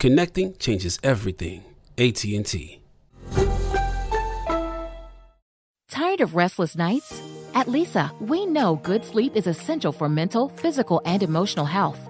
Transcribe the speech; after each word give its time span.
Connecting 0.00 0.54
changes 0.56 0.98
everything. 1.02 1.62
AT&T. 1.98 2.80
Tired 5.90 6.20
of 6.22 6.34
restless 6.34 6.74
nights? 6.74 7.20
At 7.52 7.66
Leesa, 7.66 8.10
we 8.18 8.46
know 8.46 8.76
good 8.76 9.04
sleep 9.04 9.36
is 9.36 9.46
essential 9.46 9.92
for 9.92 10.08
mental, 10.08 10.48
physical, 10.48 11.02
and 11.04 11.22
emotional 11.22 11.66
health. 11.66 12.09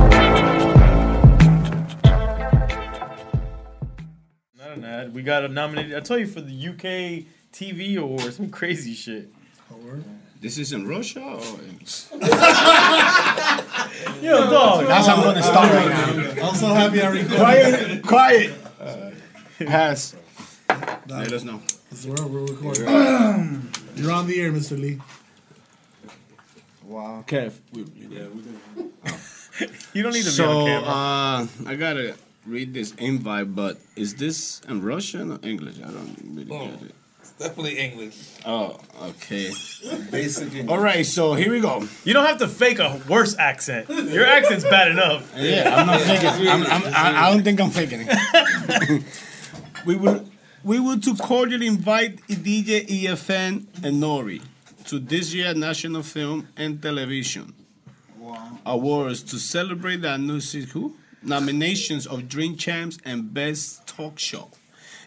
Not. 5.11 5.15
We 5.15 5.23
got 5.23 5.43
a 5.43 5.47
nominated. 5.47 5.95
I 5.95 5.99
told 5.99 6.21
you 6.21 6.27
for 6.27 6.41
the 6.41 6.67
UK 6.69 7.25
TV 7.53 7.97
award, 7.97 8.33
some 8.33 8.49
crazy 8.49 8.93
shit. 8.93 9.29
This 10.39 10.57
is 10.57 10.73
in 10.73 10.87
Russia? 10.87 11.21
Or 11.21 11.37
Yo, 14.21 14.49
dog. 14.49 14.87
That's 14.87 15.07
how 15.07 15.17
I'm 15.17 15.23
gonna 15.23 15.43
start 15.43 15.71
right 15.71 15.89
now. 15.89 16.07
I'm 16.47 16.55
so 16.55 16.67
happy 16.67 17.01
I 17.01 17.09
recorded. 17.09 18.01
quiet, 18.03 18.03
quiet. 18.03 18.53
Pass. 19.59 20.15
Let 21.07 21.31
us 21.31 21.43
know. 21.43 21.61
That's 21.89 22.05
where 22.05 22.27
we're 22.27 22.45
recording. 22.45 22.85
You're 23.95 24.11
on 24.11 24.25
the 24.27 24.41
air, 24.41 24.51
Mr. 24.51 24.79
Lee. 24.79 24.99
Wow. 26.83 27.23
Kev. 27.27 27.53
Yeah, 27.73 28.27
we 28.27 29.67
You 29.93 30.03
don't 30.03 30.13
need 30.13 30.23
to 30.23 30.31
so, 30.31 30.65
be 30.65 30.71
on 30.71 30.83
camera. 30.83 30.89
uh, 30.89 31.69
I 31.69 31.75
gotta 31.75 32.15
read 32.45 32.73
this 32.73 32.93
invite, 32.95 33.55
but 33.55 33.77
is 33.95 34.15
this 34.15 34.61
in 34.67 34.81
Russian 34.81 35.31
or 35.31 35.39
English? 35.43 35.77
I 35.79 35.91
don't 35.91 36.17
really 36.23 36.51
oh, 36.51 36.67
get 36.67 36.81
it. 36.81 36.95
It's 37.19 37.31
definitely 37.33 37.77
English. 37.77 38.17
Oh, 38.45 38.79
okay. 39.01 39.51
Basic 40.11 40.53
English. 40.53 40.69
All 40.69 40.79
right, 40.79 41.05
so 41.05 41.33
here 41.33 41.51
we 41.51 41.59
go. 41.61 41.87
you 42.03 42.13
don't 42.13 42.25
have 42.25 42.39
to 42.39 42.47
fake 42.47 42.79
a 42.79 42.99
worse 43.07 43.35
accent. 43.37 43.89
Your 43.89 44.25
accent's 44.25 44.63
bad 44.65 44.91
enough. 44.91 45.31
Yeah, 45.37 45.75
I'm 45.75 45.87
not 45.87 46.01
faking. 46.01 46.47
I'm, 46.47 46.63
I'm, 46.63 46.93
I, 46.93 47.27
I 47.27 47.31
don't 47.31 47.43
think 47.43 47.59
I'm 47.59 47.69
faking 47.71 48.05
it. 48.07 49.03
we 49.85 49.95
will, 49.95 50.25
we 50.63 50.79
would 50.79 51.03
to 51.03 51.15
cordially 51.15 51.67
invite 51.67 52.17
DJ 52.27 52.85
EFN 52.87 53.65
and 53.83 54.01
Nori 54.01 54.41
to 54.85 54.99
this 54.99 55.33
year 55.33 55.53
National 55.53 56.03
Film 56.03 56.47
and 56.57 56.81
Television 56.81 57.53
Awards 58.65 59.23
to 59.23 59.37
celebrate 59.37 60.01
the 60.01 60.13
annunciation 60.13 60.69
who? 60.69 60.95
Nominations 61.23 62.05
of 62.07 62.27
Dream 62.27 62.55
Champs 62.57 62.97
and 63.05 63.33
Best 63.33 63.85
Talk 63.87 64.19
Show, 64.19 64.49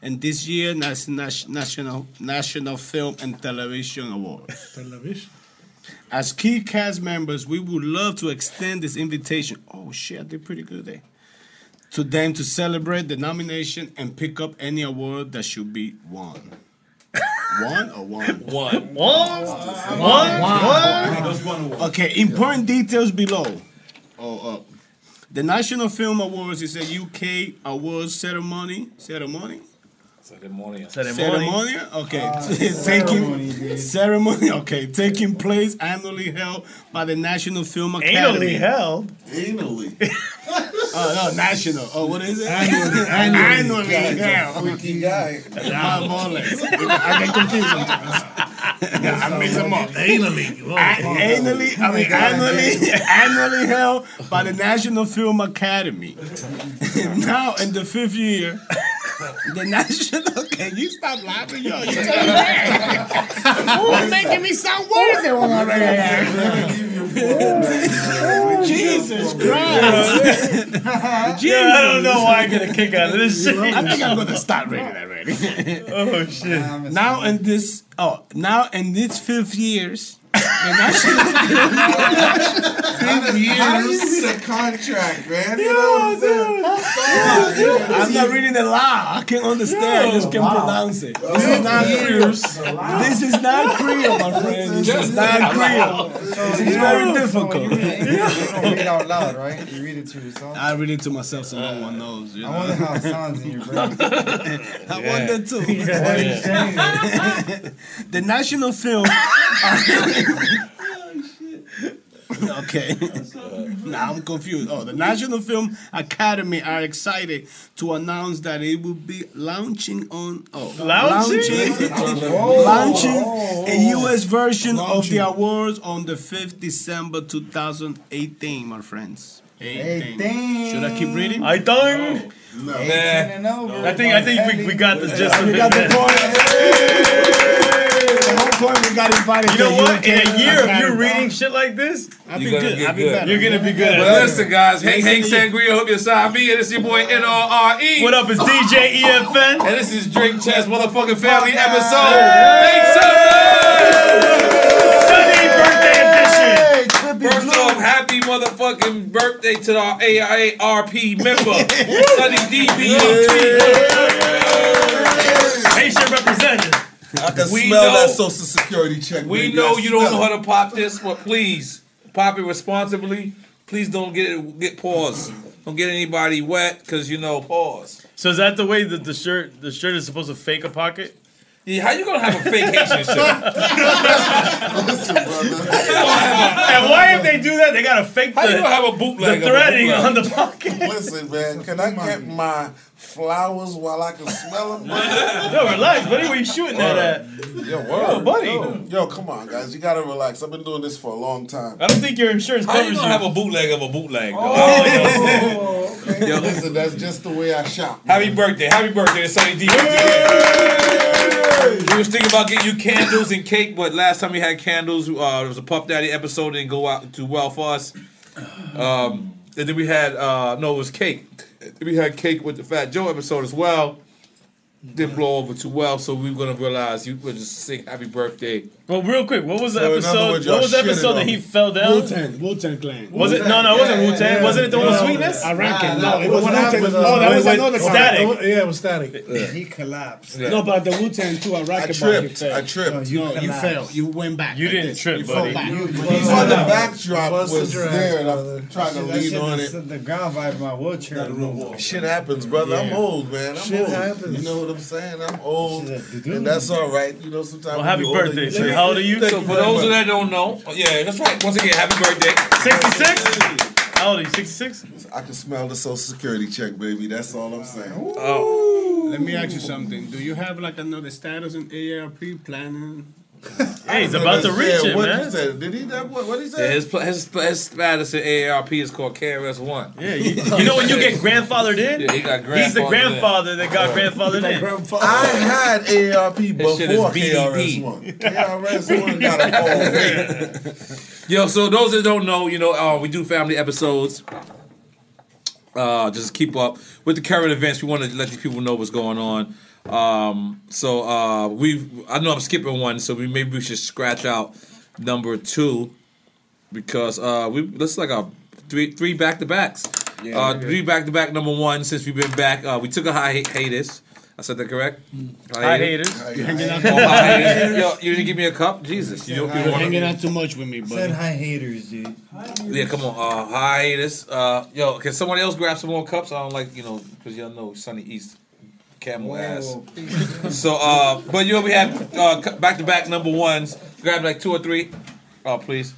and 0.03 0.21
this 0.21 0.47
year 0.47 0.75
Nas- 0.75 1.09
Nas- 1.09 1.49
National 1.49 2.07
National 2.21 2.77
Film 2.77 3.17
and 3.21 3.41
Television 3.41 4.13
Awards. 4.13 4.75
Television. 4.75 5.31
As 6.11 6.33
key 6.33 6.63
cast 6.63 7.03
members, 7.03 7.47
we 7.47 7.59
would 7.59 7.85
love 7.85 8.17
to 8.17 8.29
extend 8.29 8.83
this 8.83 8.97
invitation. 8.97 9.63
Oh 9.73 9.93
shit, 9.93 10.21
I 10.21 10.23
did 10.23 10.45
pretty 10.45 10.63
good 10.63 10.85
there. 10.87 11.03
To 11.93 12.03
them 12.03 12.33
to 12.35 12.43
celebrate 12.45 13.09
the 13.09 13.17
nomination 13.17 13.93
and 13.97 14.17
pick 14.17 14.41
up 14.41 14.55
any 14.59 14.83
award 14.83 15.33
that 15.33 15.45
should 15.45 15.73
be 15.73 15.95
won. 16.11 16.41
One 17.63 17.91
or 17.91 18.05
one? 18.05 18.27
One. 18.47 18.95
One? 18.95 19.47
One? 19.99 21.45
One? 21.45 21.73
Okay, 21.83 22.13
important 22.21 22.67
details 22.67 23.13
below. 23.13 23.45
Oh, 24.19 24.55
uh, 24.57 24.74
the 25.35 25.43
National 25.43 25.89
Film 25.89 26.21
Awards 26.21 26.63
is 26.63 26.77
a 26.77 27.03
UK 27.03 27.55
awards 27.65 28.15
ceremony. 28.15 28.89
Ceremony? 28.97 29.61
Ceremonial. 30.23 30.89
Ceremony? 30.89 31.77
Okay. 31.93 32.31
Ah, 32.33 32.41
taking 32.85 33.77
ceremony. 33.77 34.51
Okay, 34.51 34.87
taking 34.87 35.35
place 35.35 35.77
annually 35.77 36.31
held 36.31 36.65
by 36.93 37.05
the 37.05 37.15
National 37.15 37.65
Film 37.65 37.97
Academy. 37.97 38.55
Anally 38.55 38.59
held. 38.59 39.13
Anally. 39.27 40.15
Oh 40.97 41.31
no, 41.33 41.37
national. 41.37 41.89
Oh, 41.93 42.07
what 42.07 42.23
is 42.23 42.41
it? 42.41 42.49
Annually. 42.49 43.09
annually. 43.09 43.87
Guy's 43.89 44.15
a 44.15 44.17
yeah. 44.17 44.61
freaky 44.61 45.01
guy. 45.01 45.43
My 45.53 46.07
bullets. 46.07 46.63
I 46.63 47.25
get 47.25 47.35
confused 47.35 47.67
sometimes. 47.67 48.44
Yeah, 49.05 49.21
I 49.23 49.39
mix 49.39 49.55
them 49.55 49.73
up. 49.73 49.91
Anally. 49.91 50.67
A- 50.71 50.79
annually, 50.79 51.71
I 51.79 51.93
mean 51.93 52.13
annually, 52.13 52.91
annually 53.09 53.67
held 53.67 54.07
by 54.31 54.45
the 54.45 54.53
National 54.53 55.05
Film 55.05 55.41
Academy. 55.41 56.17
now 57.17 57.55
in 57.57 57.73
the 57.73 57.85
fifth 57.85 58.15
year, 58.15 58.61
the 59.55 59.65
national. 59.65 60.45
Can 60.47 60.77
you 60.77 60.91
stop 60.91 61.23
laughing, 61.23 61.63
yo? 61.65 61.83
You're 61.83 62.05
making 64.11 64.43
me 64.43 64.53
sound 64.53 64.89
worse 64.91 65.23
than 65.23 65.37
what 65.37 65.51
I'm 65.51 65.69
already. 65.69 66.95
Jesus 68.67 69.35
Christ. 69.35 70.83
Yeah, 71.43 71.73
I 71.75 71.83
don't 71.83 72.03
know 72.03 72.25
why 72.25 72.41
I 72.41 72.47
get 72.47 72.71
a 72.71 72.73
kick 72.73 72.95
out 72.95 73.13
of 73.13 73.19
this 73.19 73.45
shit. 73.55 73.57
I 73.59 73.83
think 73.83 74.03
I'm 74.03 74.17
gonna 74.17 74.37
start 74.37 74.69
reading 74.69 74.87
that. 74.87 75.05
already. 75.05 75.83
oh 75.93 76.25
shit! 76.27 76.93
now 76.93 77.23
in 77.23 77.43
this, 77.43 77.83
oh, 77.99 78.25
now 78.35 78.69
in 78.73 78.93
this 78.93 79.19
fifth 79.19 79.55
years, 79.55 80.19
the 80.35 80.71
national 80.77 81.19
How 83.05 83.31
do 83.31 83.39
you 83.41 83.53
read 83.53 84.25
a 84.25 84.41
contract, 84.41 85.29
man? 85.29 85.59
You 85.59 85.73
know 85.73 85.91
what 85.93 86.03
I'm 86.03 86.21
saying? 86.21 86.65
I'm 87.95 88.13
not 88.13 88.29
reading 88.31 88.53
the 88.53 88.65
law. 88.65 89.17
I 89.17 89.25
can't 89.27 89.45
understand. 89.45 90.09
I 90.09 90.11
just 90.13 90.33
can't 90.33 90.51
pronounce 90.51 91.03
it. 91.03 91.21
This 91.21 91.45
is 91.47 91.61
not 91.63 91.85
Creole. 91.87 92.31
This 92.99 93.23
is 93.23 93.43
not 93.43 93.77
Creole, 93.77 94.19
my 94.19 94.41
friend. 94.43 94.71
This 94.73 94.89
is 94.89 95.15
not 95.15 95.53
Creole. 95.53 96.09
This 96.09 96.61
is 96.61 96.77
very 96.77 97.13
difficult. 97.13 97.63
You 97.63 97.69
don't 97.69 98.73
read 98.75 98.87
out 98.87 99.07
loud, 99.07 99.37
right? 99.37 99.71
You 99.73 99.83
read 99.83 99.99
it 99.99 100.07
to 100.09 100.21
yourself. 100.21 100.57
I 100.57 100.75
read 100.75 100.91
it 100.91 101.03
to 101.03 101.11
myself 101.11 101.47
so 101.47 101.59
no 101.59 101.81
one 101.81 101.99
knows. 101.99 102.35
You 102.35 102.43
know? 102.43 102.49
I 102.49 102.59
wonder 102.59 102.75
how 102.75 102.95
it 102.95 103.03
sounds 103.03 103.43
in 103.43 103.51
your 103.53 103.65
brain. 103.65 103.79
I 104.89 105.03
wonder 105.07 105.47
too. 105.47 105.73
Yeah. 105.73 106.15
the 108.11 108.21
national 108.21 108.73
film. 108.73 109.05
okay. 112.61 112.95
now 113.85 114.13
I'm 114.13 114.23
confused. 114.23 114.69
Oh, 114.71 114.85
the 114.85 114.93
National 114.93 115.41
Film 115.41 115.77
Academy 115.93 116.63
are 116.63 116.83
excited 116.83 117.49
to 117.77 117.95
announce 117.95 118.41
that 118.41 118.63
it 118.63 118.83
will 118.83 118.95
be 118.95 119.25
launching 119.35 120.09
on 120.11 120.45
oh 120.55 120.75
Launching? 120.79 121.71
launching, 121.71 121.91
Oh. 121.93 122.63
launching 122.65 123.17
a 123.17 123.23
oh. 123.95 124.01
U.S. 124.01 124.25
version 124.25 124.79
of 124.79 125.09
the 125.09 125.19
awards 125.19 125.79
on 125.81 126.07
the 126.07 126.15
5th 126.15 126.59
December 126.61 127.21
2018, 127.21 128.67
my 128.67 128.81
friends. 128.81 129.43
18. 129.61 130.71
Should 130.71 130.85
I 130.85 130.97
keep 130.99 131.15
reading? 131.15 131.43
I 131.43 131.59
don't. 131.59 132.33
No. 132.63 132.75
18 132.77 132.91
and. 132.91 133.47
I 133.47 133.95
think 133.95 134.15
I 134.15 134.23
think 134.23 134.53
we, 134.53 134.67
we 134.67 134.75
got 134.75 135.01
the 135.01 135.09
gist 135.09 135.35
of 135.39 135.47
We 135.47 135.55
it. 135.55 135.57
got 135.57 135.73
the 135.73 135.81
man. 135.81 135.91
point. 135.91 137.64
The 138.55 138.67
point 138.67 138.89
we 138.89 138.95
got 138.95 139.11
invited 139.11 139.51
You 139.53 139.59
know 139.59 139.71
to 139.71 139.83
what? 139.83 140.07
In 140.07 140.15
a 140.15 140.39
year 140.39 140.61
of 140.61 140.67
you 140.67 140.71
Academy. 140.71 140.97
reading 140.97 141.29
shit 141.31 141.51
like 141.51 141.75
this, 141.75 142.09
I'll 142.31 142.39
be 142.39 142.45
You're 142.45 142.61
gonna 142.61 142.69
good. 142.71 142.79
get 142.79 142.89
I'll 142.89 142.95
be 142.95 143.03
good. 143.03 143.13
better. 143.13 143.31
you're 143.33 143.43
gonna 143.51 143.63
be 143.65 143.73
good. 143.73 143.99
But 143.99 144.07
at 144.07 144.19
it. 144.19 144.23
listen, 144.23 144.49
guys, 144.49 144.81
Hank 144.83 145.03
Hank 145.03 145.25
Listen, 145.25 145.51
Sangria, 145.51 145.73
hope 145.75 145.89
you're 145.89 145.99
side 145.99 146.33
me, 146.33 146.51
and 146.53 146.61
it's 146.61 146.71
your 146.71 146.81
boy 146.83 147.01
N-R-R-E. 147.05 148.03
What 148.05 148.15
up? 148.15 148.31
It's 148.31 148.39
DJ 148.41 149.03
EFN. 149.03 149.59
And 149.61 149.75
this 149.75 149.93
is 149.93 150.07
Drink 150.07 150.41
Champs 150.43 150.69
Motherfucking 150.69 151.19
Family 151.19 151.53
episode. 151.53 152.15
Make 152.63 152.87
some 152.95 153.15
noise! 153.27 154.39
Sunday 155.03 155.47
birthday 155.59 155.99
edition. 156.07 156.87
First 157.27 157.59
off, 157.59 157.77
happy 157.83 158.21
motherfucking 158.21 159.11
birthday 159.11 159.55
to 159.55 159.77
our 159.79 159.99
AARP 159.99 161.19
member, 161.25 161.43
Sonny 162.15 162.39
DB 162.53 162.95
on 163.03 163.15
tweet. 163.27 163.63
Haitian 165.75 166.09
representative. 166.13 166.74
I 167.23 167.31
can 167.31 167.51
We 167.51 167.69
smell 167.69 167.85
know- 167.93 168.07
that 168.07 168.11
social 168.11 168.31
security 168.31 169.01
check. 169.01 169.25
We 169.27 169.39
baby. 169.43 169.57
know 169.57 169.75
I 169.77 169.81
you 169.81 169.91
don't 169.91 170.03
know 170.05 170.09
smell 170.11 170.23
how 170.23 170.37
to 170.37 170.43
pop 170.43 170.73
this, 170.73 170.99
but 170.99 171.19
please 171.19 171.83
pop 172.13 172.39
it 172.39 172.43
responsibly. 172.43 173.33
Please 173.67 173.89
don't 173.89 174.13
get 174.13 174.31
it, 174.31 174.59
get 174.61 174.77
pause. 174.79 175.31
Don't 175.65 175.77
get 175.77 175.89
anybody 175.89 176.43
wet, 176.43 176.87
cause 176.87 177.09
you 177.09 177.17
know 177.19 177.41
pause. 177.41 178.05
So 178.17 178.29
is 178.31 178.37
that 178.37 178.57
the 178.57 178.67
way 178.67 178.85
that 178.85 179.05
the 179.05 179.15
shirt 179.15 179.61
the 179.63 179.73
shirt 179.73 179.95
is 179.95 180.05
supposed 180.07 180.29
to 180.29 180.35
fake 180.35 180.65
a 180.65 180.69
pocket? 180.71 181.17
Yeah, 181.67 181.83
how 181.83 181.93
you 181.93 182.05
gonna 182.05 182.19
have 182.21 182.35
a 182.47 182.51
fake 182.51 182.75
Haitian 182.75 183.05
shirt? 183.05 183.43
Listen, 184.87 185.15
brother. 185.15 185.71
And 186.75 186.91
why 186.91 187.15
if 187.17 187.23
they 187.23 187.41
do 187.41 187.57
that, 187.57 187.71
they 187.73 187.83
gotta 187.83 188.05
fake 188.05 188.35
the, 188.35 188.41
How 188.43 188.47
you 188.49 188.57
gonna 188.59 188.69
have 188.69 188.93
a 188.95 188.97
bootleg? 188.99 189.39
of 189.39 189.45
a 189.45 189.47
threading 189.47 189.87
bootleg? 189.87 190.05
on 190.05 190.15
the 190.15 190.29
pocket. 190.29 190.79
Listen, 190.79 191.31
man. 191.31 191.65
Can 191.65 191.81
I 191.81 191.91
get 191.93 192.27
my 192.27 192.69
flowers 192.97 193.75
while 193.75 194.03
I 194.03 194.13
can 194.13 194.27
smell 194.27 194.77
them? 194.79 194.89
Yo, 194.89 195.71
relax, 195.73 196.07
buddy. 196.07 196.29
Where 196.29 196.37
you 196.37 196.45
shooting 196.45 196.77
that 196.77 196.99
at? 196.99 197.27
Yo, 197.67 197.79
word. 197.91 198.25
buddy. 198.27 198.47
Yo, 198.49 198.85
yo, 198.89 199.07
come 199.07 199.31
on, 199.31 199.47
guys. 199.47 199.75
You 199.75 199.81
gotta 199.81 200.03
relax. 200.03 200.43
I've 200.43 200.51
been 200.51 200.65
doing 200.65 200.83
this 200.83 200.99
for 200.99 201.13
a 201.13 201.17
long 201.17 201.47
time. 201.47 201.79
I 201.81 201.87
don't 201.87 201.99
think 202.01 202.19
your 202.19 202.31
insurance 202.31 202.67
How 202.67 202.75
you 202.75 202.81
covers 202.81 202.97
gonna 202.99 203.09
you. 203.09 203.13
have 203.21 203.23
a 203.23 203.31
bootleg 203.35 203.71
of 203.71 203.81
a 203.81 203.89
bootleg? 203.89 204.35
Though? 204.35 204.39
Oh, 204.39 205.97
oh 205.97 206.11
okay. 206.11 206.29
Yo. 206.29 206.41
Listen, 206.41 206.75
that's 206.75 206.95
just 206.95 207.23
the 207.23 207.31
way 207.31 207.55
I 207.55 207.65
shop. 207.65 208.07
Happy 208.07 208.35
birthday! 208.35 208.67
Happy 208.67 208.93
birthday 208.93 209.23
to 209.23 209.29
Sonny 209.31 209.57
D. 209.57 209.67
We 211.65 211.97
was 211.97 212.09
thinking 212.09 212.31
about 212.31 212.49
getting 212.49 212.71
you 212.71 212.77
candles 212.77 213.33
and 213.33 213.45
cake, 213.45 213.75
but 213.75 213.95
last 213.95 214.21
time 214.21 214.33
we 214.33 214.41
had 214.41 214.59
candles, 214.59 215.09
uh, 215.09 215.13
there 215.39 215.49
was 215.49 215.57
a 215.57 215.63
Puff 215.63 215.87
Daddy 215.87 216.11
episode 216.11 216.51
didn't 216.53 216.69
go 216.69 216.87
out 216.87 217.13
too 217.15 217.25
well 217.25 217.49
for 217.49 217.75
us. 217.75 217.95
Um, 218.75 219.35
and 219.57 219.69
then 219.69 219.75
we 219.75 219.87
had 219.87 220.15
uh, 220.15 220.57
no, 220.57 220.75
it 220.75 220.79
was 220.79 220.91
cake. 220.91 221.27
We 221.81 221.97
had 221.97 222.19
cake 222.19 222.45
with 222.45 222.59
the 222.59 222.65
Fat 222.65 222.87
Joe 222.93 223.09
episode 223.09 223.45
as 223.45 223.55
well. 223.55 223.99
Didn't 224.95 225.17
blow 225.17 225.37
over 225.39 225.55
too 225.55 225.71
well, 225.71 225.99
so 225.99 226.13
we 226.13 226.29
are 226.31 226.35
gonna 226.35 226.53
realize 226.53 227.07
you 227.07 227.17
were 227.17 227.33
just 227.33 227.57
sing 227.61 227.87
Happy 227.87 228.05
Birthday. 228.05 228.65
Well, 228.87 229.01
real 229.03 229.27
quick, 229.27 229.43
what 229.43 229.63
was 229.63 229.73
the 229.73 229.81
So, 229.81 229.93
episode? 229.93 230.31
words, 230.33 230.47
what 230.47 230.61
was 230.61 230.71
the 230.73 230.79
episode 230.81 231.13
that 231.15 231.27
he 231.27 231.37
fell 231.41 231.73
down? 231.73 231.93
Wu-Tang, 232.03 232.39
Wu-Tang 232.39 232.77
Clan. 232.79 233.11
Was 233.11 233.33
it? 233.33 233.47
No, 233.47 233.63
no, 233.63 233.77
it 233.77 233.81
wasn't 233.81 234.01
Wu 234.11 234.17
Tang. 234.19 234.43
Wasn't 234.43 234.67
it 234.67 234.71
the 234.71 234.79
one 234.79 234.89
with 234.89 234.99
sweetness? 235.01 235.43
I 235.43 235.55
rank 235.55 235.83
Nah, 235.83 235.95
No, 236.19 236.21
it 236.21 236.29
was 236.31 236.43
what 236.45 236.53
Wu-Tang. 236.53 236.65
happened, 236.83 236.95
Oh, 236.97 236.99
uh, 237.15 237.19
that 237.19 237.35
was 237.35 237.45
with 237.47 237.55
another 237.55 237.79
Static. 237.79 238.29
Yeah, 238.43 238.59
it 238.59 238.67
was 238.67 238.77
static. 238.77 239.27
He 239.55 239.65
collapsed. 239.65 240.39
No, 240.39 240.63
but 240.63 240.85
the 240.85 240.91
Wu 240.91 241.09
Tang 241.09 241.39
too. 241.39 241.55
I 241.57 241.63
rank 241.63 241.85
I 241.89 241.93
tripped. 241.93 242.43
I 242.43 242.61
tripped. 242.61 243.09
you 243.11 243.21
No, 243.21 243.33
you 243.33 243.41
collapsed. 243.41 243.61
fell. 243.63 243.89
You 243.91 244.07
went 244.09 244.37
back. 244.37 244.59
You 244.59 244.69
didn't 244.69 244.97
trip, 244.97 245.27
buddy. 245.27 245.55
Fell 245.55 245.55
back. 245.55 245.71
You- 245.71 245.87
He's 245.87 246.29
on 246.29 246.49
the 246.51 246.57
backdrop 246.57 247.31
Busted 247.31 247.61
was 247.61 247.73
there, 247.73 248.19
and. 248.19 248.29
I'm 248.31 248.69
trying 248.69 248.95
to 248.97 249.03
That 249.03 249.17
lean 249.17 249.37
on 249.37 249.61
it. 249.61 249.89
The 249.89 249.99
ground 249.99 250.37
vibe 250.37 250.49
of 250.51 250.61
my 250.61 250.75
wheelchair. 250.75 251.79
Shit 251.79 252.03
happens, 252.03 252.45
brother. 252.45 252.77
I'm 252.77 252.93
old, 252.93 253.33
man. 253.33 253.57
I'm 253.57 253.57
Shit 253.57 253.81
old. 253.81 253.89
happens. 253.89 254.39
You 254.39 254.45
know 254.45 254.59
what 254.61 254.74
I'm 254.75 254.81
saying? 254.81 255.23
I'm 255.23 255.41
old, 255.41 255.89
and 255.89 256.47
that's 256.47 256.71
all 256.71 256.91
right. 256.91 257.17
You 257.21 257.31
know, 257.31 257.43
sometimes. 257.43 257.67
Well, 257.67 257.79
when 257.79 257.87
happy 257.87 258.03
you're 258.03 258.09
older, 258.11 258.27
birthday, 258.27 258.51
sir. 258.51 258.73
How 258.73 258.89
old 258.89 258.97
are 258.97 259.01
you? 259.01 259.21
So 259.29 259.41
for 259.43 259.55
those 259.55 259.89
that 259.89 260.07
don't 260.07 260.31
know, 260.31 260.61
yeah, 260.73 261.03
that's 261.03 261.19
right. 261.21 261.43
Once 261.43 261.57
again, 261.57 261.75
Happy 261.75 261.97
Birthday. 262.03 262.35
66? 262.63 263.99
How 263.99 264.11
old 264.11 264.19
are 264.19 264.23
you? 264.23 264.31
66? 264.31 265.07
I 265.15 265.23
can 265.23 265.33
smell 265.35 265.69
the 265.69 265.77
social 265.77 265.97
security 265.97 266.49
check, 266.49 266.77
baby. 266.79 267.07
That's 267.07 267.35
all 267.35 267.55
I'm 267.55 267.65
saying. 267.65 267.93
Oh, 267.97 269.09
Let 269.11 269.21
me 269.21 269.37
ask 269.37 269.53
you 269.53 269.61
something. 269.61 270.11
Do 270.11 270.19
you 270.23 270.35
have 270.35 270.59
like 270.59 270.79
another 270.79 271.11
status 271.11 271.55
in 271.55 271.69
AARP 271.71 272.45
planning? 272.45 273.15
Hey, 273.85 274.05
he's 274.05 274.15
about 274.15 274.43
to 274.43 274.51
reach 274.53 274.83
yeah, 274.83 274.91
it, 274.91 274.97
what 274.97 275.09
man. 275.09 275.25
He 275.27 275.31
said? 275.31 275.61
Did 275.61 275.75
he? 275.75 275.83
That, 275.83 276.09
what? 276.09 276.27
What 276.27 276.41
he 276.41 276.49
yeah, 276.49 276.69
his, 276.69 276.87
pl- 276.87 277.01
his, 277.01 277.29
his 277.29 277.65
status 277.65 278.15
in 278.15 278.23
AARP 278.23 278.73
is 278.83 278.91
called 278.91 279.15
KRS 279.15 279.61
One. 279.61 279.93
Yeah, 280.01 280.15
you, 280.15 280.43
you 280.57 280.65
know 280.65 280.77
when 280.77 280.89
you 280.89 280.99
get 280.99 281.21
grandfathered 281.21 281.77
in? 281.77 282.01
Yeah, 282.01 282.13
he 282.13 282.23
got 282.23 282.45
grandfathered 282.45 282.65
He's 282.65 282.75
the 282.75 282.81
grandfathered 282.81 282.87
in. 282.87 282.91
grandfather 282.91 283.57
that 283.57 283.73
got 283.73 283.95
grandfathered 283.95 284.39
in. 284.39 284.45
I 285.03 285.27
had 285.37 285.83
AARP 285.83 286.39
His 286.39 286.79
shit 286.79 286.91
is 286.91 286.97
before 286.97 287.11
KRS 287.11 287.83
One. 287.83 288.03
KRS 288.05 289.03
One 289.03 289.19
got 289.21 289.41
a 289.41 290.59
phone. 290.59 291.29
Yo, 291.29 291.47
so 291.47 291.69
those 291.69 291.93
that 291.93 292.03
don't 292.03 292.25
know, 292.25 292.47
you 292.47 292.59
know, 292.59 292.73
uh, 292.73 292.99
we 292.99 293.09
do 293.09 293.23
family 293.23 293.57
episodes. 293.57 294.23
Uh, 295.75 296.11
just 296.11 296.33
keep 296.33 296.57
up 296.57 296.79
with 297.05 297.17
the 297.17 297.23
current 297.23 297.53
events. 297.53 297.83
We 297.83 297.89
want 297.89 298.03
to 298.03 298.15
let 298.15 298.29
these 298.29 298.41
people 298.41 298.61
know 298.61 298.75
what's 298.77 298.91
going 298.91 299.19
on. 299.19 299.55
Um, 299.89 300.63
so 300.71 301.07
uh, 301.07 301.49
we, 301.49 301.89
I 302.09 302.19
know 302.19 302.33
I'm 302.33 302.41
skipping 302.41 302.81
one, 302.81 302.99
so 302.99 303.15
we 303.15 303.27
maybe 303.27 303.51
we 303.53 303.61
should 303.61 303.79
scratch 303.79 304.25
out 304.25 304.55
number 304.99 305.37
two 305.37 305.95
because 306.73 307.19
uh, 307.19 307.49
we 307.53 307.67
that's 307.67 307.99
like 307.99 308.11
a 308.11 308.31
three 308.69 308.93
three 308.93 309.13
back 309.13 309.39
to 309.41 309.47
backs. 309.47 309.85
Yeah, 310.23 310.39
uh, 310.39 310.55
okay. 310.55 310.61
three 310.61 310.83
back 310.83 311.05
to 311.05 311.13
back 311.13 311.33
number 311.33 311.55
one 311.55 311.85
since 311.85 312.07
we've 312.07 312.17
been 312.17 312.31
back. 312.33 312.65
Uh, 312.65 312.79
we 312.81 312.89
took 312.89 313.05
a 313.07 313.13
high 313.13 313.33
hate 313.33 313.49
haters. 313.49 314.01
I 314.37 314.43
said 314.43 314.57
that 314.57 314.69
correct? 314.69 315.01
Hi, 315.53 315.79
haters. 315.79 316.37
You're 316.37 316.47
hanging 316.47 316.69
out, 316.69 316.85
Oh, 316.85 317.09
high 317.09 317.41
haters. 317.41 317.79
Yo, 317.79 317.93
you 318.01 318.17
didn't 318.17 318.27
give 318.27 318.37
me 318.37 318.47
a 318.47 318.53
cup, 318.53 318.83
Jesus. 318.83 319.29
You 319.29 319.37
don't 319.37 319.55
you're 319.55 319.65
you 319.67 319.71
want 319.71 319.83
hanging 319.83 320.03
out 320.03 320.19
too 320.19 320.31
much 320.31 320.57
with 320.57 320.67
me, 320.67 320.81
buddy. 320.81 320.95
Said 320.95 321.11
buddy. 321.11 321.23
hi 321.23 321.33
haters, 321.35 321.91
dude. 321.91 322.17
Yeah, 322.65 322.87
come 322.87 323.03
on. 323.03 323.15
Uh, 323.15 323.45
hiatus. 323.47 324.29
Uh, 324.29 324.67
yo, 324.75 324.99
can 324.99 325.13
somebody 325.13 325.41
else 325.41 325.55
grab 325.55 325.79
some 325.79 325.91
more 325.91 326.05
cups? 326.05 326.33
I 326.33 326.41
don't 326.41 326.53
like, 326.53 326.75
you 326.75 326.83
know, 326.83 327.01
because 327.19 327.37
y'all 327.37 327.51
know 327.51 327.75
Sunny 327.75 328.03
East 328.03 328.39
camel 329.05 329.37
ass. 329.37 329.77
So, 330.51 330.77
uh, 330.81 331.21
but 331.31 331.47
you 331.47 331.53
know, 331.53 331.61
we 331.61 331.73
have 331.73 332.15
uh, 332.17 332.57
back 332.57 332.79
to 332.79 332.85
back 332.85 333.09
number 333.09 333.31
ones. 333.31 333.77
Grab 334.01 334.25
like 334.25 334.41
two 334.41 334.53
or 334.53 334.59
three. 334.59 334.91
Oh, 335.45 335.59
please. 335.59 335.95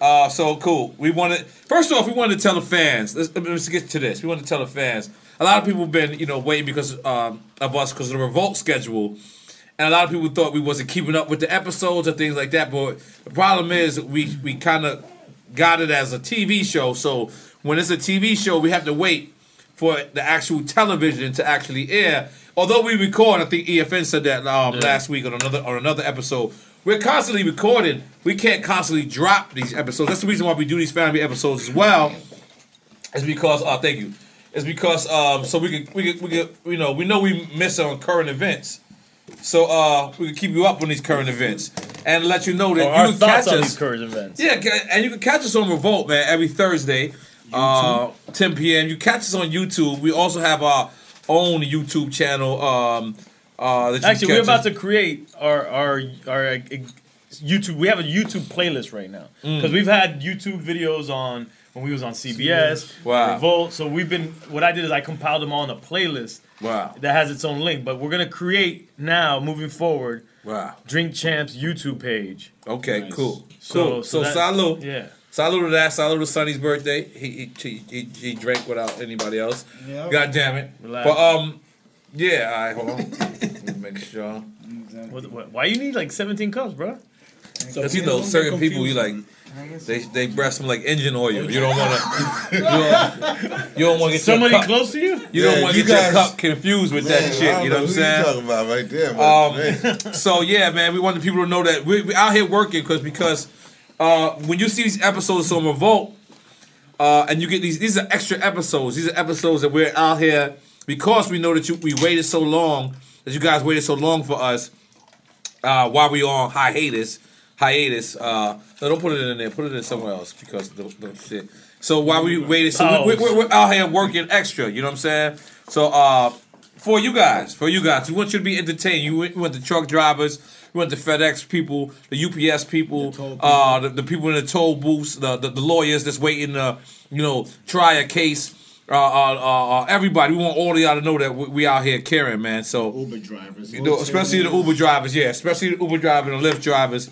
Uh, 0.00 0.28
so 0.28 0.56
cool. 0.56 0.94
We 0.98 1.10
wanted 1.10 1.46
first 1.46 1.92
off, 1.92 2.06
we 2.06 2.12
wanted 2.12 2.38
to 2.38 2.42
tell 2.42 2.54
the 2.54 2.62
fans. 2.62 3.16
Let's, 3.16 3.34
let's 3.34 3.68
get 3.68 3.90
to 3.90 3.98
this. 3.98 4.22
We 4.22 4.28
wanted 4.28 4.42
to 4.42 4.48
tell 4.48 4.60
the 4.60 4.66
fans. 4.66 5.10
A 5.40 5.44
lot 5.44 5.58
of 5.58 5.64
people 5.64 5.82
have 5.82 5.92
been, 5.92 6.18
you 6.18 6.26
know, 6.26 6.38
waiting 6.38 6.66
because 6.66 7.04
um, 7.04 7.42
of 7.60 7.74
us 7.74 7.92
because 7.92 8.10
of 8.10 8.18
the 8.18 8.24
revolt 8.24 8.56
schedule, 8.56 9.16
and 9.78 9.88
a 9.88 9.90
lot 9.90 10.04
of 10.04 10.10
people 10.10 10.28
thought 10.28 10.52
we 10.52 10.60
wasn't 10.60 10.88
keeping 10.88 11.16
up 11.16 11.28
with 11.28 11.40
the 11.40 11.52
episodes 11.52 12.06
and 12.06 12.16
things 12.16 12.36
like 12.36 12.52
that. 12.52 12.70
But 12.70 13.00
the 13.24 13.30
problem 13.30 13.72
is, 13.72 14.00
we 14.00 14.36
we 14.42 14.54
kind 14.54 14.86
of 14.86 15.04
got 15.54 15.80
it 15.80 15.90
as 15.90 16.12
a 16.12 16.18
TV 16.18 16.64
show. 16.64 16.92
So 16.94 17.30
when 17.62 17.78
it's 17.78 17.90
a 17.90 17.96
TV 17.96 18.36
show, 18.36 18.58
we 18.58 18.70
have 18.70 18.84
to 18.84 18.92
wait 18.92 19.34
for 19.76 19.96
the 20.14 20.22
actual 20.22 20.62
television 20.64 21.32
to 21.34 21.46
actually 21.46 21.90
air. 21.90 22.30
Although 22.56 22.82
we 22.82 22.96
record, 22.96 23.40
I 23.40 23.44
think 23.44 23.68
EFN 23.68 24.04
said 24.06 24.24
that 24.24 24.46
um, 24.46 24.80
last 24.80 25.08
week 25.08 25.26
on 25.26 25.34
another 25.34 25.62
on 25.64 25.76
another 25.76 26.02
episode. 26.02 26.52
we're 26.84 26.98
constantly 26.98 27.44
recording. 27.44 28.02
We 28.24 28.34
can't 28.34 28.64
constantly 28.64 29.06
drop 29.06 29.52
these 29.52 29.74
episodes. 29.74 30.08
That's 30.08 30.22
the 30.22 30.26
reason 30.26 30.46
why 30.46 30.54
we 30.54 30.64
do 30.64 30.76
these 30.78 30.92
family 30.92 31.20
episodes 31.20 31.68
as 31.68 31.74
well. 31.74 32.14
Is 33.14 33.22
because 33.24 33.62
uh, 33.62 33.78
thank 33.78 33.98
you. 33.98 34.12
It's 34.54 34.64
because 34.64 35.06
um, 35.08 35.44
so 35.44 35.58
we 35.58 35.84
could 35.84 35.94
we 35.94 36.12
could 36.12 36.22
we 36.22 36.28
could 36.30 36.56
you 36.64 36.78
know 36.78 36.92
we 36.92 37.04
know 37.04 37.20
we 37.20 37.46
miss 37.54 37.78
on 37.78 37.98
current 37.98 38.30
events. 38.30 38.80
So 39.42 39.66
uh, 39.66 40.12
we 40.18 40.26
can 40.28 40.36
keep 40.36 40.50
you 40.52 40.66
up 40.66 40.80
on 40.82 40.88
these 40.88 41.00
current 41.00 41.28
events 41.28 41.72
and 42.06 42.24
let 42.24 42.46
you 42.46 42.54
know 42.54 42.74
that 42.76 42.86
Or 42.86 42.90
our 42.94 43.06
you 43.06 43.12
can 43.12 43.20
catch 43.20 43.48
on 43.48 43.54
us. 43.58 43.60
these 43.60 43.76
current 43.76 44.02
events. 44.02 44.40
Yeah, 44.40 44.60
and 44.92 45.02
you 45.04 45.10
can 45.10 45.18
catch 45.18 45.40
us 45.40 45.56
on 45.56 45.68
Revolt, 45.68 46.08
man, 46.08 46.24
every 46.28 46.46
Thursday, 46.46 47.12
uh, 47.52 48.10
10 48.32 48.54
p.m. 48.56 48.88
You 48.88 48.96
catch 48.96 49.20
us 49.20 49.34
on 49.34 49.50
YouTube. 49.50 50.00
We 50.00 50.12
also 50.12 50.40
have 50.40 50.62
our 50.62 50.90
own 51.28 51.62
YouTube 51.62 52.12
channel. 52.12 52.60
Um, 52.62 53.16
uh, 53.58 53.92
that 53.92 54.04
Actually, 54.04 54.34
we're 54.34 54.42
about 54.42 54.58
us- 54.60 54.64
to 54.66 54.74
create 54.74 55.28
our 55.38 55.66
our 55.66 56.02
our 56.26 56.46
uh, 56.48 56.58
YouTube. 57.32 57.76
We 57.76 57.88
have 57.88 57.98
a 57.98 58.02
YouTube 58.04 58.42
playlist 58.42 58.92
right 58.92 59.10
now 59.10 59.28
Mm. 59.42 59.58
because 59.60 59.72
we've 59.72 59.86
had 59.86 60.20
YouTube 60.22 60.62
videos 60.62 61.10
on 61.10 61.46
when 61.72 61.84
we 61.84 61.92
was 61.92 62.02
on 62.02 62.12
CBS, 62.12 62.92
Wow. 63.04 63.34
Revolt. 63.34 63.72
So 63.72 63.86
we've 63.86 64.08
been. 64.08 64.28
What 64.50 64.62
I 64.62 64.72
did 64.72 64.84
is 64.84 64.90
I 64.90 65.00
compiled 65.00 65.42
them 65.42 65.52
all 65.52 65.64
in 65.64 65.70
a 65.70 65.76
playlist. 65.76 66.40
Wow. 66.60 66.94
That 67.00 67.12
has 67.14 67.30
its 67.30 67.44
own 67.44 67.60
link, 67.60 67.84
but 67.84 67.98
we're 67.98 68.10
gonna 68.10 68.28
create 68.28 68.90
now, 68.98 69.40
moving 69.40 69.68
forward. 69.68 70.24
Wow. 70.44 70.74
Drink 70.86 71.14
Champs 71.14 71.56
YouTube 71.56 71.98
page. 72.00 72.52
Okay, 72.66 73.08
cool. 73.12 73.44
So- 73.58 73.74
cool. 73.74 74.02
so 74.04 74.22
So, 74.22 74.22
that- 74.22 74.32
salute. 74.32 74.82
yeah. 74.82 75.06
Salute 75.36 75.64
to 75.64 75.68
that. 75.72 75.92
Salute 75.92 76.20
to 76.20 76.26
Sonny's 76.26 76.56
birthday. 76.56 77.04
He 77.04 77.28
he, 77.28 77.50
he, 77.58 77.82
he, 77.90 78.02
he 78.04 78.34
drank 78.34 78.66
without 78.66 78.98
anybody 79.02 79.38
else. 79.38 79.66
Yep. 79.86 80.10
God 80.10 80.30
damn 80.30 80.56
it. 80.56 80.70
Relax. 80.80 81.06
But 81.06 81.18
um, 81.18 81.60
yeah. 82.14 82.50
All 82.54 82.64
right, 82.64 82.74
hold 82.74 82.90
on. 82.92 82.96
Let 83.20 83.66
me 83.66 83.72
make 83.82 83.98
sure. 83.98 84.42
What, 85.10 85.30
what, 85.30 85.52
why 85.52 85.66
you 85.66 85.76
need 85.76 85.94
like 85.94 86.10
17 86.10 86.50
cups, 86.50 86.72
bro? 86.72 86.96
Because 87.66 87.94
you 87.94 88.06
know, 88.06 88.22
certain 88.22 88.58
people 88.58 88.86
you 88.86 88.94
like, 88.94 89.14
they 89.84 89.98
they 90.04 90.26
breast 90.26 90.56
them 90.56 90.68
like 90.68 90.80
engine 90.86 91.14
oil. 91.14 91.32
You 91.32 91.60
don't 91.60 91.76
want 91.76 92.00
to. 92.00 92.46
You 93.76 93.84
don't, 93.84 93.98
don't 93.98 94.00
want 94.00 94.12
to 94.12 94.18
get 94.18 94.24
Somebody 94.24 94.52
your 94.52 94.60
cup, 94.60 94.68
close 94.68 94.92
to 94.92 94.98
you? 94.98 95.20
You 95.32 95.42
don't 95.42 95.60
want 95.60 95.76
to 95.76 95.82
get 95.82 95.88
guys- 95.88 96.14
your 96.14 96.22
cup 96.22 96.38
confused 96.38 96.94
with 96.94 97.04
that 97.08 97.20
Man, 97.20 97.30
I 97.30 97.34
shit. 97.34 97.42
don't 97.42 97.64
You 97.64 97.68
know 97.68 97.76
know 97.76 97.82
what 97.82 97.88
I'm 97.90 97.94
saying? 97.94 98.24
talking 98.24 98.44
about 98.46 98.68
right 98.68 98.88
there, 98.88 99.12
but, 99.12 100.06
Um, 100.06 100.14
so 100.14 100.40
yeah, 100.40 100.70
man, 100.70 100.94
we 100.94 100.98
want 100.98 101.16
the 101.16 101.20
people 101.22 101.42
to 101.44 101.46
know 101.46 101.62
that 101.62 101.84
we 101.84 102.00
we 102.00 102.14
out 102.14 102.32
here 102.32 102.46
working 102.46 102.80
because 102.80 103.02
because 103.02 103.48
uh, 103.98 104.30
when 104.46 104.58
you 104.58 104.68
see 104.68 104.82
these 104.82 105.02
episodes 105.02 105.50
on 105.52 105.64
Revolt, 105.64 106.16
uh, 106.98 107.26
and 107.28 107.40
you 107.40 107.48
get 107.48 107.62
these 107.62 107.78
these 107.78 107.98
are 107.98 108.06
extra 108.10 108.38
episodes. 108.38 108.96
These 108.96 109.08
are 109.08 109.18
episodes 109.18 109.62
that 109.62 109.70
we're 109.70 109.92
out 109.96 110.18
here 110.18 110.56
because 110.86 111.30
we 111.30 111.38
know 111.38 111.54
that 111.54 111.68
you 111.68 111.76
we 111.76 111.94
waited 111.94 112.24
so 112.24 112.40
long 112.40 112.96
that 113.24 113.34
you 113.34 113.40
guys 113.40 113.62
waited 113.62 113.82
so 113.82 113.94
long 113.94 114.22
for 114.22 114.40
us 114.40 114.70
uh, 115.62 115.90
while 115.90 116.10
we 116.10 116.22
on 116.22 116.50
hiatus. 116.50 117.18
Hiatus. 117.56 118.16
Uh, 118.16 118.58
no, 118.80 118.88
don't 118.90 119.00
put 119.00 119.12
it 119.12 119.20
in 119.20 119.38
there. 119.38 119.50
Put 119.50 119.66
it 119.66 119.72
in 119.72 119.82
somewhere 119.82 120.12
else 120.12 120.32
because 120.32 120.70
the, 120.70 120.84
the 120.84 121.14
shit. 121.16 121.48
So 121.80 122.00
while 122.00 122.24
we 122.24 122.38
waited, 122.38 122.72
so 122.72 123.04
we, 123.06 123.14
we, 123.16 123.34
we're 123.34 123.50
out 123.50 123.72
here 123.72 123.86
working 123.86 124.28
extra. 124.30 124.68
You 124.70 124.82
know 124.82 124.88
what 124.88 124.92
I'm 124.92 124.96
saying? 124.98 125.38
So 125.68 125.88
uh, 125.88 126.30
for 126.76 127.00
you 127.00 127.12
guys, 127.12 127.54
for 127.54 127.68
you 127.68 127.82
guys, 127.82 128.10
we 128.10 128.16
want 128.16 128.32
you 128.32 128.38
to 128.38 128.44
be 128.44 128.58
entertained. 128.58 129.02
You 129.02 129.16
want 129.34 129.54
the 129.54 129.60
truck 129.60 129.88
drivers, 129.88 130.38
you 130.76 130.80
want 130.80 130.90
the 130.90 130.96
FedEx 130.96 131.48
people, 131.48 131.90
the 132.10 132.52
UPS 132.52 132.64
people, 132.64 133.12
the, 133.12 133.38
uh, 133.40 133.80
the, 133.80 133.88
the 133.88 134.02
people 134.02 134.28
in 134.28 134.34
the 134.34 134.42
toll 134.42 134.76
booths, 134.76 135.16
the, 135.16 135.38
the, 135.38 135.48
the 135.48 135.60
lawyers 135.60 136.04
that's 136.04 136.18
waiting 136.18 136.52
to, 136.52 136.78
you 137.10 137.22
know, 137.22 137.46
try 137.66 137.94
a 137.94 138.06
case. 138.06 138.54
Uh, 138.88 138.94
uh, 138.94 139.34
uh, 139.34 139.80
uh, 139.80 139.84
everybody, 139.88 140.36
we 140.36 140.44
want 140.44 140.56
all 140.56 140.72
of 140.72 140.78
y'all 140.78 140.94
to 140.94 141.00
know 141.00 141.18
that 141.18 141.34
we, 141.34 141.46
we 141.46 141.66
out 141.66 141.84
here 141.84 142.00
caring, 142.00 142.40
man. 142.42 142.62
So 142.62 142.94
Uber 142.94 143.18
drivers. 143.18 143.72
you 143.72 143.82
know, 143.82 143.98
especially 143.98 144.42
the 144.42 144.50
Uber 144.50 144.74
drivers, 144.74 145.16
yeah, 145.16 145.28
especially 145.28 145.74
the 145.74 145.82
Uber 145.82 145.98
drivers 145.98 146.34
and 146.34 146.42
Lyft 146.42 146.62
drivers 146.62 147.10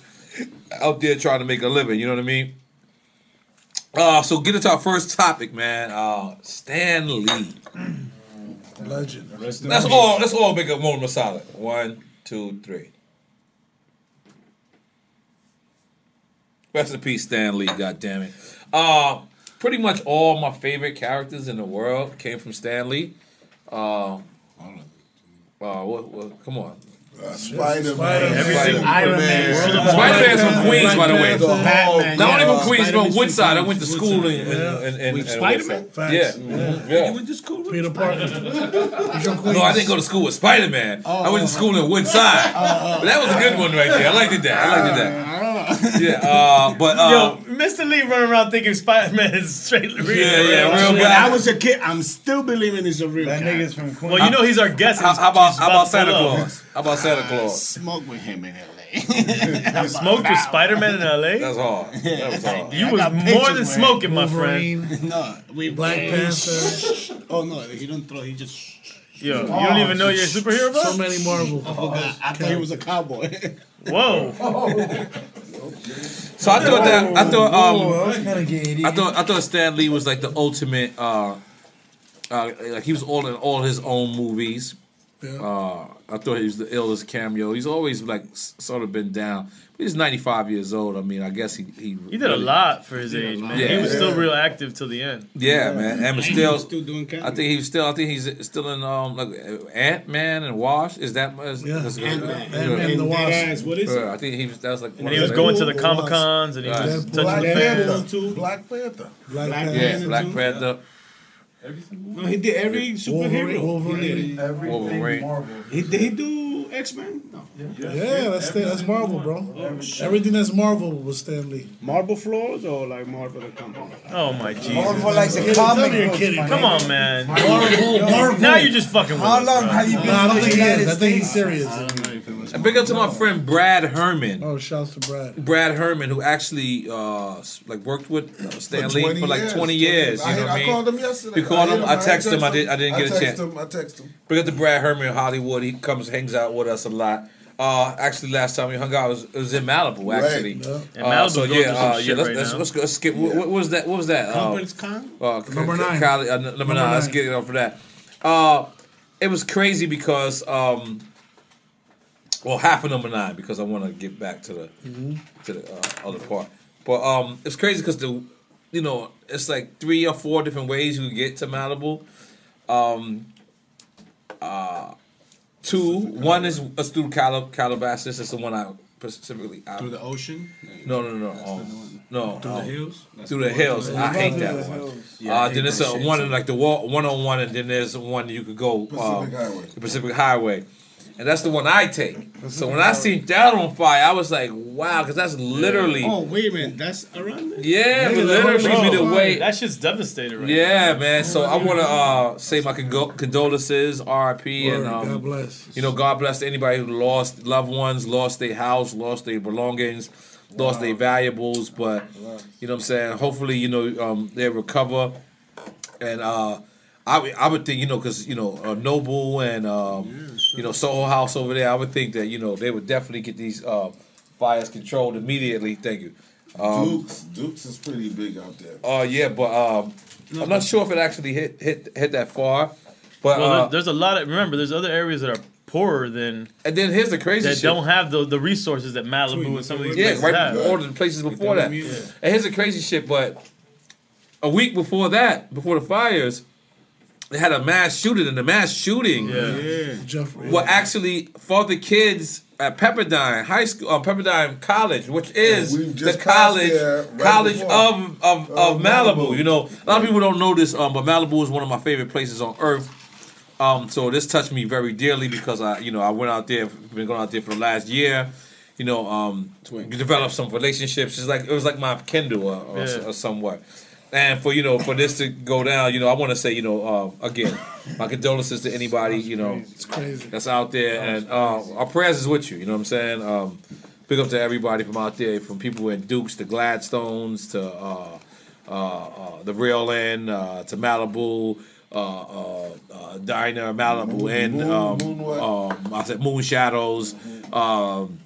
out 0.80 1.00
there 1.00 1.16
trying 1.16 1.40
to 1.40 1.44
make 1.44 1.62
a 1.62 1.68
living. 1.68 1.98
You 1.98 2.06
know 2.06 2.12
what 2.12 2.20
I 2.20 2.26
mean? 2.26 2.54
Uh, 3.94 4.22
so 4.22 4.40
get 4.40 4.54
into 4.54 4.68
our 4.70 4.78
first 4.78 5.16
topic, 5.16 5.52
man. 5.52 5.90
Uh, 5.90 6.36
Stan 6.42 7.08
Lee. 7.08 7.54
Legend. 8.80 9.30
Let's 9.40 9.86
all 9.86 10.18
let's 10.18 10.34
all 10.34 10.54
make 10.54 10.68
a 10.68 10.76
moment 10.76 11.10
solid. 11.10 11.42
One, 11.54 12.04
two, 12.24 12.60
three. 12.62 12.90
Rest 16.74 16.92
in 16.92 17.00
peace, 17.00 17.22
Stan 17.22 17.56
Lee. 17.56 17.66
God 17.66 18.00
damn 18.00 18.22
it. 18.22 18.32
Uh, 18.72 19.20
pretty 19.60 19.78
much 19.78 20.02
all 20.04 20.40
my 20.40 20.50
favorite 20.50 20.96
characters 20.96 21.46
in 21.46 21.56
the 21.56 21.64
world 21.64 22.18
came 22.18 22.40
from 22.40 22.52
Stan 22.52 22.88
Lee. 22.88 23.14
Uh, 23.70 24.16
uh, 24.16 24.20
what, 25.60 26.08
what, 26.08 26.44
come 26.44 26.58
on. 26.58 26.76
Spider-Man. 27.14 27.94
Spider-Man. 27.94 28.38
Everything- 28.38 28.84
Iron 28.84 29.18
Man. 29.18 29.54
Spider-Man's 29.88 30.40
from 30.40 30.66
Queens, 30.66 30.94
by 30.96 31.06
the 31.06 31.14
way. 31.14 31.38
Batman, 31.38 32.18
Not 32.18 32.40
only 32.40 32.52
yeah. 32.52 32.58
from 32.58 32.66
Queens, 32.66 32.82
from 32.82 32.90
Spider-Man's 32.90 33.16
Woodside. 33.16 33.56
I 33.56 33.60
went 33.60 33.80
to 33.80 33.86
school 33.86 34.26
in, 34.26 34.46
in, 34.46 35.00
in, 35.00 35.18
in, 35.18 35.26
Spider-Man? 35.26 35.82
Woodside. 35.84 36.12
Yeah. 36.12 36.32
Yeah. 36.88 37.10
went 37.12 37.28
to 37.28 37.34
school 37.34 37.62
with 37.62 37.70
Peter 37.70 37.90
Parker. 37.90 38.18
No, 39.52 39.62
I 39.62 39.72
didn't 39.72 39.86
go 39.88 39.94
to 39.94 40.02
school 40.02 40.24
with 40.24 40.34
Spider 40.34 40.68
Man. 40.68 41.02
I 41.06 41.30
went 41.30 41.46
to 41.46 41.52
school 41.52 41.76
in 41.76 41.88
Woodside. 41.88 42.52
But 42.54 43.04
that 43.04 43.22
was 43.22 43.36
a 43.36 43.38
good 43.38 43.58
one 43.60 43.70
right 43.72 43.90
there. 43.90 44.08
I 44.08 44.12
liked 44.12 44.32
it 44.32 44.42
that. 44.42 44.58
I 44.58 44.80
liked 44.80 44.94
it 44.94 44.98
that. 44.98 45.53
Yeah, 46.00 46.20
uh, 46.22 46.74
but 46.74 46.98
uh, 46.98 47.38
Yo, 47.46 47.54
Mr. 47.54 47.88
Lee 47.88 48.02
running 48.02 48.30
around 48.30 48.50
thinking 48.50 48.74
Spider 48.74 49.14
Man 49.14 49.34
is 49.34 49.54
straight 49.54 49.92
real. 49.94 50.10
Yeah, 50.16 50.40
yeah, 50.42 50.82
real 50.84 50.92
When 50.94 51.02
guy. 51.02 51.26
I 51.26 51.30
was 51.30 51.46
a 51.46 51.54
kid, 51.56 51.80
I'm 51.80 52.02
still 52.02 52.42
believing 52.42 52.84
he's 52.84 53.00
a 53.00 53.08
real 53.08 53.26
That 53.26 53.42
guy. 53.42 53.46
nigga's 53.54 53.74
from 53.74 53.94
Queens. 53.94 54.12
Well, 54.14 54.24
you 54.24 54.30
know 54.30 54.42
he's 54.42 54.58
our 54.58 54.68
guest. 54.68 55.00
how, 55.00 55.14
how 55.14 55.30
about 55.30 55.56
how 55.58 55.68
about 55.70 55.88
Santa. 55.88 56.12
Claus? 56.12 56.62
How 56.74 56.80
about 56.80 56.98
Santa 56.98 57.22
Claus? 57.28 57.62
Smoke 57.62 58.06
with 58.08 58.20
him 58.20 58.44
in 58.44 58.54
L.A. 58.56 58.70
You 59.82 59.88
smoked 59.88 60.28
with 60.28 60.38
Spider 60.38 60.76
Man 60.76 60.94
in 60.96 61.02
L.A. 61.02 61.38
That's 61.38 61.56
hard. 61.58 61.94
That 62.04 62.30
was 62.32 62.44
hard. 62.44 62.72
You 62.72 62.86
I 62.86 63.08
was 63.08 63.24
more 63.34 63.46
than 63.48 63.56
with 63.58 63.68
smoking, 63.68 64.14
my 64.14 64.26
friend. 64.28 65.02
No, 65.08 65.36
we 65.52 65.70
Black 65.70 65.96
Panther. 65.96 67.24
Oh 67.30 67.44
no, 67.44 67.60
he 67.62 67.86
don't 67.86 68.02
throw. 68.08 68.20
He 68.22 68.32
just. 68.34 68.93
Yo, 69.16 69.42
you 69.42 69.46
don't 69.46 69.76
even 69.78 69.96
know 69.98 70.08
you're 70.08 70.24
a 70.24 70.26
superhero, 70.26 70.72
bro. 70.72 70.82
So 70.82 70.96
many 70.96 71.22
Marvel. 71.24 71.62
I 71.66 71.74
forgot. 71.74 72.18
I 72.22 72.32
thought 72.34 72.50
he 72.50 72.56
was 72.56 72.70
a 72.72 72.76
cowboy. 72.76 73.30
Whoa. 73.86 75.06
So 76.36 76.50
I 76.50 76.60
thought 76.60 76.84
that 76.84 77.16
I 77.16 77.24
thought 77.30 77.50
Oh, 77.54 78.04
um 78.10 78.24
kind 78.24 78.38
of 78.40 78.46
gay. 78.46 78.82
I 78.84 78.90
thought 78.90 79.16
I 79.16 79.22
thought 79.22 79.42
Stan 79.42 79.76
Lee 79.76 79.88
was 79.88 80.06
like 80.06 80.20
the 80.20 80.30
ultimate 80.36 80.92
uh 80.98 81.36
uh 82.30 82.50
like 82.68 82.82
he 82.82 82.92
was 82.92 83.02
all 83.02 83.26
in 83.26 83.34
all 83.34 83.62
his 83.62 83.78
own 83.80 84.14
movies. 84.14 84.74
Yeah. 85.24 85.40
Uh, 85.42 85.86
I 86.08 86.18
thought 86.18 86.36
he 86.38 86.44
was 86.44 86.58
the 86.58 86.66
illest 86.66 87.06
cameo. 87.08 87.52
He's 87.52 87.66
always 87.66 88.02
like 88.02 88.24
sort 88.34 88.82
of 88.82 88.92
been 88.92 89.10
down. 89.12 89.50
He's 89.78 89.96
95 89.96 90.50
years 90.52 90.72
old. 90.72 90.96
I 90.96 91.00
mean, 91.00 91.20
I 91.22 91.30
guess 91.30 91.56
he 91.56 91.64
he, 91.64 91.96
He 92.10 92.16
did 92.18 92.30
a 92.30 92.36
lot 92.36 92.84
for 92.86 92.96
his 92.96 93.12
age, 93.14 93.40
man. 93.40 93.58
Yeah. 93.58 93.68
He 93.68 93.76
was 93.82 93.90
still 93.90 94.14
real 94.14 94.32
active 94.32 94.74
till 94.74 94.86
the 94.86 95.02
end. 95.02 95.28
Yeah, 95.34 95.72
man, 95.72 95.96
and 95.98 96.06
And 96.06 96.16
he 96.20 96.32
still, 96.34 96.52
was 96.52 96.62
still 96.62 96.82
doing 96.82 97.08
I 97.22 97.30
think 97.30 97.38
he's 97.50 97.66
still. 97.66 97.86
I 97.86 97.92
think 97.92 98.10
he's 98.10 98.46
still 98.46 98.68
in 98.72 98.82
um 98.84 99.16
like 99.16 99.30
Ant 99.74 100.06
Man 100.08 100.44
and 100.44 100.56
Wash. 100.58 100.98
Is 100.98 101.14
that? 101.14 101.36
Is, 101.40 101.64
Yeah. 101.64 101.74
that's- 101.76 101.98
Ant-Man. 101.98 102.52
yeah. 102.52 102.58
Ant-Man 102.58 102.90
and 102.90 103.00
the 103.00 103.04
Wasp. 103.04 103.66
What 103.66 103.78
is 103.78 103.92
Yeah, 103.92 104.10
it? 104.10 104.14
I 104.14 104.16
think 104.18 104.34
he 104.36 104.46
was. 104.46 104.58
That 104.58 104.70
was 104.70 104.82
like. 104.82 104.92
And 104.98 105.08
he 105.08 105.18
was 105.20 105.32
going 105.32 105.56
to 105.56 105.64
the 105.64 105.74
Comic 105.74 106.06
Cons 106.06 106.56
and 106.56 106.66
he 106.66 106.70
Right. 106.70 106.84
was 106.86 107.04
touching 107.06 107.42
the 107.48 107.54
fans. 107.54 108.10
Too. 108.10 108.34
Black 108.34 108.68
Panther. 108.68 109.10
Black 109.28 109.48
Black 109.48 109.64
Panther. 109.64 110.08
Yeah, 110.08 110.22
Panther 110.34 110.78
Black 111.64 111.76
too. 111.76 111.96
Panther. 111.96 112.20
No, 112.22 112.26
he 112.26 112.36
did 112.36 112.56
every 112.56 112.92
superhero. 112.92 113.62
Wolverine. 113.62 114.00
He. 114.02 114.38
Everything 114.38 114.70
Wolverine. 114.70 115.20
Marvel. 115.22 115.62
He, 115.70 115.82
did 115.82 116.00
he 116.00 116.08
do 116.10 116.66
X 116.72 116.94
Men? 116.94 117.22
No. 117.32 117.42
Yeah, 117.78 118.30
that's 118.30 118.50
that's 118.50 118.82
Marvel, 118.86 119.20
bro. 119.20 119.38
Everything 120.00 120.32
that's 120.32 120.52
Marvel 120.52 120.92
was 120.92 121.18
Stan 121.20 121.48
Lee. 121.50 121.68
Marble 121.80 122.16
floors 122.16 122.64
or 122.64 122.86
like 122.86 123.06
Marble 123.06 123.40
the 123.40 123.48
company? 123.48 123.86
Oh 124.12 124.32
my 124.32 124.54
Jesus. 124.54 124.74
Marvel 124.74 125.14
likes 125.14 125.34
Kidding, 125.34 125.48
the 125.50 125.54
tell 125.54 125.76
me 125.76 125.82
comic 125.82 125.98
you're 126.00 126.14
kidding. 126.14 126.46
Come 126.46 126.60
nigga. 126.60 126.82
on, 126.82 126.88
man. 126.88 127.26
Marvel, 127.28 128.00
Marvel. 128.10 128.40
Now 128.40 128.56
you're 128.56 128.72
just 128.72 128.88
fucking 128.90 129.12
with 129.14 129.20
How 129.20 129.42
long 129.44 129.64
bro. 129.64 129.72
have 129.72 129.88
you 129.88 129.98
been 129.98 130.06
No, 130.06 130.12
I 130.14 130.26
don't 130.28 130.40
think 130.40 130.54
he 130.54 130.60
is. 130.62 130.88
I 130.88 130.94
think 130.96 131.14
he's 131.14 131.30
States? 131.30 131.32
serious. 131.32 132.13
And 132.54 132.62
big 132.62 132.76
up 132.76 132.86
to 132.86 132.94
my 132.94 133.10
friend 133.12 133.44
Brad 133.44 133.84
Herman. 133.84 134.42
Oh, 134.44 134.58
shouts 134.58 134.94
to 134.94 135.00
Brad. 135.00 135.44
Brad 135.44 135.76
Herman, 135.76 136.08
who 136.08 136.22
actually 136.22 136.88
uh 136.88 137.42
like 137.66 137.80
worked 137.80 138.08
with 138.08 138.40
uh, 138.46 138.50
Stan 138.60 138.88
For 138.90 138.98
Lee 139.00 139.20
for 139.20 139.26
like 139.26 139.40
years, 139.40 139.52
20 139.54 139.74
years. 139.74 140.20
I 140.22 140.30
You 140.30 140.36
hit- 140.36 140.40
know 140.40 140.46
what 140.46 140.50
I 140.50 140.54
I 140.54 140.58
mean? 140.58 140.66
called 140.68 140.88
him 140.88 140.98
yesterday. 140.98 141.40
You 141.40 141.46
called 141.46 141.68
I 141.70 141.74
him. 141.74 141.82
him. 141.82 141.88
I 141.88 141.92
I 141.94 141.96
texted 141.96 142.32
him. 142.32 142.44
I 142.44 142.50
did. 142.50 142.68
I 142.68 142.76
didn't 142.76 142.94
I 142.94 142.98
get 143.00 143.10
a 143.16 143.20
chance. 143.20 143.38
him. 143.40 143.58
I 143.58 143.64
texted 143.64 144.00
him. 144.02 144.14
Big 144.28 144.38
up 144.38 144.46
to 144.46 144.52
Brad 144.52 144.80
Herman 144.82 145.08
in 145.08 145.14
Hollywood. 145.14 145.62
He 145.64 145.72
comes, 145.72 146.08
hangs 146.08 146.34
out 146.34 146.54
with 146.54 146.68
us 146.68 146.84
a 146.84 146.90
lot. 146.90 147.28
Uh, 147.58 147.94
actually, 147.98 148.30
last 148.32 148.56
time 148.56 148.68
we 148.68 148.76
hung 148.76 148.92
out 148.94 149.08
was 149.10 149.24
it 149.24 149.34
was 149.34 149.52
in 149.54 149.64
Malibu. 149.64 150.12
Actually, 150.14 150.52
Yeah. 150.54 150.80
And 150.96 151.04
Uh, 151.06 151.10
Malibu's 151.10 151.34
so 151.34 151.42
yeah, 151.44 151.54
through 151.54 151.64
some 151.64 151.92
uh, 151.92 151.98
yeah. 151.98 152.14
Let's, 152.14 152.28
right 152.28 152.36
let's, 152.36 152.54
let's. 152.54 152.74
Let's 152.76 152.92
skip. 152.92 153.14
What, 153.16 153.34
what 153.36 153.48
was 153.48 153.70
that? 153.70 153.86
What 153.88 153.96
was 153.98 154.06
that? 154.08 154.28
Uh, 154.28 154.32
Company's 154.34 154.72
Con? 154.72 155.10
uh, 155.20 155.42
Number 155.52 155.76
nine. 155.76 156.00
Kyle- 156.00 156.20
uh, 156.20 156.36
number, 156.36 156.56
Number 156.58 156.74
nine. 156.74 156.92
Let's 156.92 157.08
get 157.08 157.26
it 157.26 157.32
off 157.32 157.48
of 157.48 157.54
that. 157.54 157.78
Uh, 158.22 158.66
it 159.20 159.28
was 159.28 159.44
crazy 159.44 159.86
because, 159.86 160.46
um, 160.48 161.00
well, 162.44 162.58
half 162.58 162.84
of 162.84 162.90
number 162.90 163.08
nine 163.08 163.34
because 163.34 163.58
I 163.58 163.62
want 163.64 163.84
to 163.84 163.92
get 163.92 164.18
back 164.18 164.42
to 164.42 164.52
the 164.54 164.68
to 165.44 165.52
the 165.54 165.72
uh, 165.72 166.08
other 166.08 166.18
part. 166.18 166.48
But 166.84 167.02
um, 167.02 167.38
it's 167.44 167.56
crazy 167.56 167.80
because 167.80 167.96
the, 167.96 168.22
you 168.70 168.82
know, 168.82 169.10
it's 169.28 169.48
like 169.48 169.78
three 169.78 170.06
or 170.06 170.14
four 170.14 170.42
different 170.42 170.68
ways 170.68 170.98
you 170.98 171.10
get 171.10 171.38
to 171.38 171.46
Malibu. 171.46 172.04
Um, 172.68 173.26
uh, 174.40 174.94
two, 175.62 175.98
one 175.98 176.44
is 176.44 176.60
us 176.76 176.90
through 176.90 177.10
Cal- 177.10 177.48
Calabasas. 177.48 178.20
It's 178.20 178.30
the 178.30 178.36
one 178.36 178.52
I 178.52 178.70
specifically 179.10 179.62
out 179.66 179.80
Through 179.80 179.90
the 179.90 180.00
ocean? 180.00 180.50
No, 180.86 181.02
no, 181.02 181.14
no, 181.14 181.30
um, 181.30 182.00
no. 182.10 182.38
Through 182.38 182.52
the 182.52 182.58
um, 182.58 182.64
hills? 182.64 183.06
That's 183.16 183.28
Through 183.28 183.38
the 183.38 183.44
the 183.44 183.50
one. 183.50 183.60
hills. 183.60 183.90
I 183.90 184.12
hate 184.12 184.38
that 184.38 184.52
the 184.52 184.70
one. 184.70 184.78
hills. 184.78 185.16
Yeah, 185.20 185.34
uh, 185.34 185.48
hate 185.48 185.54
then 185.54 185.64
there's 185.64 185.80
a 185.80 185.98
one 185.98 186.18
too. 186.20 186.26
like 186.26 186.46
the 186.46 186.54
one 186.54 187.06
on 187.06 187.24
one, 187.24 187.40
and 187.40 187.52
then 187.52 187.68
there's 187.68 187.96
one 187.96 188.28
you 188.28 188.42
could 188.42 188.56
go 188.56 188.84
uh, 188.84 188.86
Pacific 188.86 189.34
Highway. 189.34 189.66
the 189.74 189.80
Pacific 189.80 190.12
Highway, 190.12 190.64
and 191.18 191.28
that's 191.28 191.42
the 191.42 191.50
one 191.50 191.66
I 191.66 191.86
take. 191.86 192.16
so 192.48 192.68
when 192.68 192.80
I 192.80 192.92
seen 192.92 193.24
that 193.26 193.54
on 193.54 193.74
fire, 193.74 194.02
I 194.04 194.12
was 194.12 194.30
like, 194.30 194.50
wow, 194.52 195.02
because 195.02 195.14
that's 195.16 195.34
literally. 195.36 196.04
Oh, 196.04 196.22
wait 196.22 196.50
a 196.50 196.54
minute. 196.54 196.76
That's 196.76 197.06
around 197.16 197.50
there? 197.50 197.60
Yeah, 197.60 198.08
but 198.08 198.24
literally 198.24 198.90
be 198.90 198.96
the 198.96 199.04
way. 199.04 199.38
That 199.38 199.54
shit's 199.54 199.76
devastated 199.76 200.38
right 200.38 200.48
Yeah, 200.48 200.96
man. 200.98 201.22
So 201.24 201.42
I 201.44 201.56
want 201.56 201.78
to 201.80 201.86
uh, 201.88 202.38
say 202.38 202.60
my 202.60 202.72
condo- 202.72 203.08
condolences, 203.12 204.00
RIP, 204.00 204.46
and 204.46 204.86
um, 204.86 205.08
God 205.08 205.22
bless. 205.22 205.68
You 205.76 205.82
know, 205.82 205.92
God 205.92 206.18
bless 206.18 206.42
anybody 206.42 206.78
who 206.78 206.86
lost 206.86 207.46
loved 207.46 207.70
ones, 207.70 208.06
lost 208.06 208.40
their 208.40 208.54
house, 208.54 208.92
lost 208.94 209.24
their 209.24 209.38
belongings, 209.40 210.10
lost 210.50 210.80
their 210.80 210.94
valuables. 210.94 211.70
But 211.70 212.04
you 212.14 212.22
know, 212.22 212.38
what 212.60 212.70
I'm 212.74 212.80
saying, 212.80 213.18
hopefully, 213.18 213.56
you 213.56 213.68
know, 213.68 213.84
um, 214.04 214.30
they 214.34 214.48
recover. 214.48 215.12
And 216.00 216.20
uh, 216.20 216.60
I 217.06 217.18
would- 217.18 217.34
I 217.34 217.48
would 217.48 217.64
think, 217.64 217.80
you 217.80 217.86
know, 217.86 217.98
because 217.98 218.26
you 218.26 218.34
know, 218.34 218.58
uh, 218.64 218.74
Noble 218.74 219.40
and 219.40 219.66
um, 219.66 220.33
you 220.56 220.62
know 220.62 220.72
Soho 220.72 221.06
House 221.06 221.36
over 221.36 221.54
there, 221.54 221.70
I 221.70 221.74
would 221.74 221.92
think 221.92 222.14
that 222.14 222.26
you 222.26 222.38
know 222.38 222.56
they 222.56 222.70
would 222.70 222.86
definitely 222.86 223.20
get 223.20 223.36
these 223.36 223.64
uh, 223.64 223.90
fires 224.38 224.68
controlled 224.68 225.16
immediately. 225.16 225.74
Thank 225.74 226.00
you. 226.00 226.14
Um, 226.58 226.84
Dukes, 226.84 227.20
Dukes 227.20 227.66
is 227.66 227.78
pretty 227.78 228.08
big 228.08 228.38
out 228.38 228.58
there. 228.58 228.78
Oh 228.84 229.02
yeah, 229.02 229.28
but 229.28 229.52
um, 229.52 229.92
I'm 230.40 230.48
not 230.48 230.62
sure 230.62 230.84
if 230.84 230.90
it 230.90 230.98
actually 230.98 231.32
hit 231.32 231.60
hit 231.60 231.88
hit 231.96 232.12
that 232.12 232.28
far. 232.28 232.70
But 233.22 233.38
well, 233.38 233.52
uh, 233.52 233.68
there's 233.68 233.86
a 233.86 233.92
lot 233.92 234.20
of 234.20 234.28
remember. 234.28 234.56
There's 234.56 234.72
other 234.72 234.90
areas 234.90 235.22
that 235.22 235.30
are 235.30 235.42
poorer 235.74 236.08
than. 236.08 236.48
And 236.64 236.76
then 236.76 236.92
here's 236.92 237.10
the 237.10 237.18
crazy 237.18 237.48
that 237.48 237.56
shit. 237.56 237.64
don't 237.64 237.84
have 237.84 238.10
the, 238.12 238.24
the 238.24 238.38
resources 238.38 238.92
that 238.92 239.04
Malibu 239.04 239.56
and 239.56 239.64
some 239.64 239.78
of 239.78 239.82
these 239.82 239.96
yeah, 239.96 240.04
places 240.06 240.22
right 240.22 240.34
have. 240.34 240.54
before 240.54 240.78
the 240.78 240.92
places 240.92 241.22
before 241.22 241.56
that. 241.56 241.72
Yeah. 241.72 241.90
And 242.22 242.32
here's 242.32 242.44
the 242.44 242.52
crazy 242.52 242.80
shit, 242.80 243.08
but 243.08 243.44
a 244.42 244.48
week 244.48 244.74
before 244.74 245.08
that, 245.08 245.52
before 245.52 245.80
the 245.80 245.84
fires, 245.84 246.44
they 247.34 247.40
had 247.40 247.52
a 247.52 247.62
mass 247.62 247.98
shooting, 247.98 248.26
and 248.28 248.38
the 248.38 248.42
mass 248.44 248.72
shooting 248.72 249.28
Yeah. 249.28 249.94
Jeffrey. 250.06 250.50
were 250.50 250.62
actually 250.66 251.28
for 251.38 251.64
the 251.64 251.76
kids 251.76 252.42
at 252.60 252.78
Pepperdine 252.78 253.44
High 253.44 253.64
School, 253.64 253.88
uh, 253.90 254.00
Pepperdine 254.00 254.60
College, 254.60 255.08
which 255.08 255.30
is 255.32 255.76
we 255.76 255.84
the 255.86 256.16
college 256.16 256.72
right 256.72 257.18
college 257.20 257.60
of 257.62 258.22
of, 258.22 258.50
of 258.50 258.50
Of 258.50 258.80
Malibu. 258.80 259.16
Malibu. 259.30 259.36
You 259.36 259.44
know, 259.44 259.68
a 259.84 259.86
lot 259.90 260.00
of 260.00 260.04
people 260.06 260.20
don't 260.20 260.38
know 260.38 260.54
this, 260.54 260.72
um, 260.74 260.92
but 260.92 261.04
Malibu 261.04 261.42
is 261.42 261.50
one 261.50 261.62
of 261.64 261.68
my 261.68 261.78
favorite 261.78 262.10
places 262.10 262.40
on 262.40 262.54
earth. 262.60 262.88
Um, 263.60 263.88
so 263.88 264.10
this 264.10 264.26
touched 264.26 264.52
me 264.52 264.64
very 264.64 264.92
dearly 264.92 265.28
because 265.28 265.60
I, 265.60 265.78
you 265.78 265.90
know, 265.90 266.00
I 266.00 266.10
went 266.10 266.30
out 266.30 266.46
there, 266.48 266.66
been 266.66 267.06
going 267.06 267.20
out 267.20 267.30
there 267.32 267.42
for 267.42 267.50
the 267.54 267.60
last 267.60 267.88
year. 267.88 268.30
You 268.76 268.84
know, 268.84 269.06
um, 269.08 269.54
developed 269.90 270.34
some 270.34 270.48
relationships. 270.48 271.16
It's 271.18 271.28
like 271.28 271.42
it 271.42 271.50
was 271.52 271.64
like 271.64 271.78
my 271.78 271.94
Kindle 272.06 272.48
or, 272.48 272.56
or, 272.64 272.78
Yeah. 272.84 273.06
or 273.06 273.12
somewhat. 273.12 273.62
And 274.14 274.40
for 274.40 274.52
you 274.52 274.62
know, 274.62 274.78
for 274.78 274.94
this 274.94 275.18
to 275.18 275.28
go 275.28 275.64
down, 275.64 275.92
you 275.92 275.98
know, 275.98 276.06
I 276.06 276.12
want 276.12 276.30
to 276.30 276.36
say, 276.36 276.52
you 276.52 276.62
know, 276.62 276.86
uh, 277.20 277.26
again, 277.26 277.58
my 277.98 278.06
condolences 278.06 278.60
to 278.62 278.72
anybody, 278.72 279.16
you 279.18 279.34
know, 279.34 279.60
that's 280.30 280.46
out 280.46 280.70
there, 280.70 281.00
and 281.00 281.28
uh, 281.28 281.74
our 281.78 281.86
prayers 281.86 282.20
is 282.20 282.28
with 282.28 282.48
you. 282.48 282.58
You 282.58 282.66
know 282.66 282.74
what 282.74 282.78
I'm 282.78 282.84
saying? 282.84 283.22
Um, 283.22 283.58
big 284.06 284.20
up 284.20 284.28
to 284.28 284.40
everybody 284.40 284.84
from 284.84 284.96
out 284.98 285.16
there, 285.16 285.40
from 285.40 285.58
people 285.58 285.88
in 285.88 286.02
Dukes 286.02 286.36
to 286.36 286.44
Gladstones 286.44 287.48
to 287.48 287.60
uh, 287.60 288.18
uh, 288.68 288.72
uh, 288.72 289.42
the 289.42 289.52
Reel 289.52 289.90
Inn 289.90 290.28
uh, 290.28 290.62
to 290.62 290.76
Malibu. 290.76 291.60
Uh, 291.92 292.22
uh, 292.22 292.70
uh, 292.92 293.18
Diner, 293.18 293.72
Malibu, 293.72 294.28
and 294.28 294.60
um, 294.62 295.00
um, 295.40 295.94
I 295.94 296.02
said 296.02 296.18
Moonshadows, 296.18 297.14
um, 297.54 298.18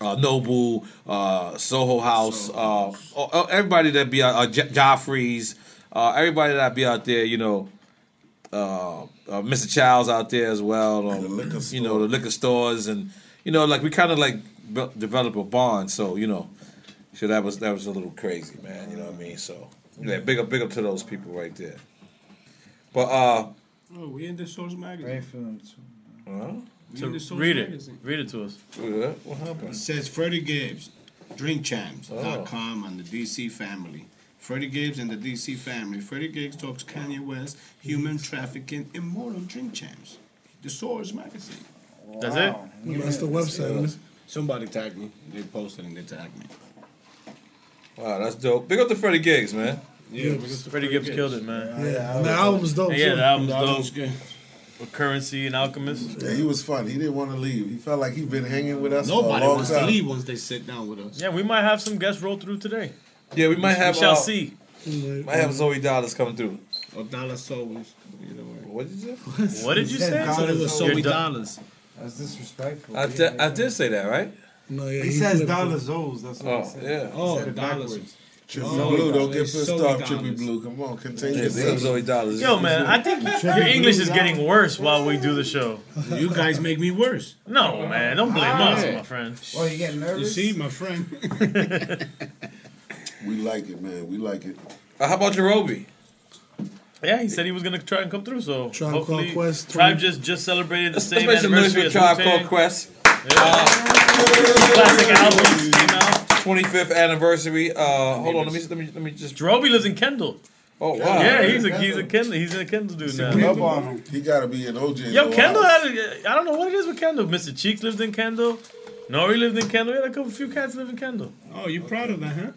uh, 0.00 0.14
Noble, 0.16 0.84
uh, 1.06 1.56
Soho 1.58 2.00
House, 2.00 2.50
uh, 2.50 2.90
uh, 3.16 3.42
everybody 3.50 3.90
that 3.92 4.10
be 4.10 4.22
out, 4.22 4.34
uh, 4.34 4.46
J- 4.46 4.68
Joffrey's, 4.68 5.54
uh, 5.92 6.12
everybody 6.16 6.54
that 6.54 6.74
be 6.74 6.84
out 6.84 7.04
there, 7.04 7.24
you 7.24 7.38
know, 7.38 7.68
uh, 8.52 9.02
uh, 9.02 9.06
Mr. 9.42 9.68
Childs 9.72 10.08
out 10.08 10.30
there 10.30 10.50
as 10.50 10.62
well, 10.62 11.10
um, 11.10 11.40
you 11.70 11.80
know, 11.80 11.98
the 11.98 12.08
liquor 12.08 12.30
stores, 12.30 12.86
and 12.86 13.10
you 13.44 13.52
know, 13.52 13.64
like 13.64 13.82
we 13.82 13.90
kind 13.90 14.12
of 14.12 14.18
like 14.18 14.36
bu- 14.68 14.90
develop 14.98 15.34
a 15.36 15.42
bond. 15.44 15.90
So 15.90 16.16
you 16.16 16.26
know, 16.26 16.48
so 17.14 17.26
that 17.26 17.42
was 17.42 17.58
that 17.58 17.72
was 17.72 17.86
a 17.86 17.90
little 17.90 18.10
crazy, 18.12 18.58
man. 18.62 18.90
You 18.90 18.98
know 18.98 19.06
what 19.06 19.14
I 19.14 19.18
mean? 19.18 19.36
So 19.38 19.68
yeah, 20.00 20.18
big 20.20 20.38
up, 20.38 20.48
big 20.48 20.62
up 20.62 20.70
to 20.70 20.82
those 20.82 21.02
people 21.02 21.32
right 21.32 21.54
there. 21.56 21.76
But 22.92 23.08
uh, 23.08 23.46
Oh, 23.98 24.08
we 24.08 24.26
in 24.26 24.36
the 24.36 24.46
Source 24.46 24.74
magazine. 24.74 25.06
Great 25.06 25.24
film 25.24 25.60
too. 25.60 26.30
huh? 26.30 26.52
We 26.92 26.98
So 27.00 27.06
in 27.06 27.12
the 27.12 27.20
Source 27.20 27.40
read 27.40 27.56
it. 27.56 27.68
magazine. 27.70 27.98
Read 28.02 28.20
it 28.20 28.28
to 28.30 28.44
us. 28.44 28.58
What 29.24 29.38
happened? 29.38 29.70
It 29.70 29.74
says 29.76 30.08
Freddie 30.08 30.40
Gibbs, 30.40 30.90
drinkchamps.com 31.34 32.84
Oh. 32.84 32.86
and 32.86 33.00
the 33.00 33.02
DC 33.04 33.48
family. 33.50 34.06
Freddie 34.38 34.68
Gibbs 34.68 34.98
and 35.00 35.10
the 35.10 35.16
DC 35.16 35.56
family. 35.56 36.00
Freddie 36.00 36.28
Gibbs 36.28 36.56
talks 36.56 36.84
Kanye 36.84 37.18
West, 37.20 37.56
human 37.80 38.18
trafficking, 38.18 38.88
immortal 38.94 39.40
drink 39.40 39.72
champs. 39.74 40.18
The 40.62 40.70
Source 40.70 41.12
magazine. 41.12 41.64
That's 42.20 42.36
it? 42.36 42.54
That's 42.84 43.16
the 43.18 43.26
website. 43.26 43.96
Somebody 44.28 44.66
tagged 44.66 44.96
me. 44.96 45.10
They 45.32 45.42
posted 45.42 45.84
and 45.84 45.96
they 45.96 46.02
tagged 46.02 46.36
me. 46.38 46.46
Wow, 47.96 48.18
that's 48.18 48.34
dope. 48.36 48.68
Big 48.68 48.78
up 48.78 48.88
to 48.88 48.94
Freddie 48.96 49.18
Gibbs, 49.20 49.54
man. 49.54 49.80
Yeah, 50.12 50.30
Gibbs. 50.34 50.66
Freddie 50.68 50.88
Gibbs 50.88 51.08
killed 51.10 51.32
it, 51.34 51.42
man. 51.42 51.66
Yeah, 51.84 52.16
and 52.16 52.24
the 52.26 52.30
album's 52.30 52.72
dope 52.74 52.92
Yeah, 52.92 53.10
too. 53.10 53.16
the 53.16 53.24
album's 53.24 53.48
The 53.50 53.56
album's 53.56 53.90
dope. 53.90 53.94
good. 53.96 54.12
With 54.78 54.92
Curren$y 54.92 55.38
and 55.46 55.56
Alchemist. 55.56 56.20
Yeah, 56.22 56.32
he 56.34 56.42
was 56.42 56.62
fun. 56.62 56.86
He 56.86 56.98
didn't 56.98 57.14
want 57.14 57.30
to 57.30 57.36
leave. 57.36 57.70
He 57.70 57.76
felt 57.76 57.98
like 58.00 58.12
he'd 58.12 58.30
been 58.30 58.44
hanging 58.44 58.80
with 58.82 58.92
us 58.92 59.06
for 59.08 59.12
a 59.12 59.16
Nobody 59.22 59.46
long 59.46 59.54
wants 59.56 59.70
time. 59.70 59.80
to 59.80 59.86
leave 59.86 60.06
once 60.06 60.24
they 60.24 60.36
sit 60.36 60.66
down 60.66 60.86
with 60.88 60.98
us. 61.00 61.20
Yeah, 61.20 61.30
we 61.30 61.42
might 61.42 61.62
have 61.62 61.80
some 61.80 61.96
guests 61.98 62.20
roll 62.20 62.36
through 62.38 62.58
today. 62.58 62.92
Yeah, 63.34 63.48
we 63.48 63.56
might 63.56 63.74
have. 63.74 63.94
We 63.94 64.00
shall 64.00 64.12
uh, 64.12 64.16
see. 64.16 64.54
Might 64.86 65.36
have 65.36 65.50
Zoey 65.50 65.80
Dollaz 65.82 66.14
coming 66.14 66.36
through. 66.36 66.58
Or 66.94 67.04
dollar 67.04 67.36
souls. 67.36 67.94
Either 68.22 68.42
way. 68.42 68.58
What 68.66 68.88
did 68.88 68.98
you 68.98 69.16
say? 69.48 69.66
What 69.66 69.74
did 69.74 69.90
you 69.90 69.98
say? 69.98 70.22
I 70.22 70.26
thought 70.26 70.50
it 70.50 70.56
was 70.58 70.76
Zoe 70.76 70.94
do- 70.96 71.02
dollars. 71.02 71.58
That's 71.98 72.18
disrespectful. 72.18 72.96
I, 72.96 73.04
I 73.04 73.48
did 73.50 73.70
say 73.72 73.88
that, 73.88 74.04
right? 74.08 74.32
No, 74.68 74.88
yeah, 74.88 75.02
He 75.04 75.10
says 75.12 75.36
flipped 75.38 75.50
it. 75.50 75.54
dollar 75.54 75.76
zoes. 75.76 76.22
That's 76.22 76.42
what 76.42 76.52
Oh, 76.54 76.62
he 76.62 76.68
said. 76.68 76.82
yeah. 76.82 77.10
Oh, 77.14 77.38
He 77.38 77.50
dollars. 77.50 77.54
backwards. 77.94 78.16
Trippy 78.48 78.62
Oh, 78.78 78.88
Blue, 78.90 79.12
don't 79.12 79.30
get 79.32 79.40
pissed 79.40 79.66
Zoe 79.66 79.80
off, 79.80 79.98
Dollars. 79.98 80.08
Trippy 80.08 80.36
Blue. 80.36 80.62
Come 80.62 80.80
on, 80.80 80.96
contain 80.98 81.34
Yeah, 81.34 81.42
big 81.42 81.52
yourself. 81.56 81.80
Zoey 81.80 82.02
Dollaz. 82.02 82.40
Yo, 82.40 82.60
man, 82.60 82.86
I 82.86 83.02
think 83.02 83.24
your 83.42 83.58
English 83.66 83.98
is 83.98 84.08
getting 84.08 84.44
worse 84.46 84.78
while 84.78 85.04
we 85.04 85.16
do 85.16 85.34
the 85.34 85.42
show. 85.42 85.80
You 86.12 86.30
guys 86.32 86.60
make 86.60 86.78
me 86.78 86.92
worse. 86.92 87.34
No, 87.46 87.86
man, 87.88 88.16
don't 88.16 88.32
blame 88.32 88.56
us, 88.56 88.84
my 88.84 89.02
friend. 89.02 89.36
Oh, 89.56 89.66
you 89.66 89.76
getting 89.78 89.98
nervous? 90.00 90.36
You 90.36 90.52
see, 90.52 90.58
my 90.58 90.68
friend. 90.68 92.08
We 93.26 93.34
like 93.36 93.68
it, 93.68 93.80
man. 93.82 94.06
We 94.08 94.18
like 94.18 94.44
it. 94.44 94.56
Uh, 95.00 95.08
how 95.08 95.16
about 95.16 95.32
Jarobi? 95.32 95.86
Yeah, 97.02 97.20
he 97.22 97.28
said 97.28 97.44
he 97.44 97.50
was 97.50 97.64
gonna 97.64 97.78
try 97.80 98.02
and 98.02 98.10
come 98.10 98.22
through. 98.22 98.42
So 98.42 98.68
Tribe 98.68 98.92
hopefully, 98.92 99.24
Called 99.32 99.34
Quest, 99.34 99.70
Tribe 99.70 99.98
20 99.98 100.00
just 100.00 100.22
just 100.22 100.44
celebrated 100.44 100.92
the 100.92 100.98
Let's, 100.98 101.10
let's 101.10 101.22
same 101.22 101.26
make 101.26 101.40
some 101.40 101.50
noise 101.50 101.74
anniversary 101.74 101.86
as 101.86 101.92
Tribe 101.92 102.18
Wu-Tang. 102.18 102.38
Called 102.38 102.48
Quest. 102.48 102.90
Classic 103.02 103.38
album 105.10 105.72
came 105.72 105.90
out. 105.90 106.15
25th 106.46 106.94
anniversary. 106.94 107.72
Uh, 107.72 108.14
hold 108.14 108.36
on, 108.36 108.44
let 108.44 108.52
me 108.52 108.60
let 108.60 108.78
me 108.78 108.84
let 108.94 109.02
me 109.02 109.10
just. 109.10 109.34
Jarobi 109.36 109.70
lives 109.70 109.84
in 109.84 109.94
Kendall. 109.94 110.38
Oh 110.80 110.92
wow. 110.92 111.20
Yeah, 111.20 111.46
he's 111.46 111.64
a 111.64 111.76
he's 111.78 111.96
a 111.96 112.04
Kendall. 112.04 112.34
He's 112.34 112.54
in 112.54 112.60
a 112.60 112.66
Kendall 112.66 112.96
dude 112.96 113.16
now. 113.18 113.32
Love 113.32 113.62
on 113.62 113.82
him. 113.82 114.04
He 114.10 114.20
got 114.20 114.40
to 114.40 114.48
be 114.48 114.66
an 114.66 114.76
OJ. 114.76 115.12
Yo, 115.12 115.30
Kendall 115.32 115.64
had. 115.64 115.86
A, 115.86 116.30
I 116.30 116.34
don't 116.34 116.44
know 116.44 116.52
what 116.56 116.68
it 116.68 116.74
is 116.74 116.86
with 116.86 117.00
Kendall. 117.00 117.26
Mr. 117.26 117.56
Cheeks 117.56 117.82
lived 117.82 118.00
in 118.00 118.12
Kendall. 118.12 118.58
Nori 119.08 119.38
lived 119.38 119.58
in 119.58 119.68
Kendall. 119.68 119.94
We 119.94 120.00
had 120.02 120.10
a 120.10 120.14
couple 120.14 120.30
few 120.30 120.48
cats 120.48 120.74
live 120.74 120.88
in 120.88 120.96
Kendall. 120.96 121.32
Oh, 121.54 121.68
you 121.68 121.80
proud 121.82 122.10
of 122.10 122.20
that, 122.20 122.36
huh? 122.36 122.50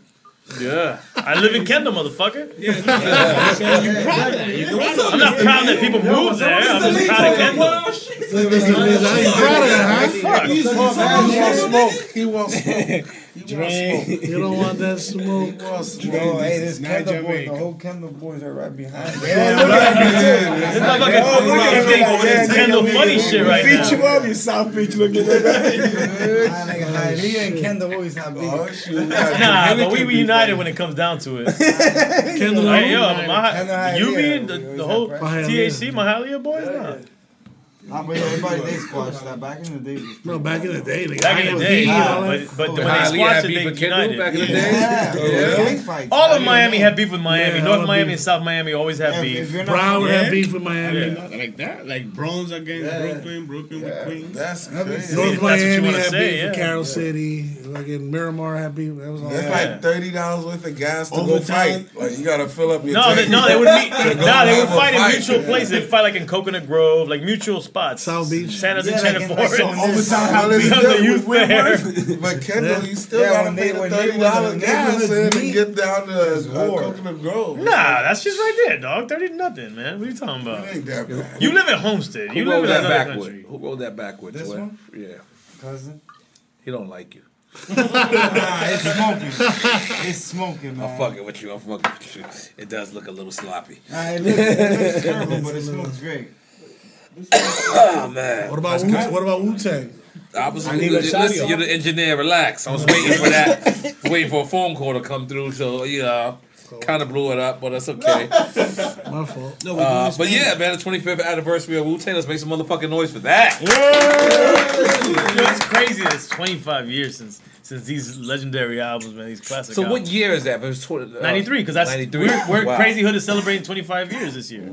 Yeah, 0.59 0.99
I 1.15 1.39
live 1.39 1.53
in 1.53 1.63
Kendall, 1.63 1.93
motherfucker. 1.93 2.51
Yeah, 2.59 2.75
you 2.75 2.83
proud 2.83 4.33
of 4.33 4.39
that. 4.39 4.47
You 4.57 4.65
proud 4.65 4.89
of 4.89 4.97
that. 4.97 5.13
I'm 5.13 5.19
not 5.19 5.37
proud 5.37 5.67
that 5.67 5.79
people 5.79 6.03
move 6.03 6.39
there. 6.39 6.59
I'm 6.59 6.81
just 6.93 7.07
proud 7.07 7.31
of 7.31 7.37
Kendall. 7.37 7.67
I 7.67 9.19
ain't 9.19 9.35
proud 9.35 9.63
of 9.63 9.69
that, 9.69 10.11
huh? 10.23 10.47
He 10.47 10.63
wants 10.65 11.61
smoke. 11.61 12.11
He 12.13 12.25
wants 12.25 12.63
smoke. 12.63 13.15
He. 13.57 14.27
You 14.27 14.39
don't 14.39 14.57
want 14.57 14.77
that 14.79 14.99
smoke. 14.99 15.61
He 15.61 15.65
wants 15.65 15.93
smoke. 15.93 16.11
Bro, 16.11 16.37
hey, 16.39 16.59
this 16.59 16.79
Kendall 16.79 17.23
boy, 17.23 17.45
the 17.49 17.57
whole 17.57 17.73
Kendall 17.75 18.11
boys 18.11 18.43
are 18.43 18.53
right 18.53 18.75
behind 18.75 19.15
me. 19.21 19.27
This 19.27 20.79
motherfucker 20.79 21.85
think 21.85 22.07
over 22.07 22.23
this 22.23 22.53
Kendall 22.53 22.85
funny 22.87 23.19
shit 23.19 23.45
right 23.45 23.65
now. 23.65 23.81
Beat 23.83 23.91
you 23.91 23.97
now. 23.97 24.17
up, 24.17 24.23
you 24.25 24.33
South 24.33 24.75
Beach 24.75 24.95
looking 24.95 25.17
at 25.29 25.43
that. 25.43 26.49
Nah, 26.49 26.73
nigga, 26.73 26.85
Hialeah 26.93 27.47
and 27.51 27.59
Kendall 27.59 27.93
always 27.93 28.15
have 28.15 28.33
beef. 28.33 28.43
Oh, 28.51 28.67
shoot. 28.71 29.07
Nah, 29.09 29.75
but 29.75 29.91
we 29.91 30.03
reunited 30.03 30.57
when 30.57 30.67
it 30.67 30.75
comes 30.75 30.95
down 30.95 31.19
to 31.19 31.37
it. 31.45 31.45
Kendall, 32.39 32.63
Hey, 32.71 32.91
yo, 32.91 33.07
Kendall 33.07 33.27
my, 33.27 33.51
Hialeah, 33.51 33.99
you 33.99 34.15
we 34.15 34.21
mean 34.21 34.45
the, 34.47 34.53
always 34.55 34.77
the 34.77 34.83
have 34.87 34.91
whole 34.91 35.07
pride. 35.09 35.21
Mahalia. 35.45 35.67
THC 35.67 35.91
Mahalia 35.91 36.43
boys? 36.43 36.65
Nah. 36.65 36.95
Nah, 37.81 38.03
but 38.03 38.17
everybody 38.17 38.61
they 38.61 38.77
squashed 38.77 39.23
that. 39.23 39.39
Back 39.39 39.65
in 39.65 39.73
the 39.73 39.79
day, 39.79 39.95
was 40.01 40.25
No, 40.25 40.37
back 40.37 40.63
in 40.65 40.73
the 40.73 40.81
day, 40.81 41.07
like, 41.07 41.21
Back 41.21 41.45
in 41.45 41.55
the 41.57 41.63
day, 41.63 41.85
yeah, 41.85 42.19
but, 42.19 42.57
but 42.57 42.73
when 42.77 42.85
Nah, 42.85 43.05
they 43.05 43.11
Lee 43.13 43.19
had 43.19 43.29
squashed 43.41 43.45
it, 43.45 43.47
beef 43.47 43.57
they 43.59 43.65
with 43.65 43.79
Kendall 43.79 43.99
united. 44.11 44.19
back 44.19 44.33
in 44.33 44.39
the 44.41 44.47
day? 44.47 44.71
Yeah, 44.71 45.15
Yeah. 45.15 45.55
gang 45.55 45.79
fights. 45.79 46.07
All 46.11 46.31
of 46.33 46.41
Miami 46.43 46.77
had 46.77 46.95
beef 46.97 47.09
with 47.11 47.21
Miami. 47.21 47.55
Yeah, 47.59 47.61
all 47.61 47.65
North 47.69 47.81
the 47.81 47.87
Miami 47.87 48.03
beef. 48.05 48.11
and 48.13 48.21
South 48.21 48.43
Miami 48.43 48.73
always 48.73 48.97
had 48.97 49.13
Yeah, 49.13 49.21
beef. 49.21 49.37
if 49.39 49.51
you're 49.53 49.63
not- 49.63 49.71
Brown 49.71 50.01
would 50.01 50.11
Yeah. 50.11 50.23
have 50.23 50.31
beef 50.31 50.51
with 50.53 50.61
Miami. 50.61 50.99
Yeah. 50.99 51.37
Like 51.37 51.57
that, 51.57 51.87
like 51.87 52.13
Bronx 52.13 52.51
against 52.51 52.85
Yeah. 52.91 52.99
Brooklyn, 52.99 53.45
Brooklyn 53.45 53.81
with 53.81 54.03
Queens. 54.05 54.35
That's 54.37 54.67
That'd 54.67 54.85
be 54.87 54.93
crazy. 54.95 55.07
sick. 55.07 55.15
North 55.15 55.27
If 55.27 55.31
that's 55.33 55.41
what 55.41 55.59
you 55.59 55.65
Miami 55.67 55.85
wanna 55.87 55.97
had 55.99 56.05
say, 56.11 56.19
beef 56.31 56.43
with 56.43 56.57
yeah. 56.57 56.63
Carol 56.65 56.85
City. 56.85 57.45
Like 57.65 57.87
in 57.87 58.11
Miramar 58.11 58.57
had 58.57 58.75
beef. 58.75 58.91
That 58.99 59.11
was 59.11 59.21
all. 59.21 59.29
That's 59.29 59.43
Yeah. 59.43 59.49
like 59.71 59.81
thirty 59.81 60.11
dollars 60.11 60.45
worth 60.45 60.65
of 60.65 60.77
gas 60.77 61.09
to 61.11 61.15
go 61.15 61.21
Overtown. 61.21 61.43
fight. 61.55 61.85
Like 61.95 62.17
you 62.17 62.25
gotta 62.25 62.49
fill 62.49 62.71
up 62.71 62.83
your 62.83 62.93
No, 62.93 63.15
they, 63.15 63.27
no, 63.29 63.47
they 63.47 63.55
would 63.59 63.69
meet. 63.73 63.91
no, 64.17 64.45
they 64.45 64.59
would 64.59 64.69
fight 64.69 64.95
in 64.95 65.07
mutual 65.07 65.43
places. 65.43 65.69
They'd 65.69 65.83
fight 65.83 66.01
like 66.01 66.15
in 66.15 66.25
Coconut 66.27 66.67
Grove, 66.67 67.07
like 67.07 67.21
mutual 67.23 67.61
spots. 67.79 68.03
South 68.03 68.29
Beach. 68.29 68.51
Santa's 68.51 68.85
Yeah, 68.87 68.93
and 68.93 69.01
like 69.03 69.13
Channel 69.13 69.21
in, 69.23 69.29
like, 69.29 69.37
Forest. 69.37 69.57
some 69.57 69.69
Overtown 69.69 70.33
Well, 70.33 70.51
it's 70.51 70.63
Because 70.63 70.79
still- 70.79 70.97
the 70.97 71.03
youth 71.03 71.25
fair. 72.07 72.17
But 72.17 72.41
Kendall, 72.41 72.71
Yeah. 72.83 72.89
you 72.89 72.95
still 72.95 73.19
Yeah, 73.21 73.29
gotta 73.29 73.43
when 73.45 73.55
pay 73.57 73.71
the 73.71 73.89
thirty 73.89 74.17
dollar 74.19 74.41
wasn't- 74.43 74.61
gas 74.61 74.99
neighborhoods 74.99 75.35
in 75.35 75.41
to 75.41 75.51
get 75.51 75.75
down 75.75 76.07
to 76.07 76.33
it's 76.33 76.47
uh. 76.47 76.51
Coconut 76.53 77.21
Grove. 77.21 77.57
Nah, 77.59 78.01
that's 78.03 78.23
just 78.23 78.37
right 78.37 78.63
there, 78.67 78.77
dog. 78.79 79.09
Thirty 79.09 79.29
nothing, 79.29 79.75
man. 79.75 79.99
What 79.99 80.07
are 80.07 80.11
you 80.11 80.17
talking 80.17 80.41
about? 80.41 80.67
It 80.67 80.75
ain't 80.75 80.85
that 80.87 81.09
bad. 81.09 81.41
You 81.41 81.51
live 81.53 81.67
at 81.67 81.79
Homestead. 81.79 82.35
You 82.35 82.43
Who 82.43 82.49
live 82.49 82.53
rolled 82.53 82.63
in 82.65 82.69
that 82.69 82.79
another 82.85 82.95
backwood? 83.05 83.27
country. 83.27 83.45
Who 83.49 83.57
rolled 83.57 83.79
that 83.79 83.95
backwood? 83.95 84.33
This 84.33 84.47
Joel? 84.47 84.59
one? 84.59 84.77
Yeah. 84.95 85.07
Cousin. 85.61 86.01
He 86.65 86.71
don't 86.71 86.89
like 86.89 87.15
you. 87.15 87.21
Nah, 87.75 88.59
it's 88.63 88.83
smoking. 88.83 90.07
It's 90.07 90.23
smoking, 90.23 90.77
man. 90.77 90.89
I'm 90.91 90.97
fucking 90.99 91.25
with 91.25 91.41
you. 91.41 91.51
I'm 91.51 91.59
fucking 91.59 91.91
with 91.91 92.15
you. 92.15 92.23
It 92.57 92.69
does 92.69 92.93
look 92.93 93.07
a 93.07 93.11
little 93.11 93.31
sloppy. 93.31 93.79
Nah, 93.89 94.01
it 94.11 94.21
looks, 94.21 94.37
it 94.37 94.79
looks 94.93 95.01
terrible, 95.03 95.41
but 95.41 95.55
it 95.55 95.63
smokes 95.63 95.97
great. 95.99 96.29
Oh 97.33 98.11
man. 98.13 98.49
What 98.49 98.59
about 98.59 98.83
Wu, 98.83 98.93
what 99.11 99.23
about 99.23 99.41
Wu 99.41 99.57
Tang? 99.57 99.93
I 100.37 100.49
was 100.49 100.67
I 100.67 100.75
need 100.77 100.91
a 100.91 100.95
listen, 101.01 101.47
you're 101.47 101.57
the 101.57 101.71
engineer. 101.71 102.17
Relax. 102.17 102.67
I 102.67 102.71
was 102.71 102.85
waiting 102.85 103.13
for 103.13 103.29
that. 103.29 103.95
waiting 104.05 104.29
for 104.29 104.43
a 104.43 104.47
phone 104.47 104.75
call 104.75 104.93
to 104.93 105.01
come 105.01 105.27
through. 105.27 105.51
So 105.53 105.83
yeah, 105.85 106.35
kind 106.81 107.01
of 107.01 107.09
blew 107.09 107.31
it 107.31 107.39
up, 107.39 107.59
but 107.61 107.71
that's 107.71 107.89
okay. 107.89 108.27
My 109.11 109.25
fault. 109.25 109.63
No, 109.65 109.75
we 109.75 109.81
Uh, 109.81 110.11
but 110.17 110.29
yeah, 110.29 110.55
man, 110.55 110.77
the 110.77 110.83
25th 110.83 111.23
anniversary 111.25 111.77
of 111.77 111.85
Wu 111.85 111.97
Tang. 111.97 112.15
Let's 112.15 112.27
make 112.27 112.39
some 112.39 112.49
motherfucking 112.49 112.89
noise 112.89 113.11
for 113.11 113.19
that. 113.19 113.59
Yo, 113.61 113.67
it's 115.49 115.65
crazy. 115.65 116.03
It's 116.03 116.27
25 116.29 116.89
years 116.89 117.17
since 117.17 117.41
since 117.69 117.85
these 117.85 118.17
legendary 118.17 118.81
albums, 118.81 119.13
man. 119.13 119.27
These 119.27 119.41
classic. 119.41 119.75
So 119.75 119.87
what 119.89 120.07
year 120.07 120.31
is 120.33 120.43
that? 120.45 120.63
It 120.63 120.67
was 120.67 120.83
tw- 120.85 120.91
uh, 120.91 121.21
93, 121.21 121.59
because 121.59 121.75
that's 121.75 121.91
93. 121.91 122.19
we're, 122.27 122.49
we're 122.49 122.65
Wow. 122.65 122.75
Crazy 122.77 123.01
Hood 123.01 123.15
is 123.15 123.23
celebrating 123.23 123.63
25 123.63 124.11
years 124.11 124.33
this 124.33 124.51
year. 124.51 124.67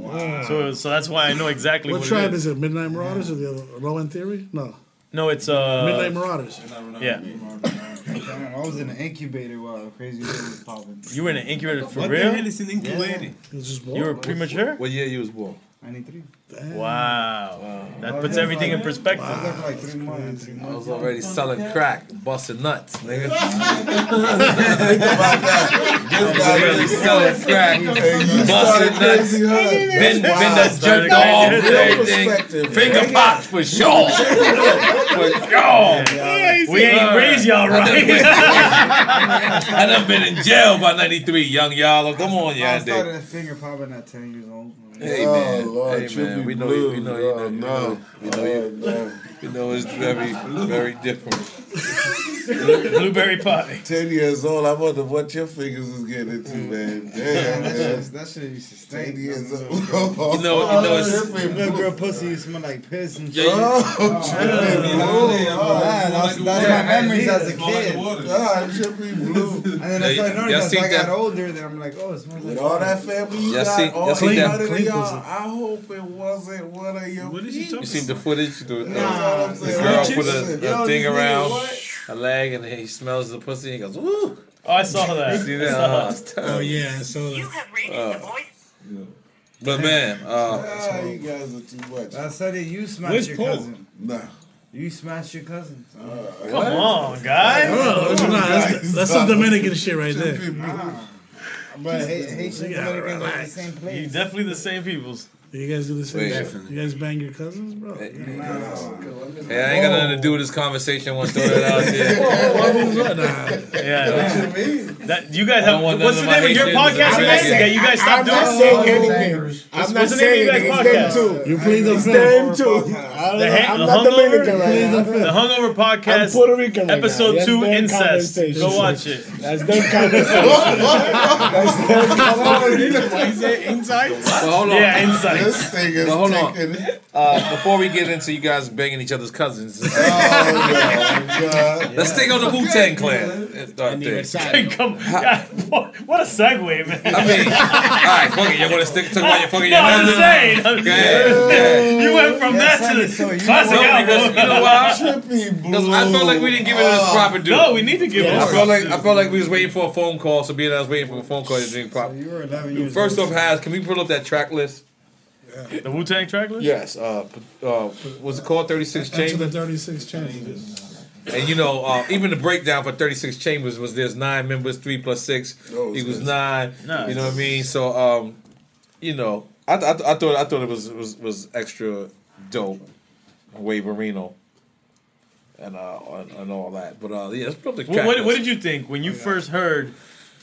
So 0.49 0.73
so 0.73 0.89
that's 0.89 1.09
why 1.09 1.29
I 1.29 1.35
know 1.35 1.49
exactly 1.49 1.93
What 1.93 2.01
what, 2.01 2.09
tribe 2.09 2.31
it 2.33 2.35
is. 2.35 2.47
is 2.47 2.53
it? 2.53 2.59
Midnight 2.59 2.91
Marauders 2.91 3.31
or 3.31 3.35
the 3.35 3.51
other? 3.51 3.65
Low 3.87 3.99
End 3.99 4.11
Theory? 4.13 4.49
No. 4.53 4.75
No, 5.13 5.29
it's 5.29 5.49
uh 5.49 5.85
Midnight 5.85 6.13
Marauders. 6.15 6.59
Yeah, 7.01 7.21
Damn, 7.21 8.55
I 8.55 8.61
was 8.61 8.79
in 8.81 8.89
an 8.89 8.97
incubator 8.97 9.61
while 9.61 9.91
Crazy 9.99 10.23
Hood 10.23 10.29
was 10.29 10.63
popping. 10.65 11.03
you 11.13 11.25
were 11.25 11.31
in 11.31 11.37
an 11.37 11.47
incubator 11.47 11.87
for 11.87 12.01
What 12.01 12.11
real. 12.11 12.31
the 12.31 12.37
hell 12.39 12.47
is 12.47 12.61
an 12.61 12.71
incubator? 12.71 13.31
It's 13.53 13.69
just 13.69 13.85
You 13.85 14.05
were 14.05 14.15
premature. 14.15 14.75
What 14.77 14.91
year 14.91 15.07
you 15.07 15.19
was 15.21 15.31
born? 15.31 15.57
93. 16.49 16.79
Wow, 16.79 17.89
that 18.01 18.21
puts 18.21 18.37
everything 18.37 18.71
for 18.71 18.77
in 18.77 18.81
perspective. 18.83 19.27
I 19.27 19.51
was 19.51 19.61
like 19.63 19.79
three 19.79 20.01
months. 20.01 20.45
Three 20.45 20.61
I 20.61 20.75
was 20.75 20.89
already 20.89 21.21
selling 21.21 21.71
crack, 21.73 22.05
busting 22.23 22.63
nuts, 22.63 22.97
nigga. 22.99 23.31
Think 23.31 25.03
about 25.03 25.41
that. 25.43 26.07
This 26.09 26.21
I 26.21 26.23
was 26.23 26.39
guy 26.39 26.51
already 26.53 26.77
really 26.77 26.87
selling 26.87 27.43
crack, 27.43 27.81
busting 28.47 29.01
nuts. 29.01 29.33
Been, 29.33 30.23
Wow. 30.23 30.39
been 30.39 30.55
done 30.57 30.71
Started 30.71 31.11
jerked 31.11 31.13
off, 31.15 31.53
and 31.53 31.65
everything. 31.67 32.71
Finger 32.73 33.03
man. 33.03 33.13
pops 33.13 33.47
for 33.49 33.65
sure. 33.65 34.09
for 34.11 35.31
sure. 35.51 36.05
We 36.73 36.83
ain't 36.85 37.15
raised 37.17 37.45
y'all 37.45 37.69
right. 37.69 38.05
I 39.69 39.87
done 39.89 40.07
been 40.07 40.23
in 40.23 40.43
jail 40.45 40.79
by 40.79 40.93
93, 40.97 41.43
young 41.43 41.73
y'all. 41.73 42.15
Come 42.15 42.35
on, 42.35 42.55
I 42.55 42.57
y'all. 42.57 42.81
started 42.81 43.15
a 43.17 43.21
finger 43.21 43.55
popping 43.57 43.93
at 43.93 44.07
10 44.07 44.33
years 44.33 44.49
old. 44.49 44.73
Hey 44.99 45.27
Oh, 45.27 45.33
man, 45.33 45.75
Lord, 45.75 46.11
hey 46.11 46.17
man, 46.17 46.45
we 46.47 46.55
know 46.55 46.73
you, 46.73 46.91
we 46.91 47.01
know 47.01 47.17
you, 47.19 47.33
Oh, 47.33 47.49
know, 47.49 47.49
you 47.49 47.61
know, 47.61 47.99
you 48.23 48.31
know, 48.31 48.43
Oh, 48.43 48.45
you, 48.45 48.77
no. 48.79 49.13
You 49.43 49.51
know 49.51 49.73
it's 49.73 49.85
very, 49.85 50.33
very 50.67 50.95
different. 51.03 51.43
Blueberry 52.47 53.39
pie. 53.39 53.81
Ten 53.85 54.09
years 54.09 54.45
old, 54.45 54.67
I 54.67 54.73
wonder 54.73 55.03
what 55.03 55.35
your 55.35 55.47
fingers 55.47 55.89
is 55.89 56.05
getting 56.05 56.29
into, 56.29 56.53
mm. 56.53 56.71
man. 56.71 57.07
Damn, 57.07 57.13
That 57.15 57.63
man. 57.63 58.03
shit, 58.03 58.13
that 58.13 58.29
shit 58.29 58.43
used 58.51 58.71
to 58.71 58.77
Ten 58.89 59.17
years 59.17 59.53
old. 59.53 59.63
You 59.63 59.93
know, 59.93 60.33
you 60.33 60.43
know, 60.43 60.97
it's, 60.97 61.09
oh, 61.13 61.33
oh, 61.35 61.47
Little 61.57 61.77
girl 61.77 61.93
pussy 61.93 62.27
used 62.27 62.45
to 62.45 62.51
smell 62.51 62.63
like 62.63 62.89
piss 62.89 63.19
and 63.19 63.35
shit. 63.35 63.47
Oh, 63.49 64.23
Trippy 64.25 64.83
Blue. 64.83 65.03
Oh, 65.03 65.59
oh 65.61 65.81
man, 65.81 66.13
that's, 66.13 66.37
that's 66.37 66.69
my 66.69 66.83
memories 66.85 67.29
as 67.29 67.49
a 67.49 67.57
kid. 67.57 67.95
God, 67.95 68.27
ah, 68.29 68.69
Trippy 68.71 69.17
Blue. 69.17 69.63
And 69.73 69.83
then 69.83 70.03
I 70.05 70.15
started 70.15 70.37
noticing 70.37 70.79
as 70.79 70.85
I 70.85 70.89
got 70.97 71.09
older, 71.09 71.51
then 71.51 71.65
I'm 71.65 71.81
like, 71.81 71.95
oh, 71.99 72.13
it 72.13 72.21
smells 72.21 72.45
With 72.45 72.59
like 72.59 72.65
all 72.65 72.79
that 72.79 73.03
family 73.03 73.39
you 73.39 73.55
Y'all 73.55 73.65
got, 73.65 73.95
all 73.95 74.07
y'all 74.07 74.15
seen 74.15 74.37
that- 74.37 74.57
300 74.57 74.63
of 74.63 74.69
Clean 74.69 74.85
y'all. 74.85 75.17
I 75.17 75.49
hope 75.49 75.91
it 75.91 76.03
wasn't 76.05 76.67
one 76.67 76.97
of 76.97 77.09
your 77.09 77.29
What 77.31 77.45
is 77.45 77.55
he 77.55 77.61
peeps. 77.63 77.71
talking 77.73 77.83
you 77.83 77.87
seen 77.87 78.07
the 78.07 78.15
footage? 78.15 78.67
The, 79.55 79.55
the, 79.67 79.73
Nah, 79.73 80.05
the 80.05 80.15
girl 80.15 80.23
put 80.23 80.27
a, 80.27 80.59
Yo, 80.67 80.83
a 80.83 80.87
thing 80.87 81.07
around 81.07 81.51
what? 81.51 81.83
her 82.07 82.15
leg, 82.15 82.53
and 82.55 82.65
he 82.65 82.87
smells 82.87 83.31
the 83.31 83.39
pussy, 83.39 83.73
and 83.73 83.75
he 83.75 83.81
goes, 83.81 83.97
"Woo!" 83.99 84.39
Oh, 84.65 84.73
I 84.73 84.83
saw 84.83 85.15
that. 85.15 85.41
See 85.47 85.55
I 85.55 85.59
that? 85.59 85.71
saw 85.71 85.85
Oh, 85.85 85.89
that. 85.89 86.11
it's 86.21 86.33
terrible. 86.33 86.55
Oh 86.55 86.59
yeah, 86.61 86.99
so 87.03 87.29
You 87.29 87.49
have 87.49 87.67
reached 87.73 87.91
the 87.93 88.19
voice. 88.21 88.73
But 89.63 89.81
man, 89.81 90.21
uh, 90.23 90.29
Ah, 90.67 91.01
you 91.03 91.19
guys 91.19 91.55
are 91.55 91.61
too 91.61 91.89
much. 91.91 92.15
I 92.15 92.29
said 92.29 92.55
it, 92.57 92.67
you 92.67 92.87
smashed 92.87 93.13
Where's 93.13 93.29
your 93.29 93.37
Paul? 93.39 93.47
cousin. 93.57 93.87
Nah. 93.99 94.21
You 94.73 94.91
smashed 94.91 95.33
your 95.33 95.45
cousin. 95.45 95.85
Come 95.97 96.55
on, 96.55 97.23
guys. 97.23 97.65
Oh, 97.71 98.09
that's, 98.11 98.23
not, 98.23 98.49
that's, 98.49 98.93
that's 98.93 99.11
some 99.11 99.27
Dominican 99.27 99.73
shit 99.75 99.97
right 99.97 100.15
there. 100.15 100.37
But 101.79 102.01
Ha- 102.03 102.07
Haitian 102.07 102.71
Yeah, 102.73 102.85
Dominicans 102.85 102.87
are 102.87 102.93
the 102.95 103.03
relax. 103.03 103.53
same 103.53 103.73
You 103.73 103.81
place. 103.81 104.13
definitely 104.13 104.43
the 104.45 104.55
same 104.55 104.83
peoples. 104.85 105.29
You 105.53 105.75
guys 105.75 105.87
do 105.87 105.95
the 105.97 106.05
same 106.05 106.21
Wait. 106.23 106.33
shit. 106.33 106.71
You 106.71 106.81
guys 106.83 106.95
bang 106.95 107.21
your 107.21 107.33
cousins, 107.33 107.75
bro? 107.75 107.95
hey, 107.95 108.05
I 108.05 109.73
ain't 109.73 109.83
got 109.83 109.91
nothing 109.93 110.17
to 110.17 110.21
do 110.21 110.33
with 110.33 110.41
this 110.43 110.51
conversation. 110.51 111.13
I 111.15 111.17
want 111.17 111.29
to 111.31 111.35
throw 111.41 111.49
that 111.49 111.73
out 111.73 111.85
there. 111.85 113.15
Nah. 113.15 113.81
Yeah, 113.81 114.11
that 115.07 115.33
you 115.33 115.47
guys 115.47 115.63
I 115.65 115.71
don't 115.71 115.85
have. 115.85 116.01
What's 116.03 116.21
the 116.21 116.27
name 116.27 116.35
of 116.37 116.43
my 116.43 116.49
your 116.49 116.67
podcast 116.69 117.17
to 117.17 117.23
again? 117.23 117.45
drag 117.47 117.61
That 117.61 117.71
you 117.73 117.81
guys 117.81 118.01
stopped 118.01 118.21
I'm 118.21 118.27
not 118.27 118.45
doing. 118.45 118.59
saying 118.59 118.89
anything. 118.89 119.61
I'm 119.73 119.93
not 119.95 120.01
what's 120.03 120.11
the 120.11 120.17
name 120.17 120.19
saying 120.19 120.41
of 120.41 120.47
your 120.47 120.55
anything. 120.55 120.71
guys' 120.73 120.87
It's 120.87 121.15
them 121.15 121.33
podcast? 121.33 121.45
too. 121.45 121.51
You 121.51 121.59
plead 121.59 121.81
the 121.83 121.95
It's 121.95 122.05
fifth. 122.05 122.15
them 122.15 122.57
too. 122.57 122.95
I 123.17 123.31
don't 123.31 123.39
The, 123.39 123.47
know. 123.47 123.57
ha- 123.57 123.73
I'm 123.73 123.79
the 123.81 123.87
not 123.87 124.05
Dominican 124.05 124.55
hungover, 124.55 124.61
right 124.61 124.91
now. 124.93 125.03
the 125.03 125.31
hungover 125.33 125.75
podcast, 125.75 126.23
I'm 126.27 126.31
Puerto 126.33 126.57
Rican 126.57 126.89
right 126.89 126.99
episode 126.99 127.33
That's 127.35 127.47
two, 127.47 127.65
incest. 127.65 128.37
Go 128.37 128.77
watch 128.77 129.07
it. 129.07 129.25
That's 129.41 129.63
their 129.65 129.91
conversation. 129.91 130.49
That's 130.77 131.77
their 131.87 132.07
conversation. 132.07 133.11
What 133.13 133.27
is 133.29 133.43
it? 133.43 133.61
Insight? 133.67 134.11
But 134.11 134.31
hold 134.51 134.69
on. 134.71 134.77
Yeah, 134.77 135.03
insights. 135.09 135.45
This 135.45 135.71
thing 135.71 135.93
is 135.95 136.07
But 136.07 136.17
hold 136.17 136.33
on. 136.33 136.57
Uh, 137.15 137.51
before 137.57 137.79
we 137.79 137.89
get 137.89 138.09
into 138.11 138.33
you 138.33 138.41
guys 138.41 138.69
banging 138.69 139.01
each 139.01 139.13
other's 139.13 139.31
cousins, 139.31 139.81
Oh, 139.83 139.89
God. 141.51 141.95
let's 141.97 142.13
take 142.17 142.31
on 142.31 142.41
the 142.43 142.51
Wu 142.51 142.67
Tang 142.67 142.95
Clan. 142.97 143.47
Come, 144.71 144.99
God, 144.99 145.97
what 146.07 146.21
a 146.21 146.25
segue, 146.25 146.87
man. 146.87 147.01
I 147.05 147.27
mean, 147.27 147.47
all 147.47 147.53
right, 147.55 148.29
fuck 148.35 148.51
it. 148.51 148.59
You 148.61 148.69
want 148.71 148.81
to 148.81 148.87
stick 148.87 149.11
to 149.13 149.21
why 149.23 149.39
you're 149.41 149.49
fucking 149.49 149.71
no, 149.71 149.77
your 149.77 149.87
I'm 149.87 150.01
cousin? 150.05 150.15
saying. 150.21 150.63
Go 150.63 150.75
ahead, 150.77 151.31
go. 151.31 151.99
You 152.03 152.15
went 152.15 152.39
from 152.39 152.55
Yes, 152.57 152.81
that 152.81 152.93
to 152.93 153.06
I 153.07 153.15
saw 153.15 153.31
you. 153.31 153.41
classic 153.41 153.73
No, 153.75 153.83
album. 153.83 154.07
because 154.07 154.27
you 154.29 154.49
know 154.49 154.63
why? 154.63 154.95
Trippy 154.99 155.63
Blue. 155.63 155.71
Because 155.71 155.89
I 155.89 156.13
felt 156.13 156.25
like 156.27 156.41
we 156.43 156.51
didn't 156.51 156.67
give 156.67 156.77
it 156.79 156.83
its 156.83 157.11
proper 157.13 157.39
due. 157.39 157.51
No, 157.51 157.73
we 157.75 157.83
need 157.83 157.99
to 158.01 158.09
give 158.09 158.27
I 158.27 158.43
it. 158.45 158.51
felt 158.51 158.69
like 158.69 158.85
I 158.87 158.99
felt 159.01 159.17
like 159.17 159.31
we 159.31 159.39
was 159.39 159.49
waiting 159.49 159.71
for 159.71 159.89
a 159.89 159.93
phone 159.93 160.19
call. 160.19 160.45
So 160.45 160.55
being 160.55 160.71
that 160.71 160.77
I 160.77 160.81
was 160.81 160.89
waiting 160.89 161.09
for 161.09 161.19
a 161.19 161.23
phone 161.23 161.45
call 161.45 161.59
to 161.61 161.71
drink 161.71 161.93
pop. 161.93 162.13
You 162.15 162.31
were 162.31 162.43
11 162.43 162.77
years 162.77 162.95
First 162.95 163.19
old. 163.19 163.29
off, 163.31 163.35
has 163.35 163.61
can 163.61 163.73
we 163.73 163.81
pull 163.85 164.01
up 164.01 164.09
that 164.09 164.25
track 164.25 164.51
list? 164.53 164.85
The 165.83 165.91
Wu 165.91 166.05
Tang 166.05 166.27
track 166.27 166.51
list. 166.51 166.65
Yes. 166.65 166.97
Uh, 166.97 167.27
uh, 167.63 167.89
what's 168.21 168.39
it 168.39 168.45
called? 168.45 168.69
Thirty 168.69 168.85
Six 168.85 169.11
Enter 169.13 169.37
the 169.39 169.51
Chambers. 169.51 169.87
36 169.87 170.05
chambers. 170.05 171.07
And 171.33 171.49
you 171.49 171.55
know, 171.55 171.83
uh, 171.85 172.05
even 172.11 172.31
the 172.31 172.37
breakdown 172.37 172.85
for 172.85 172.93
Thirty 172.93 173.15
Six 173.15 173.39
Chambers 173.39 173.79
was 173.79 173.95
there's 173.95 174.15
nine 174.15 174.49
members, 174.49 174.77
three 174.77 174.99
plus 174.99 175.23
six 175.23 175.57
Oh, 175.73 175.95
equals 175.95 176.19
yes. 176.19 176.27
nine. 176.27 176.75
Nice. 176.87 177.09
You 177.09 177.15
know 177.15 177.25
what 177.25 177.33
I 177.35 177.37
mean? 177.37 177.65
So, 177.65 177.97
um, 177.97 178.35
you 179.01 179.15
know, 179.15 179.49
I, 179.67 179.75
I, 179.77 179.91
I 179.93 180.15
thought 180.15 180.37
I 180.37 180.45
thought 180.45 180.63
it 180.63 180.69
was 180.69 180.91
was 180.93 181.17
was 181.17 181.49
extra 181.55 182.11
dope, 182.51 182.87
Waverino, 183.59 184.35
and 185.59 185.77
uh 185.77 185.99
and, 186.13 186.31
and 186.33 186.53
all 186.53 186.71
that. 186.73 187.01
But 187.01 187.13
uh, 187.13 187.31
yeah, 187.31 187.47
let's 187.47 187.57
put 187.57 187.71
up 187.71 187.77
the 187.77 187.85
What, 187.85 188.07
what, 188.07 188.25
what 188.25 188.37
did 188.37 188.47
you 188.47 188.57
think 188.57 188.89
when 188.89 189.03
you 189.03 189.13
first 189.13 189.51
heard? 189.51 189.95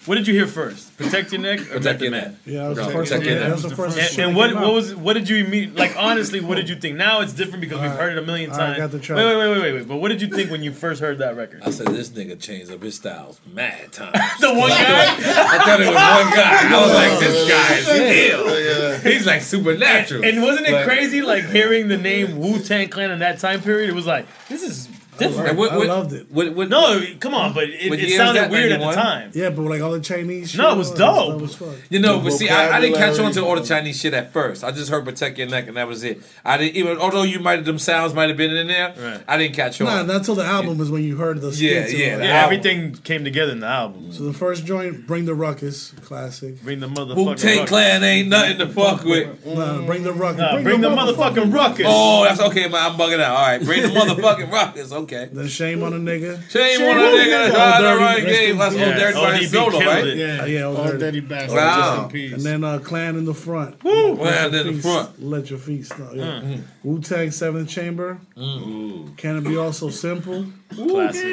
What 0.05 0.15
did 0.15 0.27
you 0.27 0.33
hear 0.33 0.47
first? 0.47 0.97
Protect 0.97 1.31
your 1.31 1.39
neck 1.39 1.61
or 1.61 1.77
Protect 1.77 2.01
your 2.01 2.11
Man? 2.11 2.23
neck. 2.31 2.33
Yeah, 2.45 2.63
that 2.63 2.69
was 2.69 2.77
No, 2.77 2.85
the 2.85 2.91
first 2.91 3.11
check 3.11 3.19
one. 3.19 3.27
Yeah, 3.29 3.39
that 3.39 3.51
was 3.53 3.63
the 3.63 3.75
first 3.75 3.97
And, 3.97 4.19
and 4.19 4.35
what 4.35 4.53
what 4.53 4.73
was 4.73 4.93
what 4.95 5.13
did 5.13 5.29
you 5.29 5.37
immediately 5.45 5.79
like? 5.79 5.95
Honestly, 5.97 6.41
what 6.41 6.55
did 6.55 6.67
you 6.67 6.75
think? 6.75 6.97
Now 6.97 7.21
it's 7.21 7.31
different 7.31 7.61
because 7.61 7.79
we've 7.79 7.89
heard 7.91 8.11
it 8.11 8.19
a 8.21 8.25
million 8.25 8.51
All 8.51 8.57
right, 8.57 8.77
times. 8.77 8.91
got 8.91 8.91
the 8.91 9.13
wait, 9.15 9.25
wait, 9.25 9.37
wait, 9.37 9.49
wait, 9.49 9.61
wait, 9.61 9.73
wait. 9.75 9.87
But 9.87 9.97
what 9.97 10.09
did 10.09 10.21
you 10.21 10.27
think 10.27 10.51
when 10.51 10.61
you 10.61 10.73
first 10.73 10.99
heard 10.99 11.19
that 11.19 11.37
record? 11.37 11.61
I 11.63 11.69
said 11.69 11.87
this 11.87 12.09
nigga 12.09 12.39
changed 12.39 12.71
up 12.71 12.81
his 12.81 12.95
styles 12.95 13.39
mad 13.51 13.91
times. 13.93 14.11
The 14.41 14.53
one 14.53 14.71
I 14.71 14.83
guy? 14.83 15.05
thought, 15.15 15.45
I 15.47 15.57
thought 15.65 15.81
it 15.81 15.87
was 15.87 15.95
one 15.95 16.35
guy. 16.35 16.75
I 16.75 16.81
was 16.81 16.93
like, 16.93 17.11
oh, 17.11 17.19
this 17.19 17.49
guy 17.49 17.93
is 17.93 19.03
ill. 19.03 19.11
He's 19.11 19.25
like 19.25 19.41
supernatural. 19.41 20.25
And 20.25 20.41
wasn't 20.41 20.67
it 20.67 20.73
Like- 20.73 20.85
crazy, 20.85 21.21
like 21.21 21.45
hearing 21.45 21.87
the 21.87 21.97
name 21.97 22.39
Wu 22.39 22.59
Tang 22.59 22.89
Clan 22.89 23.09
in 23.11 23.19
that 23.19 23.39
time 23.39 23.61
period? 23.61 23.89
It 23.89 23.93
was 23.95 24.05
like, 24.05 24.25
this 24.49 24.63
is 24.63 24.87
different. 25.17 25.49
And 25.49 25.57
what- 25.57 25.71
I 25.71 25.77
loved 25.77 26.13
it. 26.13 26.31
What, 26.31 26.53
what, 26.55 26.69
no, 26.69 27.01
come 27.19 27.33
on, 27.33 27.53
but 27.53 27.65
it, 27.65 27.91
it 27.91 28.17
sounded 28.17 28.41
was 28.41 28.41
that, 28.41 28.51
weird 28.51 28.71
at 28.71 28.79
the 28.79 28.91
time. 28.91 29.31
Yeah, 29.33 29.49
but 29.49 29.63
like 29.63 29.81
all 29.81 29.91
the 29.91 29.99
Chinese 29.99 30.51
shit. 30.51 30.59
No, 30.59 30.73
it 30.73 30.77
was 30.77 30.91
dope. 30.91 31.31
That 31.37 31.41
was 31.41 31.55
fun. 31.55 31.75
You 31.89 31.99
know, 31.99 32.17
The 32.17 32.23
but 32.25 32.33
see, 32.33 32.49
I, 32.49 32.77
I 32.77 32.81
didn't 32.81 32.97
catch 32.97 33.19
on 33.19 33.31
to 33.33 33.45
all 33.45 33.55
the 33.55 33.63
Chinese 33.65 33.99
shit 33.99 34.13
at 34.13 34.31
first. 34.33 34.63
I 34.63 34.71
just 34.71 34.89
heard 34.89 35.05
"protect 35.05 35.37
your 35.37 35.47
neck" 35.47 35.67
and 35.67 35.77
that 35.77 35.87
was 35.87 36.03
it. 36.03 36.21
I 36.45 36.57
didn't 36.57 36.75
even, 36.75 36.97
although 36.97 37.23
you 37.23 37.39
might 37.39 37.57
have 37.57 37.65
them 37.65 37.79
sounds 37.79 38.13
might 38.13 38.29
have 38.29 38.37
been 38.37 38.55
in 38.55 38.67
there. 38.67 38.93
Right. 38.97 39.23
I 39.27 39.37
didn't 39.37 39.55
catch 39.55 39.79
on. 39.81 39.87
Nah, 39.87 40.03
not 40.03 40.15
until 40.17 40.35
the 40.35 40.45
album 40.45 40.79
is 40.81 40.89
when 40.89 41.03
you 41.03 41.17
heard 41.17 41.41
the 41.41 41.49
Yeah, 41.49 41.85
skits. 41.85 41.93
yeah, 41.93 42.13
all 42.13 42.17
the. 42.19 42.25
Yeah, 42.25 42.43
everything 42.45 42.93
came 42.95 43.23
together 43.23 43.51
in 43.51 43.59
the 43.59 43.67
album. 43.67 44.11
So 44.11 44.23
the 44.23 44.33
first 44.33 44.65
joint, 44.65 45.05
Bring 45.07 45.25
the 45.25 45.35
Ruckus, 45.35 45.91
classic. 46.01 46.61
Bring 46.63 46.79
the 46.79 46.87
motherfucking 46.87 47.15
Wu 47.25 47.35
Tang. 47.35 47.67
Clan 47.67 48.03
ain't 48.03 48.29
nothing 48.29 48.57
to 48.59 48.67
fuck 48.67 49.03
with. 49.03 49.45
Nah, 49.45 49.81
bring 49.85 50.03
the 50.03 50.13
Ruckus. 50.13 50.39
Nah, 50.39 50.61
bring, 50.61 50.81
the 50.81 50.89
motherfucking 50.89 51.53
ruckus. 51.53 51.85
Oh, 51.87 52.23
that's 52.23 52.39
okay, 52.39 52.67
man. 52.67 52.91
I'm 52.91 52.97
bugging 52.97 53.19
out. 53.19 53.35
All 53.35 53.45
right, 53.47 53.63
bring 53.63 53.81
the 53.81 53.87
motherfucking 53.99 54.51
Ruckus. 54.51 54.91
Okay. 54.91 55.02
Then 55.11 55.47
Shame 55.47 55.83
on 55.83 55.93
a 55.93 55.97
Nigga. 55.97 56.49
Shame 56.49 56.81
on 56.81 56.97
a 56.97 57.01
nigga 57.01 57.29
that's 57.29 57.55
hard 57.55 57.81
to 57.81 57.87
Dirty, 57.87 57.99
run 58.03 58.21
game. 58.25 58.51
in 58.51 58.57
That's 58.57 58.75
peace. 58.75 58.83
old 58.85 58.95
Derek 58.95 59.15
by 59.15 59.21
ODB 59.21 59.39
his 59.39 59.51
solo, 59.51 59.79
right? 59.79 60.07
it. 60.07 60.17
Yeah, 60.17 60.45
yeah, 60.45 60.63
All 60.63 60.75
Dirty. 60.85 60.97
dirty 60.99 61.19
bastards. 61.21 61.53
Wow. 61.53 61.91
Rest 61.91 62.03
in 62.03 62.09
peace. 62.11 62.33
And 62.33 62.41
then 62.41 62.63
uh, 62.63 62.79
Clan 62.79 63.15
in 63.15 63.25
the 63.25 63.33
front. 63.33 63.83
Woo! 63.83 64.13
Let 64.15 64.17
Clan 64.17 64.51
your 64.53 64.67
in 64.67 64.75
the 64.77 64.81
front. 64.81 65.23
Let 65.23 65.49
your 65.49 65.59
feast. 65.59 65.97
No, 65.99 66.11
yeah. 66.13 66.23
Mm. 66.41 66.61
Wu 66.83 67.01
Tang 67.01 67.31
Seventh 67.31 67.69
Chamber. 67.69 68.19
Can 68.35 69.37
it 69.37 69.43
be 69.43 69.57
also 69.57 69.89
simple? 69.89 70.45
Classic. 70.75 71.23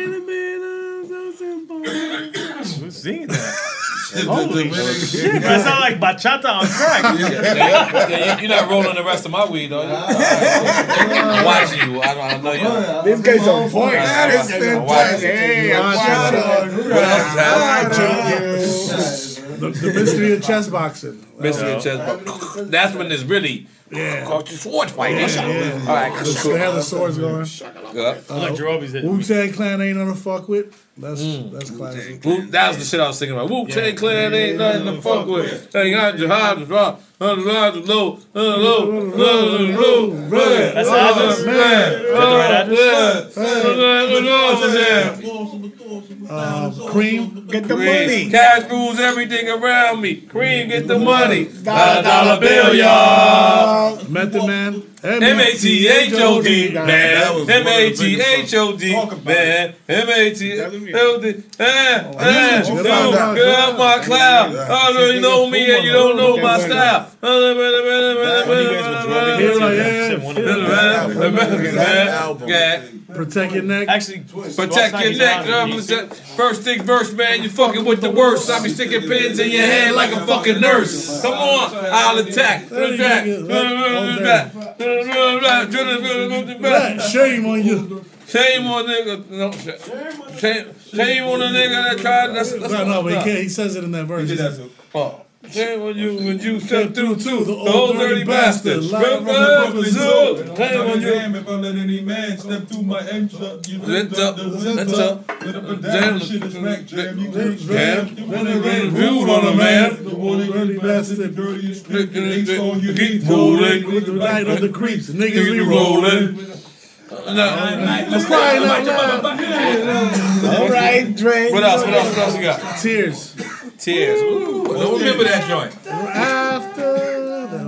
Who's 2.80 2.96
singing 3.02 3.26
that? 3.28 3.76
Holy 4.26 4.70
shit, 4.72 5.42
that 5.42 5.60
sound 5.62 5.80
like 5.80 6.00
bachata 6.00 6.44
on 6.44 6.66
crack. 6.66 7.02
Yeah, 7.20 8.08
yeah, 8.08 8.34
you- 8.36 8.48
you're 8.48 8.56
not 8.56 8.68
rolling 8.70 8.94
the 8.94 9.04
rest 9.04 9.24
of 9.24 9.30
my 9.30 9.44
weed, 9.46 9.68
though. 9.68 9.82
I'm 9.82 11.44
watching 11.44 11.90
you. 11.92 12.00
I 12.00 12.20
I 12.20 12.36
know 12.40 12.52
you. 12.52 13.02
This 13.04 13.20
guy's 13.20 13.46
on 13.48 13.70
point. 13.70 13.92
That 13.94 14.30
is 14.34 14.50
fantastic. 14.50 15.30
Hey, 15.30 15.74
I'm 15.74 15.94
What 16.90 17.04
else, 17.04 17.98
Chaz? 17.98 19.36
The, 19.60 19.68
the 19.70 19.92
mystery 19.92 20.32
of 20.32 20.42
chess 20.42 20.68
boxing. 20.68 21.24
Mystery 21.38 21.72
of 21.72 21.82
chess, 21.82 21.98
but 22.54 22.70
that's 22.70 22.94
when 22.96 23.12
it's 23.12 23.24
really 23.24 23.66
Yeah. 23.90 24.24
called 24.24 24.46
the 24.46 24.56
sword 24.56 24.90
fight. 24.90 25.16
Yeah, 25.16 25.26
yeah. 25.26 25.80
All 25.86 25.94
right, 25.94 26.24
They 26.24 26.58
have 26.58 26.74
the 26.74 26.82
swords 26.82 27.18
going. 27.18 27.46
Yeah. 27.94 28.00
Uh, 28.00 28.20
I 28.30 28.38
like 28.38 28.54
Jerome's 28.56 28.92
hitting 28.92 29.10
Wu. 29.10 29.22
Tang 29.22 29.52
Clan 29.52 29.80
ain't 29.82 29.98
on 29.98 30.06
to 30.06 30.14
fuck 30.14 30.48
with. 30.48 30.74
That's 31.00 31.22
Mm. 31.22 31.52
that's 31.52 31.70
classic. 31.70 32.24
Wu- 32.24 32.46
That 32.50 32.68
was 32.68 32.78
the 32.78 32.84
shit 32.84 33.00
I 33.00 33.08
was 33.08 33.18
thinking 33.18 33.36
about. 33.36 33.48
Wu 33.50 33.66
Tang 33.66 33.94
Clan 33.96 34.34
ain't 34.34 34.58
nothing 34.58 34.84
to 34.84 35.00
fuck 35.00 35.26
with. 35.26 35.70
They 35.72 35.90
got 35.92 36.18
your 36.18 36.28
high 36.28 36.54
to 36.54 36.64
drop, 36.66 37.00
high 37.20 37.34
to 37.34 37.40
low, 37.40 37.70
to 37.72 37.80
low, 37.80 38.18
low, 38.34 38.56
low, 38.58 38.84
low, 39.16 39.46
low, 39.56 40.06
low. 40.28 40.72
That's 40.74 40.88
the 40.88 40.96
address? 40.96 41.44
Man. 41.46 41.92
Is 41.92 42.02
that 42.02 42.20
the 42.20 42.36
right 42.36 42.54
address? 42.62 43.38
Uh, 46.30 46.70
Cream. 46.88 47.46
Get 47.50 47.66
the 47.66 47.74
Cream. 47.74 47.86
money. 48.06 48.30
Cash 48.30 48.70
rules 48.70 49.00
everything 49.00 49.48
around 49.48 50.00
me. 50.00 50.16
Cream, 50.16 50.68
get 50.68 50.86
the 50.86 50.98
money. 50.98 51.46
Dollar, 51.64 52.02
dollar 52.02 52.40
bill, 52.40 52.74
y'all. 52.74 53.98
Method 54.08 54.46
Man. 54.46 54.82
M 55.02 55.40
A 55.40 55.52
T 55.56 55.88
H 55.88 56.12
O 56.14 56.42
D, 56.42 56.72
man. 56.74 57.50
M 57.50 57.66
A 57.66 57.92
T 57.92 58.20
H 58.20 58.54
O 58.54 58.76
D, 58.76 58.92
man. 59.24 59.74
M 59.88 60.08
A 60.08 60.34
T 60.34 60.52
H 60.52 60.60
O 60.94 61.20
D, 61.20 61.42
man. 61.58 62.16
Man, 62.16 62.66
yo, 62.66 62.84
found 62.84 63.14
out. 63.14 63.34
get 63.34 63.58
off 63.58 63.78
my 63.78 64.04
cloud. 64.04 64.54
I 64.56 64.92
know 64.92 65.06
you 65.06 65.20
know 65.20 65.48
me 65.50 65.74
and 65.74 65.84
you 65.84 65.92
don't 65.92 66.16
know 66.16 66.36
my 66.36 66.58
style. 66.58 67.10
Yeah. 72.46 72.82
Protect 73.14 73.52
your 73.52 73.64
neck. 73.64 73.88
Actually, 73.88 74.20
Protect 74.20 75.00
your 75.00 75.14
neck. 75.16 75.46
First 76.36 76.62
thing 76.62 76.84
first, 76.84 77.16
man. 77.16 77.42
You 77.42 77.50
fucking 77.50 77.84
with 77.84 78.00
the 78.00 78.10
worst. 78.10 78.48
I 78.50 78.62
be 78.62 78.68
sticking 78.68 79.02
pins 79.02 79.38
in 79.38 79.50
your 79.50 79.62
head 79.66 79.94
like 79.94 80.12
a 80.12 80.24
fucking 80.26 80.60
nurse. 80.60 81.20
Come 81.22 81.34
on, 81.34 81.74
I'll 81.74 82.18
attack. 82.18 82.70
Attack. 82.70 83.26
Shame 87.10 87.46
on 87.46 87.64
you. 87.64 88.04
Shame 88.26 88.66
on 88.66 88.86
nigga. 88.86 89.30
No, 89.30 89.50
sh- 89.52 90.38
shame, 90.40 90.74
shame 90.92 91.24
on 91.24 91.42
a 91.42 91.46
nigga 91.46 91.90
that 91.90 91.98
tried. 91.98 92.28
That's, 92.28 92.52
that's 92.52 92.72
No, 92.72 92.84
no, 92.84 93.02
but 93.02 93.12
he, 93.12 93.24
can't, 93.24 93.42
he 93.42 93.48
says 93.48 93.76
it 93.76 93.84
in 93.84 93.90
that 93.92 94.04
verse. 94.06 94.30
Oh. 94.94 95.22
Shame 95.48 95.80
on 95.80 95.96
you 95.96 96.16
when 96.16 96.38
you 96.38 96.60
step 96.60 96.94
through 96.94 97.16
too. 97.16 97.44
The 97.44 97.54
old 97.54 97.96
dirty 97.96 98.24
bastard. 98.24 98.84
live 98.84 99.24
from 99.24 99.76
the 99.76 99.84
Zoo. 99.84 100.54
Shame 100.54 100.80
on 100.82 101.00
you. 101.00 101.14
If 101.14 101.48
I 101.48 101.52
let 101.52 101.76
any 101.76 102.02
man 102.02 102.36
step 102.36 102.68
through 102.68 102.82
my 102.82 103.00
M 103.08 103.26
truck, 103.26 103.66
you 103.66 103.78
Lift 103.78 104.18
up, 104.18 104.36
lift 104.36 104.94
up. 104.98 105.26
With 105.42 105.56
a 105.56 105.78
Jam, 105.82 106.00
down 106.00 106.20
shit 106.20 106.44
is 106.44 106.52
smack 106.52 106.84
jam. 106.84 107.18
You 107.18 107.32
can't 107.32 107.58
jam. 107.58 108.28
When 108.28 108.44
they 108.44 108.60
get 108.60 108.92
viewed 108.92 109.30
on 109.30 109.54
a 109.54 109.56
man. 109.56 110.04
The 110.04 110.10
they 110.10 110.46
Dirty 110.46 110.78
bastard, 110.78 111.34
dirtiest 111.34 111.86
trick. 111.86 112.12
They 112.12 112.44
saw 112.44 112.74
you 112.74 112.92
Keep 112.92 113.26
rolling. 113.26 113.86
With 113.86 114.06
the 114.06 114.12
night 114.12 114.46
of 114.46 114.60
the 114.60 114.68
creeps. 114.68 115.08
Niggas 115.08 115.52
be 115.52 115.60
rolling. 115.60 116.36
No. 117.10 117.16
Out 117.16 117.26
loud. 117.34 119.24
All 120.60 120.68
right, 120.68 121.16
Dre. 121.16 121.50
What 121.50 121.64
else? 121.64 121.82
What 121.82 121.94
else? 121.94 122.08
What 122.10 122.18
else 122.18 122.36
you 122.36 122.42
got? 122.42 122.78
Tears. 122.78 123.29
Tears. 123.80 124.20
Ooh, 124.20 124.76
I 124.76 124.80
don't 124.80 124.98
remember 124.98 125.24
that 125.24 125.48
joint. 125.48 125.86
After. 125.86 126.96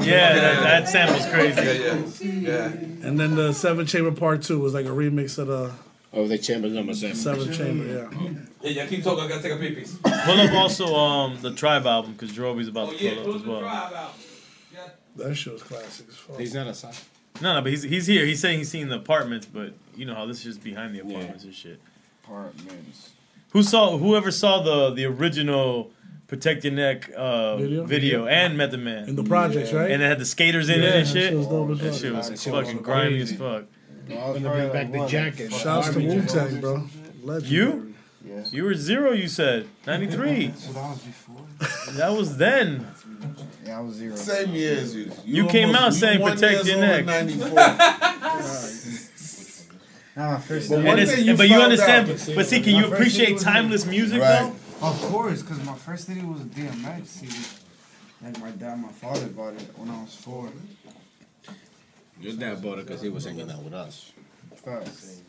Yeah, 0.04 0.34
that, 0.34 0.62
that 0.62 0.88
sample's 0.88 1.26
crazy. 1.26 1.60
Yeah, 1.60 2.30
yeah. 2.40 2.66
And 3.06 3.18
then 3.18 3.34
the 3.34 3.52
Seven 3.52 3.86
Chamber 3.86 4.12
Part 4.12 4.42
Two 4.42 4.58
was 4.58 4.74
like 4.74 4.86
a 4.86 4.90
remix 4.90 5.38
of 5.38 5.46
the 5.48 5.72
Oh, 6.14 6.26
the 6.28 6.36
chamber 6.36 6.68
number 6.68 6.92
seven. 6.92 7.16
Seven 7.16 7.52
Chamber. 7.52 7.86
Yeah. 7.86 8.30
Yeah, 8.60 8.70
yeah, 8.82 8.86
keep 8.86 9.02
talking. 9.02 9.24
I 9.24 9.28
gotta 9.28 9.42
take 9.42 9.52
a 9.52 9.56
pee 9.56 9.74
piece. 9.74 9.96
Pull 9.96 10.40
up 10.40 10.52
also 10.52 10.94
um 10.94 11.38
the 11.40 11.52
Tribe 11.54 11.86
album 11.86 12.12
because 12.12 12.32
Jerome's 12.32 12.68
about 12.68 12.90
to 12.90 13.02
Yeah, 13.02 13.22
pull 13.22 13.30
up 13.30 13.40
as 13.40 13.46
well. 13.46 14.12
That 15.16 15.34
shit 15.34 15.52
was 15.54 15.62
classic 15.62 16.06
as 16.08 16.16
fuck. 16.16 16.38
He's 16.38 16.54
not 16.54 16.66
a 16.66 16.74
side. 16.74 16.94
No, 17.40 17.54
no, 17.54 17.62
but 17.62 17.70
he's 17.70 17.82
he's 17.82 18.06
here. 18.06 18.26
He's 18.26 18.40
saying 18.40 18.58
he's 18.58 18.70
seen 18.70 18.88
the 18.88 18.96
apartments, 18.96 19.46
but 19.46 19.72
you 19.96 20.04
know 20.04 20.14
how 20.14 20.26
this 20.26 20.38
is 20.38 20.44
just 20.44 20.62
behind 20.64 20.94
the 20.94 21.00
apartments 21.00 21.44
and 21.44 21.54
shit. 21.54 21.80
Apartments. 22.24 23.10
Who 23.50 23.62
saw? 23.62 23.96
Whoever 23.96 24.30
saw 24.30 24.62
the 24.62 24.90
the 24.94 25.04
original 25.06 25.90
Protect 26.32 26.64
Your 26.64 26.72
Neck 26.72 27.10
uh, 27.14 27.58
Video? 27.58 27.84
video, 27.84 28.26
and 28.26 28.56
Method 28.56 28.80
Man 28.80 29.06
In 29.06 29.16
the 29.16 29.22
projects, 29.22 29.70
right? 29.70 29.90
and 29.90 30.02
it 30.02 30.06
had 30.06 30.18
the 30.18 30.24
skaters 30.24 30.70
in 30.70 30.80
it 30.80 30.82
Yeah, 30.82 30.90
and 30.92 31.06
that 31.06 31.12
shit. 31.12 31.28
shit 31.28 31.36
was 31.36 31.46
dope 31.46 31.70
as 31.72 31.78
that 31.80 31.94
shit 31.94 32.14
was 32.14 32.30
That 32.30 32.38
shit 32.40 32.52
fucking 32.54 32.76
was 32.78 32.84
grimy 32.86 33.20
as 33.20 33.28
crazy. 33.28 33.36
fuck. 33.36 33.64
I 34.10 34.30
was 34.30 34.40
Gonna 34.42 34.54
bring 34.54 34.68
back 34.68 34.74
like, 34.84 34.92
the 34.92 34.98
what, 35.00 35.10
jacket. 35.10 35.52
Shouts 35.52 35.90
to 35.90 35.98
Wu 36.00 36.22
Tang, 36.22 36.60
bro. 36.62 36.88
Legend. 37.22 37.52
You? 37.52 37.94
Yeah. 38.26 38.44
You 38.50 38.64
were 38.64 38.72
zero. 38.74 39.12
You 39.12 39.28
said 39.28 39.68
ninety 39.86 40.06
three. 40.06 40.54
So 40.56 40.72
that 40.72 40.88
was 40.88 40.98
before. 41.00 41.44
That 41.96 42.12
was 42.16 42.36
then. 42.38 42.86
Yeah, 43.66 43.78
I 43.78 43.80
was 43.82 43.96
zero. 43.96 44.16
Same 44.16 44.54
year 44.54 44.78
as 44.78 44.94
you. 44.96 45.12
You 45.26 45.46
came 45.48 45.74
out 45.74 45.92
you 45.92 45.98
saying 45.98 46.20
one 46.22 46.32
protect 46.32 46.64
your 46.64 46.78
neck. 46.78 47.00
in 47.00 47.06
94. 47.06 47.48
Nah, 50.14 50.36
first 50.38 50.68
But 50.68 50.84
And 50.86 51.26
you 51.26 51.36
but 51.38 51.48
you 51.48 51.56
understand. 51.56 52.10
out- 52.10 52.32
but 52.34 52.46
see, 52.46 52.60
can 52.60 52.74
you 52.74 52.84
appreciate 52.92 53.38
timeless 53.38 53.86
music 53.86 54.20
Right. 54.20 54.40
though? 54.40 54.54
Of 54.82 55.00
course, 55.02 55.42
because 55.42 55.64
my 55.64 55.76
first 55.76 56.08
CD 56.08 56.22
was 56.22 56.40
a 56.40 56.44
DMX 56.44 57.06
CD. 57.06 57.36
Like 58.20 58.40
my 58.40 58.50
dad, 58.50 58.80
my 58.82 58.88
father 58.88 59.28
bought 59.28 59.54
it 59.54 59.70
when 59.76 59.88
I 59.88 60.02
was 60.02 60.14
four. 60.16 60.50
Your 62.20 62.34
dad 62.34 62.60
bought 62.60 62.80
it 62.80 62.86
because 62.86 63.00
he 63.00 63.08
was 63.08 63.24
hanging 63.24 63.48
out 63.48 63.62
with 63.62 63.74
us. 63.74 64.12
Facts. 64.56 65.21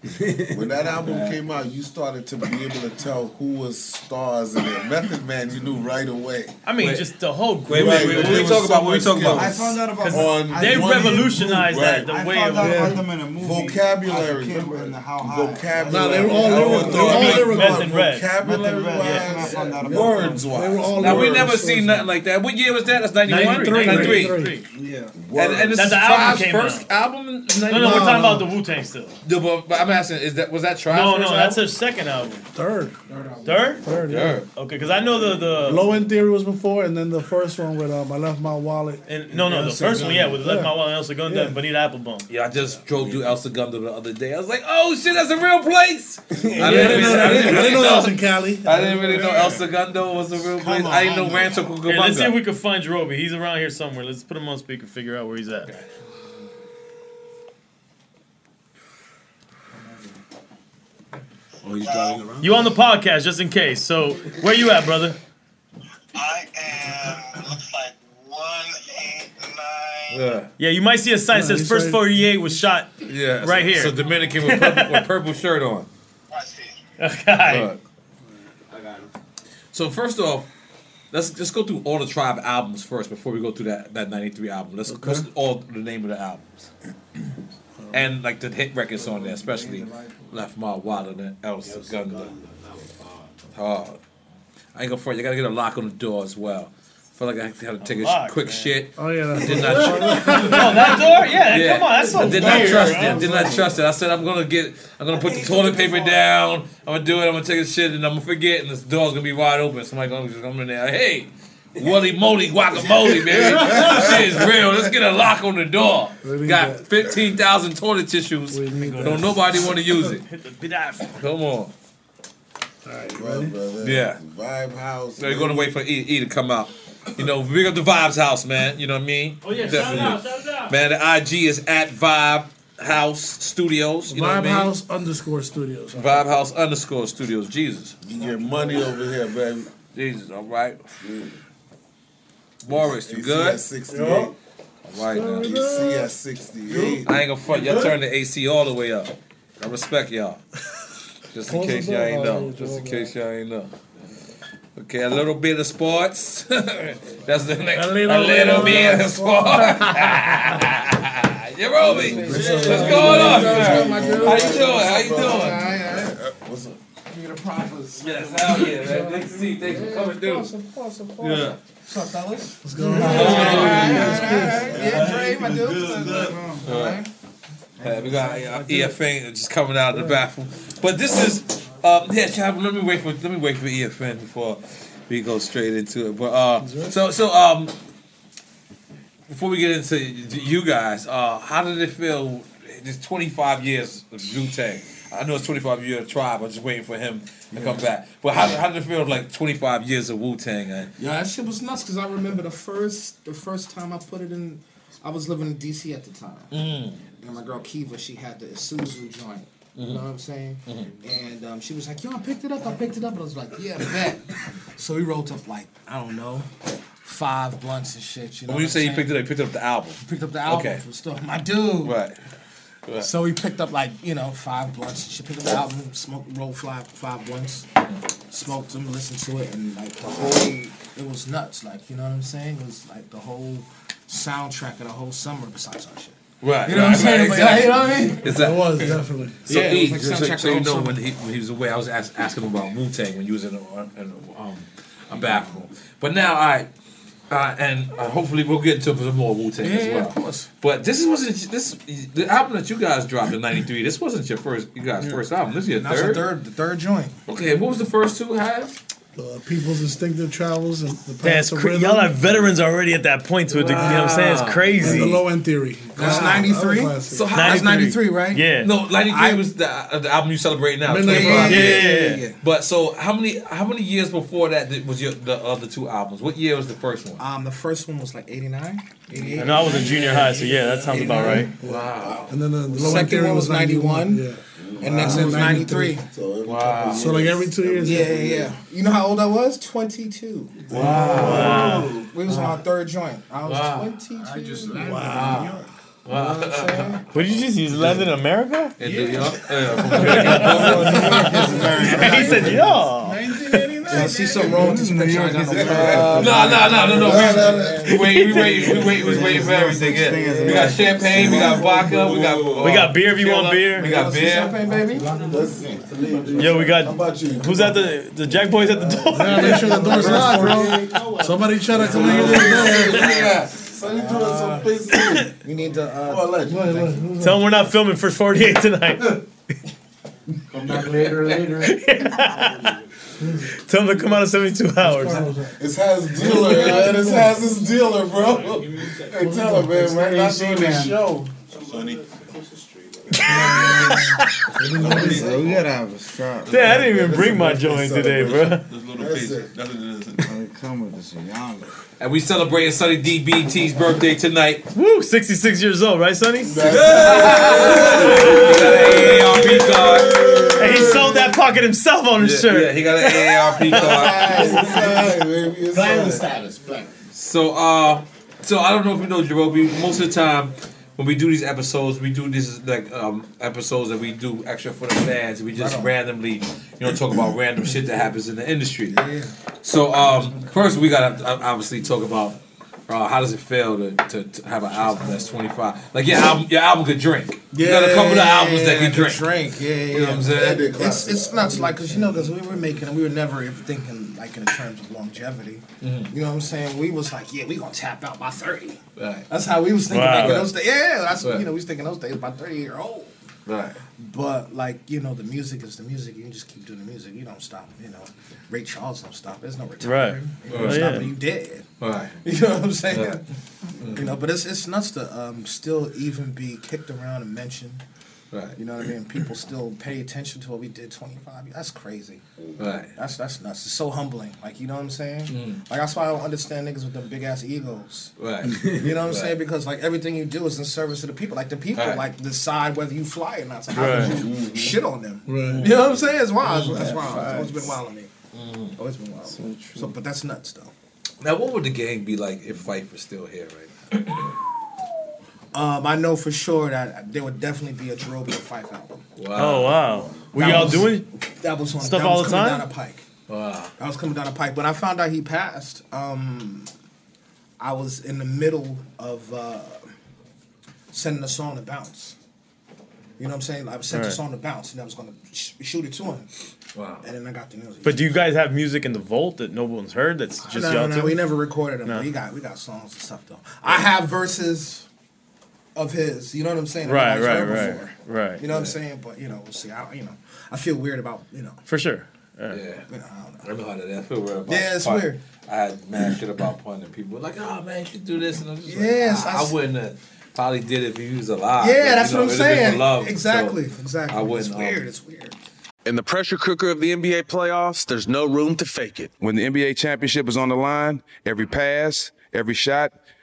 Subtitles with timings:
[0.57, 4.55] When that album came out, you started to be able to tell who was stars
[4.55, 4.85] in it.
[4.87, 6.45] Method Man, you knew right away.
[6.65, 6.97] I mean, Wait.
[6.97, 7.69] just the whole group.
[7.69, 8.17] Wait, wait, wait.
[8.17, 8.83] What we talking about?
[8.83, 9.53] What we talking I about?
[9.53, 12.05] found out about On They revolutionized group, that.
[12.07, 13.45] The I way found out about them in a movie.
[13.47, 14.43] Vocabulary.
[14.43, 15.35] As a kid in the How High.
[15.45, 15.91] Vocabulary.
[15.91, 16.91] Nah, they were all lyrical.
[16.91, 17.35] They were all Vocabulary.
[17.35, 17.57] lyrical.
[17.57, 20.55] Meth and Vocabulary Meth and Red, yeah, I wise, found out about words They were
[20.75, 20.79] wise.
[20.85, 22.41] all Now we never seen nothing like that.
[22.41, 23.01] What year was that?
[23.01, 23.45] That's 91?
[23.63, 23.85] 93.
[23.85, 24.27] 93.
[24.27, 24.87] 93.
[24.89, 24.97] Yeah.
[25.43, 28.45] And, and this That's is the album first album No, no, we're talking about the
[28.45, 29.07] Wu Tang still.
[29.29, 30.97] No, but, but I'm asking, is that was that Tribe?
[30.97, 31.37] No, no, album?
[31.37, 32.31] that's her second album.
[32.31, 32.91] Third.
[32.91, 33.27] Third?
[33.27, 33.83] Album.
[33.83, 34.19] Third, yeah.
[34.39, 34.49] Third.
[34.57, 37.57] Okay, because I know the the Low End Theory was before, and then the first
[37.59, 39.01] one with um, I Left My Wallet.
[39.07, 40.37] And, no, no, the El first one, yeah, Segundo.
[40.37, 41.45] with Left My Wallet and El Segundo Yeah.
[41.45, 42.29] and Bonita Applebum.
[42.29, 44.33] Yeah, I just drove through El Segundo the other day.
[44.33, 46.19] I was like, oh shit, that's a real place.
[46.31, 48.59] I didn't, I know that- I didn't was in Cali.
[48.67, 50.85] I didn't really know El Segundo was a real place.
[50.85, 53.15] I didn't know Rancho Here, let's see if we can find Jarobi.
[53.15, 54.05] He's around here somewhere.
[54.05, 55.69] Let's put him on speaker, figure out where he's at.
[61.65, 62.43] Oh, he's driving around.
[62.43, 63.81] You on the podcast, just in case.
[63.81, 65.15] So, where you at, brother?
[66.15, 67.43] I am.
[67.49, 67.93] Looks like
[68.27, 68.65] one
[68.99, 70.19] eight nine.
[70.19, 70.47] Yeah.
[70.57, 73.67] Yeah, you might see a sign that says first 48 was shot Yeah, right so,
[73.67, 73.81] here.
[73.81, 75.87] So Dominican with purple, with purple shirt on.
[76.99, 77.61] Okay.
[77.61, 77.81] Look.
[78.71, 79.21] I got it.
[79.71, 80.45] So first off,
[81.11, 84.09] let's let's go through all the Tribe albums first before we go through that that
[84.09, 84.77] '93 album.
[84.77, 86.71] Let's what's all the name of the albums
[87.93, 89.85] and like the hit records on there, especially
[90.31, 92.27] Left My Wallet and El Segundo.
[93.57, 93.99] Oh,
[94.75, 95.17] I ain't gonna front.
[95.17, 96.71] You gotta get a lock on the door as well.
[96.71, 98.55] I feel like I had to take a Lock, quick man.
[98.55, 98.93] shit.
[98.97, 99.75] Oh yeah, I did not.
[99.77, 101.27] Oh, that door?
[101.27, 103.01] Yeah, come on, that's so I did not weird, trust bro.
[103.01, 103.05] it.
[103.15, 103.85] I did not trust it.
[103.85, 104.73] I said I'm gonna get.
[104.99, 106.61] I'm gonna put the toilet paper down.
[106.87, 107.27] I'm gonna do it.
[107.27, 109.59] I'm gonna take a shit, and I'm gonna forget, and this door's gonna be wide
[109.59, 109.85] open.
[109.85, 110.87] Somebody gonna just come in there.
[110.87, 111.27] Hey,
[111.81, 113.57] Wooly moly guacamole, baby.
[114.09, 114.71] shit is real.
[114.71, 116.11] Let's get a lock on the door.
[116.47, 118.57] Got fifteen thousand toilet tissues.
[118.57, 120.21] Don't nobody want to use it.
[121.21, 121.73] Come on.
[122.85, 124.19] Yeah.
[124.35, 125.17] Vibe House.
[125.17, 126.69] So you're gonna wait for E, e to come out.
[127.17, 128.79] You know, big up the Vibes House, man.
[128.79, 129.39] You know what I mean?
[129.45, 130.71] Oh, yeah, shout out, shout out.
[130.71, 132.45] Man, the IG is at Vibe
[132.79, 134.13] House Studios.
[134.13, 134.51] You know what I mean?
[134.51, 135.93] House underscore Studios.
[135.95, 137.49] Vibe House underscore Studios.
[137.49, 137.97] Jesus.
[138.07, 139.65] You get money over here, baby.
[139.95, 140.79] Jesus, all right.
[141.05, 141.29] Mm.
[142.67, 143.53] Morris, you good?
[143.53, 144.09] AC at 68.
[144.09, 144.35] All
[144.99, 145.39] right now.
[145.41, 147.09] AC at 68.
[147.09, 147.63] I ain't gonna front.
[147.63, 149.07] Y'all turn the AC all the way up.
[149.63, 150.37] I respect y'all.
[151.33, 152.51] Just in case y'all ain't know.
[152.51, 153.67] Just in case y'all ain't know.
[154.79, 156.43] Okay, a little bit of sports.
[157.25, 157.85] That's the next.
[157.85, 159.47] A little- little, a little bit of sports.
[161.55, 163.41] You're Jarobi, what's going on?
[163.43, 164.79] How you doing?
[164.79, 166.33] How you doing?
[166.49, 166.73] What's up?
[167.13, 168.03] Give me the props.
[168.03, 169.09] Yes, hell yeah, man.
[169.09, 169.59] Good to see you.
[169.59, 170.39] Thanks for coming through.
[170.39, 171.39] Of course, of course.
[171.39, 171.49] Yeah.
[171.49, 172.63] What's up, fellas?
[172.63, 172.99] What's going on?
[173.01, 175.69] Yeah, Dre, my dude.
[175.69, 176.33] Good, good.
[176.69, 177.07] All right.
[177.83, 180.47] Yeah, we got uh, EFN just coming out of the bathroom.
[180.81, 184.21] But this is uh, yeah, Chad, let me wait for let me wait for EFN
[184.21, 184.57] before
[185.09, 186.17] we go straight into it.
[186.17, 187.65] But uh so so um
[189.27, 192.41] before we get into you guys, uh how did it feel
[192.83, 194.79] this 25 years of Wu Tang?
[195.13, 196.41] I know it's 25 year tribe.
[196.41, 197.21] I'm just waiting for him
[197.53, 198.07] to come back.
[198.21, 200.69] But how, how did it feel like 25 years of Wu Tang?
[200.69, 204.21] Yeah, that shit was nuts because I remember the first the first time I put
[204.21, 204.59] it in.
[205.03, 206.93] I was living in DC at the time, Mm.
[207.25, 209.45] and my girl Kiva, she had the Isuzu joint.
[209.75, 209.89] You Mhm.
[209.89, 210.57] know what I'm saying?
[210.67, 210.85] Mhm.
[211.31, 212.65] And um, she was like, "Yo, I picked it up.
[212.65, 214.19] I picked it up." And I was like, "Yeah, bet."
[214.77, 216.41] so we rolled up like I don't know,
[217.03, 218.41] five blunts and shit.
[218.41, 219.91] You know when you say you picked it up, you picked up the album.
[220.07, 220.79] picked up the album Okay.
[220.79, 221.19] from store.
[221.23, 221.87] My dude.
[221.87, 222.15] Right.
[222.87, 223.03] Right.
[223.03, 225.09] So we picked up like you know five blunts.
[225.09, 227.65] She picked up the album, smoked, rolled five five blunts,
[228.29, 230.63] smoked them, listened to it, and like the whole
[230.97, 231.63] it was nuts.
[231.63, 232.57] Like you know what I'm saying?
[232.59, 233.57] It was like the whole
[234.07, 235.47] soundtrack of the whole summer.
[235.47, 236.13] Besides our shit.
[236.41, 236.69] Right.
[236.69, 237.19] You know what I'm right, saying?
[237.21, 237.63] right, But, exactly.
[237.63, 238.21] you know what I mean?
[238.25, 239.29] It's that- It was, definitely.
[239.45, 241.49] So, Yeah, it E, was like so, so you know when he, when he was
[241.49, 243.59] away, I was ask, asking him about Wu Tang when you was in a,
[244.01, 244.57] in a, um,
[245.09, 245.69] a bathroom.
[246.01, 246.67] But now, all right,
[247.31, 250.07] uh, and uh, hopefully we'll get into some more Wu Tang Yeah, as yeah, well.
[250.07, 250.49] of course.
[250.61, 251.73] But this wasn't this
[252.13, 253.83] the album that you guys dropped in '93.
[253.83, 255.53] This wasn't your first, you guys' first album.
[255.53, 256.09] This is your third.
[256.09, 257.07] the third, the third joint.
[257.27, 258.83] Okay, what was the first two has?
[259.15, 261.81] Uh, People's Instinctive Travels and the That's Paths of Rhythm.
[261.83, 263.67] y'all are veterans already at that point to it.
[263.69, 264.33] You know what I'm saying?
[264.39, 264.99] It's crazy.
[265.03, 265.73] And the Low End Theory.
[265.95, 266.79] That's Wow, 93?
[266.79, 267.17] classic.
[267.19, 268.35] So how- That's 93, right?
[268.35, 268.63] Yeah.
[268.63, 270.95] No, '93 was the, uh, the album you celebrate now.
[270.95, 271.51] Midnight 25 Ride.
[271.51, 272.27] Yeah, yeah, yeah, yeah.
[272.43, 275.87] But so how many how many years before that did- was your the other two
[275.87, 276.23] albums?
[276.23, 277.15] What year was the first one?
[277.19, 279.41] Um, the first one was like 89, 88.
[279.41, 281.47] I know I was in junior high, so yeah, that sounds about right.
[281.61, 282.25] Wow.
[282.31, 284.31] And then the, the The Low End second Theory one was 91, Yeah.
[284.85, 285.97] And next one was 93.
[286.11, 286.93] So every Wow.
[286.93, 287.89] So like every two years.
[287.89, 288.51] Yeah, yeah, yeah.
[288.71, 289.57] You know how old I was?
[289.59, 290.49] 22.
[290.71, 291.87] Wow.
[292.13, 293.19] We was on our third joint.
[293.31, 293.77] I was Wow.
[293.79, 294.21] 22.
[294.25, 295.65] I just Wow.
[296.05, 296.33] Wow.
[297.13, 297.73] What did you just use?
[297.75, 298.75] Landed in America?
[298.79, 299.07] In New
[302.13, 303.12] he said, "Yeah."
[303.93, 305.21] I see something wrong with this picture.
[305.21, 307.83] I got no No, no, no, no, no.
[307.85, 309.95] We wait, we wait, we wait, we wait for everything.
[309.95, 310.45] Yeah.
[310.45, 313.51] We got champagne, we got vodka, we got uh, We got beer if you want
[313.51, 313.81] beer.
[313.81, 314.29] We got beer.
[314.31, 314.95] Champagne, baby.
[316.43, 316.85] Yo, we got.
[316.85, 317.29] How about you?
[317.45, 319.13] Who's at the the Jack Boys at the door?
[319.17, 321.17] Yeah, make sure the door's locked, bro.
[321.23, 323.47] Somebody try to come in here.
[323.47, 325.43] So you doing some up his sleeve.
[325.45, 325.83] We need to.
[325.83, 327.21] Uh, Oh, legend.
[327.21, 329.01] Tell them we're not filming for 48 tonight.
[330.51, 331.61] Come back later, later.
[333.67, 335.13] Tell them to come out in 72 hours.
[335.59, 336.95] It's Has dealer, man.
[336.95, 338.61] It's Has his dealer, bro.
[338.61, 339.95] Hey, tell him, man.
[339.95, 341.25] We're not doing this show.
[341.49, 341.99] Sonny.
[343.13, 343.91] Damn,
[346.71, 348.45] I didn't even bring my joint today, bro.
[348.49, 349.29] This little piece.
[349.29, 350.59] That's what it is.
[350.61, 351.13] Come with this.
[351.99, 354.65] And we celebrating Sonny DBT's birthday tonight.
[354.75, 356.39] Woo, 66 years old, right, Sonny?
[358.43, 360.01] AARP card.
[360.61, 362.61] And he sold that pocket himself on his Yeah, shirt.
[362.63, 365.73] yeah, he got an AARP card.
[365.75, 366.59] Platinum status.
[366.59, 366.91] Platinum.
[367.11, 368.05] So, uh,
[368.41, 369.81] so I don't know if you know, Jarobi.
[369.81, 370.53] Most of the time,
[370.95, 374.71] when we do these episodes, we do these like um, episodes that we do extra
[374.71, 375.41] for the fans.
[375.41, 378.95] We just randomly, you know, talk about random shit that happens in the industry.
[379.61, 382.35] So, um, first we gotta uh, obviously talk about
[382.89, 385.81] uh, how does it feel to, to, to have an album that's twenty five?
[385.95, 387.41] Like your album, your album could drink.
[387.53, 389.13] you got a couple of albums that can drink.
[389.13, 389.85] Drink, yeah, yeah.
[389.85, 390.75] You know what I'm saying?
[390.79, 394.02] It's it's nuts, like, cause you know, cause we were making, we were never thinking
[394.23, 395.61] like in terms of longevity.
[395.81, 396.13] Mhm.
[396.15, 396.77] You know what I'm saying?
[396.77, 398.79] We was like, yeah, we gonna tap out by thirty.
[398.95, 399.25] Right.
[399.29, 400.13] That's how we was thinking Wow.
[400.21, 400.65] back in those days.
[400.65, 401.39] Yeah, that's Right.
[401.39, 403.05] you know, we was thinking those days by thirty year old.
[403.45, 403.73] Right.
[403.99, 406.15] But like you know, the music is the music.
[406.15, 407.13] You can just keep doing the music.
[407.13, 407.67] You don't stop.
[407.83, 408.03] You know,
[408.49, 409.41] Ray Charles don't stop.
[409.41, 409.91] There's no retiring.
[409.91, 410.23] Right.
[410.45, 410.97] You don't Oh, stop yeah.
[410.99, 411.63] when you dead.
[411.81, 412.09] Right.
[412.25, 412.99] You know what I'm saying?
[413.01, 413.17] Yeah.
[413.99, 417.83] You know, but it's it's nuts to um, still even be kicked around and mentioned.
[418.33, 418.57] Right.
[418.59, 419.05] You know what I mean?
[419.05, 421.55] People still pay attention to what we did 25 years.
[421.55, 422.19] That's crazy.
[422.57, 422.87] Right.
[422.97, 423.65] That's that's nuts.
[423.65, 424.33] It's so humbling.
[424.43, 425.21] Like you know what I'm saying?
[425.25, 425.69] Mm.
[425.69, 428.11] Like that's why I don't understand niggas with them big ass egos.
[428.17, 428.45] Right.
[428.63, 429.15] You know what I'm Right.
[429.15, 429.37] saying?
[429.37, 431.35] Because like everything you do is in service of the people.
[431.35, 431.97] Like the people Right.
[431.97, 433.65] like decide whether you fly or not.
[433.65, 434.09] So how Right.
[434.09, 434.55] could you mm-hmm.
[434.55, 435.21] shit on them?
[435.27, 435.63] Right.
[435.63, 436.21] You know what I'm saying?
[436.21, 436.63] It's wild.
[436.63, 436.73] Mm-hmm.
[436.73, 437.17] That's Yeah, wild.
[437.17, 438.03] It's always been wild on me.
[438.35, 438.79] Mm.
[438.79, 439.27] Always been wild.
[439.27, 440.71] So, but that's nuts though.
[441.23, 443.47] Now, what would the gang be like if Phife was still here
[443.91, 444.05] right
[445.55, 449.01] Um, I know for sure that there would definitely be a Jerobio Phife album.
[449.27, 450.09] Oh, wow.
[450.33, 452.59] Were That y'all was- doing that was on, stuff that all was the coming time?
[452.61, 452.95] Down a pike.
[453.27, 453.67] Wow.
[453.79, 454.57] I was coming down a pike.
[454.57, 456.65] When I found out he passed, um,
[457.59, 459.59] I was in the middle of uh,
[460.91, 462.15] sending a song to bounce.
[463.19, 463.69] You know what I'm saying?
[463.69, 464.11] I sent Right.
[464.11, 466.27] a song to bounce, and I was going to sh- shoot it to him.
[466.75, 466.97] Wow.
[467.05, 467.77] And then I got the news.
[467.77, 470.17] But do you guys have music in the vault that no one's heard?
[470.17, 471.87] That's just no, y'all no, no, we never recorded them.
[471.87, 472.01] No.
[472.01, 473.39] We got we got songs and stuff though.
[473.63, 474.87] I have verses
[475.75, 476.33] of his.
[476.35, 476.89] You know what I'm saying?
[476.89, 477.91] Right, right, right, before.
[478.07, 478.41] right.
[478.41, 478.99] You know what I'm saying?
[479.03, 479.71] But you know, we'll see.
[479.71, 480.15] I, you know,
[480.51, 481.53] I feel weird about you know.
[481.65, 482.07] For sure.
[482.39, 482.53] Yeah.
[482.55, 483.03] You know,
[483.43, 483.69] I don't know.
[483.69, 483.97] I how that.
[483.97, 484.51] I feel weird about.
[484.51, 485.01] Yeah, it's Phife.
[485.01, 485.19] weird.
[485.49, 488.41] I had mad shit about Pun, and people like, "Oh man, you should do this,"
[488.41, 490.97] and I'm just Yes, like, I "Ah, I, s- wouldn't have probably did it if
[490.97, 492.79] he was alive." Yeah, But, that's know, what I'm it'd have been for saying.
[492.79, 494.17] love, so exactly, exactly.
[494.17, 494.47] I wouldn't.
[494.49, 494.81] It's weird.
[494.81, 495.35] um, It's weird.
[495.85, 499.11] In the pressure cooker of the NBA playoffs, there's no room to fake it.
[499.19, 502.93] When the NBA championship is on the line, every pass, every shot,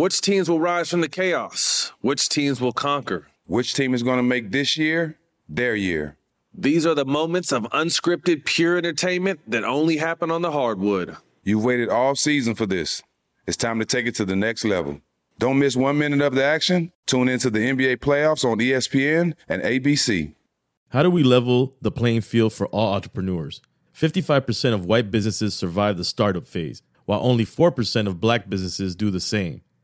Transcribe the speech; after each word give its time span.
Which 0.00 0.22
teams 0.22 0.48
will 0.48 0.60
rise 0.60 0.88
from 0.88 1.02
the 1.02 1.10
chaos? 1.10 1.92
Which 2.00 2.30
teams 2.30 2.58
will 2.58 2.72
conquer? 2.72 3.26
Which 3.44 3.74
team 3.74 3.92
is 3.92 4.02
going 4.02 4.16
to 4.16 4.22
make 4.22 4.50
this 4.50 4.78
year 4.78 5.18
their 5.46 5.76
year? 5.76 6.16
These 6.54 6.86
are 6.86 6.94
the 6.94 7.04
moments 7.04 7.52
of 7.52 7.64
unscripted, 7.64 8.46
pure 8.46 8.78
entertainment 8.78 9.40
that 9.46 9.62
only 9.62 9.98
happen 9.98 10.30
on 10.30 10.40
the 10.40 10.52
hardwood. 10.52 11.18
You've 11.44 11.66
waited 11.66 11.90
all 11.90 12.14
season 12.14 12.54
for 12.54 12.64
this. 12.64 13.02
It's 13.46 13.58
time 13.58 13.78
to 13.78 13.84
take 13.84 14.06
it 14.06 14.14
to 14.14 14.24
the 14.24 14.34
next 14.34 14.64
level. 14.64 15.02
Don't 15.38 15.58
miss 15.58 15.76
one 15.76 15.98
minute 15.98 16.22
of 16.22 16.34
the 16.34 16.44
action. 16.44 16.92
Tune 17.04 17.28
into 17.28 17.50
the 17.50 17.58
NBA 17.58 17.98
playoffs 17.98 18.42
on 18.42 18.58
ESPN 18.58 19.34
and 19.50 19.62
ABC. 19.62 20.34
How 20.88 21.02
do 21.02 21.10
we 21.10 21.22
level 21.22 21.74
the 21.82 21.92
playing 21.92 22.22
field 22.22 22.54
for 22.54 22.68
all 22.68 22.94
entrepreneurs? 22.94 23.60
55% 23.94 24.72
of 24.72 24.86
white 24.86 25.10
businesses 25.10 25.54
survive 25.54 25.98
the 25.98 26.06
startup 26.06 26.46
phase, 26.46 26.80
while 27.04 27.20
only 27.22 27.44
4% 27.44 28.06
of 28.06 28.18
black 28.18 28.48
businesses 28.48 28.96
do 28.96 29.10
the 29.10 29.20
same. 29.20 29.60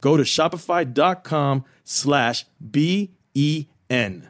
Go 0.00 0.16
to 0.16 0.22
shopify.com 0.22 1.64
slash 1.84 2.46
B-E-N. 2.70 4.29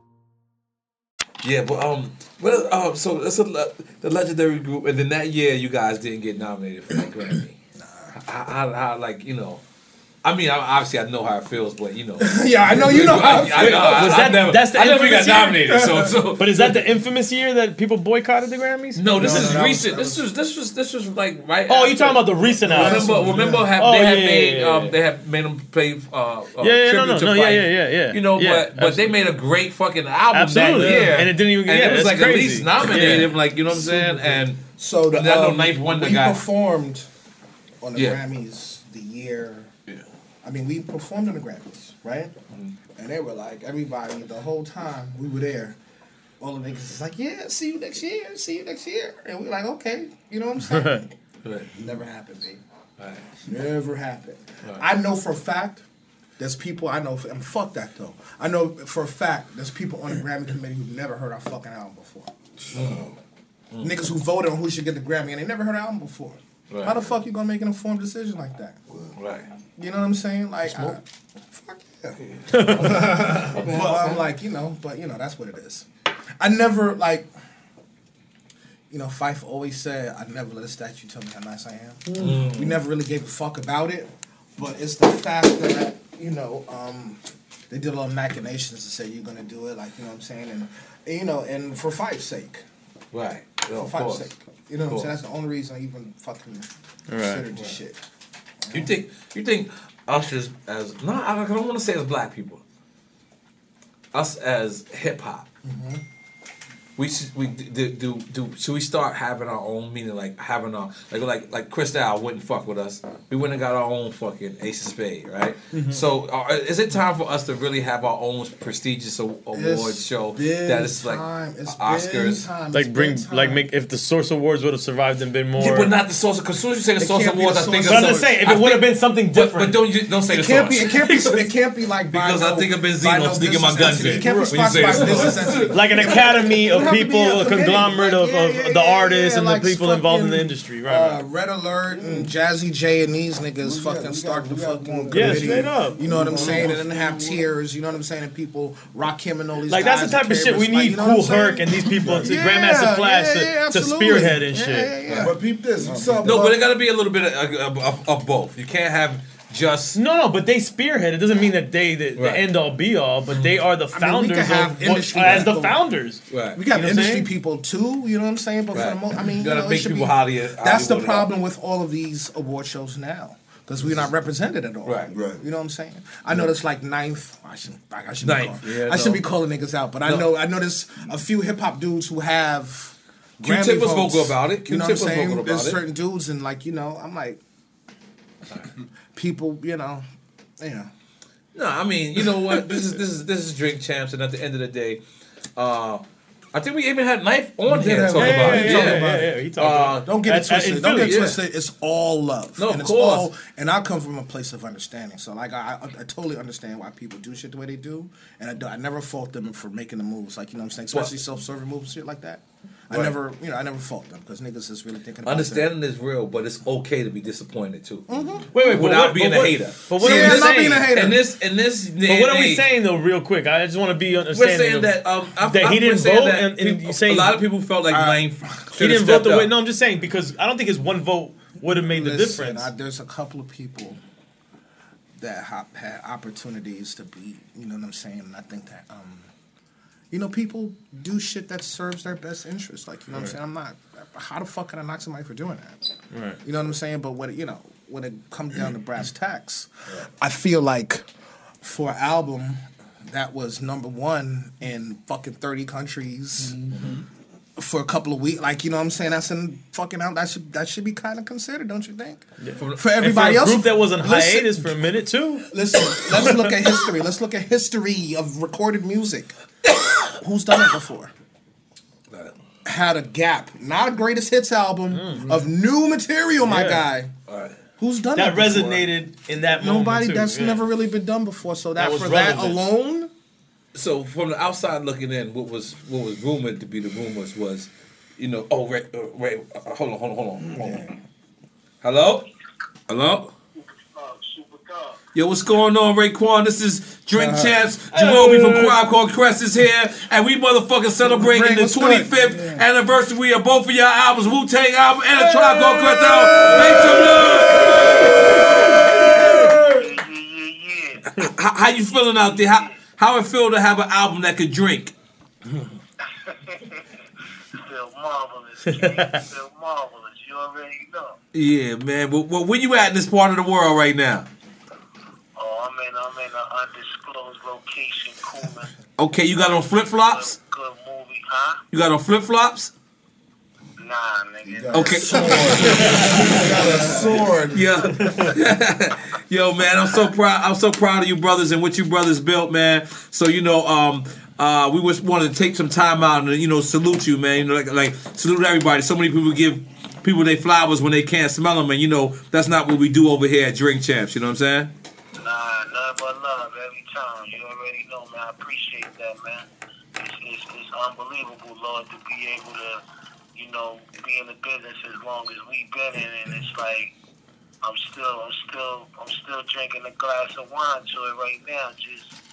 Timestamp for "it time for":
116.79-117.29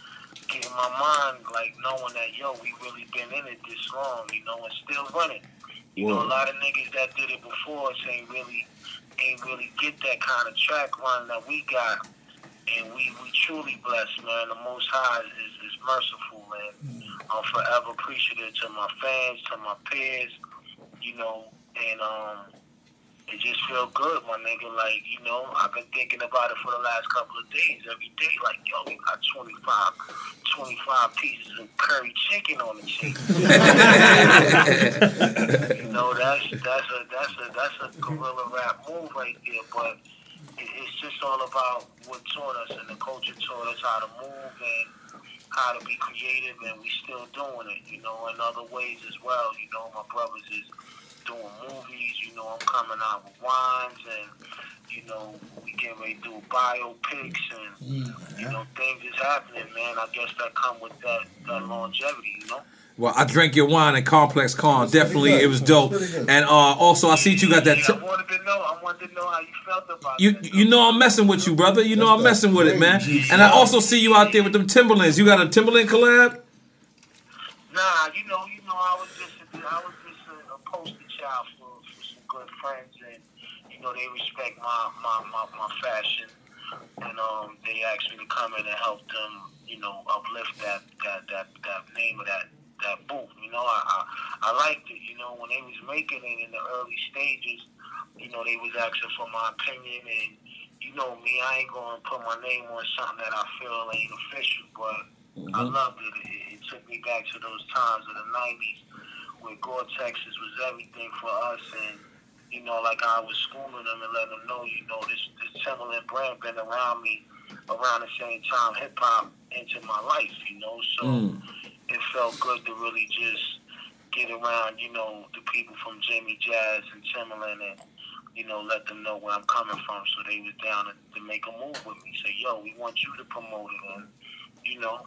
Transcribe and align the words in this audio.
getting 0.46 0.70
my 0.70 0.88
mind 0.88 1.44
like 1.52 1.74
knowing 1.82 2.14
that 2.14 2.38
yo, 2.38 2.54
we 2.62 2.72
really 2.82 3.04
been 3.12 3.36
in 3.36 3.50
it 3.50 3.58
this 3.68 3.92
long, 3.92 4.30
you 4.32 4.44
know, 4.44 4.62
and 4.62 4.72
still 4.86 5.06
running. 5.12 5.42
You 5.96 6.06
know, 6.06 6.22
a 6.22 6.28
lot 6.30 6.48
of 6.48 6.54
niggas 6.56 6.94
that 6.94 7.16
did 7.16 7.30
it 7.30 7.42
before 7.42 7.90
us 7.90 7.96
ain't 8.08 8.30
really, 8.30 8.64
ain't 9.18 9.44
really 9.44 9.72
get 9.82 9.98
that 10.02 10.20
kind 10.20 10.46
of 10.46 10.56
track 10.56 10.96
run 11.02 11.26
that 11.26 11.48
we 11.48 11.64
got 11.68 12.06
and 12.78 12.94
we, 12.94 13.10
we 13.22 13.30
truly 13.32 13.80
blessed, 13.84 14.22
man. 14.24 14.48
The 14.50 14.54
Most 14.62 14.86
High 14.92 15.22
is, 15.22 15.66
is 15.66 15.78
merciful, 15.84 16.46
man. 16.46 17.02
Mm. 17.02 17.02
I'm 17.30 17.44
forever 17.44 17.90
appreciative 17.90 18.54
to 18.62 18.68
my 18.68 18.86
fans, 19.02 19.42
to 19.50 19.56
my 19.56 19.74
peers, 19.90 20.30
you 21.08 21.16
know, 21.16 21.44
and 21.90 22.00
um, 22.00 22.38
it 23.28 23.38
just 23.40 23.60
feel 23.68 23.86
good, 23.94 24.22
my 24.26 24.36
nigga. 24.38 24.74
Like, 24.76 25.02
you 25.08 25.20
know, 25.24 25.46
I've 25.56 25.72
been 25.72 25.84
thinking 25.94 26.20
about 26.22 26.50
it 26.50 26.56
for 26.62 26.70
the 26.72 26.78
last 26.78 27.08
couple 27.14 27.36
of 27.42 27.50
days, 27.50 27.80
every 27.90 28.12
day. 28.18 28.34
Like, 28.44 28.56
yo, 28.68 28.82
we 28.86 28.96
got 29.04 29.18
25, 29.34 29.92
25 30.56 31.16
pieces 31.16 31.52
of 31.60 31.76
curry 31.78 32.12
chicken 32.28 32.60
on 32.60 32.76
the 32.76 32.82
chicken. 32.86 33.24
you 35.78 35.88
know, 35.92 36.12
that's 36.14 36.44
that's 36.62 36.88
a 36.90 37.06
that's 37.10 37.32
a 37.40 37.50
that's 37.54 37.74
a 37.82 37.90
guerrilla 38.00 38.50
rap 38.54 38.84
move 38.88 39.10
right 39.16 39.36
there, 39.46 39.62
but 39.74 39.96
it- 40.58 40.70
it's 40.74 40.94
just 41.00 41.22
all 41.22 41.40
about 41.46 41.86
what 42.06 42.20
taught 42.34 42.56
us 42.56 42.70
and 42.78 42.88
the 42.88 42.94
culture 42.96 43.34
taught 43.46 43.66
us 43.68 43.80
how 43.82 43.98
to 44.00 44.08
move 44.20 44.52
and 44.60 45.22
how 45.50 45.72
to 45.78 45.84
be 45.86 45.96
creative 45.96 46.56
and 46.66 46.80
we 46.80 46.90
still 47.04 47.26
doing 47.32 47.68
it, 47.70 47.82
you 47.90 48.00
know, 48.02 48.26
in 48.32 48.40
other 48.40 48.62
ways 48.74 48.98
as 49.08 49.14
well. 49.22 49.50
You 49.60 49.68
know, 49.72 49.90
my 49.94 50.02
brothers 50.12 50.42
is 50.52 50.64
doing 51.28 51.52
movies, 51.62 52.14
you 52.26 52.34
know, 52.34 52.48
I'm 52.48 52.58
coming 52.60 52.98
out 53.04 53.24
with 53.24 53.34
wines 53.42 54.00
and 54.08 54.30
you 54.90 55.02
know, 55.06 55.34
we 55.64 55.72
getting 55.72 56.00
ready 56.00 56.14
to 56.14 56.22
do 56.22 56.42
biopics 56.48 57.38
and 57.52 58.06
you 58.38 58.48
know, 58.50 58.64
things 58.76 59.02
is 59.04 59.20
happening, 59.20 59.64
man. 59.74 59.94
I 59.98 60.06
guess 60.14 60.32
that 60.38 60.54
come 60.54 60.80
with 60.80 60.98
that, 61.00 61.26
that 61.46 61.68
longevity, 61.68 62.36
you 62.40 62.46
know? 62.46 62.60
Well, 62.96 63.12
I 63.16 63.24
drank 63.24 63.54
your 63.54 63.68
wine 63.68 63.94
at 63.94 64.06
Complex 64.06 64.54
Con. 64.56 64.90
Definitely, 64.90 65.34
it 65.34 65.46
was 65.46 65.60
dope. 65.60 65.92
And 65.92 66.44
uh, 66.44 66.48
also, 66.48 67.08
I 67.10 67.14
see 67.14 67.34
you 67.34 67.48
got 67.48 67.62
that. 67.64 67.76
T- 67.76 67.92
I 67.92 67.96
wanted 67.96 68.26
to 68.26 68.44
know, 68.44 68.58
I 68.58 68.78
wanted 68.82 69.08
to 69.08 69.14
know 69.14 69.28
how 69.28 69.38
you 69.38 69.46
felt 69.64 69.84
about 69.88 70.18
you 70.18 70.36
you 70.42 70.68
know 70.68 70.88
I'm 70.88 70.98
messing 70.98 71.28
with 71.28 71.46
you, 71.46 71.54
brother. 71.54 71.80
You 71.80 71.94
know 71.94 72.12
I'm 72.12 72.24
messing 72.24 72.52
with 72.52 72.66
it, 72.66 72.80
man. 72.80 73.00
And 73.30 73.40
I 73.40 73.50
also 73.50 73.78
see 73.78 74.00
you 74.00 74.16
out 74.16 74.32
there 74.32 74.42
with 74.42 74.52
them 74.52 74.66
Timberlands. 74.66 75.16
You 75.16 75.24
got 75.24 75.40
a 75.40 75.48
Timberland 75.48 75.88
collab? 75.88 76.40
Nah, 77.72 78.08
you 78.12 78.26
know, 78.26 78.44
you 78.46 78.62
know, 78.66 78.74
I 78.74 78.96
was 78.98 79.08
just, 79.16 79.32
I 79.54 79.82
was 79.84 79.94
just 80.02 80.18
a, 80.26 80.54
a 80.54 80.58
poster 80.66 80.96
child 81.20 81.46
for, 81.56 81.70
for 81.94 82.02
some 82.02 82.18
good 82.26 82.48
friends, 82.60 82.94
and 83.06 83.22
you 83.70 83.80
know, 83.80 83.87
they 83.98 84.06
respect 84.14 84.56
my 84.62 84.90
my, 85.02 85.26
my, 85.34 85.44
my 85.58 85.68
fashion, 85.82 86.30
and 87.02 87.18
um, 87.18 87.58
they 87.66 87.82
asked 87.82 88.06
me 88.14 88.22
to 88.22 88.28
come 88.30 88.54
in 88.54 88.62
and 88.62 88.78
help 88.78 89.02
them, 89.10 89.50
you 89.66 89.78
know, 89.82 90.06
uplift 90.06 90.54
that 90.62 90.86
that 91.04 91.26
that, 91.26 91.50
that 91.66 91.82
name 91.98 92.20
of 92.20 92.26
that 92.26 92.46
that 92.86 93.02
booth. 93.10 93.34
You 93.42 93.50
know, 93.50 93.66
I, 93.66 93.82
I 93.82 93.98
I 94.42 94.50
liked 94.54 94.86
it. 94.86 95.02
You 95.02 95.18
know, 95.18 95.34
when 95.34 95.50
they 95.50 95.62
was 95.66 95.74
making 95.90 96.22
it 96.22 96.38
in 96.46 96.50
the 96.54 96.62
early 96.78 96.96
stages, 97.10 97.66
you 98.14 98.30
know, 98.30 98.46
they 98.46 98.56
was 98.56 98.70
asking 98.78 99.10
for 99.18 99.26
my 99.34 99.50
opinion, 99.50 100.06
and 100.06 100.30
you 100.78 100.94
know 100.94 101.18
me, 101.18 101.42
I 101.42 101.66
ain't 101.66 101.72
gonna 101.74 101.98
put 102.06 102.22
my 102.22 102.38
name 102.46 102.70
on 102.70 102.84
something 102.94 103.18
that 103.18 103.34
I 103.34 103.44
feel 103.58 103.90
ain't 103.90 104.14
official, 104.14 104.66
but 104.78 105.02
I 105.58 105.62
loved 105.66 105.98
it. 105.98 106.14
it. 106.22 106.54
It 106.54 106.60
took 106.70 106.86
me 106.86 107.02
back 107.02 107.26
to 107.34 107.38
those 107.42 107.66
times 107.74 108.06
of 108.06 108.14
the 108.14 108.26
'90s 108.30 108.80
where 109.40 109.54
Gore-Tex 109.62 110.18
was 110.18 110.54
everything 110.66 111.10
for 111.22 111.30
us, 111.30 111.62
and 111.86 111.98
you 112.50 112.62
know, 112.62 112.80
like 112.82 113.02
I 113.02 113.20
was 113.20 113.36
schooling 113.48 113.84
them 113.84 114.02
and 114.02 114.12
letting 114.12 114.30
them 114.30 114.46
know, 114.48 114.64
you 114.64 114.86
know, 114.86 115.00
this 115.08 115.20
this 115.40 115.62
Timberland 115.64 116.06
brand 116.06 116.40
been 116.40 116.58
around 116.58 117.02
me 117.02 117.26
around 117.68 118.00
the 118.00 118.08
same 118.18 118.42
time 118.50 118.74
hip 118.74 118.92
hop 118.96 119.32
into 119.52 119.84
my 119.86 120.00
life, 120.00 120.32
you 120.50 120.58
know. 120.58 120.80
So 120.98 121.34
it 121.88 122.00
felt 122.12 122.38
good 122.40 122.64
to 122.66 122.74
really 122.74 123.08
just 123.10 123.60
get 124.12 124.30
around, 124.30 124.78
you 124.78 124.92
know, 124.92 125.26
the 125.34 125.40
people 125.52 125.74
from 125.84 126.00
Jimmy 126.00 126.38
Jazz 126.40 126.82
and 126.92 127.02
Timberland 127.14 127.60
and, 127.62 127.80
you 128.34 128.46
know, 128.46 128.60
let 128.60 128.86
them 128.86 129.02
know 129.02 129.18
where 129.18 129.34
I'm 129.34 129.44
coming 129.44 129.76
from. 129.86 130.02
So 130.06 130.28
they 130.28 130.40
was 130.40 130.54
down 130.64 130.86
to, 130.86 130.92
to 131.18 131.26
make 131.26 131.44
a 131.46 131.52
move 131.52 131.84
with 131.86 131.96
me. 132.04 132.14
Say, 132.24 132.34
yo, 132.38 132.60
we 132.60 132.74
want 132.78 133.02
you 133.02 133.16
to 133.16 133.24
promote 133.24 133.70
it. 133.70 133.96
And, 133.96 134.08
you 134.64 134.80
know, 134.80 135.06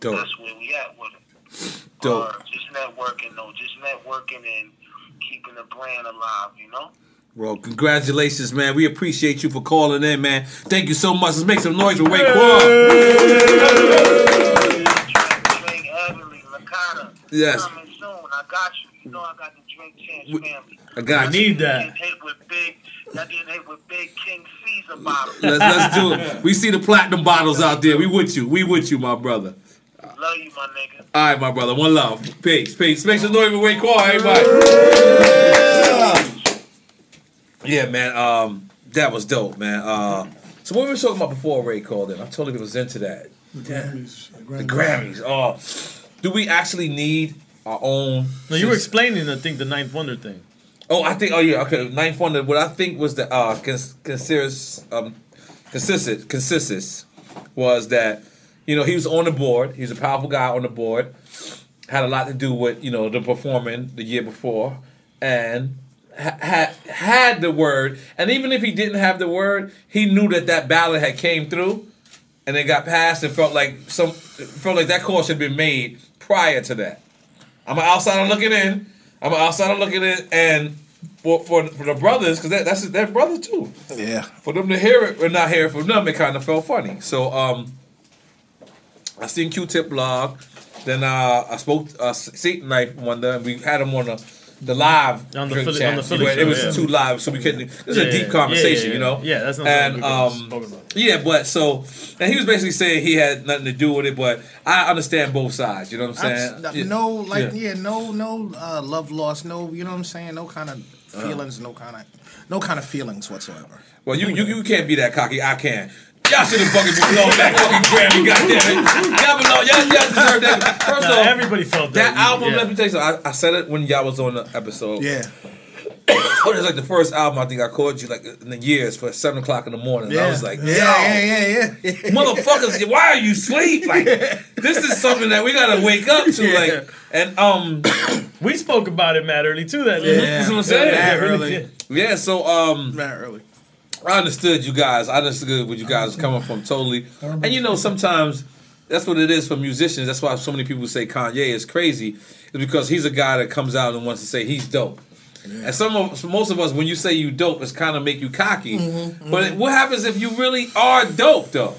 Dope. 0.00 0.16
that's 0.16 0.38
where 0.38 0.54
we 0.56 0.74
at 0.74 0.98
with 0.98 1.12
it. 1.12 1.84
Dope. 2.00 2.34
Uh, 2.34 2.38
just 2.50 2.68
networking, 2.72 3.34
though. 3.34 3.52
Just 3.56 3.74
networking 3.80 4.44
and 4.60 4.70
keeping 5.18 5.54
the 5.54 5.64
brand 5.64 6.06
alive, 6.06 6.50
you 6.56 6.70
know? 6.70 6.90
Well, 7.36 7.56
congratulations, 7.56 8.52
man. 8.52 8.74
We 8.74 8.86
appreciate 8.86 9.42
you 9.42 9.50
for 9.50 9.62
calling 9.62 10.02
in, 10.02 10.20
man. 10.20 10.44
Thank 10.46 10.88
you 10.88 10.94
so 10.94 11.14
much. 11.14 11.36
Let's 11.36 11.44
make 11.44 11.60
some 11.60 11.76
noise 11.76 11.98
for 11.98 12.04
Raekwon. 12.04 12.88
Drake 15.60 15.86
Everly, 15.86 16.42
Lakata. 16.42 17.10
Yes. 17.30 17.64
Coming 17.64 17.86
soon. 17.98 18.08
I 18.08 18.42
got 18.48 18.72
you. 18.82 18.88
You 19.04 19.10
know 19.12 19.20
I 19.20 19.34
got 19.38 19.54
the 19.54 19.62
Drink 19.74 19.94
Champs 19.96 20.46
family. 20.46 20.78
I 20.96 21.00
got 21.00 21.32
Y'all 21.32 21.42
you. 21.42 21.54
Getting 21.54 21.92
hit 21.92 22.18
y'all 23.14 23.26
getting 23.26 23.46
hit 23.46 23.68
with 23.68 23.88
big 23.88 24.14
King 24.16 24.44
Caesar 24.66 24.96
bottles. 25.02 25.42
Let's, 25.42 25.60
let's 25.60 25.94
do 25.94 26.12
it. 26.12 26.42
We 26.42 26.54
see 26.54 26.70
the 26.70 26.78
platinum 26.78 27.24
bottles 27.24 27.60
out 27.60 27.82
there. 27.82 27.96
We 27.96 28.06
with 28.06 28.36
you. 28.36 28.48
We 28.48 28.64
with 28.64 28.90
you, 28.90 28.98
my 28.98 29.14
brother. 29.14 29.54
Love 30.18 30.36
you, 30.36 30.50
my 30.56 30.66
nigga. 30.66 31.04
All 31.14 31.30
right, 31.30 31.40
my 31.40 31.52
brother. 31.52 31.74
One 31.76 31.94
love. 31.94 32.28
Peace. 32.42 32.74
Peace. 32.74 33.04
Make 33.04 33.20
some 33.20 33.32
noise 33.32 33.50
for 33.52 33.58
Raekwon, 33.58 34.08
everybody. 34.08 34.44
Yeah, 37.64 37.86
man. 37.86 38.16
Um, 38.16 38.68
that 38.88 39.12
was 39.12 39.24
dope, 39.24 39.58
man. 39.58 39.78
Uh, 39.78 40.26
so 40.64 40.74
what 40.74 40.86
we 40.86 40.90
were 40.90 40.96
talking 40.96 41.18
about 41.18 41.30
before 41.30 41.62
Ray 41.62 41.80
called 41.80 42.10
in, 42.10 42.20
I 42.20 42.26
told 42.26 42.48
him 42.48 42.56
he 42.56 42.60
was 42.60 42.74
into 42.74 42.98
that. 42.98 43.28
The 43.54 43.60
Grammys. 43.60 44.30
The 44.48 44.64
Grammys. 44.64 45.22
Oh, 45.24 45.56
do 46.20 46.32
we 46.32 46.48
actually 46.48 46.88
need 46.88 47.36
our 47.64 47.78
own? 47.80 48.26
No, 48.50 48.56
you 48.56 48.66
were 48.66 48.74
explaining, 48.74 49.28
I 49.28 49.36
think, 49.36 49.58
the 49.58 49.64
Ninth 49.64 49.94
Wonder 49.94 50.16
thing. 50.16 50.42
Oh, 50.90 51.04
I 51.04 51.14
think. 51.14 51.30
Oh, 51.32 51.38
yeah. 51.38 51.62
Okay. 51.62 51.88
Ninth 51.90 52.18
Wonder. 52.18 52.42
What 52.42 52.56
I 52.56 52.66
think 52.66 52.98
was 52.98 53.14
the 53.14 53.32
uh, 53.32 53.56
cons- 53.60 53.94
considers 54.02 54.84
um, 54.90 55.14
consistent 55.70 56.28
consensus 56.28 57.04
was 57.54 57.86
that 57.88 58.24
you 58.68 58.76
know 58.76 58.84
he 58.84 58.94
was 58.94 59.06
on 59.06 59.24
the 59.24 59.32
board. 59.32 59.76
He's 59.76 59.90
a 59.90 59.96
powerful 59.96 60.28
guy 60.28 60.50
on 60.50 60.60
the 60.60 60.68
board. 60.68 61.14
Had 61.88 62.04
a 62.04 62.08
lot 62.08 62.26
to 62.28 62.34
do 62.34 62.52
with 62.52 62.84
you 62.84 62.90
know 62.90 63.08
the 63.08 63.22
performing 63.22 63.90
the 63.94 64.04
year 64.04 64.22
before, 64.22 64.78
and 65.22 65.78
ha- 66.18 66.36
had 66.38 66.74
had 66.86 67.40
the 67.40 67.50
word. 67.50 67.98
And 68.18 68.30
even 68.30 68.52
if 68.52 68.60
he 68.60 68.70
didn't 68.70 68.98
have 68.98 69.18
the 69.18 69.26
word, 69.26 69.72
he 69.88 70.04
knew 70.04 70.28
that 70.28 70.46
that 70.48 70.68
ballot 70.68 71.00
had 71.00 71.16
came 71.16 71.48
through, 71.48 71.86
and 72.46 72.58
it 72.58 72.64
got 72.64 72.84
passed, 72.84 73.24
and 73.24 73.32
felt 73.32 73.54
like 73.54 73.88
some 73.88 74.10
felt 74.10 74.76
like 74.76 74.88
that 74.88 75.00
call 75.00 75.22
should 75.22 75.30
have 75.30 75.38
been 75.38 75.56
made 75.56 75.98
prior 76.18 76.60
to 76.60 76.74
that. 76.74 77.00
I'm 77.66 77.78
an 77.78 77.84
outsider 77.84 78.28
looking 78.28 78.52
in. 78.52 78.84
I'm 79.22 79.32
an 79.32 79.40
outsider 79.40 79.80
looking 79.80 80.02
in, 80.02 80.28
and 80.30 80.76
for 81.22 81.42
for, 81.42 81.66
for 81.68 81.84
the 81.84 81.94
brothers, 81.94 82.36
because 82.36 82.50
that, 82.50 82.66
that's 82.66 82.86
their 82.90 83.06
brother 83.06 83.38
too. 83.38 83.72
Yeah. 83.96 84.20
For 84.20 84.52
them 84.52 84.68
to 84.68 84.78
hear 84.78 85.04
it 85.04 85.22
or 85.22 85.30
not 85.30 85.48
hear 85.48 85.66
it 85.66 85.70
from 85.70 85.86
them, 85.86 86.06
it 86.06 86.16
kind 86.16 86.36
of 86.36 86.44
felt 86.44 86.66
funny. 86.66 87.00
So 87.00 87.32
um, 87.32 87.72
I 89.20 89.26
seen 89.26 89.50
Q-Tip 89.50 89.88
blog. 89.90 90.38
Then 90.84 91.02
uh, 91.04 91.44
I 91.50 91.56
spoke 91.56 91.88
uh, 91.98 92.12
Satan 92.12 92.68
Knife 92.68 92.94
one 92.96 93.20
day, 93.20 93.34
and 93.36 93.44
we 93.44 93.58
had 93.58 93.80
him 93.80 93.94
on 93.94 94.06
the 94.06 94.24
the 94.60 94.74
live 94.74 95.20
On 95.36 95.48
the 95.48 95.54
drink 95.54 95.68
Philly- 95.68 95.78
chat. 95.78 95.90
on 95.90 95.96
the 95.98 96.02
Philly 96.02 96.26
show, 96.26 96.32
it 96.40 96.46
was 96.48 96.64
yeah. 96.64 96.70
too 96.72 96.86
live, 96.88 97.22
so 97.22 97.30
we 97.30 97.38
couldn't. 97.38 97.68
This 97.68 97.86
is 97.86 97.96
Yeah, 97.96 98.02
a 98.02 98.10
deep 98.10 98.26
yeah, 98.26 98.32
conversation, 98.32 98.86
yeah, 98.88 98.92
you 98.94 98.98
know. 98.98 99.20
yeah. 99.22 99.38
Yeah, 99.38 99.44
that's 99.44 99.58
not 99.58 99.66
and 99.68 100.04
um, 100.04 100.32
spoken 100.32 100.72
about. 100.72 100.96
yeah, 100.96 101.22
but 101.22 101.46
so 101.46 101.84
and 102.18 102.28
he 102.32 102.36
was 102.36 102.44
basically 102.44 102.72
saying 102.72 103.06
he 103.06 103.14
had 103.14 103.46
nothing 103.46 103.66
to 103.66 103.72
do 103.72 103.92
with 103.92 104.06
it, 104.06 104.16
but 104.16 104.40
I 104.66 104.90
understand 104.90 105.32
both 105.32 105.52
sides. 105.54 105.92
You 105.92 105.98
know 105.98 106.08
what 106.08 106.18
I'm 106.24 106.36
saying? 106.36 106.64
Abs- 106.64 106.76
Yeah. 106.76 106.84
No, 106.84 107.08
like 107.08 107.52
Yeah. 107.54 107.68
yeah, 107.68 107.74
no, 107.74 108.10
no 108.10 108.50
uh, 108.56 108.82
love 108.82 109.12
lost, 109.12 109.44
no, 109.44 109.70
you 109.72 109.84
know 109.84 109.90
what 109.90 109.96
I'm 109.98 110.04
saying, 110.04 110.34
no 110.34 110.46
kind 110.46 110.70
of 110.70 110.82
feelings, 110.84 111.60
no 111.60 111.72
kind 111.72 111.94
of, 111.94 112.04
no 112.50 112.58
kind 112.58 112.80
of 112.80 112.84
feelings 112.84 113.30
whatsoever. 113.30 113.80
Well, 114.04 114.18
you, 114.18 114.26
you 114.28 114.44
you 114.44 114.62
can't 114.64 114.88
be 114.88 114.96
that 114.96 115.12
cocky. 115.12 115.40
I 115.40 115.54
can. 115.54 115.92
Y'all 116.30 116.44
should 116.44 116.60
have 116.60 116.72
fucking 116.72 116.92
moved 116.92 117.18
on 117.18 117.30
that 117.40 117.56
fucking 117.56 117.84
Grammy. 117.88 118.26
Goddamn 118.26 118.68
it, 118.68 119.20
y'all 119.22 119.38
belong. 119.40 119.66
Y'all, 119.66 119.86
y'all 119.88 120.08
deserve 120.08 120.42
that. 120.42 120.82
First 120.82 121.08
Nah, 121.08 121.20
off, 121.20 121.26
everybody 121.26 121.64
felt 121.64 121.92
that. 121.94 122.14
that 122.14 122.16
album. 122.16 122.50
Yeah. 122.50 122.56
Let 122.56 122.68
me 122.68 122.74
tell 122.74 122.84
you 122.86 122.90
something. 122.92 123.22
I, 123.24 123.28
I 123.30 123.32
said 123.32 123.54
it 123.54 123.68
when 123.68 123.82
y'all 123.84 124.04
was 124.04 124.20
on 124.20 124.34
the 124.34 124.48
episode. 124.54 125.02
Yeah. 125.02 125.22
it 126.08 126.54
was 126.56 126.64
like 126.64 126.74
the 126.74 126.82
first 126.82 127.12
album 127.12 127.38
I 127.38 127.46
think 127.46 127.60
I 127.60 127.68
called 127.68 128.00
you 128.00 128.08
like 128.08 128.24
in 128.24 128.50
the 128.50 128.56
years 128.58 128.96
for 128.96 129.12
seven 129.12 129.42
o'clock 129.42 129.66
in 129.66 129.72
the 129.72 129.78
morning. 129.78 130.10
And 130.10 130.20
I 130.20 130.28
was 130.28 130.42
like, 130.42 130.58
yeah, 130.58 130.64
yo, 130.64 130.74
yeah, 130.74 131.46
yeah, 131.46 131.74
yeah, 131.82 131.92
motherfuckers, 132.10 132.88
why 132.88 133.12
are 133.12 133.16
you 133.16 133.32
asleep? 133.32 133.86
Like, 133.86 134.04
this 134.56 134.78
is 134.78 135.00
something 135.00 135.30
that 135.30 135.44
we 135.44 135.52
gotta 135.52 135.84
wake 135.84 136.08
up 136.08 136.26
to. 136.26 136.54
Like, 136.54 136.90
and 137.10 137.38
um, 137.38 137.82
we 138.40 138.56
spoke 138.56 138.88
about 138.88 139.16
it 139.16 139.24
mad 139.26 139.44
early 139.46 139.64
too. 139.64 139.84
That 139.84 140.02
Yeah. 140.02 140.14
That's 140.20 140.48
what 140.50 140.56
I'm 140.58 140.62
saying. 140.62 140.94
Yeah, 140.94 140.98
Mad 141.00 141.22
really 141.22 141.56
early. 141.56 141.70
Yeah, 141.90 142.14
so 142.16 142.46
um 142.46 142.94
Mad 142.96 143.20
early. 143.20 143.42
I 144.06 144.18
understood 144.18 144.64
you 144.64 144.72
guys. 144.72 145.08
I 145.08 145.16
understood 145.18 145.68
where 145.68 145.76
you 145.76 145.86
guys 145.86 146.16
are 146.16 146.20
coming 146.20 146.40
from 146.42 146.62
totally. 146.62 147.06
And 147.22 147.46
you 147.46 147.60
know, 147.60 147.74
sometimes 147.74 148.44
that's 148.88 149.06
what 149.06 149.18
it 149.18 149.30
is 149.30 149.48
for 149.48 149.56
musicians. 149.56 150.06
That's 150.06 150.22
why 150.22 150.34
so 150.36 150.50
many 150.52 150.64
people 150.64 150.86
say 150.86 151.06
Kanye 151.06 151.48
is 151.48 151.64
crazy, 151.64 152.10
is 152.10 152.52
because 152.52 152.88
he's 152.88 153.04
a 153.04 153.10
guy 153.10 153.38
that 153.38 153.50
comes 153.50 153.74
out 153.74 153.94
and 153.94 154.06
wants 154.06 154.20
to 154.22 154.26
say 154.26 154.44
he's 154.44 154.68
dope. 154.68 155.00
And 155.44 155.74
some 155.74 155.96
of 155.96 156.24
most 156.24 156.50
of 156.50 156.58
us, 156.60 156.72
when 156.72 156.86
you 156.86 156.94
say 156.94 157.12
you 157.12 157.30
dope, 157.30 157.62
it's 157.62 157.72
kind 157.72 157.96
of 157.96 158.02
make 158.02 158.20
you 158.20 158.28
cocky. 158.28 158.78
Mm-hmm, 158.78 159.30
But 159.30 159.54
what 159.54 159.72
happens 159.72 160.04
if 160.04 160.20
you 160.20 160.30
really 160.30 160.68
are 160.76 161.06
dope, 161.06 161.52
though? 161.52 161.74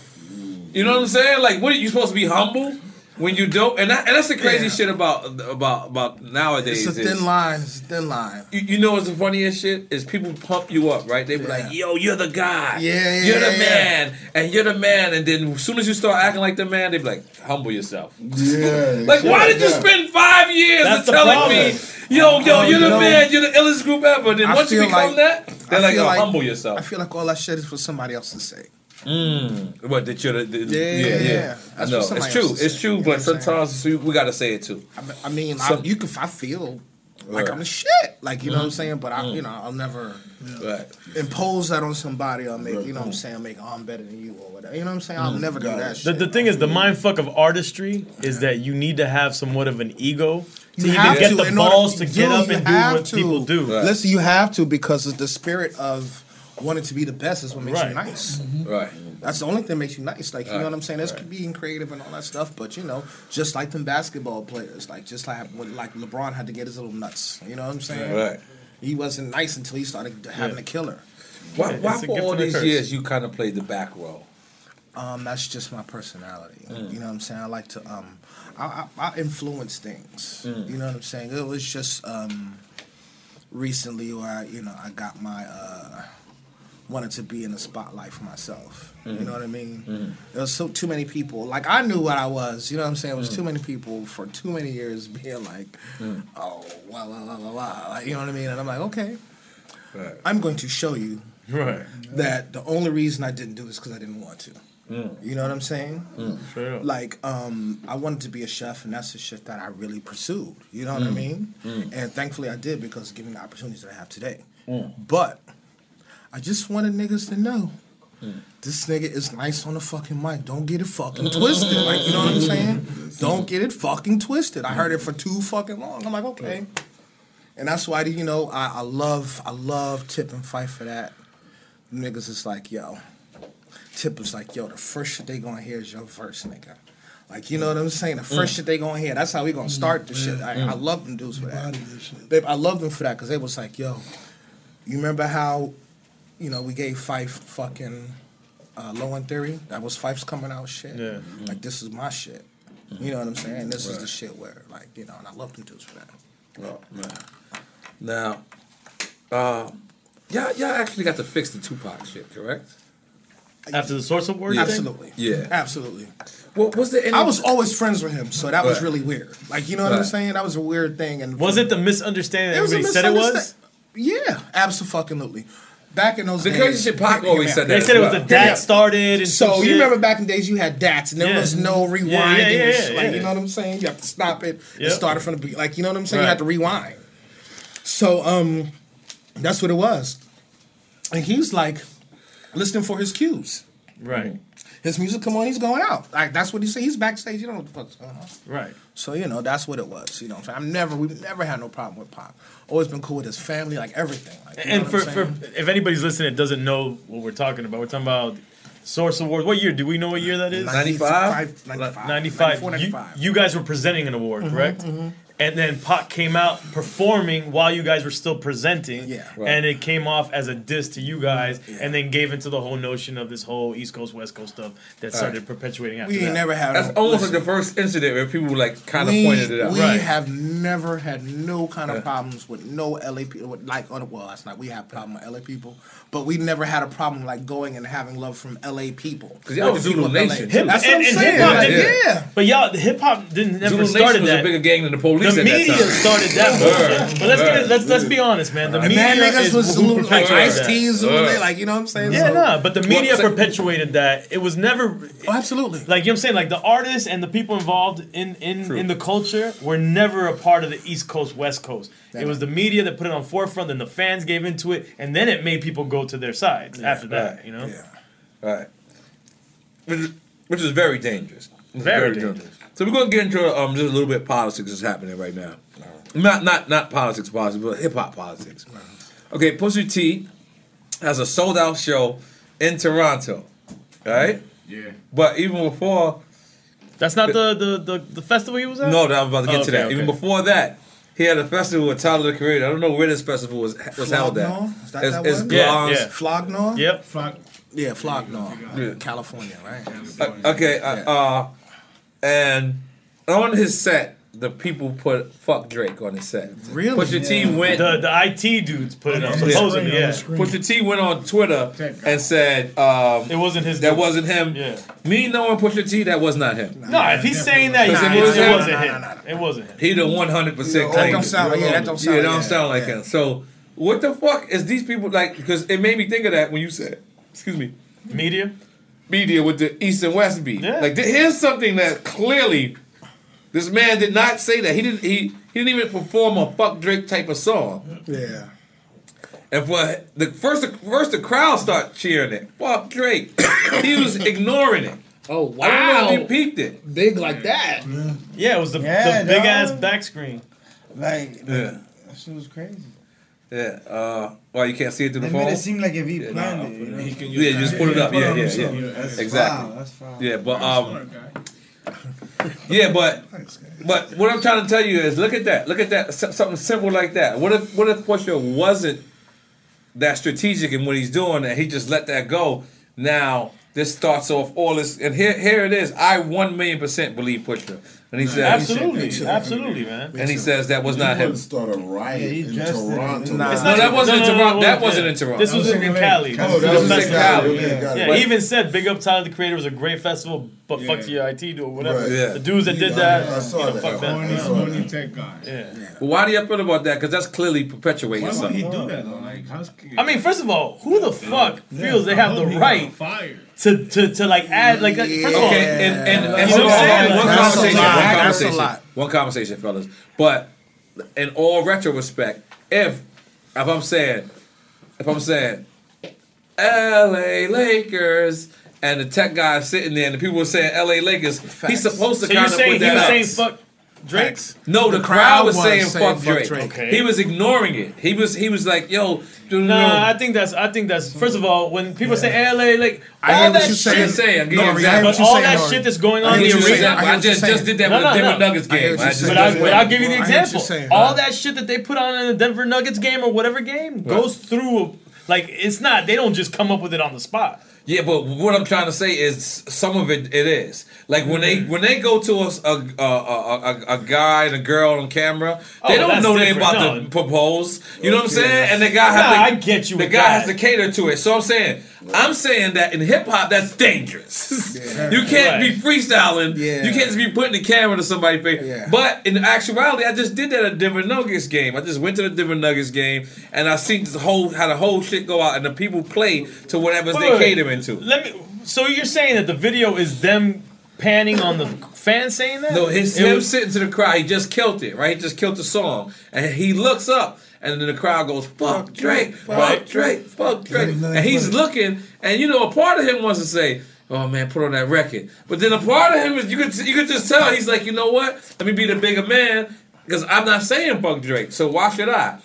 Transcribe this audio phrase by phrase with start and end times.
[0.73, 1.41] You know what I'm saying?
[1.41, 2.77] Like, what are you supposed to be humble
[3.19, 3.77] when you dope?
[3.77, 4.69] And that, and that's the crazy Yeah.
[4.71, 6.87] shit about about about nowadays.
[6.87, 7.61] It's a is- thin line.
[7.61, 8.45] It's a thin line.
[8.51, 11.27] you, you know what's the funniest shit is people pump you up, right?
[11.27, 12.79] They be like, "Yo, you're the guy.
[12.79, 15.87] Yeah, yeah, you're the yeah, man, and you're the man." And then as soon as
[15.87, 19.03] you start acting like the man, they be like, "Humble yourself." Yeah.
[19.09, 21.57] Like, why did you spend five years That's of telling problem.
[21.57, 24.33] me, "Yo, yo, Oh, you're the you know, man, you're the illest group ever"?
[24.33, 26.79] Then I once you become like- that, they're I like, feel "Yo, like- humble yourself."
[26.79, 28.65] I feel like all that shit is for somebody else to say.
[29.05, 29.87] Mm.
[29.89, 31.57] What that you're the, the Yeah, yeah, yeah.
[31.75, 33.41] I That's know what it's true, it's true, You but what I'm saying?
[33.41, 34.83] sometimes we, we got to say it too.
[34.97, 36.09] I mean, I, mean, Some- I, you can.
[36.17, 36.81] I feel
[37.27, 37.53] like Right.
[37.53, 37.89] I'm the shit.
[38.21, 38.73] Like you know what I'm mm.
[38.73, 38.97] saying.
[38.97, 39.35] But I, mm.
[39.35, 40.15] you know, I'll never
[40.63, 40.87] Right.
[41.15, 43.43] impose that on somebody or make you know what I'm saying.
[43.43, 44.73] Make oh, I'm better than you or whatever.
[44.73, 45.19] You know what I'm saying.
[45.19, 45.39] I'll mm.
[45.39, 46.19] never do that The, shit.
[46.19, 49.67] the thing is, the mind fuck of artistry is that you need to have somewhat
[49.67, 50.45] of an ego
[50.77, 52.65] to You even have get to, the in order- balls to Dude, get up and
[52.65, 53.15] do what to.
[53.15, 53.61] people do.
[53.67, 56.23] Listen, you have to because of the spirit of
[56.61, 57.89] wanting to be the best is what makes Right.
[57.89, 58.39] you nice.
[58.65, 58.89] Right.
[59.21, 60.33] That's the only thing that makes you nice.
[60.33, 60.57] Like you Right.
[60.59, 60.97] know what I'm saying.
[60.97, 64.89] There's being creative and all that stuff, but you know, just like them basketball players,
[64.89, 67.39] like just like when like LeBron had to get his little nuts.
[67.47, 68.13] You know what I'm saying?
[68.15, 68.39] Right.
[68.81, 70.61] He wasn't nice until he started having Yeah.
[70.61, 70.99] a killer.
[71.55, 72.63] Why, Yeah, why for all these curse.
[72.63, 74.23] years you kind of played the back row?
[74.95, 76.65] Um, that's just my personality.
[76.69, 76.93] Mm.
[76.93, 77.41] You know what I'm saying?
[77.41, 78.19] I like to um,
[78.57, 78.65] I,
[78.97, 80.45] I, I influence things.
[80.47, 80.69] Mm.
[80.69, 81.31] You know what I'm saying?
[81.35, 82.57] It was just um,
[83.51, 86.03] recently where I, you know I got my uh,
[86.89, 88.93] wanted to be in the spotlight for myself.
[89.05, 89.25] You Mhm.
[89.25, 89.83] know what I mean?
[89.87, 90.11] Mhm.
[90.33, 91.45] There was so too many people.
[91.45, 92.71] Like I knew what I was.
[92.71, 93.13] You know what I'm saying?
[93.13, 93.35] It was Mm.
[93.35, 95.67] too many people for too many years being like,
[95.99, 96.23] Mm.
[96.35, 97.87] oh, blah blah blah blah blah.
[97.89, 98.49] Like, you know what I mean?
[98.49, 99.17] And I'm like, okay,
[99.93, 100.15] Right.
[100.25, 101.85] I'm going to show you Right.
[102.15, 104.51] that the only reason I didn't do this because I didn't want to.
[104.91, 105.15] Mm.
[105.23, 106.03] You know what I'm saying?
[106.53, 106.79] Sure.
[106.83, 109.99] Like, um, I wanted to be a chef, and that's the shit that I really
[109.99, 110.55] pursued.
[110.71, 111.13] You know what I Mm.
[111.15, 111.53] mean?
[111.63, 111.89] Mm.
[111.93, 114.39] And thankfully, I did because given the opportunities that I have today.
[114.67, 114.93] Mm.
[115.07, 115.41] But
[116.31, 117.71] I just wanted niggas to know
[118.61, 120.43] This nigga is nice on the fucking mic.
[120.45, 121.77] Don't get it fucking twisted.
[121.77, 122.87] Like, you know what I'm saying?
[123.19, 124.65] Don't get it fucking twisted.
[124.65, 126.05] I heard it for too fucking long.
[126.05, 126.65] I'm like, okay.
[127.55, 131.13] And that's why, you know, I, I love, I love Tip and Phife for that.
[131.93, 132.97] Niggas is like, yo.
[133.95, 136.75] Tip was like, yo, the first shit they gonna hear is your verse, nigga.
[137.29, 138.17] Like, you know what I'm saying?
[138.17, 138.55] The first Mm.
[138.57, 139.13] shit they gonna hear.
[139.15, 140.41] That's how we gonna start the shit.
[140.41, 141.77] I, I love them dudes for that.
[142.29, 143.97] Babe, I love them for that because they was like, yo,
[144.85, 145.73] you remember how,
[146.39, 148.07] you know, we gave Phife fucking
[148.77, 149.59] uh, Low End Theory?
[149.67, 150.95] That was Phife's coming out shit.
[150.95, 151.19] Yeah.
[151.45, 152.45] Like, this is my shit.
[152.99, 153.69] You know what I'm saying?
[153.69, 156.09] This is the shit where, like, you know, and I love them dudes for that.
[156.61, 157.11] Oh man.
[158.01, 158.43] Now,
[159.31, 159.69] uh,
[160.29, 162.67] y'all, y'all actually got to fix the Tupac shit, correct?
[163.71, 164.61] After the Source Award, Yeah.
[164.61, 165.13] Absolutely.
[165.15, 165.47] Yeah.
[165.51, 166.07] Absolutely.
[166.55, 167.13] Well, was there any?
[167.13, 169.37] I was always friends with him, so that was really weird.
[169.49, 170.33] Like, you know what I'm saying?
[170.33, 171.21] That was a weird thing.
[171.21, 173.53] And Was it the misunderstanding that It everybody said it was?
[173.93, 175.45] Yeah, absolutely.
[175.99, 177.53] Back in those The days, crazy shit, Pac Yeah, always yeah.
[177.55, 179.73] said They said it was the DAT started and So some you shit.
[179.73, 181.39] remember back in the days you had DATs and there Yeah.
[181.39, 183.11] was no rewinding Yeah, yeah, yeah, yeah, Like yeah.
[183.11, 183.81] you know what I'm saying?
[183.81, 184.91] You have to stop it and Yep.
[184.93, 185.57] start it from the beginning.
[185.57, 186.21] Like you know what I'm saying?
[186.21, 186.29] You Right.
[186.29, 186.95] have to rewind.
[187.83, 188.71] So um,
[189.35, 190.19] that's what it was.
[191.11, 191.79] And he's like
[192.55, 193.63] listening for his cues.
[194.01, 194.39] Right.
[194.83, 196.11] His music come on, he's going out.
[196.13, 196.83] Like that's what he said.
[196.83, 197.41] He's backstage.
[197.41, 198.27] You don't know what the fuck's going on.
[198.45, 198.73] Right.
[198.99, 200.21] So you know that's what it was.
[200.21, 200.57] You know, I'm saying?
[200.57, 202.35] I've never we've never had no problem with Pop.
[202.67, 204.37] Always been cool with his family, like everything.
[204.45, 205.21] Like, And for, for
[205.57, 208.35] if anybody's listening that doesn't know what we're talking about, we're talking about
[208.83, 209.45] Source Award.
[209.45, 209.71] What year?
[209.71, 210.65] Do we know what year that is?
[210.65, 211.65] 95?
[211.65, 212.07] 95.
[212.07, 212.07] 95.
[212.61, 213.17] 94, You, 95.
[213.17, 214.81] you guys were presenting an award, Mhm, correct?
[214.81, 215.13] mhm.
[215.39, 219.07] And then Pac came out performing while you guys were still presenting.
[219.07, 219.25] Yeah.
[219.37, 219.49] Right.
[219.49, 222.59] And it came off as a diss to you guys and then gave into the
[222.59, 226.19] whole notion of this whole East Coast, West Coast stuff that started perpetuating after We
[226.19, 226.33] ain't that.
[226.33, 227.33] never had That's no- almost listen.
[227.35, 229.71] like the first incident where people like kind of pointed it out.
[229.77, 229.93] Right?
[229.93, 233.47] We have never had no kind of problems with no LA people.
[233.47, 234.57] With like, on well, that's not.
[234.57, 235.77] We have problem with LA people,
[236.11, 239.37] but we never had a problem like going and having love from LA people.
[239.39, 240.19] Because y'all Like was the people Zulu.
[240.27, 241.35] Nation, Hip, That's and, what I'm and saying.
[241.35, 242.27] hip-hop yeah.
[242.35, 244.39] But y'all, the hip hop didn't never Zulu Nation started was that.
[244.41, 247.19] a bigger gang than the police The media started that bullshit.
[247.19, 248.71] But let's get it, let's let's be honest, man.
[248.71, 250.67] The And media niggas is was who like Ice that.
[250.67, 252.13] T, they, like you know what I'm saying?
[252.13, 254.27] Yeah, nah, but the media perpetuated that.
[254.31, 255.79] It was never Oh, absolutely.
[255.85, 256.35] like you know what I'm saying.
[256.35, 260.35] Like the artists and the people involved in in, in the culture were never a
[260.35, 261.91] part of the East Coast West Coast.
[262.13, 264.87] It was the media that put it on forefront, and the fans gave into it,
[264.97, 267.45] and then it made people go to their sides after that.
[267.45, 267.85] You know, yeah,
[268.41, 268.67] Right.
[270.47, 271.49] Which is, very dangerous.
[271.73, 272.58] It's Very dangerous.
[272.79, 275.35] So we're gonna get into um just a little bit of politics that's happening right
[275.35, 275.55] now.
[276.15, 278.65] Not not not politics politics, but hip hop politics.
[279.33, 280.29] Okay, Pusha T
[281.01, 282.19] has a sold out show
[282.57, 283.43] in Toronto.
[284.05, 284.41] Right?
[284.65, 284.91] Yeah.
[285.11, 286.21] But even before
[286.99, 288.93] that's not the the the, the festival he was at.
[288.93, 289.85] No, that I'm about to get Oh, to that.
[289.87, 289.93] okay.
[289.95, 290.79] Even before that,
[291.17, 292.65] he had a festival with Tyler the Creator.
[292.65, 294.49] I don't know where this festival was was held at.
[294.85, 295.47] Is that It's, that it's one?
[295.49, 296.75] Glon's- Flog Gnaw?
[296.77, 297.03] Yep.
[297.03, 297.35] Flog.
[297.73, 298.53] Yeah, Flog Gnaw.
[298.77, 298.93] Yeah.
[298.99, 299.85] California, right?
[300.21, 301.47] Uh, okay, uh, uh,
[302.23, 302.75] and
[303.27, 306.51] on his set, the people put "fuck Drake" on his set.
[306.71, 306.97] Really?
[306.97, 307.77] Pusha T went.
[307.79, 309.37] The the IT dudes put it on Yeah.
[309.51, 309.91] supposedly.
[309.93, 310.09] Yeah.
[310.11, 311.71] Pusha T went on Twitter
[312.05, 313.79] and said um, it wasn't his.
[313.81, 313.99] That dude.
[313.99, 314.55] wasn't him.
[314.55, 314.79] Yeah.
[315.03, 316.85] Me knowing Pusha T, that was not him.
[316.89, 319.03] No, if he's saying that, Because it, was it, wasn't him.
[319.27, 319.79] It wasn't him.
[319.79, 320.93] He the one hundred percent.
[320.93, 323.03] That don't sound like- yeah, that don't sound Yeah, it like- don't sound like him.
[323.03, 323.43] So
[323.75, 325.35] what the fuck is these people like?
[325.37, 326.99] Because it made me think of that when you said,
[327.33, 327.73] excuse me,
[328.05, 328.51] media,
[329.09, 330.61] media with the East and West beat.
[330.61, 332.75] Like here's something that clearly
[333.51, 334.75] this man did not say that.
[334.75, 335.01] He didn't.
[335.01, 338.01] He he didn't even perform a fuck Drake type of song.
[338.05, 338.49] Yeah.
[339.51, 342.49] And for the first, first the crowd start cheering it.
[342.59, 343.39] Fuck Drake.
[343.81, 344.97] he was ignoring it.
[345.27, 346.93] Oh I don't know if he peaked it.
[346.93, 347.83] Big like that.
[348.35, 349.45] Yeah, it was the, Yeah, the big dog.
[349.45, 350.41] ass back screen.
[350.95, 351.77] Like, Yeah.
[352.07, 352.77] that shit was crazy.
[353.51, 353.79] Yeah.
[353.87, 355.47] Uh, why you can't see it through the phone?
[355.47, 356.97] it seemed like if he Yeah, planned no, it, you know?
[356.97, 358.13] he can use yeah, you just put it up.
[358.13, 358.91] Yeah, yeah, yeah.
[358.91, 359.67] That's exactly.
[359.69, 360.17] foul, that's foul.
[360.23, 361.09] Yeah, but um,
[362.69, 363.23] yeah, but
[363.87, 365.67] but what I'm trying to tell you is, look at that.
[365.67, 366.09] Look at that.
[366.09, 367.39] S- Something simple like that.
[367.39, 369.01] What if what if Pusha wasn't
[369.95, 372.63] that strategic in what he's doing, and he just let that go?
[372.95, 375.91] Now this starts off all this, and here here it is.
[375.93, 377.79] I one million percent believe Pusha,
[378.11, 380.11] and he says Absolutely, absolutely, man.
[380.17, 381.35] and he says that was not him.
[381.35, 382.55] Start a riot Yeah, he in.
[382.65, 383.33] Toronto.
[383.35, 383.53] Nah.
[383.53, 384.55] No, that wasn't no, no, no, Toronto.
[384.55, 385.11] no, That no, wasn't yeah.
[385.11, 385.37] in Toronto.
[385.37, 386.31] This was in Cali.
[386.33, 387.57] Oh, that This was was in in Cali.
[387.57, 387.61] Cali.
[387.69, 387.97] Yeah, got.
[387.97, 391.01] Yeah, he even said, "Big up Tyler the Creator was a great festival, but fuck
[391.01, 392.11] to your IT dude or whatever." Right.
[392.11, 392.33] Yeah.
[392.33, 393.81] The dudes that did that, I saw you know, that.
[393.83, 394.17] fuck them.
[394.19, 394.89] I saw Horny that.
[394.89, 395.39] tech guy.
[395.45, 395.89] Yeah.
[395.99, 396.95] But why do you feel about that?
[396.95, 398.71] Because that's clearly perpetuating Why would he something.
[398.87, 399.19] do that though?
[399.19, 399.45] Like,
[399.99, 402.61] I mean, first of all, who the fuck feels they have the hope he got
[402.61, 403.39] right fired.
[403.61, 405.07] To, to, to like add like that?
[405.09, 407.17] First of all, Okay, and and, and You know what I'm saying?
[407.17, 407.95] one That's a conversation, lot.
[407.95, 408.81] one That's a conversation, lot.
[408.95, 409.87] one conversation, fellas.
[410.17, 410.49] But
[411.17, 412.41] in all retrospect,
[412.71, 413.01] if
[413.55, 414.29] if I'm saying,
[414.99, 415.65] if I'm saying,
[416.57, 417.47] L.A.
[417.47, 418.49] Lakers.
[418.81, 421.01] And the tech guy sitting there, and the people were saying L.A.
[421.01, 421.39] Lakers.
[421.63, 423.07] He's supposed to So kind of saying put he that was out.
[423.09, 423.59] saying fuck
[424.09, 424.37] Drake?
[424.67, 426.47] No, the, The crowd, crowd was was saying, saying fuck fuck Drake.
[426.47, 426.63] Drake.
[426.65, 426.95] Okay.
[426.95, 427.93] He was ignoring it.
[427.99, 430.53] He was he was like, yo, do Nah, I think that's.
[430.53, 431.13] I think that's.
[431.13, 433.93] First of all, when people say LA, like I all hear what that you're shit,
[433.93, 434.09] saying.
[434.09, 436.43] Saying, I'll give you an but all What that saying, shit that's going on in
[436.43, 436.61] the arena.
[436.65, 436.83] saying.
[436.85, 438.47] I just just did that No, with the Denver no.
[438.47, 438.93] Nuggets game.
[438.99, 440.59] I but, I, but I'll give you the I hear what you're example.
[440.59, 440.89] saying.
[440.91, 444.03] All that shit that they put on in the Denver Nuggets game or whatever game
[444.03, 444.97] goes through.
[445.27, 446.05] Like it's not.
[446.07, 447.63] They don't just come up with it on the spot.
[447.89, 451.41] Yeah, but what I'm trying to say is some of it it is like when
[451.41, 451.71] they mm-hmm.
[451.71, 455.07] when they go to us a a, a, a, a guy and a girl on
[455.09, 456.99] camera, oh, they Oh, don't know they about No.
[457.01, 457.81] to propose.
[458.03, 458.69] You know what I'm saying?
[458.73, 460.41] And the guy has Nah, to, I get you The guy that.
[460.41, 461.17] has to cater to it.
[461.17, 461.81] So I'm saying
[462.13, 464.75] I'm saying that in hip hop that's dangerous.
[465.11, 466.55] you can't be freestyling.
[466.57, 468.89] You can't just be putting the camera to somebody's face.
[468.89, 471.75] But in actuality, I just did that at Denver Nuggets game.
[471.75, 474.77] I just went to the Denver Nuggets game and I seen the whole how the
[474.77, 477.99] whole shit go out and the people play to whatever they wait, catering to.
[477.99, 478.41] Let me.
[478.63, 480.63] So you're saying that the video is them
[480.99, 482.73] panning on the fans saying that?
[482.73, 484.17] No, his It him was- sitting to the crowd.
[484.17, 485.15] He just killed it, right?
[485.15, 488.93] He just killed the song, and he looks up, and then the crowd goes, "Fuck
[488.93, 493.23] Drake, fuck Drake, fuck Drake," and he's looking, and you know, a part of him
[493.23, 493.81] wants to say.
[494.11, 495.29] Oh man, put on that record.
[495.47, 497.85] But then a part of him is you could you could just tell he's like,
[497.85, 498.33] you know what?
[498.59, 501.51] Let me be the bigger man because I'm not saying fuck Drake.
[501.51, 502.39] So why should I?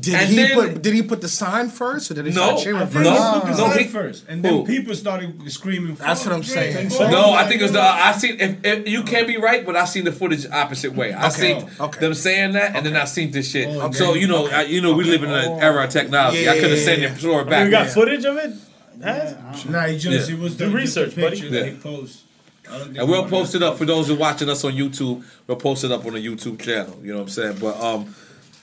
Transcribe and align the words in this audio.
Did 0.00 0.14
And 0.14 0.28
he 0.30 0.36
then- 0.36 0.54
put? 0.54 0.82
Did 0.82 0.94
he 0.94 1.02
put 1.02 1.20
the 1.20 1.28
sign 1.28 1.68
first, 1.68 2.10
or 2.10 2.14
did 2.14 2.24
he 2.24 2.32
No, 2.32 2.46
start 2.46 2.60
cheering 2.62 2.76
I 2.80 2.86
first? 2.86 2.92
think 2.94 3.04
he 3.04 3.10
put 3.10 3.44
the 3.56 3.62
No, 3.62 3.72
said 3.72 3.80
he- 3.82 3.88
first, 3.88 4.24
and 4.26 4.42
then 4.42 4.52
Who? 4.54 4.64
people 4.66 4.94
started 4.94 5.52
screaming. 5.52 5.96
That's 5.96 6.24
what 6.24 6.32
I'm 6.34 6.40
Drake." 6.40 6.72
saying. 6.72 7.10
No, 7.10 7.32
I 7.34 7.46
think 7.46 7.60
it 7.60 7.64
was 7.64 7.72
the 7.72 7.82
I 7.82 8.12
seen 8.12 8.40
if, 8.40 8.56
if 8.64 8.88
you 8.88 9.02
can't 9.02 9.26
be 9.26 9.36
right, 9.36 9.66
but 9.66 9.76
I 9.76 9.84
seen 9.84 10.04
the 10.04 10.12
footage 10.12 10.46
opposite 10.50 10.94
way. 10.94 11.12
I 11.12 11.28
Okay, 11.28 11.60
seen 11.60 11.90
them 12.00 12.14
saying 12.14 12.52
that, 12.54 12.74
and 12.74 12.86
then 12.86 12.96
I 12.96 13.04
seen 13.04 13.32
this 13.32 13.50
shit. 13.50 13.68
so 13.94 14.14
you 14.14 14.26
know, 14.28 14.46
I, 14.48 14.62
you 14.62 14.80
know, 14.80 14.94
we 14.94 15.04
live 15.04 15.24
in 15.24 15.30
an 15.30 15.60
era 15.60 15.84
of 15.84 15.90
technology. 15.90 16.38
Yeah, 16.44 16.52
I 16.52 16.54
could 16.54 16.70
have 16.70 16.78
yeah, 16.78 16.84
sent 16.86 17.00
yeah. 17.02 17.08
it 17.12 17.18
floor 17.18 17.40
I 17.40 17.44
mean, 17.44 17.50
back. 17.50 17.64
we 17.66 17.70
got 17.70 17.88
footage 17.88 18.24
of 18.24 18.36
it. 18.38 18.52
Has? 19.02 19.66
Nah, 19.66 19.82
he 19.86 19.98
just 19.98 20.28
Yeah. 20.30 20.36
it 20.36 20.40
was 20.40 20.54
Do 20.54 20.70
the 20.70 20.74
research, 20.74 21.14
the 21.16 21.20
buddy. 21.22 21.36
picture 21.36 21.50
that 21.50 21.66
Yeah. 21.66 21.70
he 21.72 21.76
posted. 21.76 22.20
I 22.70 22.78
don't 22.78 22.86
think 22.86 22.98
And 22.98 23.08
we'll 23.10 23.24
post 23.26 23.54
it 23.54 23.62
up 23.62 23.76
for 23.76 23.84
those 23.84 24.06
who 24.08 24.14
are 24.14 24.16
watching 24.16 24.48
us 24.48 24.64
on 24.64 24.72
YouTube. 24.72 25.22
We'll 25.46 25.56
post 25.58 25.84
it 25.84 25.92
up 25.92 26.06
on 26.06 26.14
the 26.14 26.20
YouTube 26.26 26.58
channel. 26.60 26.98
You 27.02 27.10
know 27.12 27.16
what 27.18 27.22
I'm 27.24 27.28
saying? 27.28 27.56
But 27.60 27.78
um, 27.82 28.14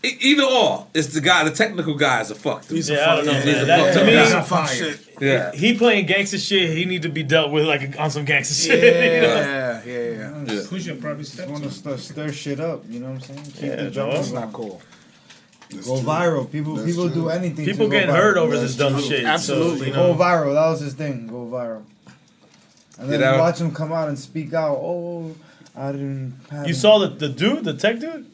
either 0.04 0.44
or, 0.44 0.88
it's 0.94 1.08
the 1.14 1.22
guy, 1.22 1.44
the 1.44 1.52
technical 1.52 1.96
guy 1.96 2.22
is 2.22 2.32
a 2.32 2.36
fuck. 2.36 2.66
He's 2.66 2.90
yeah, 2.90 3.12
I 3.12 3.16
don't 3.18 3.26
know, 3.26 3.34
He's 3.34 3.46
man. 3.46 3.64
a 3.64 3.66
That, 3.66 3.80
fucked 3.80 3.94
to 3.94 4.00
up 4.00 4.44
me, 4.44 4.48
fuck 4.50 4.70
shit. 4.70 5.08
Yeah. 5.22 5.52
He 5.52 5.74
playing 5.78 6.06
gangster 6.06 6.38
shit. 6.38 6.70
He 6.78 6.86
need 6.86 7.02
to 7.02 7.10
be 7.10 7.24
dealt 7.24 7.52
with 7.52 7.66
like 7.66 8.00
on 8.00 8.10
some 8.10 8.24
gangster 8.26 8.54
shit. 8.56 8.80
you 8.84 9.22
know? 9.28 9.36
Yeah, 9.36 9.82
yeah, 9.86 9.94
yeah. 9.94 10.44
Yeah. 10.46 10.62
Pusha 10.62 11.00
probably 11.02 11.26
stepped 11.26 11.52
want 11.52 11.64
to 11.66 11.72
stir, 11.72 11.98
stir 11.98 12.32
shit 12.32 12.60
up. 12.62 12.84
You 12.90 13.02
know 13.02 13.08
what 13.12 13.16
I'm 13.30 13.36
saying? 13.36 13.44
Keep 13.44 13.62
Yeah, 13.62 13.68
it 13.72 13.84
no, 13.84 13.90
jumping. 13.90 14.16
that's 14.16 14.32
not 14.32 14.54
cool. 14.54 14.82
Go 15.72 15.98
viral. 16.00 16.52
People, 16.52 16.76
That's 16.76 16.88
people 16.88 17.06
true. 17.12 17.14
do 17.24 17.30
anything. 17.30 17.64
People 17.66 17.86
to 17.88 17.92
go 17.92 18.00
getting 18.00 18.10
viral. 18.10 18.16
hurt 18.18 18.38
over 18.38 18.58
That's 18.58 18.76
this 18.76 18.78
dumb 18.78 18.94
true. 18.94 19.02
shit. 19.04 19.24
Absolutely. 19.26 19.80
So, 19.80 19.86
you 19.86 19.94
Go 19.94 20.16
viral. 20.16 20.54
That 20.56 20.68
was 20.70 20.80
his 20.80 20.94
thing. 20.96 21.28
Go 21.28 21.46
viral. 21.46 21.84
And 22.98 23.10
then 23.12 23.20
that- 23.22 23.38
watch 23.38 23.60
him 23.62 23.72
come 23.74 23.92
out 23.92 24.08
and 24.08 24.18
speak 24.18 24.54
out. 24.54 24.78
Oh, 24.78 25.36
I 25.76 25.92
didn't. 25.92 26.40
Have 26.52 26.68
You 26.68 26.74
saw 26.74 26.98
the, 27.00 27.08
the 27.10 27.30
dude, 27.30 27.64
the 27.66 27.74
tech 27.74 28.00
dude? 28.00 28.26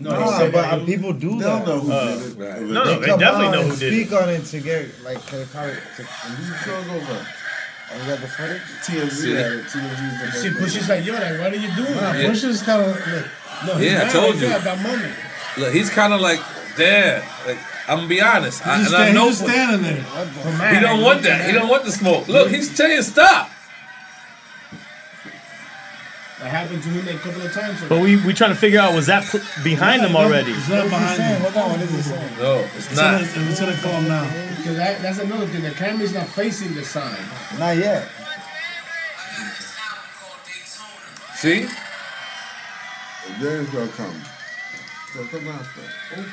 No, 0.00 0.10
he 0.14 0.24
Nah, 0.24 0.38
said 0.38 0.52
but 0.52 0.62
that 0.62 0.86
people 0.86 1.12
do 1.12 1.38
They'll 1.38 1.58
that. 1.58 1.66
know 1.66 1.80
who 1.80 1.92
Uh, 1.92 2.16
did 2.16 2.26
it. 2.26 2.38
right. 2.38 2.62
No, 2.62 2.84
no, 2.84 2.98
they 3.00 3.06
come 3.06 3.18
definitely 3.20 3.50
know 3.58 3.62
who 3.68 3.76
did 3.76 3.92
it. 3.92 3.96
Speak 4.06 4.20
on 4.20 4.28
it 4.30 4.44
to 4.46 4.60
get 4.60 5.04
like 5.04 5.26
to 5.26 5.36
the 5.36 5.44
car. 5.46 5.66
To, 5.68 6.02
Who's 6.02 6.66
going 6.66 6.90
over? 6.90 7.26
oh, 7.26 8.02
you 8.02 8.08
got 8.08 8.20
the 8.20 8.28
footage. 8.28 8.62
TMZ 8.86 9.36
had 9.36 9.52
it. 9.52 9.64
TMZ 9.66 10.24
is 10.24 10.32
the 10.34 10.40
See, 10.40 10.48
Pusha's 10.78 10.88
like, 10.88 11.04
yo, 11.04 11.12
like, 11.14 11.38
what 11.40 11.52
are 11.52 11.56
you 11.56 11.70
doing? 11.76 11.94
Nah, 11.96 12.12
Yeah. 12.12 12.28
Bush 12.28 12.44
is 12.44 12.62
kind 12.62 12.82
of 12.82 12.88
like, 12.96 13.24
No, 13.66 13.76
Yeah, 13.78 14.04
I 14.06 14.08
told 14.10 14.34
like 14.34 14.42
you. 14.42 14.48
that 14.48 14.62
about 14.62 14.80
money. 14.80 15.12
Look, 15.58 15.72
he's 15.74 15.90
kind 15.90 16.12
of 16.14 16.20
like, 16.22 16.40
damn. 16.78 17.22
Like, 17.46 17.58
I'm 17.88 17.96
gonna 17.98 18.08
be 18.08 18.22
honest. 18.22 18.66
I, 18.66 18.78
he's 18.78 18.86
and 18.86 18.90
just, 18.90 18.94
I 18.94 19.02
stand, 19.02 19.14
know 19.16 19.26
he's 19.26 19.38
just 19.40 19.50
standing 19.50 19.82
there. 19.82 20.74
he 20.74 20.80
don't 20.80 21.02
want 21.02 21.22
that. 21.24 21.44
He 21.46 21.52
don't 21.52 21.68
want 21.68 21.84
the 21.84 21.92
smoke. 21.92 22.26
Look, 22.28 22.48
he's 22.50 22.74
saying 22.74 23.02
stop. 23.02 23.50
That 26.40 26.48
happened 26.48 26.82
to 26.82 26.88
him 26.88 27.06
a 27.16 27.18
couple 27.20 27.42
of 27.42 27.52
times. 27.52 27.80
But 27.86 28.00
we 28.00 28.16
we 28.24 28.32
trying 28.32 28.50
to 28.50 28.56
figure 28.56 28.80
out 28.80 28.94
was 28.94 29.06
that 29.08 29.24
pl- 29.26 29.40
behind 29.62 30.00
him 30.02 30.16
already? 30.16 30.54
He's 30.54 30.68
not 30.70 30.78
What's 30.78 30.84
he 30.84 30.88
behind 30.90 31.16
saying? 31.16 31.34
him. 31.36 31.52
Hold 31.52 31.56
on. 31.56 31.70
What 31.72 31.80
is 31.82 31.90
he 31.90 32.02
saying? 32.02 32.36
No, 32.38 32.54
it's 32.60 32.76
It's 32.76 32.96
not. 32.96 33.20
in 33.20 33.28
the- 33.44 33.50
It's 33.50 33.60
in 33.60 33.66
the 33.66 33.76
calm 33.82 34.08
now. 34.08 34.24
Because 34.56 34.76
that, 34.76 35.02
that's 35.02 35.18
another 35.18 35.46
thing. 35.48 35.62
The 35.62 35.70
camera's 35.72 36.14
not 36.14 36.28
facing 36.28 36.74
the 36.74 36.82
sign. 36.84 37.18
Not 37.58 37.76
yet. 37.76 38.08
See? 41.36 41.66
Then 43.40 43.62
it's 43.62 43.70
gonna 43.70 43.88
come. 43.88 44.16
It's 44.16 45.16
gonna 45.16 45.28
come 45.28 45.48
after. 45.48 45.80
Oh. 46.16 46.24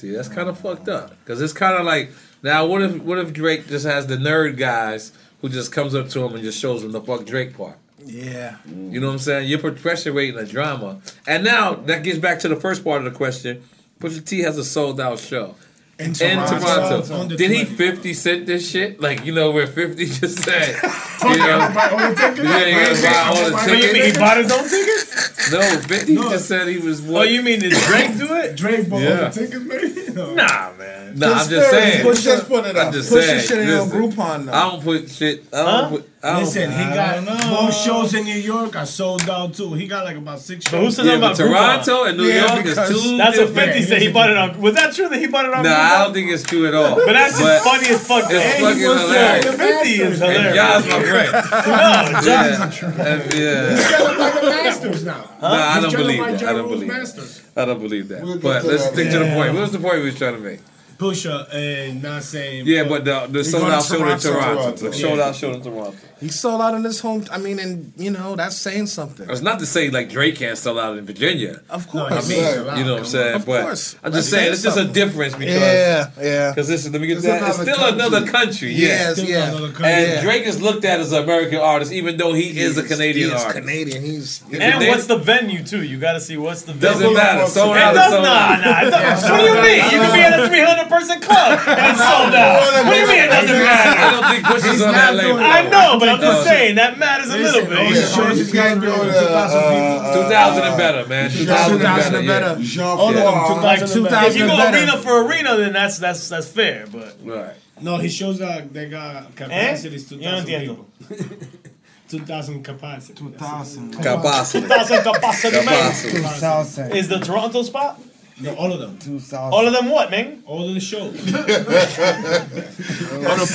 See, 0.00 0.12
that's 0.12 0.28
kind 0.28 0.48
of 0.48 0.58
fucked 0.58 0.88
up 0.88 1.10
because 1.22 1.42
it's 1.42 1.52
kind 1.52 1.76
of 1.76 1.84
like 1.84 2.10
now. 2.42 2.64
What 2.64 2.80
if 2.80 3.02
what 3.02 3.18
if 3.18 3.34
Drake 3.34 3.68
just 3.68 3.84
has 3.84 4.06
the 4.06 4.16
nerd 4.16 4.56
guys 4.56 5.12
who 5.42 5.50
just 5.50 5.72
comes 5.72 5.94
up 5.94 6.08
to 6.08 6.24
him 6.24 6.34
and 6.34 6.42
just 6.42 6.58
shows 6.58 6.82
him 6.82 6.92
the 6.92 7.02
fuck 7.02 7.26
Drake 7.26 7.54
part? 7.54 7.76
Yeah. 8.06 8.56
You 8.66 8.98
know 8.98 9.08
what 9.08 9.12
I'm 9.12 9.18
saying? 9.18 9.48
You're 9.50 9.58
perpetuating 9.58 10.38
a 10.38 10.46
drama, 10.46 11.02
and 11.26 11.44
now 11.44 11.74
that 11.74 12.02
gets 12.02 12.18
back 12.18 12.38
to 12.38 12.48
the 12.48 12.56
first 12.56 12.82
part 12.82 13.04
of 13.04 13.12
the 13.12 13.16
question. 13.16 13.62
Pusha 14.00 14.26
T 14.26 14.38
has 14.40 14.56
a 14.56 14.64
sold 14.64 14.98
out 15.02 15.18
show. 15.18 15.54
In 16.00 16.06
In 16.06 16.14
Toronto. 16.14 16.58
Toronto. 16.60 17.14
On 17.20 17.28
the 17.28 17.36
Did 17.36 17.50
he 17.50 17.64
50 17.64 18.14
cent 18.14 18.46
this 18.46 18.68
shit? 18.70 19.00
Like, 19.00 19.24
you 19.26 19.32
know, 19.34 19.50
where 19.50 19.66
50 19.66 20.06
just 20.06 20.38
said, 20.42 20.74
you 21.22 21.36
know, 21.38 21.58
Buy 21.74 21.88
all 21.92 21.98
the 21.98 22.14
tickets? 22.16 22.48
yeah, 22.48 22.66
you 22.66 22.74
gotta 22.86 23.02
buy 23.02 23.24
all 23.28 23.50
the 23.50 23.58
So 23.58 23.72
you 23.72 23.92
mean 23.92 24.04
he 24.06 24.12
bought 24.18 24.36
his 24.38 24.50
own 24.50 24.64
tickets? 24.68 25.52
No, 25.52 25.60
50 25.60 26.14
just 26.16 26.48
said 26.48 26.68
he 26.68 26.78
was 26.78 27.06
Oh, 27.08 27.22
you 27.22 27.42
mean 27.42 27.60
did 27.60 27.72
Drake 27.72 28.16
do 28.16 28.34
it? 28.34 28.56
Drake 28.56 28.88
bought 28.88 29.02
Yeah. 29.02 29.10
all 29.26 29.30
the 29.30 29.40
tickets, 29.40 29.64
maybe? 29.64 30.12
No. 30.14 30.34
Nah, 30.34 30.72
man. 30.78 30.99
Nah, 31.16 31.32
I'm 31.34 31.48
just 31.48 31.70
saying. 31.70 32.02
Push 32.02 32.22
just 32.24 32.48
put 32.48 32.66
it 32.66 32.76
I'm 32.76 32.92
just 32.92 33.10
Push 33.10 33.24
saying. 33.24 33.38
your 33.38 33.46
shit 33.46 33.58
in 33.58 33.70
on 33.70 33.88
listen, 33.88 34.00
Groupon 34.02 34.46
though. 34.46 34.52
I 34.52 34.60
don't 34.70 34.82
put 34.82 35.10
shit. 35.10 35.44
I 35.52 35.56
don't 35.56 35.66
Huh? 35.66 35.88
put. 35.90 36.06
I 36.22 36.32
don't, 36.34 36.40
Listen, 36.44 36.70
he 36.70 36.76
I 36.76 36.94
got 36.94 37.24
don't 37.24 37.48
both 37.48 37.74
shows 37.74 38.12
in 38.12 38.24
New 38.24 38.34
York 38.36 38.76
are 38.76 38.84
sold 38.84 39.26
out 39.30 39.54
too. 39.54 39.72
He 39.72 39.86
got 39.86 40.04
like 40.04 40.18
about 40.18 40.38
six 40.38 40.66
But 40.70 40.80
who 40.80 40.84
shows. 40.84 40.96
said 40.96 41.06
yeah, 41.06 41.12
something 41.18 41.46
but 41.46 41.48
about 41.48 41.80
Groupon? 41.80 41.84
Toronto 41.86 42.04
and 42.10 42.18
New 42.18 42.24
Yeah, 42.24 42.52
York 42.54 42.66
is 42.66 42.74
two. 42.74 43.16
That's 43.16 43.38
what 43.38 43.46
different- 43.48 43.72
50 43.72 43.82
said. 43.84 44.02
He 44.02 44.12
bought 44.12 44.28
it 44.28 44.36
on. 44.36 44.60
Was 44.60 44.74
that 44.74 44.92
true 44.94 45.08
that 45.08 45.18
he 45.18 45.28
bought 45.28 45.46
it 45.46 45.54
on? 45.54 45.62
Nah, 45.64 45.70
I 45.70 46.04
don't 46.04 46.12
think 46.12 46.30
it's 46.30 46.42
true 46.42 46.66
at 46.68 46.74
all. 46.74 46.96
But 46.96 47.14
that's 47.14 47.38
just 47.38 47.64
funny 47.64 47.88
as 47.88 48.06
fuck. 48.06 48.24
It's 48.30 48.32
Hey, 48.42 48.60
fucking 48.60 48.78
he 48.80 48.86
was 48.86 49.00
hilarious. 49.00 49.46
like, 49.46 49.56
50 49.56 49.88
is 49.94 50.20
And 50.20 50.32
hilarious. 50.32 50.54
John's 50.56 50.86
my 50.88 51.02
friend. 51.02 51.32
No, 52.12 52.20
John's 52.20 52.82
Yeah, 52.82 53.04
and- 53.06 53.34
yeah. 53.34 53.70
He's 53.70 53.88
trying 53.88 54.12
to 54.12 54.18
buy 54.18 54.30
the 54.40 54.46
Masters 54.46 55.04
now. 55.06 55.24
Nah, 55.40 55.48
I 55.48 55.72
He's 55.74 55.82
don't 55.82 55.90
trying 55.90 55.90
to 55.90 55.96
believe 55.96 56.20
buy 56.20 56.30
that. 56.32 56.40
Ja 56.42 56.48
I 56.50 56.52
don't 56.52 56.62
Rule's 56.64 56.72
believe 56.74 56.90
that. 56.90 56.98
Masters. 56.98 57.40
I 57.56 57.64
don't 57.64 57.80
believe 57.80 58.08
that. 58.08 58.22
We'll 58.22 58.34
get 58.34 58.42
but 58.42 58.60
to 58.60 58.66
let's 58.68 58.84
that 58.84 58.92
stick 58.92 59.10
to 59.10 59.18
the 59.20 59.24
later. 59.24 59.34
point. 59.36 59.54
What 59.54 59.62
was 59.62 59.72
the 59.72 59.78
point 59.78 59.94
we 59.96 60.04
was 60.04 60.18
trying 60.18 60.34
to 60.34 60.40
make? 60.40 60.60
Pusha 61.00 61.48
and 61.54 62.02
not 62.02 62.22
saying. 62.22 62.66
Yeah, 62.66 62.84
but 62.86 63.04
the 63.06 63.26
the 63.28 63.42
sold 63.42 63.70
out 63.70 63.82
show 63.84 63.94
in 63.96 64.00
Toronto. 64.18 64.32
Toronto. 64.32 64.54
Toronto. 64.62 64.90
The 64.90 64.92
sold 64.92 65.20
out 65.20 65.34
show 65.34 65.52
in 65.52 65.62
Toronto. 65.62 65.96
He 66.20 66.28
sold 66.28 66.60
out 66.60 66.74
in 66.74 66.84
his 66.84 67.00
home. 67.00 67.24
I 67.32 67.38
mean, 67.38 67.58
and 67.58 67.94
you 67.96 68.10
know 68.10 68.36
that's 68.36 68.56
saying 68.56 68.86
something. 68.88 69.28
It's 69.30 69.40
not 69.40 69.58
to 69.60 69.66
say 69.66 69.88
like 69.88 70.10
Drake 70.10 70.36
can't 70.36 70.58
sell 70.58 70.78
out 70.78 70.98
in 70.98 71.06
Virginia. 71.06 71.62
Of 71.70 71.88
course. 71.88 72.28
he 72.28 72.34
I 72.34 72.36
mean, 72.36 72.44
means 72.44 72.56
a 72.58 72.64
lot. 72.64 72.78
you 72.78 72.84
know 72.84 72.92
what 72.92 72.98
I'm 73.00 73.06
saying? 73.06 73.34
Of 73.36 73.46
but 73.46 73.62
course. 73.62 73.96
I'm 74.04 74.12
just 74.12 74.28
saying 74.28 74.40
saying 74.42 74.52
it's 74.52 74.62
just 74.62 74.76
a 74.78 74.84
difference 74.84 75.34
because 75.34 75.54
yeah, 75.54 76.10
yeah. 76.20 76.50
because 76.50 76.68
listen, 76.68 76.92
let 76.92 77.00
me 77.00 77.06
get 77.06 77.16
It's 77.16 77.26
that. 77.26 77.48
It's 77.48 77.58
another 77.58 77.72
still 77.72 77.94
another 77.94 78.20
country. 78.26 78.32
country. 78.32 78.72
Yes, 78.72 78.90
Yes. 79.00 79.16
Still 79.16 79.28
yeah. 79.30 79.48
another 79.48 79.72
country. 79.72 79.86
And 79.86 80.06
Yeah. 80.12 80.20
Drake 80.22 80.44
is 80.46 80.60
looked 80.60 80.84
at 80.84 81.00
as 81.00 81.12
an 81.12 81.22
American 81.24 81.58
artist, 81.60 81.92
even 81.92 82.18
though 82.18 82.34
he 82.34 82.60
is 82.60 82.76
a 82.76 82.82
Canadian 82.82 83.30
he 83.30 83.34
is 83.34 83.42
artist. 83.42 83.56
Canadian. 83.58 84.02
He's 84.04 84.42
And 84.52 84.82
it 84.84 84.88
what's 84.90 85.06
the 85.06 85.16
venue 85.16 85.64
too? 85.64 85.82
You 85.82 85.96
got 85.98 86.12
to 86.12 86.20
see 86.20 86.36
what's 86.36 86.62
the 86.62 86.74
venue. 86.74 86.92
doesn't 87.00 87.14
matter. 87.14 87.46
Sold 87.46 87.76
out 87.78 87.94
is 87.94 87.98
does 88.00 88.10
sold 88.12 88.24
not. 88.24 88.58
out. 88.60 88.60
Nah, 88.60 88.86
it 88.86 88.90
doesn't. 88.90 89.30
what 89.32 89.40
do 89.40 89.46
you 89.46 89.54
mean? 89.62 89.84
You 89.90 89.98
can 90.04 90.12
be 90.12 90.20
at 90.20 90.38
a 90.40 90.48
300 90.48 90.88
person 90.90 91.20
club 91.20 91.58
and 91.66 91.86
it's 91.94 92.02
sold 92.02 92.34
out. 92.34 92.58
What 92.84 92.92
do 92.92 93.00
you 93.00 93.06
mean 93.06 93.22
it 93.24 93.30
doesn't 93.30 93.56
matter? 93.56 94.00
I 94.00 94.10
don't 94.10 94.26
think 94.34 94.42
Bush 94.50 94.64
is 94.74 94.82
on 94.82 94.92
that 94.92 95.14
label. 95.14 95.38
I 95.38 95.62
know, 95.70 95.98
but 95.98 96.08
I'm 96.08 96.20
just 96.20 96.44
saying 96.44 96.74
that 96.74 96.98
matters 96.98 97.30
a 97.30 97.38
little 97.38 97.64
bit. 97.70 97.94
Yeah, 97.94 98.02
shows 98.06 98.38
you 98.38 98.52
can't 98.52 98.80
go 98.80 98.92
to 99.04 99.10
uh, 99.30 100.22
2000 100.28 100.62
and 100.64 100.76
better, 100.76 101.06
man. 101.08 101.30
2000 101.30 101.80
and 101.80 102.26
better. 102.26 102.60
yeah. 102.60 102.66
Jean 102.66 102.82
All 102.84 103.08
of 103.08 103.14
them, 103.14 103.24
Paul. 103.24 103.62
like 103.62 103.80
2000 103.80 104.10
If 104.30 104.36
you 104.36 104.46
go 104.46 104.56
better. 104.56 104.76
arena 104.76 104.98
for 104.98 105.24
arena, 105.26 105.56
then 105.56 105.72
that's 105.72 105.98
that's 105.98 106.28
that's 106.28 106.48
fair. 106.50 106.86
But 106.90 107.16
right. 107.24 107.54
No, 107.80 107.96
he 107.96 108.08
shows 108.10 108.38
that 108.40 108.72
they 108.74 108.88
got 108.90 109.34
capacities 109.36 110.12
Eh? 110.12 110.16
2,000 110.16 110.20
Yo 110.20 110.30
no 110.30 110.44
entiendo. 110.44 110.86
people. 111.08 111.36
2,000 112.10 112.64
capacity. 112.64 113.14
2,000. 113.14 113.92
Capacity. 114.02 114.66
2,000 114.66 115.02
capacity, 115.04 115.56
man. 115.56 115.64
Capacity. 115.64 116.16
2,000. 116.18 116.92
Is 116.96 117.08
the 117.08 117.20
Toronto 117.20 117.62
spot? 117.62 118.00
No, 118.40 118.54
all 118.54 118.72
of 118.72 118.80
them. 118.80 118.98
2,000. 118.98 119.52
All 119.52 119.66
of 119.66 119.72
them 119.72 119.90
what, 119.90 120.10
man? 120.10 120.42
All 120.46 120.66
of 120.66 120.74
the 120.74 120.80
shows. 120.80 121.14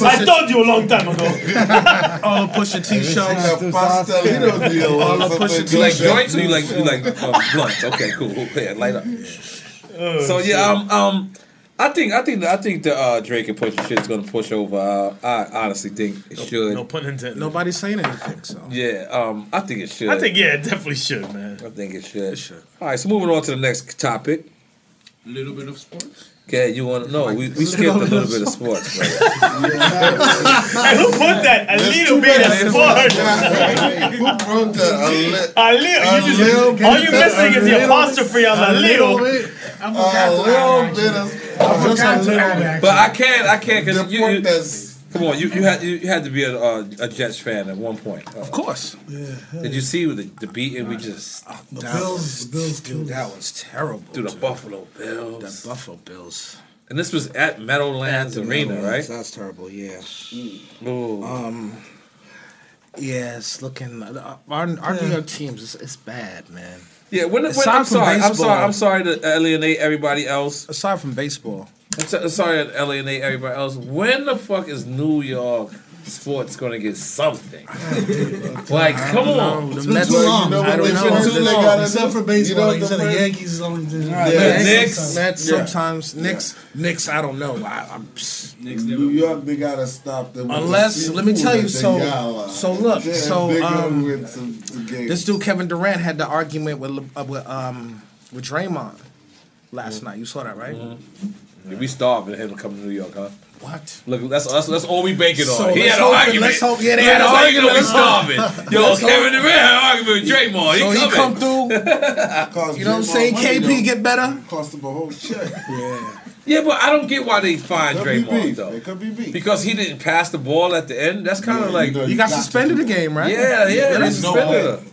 I 0.02 0.26
told 0.26 0.50
you 0.50 0.64
a 0.64 0.68
long 0.68 0.88
time 0.88 1.08
ago. 1.08 1.26
all 2.24 2.46
the 2.46 2.54
Pusha 2.54 2.88
T 2.88 3.04
shows. 3.04 3.28
Like 3.28 3.74
pastelito 3.74 4.70
deal. 4.70 5.02
All 5.02 5.18
the 5.18 5.26
or 5.26 5.30
Pusha 5.40 5.50
something. 5.50 5.66
T 5.66 5.76
You 5.76 5.82
like 5.82 5.96
joints 5.96 6.36
or 6.36 6.42
you 6.42 6.50
like 6.50 6.70
you 6.70 6.84
like 6.84 7.06
uh, 7.06 7.42
blunts? 7.54 7.84
Okay, 7.84 8.12
cool. 8.12 8.34
cool. 8.34 8.48
Yeah, 8.56 8.74
light 8.74 8.96
up. 8.96 9.06
so 10.26 10.38
yeah, 10.40 10.62
um, 10.64 10.90
um, 10.92 11.34
I 11.78 11.90
think 11.90 12.14
I 12.14 12.22
think 12.22 12.44
I 12.44 12.58
think 12.58 12.84
the 12.84 12.96
uh, 12.96 13.20
Drake 13.22 13.48
and 13.48 13.58
Pusha 13.58 13.88
shit 13.88 14.00
is 14.00 14.08
gonna 14.08 14.24
push 14.24 14.52
over. 14.52 14.78
Uh, 14.78 15.16
I 15.26 15.66
honestly 15.66 15.90
think 15.90 16.18
it 16.30 16.40
should. 16.40 16.74
No 16.74 16.86
pun 16.86 17.06
intended. 17.06 17.38
Nobody's 17.38 17.78
saying 17.78 18.00
anything, 18.00 18.44
so. 18.44 18.62
Yeah, 18.70 19.08
um, 19.10 19.50
I 19.52 19.62
think 19.62 19.82
it 19.82 19.90
should. 19.90 20.10
I 20.10 20.20
think 20.20 20.38
yeah, 20.38 20.54
it 20.54 20.64
definitely 20.64 20.96
should, 20.96 21.34
man. 21.34 21.60
I 21.66 21.70
think 21.70 21.96
it 21.96 22.06
should. 22.06 22.34
It 22.34 22.38
should. 22.38 22.64
All 22.80 22.88
right, 22.88 23.00
so 23.00 23.10
moving 23.10 23.30
on 23.30 23.42
to 23.44 23.52
the 23.52 23.58
next 23.58 24.00
topic. 24.00 24.46
A 25.26 25.30
little 25.30 25.54
bit 25.54 25.68
of 25.68 25.78
sports. 25.78 26.30
Okay, 26.48 26.70
you 26.76 26.86
want 26.86 27.06
to 27.08 27.12
know? 27.12 27.34
We, 27.34 27.50
we 27.50 27.66
skipped 27.66 27.96
a 27.96 27.98
little 27.98 28.28
bit 28.30 28.42
of 28.44 28.50
sports, 28.50 28.96
brother. 28.96 29.18
Hey, 30.86 30.96
who 30.98 31.08
put 31.10 31.42
that? 31.42 31.66
A 31.68 31.78
little 31.82 32.22
bit 32.22 32.46
of 32.46 32.54
sports. 32.70 33.16
Who 34.16 34.26
wrote 34.54 34.74
that? 34.76 34.94
A 35.02 35.10
li- 35.10 35.54
A 35.58 35.74
little. 35.74 36.10
A 36.14 36.16
You 36.18 36.28
just, 36.28 36.40
little 36.40 36.86
all 36.86 37.00
you 37.00 37.10
bit, 37.10 37.26
missing 37.26 37.54
is 37.56 37.64
the 37.64 37.86
apostrophe 37.86 38.46
on 38.46 38.60
a 38.60 38.74
the 38.76 38.80
little. 38.80 39.16
little 39.16 39.50
I 39.82 39.84
A 40.28 40.32
little 40.32 40.96
bit 40.96 41.14
of. 41.16 42.82
But 42.82 42.92
I 42.96 43.10
can't, 43.10 43.48
I 43.48 43.58
can't, 43.58 43.84
because 43.86 44.12
you, 44.12 44.20
you, 44.28 44.42
Deportes. 44.42 44.85
Come 45.16 45.24
on, 45.28 45.40
you, 45.40 45.48
you 45.48 45.64
had 45.64 45.82
you, 45.82 45.96
you 45.96 46.08
had 46.08 46.24
to 46.26 46.30
be 46.30 46.44
a, 46.44 46.56
a, 46.56 46.80
a 47.00 47.08
Jets 47.08 47.40
fan 47.40 47.70
at 47.70 47.78
one 47.78 47.98
point. 47.98 48.28
Uh, 48.36 48.42
Of 48.42 48.52
course. 48.52 48.96
did 49.08 49.74
you 49.74 49.82
see 49.82 50.06
the, 50.06 50.24
the 50.40 50.48
beat 50.48 50.76
and 50.78 50.88
we 50.90 50.98
just 50.98 51.46
The 51.72 51.82
That 51.82 51.94
Bills, 51.96 52.20
was- 52.20 52.50
the 52.50 52.58
Bills 52.58 52.80
Dude, 52.82 52.96
killed 52.98 53.08
that 53.08 53.36
was 53.36 53.52
terrible. 53.54 54.04
do 54.14 54.22
the 54.24 54.30
dude. 54.30 54.42
Buffalo 54.42 54.88
Bills? 54.98 55.64
The 55.64 55.70
Buffalo 55.70 55.98
Bills. 55.98 56.58
And 56.90 57.00
this 57.00 57.12
was 57.12 57.28
at 57.30 57.60
Meadowlands 57.62 58.38
Arena, 58.38 58.76
right? 58.82 59.04
That's 59.08 59.32
terrible. 59.32 59.70
Yeah. 59.72 60.02
Ooh. 60.88 61.24
Um. 61.24 61.78
Yeah, 62.98 63.38
it's 63.38 63.62
looking. 63.62 64.04
Our, 64.04 64.40
our 64.50 64.66
New 65.02 65.08
York 65.08 65.26
teams, 65.26 65.62
it's, 65.64 65.76
it's 65.76 65.96
bad, 65.96 66.50
man. 66.50 66.80
Yeah, 67.12 67.26
when, 67.26 67.44
when, 67.44 67.46
Aside 67.46 67.68
I'm 67.70 67.86
from 67.86 67.98
sorry, 67.98 68.20
I'm 68.20 68.34
sorry, 68.34 68.64
I'm 68.64 68.74
sorry 68.74 69.04
to 69.04 69.28
alienate 69.28 69.78
everybody 69.78 70.28
else. 70.28 70.68
Aside 70.68 71.00
from 71.00 71.14
baseball, 71.14 71.70
I'm 71.98 72.30
sorry 72.30 72.66
to 72.66 72.82
alienate 72.82 73.22
everybody 73.22 73.56
else. 73.56 73.76
When 73.76 74.26
the 74.26 74.36
fuck 74.36 74.68
is 74.68 74.86
New 74.86 75.22
York 75.22 75.72
sports 76.06 76.56
gonna 76.56 76.80
get 76.80 76.96
something? 76.98 77.66
like, 78.70 78.96
come 78.96 79.28
on. 79.30 79.74
It's 79.74 79.86
The 79.86 79.94
been 79.94 80.08
too 80.08 80.18
long. 80.24 80.52
know 80.52 80.62
I 80.62 80.76
don't 80.76 80.94
know. 80.94 81.22
should 81.22 81.34
do? 81.34 81.34
They 81.34 81.40
Except 81.42 81.62
gotta 81.62 81.82
Except 81.84 82.06
do- 82.06 82.12
for 82.12 82.20
you 82.20 82.26
baseball, 82.26 82.58
know 82.62 82.68
like 82.68 82.76
you 82.76 82.82
the 82.82 82.88
said, 82.88 83.00
the 83.00 83.14
Yankees 83.14 83.54
is 83.54 83.62
only. 83.62 83.84
Yeah. 83.86 84.28
Yeah, 84.28 84.40
Knicks. 84.58 84.66
Knicks. 84.66 85.16
Mets 85.16 85.50
Yeah. 85.50 85.58
sometimes. 85.66 86.16
Knicks, 86.16 86.56
Knicks. 86.74 87.10
I 87.10 87.22
don't 87.22 87.40
know. 87.40 87.58
I, 87.66 87.88
I'm, 87.92 88.04
psst. 88.16 88.60
New 88.62 89.10
York, 89.10 89.46
they 89.46 89.56
gotta 89.58 89.86
stop 89.88 90.34
them. 90.34 90.50
Unless, 90.50 91.10
let 91.10 91.26
me 91.26 91.34
tell 91.34 91.56
you, 91.56 91.68
so- 91.68 92.48
so 92.50 92.74
look, 92.74 93.04
so, 93.04 93.64
um, 93.64 94.04
with 94.04 94.28
some, 94.30 94.62
some 94.64 94.86
games. 94.86 95.10
This 95.10 95.24
dude 95.24 95.42
Kevin 95.42 95.68
Durant 95.68 96.02
had 96.02 96.18
the 96.18 96.26
argument 96.28 96.80
with 96.80 96.98
uh, 97.16 97.24
with 97.24 97.46
um 97.48 98.02
with 98.32 98.46
Draymond 98.46 98.98
last 99.72 100.04
night. 100.04 100.18
You 100.18 100.26
saw 100.26 100.44
that, 100.44 100.58
right? 100.58 100.76
Yeah, 100.76 101.78
we 101.78 101.88
starving 101.88 102.36
him 102.36 102.50
to 102.52 102.56
come 102.56 102.76
to 102.76 102.82
New 102.82 102.92
York, 102.92 103.14
huh? 103.16 103.30
What? 103.62 104.02
Look, 104.06 104.30
that's 104.30 104.52
that's, 104.52 104.68
that's 104.68 104.86
all 104.86 105.02
we 105.04 105.16
banking 105.16 105.46
on. 105.48 105.56
So 105.58 105.74
he 105.74 105.82
had 105.88 105.98
an 106.00 106.04
argument. 106.06 106.42
let's 106.42 106.60
hope- 106.60 106.82
yeah, 106.82 106.96
they 106.98 107.02
He 107.04 107.08
had 107.08 107.22
an 107.22 107.28
an 107.28 107.34
argument. 107.36 107.74
We 107.74 107.80
argument. 107.80 107.88
starving. 107.88 108.72
Yo, 108.74 108.82
Let's 108.82 109.00
Kevin 109.00 109.32
Durant 109.32 109.46
had 109.50 109.74
an 109.74 109.84
argument 109.84 110.24
with 110.24 110.32
Draymond. 110.32 110.74
He 110.74 110.80
so 110.80 110.92
he 110.92 111.00
coming. 111.00 111.12
come 111.16 111.36
through. 111.36 112.76
You 112.78 112.86
know 112.86 112.92
what 112.92 112.98
I'm 112.98 113.04
saying? 113.04 113.36
KP 113.36 113.62
though. 113.62 113.82
get 113.84 114.04
better. 114.04 114.42
Cost 114.48 114.74
him 114.74 114.84
a 114.86 114.92
whole 114.92 115.12
check. 115.12 115.52
Yeah. 115.70 116.20
Yeah, 116.48 116.62
but 116.62 116.80
I 116.80 116.92
don't 116.92 117.08
get 117.08 117.26
why 117.26 117.40
they 117.40 117.58
find 117.58 117.98
Could 117.98 118.06
be 118.06 118.24
Draymond 118.24 118.56
though. 118.56 118.72
It 118.72 118.84
could 118.84 119.00
be 119.00 119.10
beef. 119.10 119.34
Because 119.34 119.64
he 119.64 119.74
didn't 119.74 119.98
pass 120.00 120.30
the 120.30 120.38
ball 120.38 120.76
at 120.76 120.88
the 120.88 121.02
end. 121.02 121.26
That's 121.26 121.42
kind 121.42 121.64
of 121.64 121.72
Yeah, 121.72 121.78
like 121.78 121.92
you 121.94 121.98
know, 122.02 122.06
He 122.06 122.16
got 122.16 122.30
got 122.30 122.36
suspended 122.38 122.78
do 122.78 122.84
a 122.84 122.86
game, 122.86 123.18
right? 123.18 123.32
yeah, 123.32 123.68
yeah. 123.68 123.98
They 123.98 124.10
suspended 124.12 124.46
no 124.46 124.78
her. 124.78 124.84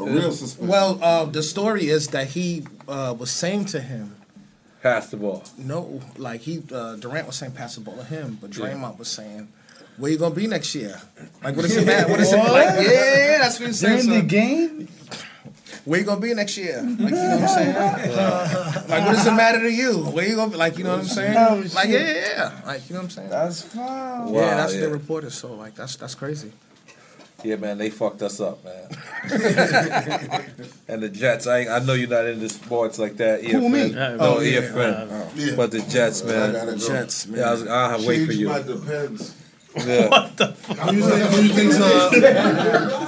A 0.00 0.10
real 0.10 0.32
suspension. 0.32 0.68
Well, 0.68 0.98
uh, 1.02 1.24
the 1.26 1.42
story 1.42 1.88
is 1.88 2.08
that 2.08 2.28
he 2.28 2.64
uh, 2.88 3.14
was 3.18 3.30
saying 3.30 3.66
to 3.66 3.80
him, 3.80 4.16
Pass 4.82 5.08
the 5.10 5.16
ball. 5.16 5.42
no, 5.56 6.00
like 6.16 6.42
he 6.42 6.62
uh, 6.72 6.96
Durant 6.96 7.26
was 7.26 7.36
saying 7.36 7.52
pass 7.52 7.74
the 7.74 7.80
ball 7.80 7.96
to 7.96 8.04
him, 8.04 8.38
but 8.40 8.50
Draymond 8.50 8.96
was 8.98 9.08
saying, 9.08 9.48
"Where 9.96 10.10
you 10.10 10.18
gonna 10.18 10.34
be 10.34 10.46
next 10.46 10.74
year?" 10.74 11.00
Like, 11.42 11.56
what 11.56 11.64
is 11.64 11.76
it 11.76 11.84
matter? 11.84 12.08
What 12.10 12.20
is 12.20 12.32
it 12.32 12.36
like? 12.36 12.86
Yeah, 12.86 13.38
that's 13.38 13.58
what 13.58 13.66
he's 13.66 13.80
saying. 13.80 14.06
During 14.06 14.20
the 14.20 14.26
game? 14.26 14.88
Where 15.84 16.00
you 16.00 16.06
gonna 16.06 16.20
be 16.20 16.34
next 16.34 16.56
year? 16.58 16.82
Like, 16.82 16.98
you 16.98 17.10
know 17.10 17.38
what 17.38 17.42
I'm 17.42 17.48
saying? 17.48 17.74
like, 18.88 19.06
what 19.06 19.16
does 19.16 19.26
it 19.26 19.32
matter 19.32 19.60
to 19.60 19.72
you? 19.72 19.98
Where 19.98 20.28
you 20.28 20.36
gonna 20.36 20.50
be? 20.50 20.56
Like, 20.56 20.76
you 20.78 20.84
know 20.84 20.90
what 20.90 21.00
I'm 21.00 21.06
saying? 21.06 21.36
Oh, 21.36 21.64
like, 21.74 21.88
yeah, 21.88 21.98
yeah, 21.98 22.28
yeah. 22.36 22.60
Like, 22.66 22.88
you 22.88 22.94
know 22.94 23.00
what 23.00 23.04
I'm 23.04 23.10
saying? 23.10 23.30
That's 23.30 23.62
fine. 23.62 23.84
Wow, 23.84 24.32
yeah, 24.32 24.54
that's 24.56 24.74
yeah. 24.74 24.80
what 24.80 24.86
they 24.86 24.92
reported. 24.92 25.32
So, 25.32 25.54
like, 25.54 25.74
that's 25.74 25.96
that's 25.96 26.14
crazy. 26.14 26.52
Yeah, 27.44 27.54
man, 27.56 27.78
they 27.78 27.88
fucked 27.90 28.20
us 28.22 28.40
up, 28.40 28.64
man. 28.64 28.88
and 30.88 31.02
the 31.02 31.08
Jets, 31.08 31.46
I 31.46 31.66
I 31.76 31.78
know 31.78 31.92
you're 31.92 32.08
not 32.08 32.26
into 32.26 32.48
sports 32.48 32.98
like 32.98 33.16
that. 33.18 33.44
Who, 33.44 33.60
EFN. 33.60 33.70
me? 33.70 33.90
No, 33.94 34.16
Oh, 34.20 34.40
yeah. 34.40 34.60
EFN. 34.62 35.30
Yeah. 35.36 35.54
But 35.54 35.70
the 35.70 35.80
Jets, 35.82 36.24
man. 36.24 36.52
gotta 36.52 36.72
go. 36.72 36.78
Jets, 36.78 37.26
man. 37.28 37.38
Yeah, 37.38 37.48
I 37.48 37.52
was, 37.52 37.66
I'll 37.68 37.90
have 37.90 38.04
wait 38.04 38.26
for 38.26 38.32
you. 38.32 38.48
my 38.48 38.60
depends. 38.62 39.36
Yeah. 39.76 40.08
Who 40.08 40.96
you 40.96 41.02
think? 41.04 41.30
Who 41.30 41.42
you 41.42 41.52
think's, 41.54 41.78
uh, 41.80 42.10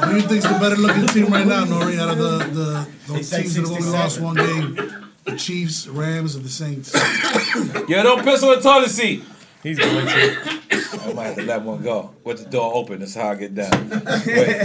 who 0.06 0.16
you 0.16 0.22
think's 0.22 0.46
the 0.46 0.58
better 0.60 0.76
looking 0.76 1.06
team 1.08 1.26
right 1.32 1.46
now, 1.46 1.64
Nori? 1.64 1.98
Out 1.98 2.10
of 2.10 2.18
the 2.18 2.38
the 2.54 2.88
those 3.08 3.30
teams 3.30 3.54
that 3.54 3.62
have 3.62 3.72
only 3.72 3.88
lost 3.90 4.20
one 4.20 4.36
game, 4.36 4.76
the 5.24 5.36
Chiefs, 5.36 5.88
Rams, 5.88 6.36
and 6.36 6.44
the 6.44 6.48
Saints. 6.48 6.92
Yeah, 7.88 8.04
don't 8.04 8.22
piss 8.22 8.44
on 8.44 8.54
the 8.54 8.60
toilet 8.62 8.90
seat. 8.90 9.24
He's 9.64 9.78
going 9.78 10.06
to. 10.06 10.79
I 10.92 11.12
might 11.12 11.24
have 11.26 11.36
to 11.36 11.42
let 11.42 11.62
one 11.62 11.82
go. 11.82 12.10
With 12.24 12.44
the 12.44 12.50
door 12.50 12.74
open, 12.74 13.00
that's 13.00 13.14
how 13.14 13.30
I 13.30 13.34
get 13.36 13.54
down. 13.54 13.70
Wait, 13.90 14.00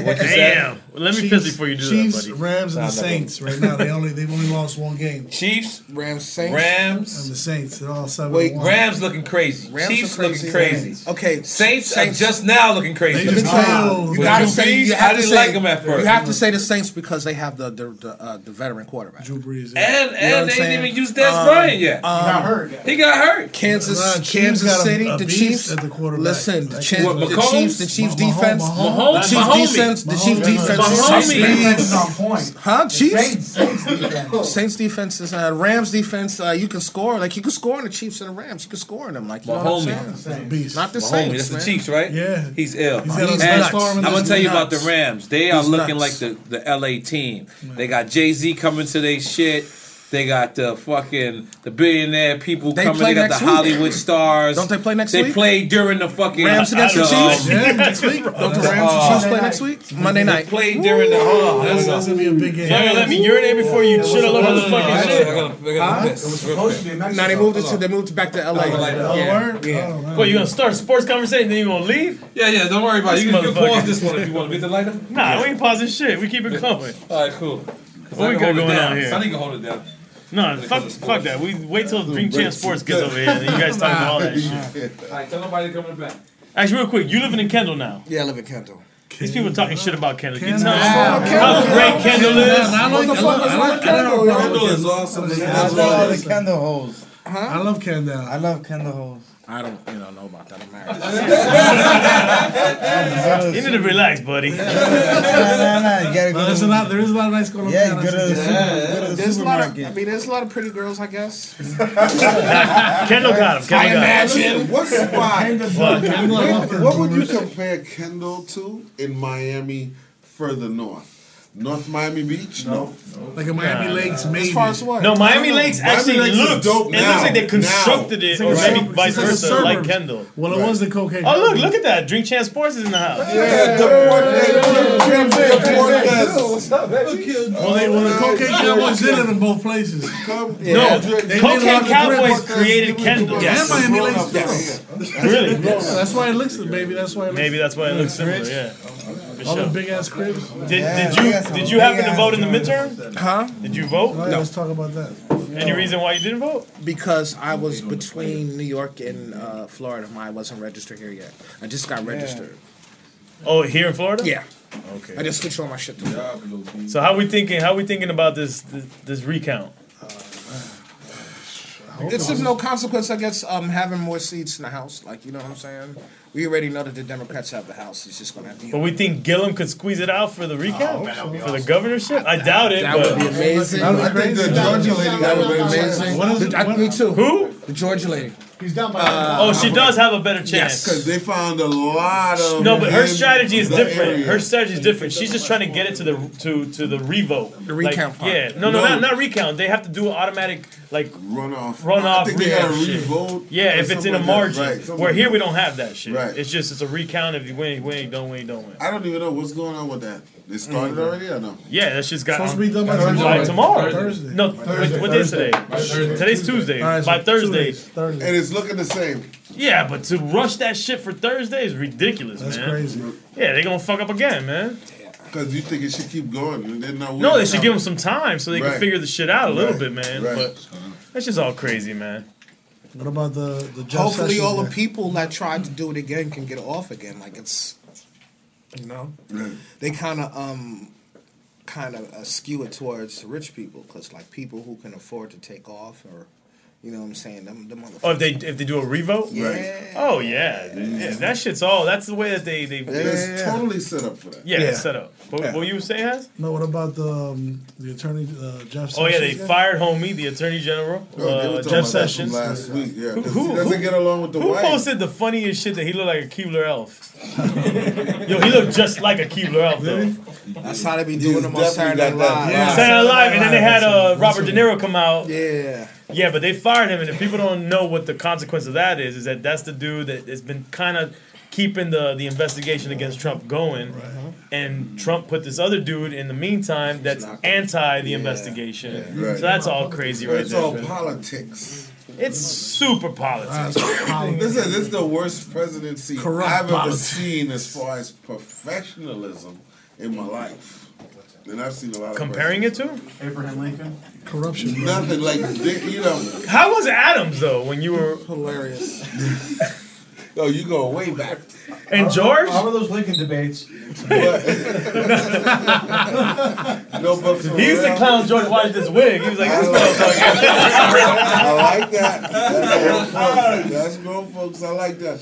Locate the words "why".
146.14-146.30, 147.16-147.24, 147.78-147.90, 156.02-156.14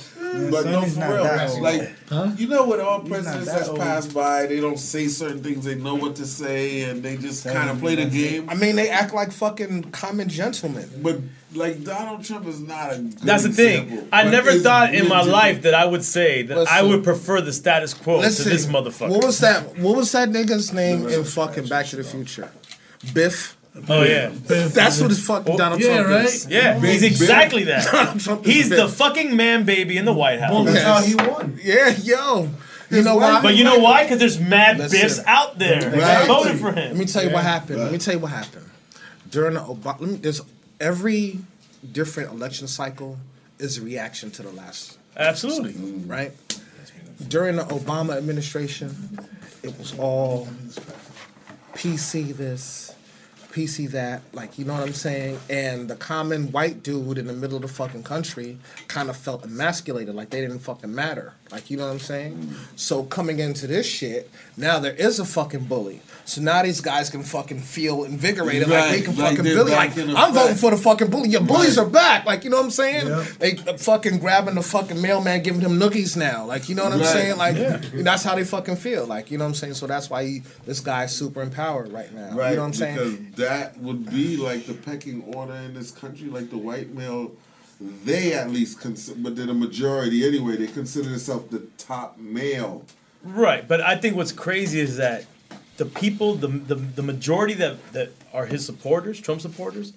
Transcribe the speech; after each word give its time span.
But 0.52 0.66
no, 0.66 0.82
he's 0.82 0.96
for 0.96 1.02
real. 1.14 1.24
that 1.24 1.50
old. 1.50 1.62
Like, 1.62 2.40
you 2.40 2.48
know 2.48 2.64
what? 2.66 2.80
All 2.80 3.02
presidents 3.02 3.48
that 3.48 3.58
that's 3.58 3.70
old. 3.70 3.80
passed 3.80 4.14
by, 4.14 4.46
they 4.46 4.60
don't 4.60 4.80
say 4.80 5.08
certain 5.08 5.44
things. 5.44 5.66
They 5.66 5.76
know 5.76 5.96
what 5.96 6.16
to 6.18 6.26
say, 6.26 6.84
and 6.84 7.04
they 7.04 7.18
just 7.18 7.44
kind 7.46 7.70
of 7.70 7.80
play 7.80 7.96
the 7.96 8.06
game. 8.06 8.50
I 8.50 8.56
mean, 8.56 8.76
they 8.76 8.90
act 8.90 9.14
like 9.14 9.32
fucking 9.32 9.92
common 9.92 10.30
gentlemen. 10.30 10.90
But 11.02 11.20
like 11.56 11.84
Donald 11.84 12.24
Trump 12.24 12.48
is 12.48 12.60
not 12.60 12.94
a. 12.94 12.98
Good 12.98 13.20
That's 13.20 13.44
the 13.44 13.50
thing. 13.50 13.84
example, 13.84 14.08
I 14.12 14.24
never 14.24 14.52
thought 14.54 14.94
in 14.94 15.08
my 15.08 15.20
good 15.22 15.26
to- 15.28 15.32
life 15.32 15.62
that 15.64 15.74
I 15.74 15.86
would 15.86 16.04
say 16.04 16.44
that 16.44 16.58
I 16.58 16.62
Listen. 16.82 16.90
would 16.90 17.04
prefer 17.04 17.42
the 17.42 17.54
status 17.54 17.94
quo 17.94 18.18
Listen, 18.20 18.44
to 18.46 18.50
this 18.50 18.66
motherfucker. 18.66 19.10
What 19.10 19.24
was 19.24 19.40
that? 19.40 19.78
What 19.78 19.96
was 19.98 20.12
that 20.14 20.30
nigga's 20.30 20.74
name 20.74 21.08
in 21.08 21.24
fucking 21.24 21.68
Back 21.68 21.88
to 21.88 21.96
the 21.98 22.04
Future? 22.04 22.52
Biff. 23.14 23.58
Oh 23.90 24.04
yeah. 24.04 24.30
That's 24.34 25.02
what 25.02 25.10
his 25.10 25.26
fucking 25.26 25.54
oh, 25.54 25.58
Donald 25.58 25.82
yeah, 25.82 25.96
Trump 26.04 26.10
right? 26.10 26.26
is. 26.26 26.48
Yeah, 26.48 26.80
Big 26.80 26.92
he's 26.92 27.02
Bill. 27.02 27.10
exactly 27.10 27.64
that. 27.66 27.84
Trump 28.20 28.46
is 28.48 28.54
He's 28.54 28.70
Biff. 28.70 28.78
the 28.80 28.88
fucking 28.88 29.36
man 29.36 29.66
baby 29.66 29.98
in 29.98 30.06
the 30.06 30.14
White 30.14 30.40
House. 30.40 30.52
Well, 30.52 30.64
That's 30.66 30.84
how 30.84 31.02
he 31.02 31.16
won. 31.16 31.60
Yeah, 31.62 31.90
yo. 32.04 32.50
You 32.92 33.02
know 33.02 33.16
why? 33.16 33.42
But 33.42 33.56
you 33.56 33.64
know 33.64 33.80
why? 33.80 34.04
Because 34.04 34.20
there's 34.20 34.40
mad 34.40 34.78
Listen. 34.78 35.00
biffs 35.02 35.20
out 35.26 35.58
there 35.58 35.80
that 35.82 35.98
Right. 36.20 36.28
voted 36.28 36.60
for 36.60 36.72
him. 36.72 36.90
Let 36.90 36.98
me 36.98 37.06
tell 37.06 37.24
you 37.24 37.32
what 37.32 37.44
happened. 37.44 37.80
Let 37.80 37.92
me 37.92 37.98
tell 37.98 38.14
you 38.14 38.20
what 38.20 38.30
happened. 38.32 38.70
During 39.32 39.56
the 39.56 39.62
Obama, 39.62 40.00
let 40.00 40.10
me, 40.12 40.16
there's 40.18 40.42
every 40.84 41.40
different 41.92 42.32
election 42.32 42.68
cycle 42.68 43.18
is 43.58 43.78
a 43.78 43.82
reaction 43.82 44.30
to 44.32 44.44
the 44.44 44.52
last, 44.52 44.98
Absolutely. 45.16 45.74
right? 46.06 46.32
Mm-hmm. 46.50 47.30
During 47.30 47.56
the 47.56 47.64
Obama 47.64 48.18
administration, 48.18 49.18
it 49.64 49.78
was 49.80 49.98
all 49.98 50.50
PC 51.74 52.36
this, 52.36 52.94
PC 53.52 53.92
that, 53.92 54.24
like 54.34 54.60
you 54.60 54.66
know 54.66 54.74
what 54.74 54.84
I'm 54.84 54.94
saying? 54.94 55.40
And 55.50 55.88
the 55.88 55.96
common 55.96 56.52
white 56.52 56.84
dude 56.84 57.18
in 57.18 57.28
the 57.28 57.34
middle 57.34 57.56
of 57.56 57.62
the 57.62 57.68
fucking 57.70 58.04
country 58.04 58.58
kind 58.88 59.10
of 59.10 59.16
felt 59.16 59.46
emasculated, 59.46 60.16
like 60.16 60.32
they 60.32 60.42
didn't 60.42 60.60
fucking 60.60 60.94
matter. 60.94 61.34
Like 61.52 61.70
you 61.70 61.78
know 61.78 61.86
what 61.86 61.94
I'm 61.94 62.00
saying? 62.00 62.36
Mm-hmm. 62.36 62.76
So 62.76 63.04
coming 63.04 63.40
into 63.40 63.68
this 63.68 63.86
shit, 63.86 64.30
now 64.58 64.80
there 64.80 64.96
is 64.96 65.20
a 65.20 65.26
fucking 65.26 65.66
bully. 65.66 66.02
So 66.26 66.42
now 66.42 66.64
these 66.64 66.80
guys 66.80 67.10
can 67.10 67.22
fucking 67.22 67.60
feel 67.60 68.06
invigorated, 68.06 68.70
like 68.70 68.92
they 68.92 69.02
can 69.02 69.16
like 69.18 69.32
fucking 69.36 69.44
they're 69.44 69.58
bully. 69.58 69.72
Like 69.74 69.98
I'm 69.98 70.34
voting 70.34 70.56
for 70.56 70.72
the 70.72 70.78
fucking 70.78 71.10
bully. 71.10 71.28
Your 71.30 71.42
bullies 71.42 71.78
Right. 71.78 71.86
are 71.86 71.90
back. 71.90 72.26
Like 72.26 72.46
you 72.46 72.50
know 72.50 72.58
what 72.58 72.64
I'm 72.66 72.72
saying? 72.72 73.08
Yeah. 73.08 73.26
They 73.40 73.58
uh, 73.68 73.76
fucking 73.78 74.20
grabbing 74.20 74.56
the 74.56 74.62
fucking 74.62 75.02
mailman, 75.02 75.44
giving 75.44 75.60
him 75.60 75.78
nookies 75.78 76.16
now. 76.16 76.46
Like 76.46 76.70
you 76.70 76.76
know 76.76 76.86
what 76.86 76.94
I'm 76.94 77.00
Right. 77.02 77.08
saying? 77.10 77.38
Like 77.38 77.58
Yeah. 77.58 77.82
that's 77.94 78.24
how 78.24 78.36
they 78.36 78.46
fucking 78.46 78.78
feel. 78.78 79.06
Like 79.06 79.32
you 79.32 79.38
know 79.38 79.44
what 79.44 79.50
I'm 79.50 79.56
saying? 79.56 79.74
So 79.74 79.86
that's 79.86 80.10
why 80.10 80.24
he, 80.26 80.44
this 80.66 80.80
guy's 80.80 81.14
super 81.14 81.42
empowered 81.42 81.92
right 81.92 82.14
now. 82.14 82.32
Right, 82.38 82.52
You 82.52 82.56
know 82.56 82.62
what 82.62 82.68
I'm 82.68 82.74
saying? 82.74 82.96
because 82.96 83.36
that 83.46 83.78
would 83.80 84.10
be 84.10 84.38
like 84.38 84.66
the 84.66 84.76
pecking 84.76 85.24
order 85.36 85.54
in 85.56 85.74
this 85.74 85.92
country. 85.92 86.30
Like 86.30 86.50
the 86.50 86.58
white 86.58 86.94
male, 86.94 87.34
they 88.06 88.32
at 88.34 88.50
least 88.50 88.80
consider, 88.80 89.20
but 89.20 89.36
they're 89.36 89.46
the 89.48 89.54
majority 89.54 90.26
anyway. 90.26 90.56
They 90.56 90.68
consider 90.68 91.10
themselves 91.10 91.52
the 91.52 91.64
top 91.78 92.18
male. 92.18 92.86
Right, 93.26 93.68
but 93.68 93.82
I 93.82 93.98
think 93.98 94.16
what's 94.16 94.32
crazy 94.32 94.80
is 94.80 94.98
that 94.98 95.26
the 95.84 96.00
people, 96.00 96.36
the 96.36 96.48
the, 96.48 96.76
the 96.76 97.04
majority 97.04 97.54
that 97.56 97.94
that 97.94 98.12
are 98.34 98.46
his 98.46 98.66
supporters, 98.66 99.20
Trump 99.20 99.42
supporters, 99.42 99.94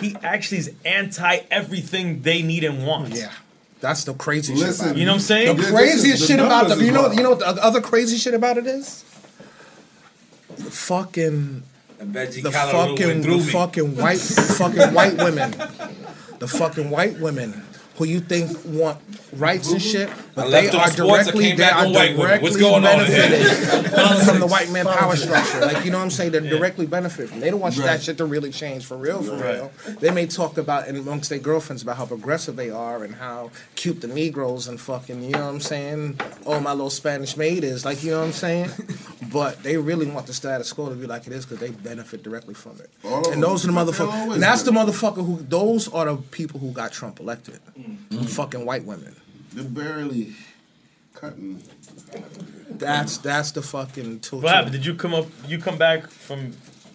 he 0.00 0.16
actually 0.22 0.58
is 0.58 0.72
anti 0.84 1.40
everything 1.50 2.22
they 2.22 2.42
need 2.42 2.64
and 2.64 2.86
want. 2.86 3.14
Yeah. 3.14 3.32
That's 3.80 4.04
the 4.04 4.14
crazy 4.14 4.54
Listen, 4.54 4.72
shit. 4.72 4.80
About 4.86 4.96
you 4.98 5.04
know 5.04 5.12
what 5.12 5.16
I'm 5.16 5.20
saying? 5.20 5.56
The 5.56 5.62
craziest 5.64 6.20
the 6.22 6.26
shit 6.26 6.40
about 6.40 6.68
numbers 6.68 6.78
the 6.78 6.84
you 6.84 6.92
know 6.92 7.02
wild. 7.02 7.16
you 7.16 7.22
know 7.22 7.30
what 7.30 7.38
the 7.40 7.64
other 7.64 7.80
crazy 7.80 8.16
shit 8.16 8.34
about 8.34 8.58
it 8.58 8.66
is? 8.66 9.04
The 10.56 10.70
fucking 10.70 11.62
the 11.98 12.50
fucking 12.50 13.22
the 13.22 13.50
fucking 13.52 13.96
white 13.96 14.18
fucking 14.18 14.94
white 14.94 15.16
women. 15.18 15.50
The 16.38 16.48
fucking 16.48 16.90
white 16.90 17.18
women 17.18 17.64
who 17.96 18.04
you 18.04 18.20
think 18.20 18.56
want 18.64 18.98
rights 19.32 19.72
and 19.72 19.82
shit, 19.82 20.08
I 20.08 20.12
but 20.38 20.50
they 20.50 20.68
are 20.68 20.90
directly 20.90 21.52
they 21.52 21.64
are 21.64 21.84
on 21.86 21.92
white 21.92 22.10
women. 22.12 22.26
directly 22.26 22.42
What's 22.42 22.56
going 22.56 22.86
on 22.86 23.04
here? 23.06 23.28
from 24.24 24.40
the 24.40 24.46
white 24.46 24.70
man 24.70 24.86
power 24.86 25.16
structure. 25.16 25.60
Like 25.60 25.84
you 25.84 25.90
know 25.90 25.98
what 25.98 26.04
I'm 26.04 26.10
saying? 26.10 26.32
They're 26.32 26.40
directly 26.40 26.86
benefit 26.86 27.28
from. 27.28 27.40
They 27.40 27.50
don't 27.50 27.60
want 27.60 27.76
Right. 27.76 27.86
that 27.86 28.02
shit 28.02 28.18
to 28.18 28.24
really 28.24 28.50
change 28.50 28.84
for 28.84 28.96
real, 28.96 29.22
for 29.22 29.36
Right. 29.36 29.54
real. 29.56 29.72
They 30.00 30.10
may 30.10 30.26
talk 30.26 30.58
about 30.58 30.88
in 30.88 30.96
amongst 30.96 31.30
their 31.30 31.38
girlfriends 31.38 31.82
about 31.82 31.96
how 31.96 32.06
progressive 32.06 32.56
they 32.56 32.70
are 32.70 33.04
and 33.04 33.14
how 33.14 33.50
cute 33.76 34.00
the 34.00 34.08
Negroes 34.08 34.66
and 34.68 34.80
fucking, 34.80 35.22
you 35.22 35.30
know 35.30 35.44
what 35.46 35.54
I'm 35.54 35.60
saying? 35.60 36.20
Oh, 36.46 36.60
my 36.60 36.72
little 36.72 36.90
Spanish 36.90 37.36
maid 37.36 37.64
is 37.64 37.84
like, 37.84 38.02
you 38.02 38.12
know 38.12 38.20
what 38.20 38.26
I'm 38.26 38.32
saying? 38.32 38.70
But 39.30 39.62
they 39.62 39.76
really 39.76 40.06
want 40.06 40.26
the 40.26 40.32
status 40.32 40.72
quo 40.72 40.88
to 40.88 40.94
be 40.94 41.06
like 41.06 41.26
it 41.26 41.34
is 41.34 41.44
because 41.44 41.58
they 41.58 41.70
benefit 41.70 42.22
directly 42.22 42.54
from 42.54 42.80
it. 42.80 42.88
All 43.04 43.30
and 43.30 43.42
those 43.42 43.62
are 43.64 43.66
the 43.70 43.74
them. 43.74 43.86
Motherfuckers. 43.86 44.32
And 44.34 44.42
that's 44.42 44.62
do. 44.62 44.70
the 44.70 44.78
motherfucker 44.78 45.16
who. 45.26 45.36
Those 45.46 45.86
are 45.92 46.06
the 46.06 46.16
people 46.16 46.60
who 46.60 46.70
got 46.72 46.92
Trump 46.92 47.20
elected. 47.20 47.60
Mm-hmm. 47.78 48.22
Fucking 48.22 48.64
white 48.64 48.84
women. 48.84 49.14
They're 49.58 49.66
barely 49.66 50.34
cutting. 51.14 51.60
That's 52.70 53.18
that's 53.18 53.50
the 53.50 53.60
fucking. 53.60 54.20
Tool 54.20 54.40
What 54.40 54.54
happened? 54.54 54.72
Did 54.72 54.86
you 54.86 54.94
come 54.94 55.14
up? 55.14 55.26
You 55.48 55.58
come 55.58 55.76
back 55.76 56.08
from? 56.08 56.52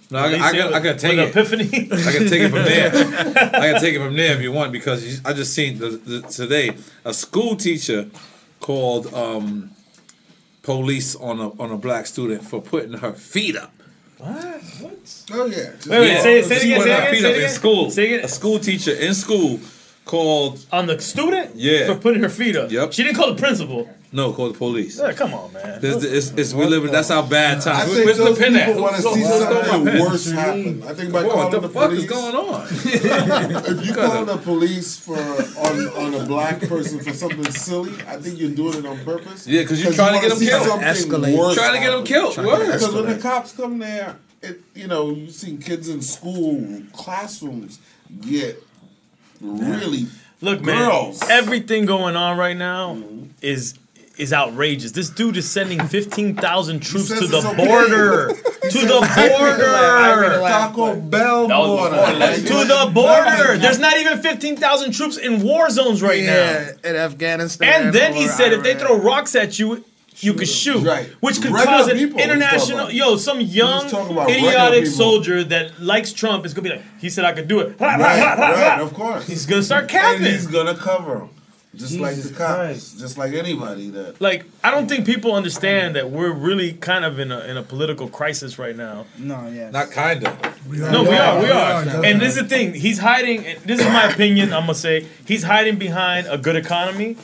No, 0.10 0.20
I, 0.20 0.22
I, 0.22 0.26
releasing 0.28 0.40
got, 0.40 0.54
I 0.54 0.80
with- 0.80 0.84
got 0.84 1.00
take 1.00 1.18
with 1.18 1.20
it. 1.20 1.30
Epiphany. 1.30 1.92
I 1.92 2.12
can 2.14 2.30
take 2.30 2.42
it 2.42 2.50
from 2.52 2.64
there. 2.64 2.88
I 3.54 3.72
can 3.72 3.82
take 3.82 3.96
it 3.96 4.00
from 4.00 4.16
there 4.16 4.34
if 4.38 4.42
you 4.42 4.54
want 4.54 4.72
because 4.72 5.06
you, 5.06 5.18
I 5.26 5.34
just 5.34 5.54
seen 5.54 5.78
the, 5.78 5.90
the, 5.90 6.22
today 6.22 6.72
a 7.04 7.14
school 7.14 7.58
teacher 7.58 8.10
called 8.62 9.14
um, 9.14 9.72
police 10.62 11.18
on 11.18 11.42
a 11.42 11.50
on 11.62 11.72
a 11.72 11.78
black 11.78 12.06
student 12.06 12.46
for 12.46 12.62
putting 12.62 12.94
her 12.94 13.12
feet 13.12 13.58
up. 13.58 13.74
What? 14.20 14.62
What? 14.80 15.24
Oh 15.34 15.46
yeah. 15.48 15.72
Wait, 15.86 16.00
wait, 16.00 16.22
say 16.22 16.40
it- 16.40 16.46
say 16.46 16.56
it 16.56 16.64
again, 16.64 16.82
say 16.82 16.92
it 16.92 17.10
again, 17.10 17.22
say 17.22 17.30
up 17.30 17.36
it 17.36 17.44
in 17.44 17.50
school. 17.50 17.92
Say 17.92 18.04
it 18.04 18.14
again. 18.14 18.26
A 18.26 18.30
school 18.30 18.60
teacher 18.60 18.94
in 18.94 19.14
school 19.14 19.60
called 20.06 20.66
on 20.72 20.88
the 20.88 21.00
student. 21.00 21.56
Yeah, 21.56 21.88
For 21.88 21.96
putting 21.96 22.22
her 22.22 22.30
feet 22.30 22.56
up. 22.56 22.72
Yep. 22.72 22.94
She 22.94 23.04
didn't 23.04 23.18
call 23.18 23.34
the 23.34 23.40
principal. 23.40 23.90
No, 24.12 24.32
called 24.32 24.54
the 24.54 24.58
police. 24.60 25.00
Yeah, 25.00 25.12
come 25.14 25.34
on, 25.34 25.52
man. 25.54 25.82
There's, 25.82 26.04
it's, 26.04 26.30
it's, 26.38 26.54
we 26.54 26.66
live. 26.66 26.86
in- 26.86 26.92
That's 26.92 27.10
our 27.10 27.24
bad 27.24 27.66
I 27.66 27.84
think 27.86 28.06
Where's 28.06 28.20
those 28.20 28.38
the 28.38 28.44
pen 28.44 28.54
people 28.68 28.84
want 28.84 28.96
to 28.98 29.02
see 29.02 29.24
something 29.24 29.86
worse 30.00 30.30
happen. 30.30 30.84
I 30.84 30.94
think 30.94 31.12
by 31.12 31.24
calling 31.24 31.52
the 31.52 31.60
the 31.62 31.70
fuck 31.70 31.90
police, 31.90 32.04
is 32.04 32.10
going 32.10 32.36
on? 32.36 32.68
if 32.70 33.86
you 33.88 33.94
call 33.96 34.24
the 34.24 34.38
police 34.38 34.98
for 34.98 35.18
on, 35.18 36.14
on 36.14 36.22
a 36.22 36.26
black 36.28 36.60
person 36.62 37.00
for 37.00 37.12
something 37.12 37.52
silly, 37.52 37.94
I 38.08 38.18
think 38.18 38.40
you're 38.40 38.52
doing 38.52 38.78
it 38.78 38.86
on 38.86 39.04
purpose. 39.04 39.48
Yeah, 39.48 39.62
because 39.62 39.84
you're 39.84 39.94
trying 39.94 40.22
to 40.22 40.28
wanna 40.28 40.30
get 40.30 40.38
them 40.38 40.48
killed. 40.48 40.82
Escalate. 40.82 41.56
Trying 41.56 41.74
to 41.74 41.80
get 41.80 41.92
them 41.92 42.06
killed. 42.06 42.34
Trying. 42.36 42.72
Because 42.72 42.94
when 42.94 43.06
the 43.08 43.18
cops 43.18 43.52
come 43.54 43.80
there, 43.80 44.18
it 44.44 44.62
you 44.76 44.88
know 44.88 45.10
you've 45.10 45.32
seen 45.32 45.58
kids 45.58 45.90
in 45.90 46.04
school 46.04 46.84
classrooms 46.94 47.80
get 48.22 48.62
really 49.44 50.08
Look, 50.42 50.62
man. 50.62 51.14
Everything 51.30 51.86
going 51.86 52.16
on 52.16 52.38
right 52.38 52.58
now 52.58 52.98
is 53.42 53.76
is 54.18 54.32
outrageous. 54.32 54.92
This 54.92 55.10
dude 55.10 55.38
is 55.38 55.50
sending 55.50 55.80
fifteen 55.88 56.36
thousand 56.36 56.82
troops 56.82 57.08
to 57.08 57.28
the 57.28 57.38
okay. 57.38 57.66
border. 57.66 58.34
To 58.64 58.80
the 58.80 58.88
border. 58.88 60.40
Taco 60.48 60.96
Bell 60.96 61.48
That 61.50 61.58
was 61.58 61.68
border. 61.68 61.96
before 61.98 62.10
election. 62.16 62.44
Like, 62.46 62.68
to 62.68 62.68
the 62.86 62.92
border. 62.94 63.58
There's 63.58 63.78
not 63.80 63.98
even 63.98 64.22
fifteen 64.22 64.56
thousand 64.56 64.94
troops 64.94 65.18
in 65.18 65.44
war 65.44 65.70
zones 65.70 66.02
right 66.02 66.22
Yeah, 66.24 66.72
now. 66.84 66.90
in 66.90 66.96
Afghanistan. 66.96 67.88
And 67.88 67.94
then 67.94 68.14
he 68.14 68.26
or 68.26 68.30
said, 68.30 68.54
if 68.54 68.64
they 68.64 68.76
throw 68.76 68.98
rocks 68.98 69.36
at 69.36 69.60
you, 69.60 69.84
you 70.20 70.34
could 70.34 70.48
shoot, 70.48 70.84
Right. 70.84 71.08
which 71.22 71.42
could 71.42 71.52
Regular 71.52 71.66
cause 71.66 71.88
an 71.88 71.98
people 71.98 72.20
international. 72.20 72.92
Yo, 72.92 73.18
some 73.18 73.40
young 73.42 73.90
talking 73.90 74.12
about 74.14 74.28
regular 74.28 74.50
idiotic 74.50 74.86
soldier 74.88 75.44
that 75.46 75.82
likes 75.82 76.14
Trump 76.14 76.46
is 76.46 76.54
gonna 76.54 76.70
be 76.70 76.76
like, 76.76 76.84
he 77.00 77.10
said 77.10 77.26
I 77.26 77.34
could 77.34 77.48
do 77.48 77.60
it. 77.62 77.76
Right, 77.80 78.00
right, 78.00 78.80
of 78.82 78.94
course. 78.94 79.28
He's 79.28 79.46
gonna 79.46 79.64
start 79.64 79.84
And 79.84 79.92
capping. 79.92 80.24
he's 80.26 80.48
gonna 80.48 80.76
cover 80.76 81.16
them, 81.16 81.30
just 81.76 81.98
like 82.00 82.16
the 82.16 82.34
cops, 82.34 82.94
just 82.94 83.18
like 83.18 83.34
anybody 83.34 83.90
that. 83.92 84.22
Like, 84.22 84.46
I 84.64 84.72
don't 84.72 84.88
think 84.88 85.06
people 85.06 85.34
understand 85.34 85.96
that 85.96 86.12
we're 86.12 86.32
really 86.32 86.74
kind 86.74 87.04
of 87.06 87.18
in 87.20 87.32
a 87.32 87.40
in 87.42 87.58
a 87.58 87.64
political 87.64 88.08
crisis 88.08 88.60
right 88.60 88.76
now. 88.76 89.06
No, 89.18 89.48
yeah. 89.54 89.72
Not 89.72 89.92
kinda. 89.92 90.38
No, 90.70 91.04
we 91.04 91.10
are, 91.18 91.40
we 91.42 91.50
are. 91.50 91.84
definitely. 91.84 92.10
And 92.12 92.22
this 92.22 92.36
is 92.38 92.44
the 92.44 92.48
thing. 92.48 92.74
He's 92.74 93.00
hiding. 93.00 93.46
and 93.46 93.60
This 93.66 93.80
is 93.80 93.86
my 93.88 94.06
opinion. 94.12 94.54
I'm 94.54 94.62
gonna 94.64 94.76
say 94.76 95.08
he's 95.26 95.44
hiding 95.44 95.78
behind 95.78 96.28
a 96.30 96.38
good 96.38 96.56
economy. 96.56 97.18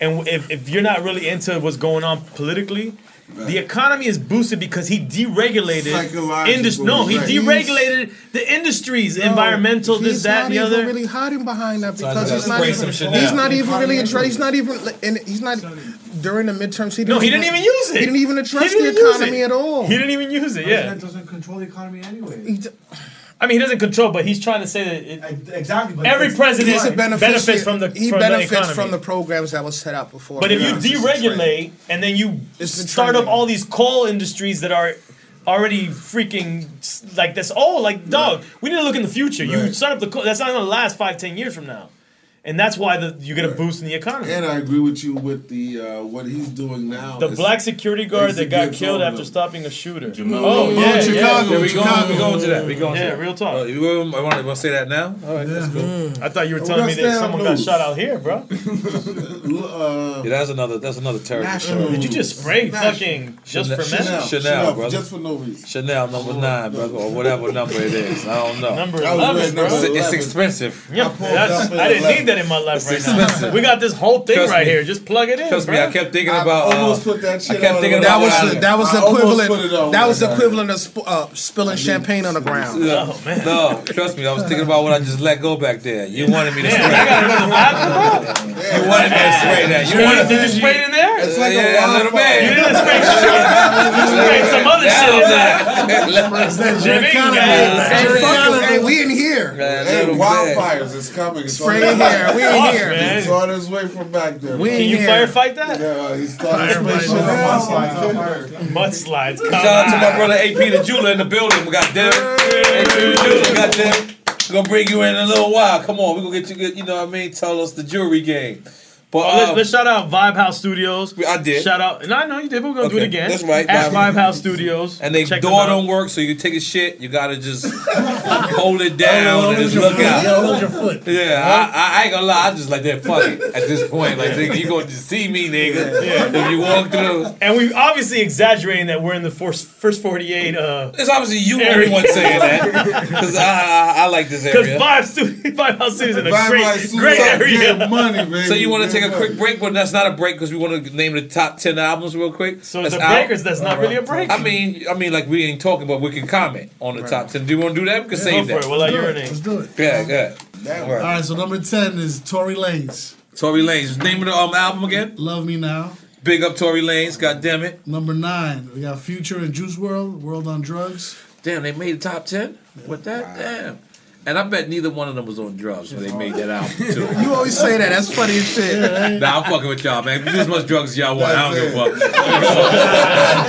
And 0.00 0.26
if, 0.26 0.50
if 0.50 0.68
you're 0.68 0.82
not 0.82 1.02
really 1.02 1.28
into 1.28 1.58
what's 1.60 1.76
going 1.76 2.04
on 2.04 2.20
politically, 2.20 2.94
the 3.28 3.56
economy 3.58 4.06
is 4.06 4.18
boosted 4.18 4.60
because 4.60 4.86
he 4.86 4.98
deregulated 4.98 6.46
industry. 6.46 6.84
No, 6.84 7.06
he 7.06 7.18
right. 7.18 7.28
deregulated 7.28 8.12
the 8.32 8.52
industries, 8.52 9.16
environmental, 9.16 9.98
this, 9.98 10.12
he's 10.12 10.22
that, 10.24 10.42
not 10.42 10.48
the 10.50 10.56
even 10.56 10.66
other. 10.66 10.86
really 10.86 11.06
hiding 11.06 11.44
behind 11.44 11.82
that 11.84 11.96
because 11.96 12.14
gotta 12.14 12.34
he's 12.34 12.46
not 12.46 12.60
even. 12.60 12.74
some 12.74 12.92
Chanel. 12.92 13.20
He's 13.20 13.32
not 13.32 13.52
even 13.52 13.70
really 13.70 13.98
Economy 13.98 13.98
address. 13.98 14.24
He's 14.26 14.38
not 14.38 14.54
even. 14.54 14.78
And 15.02 15.18
he's 15.18 15.40
not 15.40 15.58
during 16.20 16.46
the 16.46 16.52
midterms. 16.52 16.96
He 16.96 17.04
didn't 17.04 17.16
No, 17.16 17.20
he 17.20 17.30
didn't 17.30 17.46
even 17.46 17.62
use 17.62 17.90
it. 17.90 18.00
He 18.00 18.00
didn't 18.00 18.16
even 18.16 18.36
He 18.36 18.42
address 18.42 18.72
didn't 18.72 18.94
the 18.94 19.08
economy 19.08 19.42
at 19.42 19.52
all. 19.52 19.86
He 19.86 19.94
didn't 19.94 20.10
even 20.10 20.30
use 20.30 20.56
it. 20.56 20.66
Yeah. 20.66 20.82
President 20.82 21.00
doesn't 21.00 21.26
control 21.26 21.58
the 21.58 21.66
economy 21.66 22.02
anyway. 22.02 22.58
I 23.44 23.46
mean, 23.46 23.56
he 23.56 23.62
doesn't 23.62 23.78
control, 23.78 24.10
but 24.10 24.24
he's 24.26 24.42
trying 24.42 24.62
to 24.62 24.66
say 24.66 24.84
that 24.84 25.28
it, 25.28 25.48
exactly. 25.52 25.96
but 25.96 26.06
every 26.06 26.34
president 26.34 26.72
He's 26.72 26.90
benefits 26.90 27.62
from 27.62 27.78
the 27.78 27.90
he 27.90 28.08
from 28.08 28.20
benefits 28.20 28.50
the 28.50 28.56
economy. 28.56 28.74
from 28.74 28.90
the 28.90 28.98
programs 28.98 29.50
that 29.50 29.62
was 29.62 29.78
set 29.78 29.94
up 29.94 30.10
before. 30.10 30.40
But 30.40 30.50
if 30.50 30.62
you 30.62 30.96
deregulate 30.96 31.72
and 31.90 32.02
then 32.02 32.16
you 32.16 32.40
start 32.66 33.16
up 33.16 33.26
all 33.26 33.44
these 33.44 33.64
coal 33.64 34.06
industries 34.06 34.62
that 34.62 34.72
are 34.72 34.94
already 35.46 35.88
freaking 35.88 37.16
like 37.18 37.34
this, 37.34 37.52
oh, 37.54 37.82
like 37.82 38.08
dog, 38.08 38.42
we 38.62 38.70
need 38.70 38.76
to 38.76 38.82
look 38.82 38.96
in 38.96 39.02
the 39.02 39.08
future. 39.08 39.44
You 39.44 39.72
start 39.74 39.92
up 39.92 40.00
the 40.00 40.08
coal. 40.08 40.22
That's 40.22 40.40
not 40.40 40.48
going 40.48 40.60
to 40.64 40.70
last 40.70 40.96
five, 40.96 41.18
ten 41.18 41.36
years 41.36 41.54
from 41.54 41.66
now, 41.66 41.90
and 42.44 42.60
that's 42.60 42.76
why 42.76 42.96
the, 42.98 43.16
you 43.20 43.34
get 43.34 43.44
a 43.44 43.48
boost 43.48 43.80
in 43.82 43.88
the 43.88 43.94
economy. 43.94 44.32
And 44.32 44.44
I 44.44 44.58
agree 44.58 44.78
with 44.80 45.02
you 45.02 45.14
with 45.14 45.48
the 45.48 45.80
uh, 45.80 46.02
what 46.02 46.26
he's 46.26 46.48
doing 46.48 46.88
now. 46.88 47.18
the 47.18 47.28
is- 47.28 47.38
black 47.38 47.60
security 47.60 48.04
guard 48.04 48.32
that 48.34 48.50
got 48.50 48.72
killed 48.72 49.00
after 49.02 49.16
them. 49.18 49.24
stopping 49.26 49.64
a 49.66 49.70
shooter. 49.70 50.10
Jamal. 50.10 50.44
Oh, 50.44 50.70
yeah, 50.70 51.00
Chicago. 51.00 51.14
yeah. 51.16 51.56
Yeah, 51.56 51.60
we 51.62 51.72
going. 51.72 52.08
We 52.10 52.16
going 52.18 52.40
to 52.40 52.46
that. 52.48 52.66
We 52.66 52.74
going 52.74 52.96
Yeah, 52.96 53.10
to 53.10 53.16
that. 53.16 53.18
real 53.18 53.34
talk. 53.34 53.54
Uh, 53.54 53.62
you 53.64 53.80
want, 53.80 54.14
I 54.14 54.20
want 54.22 54.46
to 54.46 54.56
say 54.56 54.70
that 54.70 54.88
now? 54.88 55.14
All 55.26 55.34
right, 55.36 55.46
that's 55.46 55.72
cool. 55.72 56.12
I 56.22 56.28
thought 56.28 56.48
you 56.48 56.54
were 56.56 56.60
Oh, 56.62 56.66
telling 56.66 56.86
me 56.86 56.94
that 56.94 57.02
down 57.02 57.18
someone 57.20 57.42
got 57.44 57.58
shot 57.58 57.80
out 57.80 57.96
here, 57.96 58.18
bro. 58.18 58.46
Uh, 59.44 60.22
Yeah, 60.24 60.30
that's 60.30 60.50
another. 60.50 60.78
That's 60.78 60.96
another 60.98 61.18
terrible. 61.18 61.48
National. 61.48 61.90
Did 61.90 62.02
you 62.04 62.10
just 62.10 62.40
spray 62.40 62.70
National. 62.70 62.92
fucking 62.92 63.38
just 63.44 63.68
Chanel, 63.70 63.84
for 63.84 63.90
men? 63.90 64.02
Chanel, 64.04 64.20
Chanel, 64.22 64.42
Chanel, 64.42 64.74
brother. 64.74 64.90
just 64.96 65.10
for 65.10 65.18
no 65.18 65.34
reason. 65.36 65.66
Chanel 65.66 66.08
number 66.08 66.32
nine, 66.34 66.72
brother, 66.72 66.94
or 66.94 67.10
whatever 67.12 67.52
number 67.52 67.74
it 67.74 67.92
is. 67.94 68.26
I 68.26 68.34
don't 68.36 68.60
know. 68.60 68.74
Number 68.74 68.98
That 69.00 69.16
was 69.16 69.52
11, 69.52 69.54
bro. 69.54 69.64
It's, 69.66 69.74
it's 69.74 69.84
11. 69.96 70.14
expensive. 70.14 70.90
Yeah, 70.92 71.08
pulled 71.08 71.18
that's- 71.20 71.66
up 71.66 71.72
in 71.72 71.80
I 71.80 71.88
didn't 71.88 72.08
need 72.18 72.26
that 72.26 72.33
in 72.38 72.48
my 72.48 72.58
life 72.58 72.76
It's 72.76 72.86
right 72.86 72.96
expensive. 72.96 73.48
now. 73.48 73.54
We 73.54 73.60
got 73.60 73.80
this 73.80 73.92
whole 73.92 74.20
thing 74.20 74.36
Trust 74.36 74.52
right 74.52 74.66
me. 74.66 74.72
here. 74.72 74.84
Just 74.84 75.04
plug 75.06 75.28
it 75.28 75.38
in. 75.40 75.48
Trust 75.48 75.68
me. 75.68 75.78
I 75.80 75.90
kept 75.90 76.12
thinking 76.12 76.34
I 76.34 76.42
about. 76.42 76.72
Uh, 76.72 76.76
almost 76.78 77.04
put 77.04 77.22
that 77.22 77.42
shit 77.42 77.56
I 77.56 77.60
kept 77.60 77.80
thinking 77.80 78.00
the- 78.00 78.06
That 78.06 78.20
was 78.20 78.52
the, 78.54 78.60
that 78.60 78.78
was 78.78 78.92
the 78.92 78.98
I 78.98 79.10
equivalent. 79.10 79.48
put 79.48 79.60
it 79.64 79.72
on 79.74 79.90
That 79.92 80.06
was 80.08 80.20
the 80.20 80.32
equivalent 80.32 80.70
of 80.70 80.78
sp- 80.80 81.06
uh, 81.06 81.26
spilling 81.34 81.76
champagne 81.76 82.24
on 82.26 82.34
the 82.34 82.40
ground. 82.40 82.82
Oh 82.94 83.20
man. 83.24 83.44
No, 83.44 83.82
trust 83.86 84.16
me, 84.16 84.26
I 84.26 84.32
was 84.32 84.42
thinking 84.44 84.64
about 84.64 84.82
what 84.84 84.92
I 84.92 84.98
just 85.00 85.20
let 85.20 85.40
go 85.42 85.56
back 85.56 85.80
there. 85.80 86.06
You 86.06 86.30
wanted 86.30 86.54
me 86.54 86.62
to 86.62 86.70
spray. 86.70 86.84
I 86.84 87.04
gotta 87.04 87.26
go 87.26 87.34
to 87.34 87.44
the 87.44 87.50
bathroom, 87.50 88.54
bro. 88.54 88.64
You 88.64 88.88
wanted 88.88 89.10
me 89.10 89.18
to 89.18 89.32
spray 89.40 89.64
that. 89.72 89.82
You 89.90 89.96
Did 89.98 90.04
wanted 90.04 90.30
you 90.30 90.48
spray 90.48 90.76
it 90.78 90.84
in 90.86 90.92
there? 90.92 91.14
It's 91.24 91.38
like 91.38 91.52
a 91.52 91.56
little 91.56 92.12
wildfire. 92.12 92.12
man. 92.14 92.42
You 92.44 92.54
didn't 92.54 92.76
spray 92.80 93.00
shit. 93.04 93.34
You 93.94 94.04
sprayed 94.14 94.46
some 94.54 94.66
other 94.68 94.88
shit 94.88 95.14
in 95.14 95.28
there. 95.28 95.56
It's 96.44 96.56
that 96.58 96.82
Jimmy, 96.82 97.08
Jimmy 97.08 97.10
Callan. 97.12 97.34
guys. 97.34 97.88
Hey, 97.90 98.20
fuck 98.20 98.64
Hey, 98.64 98.78
we 98.84 99.02
in 99.02 99.10
here. 99.10 99.33
Hey, 99.52 100.06
wildfires 100.06 100.94
is 100.94 101.10
coming. 101.12 101.44
It's 101.44 101.54
Spray 101.54 101.82
on 101.86 101.94
in 101.94 101.98
here. 101.98 102.32
We 102.34 102.42
in 102.44 102.50
Fuck, 102.52 102.74
here. 102.74 102.88
man. 102.90 103.18
It's 103.18 103.28
on 103.28 103.48
his 103.50 103.68
way 103.68 103.86
from 103.88 104.10
back 104.10 104.36
there. 104.40 104.56
We 104.56 104.70
Can 104.70 104.80
you 104.82 104.96
here. 104.98 105.08
firefight 105.26 105.54
that? 105.56 105.78
Yeah, 105.80 105.86
uh, 105.86 106.14
he's 106.14 106.34
starting 106.34 106.68
to 106.68 106.74
spray 106.74 106.98
shit 107.00 107.10
on 107.10 108.14
my. 108.14 108.86
Mudslides. 108.86 109.38
Come 109.40 109.50
Shout 109.52 109.66
out 109.66 109.84
to 109.92 109.96
my 109.98 110.10
on. 110.12 110.16
brother 110.16 110.34
AP 110.34 110.56
the 110.72 110.82
jeweler 110.84 111.10
in 111.12 111.18
the 111.18 111.24
building. 111.24 111.64
We 111.64 111.72
got 111.72 111.92
them. 111.94 112.12
AP 112.12 112.86
the 112.88 113.20
jeweler, 113.22 113.54
got 113.54 113.74
them. 113.74 114.10
We're 114.48 114.54
gonna 114.56 114.68
bring 114.68 114.88
you 114.88 115.02
in 115.02 115.14
a 115.16 115.24
little 115.26 115.52
while. 115.52 115.82
Come 115.82 115.98
on, 116.00 116.16
we 116.16 116.22
gonna 116.22 116.38
get 116.40 116.50
you 116.50 116.56
good. 116.56 116.76
You 116.76 116.84
know 116.84 116.96
what 116.96 117.08
I 117.08 117.10
mean? 117.10 117.30
Tell 117.32 117.60
us 117.60 117.72
the 117.72 117.82
jewelry 117.82 118.20
game. 118.20 118.62
But 119.14 119.20
Oh, 119.20 119.36
let's, 119.38 119.50
um, 119.50 119.56
let's 119.56 119.70
shout 119.70 119.86
out 119.86 120.10
Vibe 120.10 120.34
House 120.34 120.58
Studios. 120.58 121.14
I 121.22 121.40
did. 121.40 121.62
Shout 121.62 121.80
out, 121.80 122.02
and 122.02 122.12
I 122.12 122.26
know 122.26 122.38
you 122.40 122.48
did, 122.48 122.62
but 122.62 122.70
we're 122.70 122.74
gonna 122.82 122.88
do 122.88 122.96
it 122.98 123.04
again. 123.04 123.30
that's 123.30 123.44
right, 123.44 123.64
At 123.68 123.92
Vibe- 123.92 124.10
Vibe 124.10 124.14
House 124.14 124.38
Studios. 124.38 125.00
and 125.00 125.14
they 125.14 125.24
Check 125.24 125.40
door 125.40 125.52
them 125.52 125.60
out. 125.60 125.66
don't 125.66 125.86
work, 125.86 126.08
so 126.08 126.20
you 126.20 126.34
take 126.34 126.54
a 126.54 126.60
shit. 126.60 126.98
You 127.00 127.08
gotta 127.08 127.36
just 127.36 127.64
hold 128.58 128.80
it 128.82 128.96
down 128.96 129.54
and 129.54 129.62
just 129.62 129.76
look 129.76 129.98
Yeah, 129.98 130.16
out. 130.26 130.44
hold 130.44 130.60
your 130.60 130.70
foot. 130.70 131.02
Yeah, 131.14 131.42
I, 131.44 131.78
I, 131.78 132.00
I 132.00 132.02
ain't 132.04 132.12
gonna 132.12 132.26
lie. 132.26 132.48
I 132.48 132.50
just 132.56 132.68
like 132.70 132.82
that. 132.82 133.04
Fuck 133.04 133.22
it. 133.28 133.40
At 133.54 133.68
this 133.68 133.88
point, 133.88 134.18
like 134.18 134.30
nigga, 134.30 134.58
you 134.58 134.68
gonna 134.68 134.86
just 134.86 135.06
see 135.06 135.28
me, 135.28 135.48
nigga. 135.48 136.04
yeah. 136.04 136.30
If 136.46 136.50
you 136.50 136.60
walk 136.60 136.90
through, 136.90 137.26
And 137.40 137.56
we 137.56 137.72
obviously 137.72 138.20
exaggerating 138.20 138.86
that 138.88 139.00
we're 139.00 139.14
in 139.14 139.22
the 139.22 139.30
first, 139.30 139.66
first 139.66 140.02
48. 140.02 140.56
Uh, 140.56 140.90
it's 140.98 141.08
obviously 141.08 141.38
you 141.38 141.58
the 141.58 141.64
Area. 141.64 141.86
only 141.86 141.90
one 141.92 142.08
saying 142.08 142.40
that 142.40 143.00
because 143.08 143.36
I, 143.36 143.42
I 143.44 144.04
I 144.04 144.06
like 144.08 144.28
this 144.28 144.44
area. 144.44 144.74
Because. 144.74 144.82
Vibe, 144.82 145.04
Stu- 145.04 145.42
Vibe 145.52 145.78
House 145.78 145.94
Studios 145.96 146.16
is 146.16 146.16
in 146.16 146.26
a 146.26 146.30
Vibe 146.30 146.48
great, 146.50 146.64
House 146.64 146.78
Studios 146.80 147.00
great 147.00 147.16
getting 147.18 147.80
area. 147.80 147.88
money, 147.88 148.24
baby. 148.24 148.42
So 148.48 148.54
you 148.54 148.70
want 148.70 148.84
to 148.84 148.90
take 148.90 149.03
a 149.12 149.16
quick 149.16 149.38
break, 149.38 149.60
but 149.60 149.72
that's 149.72 149.92
not 149.92 150.06
a 150.06 150.10
break 150.16 150.36
because 150.36 150.50
we 150.52 150.58
want 150.58 150.84
to 150.84 150.96
name 150.96 151.12
the 151.14 151.22
top 151.26 151.58
ten 151.58 151.78
albums 151.78 152.16
real 152.16 152.32
quick. 152.32 152.64
So 152.64 152.80
it's 152.80 152.90
That's 152.96 153.02
a 153.02 153.06
out. 153.06 153.26
break 153.28 153.40
that's 153.40 153.60
not 153.60 153.78
really 153.78 153.96
a 153.96 154.02
break? 154.02 154.30
I 154.30 154.38
mean, 154.38 154.84
I 154.88 154.94
mean, 154.94 155.12
like 155.12 155.26
we 155.26 155.44
ain't 155.44 155.60
talking, 155.60 155.86
but 155.86 156.00
we 156.00 156.10
can 156.10 156.26
comment 156.26 156.70
on 156.80 156.96
the 156.96 157.02
top 157.02 157.28
ten. 157.28 157.46
Do 157.46 157.54
you 157.56 157.60
want 157.60 157.74
to 157.74 157.80
do 157.80 157.86
that? 157.86 158.02
We 158.04 158.08
can 158.10 158.18
Go 158.18 158.24
save 158.24 158.46
for 158.46 158.52
that. 158.52 158.64
it. 158.64 158.68
We'll 158.68 158.78
let 158.78 158.92
your 158.92 159.02
name. 159.12 159.26
Let's 159.26 159.40
do 159.40 159.60
it. 159.60 159.70
Yeah, 159.78 160.04
good. 160.04 160.36
That 160.64 160.80
All 160.82 160.86
All 160.88 160.94
right. 160.94 161.02
right, 161.02 161.24
so 161.24 161.34
number 161.34 161.58
10 161.60 161.98
is 161.98 162.20
Tory 162.20 162.54
Lanez. 162.54 163.14
Tory 163.36 163.60
Lanez. 163.62 164.02
Name 164.02 164.20
of 164.22 164.26
the 164.28 164.34
um, 164.34 164.54
album 164.54 164.84
again? 164.84 165.14
Love 165.18 165.44
Me 165.44 165.56
Now. 165.56 165.92
Big 166.22 166.42
up 166.42 166.56
Tory 166.56 166.80
Lanez. 166.80 167.18
God 167.18 167.42
damn 167.42 167.62
it. 167.62 167.86
Number 167.86 168.14
9, 168.14 168.70
we 168.74 168.80
got 168.80 168.98
Future 169.00 169.38
and 169.38 169.52
Juice 169.52 169.76
WRLD, 169.76 170.20
World 170.22 170.48
on 170.48 170.62
Drugs. 170.62 171.20
Damn, 171.42 171.62
they 171.64 171.72
made 171.72 172.00
the 172.00 172.08
top 172.08 172.24
ten 172.24 172.56
with 172.86 173.04
that. 173.04 173.36
Damn. 173.36 173.78
And 174.26 174.38
I 174.38 174.42
bet 174.44 174.68
neither 174.70 174.88
one 174.90 175.08
of 175.08 175.14
them 175.16 175.26
was 175.26 175.38
on 175.38 175.56
drugs 175.56 175.92
when 175.92 176.02
they 176.02 176.12
made 176.16 176.34
that 176.34 176.48
album 176.48 176.70
too. 176.76 177.08
You 177.22 177.34
always 177.34 177.58
say 177.58 177.76
that. 177.76 177.90
That's 177.90 178.12
funny 178.14 178.38
as 178.38 178.48
shit. 178.48 179.20
Nah, 179.20 179.40
I'm 179.40 179.50
fucking 179.50 179.68
with 179.68 179.84
y'all, 179.84 180.02
man. 180.02 180.24
Do 180.24 180.30
as 180.30 180.48
much 180.48 180.66
drugs 180.66 180.90
as 180.92 180.98
y'all 180.98 181.16
want. 181.16 181.32
I 181.36 181.50
don't 181.50 181.54
give 181.54 181.74
a 181.74 181.96
fuck. 181.98 182.12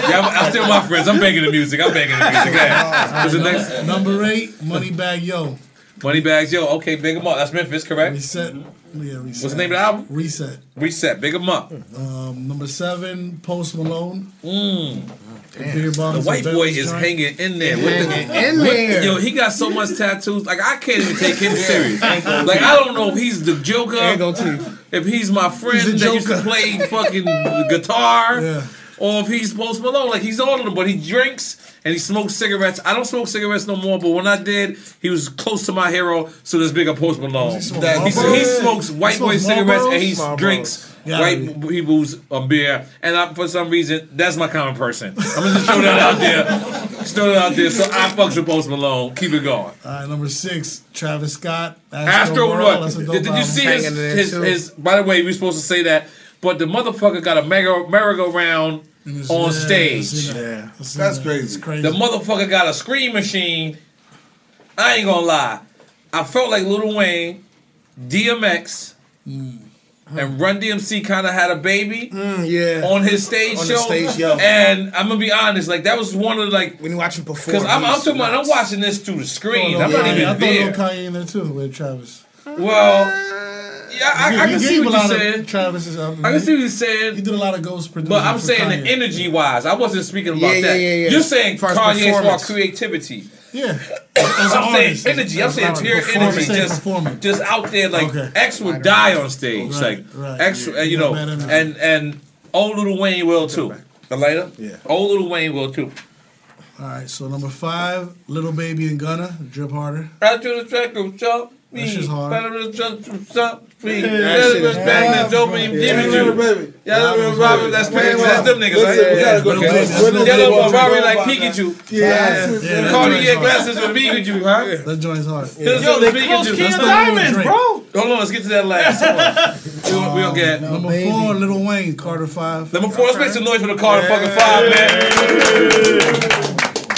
yeah, 0.10 0.20
I'm, 0.20 0.46
I'm 0.46 0.52
still 0.52 0.68
my 0.68 0.82
friends. 0.88 1.08
I'm 1.08 1.20
banging 1.20 1.44
the 1.44 1.52
music. 1.52 1.80
I'm 1.82 1.94
banging 1.94 2.18
the 2.20 2.30
music. 2.32 2.54
Yeah. 2.54 3.24
What's 3.24 3.34
the 3.36 3.44
next? 3.44 3.88
Number 3.88 4.24
8, 4.24 4.50
Moneybagg 4.60 5.24
Yo. 5.26 5.58
Money 6.04 6.20
bags, 6.20 6.52
yo. 6.52 6.68
Okay, 6.76 6.98
big 6.98 7.16
'em 7.16 7.26
up. 7.26 7.38
That's 7.38 7.54
Memphis, 7.54 7.84
correct? 7.86 8.14
Reset. 8.14 8.54
Yeah, 8.54 8.64
reset. 8.94 9.24
What's 9.24 9.42
the 9.54 9.56
name 9.56 9.72
of 9.72 9.78
the 9.78 9.84
album? 9.84 10.06
Reset. 10.10 10.60
Reset. 10.76 11.22
Big 11.22 11.34
'em 11.34 11.50
up. 11.50 11.72
Um, 11.98 12.48
number 12.50 12.68
7, 12.68 13.40
Post 13.42 13.76
Malone. 13.76 14.32
Mm. 14.44 15.10
Beer 15.58 15.90
The 15.92 15.98
bottles 15.98 16.26
white 16.26 16.44
boy 16.44 16.68
is 16.68 16.90
joint. 16.92 17.04
hanging 17.04 17.40
in 17.40 17.60
there. 17.60 17.78
With 17.78 17.86
the, 17.86 18.14
Hanging 18.16 18.36
in 18.56 18.60
with- 18.62 18.70
there. 18.72 19.04
Yo, 19.04 19.16
he 19.18 19.32
got 19.32 19.54
so 19.54 19.70
much 19.70 19.98
tattoos. 19.98 20.46
Like 20.46 20.60
I 20.62 20.78
can't 20.78 21.00
even 21.00 21.16
take 21.16 21.36
him 21.36 21.56
serious. 21.56 22.02
Like 22.02 22.26
I 22.62 22.76
don't 22.84 22.94
know 22.96 23.10
if 23.10 23.16
he's 23.18 23.44
the 23.44 23.56
Joker, 23.56 23.96
Ain't 23.98 24.20
gonna 24.20 24.78
if 24.92 25.06
he's 25.06 25.32
my 25.32 25.50
friend 25.50 25.76
He's 25.78 25.92
the 26.00 26.06
that 26.08 26.14
used 26.14 26.28
to 26.28 26.42
play 26.42 26.78
fucking 26.90 27.26
guitar, 27.70 28.42
Yeah. 28.42 28.68
or 28.98 29.22
if 29.22 29.28
he's 29.28 29.54
Post 29.54 29.82
Malone. 29.82 30.10
Like 30.10 30.22
he's 30.22 30.40
all 30.40 30.60
of 30.60 30.66
them, 30.66 30.74
but 30.76 30.88
he 30.90 30.96
drinks 30.98 31.58
and 31.86 31.92
he 31.94 32.00
smokes 32.00 32.34
cigarettes. 32.34 32.80
I 32.84 32.94
don't 32.94 33.06
smoke 33.06 33.28
cigarettes 33.28 33.68
no 33.68 33.76
more, 33.76 34.00
but 34.00 34.10
when 34.10 34.28
I 34.28 34.42
did, 34.42 34.78
he 35.02 35.10
was 35.10 35.30
close 35.30 35.66
to 35.68 35.72
my 35.72 35.92
hero. 35.92 36.30
So 36.44 36.58
there's 36.58 36.72
bigger 36.72 36.96
Post 36.96 37.20
Malone. 37.22 37.62
smoke 37.62 37.82
That- 37.82 38.06
he, 38.08 38.12
Marlboros? 38.14 38.38
he 38.38 38.44
smokes 38.44 38.90
white 38.92 39.14
He 39.14 39.20
boy 39.20 39.38
smokes 39.38 39.46
cigarettes 39.60 39.86
and 39.86 40.04
he 40.04 40.14
Marlboros? 40.14 40.38
drinks. 40.38 40.95
Yeah, 41.06 41.20
white 41.20 41.62
people's 41.70 42.18
um, 42.32 42.48
beer, 42.48 42.86
and 43.04 43.16
I, 43.16 43.34
for 43.34 43.48
some 43.48 43.70
reason, 43.70 44.10
that's 44.14 44.38
my 44.38 44.48
common 44.48 44.76
person. 44.76 45.10
I'm 45.18 45.44
gonna 45.44 45.54
just 45.54 45.66
throw 45.68 45.82
that 45.82 46.00
out 46.00 46.18
there, 46.20 46.44
just 47.00 47.16
throw 47.16 47.26
that 47.28 47.38
out 47.38 47.56
there. 47.56 47.70
So 47.70 47.84
I 47.86 48.10
fucks 48.10 48.36
with 48.36 48.48
Post 48.48 48.70
Malone. 48.70 49.14
Keep 49.14 49.34
it 49.34 49.44
going. 49.44 49.66
All 49.66 49.74
right, 49.86 50.10
number 50.10 50.28
6, 50.28 50.84
Travis 50.94 51.34
Scott. 51.34 51.78
Astroworld. 51.92 52.60
what? 52.64 52.80
That's 52.82 52.96
a 52.96 53.00
Did, 53.00 53.06
dope 53.06 53.24
did 53.24 53.36
you 53.38 53.44
see 53.44 53.62
his, 53.66 53.84
Hanging 53.84 53.86
in 53.88 53.96
there, 53.96 54.16
his, 54.16 54.32
his? 54.32 54.70
By 54.72 54.96
the 54.96 55.04
way, 55.04 55.22
we 55.22 55.28
were 55.28 55.34
supposed 55.34 55.60
to 55.60 55.66
say 55.66 55.84
that, 55.84 56.08
but 56.42 56.58
the 56.58 56.66
motherfucker 56.66 57.22
got 57.24 57.38
a 57.38 57.44
merry- 57.44 57.88
merry-go-round 57.88 58.82
It's- 59.06 59.30
on 59.30 59.52
yeah, 59.54 59.60
stage. 59.60 60.00
I 60.00 60.02
see 60.06 60.34
that. 60.34 60.40
Yeah. 60.42 60.70
That's 60.78 60.94
that. 60.96 61.22
crazy. 61.24 61.44
It's 61.46 61.58
crazy. 61.58 61.82
The 61.84 61.92
motherfucker 61.92 62.50
got 62.50 62.68
a 62.68 62.74
screen 62.74 63.14
machine. 63.14 63.78
I 64.78 64.96
ain't 64.96 65.06
gonna 65.06 65.26
lie. 65.26 65.60
I 66.12 66.24
felt 66.24 66.50
like 66.50 66.64
Little 66.64 66.96
Wayne, 66.96 67.44
DMX, 68.02 68.94
and 70.16 70.40
Run 70.40 70.60
DMC 70.62 71.04
kind 71.06 71.26
of 71.26 71.34
had 71.34 71.50
a 71.52 71.56
baby 71.56 72.10
Mm, 72.14 72.48
yeah. 72.50 72.88
on 72.88 73.02
his 73.04 73.26
stage 73.26 73.58
On 73.58 73.68
the 73.68 73.74
show. 73.74 73.82
stage, 73.82 74.18
yo. 74.18 74.38
And 74.38 74.94
I'm 74.96 75.08
gonna 75.08 75.20
be 75.20 75.32
honest, 75.32 75.68
like 75.68 75.84
that 75.86 75.98
was 75.98 76.16
one 76.16 76.38
of 76.40 76.46
the, 76.46 76.52
like 76.52 76.80
When 76.80 76.92
you 76.92 76.98
watch 76.98 77.18
him 77.18 77.26
perform, 77.26 77.58
because 77.58 77.66
I'm, 77.68 77.84
I'm 77.84 77.94
he's 77.96 78.04
talking 78.04 78.20
about 78.22 78.34
I'm 78.36 78.48
watching 78.48 78.80
this 78.82 79.00
through 79.00 79.16
the 79.16 79.26
screen. 79.26 79.82
I'm 79.82 79.90
yeah, 79.92 79.98
not 79.98 80.06
yeah, 80.06 80.12
even 80.14 80.26
I 80.26 80.32
thought 80.34 80.40
there. 80.40 80.66
Lil 80.66 80.74
Kanye 80.74 81.06
in 81.08 81.14
there 81.14 81.26
too 81.26 81.52
with 81.52 81.74
Travis. 81.76 82.24
Well, 82.46 82.60
yeah, 83.98 84.12
I, 84.14 84.28
I 84.28 84.46
He 84.48 84.52
can 84.54 84.60
see 84.60 84.80
what 84.82 84.92
you're 84.92 85.02
of 85.02 85.08
saying. 85.08 85.46
Travis's. 85.46 85.98
Um, 85.98 86.24
I 86.26 86.32
can 86.34 86.40
see 86.42 86.52
what 86.52 86.60
you're 86.60 86.68
He 86.68 86.70
saying. 86.70 87.16
did 87.16 87.28
a 87.30 87.38
lot 87.38 87.56
of 87.56 87.62
ghost 87.64 87.92
producing. 87.94 88.10
But 88.16 88.24
I'm 88.26 88.38
saying 88.40 88.62
Kanye. 88.70 88.84
the 88.84 88.92
energy 88.92 89.28
wise, 89.30 89.66
I 89.66 89.74
wasn't 89.74 90.06
speaking 90.06 90.34
about 90.34 90.42
Yeah, 90.42 90.54
yeah, 90.54 90.62
that. 90.62 90.80
yeah, 90.80 90.94
yeah. 90.96 91.10
You're 91.10 91.22
saying 91.22 91.56
As 91.56 91.62
far 91.62 91.70
Kanye 91.72 91.78
as 91.96 92.02
far 92.04 92.22
performance. 92.22 92.42
as 92.44 92.48
creativity. 92.52 93.24
Yeah. 93.56 93.78
As 94.18 94.54
I'm 94.54 94.64
an 94.64 94.74
saying 94.74 94.88
artist, 94.88 95.08
energy. 95.08 95.44
I'm 95.44 95.52
saying 95.52 95.76
pure 95.78 95.98
energy. 96.16 96.42
Saying 96.44 96.62
Just, 96.62 96.84
performance. 96.84 97.24
just 97.24 97.42
out 97.42 97.72
there, 97.72 97.90
like 97.90 98.10
Okay. 98.16 98.30
X 98.36 98.60
would 98.62 98.82
die 98.82 99.16
on 99.16 99.30
stage, 99.30 99.72
Right, 99.74 99.82
like 100.00 100.06
right. 100.14 100.42
X, 100.42 100.68
Yeah, 100.68 100.74
uh, 100.80 100.82
you 100.82 100.98
know, 100.98 101.14
bad 101.14 101.30
and 101.30 101.78
and 101.78 102.20
old 102.54 102.78
little 102.78 102.98
Wayne 103.00 103.26
will 103.28 103.48
too. 103.48 103.74
The 104.10 104.18
later, 104.18 104.52
Yeah. 104.58 104.78
old 104.86 105.12
little 105.12 105.30
Wayne 105.30 105.54
will 105.54 105.72
too. 105.72 105.92
All 106.80 106.86
right, 106.88 107.10
so 107.10 107.28
number 107.30 107.48
five, 107.50 108.10
Little 108.28 108.52
Baby 108.52 108.88
and 108.88 109.00
Gunna, 109.00 109.38
Drip 109.50 109.72
Harder. 109.72 110.10
Right 110.22 110.42
to 110.42 110.64
the 110.64 110.70
track 110.70 110.94
of 110.96 111.16
jump. 111.16 111.54
That 111.72 111.88
shit's 111.88 112.08
hard. 112.08 112.32
Better 113.86 114.02
than 114.02 114.02
jump, 114.02 114.02
jump, 114.02 114.02
free. 114.02 114.02
That 114.02 114.22
Better 114.36 114.54
shit 114.54 114.64
is 114.64 114.76
than 114.76 114.86
bang 114.86 115.14
hard. 115.14 115.32
than 115.32 115.40
dopamine, 115.40 115.72
Yeah, 115.74 115.80
give 115.80 115.98
it 116.00 116.10
little 116.12 116.36
you. 116.36 116.56
baby. 116.56 116.74
Yeah, 116.86 117.12
little 117.14 117.36
Robin, 117.36 117.72
that's 117.72 117.90
pretty. 117.90 118.22
That's 118.22 118.42
them 118.48 118.60
niggas, 118.60 118.84
right? 118.84 118.98
Listen, 118.98 119.16
we 119.16 119.22
gotta 119.22 119.42
go 119.44 119.50
That's 119.60 119.90
we're 120.02 120.12
Little 120.12 120.26
Yeah, 120.28 120.38
gonna 120.38 120.44
little 120.44 120.64
go 120.66 120.72
Robin 120.72 120.98
to- 120.98 121.04
like 121.06 121.16
about 121.16 121.28
Pikachu. 121.28 121.92
Yeah. 121.92 122.06
Yeah, 122.06 122.92
Cartier 122.92 123.18
that 123.18 123.26
joint's 123.26 123.40
glasses 123.42 123.76
with 123.78 123.96
Pikachu, 123.96 124.42
huh? 124.44 124.50
hard. 124.50 124.86
That 124.86 124.98
joint's 124.98 125.26
hard. 125.28 125.50
Yo, 125.58 125.80
Yo, 125.80 126.00
they 126.00 126.12
Pikachu. 126.12 126.28
close 126.28 126.48
King 126.52 126.60
That's 126.60 126.76
of 126.76 126.82
the 126.82 126.88
one 126.88 127.06
with 127.06 127.16
Diamonds, 127.16 127.32
Drake. 127.34 127.46
bro. 127.48 127.56
Hold 127.56 128.12
on, 128.12 128.20
let's 128.20 128.32
get 128.32 128.42
to 128.44 128.48
that 128.50 128.66
last. 128.68 129.04
Hold 129.04 129.20
on. 130.04 130.16
we, 130.16 130.22
we'll 130.22 130.34
get. 130.36 130.62
Number 130.62 130.90
baby. 130.90 131.10
four, 131.10 131.34
Little 131.34 131.64
Wayne, 131.66 131.96
Carter 131.96 132.28
Five. 132.28 132.72
Number 132.74 132.90
four, 132.90 133.06
let's 133.06 133.18
make 133.18 133.30
some 133.32 133.44
noise 133.46 133.62
for 133.62 133.68
the 133.68 133.76
Carter 133.76 134.08
fucking 134.08 134.30
five, 134.32 134.70
man. 134.70 136.42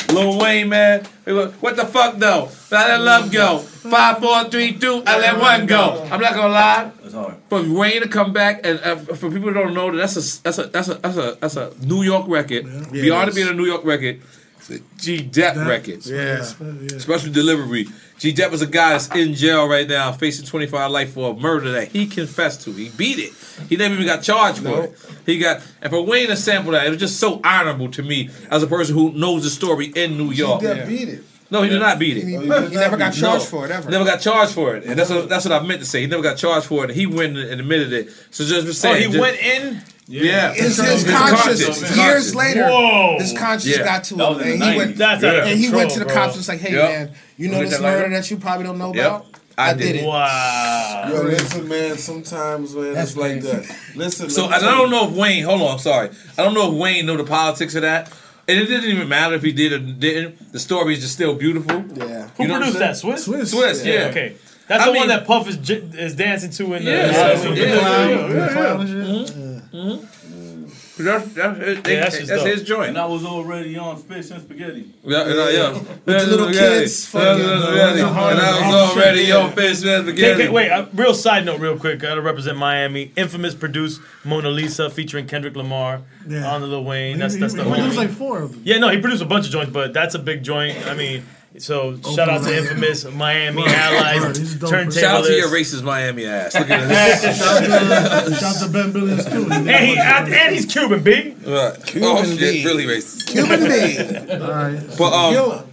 Lil 0.10 0.40
Wayne, 0.40 0.70
man. 0.70 1.04
What 1.26 1.76
the 1.76 1.86
fuck 1.86 2.18
though? 2.18 2.50
I 2.72 2.88
let 2.98 3.02
love 3.02 3.32
go. 3.32 3.60
Five, 3.60 4.20
four, 4.20 4.44
three, 4.46 4.74
two. 4.78 5.04
I 5.06 5.20
let 5.20 5.40
one 5.40 5.66
go. 5.68 6.08
I'm 6.12 6.20
not 6.22 6.34
gonna 6.34 6.54
lie. 6.54 6.92
That's 7.02 7.14
hard. 7.14 7.36
For 7.50 7.62
Wayne 7.64 8.02
to 8.02 8.08
come 8.08 8.34
back 8.34 8.66
and 8.66 8.80
uh, 8.80 8.96
for 8.98 9.30
people 9.30 9.50
who 9.50 9.54
don't 9.54 9.74
know 9.74 9.96
that's 9.96 10.16
a 10.16 10.44
that's 10.44 10.58
a 10.58 10.64
that's 10.68 10.88
a 10.90 10.94
that's 10.96 11.18
a 11.18 11.38
that's 11.40 11.56
a 11.56 11.74
New 11.82 12.04
York 12.04 12.26
record. 12.28 12.92
Beyond 12.92 13.30
it 13.30 13.36
being 13.36 13.48
a 13.50 13.54
New 13.54 13.66
York 13.66 13.84
record, 13.86 14.22
it's 14.58 14.70
a 14.70 14.80
G 14.98 15.22
Dep 15.22 15.56
record. 15.58 16.06
Yeah. 16.06 16.44
Yeah. 16.60 16.98
Special 17.00 17.32
delivery. 17.32 17.88
G 18.18 18.32
Dep 18.32 18.52
is 18.52 18.62
a 18.64 18.68
guy 18.68 18.92
that's 18.92 19.10
in 19.16 19.36
jail 19.36 19.68
right 19.68 19.88
now, 19.88 20.12
facing 20.12 20.46
25 20.46 20.90
life 20.92 21.14
for 21.14 21.34
a 21.34 21.36
murder 21.36 21.72
that 21.74 21.90
he 21.90 22.08
confessed 22.08 22.62
to. 22.64 22.72
He 22.74 22.90
beat 22.90 23.20
it. 23.20 23.32
He 23.70 23.76
never 23.76 23.94
even 23.94 24.08
got 24.08 24.24
charged 24.24 24.60
for 24.60 24.86
it. 24.86 25.00
He 25.26 25.38
got 25.38 25.62
and 25.82 25.92
for 25.92 26.02
Wayne 26.04 26.28
to 26.28 26.36
sample 26.36 26.72
that, 26.72 26.88
it 26.88 26.90
was 26.90 27.00
just 27.00 27.20
so 27.20 27.40
honorable 27.44 27.90
to 27.92 28.02
me 28.02 28.30
as 28.50 28.64
a 28.64 28.68
person 28.68 28.96
who 28.96 29.12
knows 29.12 29.44
the 29.44 29.50
story 29.52 29.88
in 29.96 30.18
New 30.18 30.32
York. 30.32 30.62
He 30.62 30.68
got 30.68 30.88
beat 30.88 31.10
it. 31.10 31.24
No, 31.50 31.62
he 31.62 31.70
did 31.70 31.80
not 31.80 31.98
beat 31.98 32.18
it. 32.18 32.24
He, 32.26 32.32
he 32.32 32.40
never 32.76 32.98
got 32.98 33.14
charged 33.14 33.22
No. 33.22 33.40
for 33.60 33.66
it 33.66 33.72
ever. 33.72 33.90
Never 33.90 34.04
got 34.04 34.20
charged 34.20 34.52
for 34.52 34.76
it, 34.76 34.84
and 34.84 34.98
that's 35.00 35.10
what 35.10 35.30
that's 35.30 35.46
what 35.46 35.54
I 35.54 35.66
meant 35.66 35.80
to 35.82 35.86
say. 35.86 36.02
He 36.02 36.08
never 36.08 36.24
got 36.24 36.38
charged 36.38 36.66
for 36.66 36.84
it. 36.84 36.90
and 36.90 37.00
He 37.00 37.06
went 37.06 37.38
and 37.38 37.62
admitted 37.62 37.94
it. 37.94 38.10
So 38.32 38.44
just 38.44 38.68
oh, 38.68 38.72
saying, 38.72 38.72
Oh, 38.72 38.72
saying, 38.72 38.98
he 39.12 39.18
just- 39.18 39.22
went 39.22 39.38
in. 39.40 39.82
Yeah, 40.10 40.54
It's 40.56 40.78
his 40.78 41.04
His 41.04 41.04
conscience. 41.04 41.66
conscience. 41.66 41.98
Years 41.98 42.34
later, 42.34 42.64
Whoa. 42.66 43.18
his 43.20 43.38
conscience 43.38 43.78
Yeah. 43.78 43.84
got 43.84 44.06
to 44.06 44.16
him, 44.16 44.40
and 44.40 44.64
he 44.64 44.78
went. 44.78 44.96
That's 44.98 45.22
Yeah. 45.22 45.46
And 45.46 45.60
he 45.60 45.66
control, 45.66 45.80
went 45.82 45.92
to 45.92 46.00
the 46.00 46.06
cops 46.06 46.28
and 46.34 46.38
was 46.38 46.48
like, 46.48 46.62
"Hey 46.62 46.72
Yep. 46.74 46.90
man, 46.90 47.12
you 47.38 47.50
know 47.50 47.60
this 47.62 47.72
get 47.72 47.82
that 47.82 47.84
murder 47.84 48.10
that 48.16 48.30
you 48.32 48.38
probably 48.38 48.66
don't 48.66 48.78
know 48.78 48.94
Yep. 48.94 49.06
about? 49.06 49.26
I 49.60 49.70
I 49.70 49.74
did 49.74 49.80
did 49.84 49.96
it. 49.98 50.02
it." 50.04 50.08
Wow. 50.08 51.10
Yo, 51.10 51.22
listen, 51.24 51.68
man. 51.68 51.98
Sometimes, 51.98 52.76
man, 52.76 52.94
That's 52.94 53.12
it's 53.12 53.18
like 53.18 53.42
that. 53.42 53.76
Listen. 53.96 54.30
So 54.30 54.46
and 54.46 54.54
I 54.56 54.60
don't 54.78 54.92
know 54.92 55.08
if 55.10 55.12
Wayne. 55.16 55.44
Hold 55.46 55.62
on, 55.62 55.72
I'm 55.74 55.80
sorry. 55.80 56.10
I 56.38 56.44
don't 56.44 56.54
know 56.54 56.72
if 56.72 56.78
Wayne 56.80 57.06
know 57.06 57.18
the 57.18 57.24
politics 57.24 57.74
of 57.76 57.82
that. 57.84 58.12
And 58.50 58.58
it 58.58 58.68
didn't 58.68 58.90
even 58.90 59.10
matter 59.10 59.36
if 59.36 59.44
he 59.44 59.52
did 59.52 59.74
or 59.74 59.80
didn't. 59.80 60.54
The 60.54 60.60
story 60.60 60.94
is 60.94 61.02
just 61.02 61.14
still 61.14 61.36
beautiful. 61.36 61.84
Yeah. 61.96 62.30
Who 62.38 62.44
You 62.44 62.48
know 62.50 62.58
produced 62.60 62.80
that? 62.80 62.96
Swiss. 62.98 63.26
Swiss. 63.26 63.52
Swiss, 63.52 63.84
yeah. 63.86 64.08
Okay. 64.12 64.36
That's 64.70 64.84
I 64.84 64.86
the 64.88 64.92
mean- 64.94 65.00
one 65.02 65.08
that 65.10 65.26
Puff 65.26 65.50
is 65.50 65.58
j- 65.58 65.84
is 65.94 66.14
dancing 66.16 66.52
to 66.52 66.74
in 66.76 66.86
the. 66.86 66.92
Yeah, 66.92 66.98
uh, 66.98 67.12
yeah, 67.12 67.42
in 67.42 67.56
the- 67.56 67.60
yeah, 67.62 67.80
Clown, 67.80 68.10
yeah, 68.10 68.28
the 68.28 69.34
yeah. 69.38 69.47
Clown 69.72 70.08
and 70.24 70.70
shit. 70.72 71.06
That's, 71.06 71.34
that's, 71.34 71.58
his, 71.60 71.78
Yeah, 71.78 72.00
that's 72.02 72.28
that's 72.28 72.44
his 72.44 72.64
joint. 72.64 72.90
And 72.90 72.98
I 72.98 73.06
was 73.06 73.24
already 73.26 73.78
on 73.78 73.98
fish 73.98 74.32
and 74.32 74.42
spaghetti. 74.42 74.94
Yeah, 75.04 75.28
yeah, 75.28 75.50
yeah. 75.50 75.72
With 75.74 76.06
the 76.06 76.28
little 76.28 76.48
kids, 76.52 77.14
Yeah, 77.14 77.20
fucking, 77.22 77.44
yeah, 77.44 77.52
uh, 77.52 77.74
yeah. 77.76 77.94
the 77.94 78.08
And 78.08 78.40
I 78.40 78.72
was 78.82 78.98
already 78.98 79.22
yeah. 79.24 79.36
on 79.38 79.52
fish 79.54 79.84
and 79.84 80.08
spaghetti. 80.08 80.44
okay, 80.44 80.50
wait, 80.50 80.70
a 80.70 80.90
real 80.94 81.14
side 81.14 81.46
note, 81.46 81.60
real 81.60 81.78
quick. 81.78 82.00
Gotta 82.00 82.22
represent 82.22 82.58
Miami. 82.58 83.12
Infamous 83.16 83.56
produced 83.56 84.02
Mona 84.24 84.50
Lisa 84.50 84.90
featuring 84.90 85.28
Kendrick 85.28 85.56
Lamar 85.56 86.02
Yeah. 86.28 86.46
on 86.52 86.62
the 86.62 86.68
Lil 86.68 86.84
Wayne. 86.84 87.16
He- 87.16 87.20
That's 87.22 87.34
he- 87.36 87.40
that's 87.40 87.54
the 87.54 87.64
he 87.64 87.70
produced 87.74 87.98
like 87.98 88.10
four 88.12 88.42
of 88.44 88.52
them. 88.52 88.62
Yeah, 88.64 88.78
no, 88.80 88.90
he 88.90 89.00
produced 89.00 89.22
a 89.24 89.26
bunch 89.26 89.46
of 89.46 89.52
joints, 89.52 89.72
but 89.72 89.94
that's 89.94 90.16
a 90.16 90.20
big 90.20 90.44
joint. 90.44 90.86
I 90.88 90.94
mean, 90.94 91.24
so 91.60 91.98
shout 92.16 92.30
out 92.30 92.44
to 92.44 92.56
Infamous 92.58 93.06
Miami 93.12 93.62
Word. 93.64 93.72
Allies 93.72 94.22
Word. 94.22 94.38
He's 94.38 94.56
a 94.56 94.60
Turntable. 94.68 94.92
Shout 94.92 95.22
out 95.22 95.26
to 95.26 95.34
your 95.34 95.48
racist 95.50 95.84
Miami 95.84 96.26
ass. 96.26 96.54
Look 96.60 96.70
at 96.70 96.88
this. 96.88 97.38
Shout 97.38 97.64
out 97.64 98.26
to- 98.28 98.36
shout 98.36 98.56
to 98.64 98.70
Ben 98.70 98.92
Billions 98.92 99.26
too. 99.26 99.48
And, 99.52 99.70
he, 99.70 99.98
and 99.98 100.54
he's 100.56 100.66
Cuban, 100.66 101.02
B. 101.04 101.36
Right. 101.46 101.86
Cuban 101.86 102.10
oh 102.10 102.24
shit, 102.24 102.40
B. 102.40 102.66
really 102.66 102.86
racist. 102.86 103.28
Cuban 103.28 103.60
B. 103.62 104.34
All 104.34 104.50
right. 104.52 104.80
But 104.98 105.14
um, 105.14 105.66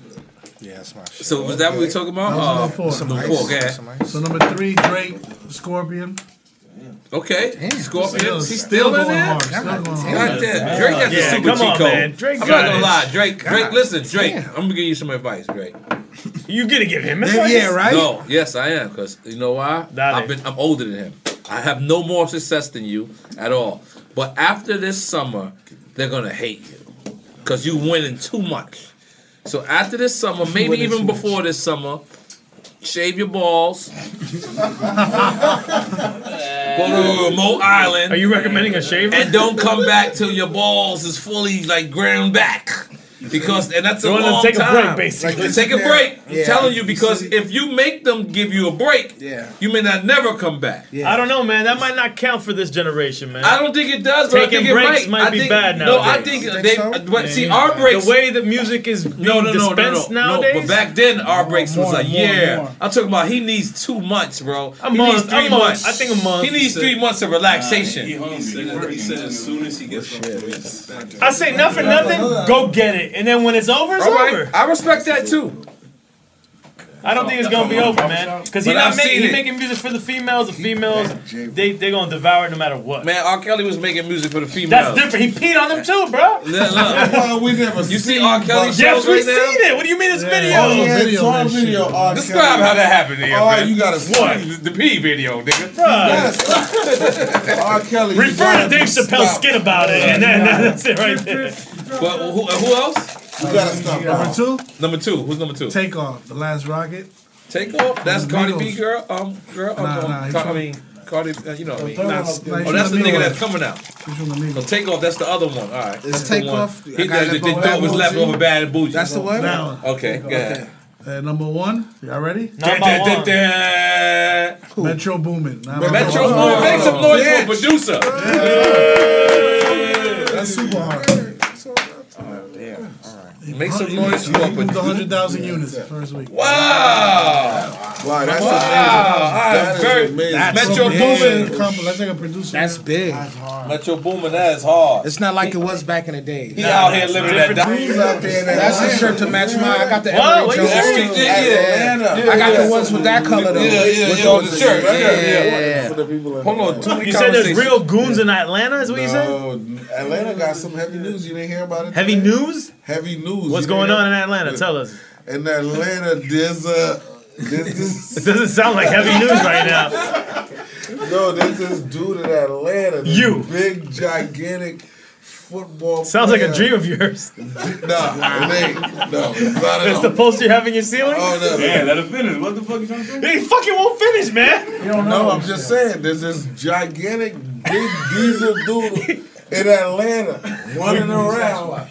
Yeah, 0.61 0.77
that's 0.77 0.94
my 0.94 1.05
shit. 1.12 1.27
so 1.27 1.43
was 1.43 1.59
that 1.59 1.70
what 1.73 1.81
we 1.81 1.89
talking 1.89 2.09
about? 2.11 2.31
That 2.31 2.36
was 2.36 2.47
Uh, 3.01 3.05
number 3.05 3.27
four. 3.27 3.27
Number 3.27 3.27
four. 3.28 3.44
Okay. 3.44 4.05
So 4.06 4.20
number 4.20 4.39
three, 4.55 4.74
Drake, 4.74 5.19
Scorpion. 5.51 6.16
Okay. 7.12 7.52
Scorpion. 7.70 8.20
Still- 8.20 8.36
He's 8.36 8.61
still 8.61 8.69
still 8.69 8.86
in 8.89 8.93
going 8.94 9.09
there. 9.09 9.24
hard, 9.24 9.43
still 9.44 9.62
going 9.65 9.85
hard. 9.85 10.15
God 10.15 10.40
damn. 10.40 10.78
Drake 10.81 10.90
got 10.93 11.11
the 11.11 11.16
Yeah, 11.16 11.31
super 11.31 11.48
come 11.48 11.59
cheat 11.59 11.66
on, 11.69 11.78
code. 11.78 11.93
man. 11.93 12.11
Drake 12.12 12.40
I'm 12.43 12.48
not 12.48 12.65
gonna 12.66 12.81
lie, 12.81 13.09
Drake. 13.12 13.39
Drake, 13.39 13.73
listen, 13.73 14.02
Drake. 14.02 14.35
damn. 14.35 14.48
I'm 14.51 14.55
gonna 14.62 14.69
give 14.74 14.85
you 14.85 14.94
some 14.94 15.11
advice, 15.11 15.47
Drake. 15.47 15.74
You 16.48 16.66
gonna 16.66 16.85
give 16.86 17.02
him 17.05 17.23
Yeah, 17.23 17.28
advice? 17.28 17.52
yeah, 17.52 17.66
right? 17.74 17.93
No, 17.94 18.23
yes, 18.28 18.55
I 18.56 18.69
am, 18.70 18.89
because 18.89 19.19
you 19.24 19.36
know 19.36 19.52
why? 19.52 19.86
I've 19.97 20.27
been 20.28 20.40
I'm 20.44 20.59
older 20.59 20.85
than 20.85 20.94
him. 20.97 21.12
I 21.48 21.61
have 21.61 21.81
no 21.82 22.02
more 22.02 22.27
success 22.28 22.69
than 22.70 22.85
you 22.85 23.11
at 23.39 23.52
all. 23.52 23.82
But 24.15 24.35
after 24.39 24.77
this 24.78 25.02
summer, 25.02 25.52
they're 25.94 26.09
gonna 26.09 26.32
hate 26.32 26.62
you. 26.70 26.78
Cause 27.44 27.66
you 27.66 27.77
winning 27.77 28.19
too 28.19 28.40
much. 28.43 28.86
So 29.44 29.65
after 29.66 29.97
this 29.98 30.15
summer, 30.15 30.47
maybe 30.47 30.78
even 30.78 30.98
too 30.98 31.05
much. 31.05 31.16
before 31.23 31.43
this 31.43 31.62
summer, 31.62 31.98
shave 32.81 33.19
your 33.19 33.27
balls. 33.28 33.90
Go 36.76 36.86
to 36.88 37.22
a 37.24 37.30
remote 37.30 37.60
island. 37.62 38.12
Are 38.12 38.16
you 38.16 38.32
recommending 38.32 38.74
a 38.74 38.82
shaver? 38.82 39.14
And 39.14 39.32
don't 39.32 39.59
come 39.59 39.84
back 39.84 40.14
till 40.14 40.30
your 40.30 40.48
balls 40.48 41.05
is 41.05 41.18
fully 41.18 41.64
like 41.64 41.90
ground 41.90 42.32
back. 42.32 42.70
Because 43.30 43.72
and 43.72 43.84
that's 43.84 44.05
a 44.05 44.09
You 44.09 44.12
want 44.12 44.24
to 44.24 44.30
long 44.30 44.42
take 44.42 44.56
a 44.56 44.59
time. 44.59 44.94
break, 44.94 44.96
basically. 44.96 45.51
Take 45.52 45.70
a 45.72 45.78
break. 45.78 46.18
I'm 46.28 46.34
Yeah. 46.36 46.44
telling 46.44 46.74
you 46.74 46.84
because 46.84 47.22
if 47.22 47.51
you 47.52 47.70
make 47.72 48.05
them 48.05 48.24
give 48.32 48.52
you 48.52 48.68
a 48.68 48.70
break, 48.72 49.14
Yeah. 49.18 49.46
you 49.60 49.72
may 49.72 49.82
not 49.82 50.05
never 50.05 50.34
come 50.34 50.60
back. 50.60 50.86
I 50.92 51.16
don't 51.16 51.28
know, 51.28 51.42
man. 51.42 51.64
That 51.64 51.78
might 51.80 51.96
not 51.96 52.16
count 52.16 52.42
for 52.42 52.52
this 52.52 52.70
generation, 52.70 53.32
man. 53.32 53.44
I 53.44 53.59
don't 53.59 53.74
think 53.74 53.90
it 53.92 54.02
does. 54.02 54.30
But 54.30 54.36
I 54.42 54.44
Taking 54.46 54.59
think 54.59 54.68
it 54.70 54.72
breaks 54.74 55.06
might. 55.06 55.10
might 55.10 55.26
I 55.26 55.30
be 55.30 55.38
think- 55.38 55.51
bad 55.51 55.78
now. 55.78 55.86
No, 55.86 56.01
I 56.01 56.22
think 56.22 56.44
they. 56.44 56.76
But 57.06 57.28
see, 57.28 57.48
our 57.48 57.74
breaks. 57.74 58.05
The 58.05 58.10
way 58.10 58.30
that 58.30 58.46
music 58.46 58.86
is 58.88 59.05
being 59.05 59.22
No, 59.22 59.40
no, 59.40 59.52
no, 59.52 59.52
no, 59.52 59.52
no, 59.70 59.74
dispensed 59.74 60.10
no. 60.10 60.20
nowadays. 60.20 60.55
But 60.55 60.68
back 60.68 60.94
then, 60.94 61.20
our 61.20 61.44
breaks 61.44 61.76
was 61.76 61.92
like, 61.92 62.06
a 62.06 62.09
more, 62.09 62.20
year. 62.20 62.56
more. 62.59 62.70
I'm 62.80 62.90
talking 62.90 63.09
about 63.09 63.28
he 63.28 63.40
needs 63.40 63.84
two 63.84 64.01
months, 64.01 64.40
bro. 64.40 64.74
A 64.82 64.90
he 64.90 64.96
month, 64.96 65.12
needs 65.14 65.22
three 65.28 65.46
a 65.46 65.51
month. 65.51 65.62
months. 65.62 65.86
I 65.86 65.92
think 65.92 66.10
a 66.20 66.24
month. 66.24 66.44
He 66.44 66.51
needs 66.51 66.74
three 66.74 66.98
months 66.98 67.22
of 67.22 67.30
relaxation. 67.30 68.06
He 68.06 68.14
said, 68.42 68.90
he 68.90 68.98
said 68.98 69.18
as 69.18 69.44
soon 69.44 69.64
as 69.66 69.78
he 69.78 69.86
gets 69.86 70.09
from 70.09 70.20
police. 70.22 70.90
I 71.20 71.30
say 71.30 71.56
nothing, 71.56 71.86
nothing. 71.86 72.20
Go 72.46 72.68
get 72.68 72.94
it, 72.94 73.13
and 73.14 73.26
then 73.26 73.42
when 73.44 73.54
it's 73.54 73.68
over, 73.68 73.96
it's 73.96 74.04
All 74.06 74.12
right, 74.14 74.34
over. 74.34 74.50
I 74.54 74.64
respect 74.66 75.04
that 75.06 75.26
too. 75.26 75.62
I 77.06 77.12
don't 77.12 77.28
think 77.28 77.38
it's 77.38 77.50
gonna 77.50 77.68
be 77.68 77.76
over, 77.78 78.00
man. 78.08 78.42
Because 78.44 78.64
he's 78.64 78.72
But 78.72 78.78
not 78.80 78.86
I've 78.92 78.96
making 78.96 79.12
seen 79.12 79.22
he 79.24 79.28
it. 79.28 79.32
making 79.32 79.58
music 79.58 79.76
for 79.76 79.90
the 79.90 80.00
females. 80.00 80.46
The 80.46 80.54
females, 80.54 81.12
they 81.30 81.72
they 81.72 81.90
gonna 81.90 82.08
devour 82.10 82.46
it 82.46 82.50
no 82.50 82.56
matter 82.56 82.78
what. 82.78 83.04
Man, 83.04 83.22
R. 83.26 83.40
Kelly 83.42 83.62
was 83.62 83.76
making 83.76 84.08
music 84.08 84.32
for 84.32 84.40
the 84.40 84.46
females. 84.46 84.70
That's 84.96 85.12
different. 85.12 85.26
He 85.26 85.30
peed 85.52 85.60
on 85.60 85.68
them 85.68 85.84
too, 85.84 86.08
bro. 86.10 86.40
Look, 86.46 86.72
look. 86.72 87.42
we 87.42 87.52
never 87.52 87.82
You 87.82 87.98
see 87.98 88.18
R. 88.18 88.40
Kelly 88.40 88.68
shows 88.68 88.80
Yes, 88.80 89.06
we 89.06 89.12
right 89.18 89.26
now? 89.26 89.32
seen 89.52 89.60
it. 89.70 89.76
What 89.76 89.82
do 89.82 89.88
you 89.90 89.98
mean 89.98 90.12
it's 90.12 90.22
video? 90.22 90.56
Oh, 90.56 90.72
yeah, 90.72 90.98
it's 91.00 91.20
on 91.20 91.48
video. 91.48 91.92
R. 91.92 92.14
Describe 92.14 92.40
Kelly. 92.42 92.62
how 92.62 92.72
that 92.74 92.86
happened 92.90 93.18
to 93.20 93.28
you, 93.28 93.34
Oh, 93.34 93.50
man. 93.50 93.68
you 93.68 93.76
gotta 93.76 93.98
what? 94.18 94.64
The 94.64 94.70
P 94.70 94.96
video, 94.98 95.42
nigga. 95.42 95.76
R. 97.66 97.80
Kelly. 97.80 98.14
you 98.14 98.20
Refer 98.22 98.44
gotta 98.44 98.68
to 98.70 98.78
Dave 98.78 98.88
stop. 98.88 99.08
Chappelle's 99.08 99.34
skit 99.34 99.56
about 99.56 99.90
it, 99.90 100.02
and 100.02 100.22
then 100.22 100.44
that's 100.62 100.86
it 100.86 100.98
right 100.98 101.18
there. 101.18 101.52
But 101.89 102.32
who, 102.32 102.47
who 102.47 102.74
else? 102.74 103.43
You 103.43 103.52
gotta 103.52 103.77
stop. 103.77 104.02
Number 104.02 104.32
two, 104.35 104.59
Number 104.81 104.97
two. 104.98 105.16
Who's 105.16 105.39
number 105.39 105.55
two? 105.55 105.70
Takeoff, 105.70 106.24
The 106.27 106.35
Last 106.35 106.66
Rocket. 106.66 107.06
Takeoff. 107.51 108.02
That's 108.05 108.24
The 108.24 108.32
Cardi 108.32 108.56
B 108.59 108.73
girl. 108.74 109.05
Um, 109.11 109.36
girl. 109.55 109.74
Nah, 109.77 110.01
um, 110.02 110.11
nah, 110.11 110.31
Car- 110.31 110.48
I 110.48 110.52
mean, 110.52 110.74
Cardi. 111.06 111.32
Uh, 111.47 111.52
you 111.52 111.65
know 111.65 111.74
what 111.74 111.82
I 111.82 111.86
mean. 111.86 111.97
third 111.97 112.06
Nah, 112.09 112.23
one 112.23 112.35
up 112.35 112.40
there. 112.43 112.66
oh, 112.66 112.73
that's 112.73 112.90
the 112.90 112.97
He's 112.97 112.98
from 112.98 113.02
the 113.02 113.09
nigga 113.09 113.19
that's 113.20 113.39
coming 113.39 113.62
out. 113.62 113.78
He's 113.78 114.16
from 114.16 114.28
the 114.28 114.35
Migos. 114.36 114.55
So 114.55 114.61
take 114.62 114.89
off. 114.89 115.01
That's 115.01 115.16
the 115.19 115.28
other 115.28 115.47
one. 115.47 115.59
All 115.59 115.69
right. 115.70 116.01
That's 116.01 116.23
the 116.28 116.40
Take. 116.40 116.48
Off, 116.51 116.85
He, 116.85 117.06
got 117.06 117.27
the, 117.31 117.39
the, 117.39 117.39
that 117.39 117.43
boy 117.55 117.61
thought 117.61 117.81
was 117.82 117.90
Bad 117.93 117.98
left 117.98 118.15
Bougie. 118.15 118.28
over 118.28 118.39
bad 118.39 118.62
and 118.65 118.73
bougie. 118.73 118.93
That's 118.93 119.12
the 119.12 119.20
one? 119.20 119.43
That 119.43 119.62
one. 119.65 119.78
Okay. 119.94 120.19
Go 120.19 120.28
ahead. 120.28 120.70
Uh, 121.06 121.20
number 121.20 121.44
one, 121.47 121.86
y'all 122.02 122.19
ready? 122.20 122.47
Number 122.56 122.78
Da, 122.78 122.81
da, 123.05 123.15
one. 123.15 123.24
da, 123.27 124.56
da. 124.74 124.82
Metro 124.82 125.19
Boomin. 125.19 125.61
Nah, 125.61 125.78
Metro 125.90 126.23
Boomin. 126.23 126.35
Boomin. 126.35 126.61
Make 126.62 126.81
some 126.81 127.02
noise 127.02 127.27
for 127.27 127.43
a 127.43 127.47
producer. 127.47 128.01
Make 133.55 133.72
some 133.72 133.94
noise 133.94 134.28
a 134.28 134.32
moved 134.32 134.74
100,000 134.74 135.44
units 135.44 135.72
the 135.72 135.82
first 135.85 136.12
week. 136.12 136.28
Wow. 136.31 137.93
Wow, 138.06 138.26
that's 138.26 138.40
Wow. 138.44 138.51
amazing. 138.51 138.72
That 138.74 139.55
That 139.55 139.74
is 139.74 139.76
is 139.78 139.82
very- 139.85 140.06
amazing. 140.09 140.32
That's 140.39 140.68
Metro 140.68 140.89
big. 140.90 140.98
Boomin. 140.98 141.59
Come, 141.59 141.85
Let's 141.85 141.98
take 141.98 142.09
a 142.10 142.14
producer. 142.14 142.52
That's 142.52 142.78
big. 142.78 143.14
Metro 143.68 143.97
Boomin. 143.97 144.32
That 144.32 144.56
is 144.59 144.62
hard. 144.62 145.06
It's 145.06 145.20
not 145.20 145.35
like 145.35 145.55
it 145.55 145.59
was 145.59 145.82
back 145.82 146.09
in 146.09 146.14
the 146.14 146.20
day. 146.20 146.52
He 146.55 146.64
out 146.64 146.94
here 146.94 147.06
living 147.06 147.35
that 147.35 147.55
diamond. 147.56 148.01
Out 148.01 148.22
there 148.22 148.40
in 148.40 148.47
That's 148.47 148.81
the 148.81 148.90
shirt 148.97 149.18
to 149.18 149.26
match 149.26 149.55
mine. 149.56 149.64
I 149.64 149.89
got 149.89 150.05
the 150.05 150.12
What? 150.12 150.36
Emory 150.36 150.47
What 150.47 150.56
you 150.56 150.62
Jones 150.62 150.72
say? 150.72 151.09
too. 151.09 151.22
Yeah, 151.22 151.40
yeah, 151.40 151.94
Atlanta. 151.94 152.32
I 152.32 152.39
got 152.39 152.52
Yeah. 152.52 152.64
the 152.64 152.70
ones 152.70 152.93
with 152.93 153.02
that 153.05 153.24
color 153.24 153.52
though. 153.52 153.60
Yeah, 153.60 153.85
yeah, 153.85 154.09
with 154.09 154.18
yeah, 154.24 154.36
with 154.36 154.51
the 154.51 154.56
shirt. 154.59 154.85
Yeah, 154.85 154.90
yeah. 155.01 155.89
For 155.89 155.94
the 155.94 156.05
people 156.05 156.43
Hold 156.43 156.47
on, 156.60 156.68
Atlanta. 156.68 156.82
too 156.82 156.94
many 156.94 157.06
You 157.06 157.12
said 157.12 157.32
there's 157.35 157.56
real 157.59 157.81
goons 157.81 158.18
in 158.18 158.28
Atlanta. 158.31 158.76
Is 158.81 158.90
what 158.90 159.01
you 159.01 159.09
said? 159.09 159.28
No, 159.28 159.60
Atlanta 159.97 160.35
got 160.35 160.56
some 160.56 160.74
heavy 160.74 160.98
news. 160.98 161.26
You 161.26 161.35
didn't 161.35 161.48
hear 161.51 161.64
about 161.64 161.86
it? 161.86 161.94
Heavy 161.94 162.14
today? 162.16 162.28
news. 162.28 162.72
Heavy 162.82 163.16
news. 163.16 163.51
What's 163.51 163.66
going 163.66 163.90
on 163.90 164.06
in 164.06 164.12
Atlanta? 164.12 164.56
Tell 164.56 164.76
us. 164.76 164.93
In 165.26 165.47
Atlanta, 165.47 166.16
there's 166.16 166.66
a 166.66 167.01
there's 167.39 167.77
this 167.78 168.16
It 168.19 168.24
doesn't 168.24 168.48
sound 168.48 168.77
like 168.77 168.89
heavy 168.89 169.19
news 169.19 169.31
right 169.31 169.66
now. 169.66 169.89
no, 171.11 171.32
this 171.32 171.61
is 171.61 171.81
dude 171.82 172.19
in 172.20 172.27
Atlanta. 172.31 173.02
You. 173.05 173.44
big 173.51 173.90
gigantic 173.90 174.82
football. 175.20 176.05
Sounds 176.05 176.31
like 176.31 176.40
a 176.40 176.52
dream 176.52 176.73
of 176.74 176.86
yours. 176.86 177.32
Nah, 177.85 178.48
it 178.48 178.52
ain't. 178.52 178.81
No, 179.12 179.32
it's 179.36 179.55
not 179.62 179.81
at 179.82 179.86
It's 179.89 179.97
all. 179.97 180.02
the 180.02 180.11
poster 180.16 180.44
you 180.44 180.51
have 180.51 180.66
in 180.66 180.74
your 180.74 180.82
ceiling. 180.82 181.16
Oh 181.19 181.39
no, 181.40 181.65
Yeah, 181.65 181.82
let 181.82 181.98
it 181.98 182.06
finish. 182.11 182.36
What 182.39 182.55
the 182.55 182.62
fuck 182.62 182.81
you 182.81 182.86
trying 182.86 183.01
to 183.01 183.06
say? 183.06 183.39
He 183.40 183.44
fucking 183.44 183.74
won't 183.74 183.98
finish, 183.98 184.32
man. 184.32 184.86
No, 185.09 185.31
I'm 185.31 185.43
just 185.43 185.69
saying, 185.69 186.02
there's 186.02 186.23
this 186.23 186.47
gigantic 186.56 187.35
big 187.62 187.90
diesel 188.11 188.55
dude 188.66 189.09
in 189.52 189.69
Atlanta 189.69 190.40
running 190.78 191.11
around. 191.11 191.89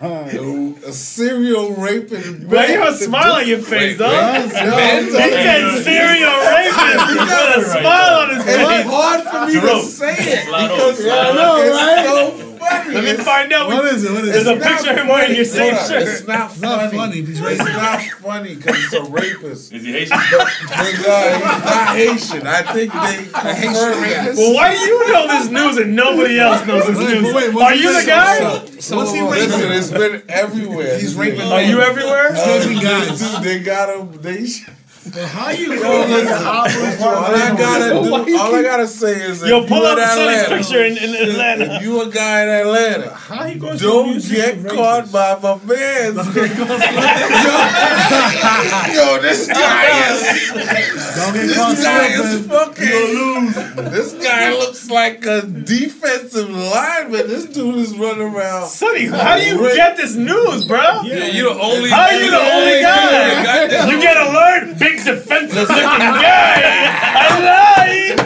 A 0.00 0.92
serial 0.92 1.72
raping. 1.74 2.48
But 2.48 2.68
you 2.68 2.78
have 2.78 2.94
a 2.94 2.96
smile 2.96 3.32
on 3.34 3.46
your 3.48 3.58
face, 3.58 3.98
though. 3.98 4.08
Wait, 4.08 5.04
He 5.04 5.10
said 5.10 5.82
serial 5.82 6.38
rapist 6.38 7.10
with 7.10 7.56
a 7.56 7.64
smile 7.64 8.20
on 8.20 8.28
his 8.34 8.44
face. 8.44 8.56
It's 8.58 8.68
face. 8.68 8.86
hard 8.90 9.22
for 9.22 9.40
me 9.46 9.60
to 9.60 9.82
say 9.82 10.14
it 10.18 10.46
because. 10.46 11.06
I 11.06 11.32
know, 11.34 11.56
right? 11.70 12.57
It's 12.70 12.76
so 12.76 12.82
funny. 12.84 12.94
Let 12.94 13.04
me 13.04 13.10
It's- 13.10 13.24
find 13.26 13.52
out. 13.52 13.68
What 13.68 13.84
is 13.86 14.04
it? 14.04 14.12
What 14.12 14.24
is 14.24 14.30
There's 14.32 14.46
it? 14.46 14.50
a 14.50 14.56
It's 14.56 14.64
not 14.64 14.76
picture 14.76 14.90
of 14.92 14.98
him 14.98 15.08
wearing 15.08 15.36
your 15.36 15.44
same 15.44 15.74
Hold 15.74 15.88
shirt. 15.88 16.02
It's 16.02 16.26
not 16.26 16.50
It's 16.52 16.60
not 16.60 16.92
funny. 16.92 16.96
funny 16.96 17.18
It's 17.20 17.58
not 17.64 18.00
funny 18.22 18.54
because 18.54 18.84
it's 18.84 18.92
a 18.94 19.02
rapist. 19.04 19.72
Is 19.72 19.82
he 19.84 19.92
Haitian? 19.92 20.18
But, 20.30 20.48
but 20.68 21.08
uh, 21.08 21.34
he's 21.38 21.64
not 21.64 21.96
Haitian. 21.96 22.46
I 22.46 22.62
think 22.62 22.92
they 22.92 23.16
confirmed 23.32 24.04
that. 24.04 24.34
Well, 24.36 24.54
why 24.54 24.74
do 24.74 24.80
you 24.80 25.12
know 25.12 25.26
this 25.28 25.50
news 25.50 25.76
and 25.78 25.96
nobody 25.96 26.38
else 26.40 26.66
knows 26.66 26.86
this 26.86 26.96
Wait, 26.98 27.20
news? 27.22 27.32
but 27.32 27.54
wait, 27.54 27.62
Are 27.64 27.74
you 27.74 28.00
the 28.00 28.06
guy? 28.06 28.66
So 28.80 28.96
What's 28.96 29.12
he 29.12 29.22
Listen, 29.22 29.72
it's 29.72 29.90
been 29.90 30.22
everywhere. 30.28 30.98
He's 30.98 31.14
raping 31.14 31.40
Are 31.42 31.62
you 31.62 31.80
everywhere? 31.80 32.32
Uh, 32.34 32.58
raping 32.58 32.78
guys. 32.80 33.18
dude, 33.20 33.42
They 33.42 33.58
got 33.60 33.88
him. 33.94 34.20
They. 34.22 34.46
How 35.14 35.50
you 35.50 35.72
Yo, 35.74 35.82
go 35.82 36.00
listen, 36.06 36.36
all 36.38 37.34
I 37.34 37.54
gotta 37.56 38.02
do, 38.02 38.14
all 38.38 38.54
I 38.54 38.62
gotta 38.62 38.86
say 38.86 39.22
is, 39.22 39.42
Yo, 39.42 39.66
pull 39.66 39.78
you 39.78 39.84
up 39.84 39.98
in 39.98 40.06
Sonny's 40.08 40.42
Atlanta, 40.42 40.56
picture 40.56 40.84
in, 40.84 40.96
in 40.98 41.14
Atlanta. 41.28 41.64
If 41.76 41.82
you 41.82 42.00
a 42.02 42.08
guy 42.10 42.42
in 42.42 42.48
Atlanta, 42.48 43.10
How 43.14 43.46
you 43.46 43.58
going 43.58 43.78
to 43.78 43.82
don't 43.84 44.20
get 44.28 44.66
caught 44.68 45.10
by 45.10 45.38
my 45.42 45.56
man. 45.64 46.16
Yo, 48.94 49.18
this 49.22 49.46
guy 49.52 50.12
is. 50.12 50.20
Don't 51.16 51.34
get 51.34 51.46
This 51.46 51.82
guy 51.84 52.06
is 52.06 52.44
slipping. 52.44 52.48
fucking. 52.48 53.90
This 53.90 54.12
guy 54.14 54.50
looks 54.52 54.90
like 54.90 55.24
a 55.24 55.42
defensive 55.42 56.50
lineman. 56.50 57.26
This 57.28 57.46
dude 57.46 57.76
is 57.76 57.96
running 57.96 58.34
around. 58.34 58.68
Sonny, 58.68 59.06
how 59.06 59.36
do 59.36 59.44
you 59.44 59.58
get 59.74 59.96
this 59.96 60.14
news, 60.14 60.64
bro? 60.64 60.78
Yeah, 61.02 61.26
you 61.26 61.44
the 61.44 61.50
only. 61.60 61.90
How 61.90 62.02
are 62.02 62.12
you 62.12 62.30
the 62.30 62.38
only 62.38 62.80
guy? 62.80 63.42
Goddamn. 63.44 63.88
You 63.90 64.00
get 64.00 64.16
alert, 64.16 64.78
big 64.78 64.97
defensive 65.04 65.68
looking 65.68 65.74
guy. 65.76 66.88
I 67.14 67.28
lied. 67.44 68.18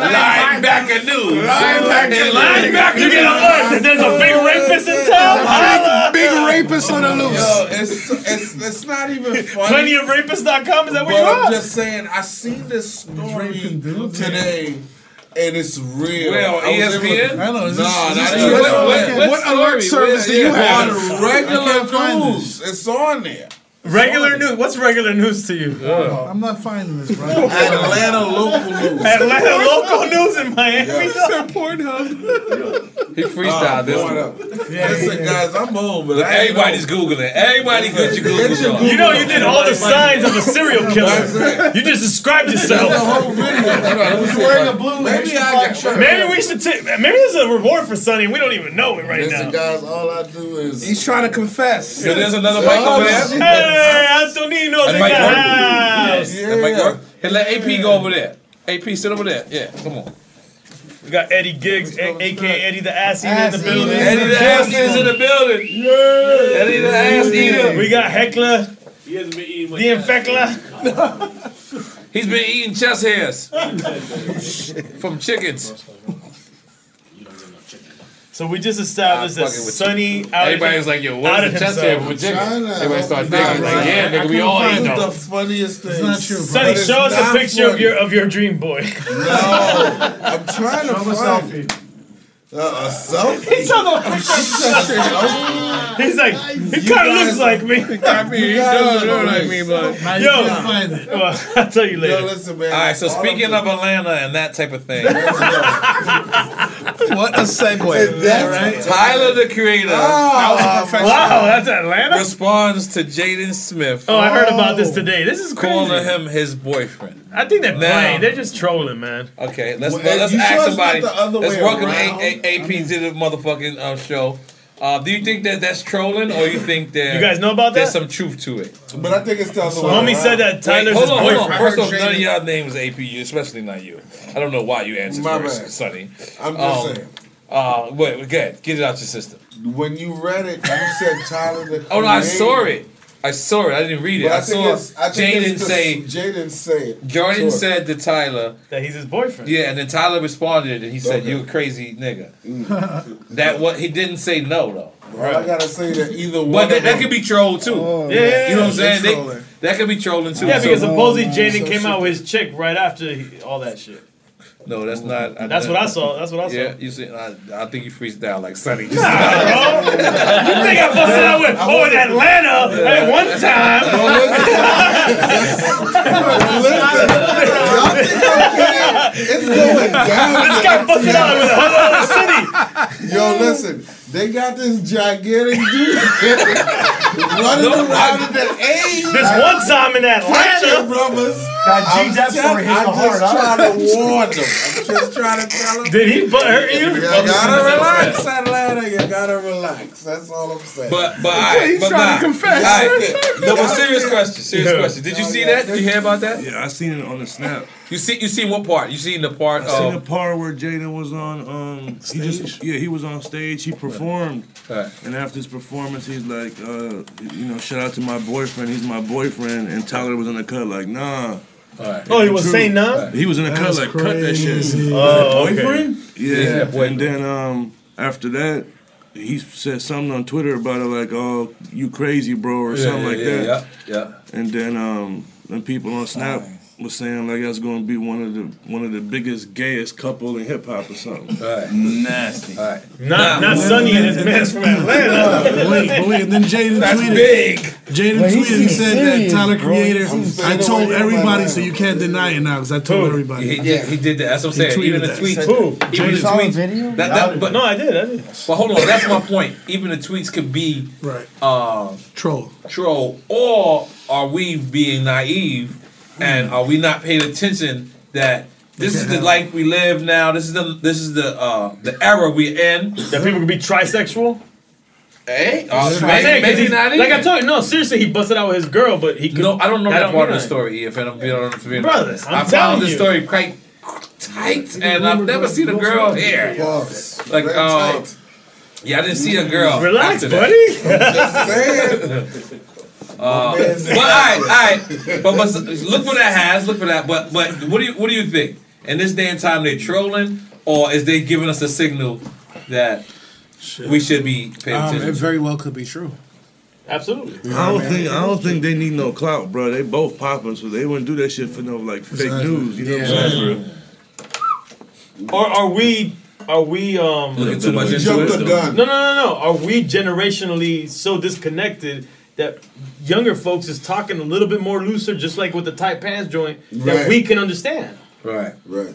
Linebacker 0.00 1.04
news. 1.04 1.46
Linebacker. 1.46 2.30
Linebacker 2.30 2.98
You 3.00 3.10
get 3.10 3.24
a 3.24 3.28
what? 3.28 3.82
There's 3.82 4.00
a 4.00 4.18
big 4.18 4.36
rapist 4.44 4.88
in 4.88 5.10
town. 5.10 5.38
Holla. 5.46 6.10
Big, 6.12 6.30
big 6.30 6.46
rapist 6.64 6.90
on 6.90 7.02
the 7.02 7.14
loose. 7.14 7.38
Yo, 7.38 7.66
it's, 7.70 8.10
it's, 8.10 8.54
it's 8.66 8.84
not 8.86 9.10
even 9.10 9.34
funny. 9.44 9.68
Plenty 9.68 9.94
of 9.94 10.04
rapists.com. 10.06 10.88
Is 10.88 10.94
that 10.94 11.06
where 11.06 11.14
But 11.24 11.30
you 11.32 11.38
I'm 11.40 11.46
are? 11.46 11.50
just 11.50 11.72
saying, 11.72 12.06
I 12.08 12.20
seen 12.22 12.68
this 12.68 13.00
story 13.00 13.52
today, 13.52 14.74
and 15.36 15.56
it's 15.56 15.78
real. 15.78 16.32
Where, 16.32 16.48
on 16.48 16.64
I 16.64 16.78
was 16.86 16.94
able 16.96 17.04
ESPN? 17.06 17.38
I 17.38 17.50
know. 17.52 17.66
Is 17.66 17.78
Nah, 17.78 17.84
this, 17.84 18.16
not 18.16 18.38
is 18.38 18.44
this 18.44 18.52
What- 18.52 18.62
what- 18.86 19.16
what 19.16 19.30
What 19.30 19.46
alert 19.46 19.82
story? 19.82 20.08
service 20.08 20.26
do 20.26 20.32
you 20.34 20.46
yeah. 20.48 20.54
have? 20.84 20.90
On 20.90 21.22
regular 21.22 22.30
news, 22.34 22.60
it's 22.62 22.86
on 22.88 23.22
there. 23.22 23.48
Regular 23.82 24.36
news. 24.36 24.58
What's 24.58 24.76
regular 24.76 25.14
news 25.14 25.46
to 25.46 25.54
you? 25.54 25.80
Oh. 25.82 26.26
I'm 26.28 26.38
not 26.38 26.62
finding 26.62 26.98
this, 26.98 27.16
bro. 27.16 27.28
Atlanta 27.30 28.20
local 28.20 28.70
news. 28.70 29.04
Atlanta 29.04 29.56
local 29.64 30.06
news 30.06 30.36
in 30.36 30.54
Miami. 30.54 30.88
Yeah. 30.88 31.46
He 33.16 33.22
freestyled 33.22 33.86
this 33.86 33.98
ah, 33.98 34.04
one. 34.04 34.18
up. 34.18 34.38
Listen, 34.38 35.24
guys, 35.24 35.54
I'm 35.54 35.68
home, 35.68 36.06
but 36.06 36.22
I 36.22 36.40
Everybody's 36.40 36.84
googling. 36.84 37.32
Everybody 37.32 37.88
good 37.88 38.16
you 38.16 38.22
Get 38.22 38.60
your 38.60 38.72
Google. 38.72 38.86
You 38.86 38.96
know 38.98 39.12
you 39.12 39.26
did 39.26 39.42
all 39.42 39.64
the 39.64 39.74
signs 39.74 40.24
of 40.24 40.36
a 40.36 40.42
serial 40.42 40.90
killer. 40.92 41.72
You 41.74 41.82
just 41.82 42.02
described 42.02 42.50
That's 42.50 42.68
the 42.68 42.74
yourself. 42.74 43.22
whole 43.24 43.32
video. 43.32 44.24
He's 44.24 44.36
wearing 44.36 44.68
a 44.68 44.76
blue 44.76 45.00
Maybe 45.02 45.36
I 45.36 45.52
black 45.52 45.74
shirt. 45.74 45.98
Maybe 45.98 46.28
we 46.28 46.42
should 46.42 46.60
take. 46.60 46.84
Maybe 46.84 47.00
there's 47.00 47.34
a 47.34 47.48
reward 47.48 47.88
for 47.88 47.96
Sonny. 47.96 48.26
We 48.26 48.38
don't 48.38 48.52
even 48.52 48.76
know 48.76 48.98
it 48.98 49.06
right 49.06 49.22
Listen, 49.22 49.46
now. 49.46 49.50
guys, 49.50 49.82
all 49.82 50.10
I 50.10 50.22
do 50.24 50.58
is. 50.58 50.86
He's 50.86 51.02
trying 51.02 51.26
to 51.26 51.32
confess. 51.34 51.88
So 51.88 52.14
there's 52.14 52.34
another 52.34 52.60
mic 52.60 52.78
over 52.80 53.04
there. 53.04 53.69
Hey, 53.70 54.06
Antonino 54.22 54.86
That 54.86 54.94
in 54.94 55.00
mic 55.00 55.12
the 55.12 55.18
work? 55.24 55.36
house. 55.36 56.32
That 56.32 56.58
mic 56.60 56.76
work? 56.78 56.98
Hey, 57.22 57.30
let 57.30 57.46
AP 57.48 57.66
go 57.82 57.92
over 57.92 58.10
there. 58.10 58.36
AP, 58.68 58.96
sit 58.96 59.12
over 59.12 59.24
there. 59.24 59.44
Yeah, 59.50 59.70
come 59.82 59.98
on. 59.98 60.12
We 61.04 61.10
got 61.10 61.32
Eddie 61.32 61.52
Giggs, 61.54 61.96
aka 61.98 62.60
Eddie 62.62 62.80
the 62.80 62.94
Ass 62.96 63.24
Eater 63.24 63.34
in 63.46 63.52
the 63.52 63.58
building. 63.58 63.96
Eddie 63.96 64.24
the 64.26 64.38
ass 64.40 64.68
eater's 64.68 64.96
in 64.96 65.06
the 65.06 65.14
building. 65.14 65.66
Yeah. 65.68 66.60
Eddie 66.60 66.80
the 66.80 66.94
ass 66.94 67.26
eater. 67.32 67.74
We 67.78 67.88
got 67.88 68.10
Heckler, 68.10 68.66
He 69.06 69.14
hasn't 69.14 69.34
been 69.34 69.46
eating 69.46 69.70
much. 69.70 69.80
the 69.80 69.88
Infectla. 69.88 70.46
He's 72.12 72.26
been 72.26 72.44
eating 72.44 72.74
chest 72.74 73.02
hairs 73.02 73.48
from 75.00 75.18
chickens. 75.20 75.82
So 78.40 78.46
we 78.46 78.58
just 78.58 78.80
established 78.80 79.34
that 79.34 79.48
fucking 79.50 79.66
with 79.66 79.74
Sonny 79.74 80.24
out 80.32 80.48
Everybody's 80.48 80.86
like, 80.86 81.02
yo, 81.02 81.16
out 81.16 81.22
what 81.24 81.44
of 81.44 81.54
is 81.54 81.60
a 81.60 81.64
chest 81.66 81.78
hair 81.78 82.00
himself. 82.00 82.08
from 82.08 82.16
chicken? 82.56 82.70
Everybody 82.70 83.02
start 83.02 83.28
Nah, 83.28 83.36
digging. 83.36 83.62
Like, 83.64 83.84
yeah, 83.84 84.08
I 84.08 84.08
nigga, 84.16 84.30
we 84.30 84.40
all 84.40 84.60
couldn't 84.60 84.72
eat 84.72 84.76
find 84.88 84.98
them. 84.98 85.10
the 85.10 85.14
funniest 85.14 85.82
thing. 85.82 85.90
It's 85.92 86.00
not 86.00 86.20
true, 86.22 86.36
bro. 86.36 86.46
Sonny, 86.46 86.74
show 86.76 87.00
us 87.00 87.12
a 87.12 87.20
not 87.20 87.36
picture 87.36 87.68
of 87.68 87.78
your 87.78 87.96
of 87.98 88.12
your 88.14 88.26
dream 88.28 88.56
boy. 88.56 88.80
No, 89.10 90.16
I'm 90.22 90.46
trying 90.46 90.86
to 90.88 90.94
Show 90.94 91.00
him 91.02 91.08
a 91.10 91.14
find 91.14 91.52
selfie. 91.52 91.86
Uh, 92.52 92.56
a 92.58 92.88
selfie. 92.88 93.44
He 93.44 93.64
took 93.68 93.86
a 93.86 94.00
picture. 94.10 96.02
He's 96.02 96.16
like, 96.16 96.34
he 96.34 96.88
kind 96.88 97.08
of 97.10 97.14
looks 97.14 97.38
like 97.38 97.62
me. 97.62 97.76
I 98.08 98.22
mean, 98.28 98.40
he 98.42 98.54
does 98.54 99.02
are 99.02 99.06
look 99.06 99.26
like 99.26 99.46
me, 99.48 99.62
but. 99.62 100.00
Now 100.00 100.16
you 100.16 100.24
Yo. 100.24 100.30
can't 100.46 100.64
find 100.64 100.92
it. 100.92 101.08
Well, 101.08 101.40
I'll 101.56 101.70
tell 101.70 101.84
you 101.84 101.92
Yo, 101.92 101.98
later. 102.00 102.22
listen, 102.22 102.58
man. 102.58 102.72
All 102.72 102.78
right, 102.78 102.96
so 102.96 103.06
speaking 103.08 103.52
of 103.52 103.66
Atlanta 103.66 104.10
and 104.12 104.34
that 104.34 104.54
type 104.54 104.72
of 104.72 104.82
thing, 104.84 105.04
What 107.10 107.34
a 107.38 107.42
segue. 107.42 108.20
That's 108.20 108.86
Tyler 108.86 109.34
the 109.34 109.52
Creator 109.52 109.90
Ah, 109.92 110.88
Wow, 110.92 111.44
that's 111.46 111.68
Atlanta. 111.68 112.16
responds 112.18 112.86
to 112.94 113.04
Jaden 113.04 113.52
Smith, 113.54 114.04
Oh, 114.08 114.16
I 114.16 114.30
heard 114.30 114.48
about 114.48 114.76
this 114.76 114.90
today. 114.90 115.24
This 115.24 115.40
is 115.40 115.52
crazy. 115.52 115.74
calling 115.74 116.04
him 116.04 116.26
his 116.26 116.54
boyfriend. 116.54 117.28
I 117.34 117.44
think 117.46 117.62
they're 117.62 117.72
Now- 117.76 117.80
playing. 118.00 118.20
They're 118.22 118.34
just 118.34 118.56
trolling, 118.56 119.00
man. 119.00 119.28
Okay, 119.38 119.76
let's 119.76 119.94
Well, 119.94 120.02
let's 120.04 120.32
you 120.32 120.38
sure 120.38 120.46
ask 120.46 120.68
it's 120.68 120.76
not 120.76 120.86
somebody. 120.86 121.00
the 121.00 121.14
other 121.16 121.38
Let's 121.38 121.54
way 121.56 121.62
welcome 121.62 121.86
around? 121.88 122.20
A- 122.20 122.40
A- 122.44 122.60
AP 122.60 122.66
to 122.88 122.98
the 123.00 123.10
motherfucking 123.10 123.78
uh, 123.78 123.96
show. 123.96 124.38
Uh, 124.80 124.98
do 124.98 125.10
you 125.10 125.22
think 125.22 125.44
that 125.44 125.60
that's 125.60 125.82
trolling, 125.82 126.32
or 126.32 126.46
you 126.46 126.58
think 126.58 126.92
that 126.92 127.14
You 127.14 127.20
guys 127.20 127.38
know 127.38 127.50
about 127.50 127.74
there's 127.74 127.92
that? 127.92 127.98
some 128.00 128.08
truth 128.08 128.40
to 128.44 128.60
it? 128.60 128.78
But 128.96 129.12
I 129.12 129.22
think 129.22 129.40
it's 129.40 129.50
the 129.50 129.62
other 129.64 129.76
way 129.82 129.88
Homie 129.88 130.06
around. 130.14 130.16
said 130.22 130.36
that 130.38 130.62
Tyler's 130.62 130.86
Wait, 130.86 130.92
hold 130.94 131.02
his 131.02 131.10
on, 131.10 131.18
hold 131.18 131.30
boyfriend. 131.34 131.52
on. 131.52 131.58
First 131.58 131.78
I 131.78 131.82
off, 131.82 131.90
heard 131.90 131.98
none 132.00 132.08
of 132.08 132.14
Jaden- 132.16 132.20
y'all 132.20 132.44
names 132.44 132.76
AP, 132.76 132.98
you, 132.98 133.20
especially 133.20 133.60
not 133.62 133.82
you. 133.84 134.00
I 134.34 134.40
don't 134.40 134.52
know 134.52 134.62
why 134.62 134.82
you 134.82 134.96
answered 134.96 135.22
My 135.22 135.38
first, 135.38 135.60
bad. 135.62 135.70
Sonny. 135.70 136.10
I'm 136.40 136.56
just 136.56 136.86
Um, 136.88 136.94
saying. 136.96 137.08
Uh, 137.50 137.88
wait, 137.92 138.28
good. 138.28 138.62
Get 138.62 138.78
it 138.78 138.82
out 138.84 138.90
your 138.98 139.06
system. 139.08 139.38
When 139.64 139.96
you 139.98 140.14
read 140.14 140.46
it, 140.46 140.56
you 140.66 140.86
said 140.98 141.16
Tyler 141.28 141.64
the 141.66 141.84
Oh 141.90 142.00
no, 142.00 142.06
I 142.06 142.20
saw 142.22 142.64
it. 142.64 142.88
I 143.22 143.32
saw 143.32 143.68
it. 143.68 143.74
I 143.74 143.82
didn't 143.82 144.02
read 144.02 144.22
it. 144.22 144.24
But 144.24 144.32
I, 144.32 144.36
I 144.38 144.40
saw 144.40 144.72
it's. 144.72 144.92
Jaden 144.92 145.42
it's 145.42 145.66
say. 145.66 146.00
Jaden 146.02 146.50
say. 146.50 146.96
Jordan 147.06 147.42
Sure. 147.42 147.50
said 147.50 147.86
to 147.86 147.94
Tyler, 147.96 148.56
That 148.70 148.82
he's 148.82 148.94
his 148.94 149.04
boyfriend. 149.04 149.50
yeah, 149.50 149.68
and 149.70 149.78
then 149.78 149.88
Tyler 149.88 150.20
responded 150.22 150.82
and 150.82 150.92
he 150.92 150.98
said, 151.00 151.20
Okay. 151.20 151.30
"You 151.30 151.40
a 151.42 151.46
crazy 151.46 151.94
nigga." 151.94 152.32
that 153.30 153.60
what 153.60 153.78
he 153.78 153.88
didn't 153.88 154.18
say 154.18 154.40
no 154.40 154.72
though. 154.72 154.92
Well, 155.14 155.36
I 155.42 155.44
gotta 155.46 155.68
say 155.68 155.92
that 155.92 156.12
either 156.12 156.40
one. 156.40 156.52
But 156.52 156.68
that, 156.68 156.78
of 156.78 156.82
that 156.84 156.90
them- 156.92 157.00
could 157.02 157.10
be 157.10 157.20
troll 157.20 157.58
too. 157.58 157.74
Oh, 157.74 158.08
yeah, 158.08 158.20
yeah, 158.20 158.48
You 158.48 158.54
know 158.56 158.60
what 158.62 158.66
I'm 158.68 159.00
saying? 159.00 159.02
They, 159.02 159.42
that 159.60 159.76
could 159.76 159.88
be 159.88 159.96
trolling 159.98 160.34
too. 160.34 160.46
Yeah, 160.46 160.58
So- 160.58 160.64
because 160.68 160.80
supposedly 160.80 161.24
Jaden 161.26 161.58
so 161.60 161.64
came 161.66 161.80
shit. 161.80 161.84
out 161.86 162.00
with 162.00 162.18
his 162.18 162.30
chick 162.30 162.52
right 162.54 162.76
after 162.76 163.12
he, 163.12 163.42
all 163.42 163.58
that 163.60 163.78
shit. 163.78 164.02
No, 164.66 164.84
that's 164.86 165.00
not. 165.00 165.34
That's 165.48 165.66
what 165.66 165.76
I 165.76 165.86
saw. 165.86 166.18
That's 166.18 166.30
what 166.32 166.44
I 166.44 166.48
saw. 166.48 166.54
Yeah, 166.54 166.74
you 166.78 166.90
see, 166.90 167.08
I, 167.08 167.34
I 167.54 167.66
think 167.66 167.84
you 167.86 167.90
freestyle 167.90 168.40
like 168.42 168.56
Sonny. 168.56 168.84
Nah, 168.86 168.92
bro. 168.92 169.90
you 169.90 169.96
think 170.62 170.78
I 170.78 170.88
busted 170.94 171.24
out 171.24 171.40
with 171.40 171.56
oh 171.58 171.84
in 171.86 171.96
Atlanta 171.96 172.70
at 172.86 173.10
one 173.10 173.26
time? 173.40 173.82
it's 178.10 179.46
going 179.46 179.92
down. 179.92 180.32
This 180.48 180.62
guy 180.62 180.84
busted 180.84 181.14
out 181.14 181.34
with 181.36 181.50
another 181.50 182.06
city. 182.06 183.14
Yo, 183.14 183.36
listen, 183.38 183.84
they 184.12 184.30
got 184.32 184.56
this 184.56 184.80
gigantic 184.88 185.58
dude 185.58 185.94
running 187.40 187.70
No, 187.70 187.86
around 187.86 187.92
I- 187.92 188.26
in 188.26 188.32
that 188.34 188.50
age. 188.60 189.04
This 189.04 189.30
one 189.30 189.60
time 189.66 189.96
in 189.96 190.04
Atlanta. 190.04 190.86
brothers. 190.88 191.38
That 191.66 191.84
I'm, 191.86 192.08
G 192.08 192.14
Dep 192.16 192.30
tell- 192.32 192.48
story 192.48 192.66
I'm 192.66 192.86
just 192.86 193.20
heart, 193.20 193.56
trying 193.56 193.78
to 193.78 193.96
warn 193.96 194.30
them. 194.30 194.38
I'm 194.40 194.84
just 194.86 195.12
trying 195.12 195.40
to 195.40 195.46
tell 195.46 195.82
them. 195.82 195.92
Did 195.92 196.08
he 196.08 196.26
butt 196.28 196.46
hurt 196.46 196.72
you? 196.72 196.94
You 196.94 197.00
gotta 197.00 197.64
relax, 197.64 198.26
Atlanta. 198.26 198.88
You 198.88 198.98
gotta 199.08 199.38
relax. 199.38 200.02
That's 200.02 200.30
all 200.30 200.52
I'm 200.52 200.58
saying. 200.60 200.90
But 200.90 201.22
but 201.22 201.32
I 201.34 201.66
He's 201.66 201.80
but 201.80 201.88
trying 201.90 202.06
nah. 202.06 202.16
to 202.16 202.22
confess. 202.24 202.64
All 202.64 202.88
right. 202.88 203.40
No, 203.42 203.56
but 203.60 203.68
serious 203.76 204.08
question. 204.08 204.42
Serious 204.42 204.72
Yeah. 204.72 204.78
question. 204.78 205.02
Did 205.02 205.18
you 205.18 205.24
oh, 205.24 205.28
see 205.28 205.44
that? 205.44 205.66
Did 205.66 205.80
you 205.80 205.88
hear 205.88 205.98
about 205.98 206.20
that? 206.20 206.42
Yeah, 206.42 206.64
I 206.64 206.68
seen 206.68 206.92
it 206.92 207.04
on 207.04 207.18
the 207.18 207.26
snap. 207.26 207.66
You 207.90 207.98
see 207.98 208.20
you 208.20 208.28
see 208.28 208.48
what 208.48 208.64
part? 208.64 208.90
You 208.90 208.96
seen 208.98 209.20
the 209.20 209.30
part 209.30 209.62
I 209.64 209.78
seen 209.78 209.94
the 209.94 210.00
part 210.00 210.38
where 210.38 210.52
Jaden 210.52 210.94
was 210.96 211.12
on. 211.12 211.40
Um, 211.48 211.86
he 212.12 212.20
just 212.20 212.62
yeah, 212.62 212.78
he 212.78 212.86
was 212.88 213.02
on 213.02 213.20
stage. 213.20 213.64
He 213.64 213.72
performed, 213.72 214.44
Right. 214.68 214.90
and 215.04 215.14
after 215.16 215.36
his 215.36 215.48
performance, 215.48 216.06
he's 216.06 216.24
like, 216.24 216.52
uh, 216.60 217.02
you 217.34 217.44
know, 217.46 217.58
shout 217.58 217.80
out 217.80 217.94
to 217.94 218.00
my 218.00 218.18
boyfriend. 218.20 218.70
He's 218.70 218.86
my 218.86 219.00
boyfriend. 219.00 219.68
And 219.68 219.86
Tyler 219.88 220.14
was 220.16 220.28
in 220.28 220.36
the 220.36 220.44
cut 220.44 220.66
like, 220.68 220.86
nah. 220.86 221.38
Alright. 221.78 222.06
Oh, 222.10 222.20
he 222.22 222.28
was 222.30 222.42
True. 222.42 222.50
saying 222.52 222.74
no. 222.74 223.08
He 223.10 223.26
was 223.26 223.38
in 223.38 223.44
the 223.44 223.50
cut 223.50 223.62
That's 223.74 223.78
like, 223.78 223.90
cut 223.90 224.20
that 224.20 224.36
shit. 224.36 224.54
crazy. 224.54 224.92
Oh, 224.92 225.44
okay. 225.48 225.54
Boyfriend? 225.62 225.96
Yeah. 226.16 226.36
Yeah, 226.36 226.64
boyfriend. 226.66 227.00
and 227.00 227.00
then 227.00 227.24
um, 227.24 227.72
after 227.98 228.28
that, 228.30 228.66
he 229.14 229.38
said 229.40 229.82
something 229.82 230.12
on 230.12 230.24
Twitter 230.24 230.54
about 230.54 230.80
it, 230.80 230.84
like, 230.84 231.12
"Oh, 231.12 231.52
you 231.72 231.90
crazy, 231.90 232.34
bro," 232.34 232.58
or 232.60 232.76
Yeah, 232.76 232.84
something 232.84 233.02
yeah, 233.02 233.08
like 233.08 233.18
yeah, 233.18 233.24
that. 233.24 233.66
Yeah, 233.86 233.94
yeah. 233.96 234.12
And 234.38 234.52
then 234.52 234.76
um, 234.76 235.24
then 235.48 235.62
people 235.62 235.92
on 235.94 236.06
Snap 236.06 236.42
was 236.80 236.94
saying 236.96 237.28
like 237.28 237.42
that's 237.42 237.58
going 237.58 237.80
to 237.80 237.86
be 237.86 237.96
one 237.96 238.22
of 238.22 238.34
the 238.34 238.42
one 238.72 238.84
of 238.84 238.92
the 238.92 239.00
biggest 239.00 239.52
gayest 239.54 239.98
couple 239.98 240.38
in 240.38 240.46
hip 240.46 240.64
hop 240.66 240.88
or 240.88 240.94
something. 240.94 241.42
All 241.44 241.56
right. 241.58 241.70
Nasty. 241.72 242.56
All 242.58 242.64
right. 242.64 243.00
Not 243.00 243.42
not 243.42 243.58
Sonny 243.58 243.96
and 243.96 244.06
his 244.06 244.24
man's 244.24 244.52
from 244.52 244.64
Atlanta. 244.64 245.50
But 245.54 245.70
wait, 245.70 245.88
but 245.88 246.08
wait, 246.08 246.20
and 246.22 246.32
then 246.32 246.42
Jaden 246.44 246.80
That's 246.80 247.00
tweeted. 247.00 247.14
big. 247.14 247.58
Jaden 247.58 248.20
But 248.20 248.30
he 248.30 248.36
tweeted 248.38 248.60
and 248.60 248.70
seems 248.70 248.76
said 248.76 248.96
that 249.28 249.30
Tyler 249.30 249.58
bro. 249.58 249.66
Creator. 249.66 250.06
I 250.44 250.56
told 250.56 250.90
everybody, 250.92 251.48
so 251.48 251.60
you 251.60 251.72
can't 251.72 251.98
deny 251.98 252.30
it 252.30 252.40
now 252.40 252.56
because 252.56 252.72
I 252.72 252.80
told 252.80 253.00
Who? 253.02 253.08
everybody. 253.08 253.56
He, 253.58 253.70
yeah, 253.72 253.84
he 253.84 253.96
did 253.96 254.18
that. 254.18 254.24
That's 254.30 254.44
what 254.44 254.54
I'm 254.58 254.64
He 254.64 254.70
saying. 254.70 254.82
Even 254.84 255.00
tweeted 255.02 255.06
the 255.06 255.06
that. 255.08 255.18
tweets. 255.18 255.44
Who? 255.46 256.02
Even 256.02 256.14
the 256.14 256.20
saw 256.20 256.36
the 256.36 256.42
tweets. 256.44 256.52
video? 256.52 256.90
That, 256.92 257.08
that, 257.08 257.40
but 257.40 257.52
No, 257.52 257.62
I 257.62 257.76
did. 257.76 257.96
I 257.96 258.04
did. 258.06 258.24
but 258.24 258.56
hold 258.56 258.70
on. 258.70 258.86
That's 258.86 259.06
my 259.08 259.20
point. 259.20 259.56
Even 259.68 259.90
the 259.90 259.96
tweets 259.96 260.32
could 260.32 260.52
be 260.52 260.88
Right. 261.02 261.26
uh, 261.42 261.94
Troll. 262.14 262.50
troll, 262.68 263.20
or 263.28 263.88
are 264.08 264.28
we 264.28 264.56
being 264.56 265.04
naive 265.04 265.76
and 266.20 266.50
are 266.50 266.64
we 266.64 266.78
not 266.78 267.02
paying 267.02 267.22
attention 267.22 267.92
that 268.12 268.46
this 268.76 268.94
is 268.94 269.08
the 269.08 269.20
life 269.20 269.52
we 269.52 269.64
live 269.64 270.02
now? 270.02 270.32
This 270.32 270.44
is 270.46 270.52
the 270.52 270.78
this 270.80 270.98
is 270.98 271.14
the 271.14 271.38
uh, 271.40 271.74
the 271.82 271.96
era 272.02 272.30
we're 272.30 272.58
in. 272.58 272.94
That 273.10 273.22
people 273.24 273.40
can 273.40 273.46
be 273.46 273.58
trisexual. 273.58 274.40
Hey, 275.26 275.68
uh, 275.68 275.86
I'm 275.86 275.92
saying, 275.92 276.42
maybe 276.42 276.68
not. 276.68 276.96
Like 276.96 277.12
I 277.12 277.20
told 277.20 277.42
you, 277.42 277.46
no, 277.46 277.60
seriously, 277.60 277.98
he 277.98 278.10
busted 278.10 278.36
out 278.36 278.48
with 278.48 278.56
his 278.56 278.66
girl, 278.66 278.98
but 278.98 279.18
he 279.20 279.28
could. 279.28 279.42
No, 279.42 279.58
I 279.58 279.68
don't 279.68 279.84
know 279.84 279.90
that, 279.90 280.00
don't 280.00 280.12
part 280.12 280.28
of 280.30 280.34
mean 280.34 280.40
the 280.40 280.46
story. 280.46 280.84
If 280.84 280.96
I'm 280.98 281.18
being 281.18 281.32
honest 281.32 281.64
with 281.64 281.72
you, 281.72 281.82
Brother, 281.82 282.18
I'm 282.26 282.34
I 282.34 282.44
telling 282.44 282.50
found 282.50 282.82
this 282.82 282.90
you. 282.90 282.96
story 282.96 283.26
quite 283.26 283.56
tight, 284.18 284.76
and 284.82 285.06
I've 285.06 285.24
never 285.24 285.46
seen 285.46 285.68
a 285.68 285.76
girl 285.76 286.14
here. 286.14 286.56
Like, 287.30 287.44
Very 287.44 287.54
uh. 287.54 288.04
Yeah, 288.82 289.00
I 289.00 289.02
didn't 289.02 289.18
see 289.18 289.36
a 289.36 289.46
girl. 289.46 289.78
Relax, 289.82 290.24
after 290.24 290.40
buddy. 290.40 290.54
Just 293.20 293.84
saying. 293.86 293.96
Uh, 293.98 294.00
but 294.00 294.04
all 294.04 294.04
right, 294.04 294.40
all 294.40 294.46
right. 294.48 295.22
But, 295.22 295.36
but 295.36 295.54
look 295.90 296.04
for 296.06 296.14
that 296.14 296.32
has. 296.36 296.66
Look 296.66 296.78
for 296.78 296.86
that. 296.86 297.06
But 297.06 297.32
but 297.32 297.52
what 297.64 297.78
do 297.78 297.84
you 297.84 297.94
what 297.94 298.08
do 298.08 298.14
you 298.16 298.24
think? 298.26 298.58
in 298.86 298.96
this 298.96 299.12
day 299.12 299.28
and 299.28 299.38
time 299.38 299.62
they 299.62 299.76
trolling, 299.76 300.40
or 300.64 300.90
is 300.90 301.04
they 301.04 301.20
giving 301.20 301.48
us 301.50 301.60
a 301.60 301.68
signal 301.68 302.18
that 302.70 303.04
we 303.90 304.00
should 304.00 304.24
be 304.24 304.52
paying 304.64 304.76
Um, 304.78 304.88
attention? 304.88 305.08
it 305.10 305.14
very 305.16 305.38
well 305.38 305.58
could 305.58 305.74
be 305.74 305.84
true. 305.84 306.12
Absolutely. 306.88 307.52
I 307.52 307.70
don't 307.72 307.82
think 307.82 308.08
I 308.10 308.22
don't 308.26 308.42
think 308.42 308.62
they 308.62 308.74
need 308.74 308.94
no 308.94 309.12
clout, 309.12 309.52
bro. 309.52 309.70
They 309.70 309.82
both 309.82 310.18
popping, 310.18 310.56
so 310.56 310.68
they 310.70 310.86
wouldn't 310.86 311.06
do 311.06 311.14
that 311.16 311.30
shit 311.30 311.50
for 311.50 311.60
no 311.62 311.76
like 311.76 312.04
fake 312.04 312.20
Exactly. 312.26 312.50
news. 312.50 312.78
You 312.78 312.84
know 312.86 312.98
what 312.98 313.24
I'm 313.24 313.30
saying? 313.30 313.70
Or 315.32 315.46
are 315.46 315.68
we? 315.68 316.16
Are 316.48 316.62
we? 316.62 316.98
Um, 316.98 317.36
Looking 317.36 317.60
too 317.60 317.72
much 317.72 317.92
into 317.92 318.22
it. 318.24 318.38
the 318.38 318.44
gun. 318.44 318.74
No, 318.76 318.84
no, 318.86 318.92
no, 318.92 319.14
no. 319.26 319.36
Are 319.36 319.56
we 319.56 319.84
generationally 319.84 320.88
so 320.88 321.20
disconnected 321.20 322.08
that 322.40 322.58
younger 323.04 323.34
folks 323.34 323.68
is 323.68 323.78
talking 323.78 324.18
a 324.18 324.24
little 324.24 324.48
bit 324.48 324.60
more 324.62 324.82
looser, 324.82 325.14
just 325.14 325.36
like 325.38 325.52
with 325.54 325.66
the 325.66 325.72
tight 325.72 326.00
pants 326.00 326.32
joint, 326.32 326.58
that 326.72 326.96
Right. 326.96 327.08
we 327.08 327.22
can 327.22 327.38
understand? 327.38 327.96
Right. 328.24 328.54
Right. 328.66 328.94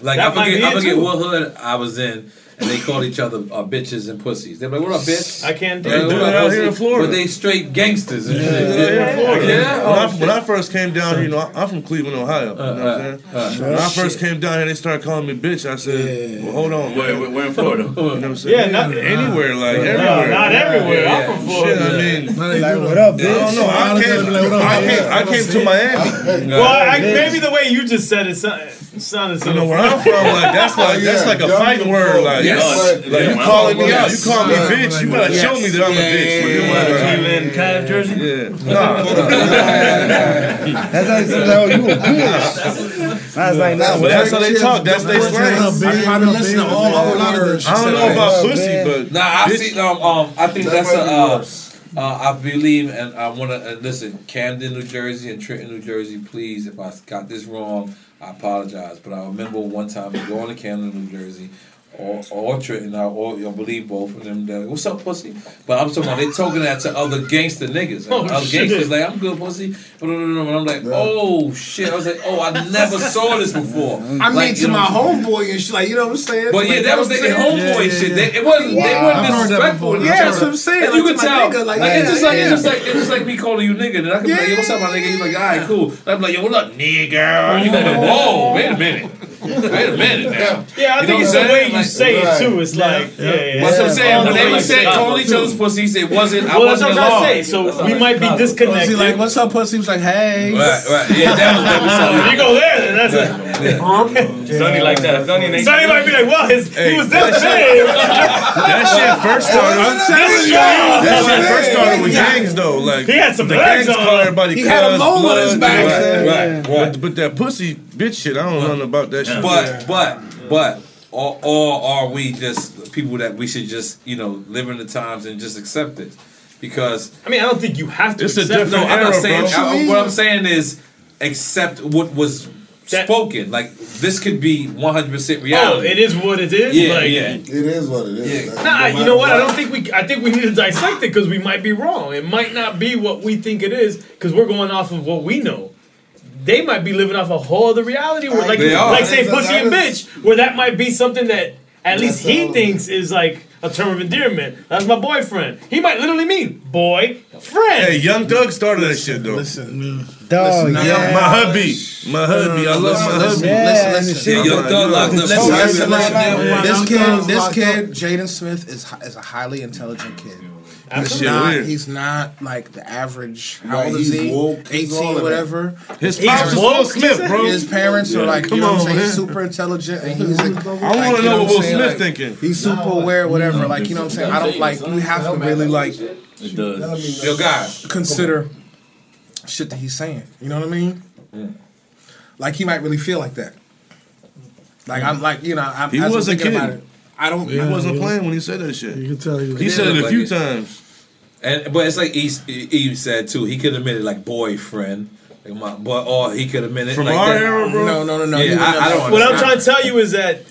Like 0.00 0.16
That 0.18 0.32
I 0.32 0.34
might 0.34 0.44
forget, 0.46 0.58
be 0.60 0.64
I 0.64 0.70
it, 0.70 0.74
forget 0.74 0.94
too. 0.94 1.00
what 1.00 1.18
hood 1.18 1.56
I 1.58 1.74
was 1.74 1.98
in, 1.98 2.30
and 2.58 2.70
they 2.70 2.78
called 2.78 3.04
each 3.04 3.18
other 3.20 3.38
uh, 3.38 3.62
bitches 3.64 4.08
and 4.08 4.18
pussies. 4.22 4.58
They're 4.58 4.68
like, 4.70 4.80
"What 4.80 4.92
up, 4.92 5.00
bitch?" 5.02 5.44
I 5.44 5.52
can't 5.52 5.82
do 5.82 5.90
what 5.90 6.08
that 6.08 6.34
up, 6.34 6.44
out 6.44 6.52
here 6.52 6.62
in 6.62 6.68
pussy? 6.70 6.78
Florida. 6.84 7.08
But 7.08 7.12
they 7.14 7.26
straight 7.26 7.72
gangsters 7.72 8.28
and 8.28 8.38
Yeah, 8.38 8.44
shit. 8.50 8.68
yeah, 8.78 8.94
yeah, 8.94 9.14
Florida. 9.16 9.46
Yeah. 9.46 9.76
When, 9.90 9.98
I, 9.98 10.04
Oh, 10.06 10.16
when 10.18 10.30
I 10.30 10.40
first 10.40 10.72
came 10.72 10.92
down 10.94 11.14
here, 11.14 11.24
you 11.24 11.28
know, 11.30 11.38
I, 11.38 11.52
I'm 11.62 11.68
from 11.68 11.82
Cleveland, 11.82 12.16
Ohio. 12.16 12.50
You 12.50 12.54
know 12.54 12.64
what 12.74 12.82
I'm 12.82 12.86
uh, 12.86 12.98
saying? 12.98 13.22
uh, 13.34 13.54
when 13.70 13.74
I 13.78 13.88
shit. 13.88 14.02
first 14.04 14.18
came 14.20 14.40
down 14.40 14.58
here, 14.58 14.66
they 14.66 14.74
started 14.74 15.02
calling 15.04 15.26
me 15.26 15.34
bitch. 15.36 15.68
I 15.70 15.76
said, 15.76 16.42
"Well, 16.44 16.52
hold 16.52 16.72
on, 16.72 16.94
Where- 16.96 17.18
where- 17.20 17.30
where 17.30 17.46
in 17.46 17.52
Florida? 17.52 17.82
you 17.84 17.90
know 17.90 18.02
what 18.14 18.24
I'm 18.24 18.36
saying? 18.36 18.58
Yeah, 18.58 18.70
not- 18.70 18.96
anywhere, 18.96 19.54
like 19.54 19.76
No, 19.78 19.82
everywhere. 19.84 20.28
not 20.30 20.52
everywhere. 20.52 21.08
I'm 21.08 21.36
from 21.36 21.46
Florida. 21.46 21.76
Shit, 21.76 21.92
I 21.92 21.96
mean, 21.98 22.60
Like, 22.62 22.78
what 22.80 22.98
up, 22.98 23.16
bitch? 23.16 23.26
I 23.26 23.54
don't 23.54 23.54
know. 23.54 23.66
I 23.68 24.02
came, 24.02 24.62
I 24.62 24.80
came, 24.86 25.12
I 25.12 25.22
came 25.24 25.44
to 25.52 25.64
Miami. 25.64 26.46
Well, 26.46 27.00
maybe 27.00 27.38
the 27.38 27.50
way 27.50 27.68
you 27.68 27.86
just 27.86 28.08
said 28.08 28.26
it 28.26 28.36
sounded, 28.36 28.72
sounded 29.00 29.44
You 29.44 29.52
know 29.54 29.66
where 29.66 29.78
I'm 29.78 30.00
from, 30.02 30.12
like 30.12 30.52
that's 30.54 30.76
like 30.78 31.02
that's 31.02 31.26
like 31.26 31.40
a 31.40 31.48
fighting 31.48 31.90
word. 31.90 32.22
Like, 32.24 32.44
Yes. 32.46 33.02
like, 33.02 33.12
Yeah, 33.12 33.18
you 33.30 33.36
where 33.36 33.44
calling 33.46 33.76
me 33.78 33.84
out, 33.84 33.88
you 33.88 33.92
yes. 34.16 34.24
call 34.24 34.46
me 34.46 34.54
Yeah. 34.54 34.68
bitch. 34.70 35.00
You 35.02 35.10
better 35.10 35.32
Yes. 35.32 35.42
show 35.42 35.54
me 35.54 35.68
that 35.68 35.82
I'm 35.84 35.92
a 35.92 35.94
bitch. 35.94 36.26
yeah, 36.26 36.46
You 36.46 36.60
yeah, 36.60 36.72
know, 36.72 36.88
yeah. 36.88 37.14
Cleveland 37.14 37.50
Cavs 37.56 37.86
jersey? 37.88 38.14
Yeah. 38.16 38.72
Nah. 38.72 39.02
That's 40.92 41.08
how 41.08 41.18
you 41.18 41.26
say, 41.26 41.76
you 41.76 41.90
a 41.90 41.96
bitch. 41.96 43.36
I 43.36 43.50
was 43.50 43.58
like, 43.58 43.78
nah, 43.78 44.00
But 44.00 44.08
that's 44.08 44.30
how 44.30 44.38
they 44.40 44.54
talk. 44.54 44.84
That's 44.84 45.04
their 45.04 45.20
slang. 45.20 45.86
I 45.86 46.04
probably 46.04 46.28
listen 46.28 46.56
to 46.58 46.66
all 46.68 46.90
the 46.90 47.18
words. 47.38 47.66
I 47.66 47.84
don't 47.84 47.92
know 47.92 48.12
about 48.12 48.42
pussy, 48.46 48.84
but 48.84 49.12
Nah, 49.12 49.20
I 49.44 49.48
see. 49.50 49.78
Um, 49.78 49.98
um, 50.02 50.30
I 50.38 50.46
think 50.48 50.66
that's 50.66 50.92
a. 50.92 50.96
might 50.96 51.04
be 51.06 51.10
Uh, 51.14 51.38
worse. 51.38 51.76
uh, 51.96 52.00
I 52.00 52.32
believe, 52.32 52.90
and 52.90 53.14
I 53.14 53.28
want 53.28 53.50
to 53.50 53.72
uh, 53.72 53.74
listen. 53.80 54.18
Camden, 54.26 54.72
New 54.72 54.82
Jersey, 54.82 55.30
and 55.30 55.40
Trenton, 55.40 55.68
New 55.70 55.80
Jersey. 55.80 56.18
Please, 56.18 56.66
if 56.66 56.78
I 56.80 56.92
got 57.06 57.28
this 57.28 57.44
wrong, 57.44 57.94
I 58.20 58.30
apologize. 58.30 58.98
But 58.98 59.12
I 59.12 59.24
remember 59.26 59.58
one 59.60 59.88
time 59.88 60.12
going 60.28 60.48
to 60.48 60.60
Camden, 60.60 60.92
New 61.06 61.10
Jersey, 61.18 61.50
or 61.98 62.20
or 62.30 62.58
Trenton, 62.60 62.94
I 62.94 63.04
or 63.04 63.34
I 63.36 63.50
believe 63.52 63.88
both 63.88 64.14
of 64.16 64.24
them. 64.24 64.46
They're 64.46 64.60
like, 64.60 64.68
What's 64.68 64.84
up, 64.86 65.02
pussy? 65.02 65.34
But 65.66 65.80
I'm 65.80 65.88
talking 65.88 66.04
about 66.04 66.18
they 66.18 66.30
talking 66.30 66.60
that 66.62 66.80
to 66.82 66.96
other 66.96 67.22
gangster 67.26 67.66
niggas. 67.66 68.08
Oh, 68.10 68.24
other 68.26 68.44
shit. 68.44 68.68
gangsters 68.68 68.90
like 68.90 69.08
I'm 69.10 69.18
good, 69.18 69.38
pussy. 69.38 69.74
But 69.98 70.06
no, 70.08 70.18
no, 70.18 70.26
no, 70.26 70.44
no. 70.44 70.48
And 70.48 70.56
I'm 70.58 70.64
like, 70.66 70.82
oh 70.94 71.52
shit. 71.52 71.90
I 71.90 71.96
was 71.96 72.06
like, 72.06 72.20
oh, 72.24 72.40
I 72.40 72.50
never 72.70 72.98
saw 72.98 73.38
this 73.38 73.52
before. 73.52 73.98
I 74.20 74.32
mean, 74.32 74.54
to 74.56 74.68
my 74.68 74.84
homeboy 74.86 75.50
and 75.52 75.60
shit, 75.60 75.72
like, 75.72 75.88
you 75.88 75.96
know 75.96 76.04
what 76.04 76.10
I'm 76.12 76.16
saying? 76.18 76.48
but 76.52 76.66
yeah, 76.66 76.74
Like, 76.76 76.84
that 76.84 76.98
was 76.98 77.10
you 77.10 77.20
their 77.20 77.30
know 77.38 77.44
what 77.44 77.52
I'm 77.54 77.58
saying? 77.58 77.74
homeboy 77.74 77.84
Yeah, 77.86 77.98
shit. 77.98 78.08
yeah, 78.10 78.14
They, 78.16 78.38
it 78.38 78.44
wasn't. 78.44 78.70
They 78.72 78.76
weren't 78.76 79.16
I've 79.16 79.26
disrespectful. 79.40 80.04
Yeah, 80.04 80.24
that's 80.24 80.40
what 80.40 80.48
I'm 80.48 80.56
saying. 80.56 80.82
And 80.84 80.92
Like, 80.92 80.96
you 81.02 81.04
can 81.08 81.18
tell. 81.18 81.50
nigga, 81.50 81.66
like, 81.66 81.80
like, 81.80 81.92
it's 81.92 82.10
just 82.10 82.22
yeah, 82.22 82.28
like 82.28 82.38
it's 82.38 82.50
just 82.50 82.64
like 82.66 82.80
it's 82.82 82.92
just 82.92 83.10
like 83.10 83.26
me 83.26 83.36
calling 83.36 83.66
you 83.66 83.74
nigga. 83.74 83.98
And 83.98 84.08
I 84.12 84.16
can 84.18 84.26
be 84.26 84.32
like, 84.32 84.48
yo, 84.48 84.56
what's 84.56 84.70
up, 84.70 84.80
my 84.80 84.88
nigga? 84.88 85.10
You're 85.16 85.26
like, 85.26 85.36
all 85.36 85.42
right, 85.42 85.66
cool. 85.66 85.92
I'm 86.06 86.20
like, 86.20 86.34
yo, 86.34 86.42
what 86.42 86.52
up, 86.54 86.72
nigga? 86.72 87.64
You 87.64 87.72
like, 87.72 87.96
whoa, 87.98 88.54
wait 88.54 88.66
a 88.66 88.76
minute. 88.76 89.10
Wait 89.42 89.88
a 89.88 89.96
minute 89.96 90.30
now. 90.30 90.64
Yeah, 90.76 90.96
I 90.96 91.00
You 91.02 91.06
think 91.06 91.22
it's 91.22 91.32
the 91.32 91.38
way 91.40 91.70
you 91.72 91.82
say 91.84 92.16
it 92.22 92.38
too. 92.38 92.60
It's 92.60 92.74
like, 92.76 93.18
yeah, 93.18 93.34
yeah. 93.34 93.64
That's 93.64 93.78
what 93.78 93.88
I'm 93.90 93.94
saying. 93.94 94.14
All 94.16 94.24
When 94.24 94.34
they 94.34 94.44
way 94.44 94.50
were 94.50 94.56
you 94.56 94.62
saying 94.62 94.84
say 94.84 94.90
it. 94.90 94.94
calling 94.94 95.24
each 95.26 95.32
other's 95.32 95.54
pussies, 95.56 95.94
it 95.96 96.10
wasn't. 96.10 96.48
I 96.48 96.58
Well, 96.58 96.68
that's 96.68 96.82
wasn't 96.82 96.90
what 96.96 97.12
I'm 97.12 97.22
trying 97.22 97.44
to 97.44 97.56
alarmed. 97.56 97.72
say. 97.72 97.82
So 97.82 97.84
we 97.84 97.94
might 97.98 98.20
be 98.20 98.26
Was 98.28 98.38
disconnected. 98.38 98.98
like, 98.98 99.16
what's 99.18 99.36
up, 99.36 99.52
pussy? 99.52 99.76
He 99.76 99.78
was 99.78 99.88
like, 99.88 100.00
hey. 100.00 100.52
Right, 100.52 100.84
right. 100.88 101.10
Yeah, 101.18 101.34
that 101.36 101.52
was 101.56 101.64
what 101.64 101.82
we 101.82 101.88
saw. 101.88 102.30
You 102.30 102.36
go 102.36 102.54
there, 102.54 102.78
then 102.80 102.96
that's 102.96 103.14
it. 103.14 103.45
Sonny 103.56 104.80
like 104.80 105.00
that. 105.00 105.26
Sonny 105.26 105.46
and 105.46 105.64
Sonny 105.64 105.86
might 105.86 106.04
be 106.04 106.12
like, 106.12 106.26
well, 106.26 106.48
his, 106.48 106.68
he 106.76 106.96
was 106.96 107.08
this 107.08 107.24
shit- 107.40 107.42
big. 107.42 107.86
That 107.86 108.84
shit 108.92 109.22
first 109.22 109.48
started. 109.48 109.80
I'm 109.80 109.98
telling 110.06 110.46
you. 110.46 110.52
That 111.06 111.24
shit 111.26 111.48
first 111.48 111.70
started 111.72 112.02
with 112.02 112.12
gangs 112.12 112.54
though. 112.54 112.78
Like 112.78 113.06
He 113.06 113.12
had 113.12 113.34
some 113.36 113.48
the 113.48 113.54
gangs 113.56 113.88
on 113.88 113.94
call 113.96 114.16
everybody. 114.18 114.54
He 114.54 114.62
had 114.62 114.92
a 114.92 114.98
mole 114.98 115.26
on 115.26 115.38
his 115.38 115.56
back. 115.58 115.84
Right, 115.86 116.56
Right, 116.56 116.92
But, 116.92 117.00
but 117.00 117.16
that 117.16 117.36
pussy 117.36 117.74
bitch 117.74 118.20
shit, 118.22 118.36
I 118.36 118.42
don't 118.42 118.60
know 118.60 118.68
nothing 118.68 118.82
about 118.82 119.10
that 119.10 119.26
shit. 119.26 119.42
But 119.42 119.86
but 119.86 120.20
but 120.48 120.82
or, 121.10 121.38
or 121.42 121.82
are 121.82 122.08
we 122.08 122.32
just 122.32 122.92
people 122.92 123.18
that 123.18 123.34
we 123.36 123.46
should 123.46 123.66
just 123.68 124.06
you 124.06 124.16
know 124.16 124.44
live 124.48 124.68
in 124.68 124.76
the 124.78 124.84
times 124.84 125.24
and 125.26 125.40
just 125.40 125.58
accept 125.58 125.98
it? 125.98 126.16
Because 126.60 127.12
I 127.26 127.28
mean, 127.30 127.40
I 127.40 127.44
don't 127.44 127.60
think 127.60 127.78
you 127.78 127.86
have 127.88 128.16
to 128.18 128.24
It's 128.24 128.36
a 128.36 128.42
accept 128.42 128.70
different 128.70 128.86
no, 128.88 128.94
I'm 128.94 129.02
not 129.02 129.14
saying. 129.14 129.50
bro. 129.50 129.60
I- 129.60 129.86
what 129.88 129.98
I'm 129.98 130.10
saying 130.10 130.46
is 130.46 130.80
accept 131.20 131.82
what 131.82 132.14
was 132.14 132.48
That- 132.90 133.06
spoken. 133.06 133.50
Like 133.50 133.76
this 133.76 134.20
could 134.20 134.40
be 134.40 134.66
100 134.68 135.10
percent 135.10 135.42
Oh, 135.54 135.80
it 135.80 135.98
is 135.98 136.14
what 136.16 136.38
it 136.38 136.52
is. 136.52 136.76
Yeah, 136.76 136.94
like, 136.94 137.10
yeah. 137.10 137.34
It 137.34 137.48
is 137.48 137.88
what 137.88 138.06
it 138.08 138.18
is. 138.18 138.46
Yeah. 138.46 138.52
That's 138.54 138.64
Nah, 138.64 138.88
no 138.88 138.98
you 138.98 139.04
know 139.04 139.16
what? 139.16 139.30
I 139.30 139.38
don't 139.38 139.52
think 139.54 139.72
we. 139.72 139.92
I 139.92 140.06
think 140.06 140.22
we 140.24 140.30
need 140.30 140.42
to 140.42 140.52
dissect 140.52 140.96
it 141.02 141.12
because 141.12 141.28
we 141.28 141.38
might 141.38 141.62
be 141.62 141.72
wrong. 141.72 142.14
It 142.14 142.24
might 142.24 142.54
not 142.54 142.78
be 142.78 142.96
what 142.96 143.22
we 143.22 143.36
think 143.36 143.62
it 143.62 143.72
is 143.72 143.96
because 143.98 144.32
we're 144.32 144.46
going 144.46 144.70
off 144.70 144.92
of 144.92 145.04
what 145.04 145.22
we 145.22 145.40
know. 145.40 145.72
They 146.44 146.64
might 146.64 146.84
be 146.84 146.92
living 146.92 147.16
off 147.16 147.28
a 147.30 147.38
whole 147.38 147.70
other 147.70 147.82
reality 147.82 148.28
where, 148.28 148.46
like, 148.46 148.60
They 148.60 148.76
like 148.76 149.04
say 149.04 149.24
That 149.24 149.26
is- 149.26 149.46
pussy 149.46 149.54
and 149.54 149.72
bitch, 149.72 150.22
where 150.22 150.36
that 150.36 150.54
might 150.54 150.78
be 150.78 150.90
something 150.92 151.26
that 151.26 151.54
at 151.84 151.98
least 151.98 152.20
he 152.24 152.48
uh, 152.48 152.52
thinks 152.52 152.86
is 152.86 153.10
like 153.10 153.42
a 153.62 153.70
term 153.70 153.88
of 153.88 154.00
endearment. 154.00 154.68
That's 154.68 154.84
my 154.86 154.96
boyfriend. 154.96 155.58
He 155.70 155.80
might 155.80 155.98
literally 155.98 156.24
mean 156.24 156.58
boy 156.70 157.16
friend. 157.40 157.84
Hey, 157.92 157.96
Young 157.96 158.28
Thug 158.28 158.52
started 158.52 158.82
that 158.82 158.96
shit 158.96 159.24
though. 159.24 159.34
Listen, 159.34 160.06
Dog, 160.28 160.66
Listen, 160.72 160.86
yeah. 160.86 161.12
My 161.14 161.20
hubby, 161.20 161.76
my 162.10 162.26
hubby, 162.26 162.66
I 162.66 162.74
love 162.74 162.82
my 162.82 162.88
uh, 162.90 163.28
hubby. 163.28 163.46
Yeah, 163.46 163.64
listen, 163.64 163.86
and 163.86 163.92
listen. 163.92 164.14
the 164.14 164.20
shit- 164.20 164.46
Young 164.46 164.62
Thug 164.64 164.90
locked 164.90 165.14
up. 165.14 165.20
Listen, 165.20 165.38
too. 165.38 165.52
listen, 165.52 165.90
listen. 165.90 166.62
This 166.62 166.88
kid, 166.88 167.24
this 167.24 167.48
kid, 167.54 167.90
Jaden 167.90 168.28
Smith 168.28 168.68
is 168.68 168.92
is 169.02 169.16
a 169.16 169.20
highly 169.22 169.62
intelligent 169.62 170.16
kid. 170.18 170.38
He's 170.86 170.92
Absolutely. 170.92 171.28
not, 171.58 171.64
he's 171.64 171.88
not 171.88 172.42
like 172.42 172.70
the 172.72 172.88
average. 172.88 173.58
How 173.60 173.74
Right, 173.78 173.86
old 173.88 173.96
is 173.96 174.12
he's 174.12 174.20
he? 174.22 174.30
woke, 174.32 174.68
he's 174.68 174.92
all 174.96 175.02
of 175.02 175.08
Eighteen, 175.16 175.22
whatever. 175.24 175.76
His 175.98 176.16
He's 176.18 176.28
pops 176.28 176.54
Will 176.54 176.84
Smith, 176.84 177.26
bro. 177.26 177.44
His 177.46 177.64
parents 177.64 178.14
are 178.14 178.24
like, 178.24 178.44
Come 178.48 178.54
you 178.58 178.60
know 178.60 178.72
what 178.74 178.82
on, 178.82 178.86
I'm 178.86 178.86
saying? 178.86 178.98
man. 178.98 179.08
Super 179.10 179.42
intelligent, 179.42 180.04
and 180.04 180.12
he's. 180.14 180.38
Like, 180.38 180.64
I 180.64 180.70
like, 180.70 180.82
want 180.82 181.16
to 181.16 181.22
you 181.24 181.28
know 181.28 181.36
what 181.38 181.40
I'm 181.42 181.46
Will 181.48 181.62
saying? 181.62 181.76
Smith 181.76 181.88
Like, 181.88 181.98
thinking. 181.98 182.36
He's 182.36 182.60
super 182.62 182.82
aware, 182.88 183.26
whatever. 183.26 183.66
Like 183.66 183.88
you 183.88 183.96
know 183.96 184.02
what 184.04 184.12
I'm 184.12 184.16
saying. 184.16 184.32
I 184.32 184.38
don't 184.46 184.58
like. 184.58 184.80
You 184.80 184.98
have 184.98 185.24
to 185.24 185.36
really 185.38 185.66
like 185.66 185.94
It 185.98 186.54
does. 186.54 187.24
Yo, 187.24 187.36
guys. 187.36 187.84
consider 187.86 188.48
shit 189.48 189.70
that 189.70 189.76
he's 189.76 189.96
saying. 189.96 190.24
You 190.40 190.48
know 190.48 190.60
what 190.60 190.68
I 190.68 190.70
mean? 190.70 191.02
Like 192.38 192.54
he 192.54 192.64
might 192.64 192.82
really 192.82 192.98
feel 192.98 193.18
like 193.18 193.34
that. 193.34 193.54
Like 194.86 195.02
I'm 195.02 195.20
like 195.20 195.42
you 195.42 195.54
know 195.54 195.62
I'm. 195.62 195.90
He 195.90 195.98
as 195.98 196.04
I'm 196.04 196.12
wasn't 196.12 196.40
thinking 196.40 196.56
about 196.56 196.70
it, 196.70 196.84
I 197.18 197.30
don't. 197.30 197.48
He 197.48 197.58
wasn't 197.58 197.98
playing 197.98 198.24
when 198.24 198.32
he 198.32 198.40
said 198.40 198.60
that 198.60 198.74
shit. 198.74 198.96
You 198.96 199.08
can 199.08 199.18
tell 199.18 199.38
he. 199.38 199.54
He 199.56 199.70
said 199.70 199.88
it 199.88 199.96
a 199.96 200.02
like 200.02 200.10
few 200.10 200.22
it. 200.22 200.28
times. 200.28 200.82
And 201.42 201.72
but 201.72 201.86
it's 201.86 201.96
like 201.96 202.14
Eve, 202.14 202.48
Eve 202.48 202.98
said 202.98 203.28
too. 203.28 203.44
He 203.44 203.56
could 203.58 203.72
have 203.72 203.82
admitted 203.82 204.04
like 204.04 204.24
boyfriend, 204.24 205.10
like 205.44 205.54
my, 205.54 205.74
but 205.74 206.06
or 206.06 206.32
he 206.32 206.46
could 206.46 206.62
have 206.62 206.70
admitted 206.70 206.94
From 206.94 207.06
like 207.06 207.16
our 207.16 207.28
that. 207.28 207.42
era, 207.42 207.70
bro. 207.70 207.84
No, 207.84 208.04
no, 208.04 208.18
no, 208.18 208.26
no. 208.26 208.38
Yeah, 208.38 208.56
I, 208.58 208.86
I 208.86 208.88
don't. 208.90 209.12
What 209.12 209.22
I'm 209.22 209.38
trying 209.38 209.58
to 209.58 209.64
tell 209.64 209.84
you 209.84 209.98
is 209.98 210.12
that 210.12 210.44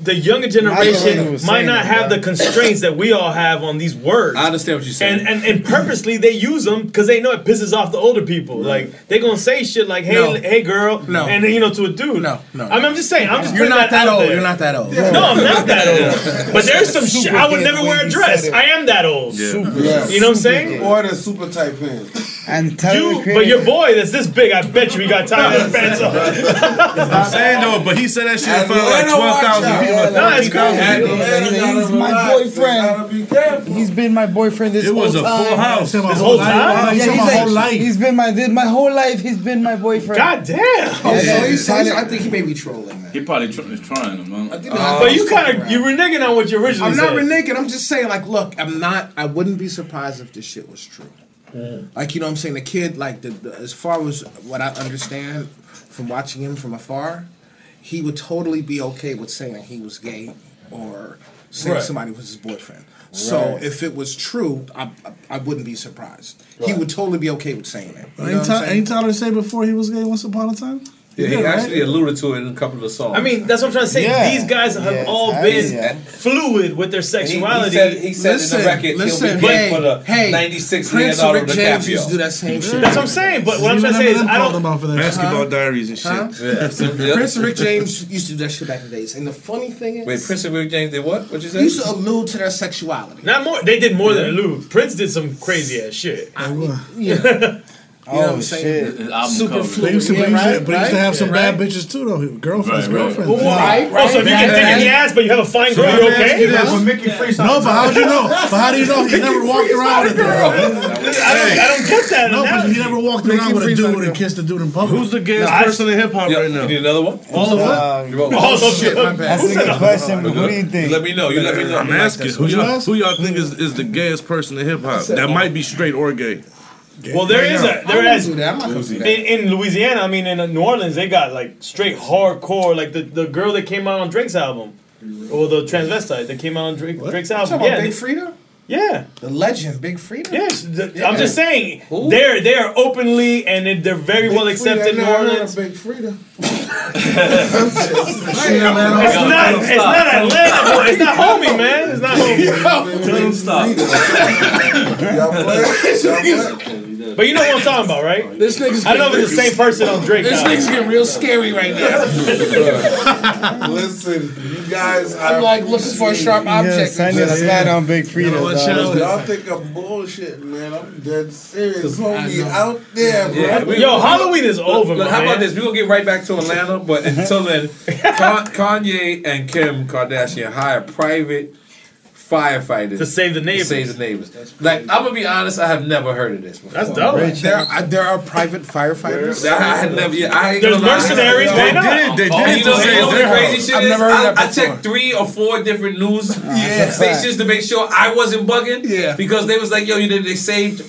the 0.00 0.14
younger 0.14 0.46
I 0.46 0.60
know 0.62 0.70
what 0.70 0.82
generation 0.84 1.24
he 1.24 1.30
might 1.32 1.38
saying, 1.40 1.66
not 1.66 1.84
have 1.84 2.08
bro. 2.08 2.16
the 2.18 2.22
constraints 2.22 2.80
that 2.82 2.96
we 2.96 3.12
all 3.12 3.32
have 3.32 3.62
on 3.64 3.78
these 3.78 3.94
words. 3.96 4.36
I 4.36 4.46
understand 4.46 4.78
what 4.78 4.84
you're 4.84 4.94
saying. 4.94 5.20
And, 5.20 5.28
and 5.28 5.44
and 5.44 5.64
purposely 5.64 6.16
they 6.16 6.30
use 6.30 6.64
them 6.64 6.86
because 6.86 7.06
they 7.06 7.20
know 7.20 7.32
it 7.32 7.44
pisses 7.44 7.72
off 7.76 7.90
the 7.92 7.98
older 7.98 8.22
people. 8.22 8.58
Like 8.58 9.08
they 9.08 9.18
gonna 9.18 9.36
say 9.36 9.64
shit 9.64 9.88
like, 9.88 10.04
"Hey, 10.04 10.14
No. 10.14 10.34
hey, 10.34 10.62
girl," 10.62 11.00
No. 11.08 11.26
and 11.26 11.42
then 11.42 11.52
you 11.52 11.60
know 11.60 11.70
to 11.70 11.84
a 11.86 11.88
dude. 11.88 12.22
No, 12.22 12.40
no. 12.54 12.66
I 12.68 12.76
mean, 12.76 12.84
I'm 12.84 12.94
just 12.94 13.08
saying. 13.10 13.28
I'm 13.28 13.42
just 13.42 13.54
You're 13.54 13.68
not 13.68 13.90
that 13.90 14.06
out 14.08 14.14
old. 14.14 14.22
there. 14.22 14.32
You're 14.34 14.42
not 14.42 14.58
that 14.58 14.74
old. 14.76 14.92
No, 14.92 15.22
I'm 15.24 15.36
not 15.44 15.66
that 15.66 15.88
old. 15.88 16.52
But 16.54 16.64
there's 16.64 16.92
some 16.92 17.06
shit. 17.06 17.32
I 17.34 17.48
would 17.50 17.62
never 17.62 17.82
wear 17.82 18.06
a 18.06 18.08
dress. 18.10 18.48
I 18.50 18.62
am 18.64 18.86
that 18.86 19.04
old. 19.04 19.34
Super. 19.34 19.70
Yeah. 19.80 20.06
You 20.08 20.20
know 20.20 20.28
what 20.28 20.36
I'm 20.36 20.42
saying? 20.42 20.82
Or 20.82 21.02
the 21.02 21.14
super 21.14 21.48
tight 21.48 21.78
pants. 21.80 22.36
And 22.48 22.78
tell 22.78 22.94
You, 22.94 23.34
but 23.34 23.46
your 23.46 23.62
boy 23.62 23.94
that's 23.94 24.10
this 24.10 24.26
big, 24.26 24.52
I 24.52 24.62
bet 24.62 24.94
you 24.94 25.02
he 25.02 25.06
got 25.08 25.28
tied 25.28 25.54
ass 25.60 25.70
pants 25.70 26.00
on. 26.00 26.16
I'm 27.12 27.24
saying 27.30 27.60
though, 27.60 27.82
but 27.84 27.98
he 27.98 28.08
said 28.08 28.26
that 28.26 28.40
shit 28.40 28.48
in 28.48 28.66
front 28.66 28.80
of 28.80 28.88
like 28.88 29.08
12,000 29.08 29.80
people. 29.80 29.87
Yeah, 29.88 30.02
like 30.02 30.12
Nah, 30.12 30.36
it's 30.36 30.48
14,000 30.48 31.06
cool. 31.06 31.16
people. 31.16 31.80
He's 31.80 31.90
my 31.90 32.32
boyfriend. 32.32 33.66
Be. 33.66 33.72
He's 33.72 33.90
been 33.90 34.14
my 34.14 34.26
boyfriend 34.26 34.74
this 34.74 34.86
whole 34.86 34.94
time. 34.94 35.02
It 35.02 35.04
was 35.06 35.14
a 35.14 35.22
time. 35.22 35.44
full 35.44 35.56
house. 35.56 35.92
His 35.92 36.02
whole 36.02 36.38
time? 36.38 36.48
Yeah, 36.48 36.92
He's 36.92 37.04
he's 37.04 37.16
my 37.16 37.24
like, 37.24 37.38
whole 37.38 37.50
life. 37.50 37.72
he's 37.72 37.96
been 37.96 38.16
my 38.16 38.30
my 38.48 38.66
whole 38.66 38.92
life. 38.94 39.20
He's 39.20 39.38
been 39.38 39.62
my 39.62 39.76
boyfriend. 39.76 40.16
God 40.18 40.44
damn. 40.44 40.60
Oh, 41.04 41.18
so 41.18 41.40
he's, 41.46 41.66
he's, 41.66 41.70
I 41.70 42.04
think 42.04 42.22
he 42.22 42.30
may 42.30 42.42
be 42.42 42.54
trolling. 42.54 43.02
Man. 43.02 43.12
He 43.12 43.20
probably 43.24 43.52
tr- 43.52 43.62
is 43.62 43.80
trying 43.80 44.18
them, 44.18 44.30
man. 44.30 44.52
I 44.52 44.58
think 44.58 44.74
uh, 44.74 44.98
But 44.98 45.14
you 45.14 45.28
kind 45.28 45.56
of 45.62 45.70
you 45.70 45.80
reneging 45.80 46.26
on 46.28 46.36
what 46.36 46.50
you 46.50 46.62
originally 46.64 46.90
I'm 46.90 46.96
said. 46.96 47.14
not 47.14 47.22
reneging. 47.22 47.56
I'm 47.56 47.68
just 47.68 47.86
saying, 47.88 48.08
like, 48.08 48.26
look, 48.26 48.58
I'm 48.58 48.78
not. 48.78 49.10
I 49.16 49.26
wouldn't 49.26 49.58
be 49.58 49.68
surprised 49.68 50.20
if 50.20 50.32
this 50.32 50.44
shit 50.44 50.68
was 50.70 50.84
true. 50.84 51.10
Like, 51.94 52.14
you 52.14 52.20
know, 52.20 52.26
what 52.26 52.30
I'm 52.32 52.36
saying 52.36 52.54
the 52.54 52.60
kid, 52.60 52.98
like, 52.98 53.22
the, 53.22 53.30
the 53.30 53.54
as 53.56 53.72
far 53.72 54.06
as 54.06 54.20
what 54.44 54.60
I 54.60 54.68
understand 54.74 55.48
from 55.72 56.08
watching 56.08 56.42
him 56.42 56.56
from 56.56 56.74
afar, 56.74 57.24
he 57.88 58.02
would 58.02 58.16
totally 58.16 58.60
be 58.62 58.80
okay 58.82 59.14
with 59.14 59.30
saying 59.30 59.54
that 59.54 59.64
he 59.64 59.80
was 59.80 59.98
gay 59.98 60.34
or 60.70 61.18
saying 61.50 61.76
Right. 61.76 61.82
somebody 61.82 62.10
was 62.10 62.26
his 62.28 62.36
boyfriend. 62.36 62.84
So 63.12 63.58
if 63.62 63.82
it 63.82 63.96
was 63.96 64.14
true, 64.14 64.66
I, 64.74 64.90
I, 65.06 65.12
I 65.30 65.38
wouldn't 65.38 65.64
be 65.64 65.74
surprised. 65.74 66.42
He 66.62 66.74
would 66.74 66.90
totally 66.90 67.18
be 67.18 67.30
okay 67.30 67.54
with 67.54 67.66
saying 67.66 67.92
that. 67.94 68.08
You 68.18 68.24
Ain't, 68.24 68.38
what 68.38 68.40
I'm 68.42 68.44
Ty- 68.46 68.58
saying? 68.66 68.78
ain't 68.78 68.88
Tyler 68.88 69.12
say 69.14 69.30
before 69.30 69.64
he 69.64 69.72
was 69.72 69.88
gay 69.88 70.04
once 70.04 70.24
upon 70.24 70.50
a 70.50 70.54
time? 70.54 70.82
Yeah, 71.18 71.26
he 71.26 71.36
did, 71.36 71.44
right? 71.44 71.58
actually 71.58 71.80
alluded 71.80 72.16
to 72.18 72.34
it 72.34 72.38
in 72.42 72.46
a 72.48 72.54
couple 72.54 72.76
of 72.76 72.82
the 72.82 72.90
songs. 72.90 73.18
I 73.18 73.20
mean, 73.20 73.46
that's 73.48 73.60
what 73.60 73.68
I'm 73.68 73.72
trying 73.72 73.86
to 73.86 73.90
say. 73.90 74.04
Yeah. 74.04 74.30
These 74.30 74.44
guys 74.44 74.76
have 74.76 74.94
Yeah, 74.94 75.04
all 75.08 75.32
been 75.32 75.72
yeah. 75.72 75.94
fluid 75.94 76.76
with 76.76 76.92
their 76.92 77.02
sexuality. 77.02 77.74
said- 77.74 77.98
he 77.98 78.14
said 78.14 78.40
in 78.40 78.48
the 78.50 78.66
record 78.66 78.84
he'll 78.84 79.34
be 79.34 79.40
gay 79.40 79.70
for 79.74 79.80
the 79.80 80.02
96 80.30 80.90
Prince 80.90 81.18
Leonardo 81.18 81.40
Rick 81.40 81.48
James 81.56 81.84
DiCaprio. 81.84 81.88
used 81.88 82.04
to 82.04 82.10
do 82.12 82.18
that 82.18 82.32
same 82.32 82.60
shit. 82.60 82.80
That's 82.80 82.94
what 82.96 83.02
I'm 83.02 83.08
saying. 83.08 83.44
But 83.44 83.60
what 83.60 83.72
I'm 83.72 83.80
trying 83.80 83.92
to 83.94 83.98
say 83.98 84.10
is, 84.12 84.20
I 84.22 84.38
don't. 84.38 84.62
Basketball 84.62 85.38
Huh? 85.38 85.44
diaries 85.46 85.88
and 85.88 85.98
shit. 85.98 86.12
Huh? 86.12 86.28
Yeah. 86.40 87.14
Prince 87.14 87.36
Rick 87.36 87.56
James 87.56 88.08
used 88.10 88.26
to 88.28 88.32
do 88.34 88.38
that 88.44 88.50
shit 88.52 88.68
back 88.68 88.80
in 88.84 88.90
the 88.90 88.96
days. 88.96 89.16
And 89.16 89.26
the 89.26 89.32
funny 89.32 89.70
thing 89.70 89.96
is, 89.96 90.06
Wait, 90.06 90.22
Prince 90.22 90.44
of 90.44 90.52
Rick 90.52 90.70
James 90.70 90.92
did 90.92 91.04
what? 91.04 91.22
What 91.32 91.42
you 91.42 91.48
he 91.48 91.48
say? 91.48 91.62
used 91.62 91.82
to 91.82 91.90
allude 91.90 92.28
to 92.28 92.38
their 92.38 92.50
sexuality. 92.50 93.22
Not 93.24 93.42
more. 93.42 93.60
They 93.62 93.78
did 93.80 93.96
more 93.96 94.14
than 94.14 94.26
allude. 94.26 94.70
Prince 94.70 94.94
did 94.94 95.10
some 95.10 95.36
crazy 95.38 95.80
ass 95.80 95.94
shit. 95.94 96.32
Yeah. 96.96 97.58
You 98.08 98.14
know 98.14 98.20
what 98.20 98.30
I'm 98.30 98.38
Oh, 98.38 98.40
saying? 98.40 98.96
shit. 98.96 99.28
Super 99.28 99.54
But 99.54 99.62
he 99.62 99.68
fluid. 99.68 99.92
used 99.94 100.06
to, 100.08 100.14
Yeah, 100.14 100.20
used 100.20 100.32
right, 100.32 100.64
but 100.64 100.72
he 100.74 100.78
used 100.80 100.90
to 100.90 100.96
right, 100.96 101.04
have 101.04 101.16
some 101.16 101.30
right. 101.30 101.52
bad 101.52 101.60
bitches 101.60 101.90
too, 101.92 102.04
though. 102.08 102.26
Girlfriends, 102.40 102.88
Right, 102.88 102.94
right. 102.96 103.14
girlfriends. 103.16 103.30
Well, 103.30 103.56
right, 103.56 103.90
Oh, 103.92 104.06
so 104.08 104.20
if 104.20 104.26
you 104.26 104.32
right. 104.32 104.46
get 104.48 104.54
thick 104.56 104.68
in 104.72 104.78
the 104.80 104.88
ass, 104.88 105.12
but 105.12 105.24
you 105.24 105.30
have 105.30 105.38
a 105.40 105.44
fine 105.44 105.74
So 105.74 105.82
girl, 105.82 105.92
you 105.94 106.00
me 106.00 106.08
ask 106.08 106.20
okay? 106.24 106.40
you 106.40 106.46
this. 106.48 107.38
No, 107.38 107.60
but 107.60 107.72
how'd 107.72 107.94
you 107.96 108.06
know? 108.06 108.22
But 108.28 108.58
how 108.58 108.70
do 108.72 108.78
you 108.78 108.86
know 108.86 109.04
he 109.06 109.18
never 109.18 109.44
walked 109.44 109.70
around 109.70 110.04
with 110.04 110.12
a 110.12 110.16
girl? 110.16 110.50
I 110.50 110.56
don't, 110.56 110.76
I 110.78 111.66
don't 111.68 111.86
get 111.86 112.10
that. 112.10 112.30
No, 112.32 112.42
but 112.44 112.70
he 112.72 112.78
never 112.78 112.98
walked 112.98 113.26
around 113.26 113.54
with 113.54 113.64
a 113.64 113.74
dude 113.74 114.04
and 114.04 114.16
kissed 114.16 114.38
a 114.38 114.42
dude 114.42 114.62
in 114.62 114.72
public. 114.72 114.98
Who's 114.98 115.10
the 115.10 115.20
gayest 115.20 115.52
person 115.52 115.88
in 115.90 115.98
hip 115.98 116.12
hop 116.12 116.30
right 116.30 116.50
now? 116.50 116.62
You 116.62 116.68
need 116.68 116.76
another 116.78 117.02
one? 117.02 117.20
All 117.32 117.52
of 117.52 117.60
Uh, 117.60 118.04
them. 118.04 118.34
All 118.34 118.54
of 118.54 118.60
shit, 118.74 118.94
them. 118.94 119.16
That's 119.18 119.44
a 119.44 119.54
good 119.54 119.76
question, 119.76 120.22
but 120.22 120.34
what 120.34 120.48
do 120.48 120.54
you 120.56 120.62
think? 120.64 120.92
Let 120.92 121.02
me 121.02 121.14
know. 121.14 121.28
You 121.28 121.40
let 121.42 121.56
me 121.56 121.64
know. 121.64 121.78
I'm 121.78 121.92
asking. 121.92 122.30
Who 122.32 122.46
you 122.46 122.56
y'all, 122.56 122.80
who 122.80 122.94
y'all 122.94 123.16
think 123.16 123.36
is, 123.36 123.52
is 123.58 123.74
the 123.74 123.84
gayest 123.84 124.26
person 124.26 124.56
in 124.58 124.66
hip 124.66 124.82
hop? 124.82 125.04
That 125.06 125.28
might 125.28 125.52
be 125.52 125.62
straight 125.62 125.94
or 125.94 126.12
gay. 126.12 126.42
Well, 127.14 127.26
there 127.26 127.38
Right 127.42 127.52
is 127.52 127.62
now. 127.62 127.68
a 127.80 127.84
there 127.86 128.02
I 128.08 128.14
is 128.16 128.28
wouldn't 128.28 128.36
do 128.38 128.42
that. 128.42 128.52
I'm 128.54 128.58
not 128.58 128.68
gonna 128.70 128.82
do 128.82 128.96
in, 128.96 129.44
in 129.44 129.50
Louisiana. 129.54 130.00
I 130.00 130.06
mean, 130.08 130.26
in 130.26 130.52
New 130.52 130.62
Orleans, 130.62 130.94
they 130.96 131.08
got 131.08 131.32
like 131.32 131.56
straight 131.60 131.96
hardcore. 131.96 132.74
Like 132.76 132.92
the, 132.92 133.02
the 133.02 133.26
girl 133.26 133.52
that 133.52 133.66
came 133.66 133.86
out 133.86 134.00
on 134.00 134.10
Drake's 134.10 134.34
album, 134.34 134.78
or 135.30 135.46
the 135.46 135.62
transvestite 135.62 136.26
that 136.26 136.38
came 136.40 136.56
out 136.56 136.64
on 136.64 136.74
Drake, 136.76 136.98
Drake's 137.00 137.30
album. 137.30 137.60
Yeah, 137.60 137.76
Big 137.76 137.84
they- 137.84 137.90
Frida? 137.92 138.34
yeah. 138.66 139.04
The 139.20 139.30
legend, 139.30 139.80
Big 139.80 139.96
Freedia? 139.98 140.32
Yes, 140.32 140.62
the- 140.62 140.92
Yeah. 140.94 141.08
I'm 141.08 141.16
just 141.16 141.34
saying 141.36 141.82
Who? 141.88 142.10
they're 142.10 142.40
they 142.42 142.54
are 142.56 142.72
openly 142.76 143.46
and 143.46 143.64
they- 143.66 143.74
they're 143.78 143.94
very 143.94 144.28
well 144.28 144.48
accepted 144.48 144.88
in 144.88 144.96
New 144.96 145.06
Orleans. 145.10 145.54
Big 145.54 145.72
Freedia. 145.74 146.16
It's 147.98 149.14
not 149.14 149.54
it's 149.54 149.76
not 149.76 150.06
Atlanta, 150.06 150.72
boy. 150.74 150.84
It's 150.88 150.98
not 150.98 151.16
homie, 151.16 151.56
man. 151.62 151.90
It's 151.90 152.00
not 152.00 152.16
homie. 152.16 153.06
Let 153.06 153.22
him 153.22 153.32
stop. 153.32 153.66
Y'all 155.14 155.32
play? 155.42 155.62
Y'all? 157.08 157.16
But 157.16 157.26
you 157.28 157.34
know 157.34 157.40
what 157.40 157.56
I'm 157.56 157.60
talking 157.62 157.84
about, 157.86 158.04
right? 158.04 158.38
This 158.38 158.58
nigga's 158.58 158.86
I 158.86 158.96
don't 158.96 159.12
know 159.12 159.18
if 159.18 159.24
it's 159.24 159.36
the 159.36 159.42
same 159.42 159.56
person 159.56 159.88
on 159.88 160.04
Drake. 160.04 160.24
This 160.24 160.42
now. 160.42 160.50
nigga's 160.50 160.66
getting 160.66 160.88
real 160.88 161.04
scary 161.06 161.52
right 161.52 161.74
now. 161.74 163.68
Listen, 163.68 164.34
you 164.50 164.70
guys. 164.70 165.14
I'm 165.16 165.34
are 165.36 165.42
like 165.42 165.64
looking 165.64 165.92
for 165.92 166.10
a 166.10 166.14
sharp 166.14 166.44
Yeah, 166.44 166.58
object. 166.60 166.92
sign 166.92 167.14
your 167.16 167.28
slide 167.28 167.68
on 167.68 167.86
Big 167.86 168.04
Freedia. 168.06 168.32
know 168.32 168.42
what, 168.42 168.56
dog. 168.56 168.66
chill. 168.66 168.98
Y'all 168.98 169.20
think 169.20 169.50
I'm 169.50 169.72
bullshit, 169.72 170.42
man. 170.42 170.74
I'm 170.74 170.98
dead 171.00 171.32
serious. 171.32 171.98
I 171.98 172.02
Homie 172.02 172.42
out 172.46 172.80
there, 172.94 173.28
bro. 173.28 173.36
Yeah, 173.40 173.64
we- 173.64 173.78
Yo, 173.78 173.98
Halloween 174.00 174.44
is 174.44 174.58
over, 174.58 174.94
Look, 174.94 175.06
man. 175.06 175.08
how 175.14 175.22
about 175.22 175.40
this? 175.40 175.54
We're 175.54 175.62
gonna 175.62 175.74
get 175.74 175.88
right 175.88 176.04
back 176.04 176.24
to 176.26 176.38
Atlanta, 176.38 176.78
but 176.78 177.04
until 177.06 177.42
then, 177.44 177.68
Kanye 177.68 179.26
and 179.26 179.48
Kim 179.50 179.86
Kardashian 179.88 180.52
hire 180.52 180.80
private 180.80 181.54
firefighters 182.28 182.98
To 182.98 183.06
save 183.06 183.34
the 183.34 183.40
to 183.40 183.46
neighbors. 183.46 183.68
save 183.68 183.88
the 183.92 183.98
neighbors. 183.98 184.60
Like 184.60 184.80
I'm 184.82 184.86
gonna 185.04 185.12
be 185.12 185.26
honest, 185.26 185.58
I 185.58 185.66
have 185.66 185.86
never 185.86 186.14
heard 186.14 186.32
of 186.34 186.42
this 186.42 186.58
before. 186.58 186.72
That's 186.72 186.90
dope. 186.90 187.16
There, 187.42 187.56
are, 187.56 187.82
there 187.82 188.02
are 188.02 188.18
private 188.18 188.62
firefighters. 188.62 189.48
I, 189.50 189.56
I 189.56 189.76
had 189.76 189.94
never. 189.94 190.14
Yeah, 190.14 190.30
I 190.32 190.52
ain't 190.54 190.62
There's 190.62 190.80
mercenaries. 190.82 191.50
Why 191.50 191.56
They 191.56 191.72
did 191.72 192.10
it. 192.12 192.16
They 192.16 192.28
Oh, 192.30 192.44
did 192.46 192.58
you 192.58 192.64
know, 192.64 192.78
it 192.78 192.84
you 192.86 193.00
know 193.00 193.06
what 193.06 193.18
the 193.18 193.28
crazy 193.28 193.66
shit 193.66 193.74
I've 193.76 193.84
is? 193.84 193.90
never 193.90 194.04
heard 194.04 194.12
I, 194.12 194.22
that 194.34 194.38
I 194.38 194.50
checked 194.50 194.82
three 194.82 195.14
or 195.14 195.26
four 195.26 195.62
different 195.62 195.98
news 195.98 196.36
Yeah. 196.44 196.90
stations 196.90 197.36
to 197.38 197.44
make 197.44 197.62
sure 197.62 197.88
I 197.90 198.14
wasn't 198.14 198.46
bugging. 198.46 198.84
Yeah. 198.88 199.16
Because 199.16 199.46
they 199.46 199.58
was 199.58 199.70
like, 199.70 199.86
yo, 199.86 199.96
you 199.96 200.08
know, 200.10 200.20
they 200.22 200.34
saved 200.34 200.84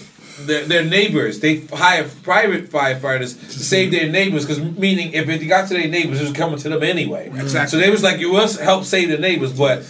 their, 0.45 0.65
their 0.65 0.83
neighbors. 0.85 1.39
They 1.39 1.61
hired 1.71 2.09
private 2.23 2.69
firefighters 2.69 3.39
to 3.39 3.59
save 3.59 3.91
their 3.91 4.09
neighbors. 4.11 4.45
Because 4.45 4.59
meaning, 4.77 5.13
if 5.13 5.27
it 5.29 5.39
got 5.45 5.67
to 5.69 5.73
their 5.73 5.87
neighbors, 5.87 6.19
it 6.19 6.23
was 6.23 6.33
coming 6.33 6.57
to 6.59 6.69
them 6.69 6.83
anyway. 6.83 7.27
Exactly. 7.27 7.67
So 7.67 7.77
they 7.83 7.89
was 7.89 8.03
like, 8.03 8.19
you 8.19 8.33
must 8.33 8.59
help 8.59 8.83
save 8.83 9.09
the 9.09 9.17
neighbors, 9.17 9.53
but. 9.53 9.83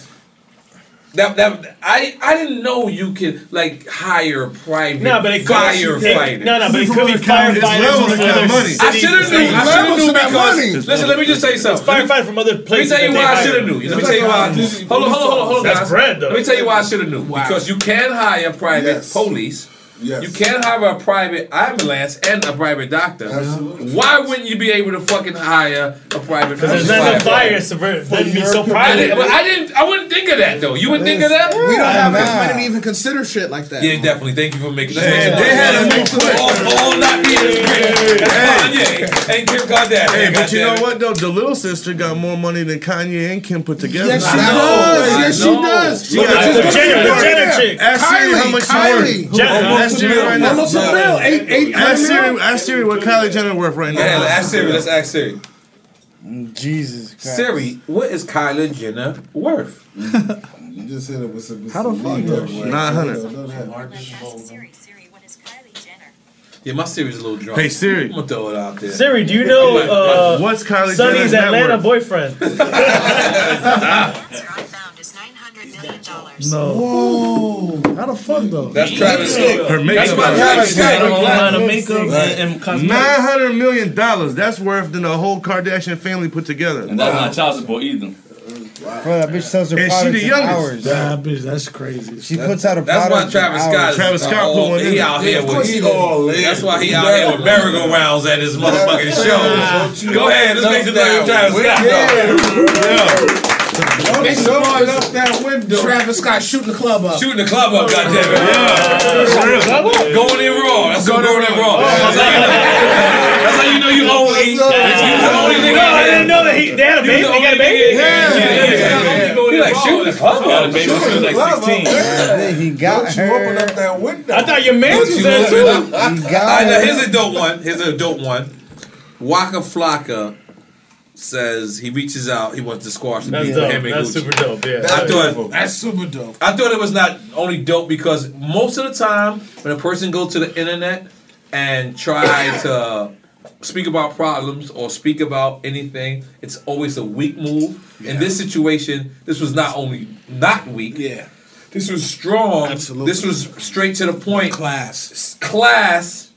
That, 1.14 1.36
that 1.36 1.76
I 1.82 2.16
I 2.22 2.36
didn't 2.36 2.62
know 2.62 2.86
you 2.86 3.12
could 3.14 3.52
like 3.52 3.86
hire 3.88 4.48
private 4.48 5.02
No, 5.02 5.20
but 5.20 5.34
it 5.34 5.44
could 5.44 5.56
firefighters. 5.56 6.44
No, 6.44 6.58
no, 6.60 6.70
but 6.70 6.82
it 6.82 6.88
could 6.88 7.06
be 7.06 7.12
It's 7.14 7.26
levels 7.26 7.58
firefighters 7.58 8.02
of 8.02 8.16
from 8.16 8.30
other 8.30 8.46
money. 8.46 8.76
I 8.80 8.90
should 8.92 9.10
have 9.10 9.30
knew. 9.30 9.38
I 9.38 9.64
should 9.64 9.86
have 9.86 9.98
knew 9.98 10.12
because 10.12 10.86
listen. 10.86 11.08
Let 11.08 11.18
me 11.18 11.26
just 11.26 11.40
tell 11.40 11.50
you 11.50 11.54
It's 11.54 11.62
something. 11.64 11.86
firefighter 11.86 12.26
from 12.26 12.38
other 12.38 12.58
places. 12.58 12.92
Let 12.92 13.00
me 13.00 13.06
tell 13.08 13.10
you 13.10 13.16
why 13.16 13.32
I 13.34 13.42
should 13.44 13.56
have 13.56 13.66
knew. 13.66 13.88
Let 13.88 13.96
me 13.96 14.02
tell 14.02 14.14
you 14.14 14.26
why. 14.26 14.48
Hold 14.52 14.62
on, 14.62 14.86
hold 14.88 15.02
on, 15.02 15.10
hold 15.10 15.40
on, 15.40 15.46
hold 15.46 15.56
on. 15.58 15.62
That's 15.64 15.90
bread, 15.90 16.20
though. 16.20 16.28
Let 16.28 16.36
me 16.38 16.44
tell 16.44 16.56
you 16.56 16.66
why 16.66 16.78
I 16.78 16.82
should 16.82 17.00
have 17.00 17.10
knew. 17.10 17.24
Because 17.24 17.68
you 17.68 17.76
can 17.76 18.12
hire 18.12 18.52
private 18.52 19.08
police. 19.12 19.68
Yes. 20.02 20.22
You 20.22 20.30
can't 20.30 20.64
have 20.64 20.82
a 20.82 20.94
private 20.98 21.48
ambulance 21.52 22.18
and 22.20 22.44
a 22.44 22.52
private 22.52 22.90
doctor. 22.90 23.26
Absolutely. 23.30 23.92
Why 23.92 24.18
wouldn't 24.20 24.48
you 24.48 24.56
be 24.58 24.70
able 24.70 24.92
to 24.92 25.00
fucking 25.00 25.34
hire 25.34 25.96
a 26.14 26.18
private? 26.20 26.54
Because 26.56 26.70
there's 26.70 26.88
not 26.88 27.06
enough 27.08 27.22
fires 27.22 27.68
to 27.68 27.74
ver- 27.76 28.00
that'd 28.04 28.32
be 28.34 28.40
so 28.44 28.62
I 28.64 28.68
private. 28.68 28.96
didn't, 29.02 29.18
but 29.18 29.30
I 29.30 29.42
didn't. 29.42 29.72
I 29.76 29.84
wouldn't 29.84 30.10
think 30.10 30.28
of 30.30 30.38
that 30.38 30.60
though. 30.60 30.74
You 30.74 30.90
wouldn't 30.90 31.06
think 31.06 31.22
of 31.22 31.28
that. 31.28 31.52
We 31.54 31.76
don't 31.76 31.78
have 31.84 32.12
Nah. 32.12 32.18
enough 32.18 32.34
money 32.48 32.62
to 32.64 32.68
even 32.68 32.80
consider 32.80 33.24
shit 33.24 33.50
like 33.50 33.68
that. 33.68 33.82
Yeah, 33.82 34.00
definitely. 34.00 34.32
Thank 34.32 34.54
you 34.54 34.60
for 34.60 34.70
making. 34.70 34.96
Let's 34.96 35.06
Hey, 35.08 35.30
make 35.30 35.38
they 35.38 35.54
had 35.54 35.74
a 35.74 35.86
it 35.86 36.12
new 36.12 36.30
all, 36.40 36.50
all 36.90 36.96
not 36.98 37.24
being 37.24 37.38
as 37.38 37.58
great 37.66 38.22
as 38.22 38.30
Kanye 38.30 39.38
and 39.38 39.48
Kim 39.48 39.60
Kardashian. 39.68 40.10
Hey, 40.10 40.30
but 40.32 40.52
you 40.52 40.60
know 40.60 40.74
what 40.80 40.98
though? 40.98 41.12
The 41.12 41.28
little 41.28 41.54
sister 41.54 41.92
got 41.94 42.16
more 42.16 42.36
money 42.36 42.62
than 42.62 42.80
Kanye 42.80 43.32
and 43.32 43.42
Kim 43.44 43.62
put 43.62 43.78
together. 43.78 44.08
Yes, 44.08 44.22
she 44.24 44.38
I 44.38 44.50
does. 44.50 45.18
Yes, 45.18 45.36
she 45.36 45.44
does. 45.44 46.08
She 46.10 46.16
Look 46.16 46.26
got 46.28 46.36
at 46.36 46.44
just 46.44 46.56
the 46.56 46.62
got 46.62 46.72
Jenner- 46.72 47.20
Jenner 47.20 47.52
chick. 47.60 47.80
Ask 47.80 48.08
Siri 48.08 48.32
how 48.32 48.44
Kylie, 48.44 48.52
much 48.52 48.62
she 48.64 48.68
Kylie. 48.72 49.30
worth. 49.30 49.40
Jenner. 49.98 50.14
Ask 50.14 50.14
Siri 50.14 50.28
right 50.28 50.40
now. 50.40 50.48
Almost 50.50 50.74
a 50.74 50.78
bill. 50.78 51.18
Eight, 51.20 51.48
eight 51.50 51.74
Ask 51.74 52.06
Siri, 52.06 52.40
ask 52.40 52.64
Siri 52.66 52.84
what 52.84 53.00
Kylie 53.02 53.30
Jenner 53.32 53.54
worth 53.54 53.76
right 53.76 53.94
now. 53.94 54.00
Yeah, 54.00 54.18
let's 54.18 54.32
ask 54.32 54.50
Siri. 54.50 54.72
Let's 54.72 54.86
ask 54.86 55.10
Siri. 55.12 55.40
Jesus 56.52 57.14
Christ. 57.14 57.36
Siri, 57.36 57.80
what 57.86 58.10
is 58.10 58.24
Kylie 58.26 58.74
Jenner 58.74 59.16
worth? 59.32 59.86
You 59.96 60.84
just 60.86 61.06
said 61.08 61.22
it 61.22 61.32
was 61.34 61.50
a 61.50 61.54
How 61.72 61.82
the 61.82 61.94
fuck 62.02 62.18
misleading 62.18 62.48
is- 62.48 62.58
word. 62.60 62.68
900. 62.68 63.14
Don't 63.22 63.32
know 63.32 63.46
that. 63.46 63.90
Yeah, 66.62 66.74
my 66.74 66.84
Siri's 66.84 67.16
a 67.16 67.22
little 67.22 67.38
drunk. 67.38 67.58
Hey, 67.58 67.70
Siri. 67.70 68.04
I'm 68.04 68.10
gonna 68.10 68.26
throw 68.28 68.50
it 68.50 68.56
out 68.56 68.78
there. 68.80 68.92
Siri, 68.92 69.24
do 69.24 69.32
you 69.32 69.46
know 69.46 69.78
uh, 69.78 70.38
What's 70.38 70.62
Kylie 70.62 70.94
Sonny's 70.94 71.30
Jenner's 71.30 71.32
net 71.32 71.54
Atlanta 75.60 76.24
worth? 76.24 76.50
No. 76.50 76.74
Whoa. 76.74 77.94
How 77.94 78.06
the 78.06 78.16
fuck 78.16 78.42
though? 78.44 78.68
That's 78.70 78.90
Travis 78.92 79.34
Scott. 79.34 79.70
Her 79.70 79.82
makeup. 79.84 80.06
That's 80.06 80.16
my 80.16 80.34
Travis 80.36 80.76
Scott. 80.76 81.22
Line 81.22 81.54
of 81.54 81.66
makeup 81.66 81.98
and, 82.00 82.52
and 82.52 82.62
cosmetics. 82.62 82.88
Nine 82.92 83.20
hundred 83.20 83.54
million 83.54 83.94
dollars. 83.94 84.34
That's 84.34 84.58
worth 84.58 84.92
than 84.92 85.02
the 85.02 85.16
whole 85.18 85.40
Kardashian 85.40 85.98
family 85.98 86.28
put 86.28 86.46
together. 86.46 86.82
And 86.88 86.98
that's 86.98 87.14
not 87.14 87.32
child 87.34 87.60
support 87.60 87.82
either. 87.82 88.14
Bro, 88.80 89.04
that 89.20 89.28
bitch 89.28 89.42
sells 89.42 89.70
her 89.72 89.78
And 89.78 89.92
she 89.92 89.98
products 89.98 90.12
the 90.16 90.22
in 90.22 90.26
youngest. 90.26 90.50
hours. 90.56 90.84
Nah, 90.86 91.16
bitch, 91.22 91.40
that's 91.42 91.68
crazy. 91.68 92.20
She 92.22 92.36
puts 92.36 92.64
out 92.64 92.78
a 92.78 92.80
That's 92.80 93.06
product 93.08 93.26
why 93.26 93.40
Travis. 93.40 93.62
Scott. 93.62 93.90
Is 93.90 93.96
Travis 93.96 94.22
Scott 94.22 94.34
all- 94.42 94.54
put 94.54 94.68
one 94.70 94.80
in. 94.80 94.86
He 94.92 95.00
out 95.00 95.22
here 95.22 95.38
Of 95.40 95.46
course 95.46 95.66
with. 95.68 95.74
he 95.84 95.88
all 95.88 96.28
in. 96.30 96.42
That's 96.42 96.62
why 96.62 96.82
he 96.82 96.94
out 96.94 97.06
here 97.14 97.30
with 97.30 97.44
merry-go-rounds 97.44 98.24
at 98.26 98.38
his 98.38 98.56
motherfucking 98.56 99.12
show. 100.02 100.12
Go 100.14 100.28
ahead, 100.30 100.56
let's 100.56 100.72
make 100.72 100.84
some 100.86 100.94
noise 100.94 101.20
for 101.20 101.26
Travis 101.26 101.54
Scott. 101.60 103.44
though. 103.44 103.49
Make 104.22 104.36
some 104.36 104.60
Open 104.62 104.86
noise. 104.86 104.88
up 104.88 105.04
that 105.12 105.42
window. 105.44 105.80
Travis 105.82 106.18
Scott 106.18 106.42
shooting 106.42 106.68
the 106.68 106.74
club 106.74 107.04
up. 107.04 107.18
Shooting 107.18 107.38
the 107.38 107.46
club 107.46 107.72
up, 107.72 107.88
goddammit. 107.88 108.36
Yeah. 108.36 110.12
Going 110.12 110.40
in 110.44 110.52
raw. 110.52 110.88
That's 110.92 111.08
going 111.08 111.24
in 111.24 111.58
raw. 111.58 111.76
Oh, 111.76 111.80
that's 111.80 112.16
how 112.16 112.28
you 112.28 112.40
know- 112.40 112.48
that's 113.40 113.56
how 113.56 113.72
you 113.72 113.78
know 113.80 113.88
you 113.88 114.04
only. 114.10 114.50
You 114.52 114.58
the 114.58 114.64
only 114.64 115.56
nigga. 115.56 115.74
No, 115.74 115.80
I 115.80 116.04
didn't 116.04 116.28
know 116.28 116.44
that 116.44 116.56
he 116.56 116.70
they 116.72 116.82
had 116.82 116.98
a 116.98 117.02
baby. 117.02 117.22
They 117.22 117.40
got 117.42 117.54
a 117.54 117.58
baby. 117.58 117.96
Yeah, 117.96 118.36
yeah, 118.36 118.64
yeah. 118.64 119.34
He 119.50 119.60
like 119.60 119.74
shooting 119.76 120.12
the 120.12 120.18
club 120.18 120.44
Got 120.44 120.62
a 120.64 120.66
up. 120.68 120.72
baby 120.72 120.92
when 120.92 121.00
she 121.00 121.08
was 121.18 121.22
like 121.34 121.54
16. 121.64 121.86
Yeah, 121.86 122.50
He 122.52 122.70
got 122.70 123.04
Don't 123.04 123.16
you 123.16 123.34
open 123.34 123.58
up 123.58 123.70
her. 123.70 123.76
that 123.76 124.00
window. 124.00 124.34
I 124.34 124.42
thought 124.42 124.64
your 124.64 124.74
man 124.74 124.98
was 124.98 125.22
there 125.22 125.48
too. 125.48 125.56
He 125.56 125.62
All 125.62 125.82
got 125.90 125.92
right, 125.92 126.66
now 126.66 126.74
her. 126.78 126.84
here's 126.84 127.06
a 127.06 127.10
dope 127.10 127.34
one. 127.34 127.62
Here's 127.62 127.80
a 127.80 127.96
dope 127.96 128.20
one. 128.20 128.50
Waka 129.18 129.58
Flocka 129.58 130.34
says 131.20 131.78
he 131.78 131.90
reaches 131.90 132.28
out. 132.28 132.54
He 132.54 132.60
wants 132.60 132.84
to 132.84 132.90
squash 132.90 133.24
the 133.26 133.30
That's 133.32 133.46
beef 133.46 133.54
with 133.54 133.64
dope. 133.64 133.72
him 133.72 133.84
and 133.86 133.94
That's 133.94 134.10
Gucci. 134.10 134.12
super 134.14 134.30
dope. 134.30 134.64
Yeah. 134.64 134.80
I 134.84 135.06
thought 135.06 135.50
That's 135.50 135.72
super 135.74 136.06
dope. 136.06 136.36
I 136.40 136.56
thought 136.56 136.72
it 136.72 136.78
was 136.80 136.92
not 136.92 137.18
only 137.34 137.62
dope 137.62 137.88
because 137.88 138.32
most 138.34 138.78
of 138.78 138.84
the 138.86 138.94
time 138.94 139.40
when 139.62 139.74
a 139.76 139.78
person 139.78 140.10
goes 140.10 140.32
to 140.32 140.38
the 140.38 140.58
internet 140.58 141.06
and 141.52 141.96
try 141.98 142.24
to 142.62 143.12
speak 143.62 143.86
about 143.86 144.16
problems 144.16 144.70
or 144.70 144.88
speak 144.90 145.20
about 145.20 145.60
anything, 145.64 146.24
it's 146.40 146.62
always 146.66 146.96
a 146.96 147.04
weak 147.04 147.36
move. 147.36 148.00
In 148.04 148.18
this 148.18 148.38
situation, 148.38 149.14
this 149.26 149.40
was 149.40 149.54
not 149.54 149.76
only 149.76 150.08
not 150.28 150.66
weak. 150.66 150.96
Yeah. 150.98 151.28
This 151.70 151.90
was 151.90 152.08
strong. 152.08 152.68
Absolutely. 152.68 153.06
This 153.12 153.24
was 153.24 153.48
straight 153.62 153.94
to 153.96 154.06
the 154.06 154.12
point. 154.14 154.52
Class. 154.52 155.36
Class. 155.40 156.32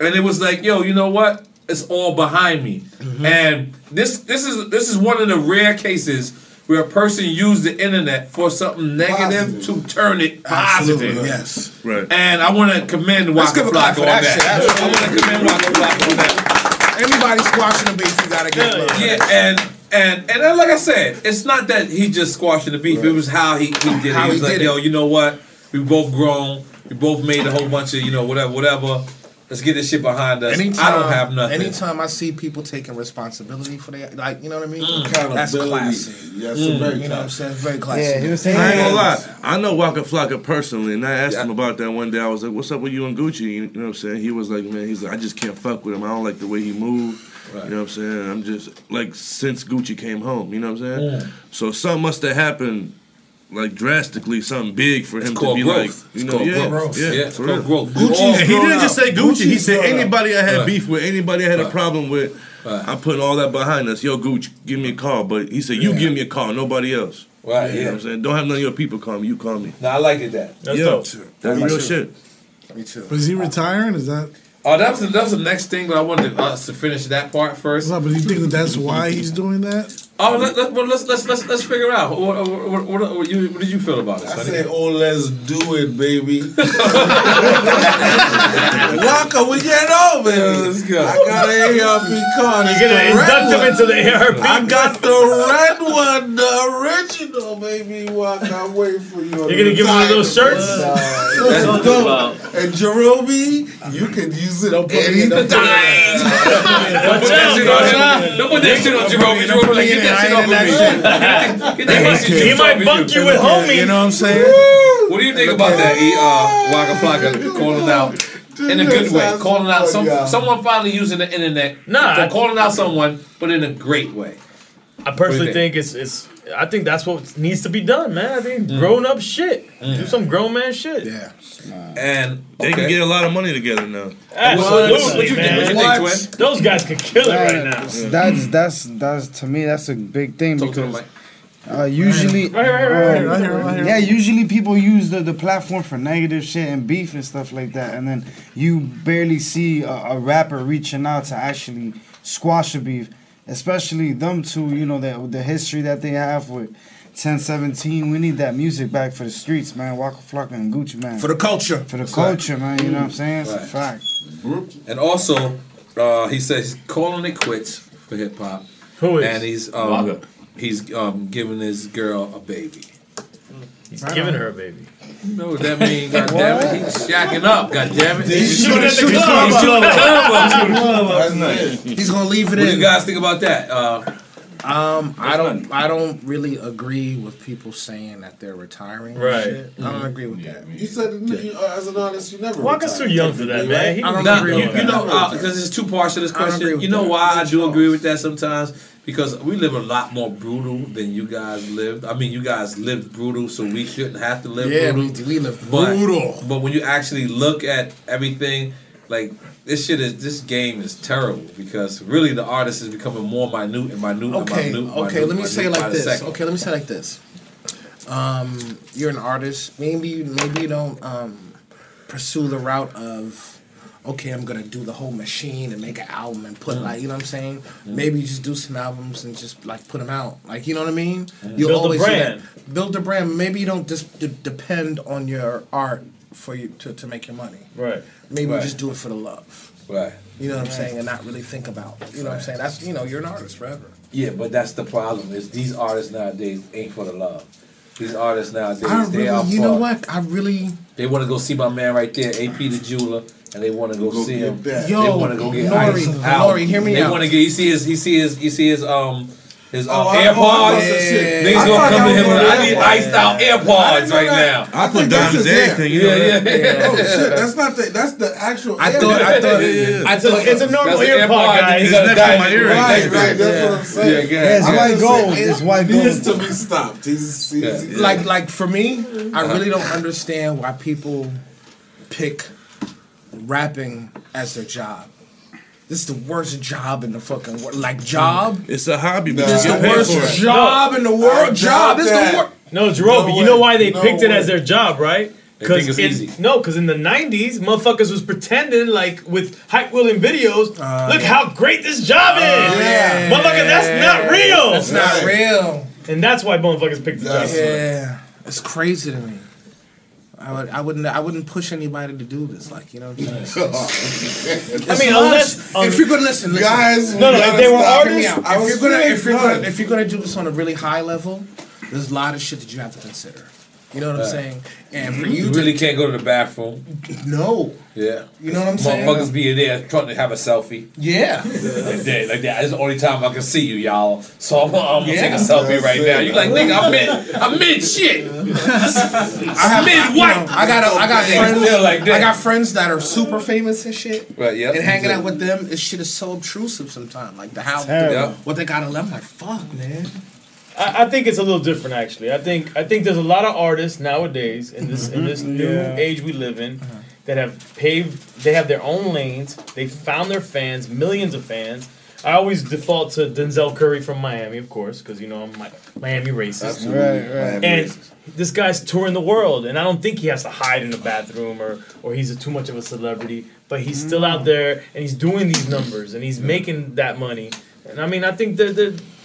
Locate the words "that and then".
147.72-148.26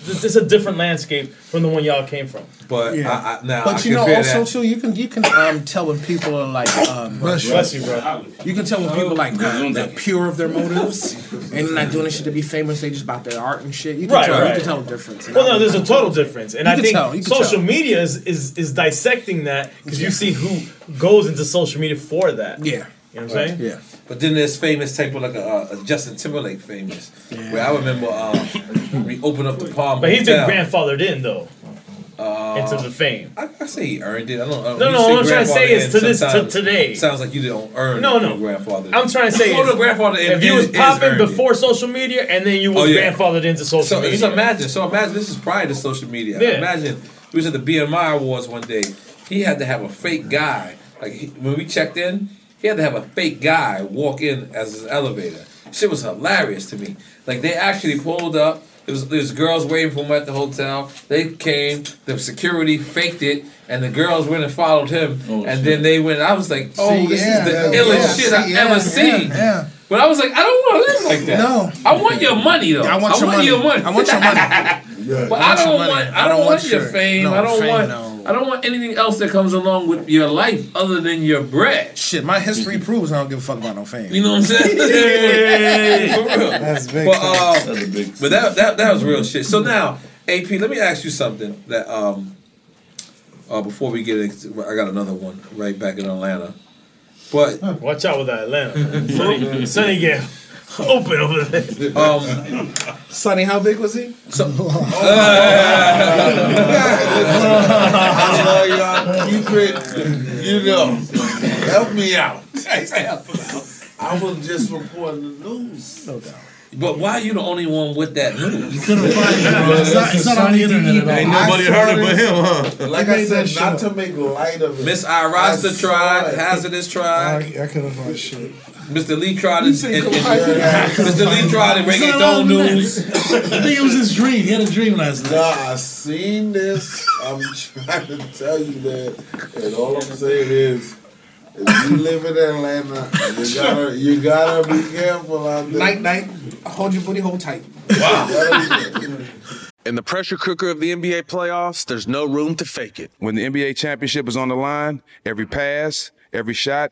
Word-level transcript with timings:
that- 0.05 0.21
that 0.21 0.35
a 0.35 0.45
different 0.45 0.77
landscape 0.77 1.33
from 1.33 1.63
the 1.63 1.67
one 1.69 1.83
y'all 1.83 2.05
came 2.07 2.27
from. 2.27 2.43
But 2.67 2.93
I, 2.99 2.99
I, 3.01 3.39
now, 3.43 3.63
but 3.65 3.83
I 3.83 3.87
you 3.89 3.95
know, 3.95 4.05
compare 4.05 4.17
also 4.17 4.39
that- 4.43 4.47
too, 4.47 4.63
you 4.63 4.77
can 4.77 4.95
you 4.95 5.07
can 5.07 5.25
um, 5.25 5.65
tell 5.65 5.87
when 5.87 5.99
people 5.99 6.35
are 6.39 6.47
like, 6.47 6.69
um, 6.87 7.19
Bless 7.19 7.43
you. 7.43 7.49
Bless 7.51 7.73
you, 7.73 7.81
bro. 7.83 8.25
You 8.45 8.53
can 8.53 8.65
tell 8.65 8.79
when 8.79 8.89
people 8.95 9.15
like 9.15 9.33
they're 9.35 9.87
pure 9.87 10.27
of 10.27 10.37
their 10.37 10.47
motives 10.47 11.13
and 11.33 11.51
they're 11.51 11.71
not 11.73 11.91
doing 11.91 12.03
this 12.05 12.15
shit 12.17 12.25
to 12.25 12.31
be 12.31 12.41
famous. 12.43 12.81
They 12.81 12.89
just 12.91 13.03
about 13.03 13.23
their 13.23 13.39
art 13.41 13.61
and 13.63 13.73
shit. 13.73 13.97
You 13.97 14.05
can 14.07 14.15
Right, 14.15 14.25
tell. 14.27 14.39
right. 14.41 14.49
You 14.49 14.55
can 14.55 14.63
tell 14.65 14.81
the 14.81 14.89
difference. 14.89 15.27
Well, 15.29 15.47
no, 15.47 15.59
there's 15.59 15.75
a 15.75 15.83
total 15.83 16.11
difference, 16.11 16.53
and 16.53 16.65
You 16.65 16.71
I 16.71 16.75
can 16.75 16.83
think 16.83 16.95
tell, 16.95 17.15
you 17.15 17.21
can 17.23 17.31
social 17.33 17.57
tell. 17.57 17.61
media 17.61 18.01
is, 18.01 18.17
is 18.23 18.57
is 18.57 18.71
dissecting 18.73 19.45
that 19.45 19.71
because 19.83 19.99
you 20.01 20.11
see 20.11 20.31
who 20.31 20.61
goes 20.99 21.27
into 21.27 21.43
social 21.45 21.81
media 21.81 21.97
for 21.97 22.31
that. 22.33 22.63
Yeah, 22.63 22.71
you 22.71 22.81
know 22.81 22.85
what 23.13 23.21
I'm 23.23 23.29
saying? 23.29 23.59
Yeah. 23.59 23.79
But 24.07 24.19
then 24.19 24.33
there's 24.33 24.57
famous 24.57 24.97
type 24.97 25.13
of 25.13 25.21
like 25.21 25.35
a, 25.35 25.45
uh, 25.45 25.67
a 25.79 25.83
Justin 25.85 26.15
Timberlake 26.15 26.61
famous. 26.61 27.11
Yeah. 27.29 27.53
Where 27.53 27.63
I 27.63 27.75
remember 27.75 28.07
uh, 28.09 28.33
we 29.05 29.21
opened 29.21 29.47
up 29.47 29.59
the 29.59 29.73
Palm. 29.73 30.01
But 30.01 30.11
he's 30.11 30.25
been 30.25 30.39
Hotel. 30.39 30.65
grandfathered 30.65 31.01
in 31.01 31.21
though 31.21 31.47
Uh, 32.17 32.57
into 32.59 32.75
the 32.83 32.91
fame. 32.91 33.31
I, 33.37 33.47
I 33.61 33.65
say 33.65 33.85
he 33.85 34.01
earned 34.03 34.29
it. 34.29 34.41
I 34.41 34.45
don't. 34.45 34.59
I 34.65 34.69
don't 34.71 34.79
No, 34.79 34.91
no, 34.91 35.01
what 35.09 35.19
I'm 35.19 35.25
trying 35.27 35.45
to 35.45 35.51
say 35.53 35.71
is 35.71 35.89
to 35.93 35.99
this- 36.01 36.19
to 36.19 36.47
today. 36.49 36.93
Sounds 36.93 37.21
like 37.21 37.33
you 37.33 37.47
don't 37.47 37.71
earn. 37.75 38.01
No, 38.01 38.19
no. 38.19 38.35
grandfather. 38.37 38.89
I'm 38.93 39.07
trying 39.07 39.31
to 39.31 39.37
say 39.37 39.53
no, 39.53 39.73
grandfather 39.77 40.17
if 40.19 40.43
you 40.43 40.53
was 40.55 40.67
popping 40.67 41.09
earned 41.11 41.21
it. 41.21 41.27
before 41.27 41.53
social 41.53 41.87
media 41.87 42.23
and 42.23 42.45
then 42.45 42.59
you 42.61 42.73
was 42.73 42.83
Oh, 42.83 42.85
yeah. 42.87 43.13
grandfathered 43.13 43.45
into 43.45 43.63
social 43.63 43.83
So 43.83 44.01
media. 44.01 44.17
just 44.17 44.33
imagine. 44.33 44.67
So 44.67 44.85
imagine 44.89 45.13
this 45.13 45.29
is 45.29 45.37
prior 45.37 45.65
to 45.67 45.75
social 45.75 46.09
media. 46.09 46.41
Yeah. 46.41 46.57
Imagine 46.57 47.01
we 47.31 47.37
was 47.37 47.45
at 47.47 47.53
the 47.53 47.59
BMI 47.59 48.15
Awards 48.17 48.47
one 48.49 48.61
day. 48.63 48.83
He 49.29 49.43
had 49.43 49.59
to 49.59 49.65
have 49.65 49.81
a 49.83 49.89
fake 49.89 50.27
guy. 50.29 50.75
Like 51.01 51.13
he, 51.13 51.27
when 51.27 51.55
we 51.55 51.65
checked 51.65 51.95
in, 51.95 52.29
he 52.61 52.67
had 52.67 52.75
to 52.77 52.83
have 52.83 52.95
a 52.95 53.03
fake 53.03 53.39
guy 53.39 53.81
walk 53.83 54.21
in 54.21 54.49
as 54.53 54.73
his 54.73 54.85
elevator. 54.87 55.45
Shit 55.71 55.89
was 55.89 56.01
hilarious 56.01 56.69
to 56.71 56.75
me. 56.75 56.97
Like 57.25 57.39
they 57.41 57.53
actually 57.53 57.97
pulled 57.99 58.35
up. 58.35 58.63
There 58.89 58.93
was, 58.95 59.07
there 59.07 59.19
was 59.19 59.31
girls 59.33 59.67
waiting 59.67 59.91
for 59.91 60.03
him 60.03 60.11
at 60.13 60.25
the 60.25 60.33
hotel. 60.33 60.91
They 61.09 61.29
came. 61.33 61.83
The 62.05 62.17
security 62.17 62.79
faked 62.79 63.21
it, 63.21 63.45
and 63.67 63.83
the 63.83 63.89
girls 63.89 64.25
went 64.25 64.43
and 64.43 64.51
followed 64.51 64.89
him. 64.89 65.19
Oh, 65.29 65.45
and 65.45 65.63
then 65.63 65.83
they 65.83 65.99
went. 65.99 66.21
I 66.21 66.33
was 66.33 66.49
like, 66.49 66.71
"Oh, 66.79 66.89
See, 66.89 67.05
this 67.05 67.21
yeah, 67.21 67.45
is 67.45 67.45
the 67.45 67.51
yeah, 67.77 67.83
illest 67.83 67.93
yeah, 67.93 68.13
shit 68.13 68.29
see, 68.29 68.35
I've 68.35 68.49
yeah, 68.49 68.57
ever 68.61 68.73
yeah, 68.73 68.79
seen." 68.79 69.27
yeah. 69.29 69.69
But 69.89 69.99
I 69.99 70.07
was 70.07 70.17
like, 70.17 70.31
I 70.31 70.41
don't 70.41 70.73
want 70.73 70.87
to 70.87 70.91
live 70.93 71.03
like 71.05 71.25
that. 71.27 71.37
No. 71.37 71.71
I 71.87 72.01
want 72.01 72.19
your 72.19 72.35
money 72.35 72.71
though. 72.73 72.81
I 72.81 72.97
want 72.97 73.19
your 73.19 73.27
money. 73.27 73.83
I 73.83 73.91
want 73.91 74.07
your 74.07 74.19
money. 74.19 74.85
But 75.29 75.39
I 75.39 75.53
I, 75.53 75.55
want 75.55 75.59
your 75.59 75.65
don't 75.67 75.77
money. 75.79 75.91
want. 75.91 76.15
I 76.15 76.27
don't 76.27 76.45
want 76.47 76.63
your 76.63 76.81
your- 76.81 76.89
fame. 76.91 77.23
no, 77.25 77.33
I 77.35 77.41
don't 77.41 77.59
fame, 77.59 77.69
want. 77.69 77.89
No. 78.23 78.29
I 78.29 78.33
don't 78.33 78.47
want 78.47 78.65
anything 78.65 78.95
else 78.95 79.17
that 79.19 79.29
comes 79.31 79.53
along 79.53 79.87
with 79.87 80.09
your 80.09 80.27
life 80.29 80.75
other 80.75 81.01
than 81.01 81.21
your 81.23 81.41
bread. 81.43 81.97
Shit, 81.97 82.23
my 82.23 82.39
history 82.39 82.77
proves 82.79 83.11
I 83.11 83.17
don't 83.19 83.29
give 83.29 83.39
a 83.39 83.41
fuck 83.41 83.57
about 83.59 83.75
no 83.75 83.85
fame. 83.85 84.11
You 84.13 84.21
know 84.23 84.31
what 84.31 84.37
I'm 84.37 84.43
saying? 84.43 84.77
For 86.13 86.37
real. 86.39 86.49
That's 86.51 86.87
big 86.91 87.05
But, 87.07 87.15
facts. 87.15 87.67
uh, 87.67 88.11
but 88.21 88.29
that, 88.31 88.55
that 88.55 88.77
that 88.77 88.93
was 88.93 89.03
real 89.03 89.23
shit. 89.23 89.45
So 89.45 89.61
now, 89.61 89.99
AP, 90.27 90.49
let 90.51 90.69
me 90.69 90.79
ask 90.79 91.03
you 91.03 91.09
something. 91.09 91.63
That 91.67 91.87
um, 91.87 92.35
uh, 93.49 93.61
before 93.61 93.91
we 93.91 94.03
get 94.03 94.19
into, 94.19 94.63
I 94.65 94.75
got 94.75 94.89
another 94.89 95.13
one 95.13 95.41
right 95.55 95.77
back 95.77 95.97
in 95.97 96.05
Atlanta. 96.05 96.53
But 97.31 97.61
watch 97.81 98.05
out 98.05 98.17
with 98.17 98.27
that 98.27 98.43
Atlanta. 98.45 99.07
Sunny, 99.09 99.65
Sonny 99.65 99.99
get 99.99 100.23
open 100.79 101.19
over 101.19 101.43
there. 101.43 101.97
Um, 101.97 102.73
Sonny, 103.09 103.43
how 103.43 103.59
big 103.59 103.79
was 103.79 103.93
he? 103.95 104.13
So, 104.29 104.45
I 107.99 108.43
love 108.45 108.67
y'all. 108.77 109.29
Keep 109.29 109.49
it, 109.51 110.45
you 110.45 110.63
know, 110.63 110.95
help 111.71 111.93
me 111.93 112.15
out. 112.15 112.43
I 114.01 114.19
was 114.21 114.45
just 114.47 114.71
reporting 114.71 115.39
the 115.39 115.49
news. 115.49 116.05
No 116.07 116.19
doubt. 116.19 116.35
But 116.71 116.99
why 116.99 117.13
are 117.13 117.19
you 117.19 117.33
the 117.33 117.41
only 117.41 117.65
one 117.65 117.95
with 117.95 118.13
that 118.13 118.35
news? 118.35 118.75
You 118.75 118.81
couldn't 118.81 119.11
find 119.11 119.35
it, 119.35 119.65
bro. 119.65 119.73
It's 119.81 119.93
not- 119.93 120.13
it's 120.15 120.25
not 120.25 120.37
on 120.37 120.51
the 120.53 120.61
internet 120.63 120.95
at 120.97 121.03
all. 121.03 121.09
Ain't 121.09 121.29
nobody 121.31 121.63
heard 121.65 121.97
it 121.97 122.05
but 122.05 122.15
him, 122.19 122.43
huh? 122.45 122.87
Like 122.89 123.07
I 123.09 123.25
said, 123.25 123.49
not 123.59 123.79
to 123.79 123.89
make 123.95 124.15
light 124.15 124.61
of 124.61 124.79
it. 124.79 124.85
Miss 124.85 125.03
I 125.03 125.23
Irasta 125.23 125.79
tried, 125.79 126.27
it. 126.33 126.37
Hazardous 126.37 126.87
tried. 126.87 127.57
I 127.57 127.67
couldn't 127.67 127.91
find 127.91 128.17
shit. 128.17 128.51
Mr. 128.89 129.17
Lee 129.17 129.35
tried 129.35 129.65
it. 129.65 129.75
say 129.75 129.97
and- 129.99 130.07
and- 130.07 130.15
Mr. 130.93 131.25
Lee 131.43 131.49
tried 131.49 131.77
it. 131.81 131.87
It's 131.87 131.99
not 131.99 132.45
Reggaeton 132.45 132.47
news. 132.47 132.97
I 133.07 133.61
think 133.61 133.77
it 133.77 133.81
was 133.81 133.93
his 133.93 134.15
dream. 134.15 134.41
He 134.43 134.49
had 134.49 134.61
a 134.61 134.71
dream 134.71 134.95
last 134.97 135.23
night. 135.23 135.31
Nah, 135.31 135.71
I 135.71 135.75
seen 135.75 136.51
this. 136.51 137.05
I'm 137.23 137.41
trying 137.53 138.07
to 138.07 138.17
tell 138.33 138.59
you 138.61 138.79
that, 138.81 139.63
and 139.63 139.75
all 139.75 139.95
I'm 139.95 140.01
saying 140.01 140.49
is, 140.49 140.95
if 141.55 141.89
you 141.89 141.97
live 141.97 142.25
in 142.25 142.37
Atlanta, 142.37 143.09
you 143.41 143.55
gotta 143.55 143.97
you 143.97 144.21
gotta 144.21 144.67
be 144.67 144.91
careful 144.91 145.47
out 145.47 145.69
there. 145.69 145.79
Night, 145.79 146.01
night. 146.01 146.29
Hold 146.65 146.93
your 146.93 147.03
booty, 147.03 147.19
hold 147.19 147.39
tight. 147.41 147.63
Wow. 147.91 149.17
In 149.85 149.95
the 149.95 150.03
pressure 150.03 150.37
cooker 150.37 150.69
of 150.69 150.79
the 150.81 150.93
NBA 150.93 151.23
playoffs, 151.23 151.85
there's 151.85 152.07
no 152.07 152.25
room 152.25 152.53
to 152.55 152.65
fake 152.65 152.99
it. 152.99 153.11
When 153.17 153.35
the 153.35 153.43
NBA 153.45 153.75
championship 153.77 154.27
is 154.27 154.37
on 154.37 154.49
the 154.49 154.55
line, 154.55 155.01
every 155.25 155.47
pass, 155.47 156.11
every 156.31 156.53
shot, 156.53 156.91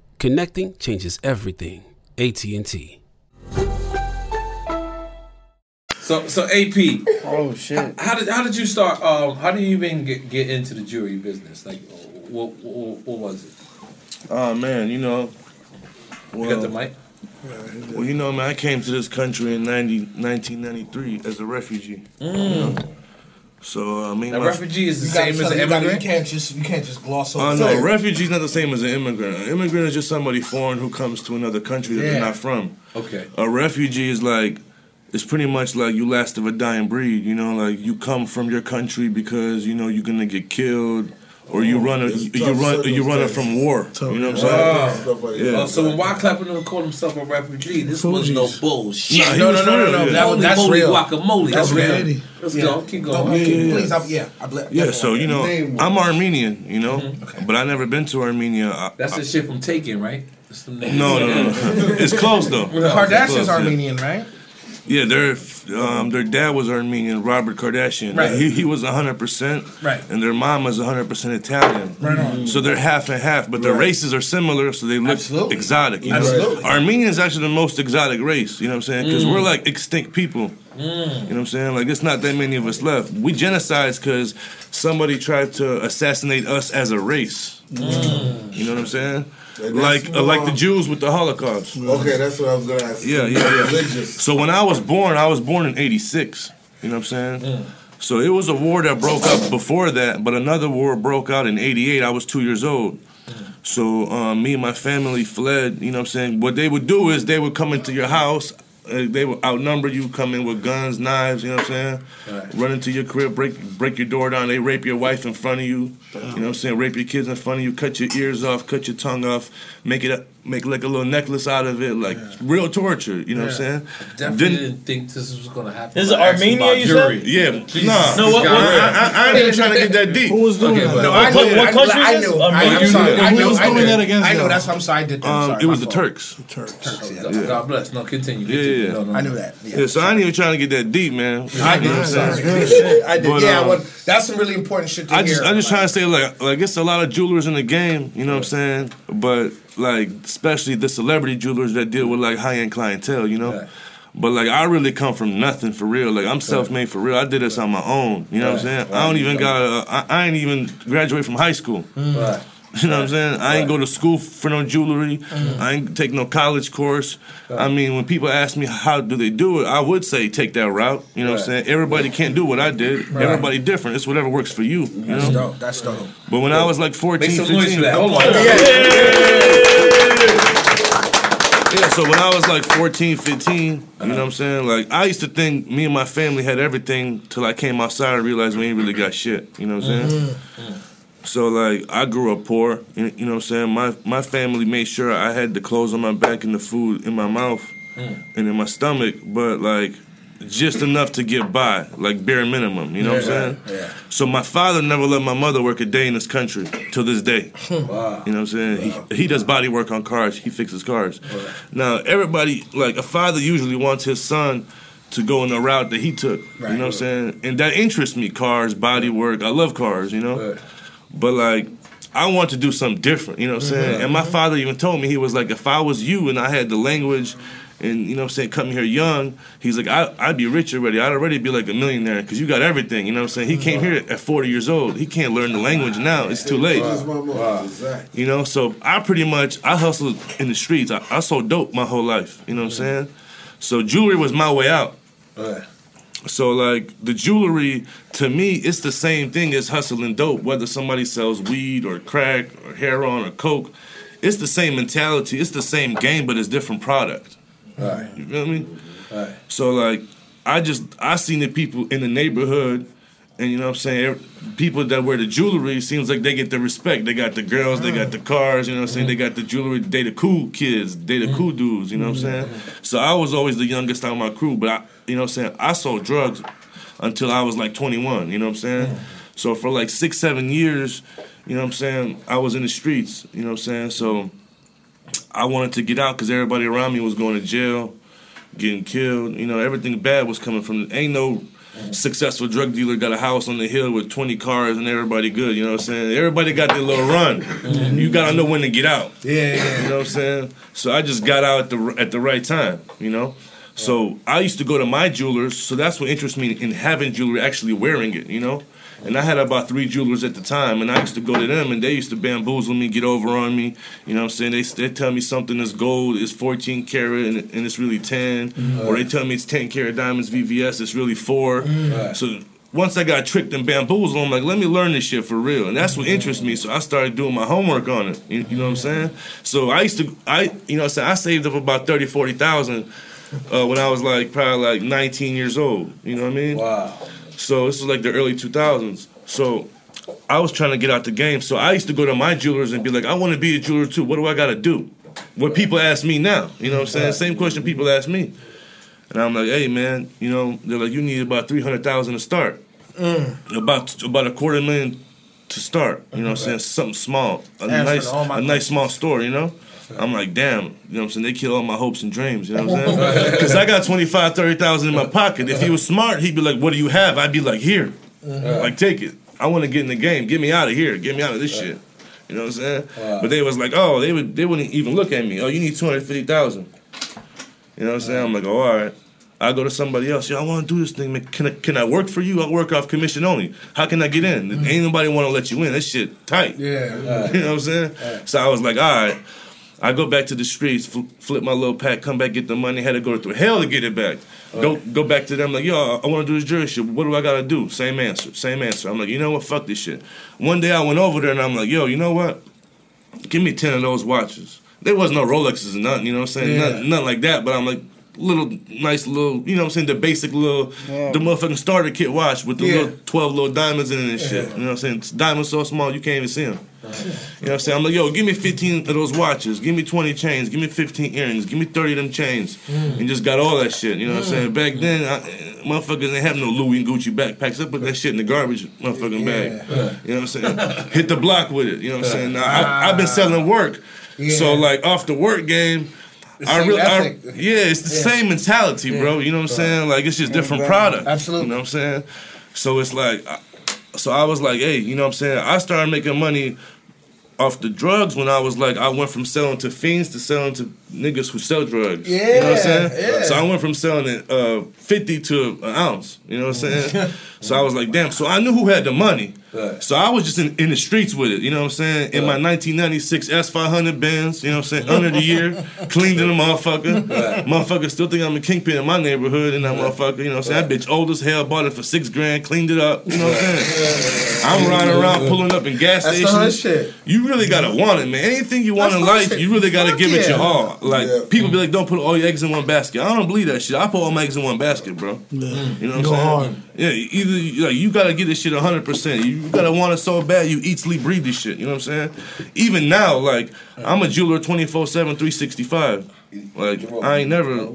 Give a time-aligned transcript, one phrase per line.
[0.21, 1.83] Connecting changes everything.
[2.15, 3.01] AT&T.
[5.95, 6.77] So so AP.
[7.25, 7.99] Oh shit.
[7.99, 9.01] How did how did you start?
[9.01, 11.65] Um, how did you even get, get into the jewelry business?
[11.65, 11.81] Like,
[12.29, 14.29] what what, what was it?
[14.29, 15.31] Oh man, you know.
[16.37, 16.93] You got the mic.
[17.95, 22.03] Well, you know, man, I came to this country in 90, 1993 as a refugee.
[22.19, 22.35] Mm.
[22.35, 22.95] You know?
[23.61, 26.03] So uh, I mean, A refugee is the You same as an you gotta- immigrant.
[26.03, 27.45] You can't just you can't just gloss over.
[27.45, 27.75] Oh that.
[27.75, 29.37] no, refugee's not the same as an immigrant.
[29.37, 32.11] An immigrant is just somebody foreign who comes to another country that Yeah.
[32.13, 32.75] they're not from.
[32.95, 33.27] Okay.
[33.37, 34.57] A refugee is like
[35.13, 37.23] it's pretty much like you last of a dying breed.
[37.23, 41.11] You know, like you come from your country because you know you're gonna get killed,
[41.53, 43.87] or you run a, you, run you run it from war.
[44.01, 45.05] You know what I'm saying?
[45.07, 45.33] Oh.
[45.35, 45.51] Yeah.
[45.61, 49.19] Oh, so when Wyclef Jean called himself a refugee, this was no bullshit.
[49.27, 50.11] Nah, No, was no, no, no, no, no.
[50.11, 50.93] that- Holy that's moly real.
[50.93, 51.51] guaguacamole.
[51.51, 52.03] That's Okay.
[52.03, 52.21] real.
[52.41, 52.63] Let's Yeah.
[52.63, 52.81] go.
[52.81, 53.31] Keep going.
[53.33, 53.73] Yeah, yeah, yeah.
[53.73, 57.45] Please, I'm, yeah, I ble- Yeah, so you know, I'm Armenian, you know, mm-hmm.
[57.45, 58.71] but I never been to Armenia.
[58.71, 60.25] I, That's I, the shit from Taken, right?
[60.49, 60.97] That's the name.
[60.97, 61.51] No, no, no, no.
[61.99, 62.65] it's close though.
[62.65, 63.47] The Kardashians.
[63.49, 64.25] Armenian, right?
[64.91, 65.37] Yeah, their
[65.81, 68.17] um, their dad was Armenian, Robert Kardashian.
[68.17, 68.31] Right.
[68.37, 69.81] He, he was 100%.
[69.81, 70.01] Right.
[70.09, 71.95] And their mom is 100% Italian.
[72.01, 72.45] Right on.
[72.47, 73.79] So they're half and half, but their Right.
[73.87, 76.03] races are similar, so they look exotic.
[76.03, 76.13] You?
[76.13, 76.63] Absolutely.
[76.65, 79.05] Armenian is actually the most exotic race, you know what I'm saying?
[79.05, 79.31] Because Mm.
[79.33, 80.51] we're like extinct people.
[80.77, 81.75] You know what I'm saying?
[81.75, 83.11] Like, it's not that many of us left.
[83.13, 84.33] We genocides because
[84.71, 87.61] somebody tried to assassinate us as a race.
[87.73, 88.53] Mm.
[88.53, 89.25] You know what I'm saying?
[89.57, 91.77] And that's Like, uh, like the Jews with the Holocaust.
[91.77, 93.05] Okay, that's what I was gonna ask.
[93.05, 93.65] Yeah, yeah, yeah.
[93.65, 94.21] Religious.
[94.21, 96.51] So when I was born, I was born in '86.
[96.81, 97.65] You know what I'm saying?
[97.99, 101.45] So it was a war that broke up before that, but another war broke out
[101.47, 102.01] in '88.
[102.03, 102.99] I was two years old.
[103.63, 105.81] So um, me and my family fled.
[105.81, 106.39] You know what I'm saying?
[106.39, 108.53] What they would do is they would come into your house.
[108.91, 111.43] Uh, they will outnumber you, come in with guns, knives.
[111.43, 112.39] You know what I'm saying?
[112.41, 112.53] Right.
[112.55, 114.47] Run into your crib, break break your door down.
[114.47, 115.95] They rape your wife in front of you.
[116.13, 116.77] You know what I'm saying?
[116.77, 117.73] Rape your kids in front of you.
[117.73, 118.67] Cut your ears off.
[118.67, 119.49] Cut your tongue off.
[119.83, 121.93] Make it make like a little necklace out of it.
[121.95, 123.19] Like real torture.
[123.21, 123.87] You know what I'm saying?
[124.17, 125.91] Definitely Then- didn't think this was gonna happen.
[125.93, 127.19] This is when I Armenia, you jewelry.
[127.19, 127.27] said?
[127.27, 127.51] Yeah.
[127.67, 128.15] Jesus, Nah.
[128.15, 130.29] no, what, I- what, I- I- I ain't even trying to get that deep.
[130.29, 131.03] Who was doing Okay, that?
[131.03, 131.57] No, I What- knew.
[131.57, 132.79] what I, country I is I, Armenia.
[132.79, 133.15] I'm sorry.
[133.15, 133.47] Who I knew.
[133.49, 133.85] was I doing knew.
[133.85, 134.47] that against I know.
[134.47, 135.03] That's what I'm sorry.
[135.03, 135.27] I did that.
[135.29, 136.05] Um, sorry, it was my the fault.
[136.05, 136.35] Turks.
[136.47, 137.11] Turks.
[137.11, 137.21] Yeah.
[137.23, 137.93] God, God bless.
[137.93, 138.47] No, continue.
[138.47, 138.85] Yeah, continue.
[138.85, 138.91] yeah.
[138.93, 139.55] No, no, I knew that.
[139.63, 139.85] Yeah.
[139.87, 141.49] so I ain't even trying to get that deep, man.
[141.61, 141.91] I You did.
[141.91, 142.43] I'm Sorry.
[143.03, 143.41] I did.
[143.41, 145.27] Yeah, um, that's some really important shit to I hear.
[145.27, 147.63] just, I just trying to say like, like it's a lot of jewelers in the
[147.63, 148.11] game.
[148.15, 148.91] You know what I'm saying?
[149.11, 153.27] But like, especially the celebrity jewelers that deal with like high end clientele.
[153.27, 153.67] You know.
[154.13, 156.11] But like, I really come from nothing for real.
[156.11, 157.15] Like, I'm self made for real.
[157.15, 158.27] I did this on my own.
[158.29, 158.93] You know what I'm saying?
[158.93, 159.61] I don't even got.
[159.61, 161.85] A, I, I ain't even graduate from high school.
[161.95, 162.43] Right.
[162.73, 163.41] You know what I'm saying?
[163.41, 165.17] I ain't go to school for no jewelry.
[165.17, 165.61] Mm-hmm.
[165.61, 167.17] I ain't take no college course.
[167.49, 170.53] I mean, when people ask me how do they do it, I would say take
[170.53, 171.05] that route.
[171.13, 171.67] You know what I'm saying?
[171.67, 173.09] Everybody can't do what I did.
[173.09, 173.25] Right.
[173.25, 173.97] Everybody different.
[173.97, 174.85] It's whatever works for you.
[174.85, 175.49] You That's know?
[175.49, 175.59] dope.
[175.59, 176.07] That's dope.
[176.29, 177.93] But when I was like 14, Make some 15, noise for that.
[177.95, 178.21] Hold on.
[181.79, 184.65] yeah, so when I was like 14, 15, you know what I'm saying?
[184.65, 188.13] Like, I used to think me and my family had everything till I came outside
[188.15, 189.59] and realized we ain't really got shit.
[189.59, 190.21] You know what I'm saying?
[190.21, 190.61] Mm-hmm.
[190.61, 190.90] Mm-hmm.
[191.23, 192.81] So, like, I grew up poor.
[192.95, 193.69] You know what I'm saying?
[193.69, 197.05] My, my family made sure I had the clothes on my back and the food
[197.05, 197.61] in my mouth
[197.95, 198.23] mm.
[198.35, 199.15] and in my stomach.
[199.23, 199.93] But, like,
[200.47, 202.95] just enough to get by, like bare minimum.
[202.95, 203.61] You know what I'm saying?
[203.67, 203.93] yeah.
[204.09, 207.21] So my father never let my mother work a day in this country till this
[207.21, 207.51] day.
[207.91, 208.23] Wow.
[208.25, 209.05] You know what I'm saying?
[209.09, 210.37] He, he does body work on cars.
[210.37, 211.19] He fixes cars.
[211.71, 214.67] Now everybody, like a father, usually wants his son
[215.11, 216.41] to go in the route that he took.
[216.59, 216.71] Right.
[216.71, 217.41] you know what I'm saying?
[217.43, 218.29] And that interests me.
[218.29, 219.41] Cars, body work.
[219.41, 220.11] I love cars.
[220.11, 220.57] You know.
[221.13, 221.67] But like.
[222.13, 223.99] I want to do something different, you know what I'm saying?
[223.99, 224.03] Mhm.
[224.03, 226.49] And my father even told me, he was like, if I was you and I
[226.49, 227.37] had the language
[227.79, 230.73] and, you know what I'm saying, coming here young, he's like, I, I'd be rich
[230.73, 230.99] already.
[230.99, 233.47] I'd already be like a millionaire because you got everything, you know what I'm saying?
[233.47, 234.97] He came here at 40 years old.
[234.97, 236.27] He can't learn the language now.
[236.27, 236.83] It's too late.
[238.13, 240.91] You know, so I pretty much I hustled in the streets.
[240.91, 242.43] I, I sold dope my whole life.
[242.45, 243.07] You know what I'm saying?
[243.59, 244.97] So jewelry was my way out.
[246.27, 250.43] So like the jewelry to me, it's the same thing as hustling dope.
[250.43, 253.73] Whether somebody sells weed or crack or heroin or coke,
[254.21, 255.39] it's the same mentality.
[255.39, 257.37] It's the same game, but it's different product.
[257.77, 258.09] Right.
[258.15, 258.67] You feel me?
[259.11, 259.33] Right.
[259.47, 260.01] So like,
[260.45, 262.85] I just I seen the people in the neighborhood,
[263.41, 264.23] and you know what I'm saying.
[264.55, 267.05] People that wear the jewelry seems like they get the respect.
[267.05, 268.25] They got the girls, they got the mm.
[268.25, 268.67] cars.
[268.67, 269.07] You know what I'm saying.
[269.07, 269.19] They mm.
[269.19, 269.79] got the jewelry.
[269.79, 270.95] They the cool kids.
[270.95, 271.35] They the mm.
[271.35, 271.91] cool dudes.
[271.91, 272.61] You know what I'm saying.
[272.83, 275.31] So I was always the youngest out of my crew, but I, you know what
[275.31, 275.55] I'm saying.
[275.57, 276.43] I sold drugs
[276.99, 278.29] until I was like 21.
[278.29, 278.99] You know what I'm saying.
[279.35, 281.01] So for like six, seven years,
[281.47, 282.23] you know what I'm saying.
[282.27, 283.25] I was in the streets.
[283.33, 283.89] You know what I'm saying.
[283.89, 284.29] So
[285.31, 287.95] I wanted to get out because everybody around me was going to jail,
[288.55, 289.33] getting killed.
[289.33, 290.89] You know, everything bad was coming from.
[290.91, 291.43] Ain't no
[291.91, 295.55] successful drug dealer got a house on the hill with 20 cars and everybody good.
[295.55, 296.17] You know what I'm saying?
[296.17, 297.41] Everybody got their little run.
[297.41, 297.97] Mm-hmm.
[297.97, 299.11] You gotta know when to get out.
[299.23, 300.53] Yeah, You know what I'm saying?
[300.73, 302.81] So I just got out at the at the right time.
[302.99, 303.35] You know.
[303.75, 305.57] So I used to go to my jewelers.
[305.57, 308.27] So that's what interests me in having jewelry, actually wearing it.
[308.27, 308.63] You know.
[309.03, 311.47] And I had about three jewelers at the time, and I used to go to
[311.47, 313.75] them, and they used to bamboozle me, get over on me.
[314.05, 314.51] You know what I'm saying?
[314.51, 318.51] They, they tell me something is gold, is 14 karat, and, and it's really 10.
[318.51, 318.87] Mm-hmm.
[318.87, 321.61] Or they tell me it's 10 karat diamonds VVS, it's really 4.
[321.61, 321.91] Mm-hmm.
[321.93, 322.15] Right.
[322.15, 322.39] So
[322.73, 325.67] once I got tricked and bamboozled, I'm like, let me learn this shit for real.
[325.67, 326.15] And that's what mm-hmm.
[326.15, 326.55] interests me.
[326.55, 328.21] So I started doing my homework on it.
[328.29, 329.09] You, you know what I'm saying?
[329.43, 331.07] So I used to, I, you know what I'm saying?
[331.07, 332.91] I saved up about 30, 40,000
[333.51, 335.91] uh, when I was like probably like 19 years old.
[336.03, 336.57] You know what I mean?
[336.57, 336.97] Wow.
[337.41, 339.07] So this is like the early 2000s.
[339.25, 339.67] So
[340.29, 341.41] I was trying to get out the game.
[341.41, 343.55] So I used to go to my jewelers and be like, I want to be
[343.55, 344.03] a jeweler too.
[344.03, 344.89] What do I got to do?
[345.35, 346.51] What people ask me now.
[346.59, 347.13] You know what I'm saying?
[347.13, 348.33] Same question people ask me.
[349.09, 352.61] And I'm like, hey man, you know, they're like, you need about 300,000 to start.
[353.55, 355.03] About about a quarter million
[355.49, 356.05] to start.
[356.13, 356.59] You know what I'm saying?
[356.59, 357.43] Something small.
[357.59, 359.51] A nice a nice small store, you know?
[359.99, 361.23] I'm like, damn, you know what I'm saying?
[361.23, 363.31] They kill all my hopes and dreams, you know what I'm saying?
[363.31, 365.49] Because I got 25, 30,000 in my pocket.
[365.49, 367.17] If he was smart, he'd be like, what do you have?
[367.17, 367.93] I'd be like, here.
[368.25, 368.59] Uh-huh.
[368.59, 369.15] Like, take it.
[369.39, 370.27] I want to get in the game.
[370.27, 370.97] Get me out of here.
[370.97, 371.79] Get me out of this shit.
[372.29, 372.87] You know what I'm saying?
[372.95, 375.41] But they was like, oh, they would they wouldn't even look at me.
[375.41, 376.73] Oh, you need 250,000.
[377.75, 378.25] You know what I'm saying?
[378.25, 378.93] I'm like, oh, all right.
[379.41, 380.29] I go to somebody else.
[380.29, 381.13] Yo, I want to do this thing.
[381.13, 381.25] Man.
[381.25, 382.43] Can I, can I work for you?
[382.43, 383.55] I work off commission only.
[383.73, 384.49] How can I get in?
[384.49, 384.65] Mm-hmm.
[384.67, 385.73] Ain't nobody want to let you in.
[385.73, 386.59] That shit tight.
[386.59, 386.95] Yeah.
[387.33, 388.27] you know what I'm saying?
[388.27, 389.17] So I was like, all right.
[389.83, 392.55] I go back to the streets, fl- flip my little pack, come back, get the
[392.55, 392.81] money.
[392.83, 394.19] Had to go through hell to get it back.
[394.53, 396.85] Go go back to them like, yo, I want to do this jury shit.
[396.85, 397.67] What do I gotta do?
[397.69, 398.89] Same answer, same answer.
[398.89, 399.43] I'm like, you know what?
[399.43, 400.01] Fuck this shit.
[400.37, 402.43] One day I went over there and I'm like, yo, you know what?
[403.29, 404.61] Give me ten of those watches.
[404.83, 406.59] There was no Rolexes and nothing, you know what I'm saying?
[406.59, 406.69] Yeah.
[406.69, 407.45] Nothing, nothing like that.
[407.45, 407.81] But I'm like,
[408.21, 409.87] little nice little, you know what I'm saying?
[409.87, 411.11] The basic little, Yeah.
[411.11, 412.75] the motherfucking starter kit watch with the Yeah.
[412.75, 414.49] little twelve little diamonds in it and shit.
[414.49, 414.97] You know what I'm saying?
[414.97, 416.59] It's diamonds so small you can't even see them.
[416.83, 416.93] You know
[417.41, 417.77] what I'm saying?
[417.77, 419.59] I'm like, yo, give me 15 of those watches.
[419.59, 420.49] Give me 20 chains.
[420.49, 421.45] Give me 15 earrings.
[421.45, 422.57] Give me 30 of them chains.
[422.67, 422.99] Mm.
[422.99, 423.99] And just got all that shit.
[423.99, 424.53] You know what I'm saying?
[424.53, 424.81] Back mm.
[424.81, 425.19] then, I,
[425.63, 427.61] motherfuckers didn't have no Louis and Gucci backpacks.
[427.61, 429.51] I put that shit in the garbage motherfucking bag.
[430.05, 430.89] You know what I'm saying?
[430.89, 431.81] Hit the block with it.
[431.81, 432.33] You know what I'm saying?
[432.33, 433.81] Now, I, I've been selling work.
[434.29, 435.89] So, like, off the work game,
[436.47, 437.01] I really, I,
[437.35, 438.01] yeah, it's the Yeah.
[438.01, 439.19] same mentality, bro.
[439.19, 439.89] You know what I'm saying?
[439.89, 441.07] Like, it's just different product.
[441.07, 441.45] Absolutely.
[441.45, 442.03] You know what I'm saying?
[442.53, 443.39] So it's like, I-
[443.95, 445.37] so I was like, hey, you know what I'm saying?
[445.39, 446.57] I started making money
[447.39, 450.53] off the drugs when I was like, I went from selling to fiends to selling
[450.55, 452.07] to niggas who sell drugs.
[452.09, 452.91] Yeah, You know what I'm saying?
[453.19, 453.21] yeah.
[453.23, 456.19] So I went from selling it uh, 50 to an ounce.
[456.27, 457.13] You know what I'm saying?
[457.41, 458.11] so I was like, damn.
[458.11, 459.33] So I knew who had the money.
[459.81, 461.41] So I was just in, in the streets with it.
[461.41, 462.13] You know what I'm saying?
[462.13, 464.87] In my 1996 S500 Benz, you know what I'm saying?
[464.89, 467.03] Under the year, cleaned in the motherfucker.
[467.43, 470.19] Motherfucker still think I'm a kingpin in my neighborhood and that motherfucker.
[470.19, 470.69] You know what I'm saying?
[470.69, 473.05] That bitch old as hell, bought it for six grand, cleaned it up.
[473.05, 474.45] You know what I'm saying?
[474.45, 476.95] I'm riding around pulling up in gas That's stations.
[477.03, 478.23] You really gotta want it, man.
[478.23, 479.39] Anything you want That's in life, shit.
[479.39, 480.77] you really gotta Fuck give it your yeah.
[480.81, 480.89] All.
[480.89, 483.01] like people be like, don't put all your eggs in one basket.
[483.01, 483.75] I don't believe that shit.
[483.75, 485.19] I put all my eggs in one basket, bro.
[485.29, 485.93] You know what mm.
[485.93, 486.15] I'm saying?
[486.15, 486.55] hard.
[486.75, 488.85] Yeah, either like you gotta get this shit 100.
[488.85, 491.57] percent You gotta want it so bad you eat, sleep, breathe this shit.
[491.57, 492.51] You know what I'm saying?
[492.55, 496.11] Even now, like I'm a jeweler 24 7, 365.
[496.55, 497.69] Like I ain't never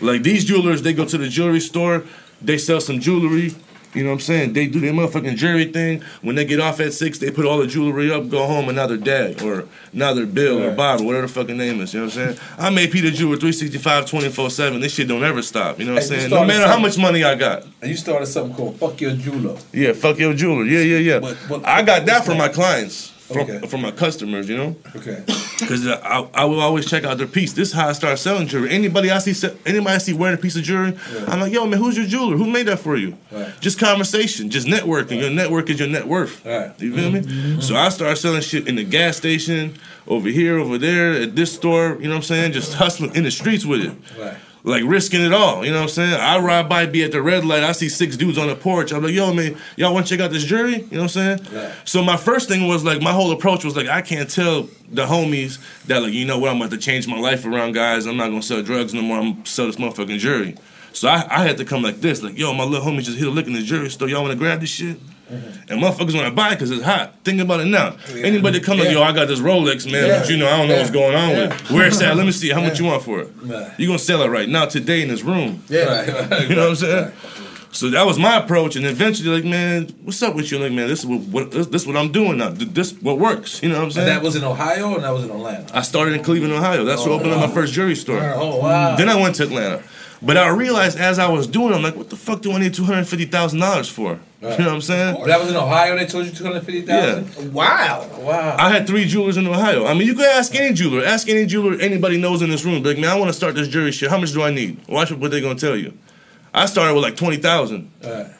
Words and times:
like 0.00 0.22
these 0.22 0.44
jewelers. 0.44 0.82
They 0.82 0.92
go 0.92 1.04
to 1.04 1.18
the 1.18 1.28
jewelry 1.28 1.60
store, 1.60 2.04
they 2.40 2.58
sell 2.58 2.80
some 2.80 3.00
jewelry. 3.00 3.54
You 3.94 4.04
know 4.04 4.10
what 4.10 4.16
I'm 4.16 4.20
saying? 4.20 4.52
They 4.52 4.66
do 4.66 4.80
their 4.80 4.92
motherfucking 4.92 5.36
jewelry 5.36 5.66
thing. 5.66 6.02
When 6.22 6.34
they 6.34 6.44
get 6.44 6.60
off 6.60 6.78
at 6.80 6.92
six, 6.92 7.18
they 7.18 7.30
put 7.30 7.46
all 7.46 7.58
the 7.58 7.66
jewelry 7.66 8.12
up, 8.12 8.28
go 8.28 8.46
home, 8.46 8.68
and 8.68 8.76
now 8.76 8.86
they're 8.86 8.96
dad 8.96 9.40
or 9.42 9.66
now 9.92 10.12
they're 10.12 10.26
Bill 10.26 10.62
or 10.62 10.74
Bob 10.74 11.00
or 11.00 11.04
whatever 11.04 11.26
the 11.26 11.32
fucking 11.32 11.56
name 11.56 11.80
is. 11.80 11.94
You 11.94 12.00
know 12.00 12.06
what 12.06 12.16
I'm 12.18 12.34
saying? 12.34 12.38
I 12.58 12.70
made 12.70 12.92
Peter 12.92 13.10
Jeweler 13.10 13.36
365, 13.36 14.06
24 14.06 14.50
7. 14.50 14.80
This 14.80 14.94
shit 14.94 15.08
don't 15.08 15.24
ever 15.24 15.42
stop. 15.42 15.78
You 15.78 15.86
know 15.86 15.94
what 15.94 16.02
I'm 16.02 16.08
saying? 16.08 16.30
No 16.30 16.44
matter 16.44 16.66
how 16.66 16.78
much 16.78 16.98
money 16.98 17.24
I 17.24 17.34
got. 17.34 17.64
And 17.80 17.90
you 17.90 17.96
started 17.96 18.26
something 18.26 18.54
called 18.54 18.76
Fuck 18.76 19.00
Your 19.00 19.12
Jeweler. 19.12 19.56
Yeah, 19.72 19.92
fuck 19.92 20.18
your 20.18 20.34
jeweler. 20.34 20.64
Yeah, 20.64 20.80
yeah, 20.80 21.20
yeah. 21.20 21.60
I 21.64 21.82
got 21.82 22.04
that 22.06 22.24
from 22.24 22.38
my 22.38 22.48
clients, 22.48 23.12
from 23.28 23.38
Okay. 23.38 23.66
from 23.66 23.82
my 23.82 23.90
customers. 23.90 24.48
You 24.48 24.56
know, 24.56 24.76
Okay. 24.96 25.22
because 25.60 25.86
I, 25.86 26.26
I 26.34 26.44
will 26.44 26.60
always 26.60 26.86
check 26.86 27.04
out 27.04 27.18
their 27.18 27.26
piece. 27.26 27.52
This 27.52 27.68
is 27.68 27.74
how 27.74 27.88
I 27.88 27.92
start 27.92 28.18
selling 28.18 28.48
jewelry. 28.48 28.70
Anybody 28.70 29.10
I 29.10 29.18
see, 29.18 29.48
anybody 29.66 29.94
I 29.94 29.98
see 29.98 30.12
wearing 30.14 30.38
a 30.38 30.40
piece 30.40 30.56
of 30.56 30.62
jewelry, 30.62 30.96
I'm 31.28 31.40
like, 31.40 31.52
yo, 31.52 31.66
man, 31.66 31.78
who's 31.78 31.96
your 31.96 32.06
jeweler? 32.06 32.36
Who 32.36 32.46
made 32.46 32.66
that 32.66 32.78
for 32.78 32.96
you? 32.96 33.16
Right. 33.30 33.52
Just 33.60 33.78
conversation, 33.78 34.50
just 34.50 34.66
networking. 34.66 35.20
Your 35.20 35.30
network 35.30 35.68
is 35.70 35.78
your 35.78 35.88
net 35.88 36.06
worth. 36.06 36.44
Right. 36.44 36.72
You 36.80 36.94
feel 36.94 37.10
me? 37.10 37.20
Mm-hmm. 37.20 37.60
So 37.60 37.76
I 37.76 37.88
start 37.90 38.18
selling 38.18 38.40
shit 38.40 38.66
in 38.66 38.76
the 38.76 38.84
gas 38.84 39.16
station, 39.16 39.74
over 40.06 40.28
here, 40.30 40.58
over 40.58 40.78
there, 40.78 41.12
at 41.22 41.36
this 41.36 41.52
store. 41.54 41.96
You 42.00 42.04
know 42.04 42.10
what 42.10 42.16
I'm 42.16 42.22
saying? 42.22 42.52
Just 42.52 42.74
hustling 42.74 43.14
in 43.14 43.24
the 43.24 43.30
streets 43.30 43.64
with 43.66 43.82
it 43.82 43.92
Right. 44.18 44.36
Like 44.68 44.82
risking 44.84 45.22
it 45.22 45.32
all. 45.32 45.64
You 45.64 45.70
know 45.70 45.78
what 45.78 45.82
I'm 45.84 45.88
saying? 45.88 46.14
I 46.14 46.38
ride 46.38 46.68
by, 46.68 46.86
be 46.86 47.02
at 47.02 47.12
the 47.12 47.22
red 47.22 47.44
light. 47.44 47.62
I 47.62 47.72
see 47.72 47.88
six 47.88 48.16
dudes 48.16 48.38
on 48.38 48.48
the 48.48 48.54
porch. 48.54 48.92
I'm 48.92 49.02
like, 49.02 49.14
yo, 49.14 49.32
man, 49.32 49.56
y'all 49.76 49.94
want 49.94 50.06
to 50.06 50.16
check 50.16 50.24
out 50.24 50.30
this 50.30 50.44
jury? 50.44 50.76
You 50.76 50.82
know 50.90 51.02
what 51.02 51.16
I'm 51.16 51.38
saying? 51.38 51.38
Right. 51.52 51.74
So 51.84 52.02
my 52.02 52.16
first 52.16 52.48
thing 52.48 52.68
was 52.68 52.84
like, 52.84 53.00
my 53.00 53.12
whole 53.12 53.32
approach 53.32 53.64
was 53.64 53.76
like, 53.76 53.88
I 53.88 54.02
can't 54.02 54.30
tell 54.30 54.68
the 54.90 55.06
homies 55.06 55.58
that 55.86 56.02
like, 56.02 56.12
you 56.12 56.24
know 56.24 56.38
what, 56.38 56.50
I'm 56.50 56.58
about 56.58 56.70
to 56.70 56.78
change 56.78 57.08
my 57.08 57.18
life 57.18 57.46
around, 57.46 57.72
guys. 57.72 58.06
I'm 58.06 58.16
not 58.16 58.28
gonna 58.28 58.42
sell 58.42 58.62
drugs 58.62 58.92
no 58.92 59.02
more. 59.02 59.18
I'm 59.18 59.32
gonna 59.32 59.46
sell 59.46 59.66
this 59.66 59.76
motherfucking 59.76 60.18
jury. 60.18 60.54
So 60.92 61.08
I, 61.08 61.26
I 61.30 61.44
had 61.44 61.56
to 61.58 61.64
come 61.64 61.82
like 61.82 62.00
this, 62.00 62.22
like, 62.22 62.36
yo, 62.36 62.52
my 62.52 62.64
little 62.64 62.86
homie 62.86 63.02
just 63.02 63.18
hit 63.18 63.26
a 63.26 63.30
lick 63.30 63.46
in 63.46 63.52
the 63.54 63.62
jury 63.62 63.88
store. 63.88 64.08
Y'all 64.08 64.22
want 64.22 64.32
to 64.32 64.38
grab 64.38 64.60
this 64.60 64.70
shit? 64.70 64.98
And 65.30 65.82
motherfuckers 65.82 66.14
want 66.14 66.26
to 66.26 66.30
buy 66.30 66.48
it 66.48 66.54
because 66.56 66.70
it's 66.70 66.82
hot. 66.82 67.14
Think 67.24 67.40
about 67.40 67.60
it 67.60 67.66
now. 67.66 67.96
Anybody 68.14 68.58
that 68.58 68.64
come 68.64 68.78
like, 68.78 68.90
yo, 68.90 69.02
I 69.02 69.12
got 69.12 69.28
this 69.28 69.40
Rolex, 69.40 69.90
man, 69.90 70.06
Yeah. 70.06 70.20
but 70.20 70.30
you 70.30 70.36
know, 70.36 70.46
I 70.46 70.56
don't 70.56 70.68
know 70.68 70.76
what's 70.76 70.90
going 70.90 71.14
on 71.14 71.30
Yeah. 71.30 71.48
with 71.48 71.60
it. 71.60 71.70
Where's 71.70 71.98
that? 71.98 72.16
Let 72.16 72.26
me 72.26 72.32
see. 72.32 72.50
How 72.50 72.60
much 72.60 72.78
you 72.78 72.86
want 72.86 73.02
for 73.02 73.20
it? 73.20 73.30
Right. 73.42 73.70
You 73.78 73.86
gonna 73.86 73.98
sell 73.98 74.22
it 74.22 74.28
right 74.28 74.48
now 74.48 74.66
today 74.66 75.02
in 75.02 75.08
this 75.08 75.22
room. 75.22 75.62
Yeah. 75.68 75.84
Right, 75.84 76.30
right, 76.30 76.48
you 76.48 76.56
know 76.56 76.62
what 76.62 76.70
I'm 76.70 76.76
saying? 76.76 77.12
So 77.70 77.90
that 77.90 78.06
was 78.06 78.18
my 78.18 78.38
approach, 78.38 78.76
and 78.76 78.86
eventually, 78.86 79.28
like, 79.28 79.44
man, 79.44 79.94
what's 80.02 80.22
up 80.22 80.34
with 80.34 80.50
you? 80.50 80.58
Like, 80.58 80.72
man, 80.72 80.88
this 80.88 81.00
is 81.00 81.06
what, 81.06 81.20
what 81.20 81.50
this, 81.50 81.66
this 81.66 81.86
what 81.86 81.96
I'm 81.96 82.10
doing 82.10 82.38
now. 82.38 82.48
This 82.48 82.94
what 82.94 83.18
works. 83.18 83.62
You 83.62 83.68
know 83.68 83.76
what 83.76 83.84
I'm 83.84 83.90
saying? 83.90 84.08
And 84.08 84.16
that 84.16 84.22
was 84.22 84.36
in 84.36 84.42
Ohio 84.42 84.94
and 84.94 85.04
that 85.04 85.10
was 85.10 85.24
in 85.24 85.30
Atlanta. 85.30 85.76
I 85.76 85.82
started 85.82 86.14
in 86.14 86.24
Cleveland, 86.24 86.54
Ohio. 86.54 86.84
That's 86.84 87.04
where 87.04 87.12
I 87.12 87.16
opened 87.16 87.32
up 87.32 87.40
my 87.40 87.44
oh. 87.44 87.48
first 87.48 87.74
jewelry 87.74 87.94
store. 87.94 88.20
Oh, 88.34 88.56
wow. 88.56 88.96
Then 88.96 89.10
I 89.10 89.20
went 89.20 89.34
to 89.36 89.44
Atlanta. 89.44 89.82
But 90.22 90.36
I 90.36 90.48
realized 90.48 90.98
as 90.98 91.18
I 91.18 91.28
was 91.28 91.46
doing, 91.46 91.72
it, 91.72 91.76
I'm 91.76 91.82
like, 91.82 91.94
what 91.94 92.10
the 92.10 92.16
fuck 92.16 92.40
do 92.40 92.52
I 92.52 92.58
need 92.58 92.74
two 92.74 92.84
hundred 92.84 93.06
fifty 93.06 93.26
thousand 93.26 93.60
dollars 93.60 93.88
for? 93.88 94.18
You 94.40 94.48
know 94.48 94.54
what 94.56 94.68
I'm 94.68 94.80
saying? 94.80 95.24
That 95.26 95.40
was 95.40 95.50
in 95.50 95.56
Ohio. 95.56 95.96
They 95.96 96.06
told 96.06 96.26
you 96.26 96.30
two 96.32 96.44
hundred 96.44 96.60
fifty 96.60 96.82
thousand. 96.82 97.46
Yeah. 97.46 97.50
Wow. 97.50 98.08
Wow. 98.20 98.56
I 98.56 98.70
had 98.70 98.86
three 98.86 99.04
jewelers 99.04 99.36
in 99.36 99.46
Ohio. 99.48 99.84
I 99.84 99.94
mean, 99.94 100.06
you 100.06 100.14
could 100.14 100.26
ask 100.26 100.54
any 100.54 100.72
jeweler. 100.74 101.04
Ask 101.04 101.28
any 101.28 101.44
jeweler 101.44 101.76
anybody 101.80 102.20
knows 102.20 102.40
in 102.40 102.48
this 102.48 102.64
room. 102.64 102.80
Be 102.82 102.90
like, 102.90 102.98
man, 102.98 103.10
I 103.10 103.16
want 103.16 103.30
to 103.30 103.32
start 103.32 103.56
this 103.56 103.66
jewelry 103.66 103.90
shit. 103.90 104.10
How 104.10 104.18
much 104.18 104.32
do 104.32 104.42
I 104.42 104.50
need? 104.50 104.86
Watch 104.86 105.10
what 105.10 105.32
they're 105.32 105.40
gonna 105.40 105.58
tell 105.58 105.76
you. 105.76 105.92
I 106.54 106.66
started 106.66 106.94
with 106.94 107.02
like 107.02 107.16
twenty 107.16 107.38
thousand. 107.38 107.90
Right. 108.02 108.30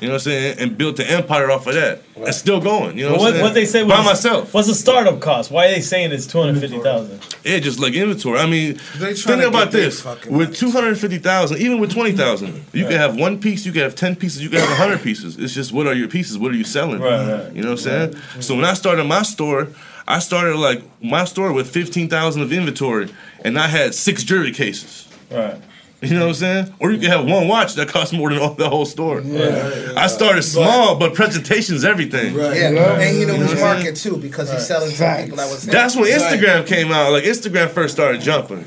You 0.00 0.08
know 0.08 0.14
what 0.14 0.20
I'm 0.22 0.24
saying? 0.24 0.58
And 0.58 0.78
built 0.78 0.98
an 0.98 1.06
empire 1.06 1.50
off 1.50 1.66
of 1.66 1.74
that. 1.74 2.02
It's 2.16 2.38
still 2.38 2.60
going. 2.60 2.96
You 2.96 3.04
know 3.04 3.12
What, 3.12 3.20
what, 3.20 3.26
I'm 3.26 3.32
saying? 3.32 3.44
what 3.44 3.54
they 3.54 3.64
say 3.66 3.82
by 3.82 3.98
was 3.98 4.06
myself. 4.06 4.54
What's 4.54 4.68
the 4.68 4.74
startup 4.74 5.20
cost? 5.20 5.50
Why 5.50 5.66
are 5.66 5.70
they 5.70 5.80
saying 5.80 6.12
it's 6.12 6.26
two 6.26 6.40
hundred 6.40 6.60
fifty 6.60 6.78
thousand? 6.78 7.20
Yeah, 7.44 7.58
just 7.58 7.78
like 7.78 7.92
inventory. 7.94 8.38
I 8.38 8.46
mean, 8.46 8.76
think 8.76 9.42
about 9.42 9.72
this: 9.72 10.04
with 10.26 10.56
two 10.56 10.70
hundred 10.70 10.98
fifty 10.98 11.18
thousand, 11.18 11.58
even 11.58 11.80
with 11.80 11.92
twenty 11.92 12.12
thousand, 12.12 12.64
you 12.72 12.84
can 12.84 12.92
have 12.96 13.16
one 13.16 13.40
piece, 13.40 13.66
you 13.66 13.72
can 13.72 13.82
have 13.82 13.94
ten 13.94 14.16
pieces, 14.16 14.42
you 14.42 14.48
can 14.48 14.60
have 14.60 14.76
hundred 14.76 15.02
pieces. 15.02 15.36
It's 15.38 15.54
just 15.54 15.72
what 15.72 15.86
are 15.86 15.94
your 15.94 16.08
pieces? 16.08 16.38
What 16.38 16.50
are 16.52 16.56
you 16.56 16.64
selling? 16.64 17.00
Right, 17.00 17.44
right. 17.44 17.52
You 17.54 17.62
know 17.62 17.70
what 17.70 17.86
I'm 17.86 18.12
saying? 18.12 18.16
So 18.40 18.54
when 18.56 18.64
I 18.64 18.74
started 18.74 19.04
my 19.04 19.22
store, 19.22 19.68
I 20.08 20.18
started 20.18 20.56
like 20.56 20.82
my 21.02 21.24
store 21.24 21.52
with 21.52 21.68
fifteen 21.70 22.08
thousand 22.08 22.42
of 22.42 22.52
inventory, 22.52 23.12
and 23.44 23.58
I 23.58 23.66
had 23.68 23.94
six 23.94 24.22
jewelry 24.24 24.52
cases. 24.52 25.06
Right. 25.30 25.60
You 26.02 26.14
know 26.14 26.20
what 26.20 26.28
I'm 26.28 26.34
saying? 26.34 26.74
Or 26.78 26.90
you 26.90 26.98
can 26.98 27.10
have 27.10 27.26
one 27.26 27.46
watch 27.46 27.74
that 27.74 27.88
costs 27.88 28.12
more 28.14 28.30
than 28.30 28.38
all, 28.38 28.54
the 28.54 28.70
whole 28.70 28.86
store. 28.86 29.20
I 29.96 30.06
started 30.06 30.42
small, 30.42 30.96
but 30.98 31.12
presentation's 31.14 31.84
everything. 31.84 32.34
Yeah, 32.34 32.94
and 32.98 33.02
he 33.02 33.12
knew 33.12 33.20
You 33.20 33.26
know 33.26 33.34
his 33.34 33.48
what 33.50 33.58
saying? 33.58 33.74
market 33.74 33.96
too 33.96 34.16
because 34.16 34.50
he's 34.50 34.66
selling 34.66 34.90
to 34.92 35.16
people 35.22 35.36
that 35.36 35.50
was. 35.50 35.64
That's 35.64 35.96
when 35.96 36.06
Instagram 36.06 36.66
came 36.66 36.90
out. 36.90 37.12
Like 37.12 37.24
Instagram 37.24 37.68
first 37.68 37.92
started 37.94 38.20
jumping. 38.22 38.64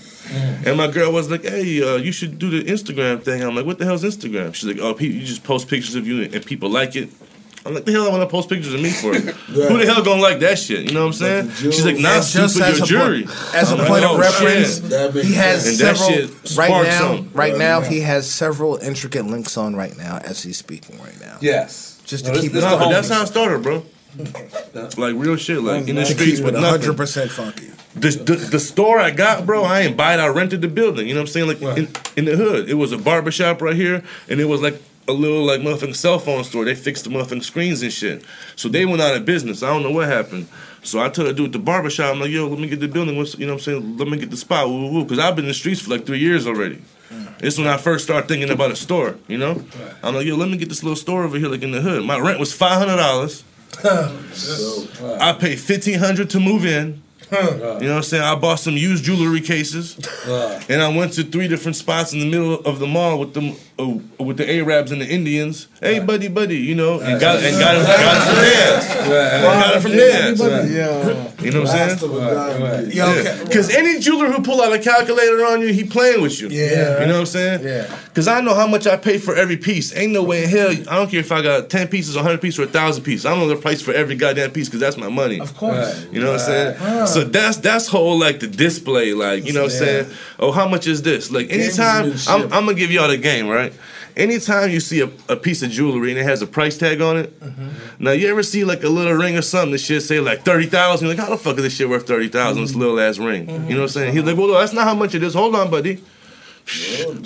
And 0.65 0.77
my 0.77 0.87
girl 0.87 1.11
was 1.11 1.29
like, 1.29 1.43
"Hey, 1.43 1.81
uh, 1.83 1.95
you 1.97 2.11
should 2.11 2.39
do 2.39 2.49
the 2.49 2.63
Instagram 2.71 3.21
thing." 3.23 3.43
I'm 3.43 3.55
like, 3.55 3.65
"What 3.65 3.77
the 3.77 3.85
hell's 3.85 4.03
Instagram?" 4.03 4.53
She's 4.55 4.65
like, 4.65 4.79
"Oh, 4.79 4.93
pe- 4.93 5.05
you 5.07 5.23
just 5.25 5.43
post 5.43 5.67
pictures 5.67 5.95
of 5.95 6.07
you 6.07 6.23
and 6.23 6.45
people 6.45 6.69
like 6.69 6.95
it." 6.95 7.09
I'm 7.65 7.73
like, 7.73 7.85
"The 7.85 7.91
hell 7.93 8.05
I 8.05 8.09
want 8.09 8.21
to 8.23 8.27
post 8.27 8.49
pictures 8.49 8.73
of 8.73 8.81
me 8.81 8.89
for? 8.91 9.13
Who 9.15 9.77
the 9.77 9.85
hell 9.85 10.03
gonna 10.03 10.21
like 10.21 10.39
that 10.39 10.59
shit?" 10.59 10.81
You 10.87 10.93
know 10.93 11.01
what 11.01 11.07
I'm 11.07 11.13
saying? 11.13 11.51
She's 11.51 11.85
like, 11.85 11.97
"Nah, 11.97 12.15
And 12.15 12.23
just 12.25 12.55
stupid, 12.55 12.69
as 12.69 12.77
your 12.77 12.83
a 12.83 12.87
jury." 13.05 13.23
point- 13.23 13.55
as 13.55 13.71
a 13.71 13.73
I'm 13.75 13.79
like, 13.79 13.87
point 13.87 14.03
of 14.05 14.11
"Oh, 14.11 14.17
reference, 14.17 14.77
he 15.25 15.33
has 15.35 15.67
and 15.67 15.77
that 15.77 15.97
several 15.97 16.09
shit 16.09 16.57
right 16.57 16.69
now. 16.83 16.99
something. 16.99 17.31
Right 17.33 17.57
now, 17.57 17.81
he 17.81 18.01
has 18.01 18.29
several 18.29 18.75
intricate 18.77 19.25
links 19.25 19.55
on 19.57 19.75
right 19.75 19.95
now 19.97 20.17
as 20.23 20.43
he's 20.43 20.57
speaking 20.57 20.99
right 21.01 21.19
now. 21.21 21.37
Yes, 21.41 22.01
just 22.05 22.25
No, 22.25 22.33
to 22.33 22.39
keep 22.41 22.51
this 22.51 22.63
it. 22.63 22.67
No, 22.67 22.89
that's 22.89 23.09
how 23.09 23.21
I 23.21 23.25
started, 23.25 23.61
bro. 23.63 23.83
Like 24.97 25.15
real 25.15 25.35
shit, 25.37 25.61
like 25.61 25.87
in 25.87 25.95
the 25.95 26.05
streets 26.05 26.39
with 26.39 26.53
nothing. 26.53 26.69
hundred 26.69 26.97
percent 26.97 27.31
funky. 27.31 27.69
The, 27.95 28.09
the, 28.09 28.35
the 28.35 28.59
store 28.59 28.99
I 28.99 29.11
got, 29.11 29.45
bro, 29.45 29.63
I 29.63 29.81
ain't 29.81 29.95
buy 29.97 30.15
it. 30.15 30.19
I 30.19 30.27
rented 30.27 30.61
the 30.61 30.67
building. 30.67 31.07
You 31.07 31.13
know 31.13 31.21
what 31.21 31.29
I'm 31.29 31.33
saying? 31.33 31.47
Like 31.47 31.61
in, 31.77 31.87
in 32.17 32.25
the 32.25 32.35
hood, 32.35 32.67
it 32.69 32.73
was 32.75 32.91
a 32.91 32.97
barber 32.97 33.31
shop 33.31 33.61
right 33.61 33.75
here, 33.75 34.03
and 34.29 34.39
it 34.39 34.45
was 34.45 34.61
like 34.61 34.81
a 35.07 35.11
little 35.13 35.43
like 35.43 35.61
motherfucking 35.61 35.95
cell 35.95 36.19
phone 36.19 36.43
store. 36.43 36.65
They 36.65 36.75
fixed 36.75 37.03
the 37.03 37.09
motherfucking 37.09 37.43
screens 37.43 37.81
and 37.81 37.91
shit. 37.91 38.23
So 38.55 38.69
they 38.69 38.85
went 38.85 39.01
out 39.01 39.15
of 39.15 39.25
business. 39.25 39.63
I 39.63 39.67
don't 39.67 39.83
know 39.83 39.91
what 39.91 40.07
happened. 40.07 40.47
So 40.83 40.99
I 40.99 41.09
told 41.09 41.29
the 41.29 41.33
dude 41.33 41.47
at 41.47 41.51
the 41.53 41.59
barber 41.59 41.89
shop, 41.89 42.13
I'm 42.13 42.19
like, 42.19 42.31
yo, 42.31 42.47
let 42.47 42.59
me 42.59 42.67
get 42.67 42.79
the 42.79 42.87
building. 42.87 43.17
What's, 43.17 43.37
you 43.37 43.45
know 43.45 43.53
what 43.53 43.67
I'm 43.67 43.81
saying? 43.81 43.97
Let 43.97 44.07
me 44.07 44.17
get 44.17 44.31
the 44.31 44.37
spot. 44.37 44.67
Woo, 44.67 44.81
woo, 44.81 44.91
woo. 44.91 45.03
Because 45.03 45.19
I've 45.19 45.35
been 45.35 45.45
in 45.45 45.49
the 45.49 45.53
streets 45.53 45.81
for 45.81 45.91
like 45.91 46.05
three 46.05 46.19
years 46.19 46.45
already. 46.45 46.81
This 47.39 47.57
when 47.57 47.67
I 47.67 47.77
first 47.77 48.05
started 48.05 48.27
thinking 48.27 48.49
about 48.49 48.71
a 48.71 48.75
store, 48.75 49.17
you 49.27 49.37
know? 49.37 49.63
I'm 50.01 50.15
like, 50.15 50.25
yo, 50.25 50.35
let 50.35 50.49
me 50.49 50.57
get 50.57 50.69
this 50.69 50.81
little 50.83 50.95
store 50.95 51.23
over 51.23 51.37
here, 51.37 51.47
like 51.47 51.61
in 51.61 51.71
the 51.71 51.81
hood. 51.81 52.03
My 52.05 52.17
rent 52.19 52.39
was 52.39 52.53
five 52.53 52.79
hundred 52.79 52.97
dollars. 52.97 53.43
I 55.19 55.33
paid 55.33 55.59
fifteen 55.59 55.99
hundred 55.99 56.29
to 56.31 56.39
move 56.39 56.65
in. 56.65 57.01
You 57.31 57.39
know 57.59 57.75
what 57.77 57.91
I'm 57.97 58.03
saying? 58.03 58.23
I 58.23 58.35
bought 58.35 58.59
some 58.59 58.77
used 58.77 59.03
jewelry 59.05 59.41
cases, 59.41 59.97
and 60.69 60.81
I 60.81 60.87
went 60.95 61.13
to 61.13 61.23
three 61.23 61.47
different 61.47 61.75
spots 61.75 62.13
in 62.13 62.19
the 62.19 62.29
middle 62.29 62.55
of 62.61 62.79
the 62.79 62.85
mall 62.87 63.19
with 63.19 63.33
them, 63.33 63.55
uh, 63.79 63.97
with 64.19 64.37
the 64.37 64.49
Arabs 64.49 64.91
and 64.91 65.01
the 65.01 65.07
Indians. 65.07 65.67
Hey, 65.79 65.99
buddy, 65.99 66.27
buddy, 66.27 66.57
you 66.57 66.75
know, 66.75 66.99
and 66.99 67.19
got 67.19 67.39
and 67.43 67.59
got 67.59 67.75
it, 67.75 67.85
got 67.85 68.17
it 68.17 68.21
from 68.29 69.11
there. 69.11 69.33
And 69.33 69.43
got 69.43 69.75
it 69.75 69.81
from 69.81 69.91
there. 69.91 71.33
You 71.43 71.51
know 71.51 71.61
what 71.63 71.71
I'm 71.71 71.97
saying? 71.97 72.91
Yeah. 72.93 73.43
Because 73.43 73.69
any 73.73 73.99
jeweler 73.99 74.31
who 74.31 74.41
pull 74.43 74.61
out 74.61 74.71
a 74.73 74.79
calculator 74.79 75.45
on 75.45 75.61
you, 75.61 75.73
he 75.73 75.83
playing 75.83 76.21
with 76.21 76.39
you. 76.39 76.49
Yeah. 76.49 77.01
You 77.01 77.07
know 77.07 77.13
what 77.13 77.19
I'm 77.21 77.25
saying? 77.25 77.63
Yeah. 77.63 77.99
Because 78.05 78.27
I 78.27 78.41
know 78.41 78.53
how 78.53 78.67
much 78.67 78.87
I 78.87 78.95
pay 78.95 79.17
for 79.17 79.35
every 79.35 79.57
piece. 79.57 79.95
Ain't 79.95 80.13
no 80.13 80.23
way 80.23 80.43
in 80.43 80.49
hell. 80.49 80.69
I 80.71 80.95
don't 80.95 81.09
care 81.09 81.19
if 81.19 81.31
I 81.31 81.41
got 81.41 81.69
10 81.69 81.87
pieces, 81.87 82.15
100 82.15 82.39
pieces, 82.41 82.59
or 82.59 82.63
1,000 82.65 83.03
pieces. 83.03 83.25
I 83.25 83.35
know 83.35 83.47
the 83.47 83.55
price 83.55 83.81
for 83.81 83.91
every 83.93 84.15
goddamn 84.15 84.51
piece 84.51 84.67
because 84.67 84.79
that's 84.79 84.97
my 84.97 85.09
money. 85.09 85.39
Of 85.39 85.55
course. 85.57 86.05
You 86.11 86.21
know 86.21 86.31
what 86.33 86.39
I'm 86.41 86.45
saying? 86.45 86.79
Right. 86.99 87.07
So 87.07 87.23
that's 87.23 87.57
that's 87.57 87.87
whole 87.87 88.17
like 88.19 88.39
the 88.39 88.47
display, 88.47 89.13
like, 89.13 89.45
you 89.45 89.53
know 89.53 89.63
what 89.63 89.73
I'm 89.73 89.79
Yeah. 89.79 89.85
saying? 90.03 90.09
Oh, 90.39 90.51
how 90.51 90.67
much 90.67 90.87
is 90.87 91.01
this? 91.01 91.31
Like 91.31 91.49
anytime, 91.51 92.13
I'm, 92.27 92.43
I'm 92.53 92.65
gonna 92.65 92.73
give 92.75 92.91
y'all 92.91 93.07
the 93.07 93.17
game, 93.17 93.47
right? 93.47 93.72
Anytime 94.15 94.69
you 94.69 94.79
see 94.79 95.01
a, 95.01 95.09
a 95.27 95.35
piece 95.35 95.63
of 95.63 95.71
jewelry 95.71 96.11
and 96.11 96.19
it 96.19 96.23
has 96.23 96.41
a 96.41 96.47
price 96.47 96.77
tag 96.77 97.01
on 97.01 97.17
it, 97.17 97.39
mm-hmm. 97.39 98.03
now 98.03 98.11
you 98.11 98.27
ever 98.27 98.43
see 98.43 98.63
like 98.63 98.83
a 98.83 98.89
little 98.89 99.13
ring 99.13 99.35
or 99.35 99.41
something 99.41 99.71
that 99.71 99.79
shit 99.79 100.03
say 100.03 100.19
like 100.19 100.43
thirty 100.43 100.67
thousand? 100.67 101.07
Like 101.07 101.17
how 101.17 101.29
the 101.29 101.37
fuck 101.37 101.57
is 101.57 101.63
this 101.63 101.73
shit 101.73 101.89
worth 101.89 102.07
thirty 102.07 102.27
This 102.27 102.35
mm-hmm. 102.35 102.79
little 102.79 102.99
ass 102.99 103.17
ring. 103.17 103.49
You 103.49 103.57
know 103.57 103.57
what 103.57 103.61
I'm 103.61 103.75
mm-hmm. 103.75 103.87
saying? 103.87 104.13
He's 104.13 104.23
like, 104.23 104.37
well, 104.37 104.47
no, 104.47 104.59
that's 104.59 104.73
not 104.73 104.83
how 104.83 104.93
much 104.93 105.15
it 105.15 105.23
is. 105.23 105.33
Hold 105.33 105.55
on, 105.55 105.71
buddy. 105.71 106.03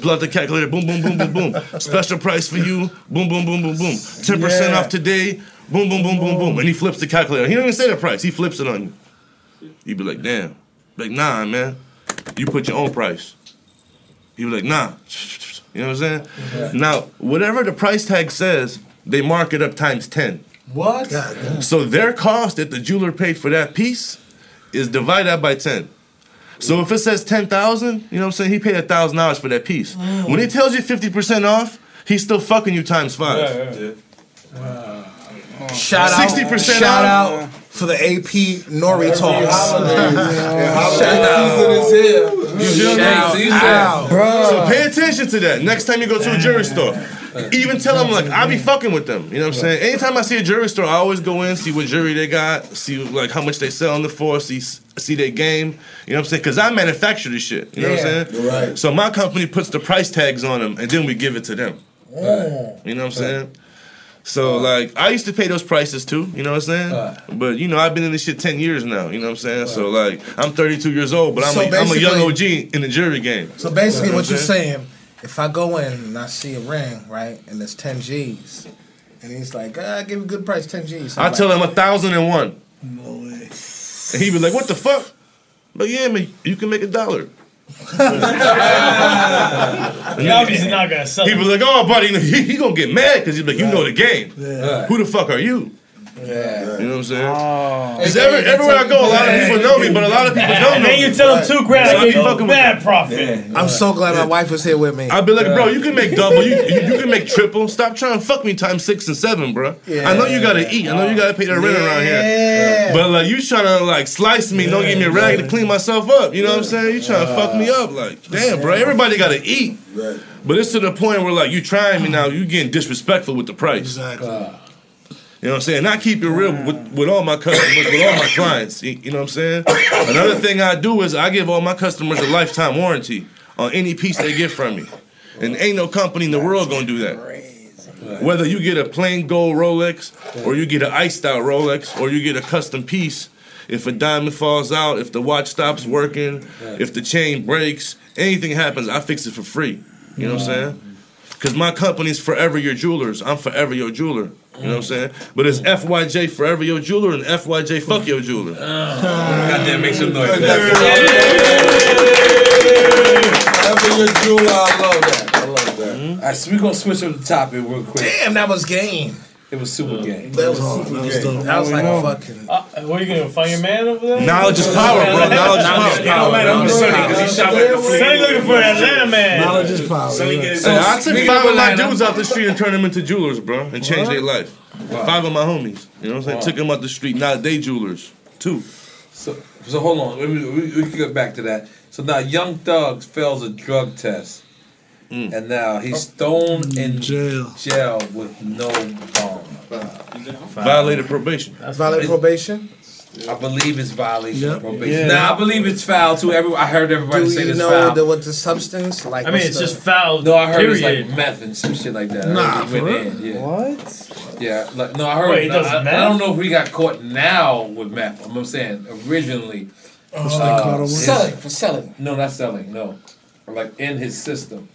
Pull 0.02 0.12
out 0.12 0.20
the 0.20 0.28
calculator. 0.28 0.68
Boom, 0.68 0.86
boom, 0.86 1.02
boom, 1.02 1.18
boom, 1.18 1.52
boom. 1.52 1.64
Special 1.80 2.18
price 2.18 2.48
for 2.48 2.58
you. 2.58 2.90
Boom, 3.10 3.28
boom, 3.30 3.46
boom, 3.46 3.62
boom, 3.62 3.78
boom. 3.78 3.98
Ten 4.24 4.42
percent 4.42 4.74
Yeah. 4.74 4.80
off 4.80 4.90
today. 4.90 5.42
Boom, 5.70 5.90
boom, 5.90 6.02
boom, 6.02 6.18
boom, 6.18 6.38
boom. 6.38 6.58
And 6.58 6.68
he 6.68 6.74
flips 6.74 7.00
the 7.00 7.08
calculator. 7.08 7.48
He 7.48 7.54
don't 7.54 7.64
even 7.64 7.74
say 7.74 7.90
the 7.90 7.98
price. 7.98 8.22
He 8.22 8.32
flips 8.32 8.60
it 8.60 8.68
on 8.68 8.84
you. 9.62 9.74
You 9.84 9.96
be 9.96 10.04
like, 10.04 10.22
damn. 10.22 10.56
Like, 10.96 11.12
nah, 11.12 11.46
man. 11.46 11.76
You 12.38 12.46
put 12.46 12.68
your 12.68 12.78
own 12.78 12.94
price. 12.94 13.36
You 14.38 14.50
be 14.50 14.56
like, 14.56 14.64
nah. 14.64 14.94
You 15.74 15.82
know 15.82 15.90
what 15.90 16.02
I'm 16.02 16.26
saying? 16.26 16.78
Now, 16.80 17.02
whatever 17.20 17.64
the 17.64 17.72
price 17.72 18.06
tag 18.06 18.32
says, 18.32 18.80
they 19.06 19.22
mark 19.22 19.54
it 19.54 19.62
up 19.62 19.76
times 19.76 20.08
10. 20.08 20.44
What? 20.74 21.12
So 21.62 21.86
their 21.86 22.14
cost 22.14 22.58
that 22.58 22.72
the 22.72 22.80
jeweler 22.80 23.12
paid 23.12 23.38
for 23.38 23.50
that 23.50 23.74
piece 23.74 24.20
is 24.74 24.90
divided 24.90 25.38
by 25.42 25.56
10. 25.56 25.90
So 26.60 26.82
if 26.82 26.92
it 26.92 26.98
says 26.98 27.24
ten 27.24 27.46
thousand, 27.48 28.08
you 28.10 28.18
know 28.18 28.22
what 28.22 28.26
I'm 28.26 28.32
saying? 28.32 28.52
He 28.52 28.58
paid 28.60 28.76
a 28.76 28.82
thousand 28.82 29.18
dollars 29.18 29.38
for 29.38 29.48
that 29.50 29.64
piece. 29.64 29.96
Mm. 29.96 30.30
When 30.30 30.40
he 30.40 30.48
tells 30.48 30.74
you 30.74 30.82
fifty 30.82 31.10
percent 31.10 31.46
off, 31.46 31.80
he's 32.06 32.24
still 32.24 32.40
fucking 32.40 32.74
you 32.74 32.82
times 32.84 33.16
five. 33.16 33.98
Shout 35.74 36.12
out, 36.14 36.30
60% 36.30 36.80
shout 36.80 37.06
off. 37.06 37.44
out 37.44 37.57
for 37.78 37.86
the 37.86 37.96
AP 37.96 38.64
Nori 38.72 39.18
talks. 39.18 40.98
Shout 41.00 41.22
out. 43.52 44.10
bro. 44.10 44.46
So 44.50 44.68
pay 44.68 44.84
attention 44.84 45.28
to 45.28 45.40
that. 45.42 45.62
Next 45.62 45.86
time 45.86 46.02
you 46.02 46.08
go 46.08 46.22
to 46.22 46.36
a 46.36 46.38
jewelry 46.38 46.64
store, 46.64 46.94
even 47.54 47.80
tell 47.80 47.96
them 47.98 48.12
like 48.12 48.26
I 48.30 48.48
be 48.48 48.58
fucking 48.58 48.92
with 48.92 49.08
them. 49.08 49.28
You 49.32 49.40
know 49.40 49.48
what 49.48 49.56
I'm 49.56 49.62
saying? 49.62 49.82
Anytime 49.84 50.18
I 50.18 50.22
see 50.22 50.38
a 50.38 50.44
jewelry 50.44 50.70
store, 50.70 50.86
I 50.86 50.94
always 50.94 51.20
go 51.20 51.44
in, 51.44 51.56
see 51.56 51.72
what 51.72 51.88
jewelry 51.88 52.14
they 52.14 52.28
got, 52.28 52.66
see 52.66 53.04
like 53.04 53.32
how 53.32 53.42
much 53.42 53.60
they 53.60 53.70
selling 53.70 54.04
it 54.06 54.10
for, 54.10 54.40
see 54.40 54.60
see 54.60 55.16
their 55.16 55.32
game. 55.32 55.78
You 56.06 56.14
know 56.14 56.20
what 56.20 56.22
I'm 56.26 56.26
saying? 56.26 56.42
Because 56.42 56.58
I 56.58 56.72
manufacture 56.72 57.30
this 57.30 57.44
shit. 57.44 57.76
You 57.78 57.84
know 57.84 57.90
what 57.92 58.00
I'm 58.00 58.06
Yeah. 58.06 58.24
saying? 58.26 58.48
Right. 58.48 58.80
So 58.80 58.94
my 58.94 59.10
company 59.10 59.46
puts 59.46 59.70
the 59.70 59.80
price 59.80 60.10
tags 60.10 60.44
on 60.44 60.60
them, 60.60 60.78
and 60.78 60.90
then 60.90 61.06
we 61.06 61.14
give 61.14 61.36
it 61.36 61.44
to 61.46 61.56
them. 61.56 61.80
Oh. 62.16 62.80
You 62.86 62.96
know 62.96 63.02
what 63.04 63.08
I'm 63.08 63.12
saying? 63.12 63.52
So 64.28 64.58
like 64.58 64.92
I 64.98 65.08
used 65.10 65.26
to 65.28 65.34
pay 65.34 65.48
those 65.48 65.64
prices 65.64 66.04
too, 66.04 66.30
you 66.36 66.44
know 66.44 66.52
what 66.52 66.68
I'm 66.68 66.90
saying? 66.92 67.18
But 67.40 67.58
you 67.60 67.70
know 67.70 67.78
I've 67.78 67.96
been 67.96 68.04
in 68.04 68.12
this 68.12 68.24
shit 68.24 68.40
ten 68.40 68.60
years 68.60 68.84
now, 68.84 69.08
you 69.08 69.20
know 69.20 69.28
what 69.28 69.32
I'm 69.32 69.38
saying? 69.38 69.68
So 69.68 69.88
like 69.90 70.20
I'm 70.38 70.52
32 70.52 70.92
years 70.92 71.14
old, 71.14 71.34
but 71.34 71.46
I'm, 71.46 71.54
So 71.54 71.62
a, 71.62 71.66
I'm 71.66 71.90
a 71.90 71.96
young 71.96 72.20
OG 72.22 72.42
in 72.42 72.82
the 72.82 72.90
jury 72.90 73.22
game. 73.22 73.52
So 73.58 73.72
basically, 73.72 74.08
You 74.08 74.12
know 74.12 74.18
what 74.18 74.30
you're 74.30 74.38
I'm 74.38 74.44
saying, 74.46 74.88
if 75.24 75.40
I 75.40 75.48
go 75.48 75.78
in 75.78 75.94
and 75.94 76.18
I 76.18 76.28
see 76.28 76.56
a 76.56 76.60
ring, 76.60 77.08
right, 77.08 77.40
and 77.48 77.62
it's 77.62 77.74
10 77.74 78.02
G's, 78.02 78.68
and 79.22 79.32
he's 79.32 79.56
like, 79.56 79.78
ah, 79.78 80.04
give 80.06 80.20
me 80.20 80.26
a 80.26 80.28
good 80.28 80.46
price, 80.46 80.68
10 80.68 80.88
G's. 80.88 81.18
I 81.18 81.32
tell 81.32 81.50
him 81.50 81.62
a 81.62 81.74
thousand 81.74 82.14
and 82.14 82.28
one. 82.28 82.62
No 82.84 83.12
way. 83.14 83.50
And 84.14 84.22
he 84.22 84.30
be 84.30 84.40
like, 84.40 84.54
"What 84.54 84.68
the 84.68 84.76
fuck?" 84.76 85.10
But 85.76 85.90
yeah, 85.90 86.10
man, 86.10 86.34
you 86.44 86.56
can 86.58 86.70
make 86.70 86.82
a 86.82 86.88
dollar. 86.88 87.30
You're 90.20 90.34
obviously 90.34 90.70
not 90.70 90.90
gonna 90.90 91.06
sell 91.06 91.28
He 91.28 91.36
like, 91.48 91.62
"Oh, 91.64 91.86
buddy, 91.88 92.08
he, 92.20 92.44
he 92.44 92.58
gonna 92.58 92.74
get 92.74 92.94
mad 92.94 93.20
because 93.20 93.36
he's 93.36 93.46
like, 93.46 93.58
you 93.58 93.68
know 93.68 93.84
the 93.84 93.92
game. 93.92 94.32
Who 94.32 94.98
the 94.98 95.06
fuck 95.06 95.30
are 95.30 95.40
you?" 95.40 95.77
Yeah. 96.24 96.78
You 96.80 96.84
know 96.88 96.90
what 96.90 96.98
I'm 96.98 97.04
saying? 97.04 97.34
Oh. 97.36 97.96
Because 97.98 98.18
every, 98.18 98.50
everywhere 98.50 98.76
I 98.78 98.88
go, 98.88 99.00
a 99.00 99.10
lot 99.10 99.28
of 99.28 99.40
people 99.42 99.62
know 99.64 99.78
me, 99.80 99.94
but 99.94 100.04
a 100.04 100.08
lot 100.08 100.28
of 100.28 100.34
people 100.34 100.50
don't 100.54 100.62
know 100.62 100.74
And 100.74 100.86
then 100.86 101.00
you 101.00 101.14
tell 101.16 101.36
them 101.36 101.46
two 101.46 101.66
grand, 101.66 101.90
So 101.90 101.98
I 101.98 102.02
I 102.02 102.06
give 102.06 102.16
you 102.16 102.24
fucking 102.24 102.48
bad 102.48 102.76
them. 102.78 102.84
profit. 102.84 103.46
I'm 103.56 103.70
so 103.70 103.94
glad 103.94 104.16
my 104.16 104.26
wife 104.26 104.52
was 104.52 104.64
here 104.64 104.78
with 104.78 104.96
me. 104.96 105.10
I'd 105.10 105.26
be 105.26 105.32
like, 105.34 105.46
bro, 105.48 105.68
you 105.68 105.82
can 105.82 105.96
make 105.96 106.16
double, 106.16 106.44
you, 106.44 106.56
you, 106.56 106.82
you 106.94 107.00
can 107.00 107.10
make 107.10 107.28
triple. 107.28 107.68
Stop 107.68 107.96
trying 107.96 108.20
to 108.20 108.26
fuck 108.26 108.44
me 108.44 108.54
times 108.54 108.84
six 108.84 109.08
and 109.08 109.16
seven, 109.18 109.54
bro. 109.54 109.76
Yeah. 109.86 110.10
I 110.10 110.18
know 110.18 110.26
you 110.26 110.42
gotta 110.42 110.74
eat. 110.74 110.88
I 110.88 110.96
know 110.96 111.10
you 111.10 111.16
gotta 111.16 111.34
pay 111.34 111.46
the 111.46 111.60
rent 111.60 111.78
around 111.78 112.04
here. 112.04 112.92
But 112.94 113.10
like, 113.10 113.28
you 113.28 113.42
trying 113.42 113.66
to 113.66 113.84
like 113.86 114.08
slice 114.08 114.52
me, 114.52 114.66
don't 114.68 114.84
give 114.84 114.98
me 115.00 115.06
a 115.06 115.12
rag 115.12 115.40
to 115.40 115.48
clean 115.48 115.68
myself 115.68 116.10
up. 116.10 116.34
You 116.34 116.44
know 116.44 116.50
what 116.50 116.60
I'm 116.60 116.64
saying? 116.64 116.96
You 116.96 117.02
trying 117.02 117.28
to 117.28 117.36
fuck 117.36 117.56
me 117.56 117.70
up? 117.70 117.92
Like, 117.92 118.22
damn, 118.30 118.62
bro. 118.62 118.74
Everybody 118.74 119.18
gotta 119.18 119.42
eat. 119.44 119.78
But 120.46 120.58
it's 120.58 120.72
to 120.72 120.80
the 120.80 120.92
point 120.92 121.24
where 121.24 121.34
like 121.34 121.52
you 121.52 121.62
trying 121.62 122.04
me 122.04 122.10
now, 122.10 122.28
you 122.28 122.46
getting 122.46 122.72
disrespectful 122.72 123.36
with 123.36 123.48
the 123.48 123.54
price. 123.54 123.82
Exactly. 123.82 124.28
You 125.42 125.50
know 125.50 125.54
what 125.54 125.56
I'm 125.58 125.62
saying? 125.62 125.86
I 125.86 125.98
keep 125.98 126.24
it 126.24 126.30
real 126.30 126.52
with, 126.66 126.94
with 126.94 127.10
all 127.10 127.24
my 127.24 127.38
customers, 127.38 127.86
with 127.86 128.08
all 128.08 128.16
my 128.16 128.28
clients. 128.34 128.82
You, 128.82 128.94
you 128.94 129.12
know 129.12 129.20
what 129.20 129.38
I'm 129.38 129.64
saying? 129.64 129.64
Another 130.10 130.36
thing 130.36 130.62
I 130.62 130.74
do 130.76 131.02
is 131.04 131.14
I 131.14 131.30
give 131.30 131.48
all 131.50 131.62
my 131.62 131.76
customers 131.76 132.20
a 132.20 132.28
lifetime 132.28 132.76
warranty 132.76 133.28
on 133.58 133.72
any 133.74 133.94
piece 133.94 134.18
they 134.18 134.36
get 134.36 134.50
from 134.52 134.78
me. 134.78 134.86
And 135.40 135.56
ain't 135.58 135.76
no 135.76 135.88
company 135.88 136.26
in 136.26 136.32
the 136.32 136.40
world 136.40 136.70
gonna 136.72 136.88
do 136.88 136.98
that. 137.00 137.18
Whether 138.24 138.46
you 138.48 138.60
get 138.60 138.78
a 138.78 138.90
plain 138.90 139.28
gold 139.28 139.56
Rolex 139.58 140.12
or 140.46 140.56
you 140.56 140.66
get 140.66 140.82
an 140.82 140.92
iced 140.92 141.24
out 141.26 141.44
Rolex 141.44 142.00
or 142.00 142.10
you 142.10 142.24
get 142.24 142.36
a 142.36 142.42
custom 142.48 142.84
piece, 142.84 143.30
if 143.68 143.86
a 143.86 143.92
diamond 143.92 144.34
falls 144.34 144.72
out, 144.72 144.98
if 144.98 145.12
the 145.12 145.22
watch 145.22 145.50
stops 145.50 145.86
working, 145.86 146.48
if 146.62 146.94
the 146.94 147.02
chain 147.02 147.46
breaks, 147.46 147.96
anything 148.16 148.52
happens, 148.52 148.88
I 148.90 149.02
fix 149.02 149.28
it 149.28 149.34
for 149.34 149.44
free. 149.44 149.84
You 150.16 150.28
know 150.28 150.36
what 150.36 150.42
I'm 150.42 150.46
saying? 150.48 150.87
Because 151.40 151.56
my 151.56 151.72
company's 151.72 152.20
forever 152.20 152.58
your 152.58 152.74
jewelers. 152.74 153.22
I'm 153.22 153.38
forever 153.38 153.74
your 153.74 153.92
jeweler. 153.92 154.32
You 154.58 154.64
know 154.64 154.70
what 154.70 154.76
I'm 154.76 154.82
mm. 154.82 154.84
saying? 154.84 155.12
But 155.36 155.46
it's 155.46 155.60
FYJ 155.60 156.32
forever 156.32 156.64
your 156.64 156.80
jeweler 156.80 157.14
and 157.14 157.24
FYJ 157.24 157.84
fuck 157.84 158.08
your 158.08 158.22
jeweler. 158.22 158.56
Oh. 158.58 159.02
Goddamn, 159.02 159.82
make 159.82 159.94
some 159.94 160.14
noise. 160.14 160.30
Forever 160.30 160.48
your 163.98 164.08
jeweler, 164.24 164.50
I 164.50 164.82
love 164.82 165.02
that. 165.02 165.30
I 165.36 165.46
love 165.46 165.78
that. 165.78 165.96
Mm-hmm. 165.96 166.20
All 166.20 166.26
right, 166.26 166.36
so 166.36 166.52
we're 166.52 166.60
gonna 166.60 166.74
switch 166.74 167.04
up 167.04 167.16
the 167.18 167.24
topic 167.24 167.64
real 167.64 167.84
quick. 167.84 168.04
Damn, 168.04 168.34
that 168.34 168.50
was 168.50 168.66
game. 168.66 169.16
It 169.50 169.60
was 169.60 169.72
super 169.72 170.04
game. 170.04 170.34
That 170.34 170.50
was 170.50 170.60
super 170.60 171.02
game. 171.02 171.44
That 171.46 171.60
was 171.60 171.72
like 171.72 171.86
fucking. 171.86 172.50
Uh, 172.50 172.64
what 172.82 173.02
are 173.02 173.06
you 173.06 173.16
gonna 173.16 173.30
find 173.30 173.52
your 173.52 173.62
man 173.62 173.88
over 173.88 174.06
there? 174.06 174.22
Knowledge 174.22 174.60
is 174.60 174.68
power, 174.74 175.06
bro. 175.06 175.30
Knowledge 175.30 176.70
is 176.70 177.38
power. 177.38 177.80
Sonny 177.80 178.20
looking 178.20 178.46
for 178.46 178.58
Atlanta 178.58 179.06
man. 179.10 179.42
Knowledge 179.42 179.72
is 179.72 179.88
power. 179.88 180.12
Hey, 180.12 180.58
I 180.64 181.00
took 181.02 181.18
five 181.26 181.46
of 181.46 181.56
my 181.56 181.76
dudes 181.76 182.02
out 182.02 182.16
the 182.16 182.26
street 182.26 182.48
and 182.50 182.58
turned 182.58 182.74
them 182.74 182.84
into 182.84 183.02
jewelers, 183.02 183.40
bro, 183.40 183.68
and 183.68 183.84
changed 183.84 184.12
their 184.12 184.22
life. 184.22 184.50
Five 184.90 185.24
of 185.24 185.32
my 185.32 185.44
homies. 185.46 185.88
You 186.02 186.10
know 186.10 186.16
what 186.16 186.18
I'm 186.18 186.24
saying? 186.24 186.38
Wow. 186.38 186.44
Took 186.44 186.56
them 186.56 186.72
out 186.72 186.82
the 186.82 186.90
street. 186.90 187.16
Now 187.16 187.36
they 187.36 187.58
jewelers 187.58 188.12
too. 188.40 188.62
So, 189.12 189.36
so 189.64 189.80
hold 189.80 190.00
on. 190.00 190.20
We, 190.20 190.28
we, 190.28 190.62
we 190.76 190.82
can 190.84 190.92
get 190.92 191.14
back 191.14 191.34
to 191.36 191.42
that. 191.44 191.70
So 191.90 192.04
now, 192.04 192.20
Young 192.20 192.60
Thug 192.60 193.02
fails 193.02 193.42
a 193.42 193.50
drug 193.50 193.96
test, 193.96 194.44
Mm. 195.10 195.34
and 195.34 195.48
now 195.48 195.80
he's 195.80 196.06
thrown 196.06 196.62
mm, 196.64 196.78
in 196.78 197.02
jail. 197.02 197.54
jail 197.58 198.00
with 198.14 198.42
no 198.44 198.68
bond. 199.14 199.46
Violated 200.54 201.06
probation. 201.06 201.56
That's 201.60 201.78
Violated 201.78 202.08
probation? 202.10 202.70
I 203.28 203.34
believe 203.34 203.80
it's 203.80 203.92
violation 203.92 204.50
of 204.50 204.62
probation. 204.62 205.08
Yeah. 205.08 205.08
Now 205.08 205.34
I 205.34 205.38
believe 205.38 205.66
it's 205.66 205.84
foul 205.84 206.18
too. 206.18 206.32
Every 206.32 206.54
I 206.54 206.68
heard 206.68 206.92
everybody 206.92 207.24
Do 207.24 207.30
say 207.32 207.42
you 207.42 207.48
this 207.48 207.58
know 207.58 207.70
foul. 207.70 207.96
the, 207.96 208.06
what 208.06 208.24
the 208.24 208.34
substance? 208.34 209.06
Like, 209.06 209.26
I 209.26 209.32
mean, 209.32 209.42
it's 209.42 209.56
the- 209.56 209.62
just 209.66 209.80
foul. 209.80 210.22
No, 210.22 210.36
I 210.36 210.52
heard 210.52 210.64
it 210.66 210.70
was 210.70 210.82
like 210.82 211.08
meth 211.10 211.42
and 211.42 211.58
some 211.58 211.74
shit 211.74 211.94
like 211.94 212.10
that. 212.10 212.28
Nah, 212.28 212.42
I 212.42 212.66
heard 212.66 212.76
it 212.76 212.80
for 212.80 212.86
real? 212.86 212.98
in, 212.98 213.26
yeah. 213.26 213.42
What? 213.42 214.38
Yeah, 214.40 214.70
like, 214.76 214.96
no, 214.98 215.08
I 215.08 215.16
heard. 215.18 215.30
Wait, 215.32 215.44
he 215.44 215.50
does 215.50 215.66
I, 215.66 215.80
I 215.80 215.84
don't 216.04 216.20
know 216.20 216.32
if 216.34 216.38
we 216.38 216.50
got 216.50 216.72
caught 216.72 217.02
now 217.02 217.64
with 217.64 217.92
meth. 217.92 218.24
I'm 218.26 218.46
saying 218.46 218.86
originally. 219.08 219.70
Oh, 220.14 220.30
they 220.30 220.38
caught 220.38 220.80
him 220.80 220.88
Selling, 220.88 221.36
for 221.38 221.50
selling. 221.50 221.96
No, 221.98 222.16
not 222.16 222.32
selling. 222.32 222.72
No, 222.72 223.00
like 223.48 223.80
in 223.80 223.98
his 223.98 224.22
system. 224.22 224.70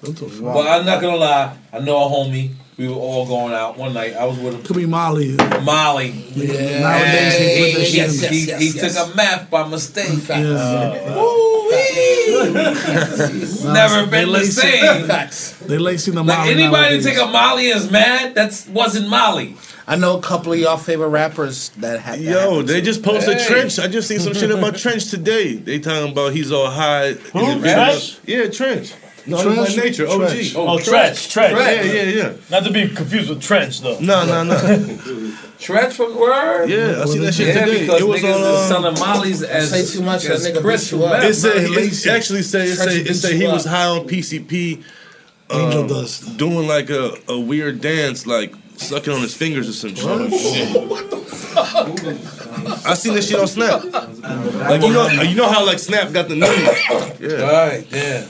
What 0.00 0.16
the? 0.16 0.40
But 0.42 0.66
I'm 0.68 0.84
not 0.86 1.00
gonna 1.00 1.16
lie. 1.16 1.56
I 1.72 1.78
know 1.80 1.96
a 2.04 2.08
homie. 2.08 2.50
We 2.76 2.88
were 2.88 2.94
all 2.94 3.26
going 3.26 3.54
out 3.54 3.78
one 3.78 3.94
night. 3.94 4.12
I 4.14 4.26
was 4.26 4.38
with 4.38 4.52
him. 4.54 4.62
Could 4.62 4.76
be 4.76 4.84
Molly. 4.84 5.34
Molly. 5.62 6.08
Yeah. 6.34 6.80
Nowadays 6.80 7.34
And 7.34 7.42
they 7.42 7.72
he, 7.72 7.80
he, 7.80 7.84
shit 7.86 8.24
in- 8.24 8.32
he, 8.34 8.44
Yes, 8.44 8.60
he 8.60 8.68
yes, 8.78 8.94
took 8.94 9.14
a 9.14 9.16
meth 9.16 9.48
by 9.50 9.66
mistake. 9.66 10.28
Nah, 10.28 10.34
uh, 10.36 11.32
Never 13.72 14.04
they 14.04 14.10
been 14.10 14.26
the 14.26 14.32
lacy- 14.32 14.50
same. 14.50 15.66
They 15.68 15.78
lacing 15.78 16.14
the 16.16 16.22
Like 16.22 16.48
anybody 16.50 16.70
nowadays. 16.70 17.04
take 17.06 17.18
a 17.18 17.26
Molly 17.26 17.66
is 17.68 17.90
mad. 17.90 18.34
That 18.34 18.66
wasn't 18.70 19.08
Molly. 19.08 19.56
I 19.88 19.96
know 19.96 20.18
a 20.18 20.20
couple 20.20 20.52
of 20.52 20.58
y'all 20.58 20.76
favorite 20.76 21.08
rappers 21.08 21.70
that 21.78 22.00
have. 22.00 22.20
Yo, 22.20 22.60
they 22.62 22.80
just 22.80 23.02
posted 23.02 23.38
Hey. 23.38 23.46
Trench. 23.46 23.78
I 23.78 23.86
just 23.88 24.08
seen 24.08 24.18
some 24.20 24.34
shit 24.34 24.50
about 24.50 24.76
Trench 24.76 25.08
today. 25.10 25.54
They 25.54 25.78
talking 25.78 26.12
about 26.12 26.32
he's 26.32 26.52
all 26.52 26.68
high. 26.70 27.12
Who? 27.12 27.60
Trench? 27.60 28.18
Yeah, 28.26 28.48
Trench. 28.48 28.92
No, 29.26 29.42
Trench? 29.42 29.76
by 29.76 29.82
nature, 29.82 30.06
OG. 30.06 30.28
Trench. 30.28 30.54
Oh, 30.56 30.78
Trench, 30.78 31.32
Trench. 31.32 31.58
Yeah, 31.58 31.82
yeah, 31.82 32.02
yeah. 32.02 32.32
Not 32.50 32.64
to 32.64 32.72
be 32.72 32.88
confused 32.88 33.28
with 33.28 33.42
Trench, 33.42 33.80
though. 33.80 33.98
No, 33.98 34.24
no, 34.24 34.44
no. 34.44 35.36
Trench 35.58 35.94
from 35.94 36.16
Word? 36.18 36.68
Yeah, 36.68 37.02
I 37.02 37.06
seen 37.06 37.22
that 37.22 37.32
shit 37.34 37.48
yeah, 37.48 37.64
today. 37.64 37.80
because 37.80 38.00
It 38.00 38.06
was 38.06 38.20
niggas 38.22 38.34
on, 38.34 38.40
is 38.40 38.46
um, 38.46 38.68
selling 38.68 38.94
Molly's 39.00 39.42
as 39.42 39.70
Say 39.70 39.98
too 39.98 40.04
much, 40.04 40.24
that 40.24 40.32
as 40.32 40.46
nigga 40.46 40.60
crystal 40.60 40.98
beat 40.98 41.04
you 41.06 41.12
up. 41.12 41.24
It 41.24 41.34
said 41.34 41.70
Nah, 41.70 41.78
it 41.78 42.06
actually 42.06 42.42
say 42.42 42.64
it 42.68 42.76
say 42.76 42.98
it 43.00 43.14
say 43.14 43.36
he 43.36 43.46
was 43.46 43.64
high 43.64 43.86
on 43.86 44.06
PCP, 44.06 44.84
Angel 45.50 45.80
um, 45.82 45.86
dust. 45.88 46.36
doing 46.36 46.68
like 46.68 46.90
a, 46.90 47.12
a 47.28 47.40
weird 47.40 47.80
dance, 47.80 48.26
like 48.26 48.54
sucking 48.76 49.12
on 49.12 49.22
his 49.22 49.34
fingers 49.34 49.68
or 49.68 49.72
some 49.72 49.94
shit. 49.94 50.88
What 50.88 51.10
the 51.10 51.16
fuck? 51.16 52.86
I 52.86 52.94
seen 52.94 53.14
this 53.14 53.28
shit 53.28 53.40
on 53.40 53.46
Snap. 53.48 53.82
Like 53.84 54.82
you 54.82 54.92
know, 54.92 55.08
you 55.22 55.34
know 55.36 55.48
how 55.48 55.64
like 55.64 55.78
Snap 55.78 56.12
got 56.12 56.28
the 56.28 56.36
news. 56.36 57.16
Yeah. 57.18 57.50
Right, 57.50 57.86
yeah. 57.90 58.26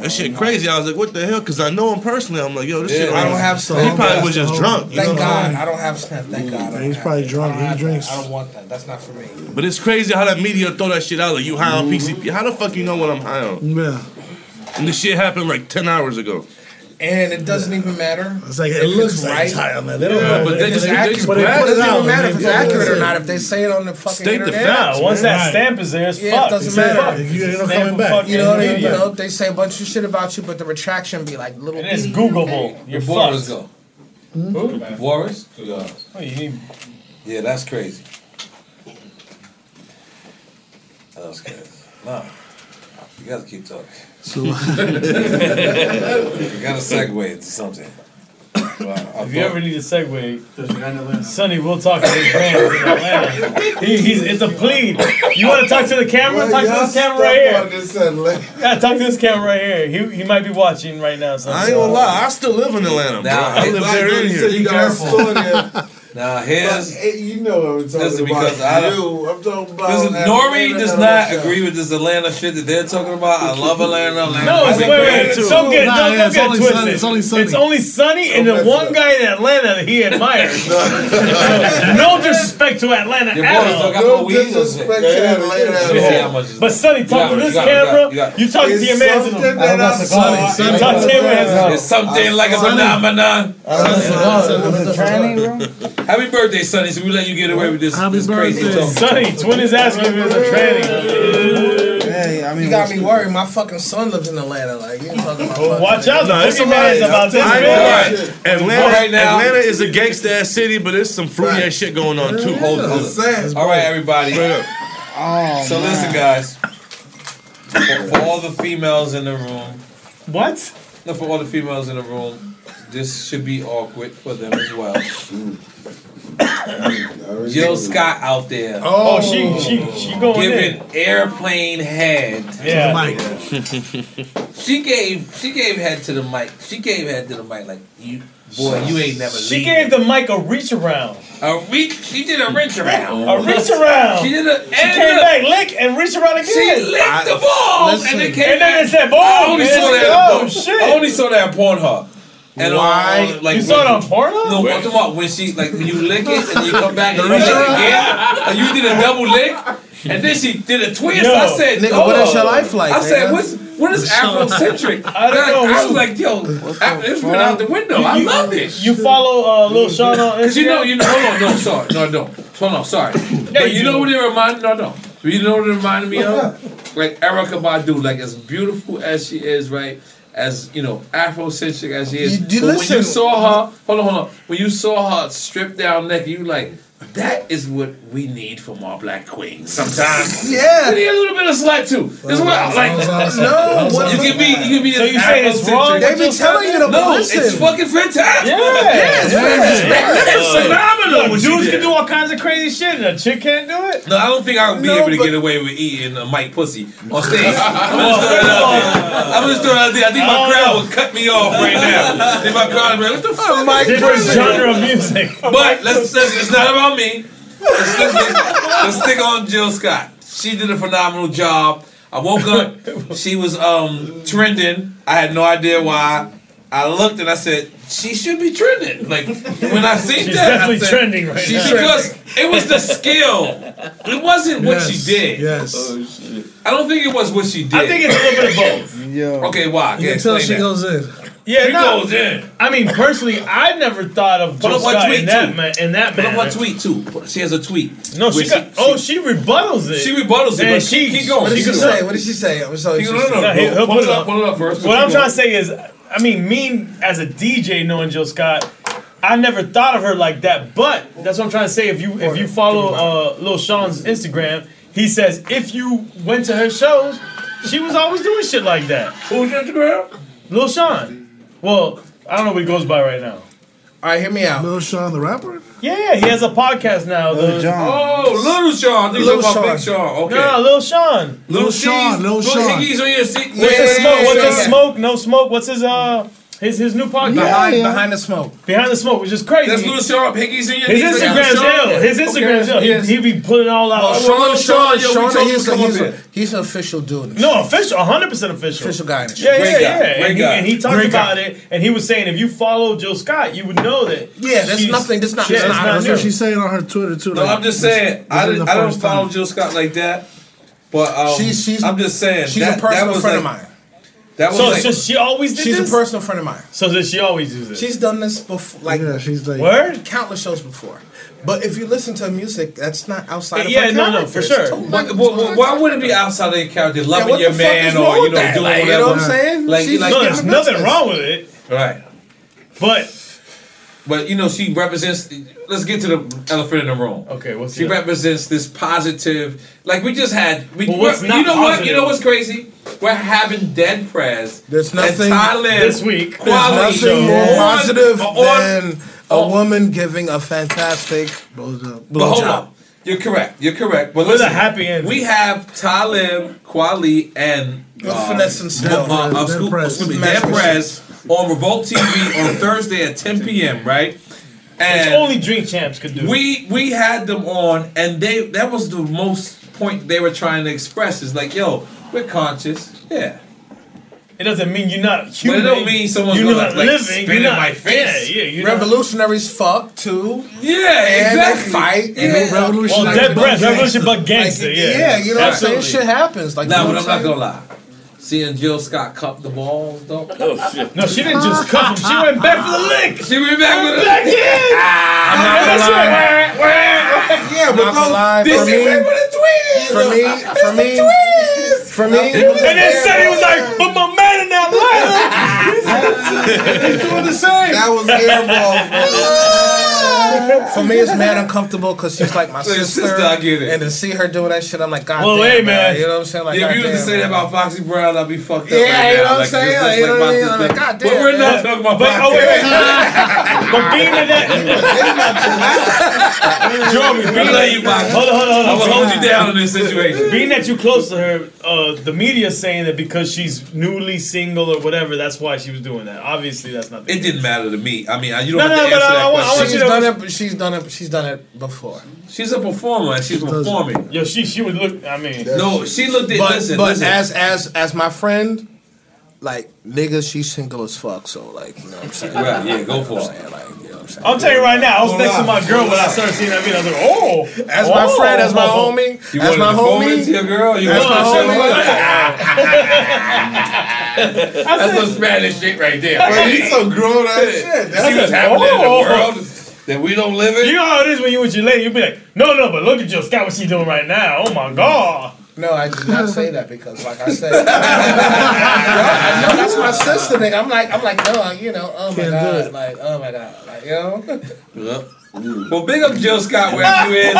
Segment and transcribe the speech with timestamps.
[0.00, 0.66] That shit crazy.
[0.66, 1.40] I was like, what the hell?
[1.40, 2.40] Because I know him personally.
[2.40, 3.12] I'm like, yo, this Yeah, shit.
[3.12, 4.90] I don't have He probably was just drunk.
[4.90, 5.54] You Thank know I'm God.
[5.54, 6.24] I don't have Snap.
[6.24, 6.74] Thank God.
[6.74, 7.28] I He's probably that.
[7.28, 7.54] drunk.
[7.54, 7.78] He have that.
[7.78, 8.10] drinks.
[8.10, 8.68] I don't want that.
[8.68, 9.28] That's not for me.
[9.54, 11.34] But it's crazy how that media throw that shit out.
[11.34, 12.20] Like you high on mm-hmm.
[12.22, 12.30] PCP.
[12.30, 13.58] How the fuck you know what I'm high on?
[13.62, 14.02] Yeah.
[14.76, 16.46] And this shit happened like ten hours ago.
[17.00, 18.38] And it doesn't even matter.
[18.46, 19.44] It's like it if looks like right.
[19.46, 20.00] it's high on that.
[20.00, 20.44] They don't Yeah, know.
[20.44, 21.14] but they just, they accurate.
[21.16, 21.94] just But It they it doesn't out.
[21.94, 23.16] even matter if it's Yeah, accurate that's or not.
[23.16, 25.38] If they say it on the fucking State the internet, facts, Nah, once man.
[25.38, 26.98] that stamp is there, it's Yeah, it doesn't It's matter.
[27.00, 27.20] fucked.
[27.32, 28.28] You ain't no coming back.
[28.28, 28.80] You know what I mean?
[28.82, 31.56] You know, they say a bunch of shit about you, but the retraction be like
[31.58, 31.80] little.
[31.80, 32.76] And it's Googleable.
[32.86, 33.62] You're Where Boris fucked.
[34.34, 34.38] go?
[34.38, 34.52] Hmm?
[34.52, 34.96] Who?
[34.98, 35.48] Boris?
[36.12, 36.60] What, you mean
[37.24, 38.04] Yeah, that's crazy.
[41.14, 41.62] That was crazy.
[42.04, 42.24] No.
[43.18, 43.86] You gotta keep talking.
[44.22, 44.52] So- you
[46.60, 47.90] gotta segue into something.
[48.54, 53.60] If you ever need a segue, Sonny, we'll talk to his fans in Atlanta.
[53.80, 54.90] He, he's, it's a plea.
[55.34, 56.46] You want to talk to the camera?
[56.46, 57.80] Well, talk to this camera right here.
[57.80, 59.88] this uh, Yeah, talk to this camera right here.
[59.88, 61.38] He, he might be watching right now.
[61.38, 61.56] Sonny.
[61.56, 63.30] I ain't gonna lie, I still live in Atlanta, bro.
[63.30, 64.48] Nah, I live like, there in here.
[64.48, 65.88] you got a there.
[66.12, 68.40] Now here's But, hey, you know what I'm talking Listen, about.
[68.42, 69.30] because I don't- you.
[69.30, 69.90] I'm talking about.
[69.90, 71.30] Listen, Atlanta, Nori does Atlanta.
[71.34, 73.40] not agree with this Atlanta shit that they're talking about.
[73.40, 74.24] I love Atlanta.
[74.24, 75.36] Atlanta No, it's is wait, wait, great.
[75.38, 76.76] wait, don't get, Nah, don't, yeah, don't it's get only twisted.
[76.78, 77.42] Sonny, it's only sunny.
[77.44, 80.68] It's only sunny, and the one mess guy in Atlanta that he admires.
[82.00, 83.92] No disrespect to Atlanta Your at all.
[83.92, 86.44] No no disrespect to Atlanta Let me see at all.
[86.60, 88.10] But Sonny, talk to this you got it, you camera.
[88.10, 88.38] you got it.
[88.40, 89.22] You talk to your man.
[89.22, 90.72] something that I saw.
[90.72, 91.72] You talk to your man.
[91.72, 93.54] It's something like a phenomenon.
[96.10, 96.90] Happy birthday, Sonny.
[96.90, 98.80] So we let you get away with this, Happy this crazy birthday.
[98.80, 98.90] talk.
[99.10, 102.02] Sonny, Twin is asking if it's a tranny.
[102.10, 103.30] Hey, I mean, You got what's- me worried.
[103.30, 104.74] My fucking son lives in Atlanta.
[104.76, 105.58] Like, you ain't talking about.
[105.58, 107.58] Well, watch out, Nah, the it's Pokemans about this I
[108.08, 108.52] ain't big.
[108.52, 111.94] Atlanta, Right now- Atlanta is a gangsta ass city, but there's some fruity ass shit
[111.94, 112.54] going on too.
[112.56, 113.04] Hold I'm on.
[113.04, 113.56] saying.
[113.56, 114.32] All right, everybody.
[114.36, 115.90] Oh, So man.
[115.90, 116.56] listen, guys.
[117.68, 119.80] For, for all the females in the room,
[120.26, 120.72] What?
[121.06, 122.49] no, for all the females in the room,
[122.90, 124.94] this should be awkward for them as well.
[127.48, 130.96] Jill Scott out there Oh, she she she going giving in.
[130.96, 132.44] airplane head.
[132.62, 132.92] Yeah.
[132.92, 133.20] Mike.
[134.60, 136.52] She gave she gave head to the mic.
[136.60, 138.20] She gave head to the mic like you
[138.58, 139.74] boy, you ain't never She leaving.
[139.74, 141.16] gave the mic a reach around.
[141.40, 141.94] a reach.
[142.04, 143.26] She did a wrench around.
[143.26, 144.22] A reach around.
[144.22, 144.62] She did a.
[144.64, 146.44] She came look, back, lick, and reach around again.
[146.46, 148.84] She licked the ball and then came And then back.
[148.84, 149.18] it said, boom.
[149.18, 150.06] I only and saw that.
[150.30, 150.82] Oh, on- shit.
[150.82, 152.06] I only saw that on Pornhub.
[152.60, 153.34] And Why?
[153.36, 154.50] On, like you saw it on when- Pornhub?
[154.50, 157.18] No, I'm talking about when she like when you lick it and you come back
[157.18, 159.56] and you lick it again, and you did a double lick,
[160.04, 161.22] and then she did a twist.
[161.22, 162.06] Yo, I said, nigga, oh.
[162.06, 165.06] what is your life like, I said, what's what is Afrocentric?
[165.16, 165.74] I don't know.
[165.74, 168.02] I was like, yo, it's been out the window.
[168.02, 168.84] I love this.
[168.84, 170.44] You follow uh, Lil Sean on Instagram?
[170.44, 172.24] Cause you know, you know, hold on, no, sorry, no, no,
[172.58, 173.12] hold on, sorry.
[173.52, 174.62] but you you know what it reminded?
[174.62, 174.94] No, no.
[175.22, 176.60] You know what it reminded me of?
[176.96, 180.00] Like Erykah Badu, like as beautiful as she is, right?
[180.34, 182.40] As you know, Afrocentric as she is.
[182.40, 184.34] You- you but when you saw her, hold on, hold on.
[184.46, 186.74] When you saw her stripped down naked, you like,
[187.14, 189.72] that is what we need from our black queens.
[189.72, 190.90] Sometimes, Yeah.
[190.90, 192.08] we need a little bit of slut too.
[192.26, 192.96] This is what like.
[193.36, 194.92] No, what- You can be, you can be.
[194.92, 195.98] So as you saying it's wrong?
[195.98, 197.42] They be telling you to No, listen.
[197.42, 198.52] it's fucking fantastic.
[198.52, 199.24] Yeah.
[199.24, 200.62] it's Yeah.
[200.62, 201.10] phenomenal.
[201.22, 203.66] Look, what she dudes can do all kinds of crazy shit, and a chick can't
[203.66, 204.06] do it.
[204.06, 206.24] No, I don't think I would be No, able to get away with eating a
[206.26, 207.54] Mike pussy on stage.
[207.58, 209.34] I'm just throwing it out there.
[209.34, 210.04] I'm just throwing it out there.
[210.04, 210.80] I think my don't crowd know.
[210.84, 212.14] would cut me off right now.
[212.20, 213.66] I think my crowd would be like, what the oh, fuck?
[213.66, 215.30] Mike Different genre of music.
[215.40, 217.24] But let's, let's, it's not about me.
[217.60, 218.32] Let's, let's,
[218.84, 220.10] let's stick on Jill Scott.
[220.24, 221.84] She did a phenomenal job.
[222.12, 224.94] I woke up, she was um, trending.
[225.06, 226.32] I had no idea why.
[226.72, 229.08] I looked and I said, she should be trending.
[229.08, 231.70] Like when I seen She's that, I definitely said, trending right she, now.
[231.72, 233.46] Because it was the skill.
[234.06, 235.40] It wasn't what she Yes, did.
[235.40, 236.56] Yes.
[236.64, 237.74] I don't think it was what she did.
[237.74, 239.06] I think it's a little bit of both.
[239.14, 239.44] Yo.
[239.48, 239.98] Okay, why?
[239.98, 240.58] You Yeah, can tell she that.
[240.60, 241.02] goes in.
[241.50, 242.00] Yeah, She no.
[242.02, 242.48] goes in.
[242.60, 245.46] I mean, personally, I never thought of Put Jill up one Scott tweet in that
[245.50, 245.54] too.
[245.54, 246.36] ma- in that Put up manner.
[246.38, 247.04] one tweet too.
[247.26, 248.16] She has a tweet.
[248.16, 248.68] No, she Where got.
[248.78, 249.98] oh, she rebuttals it.
[249.98, 251.42] She rebuttals it, And she keep going.
[251.42, 252.02] What did She she say?
[252.02, 252.62] What did she say?
[252.62, 253.02] I'm sorry.
[253.04, 253.40] No, no, no.
[253.40, 254.26] No, he- he'll Pull put it it up, up.
[254.26, 254.86] pull it up first.
[254.86, 258.68] What I'm trying to say is, I mean, me as a DJ knowing Jill Scott,
[259.22, 260.74] I never thought of her like that.
[260.74, 261.88] But that's what I'm trying to say.
[261.88, 266.56] If you if you follow uh, Lil Sean's Instagram, he says if you went to
[266.56, 267.18] her shows,
[267.68, 269.12] she was always doing shit like that.
[269.28, 270.16] Who's Instagram?
[270.48, 271.29] Lil Sean.
[271.62, 273.34] Well, I don't know what he goes by right now.
[274.02, 274.64] All right, hear me out.
[274.64, 275.60] Lil Sean the rapper?
[275.82, 277.32] Yeah, yeah, he has a podcast now.
[277.32, 277.88] Lil the- Jon.
[278.26, 279.10] Oh, Little Sean.
[279.10, 279.94] I think Lil you're talking about Sean.
[279.94, 280.24] Big Sean.
[280.24, 280.34] Okay.
[280.36, 281.44] No, Lil Sean.
[281.48, 282.80] Lil Sean, Lil Put Sean.
[282.80, 283.48] Higgies on your seat.
[283.50, 284.24] What's Yeah, his smoke?
[284.24, 284.96] What's his smoke?
[284.98, 285.50] No smoke.
[285.50, 286.28] What's his uh
[286.60, 287.34] his his new podcast?
[287.34, 287.82] Behind, yeah.
[287.90, 288.66] behind the smoke.
[288.66, 289.70] Behind the smoke, which is crazy.
[289.70, 290.34] That's Little Sean.
[290.34, 291.22] Higgies in your His knees.
[291.22, 291.90] Instagram's Sean.
[291.90, 292.00] ill.
[292.00, 292.84] His Instagram's Okay, ill.
[292.84, 293.08] yes.
[293.08, 294.02] He, he be putting it all out.
[294.04, 296.60] Oh, Sean, Sean, Sean, yo, we Sean, he's, to come up he's, a, he's an
[296.60, 297.40] official dude.
[297.40, 298.86] no, official, 100% official.
[298.88, 299.80] Official guy in the Yeah, shit.
[299.80, 300.26] yeah, yeah.
[300.26, 301.42] And he, and he talked Great about guy.
[301.42, 304.28] it, and he was saying if you follow Jill Scott, you would know that.
[304.36, 306.10] Yeah, that's nothing- that's not- Yeah, it's it's not- not That's new.
[306.12, 307.32] what she's saying on her Twitter too.
[307.34, 308.26] No, I'm just saying.
[308.30, 309.32] I, is didn't, the I don't follow time.
[309.32, 310.28] Jill Scott like that.
[310.90, 312.48] But um, She's- she's- I'm just saying.
[312.48, 313.69] She's that, a personal that was friend like, of mine.
[314.40, 315.90] That was So, like, so she always did She's this?
[315.92, 316.62] a personal friend of mine.
[316.72, 317.78] So does she always do this?
[317.78, 319.60] She's done this before, like Yeah, she's like.
[319.60, 320.02] Word?
[320.06, 320.98] countless shows before.
[321.44, 324.26] But if you listen to her music, that's not outside of Yeah, her no, no,
[324.26, 324.56] for sure.
[324.66, 327.50] totally Why, not- why, why would it be outside of your character, loving what your
[327.50, 328.54] the fuck man is or you with know that?
[328.54, 329.02] doing Like, you whatever?
[329.02, 329.66] know what I'm saying?
[329.66, 330.90] Like, She's like no, there's nothing business.
[330.90, 331.50] wrong with it.
[331.68, 332.02] right.
[332.80, 333.19] But
[334.06, 335.32] but you know she represents.
[335.68, 337.26] Let's get to the elephant in the room.
[337.28, 339.60] Okay, what's she the- represents this positive.
[339.84, 340.74] Like we just had.
[340.74, 341.84] We, Well, what's not you know what?
[341.84, 342.72] You know what's crazy?
[343.00, 344.62] We're having Dead Prez.
[344.62, 346.30] There's nothing and Thailand This week.
[346.30, 348.98] There's quality nothing more positive on- than
[349.30, 352.04] a woman giving a fantastic blowjob.
[352.10, 352.74] But hold on.
[353.04, 353.62] You're correct.
[353.62, 354.12] You're correct.
[354.14, 355.08] But With a listen, happy ending.
[355.08, 359.10] We have Talib, Kweli, and With finesse and skill.
[359.10, 359.96] uh, uh, Dead Scoop- Prez.
[359.96, 363.84] excuse me, Finesse Dead Prez on Revolt TV on Thursday at 10 p.m.
[363.86, 364.14] Right?
[364.14, 366.28] Which And only Drink Champs could do.
[366.28, 370.64] we we had them on, and they that was the most point they were trying
[370.64, 373.38] to express is like, yo, we're conscious, yeah.
[374.40, 375.60] It doesn't mean you're not human.
[375.60, 377.04] But it don't mean someone's you're gonna not like living.
[377.04, 378.30] spit you're in not, my face.
[378.30, 378.48] Yeah, yeah.
[378.48, 380.42] You're not, Revolutionaries fuck too.
[380.62, 381.62] Yeah, and exactly.
[381.64, 382.08] They fight.
[382.16, 382.22] Yeah.
[382.24, 383.60] And they well, dead breath.
[383.60, 384.68] Revolution, but gangster.
[384.68, 385.82] Like, yeah, yeah, you know what I'm saying?
[385.82, 386.56] Shit happens.
[386.56, 387.62] Like, Nah, you but I'm not gonna lie.
[388.18, 390.26] Seeing Jill Scott cup the balls, though.
[390.40, 390.94] Oh shit!
[390.96, 392.04] No, she didn't just cup him.
[392.04, 393.16] She went back for the lick.
[393.22, 394.32] She went back with back it.
[394.40, 394.76] in.
[394.80, 396.08] Ah, I'm not And gonna lie.
[396.16, 397.52] went, went, went.
[397.60, 398.42] Yeah, but not lie.
[398.44, 399.88] This For me, is with the twins.
[399.92, 400.20] for me,
[400.56, 400.88] for me,
[401.84, 402.32] for me.
[402.44, 404.19] And then Sonny was like, "But my man in Atlanta."
[405.90, 407.72] He's doing the same.
[407.72, 408.06] That was
[410.50, 413.68] airball, For me, it's mad uncomfortable because she's like my sister, sister, I get it.
[413.70, 415.66] and to see her doing that shit, I'm like, God Well, damn, hey, man.
[415.66, 415.96] man.
[415.96, 416.44] You know what I'm saying?
[416.44, 418.66] Like, Yeah, if you was to goddamn, say that about Foxy Brown, I'd be fucked
[418.66, 418.70] up.
[418.72, 419.70] Yeah, right you know what I'm Like, saying?
[419.72, 420.48] just Like, you know what I mean?
[420.48, 422.20] I'm like, God But we're not talking about Foxy.
[422.22, 422.62] oh wait, wait.
[423.72, 424.46] but being in that,
[426.92, 428.10] Jeremy, I being love you, Foxy.
[428.10, 428.78] Hold on, hold on, hold I on.
[428.78, 430.30] will hold you down in this situation.
[430.30, 434.70] Being that you close to her, uh, the media saying that because she's newly single
[434.74, 436.20] or whatever, that's why she was doing that.
[436.22, 437.04] Obviously, that's not.
[437.06, 438.06] The It didn't matter to me.
[438.08, 439.78] I mean, you don't have no, to answer I- that I want- I want question.
[439.78, 440.30] You to- done it.
[440.40, 440.90] She's done it.
[440.90, 442.00] She's done it before.
[442.30, 444.10] She's a performer and she's performing.
[444.10, 445.04] Yo, she she would look.
[445.04, 446.38] I mean, No, she looked at.
[446.38, 447.06] But, listen, but listen.
[447.06, 448.66] as as as my friend,
[449.42, 451.28] like nigga, she's single as fuck.
[451.28, 452.34] So like, you know what I'm saying?
[452.34, 453.26] Right, yeah, go for it.
[453.52, 454.26] Like, you know what I'm saying?
[454.26, 456.34] I'm telling you right now, I was Hold next to my girl when I started
[456.34, 456.80] seeing that video.
[456.80, 458.16] I was like, oh, As my oh.
[458.16, 460.80] friend, as my homie, you as wanted my to perform homie, it to your girl?
[460.80, 461.76] You That's wanted my to show homie.
[464.56, 464.64] me?
[464.64, 466.18] That's some Spanish shit right there.
[466.18, 467.92] But he's so grown ass shit.
[467.92, 469.02] See what's happening in the oh.
[469.02, 470.66] world that we don't live in?
[470.66, 471.84] You know how it is when you with your lady.
[471.84, 474.44] You be like, no, no, but look at Jill Scott, what she doing right now.
[474.46, 475.34] Oh my god.
[475.56, 477.66] No, I did not say that because, like I said, no,
[479.56, 480.38] that's my sister.
[480.38, 480.62] Nigga.
[480.62, 483.84] I'm like, I'm like, no, you know, oh my god, like, oh my god, like,
[483.84, 483.90] you
[484.84, 485.04] know.
[485.32, 485.70] Mm.
[485.70, 487.34] Well, big up Jill Scott where you is.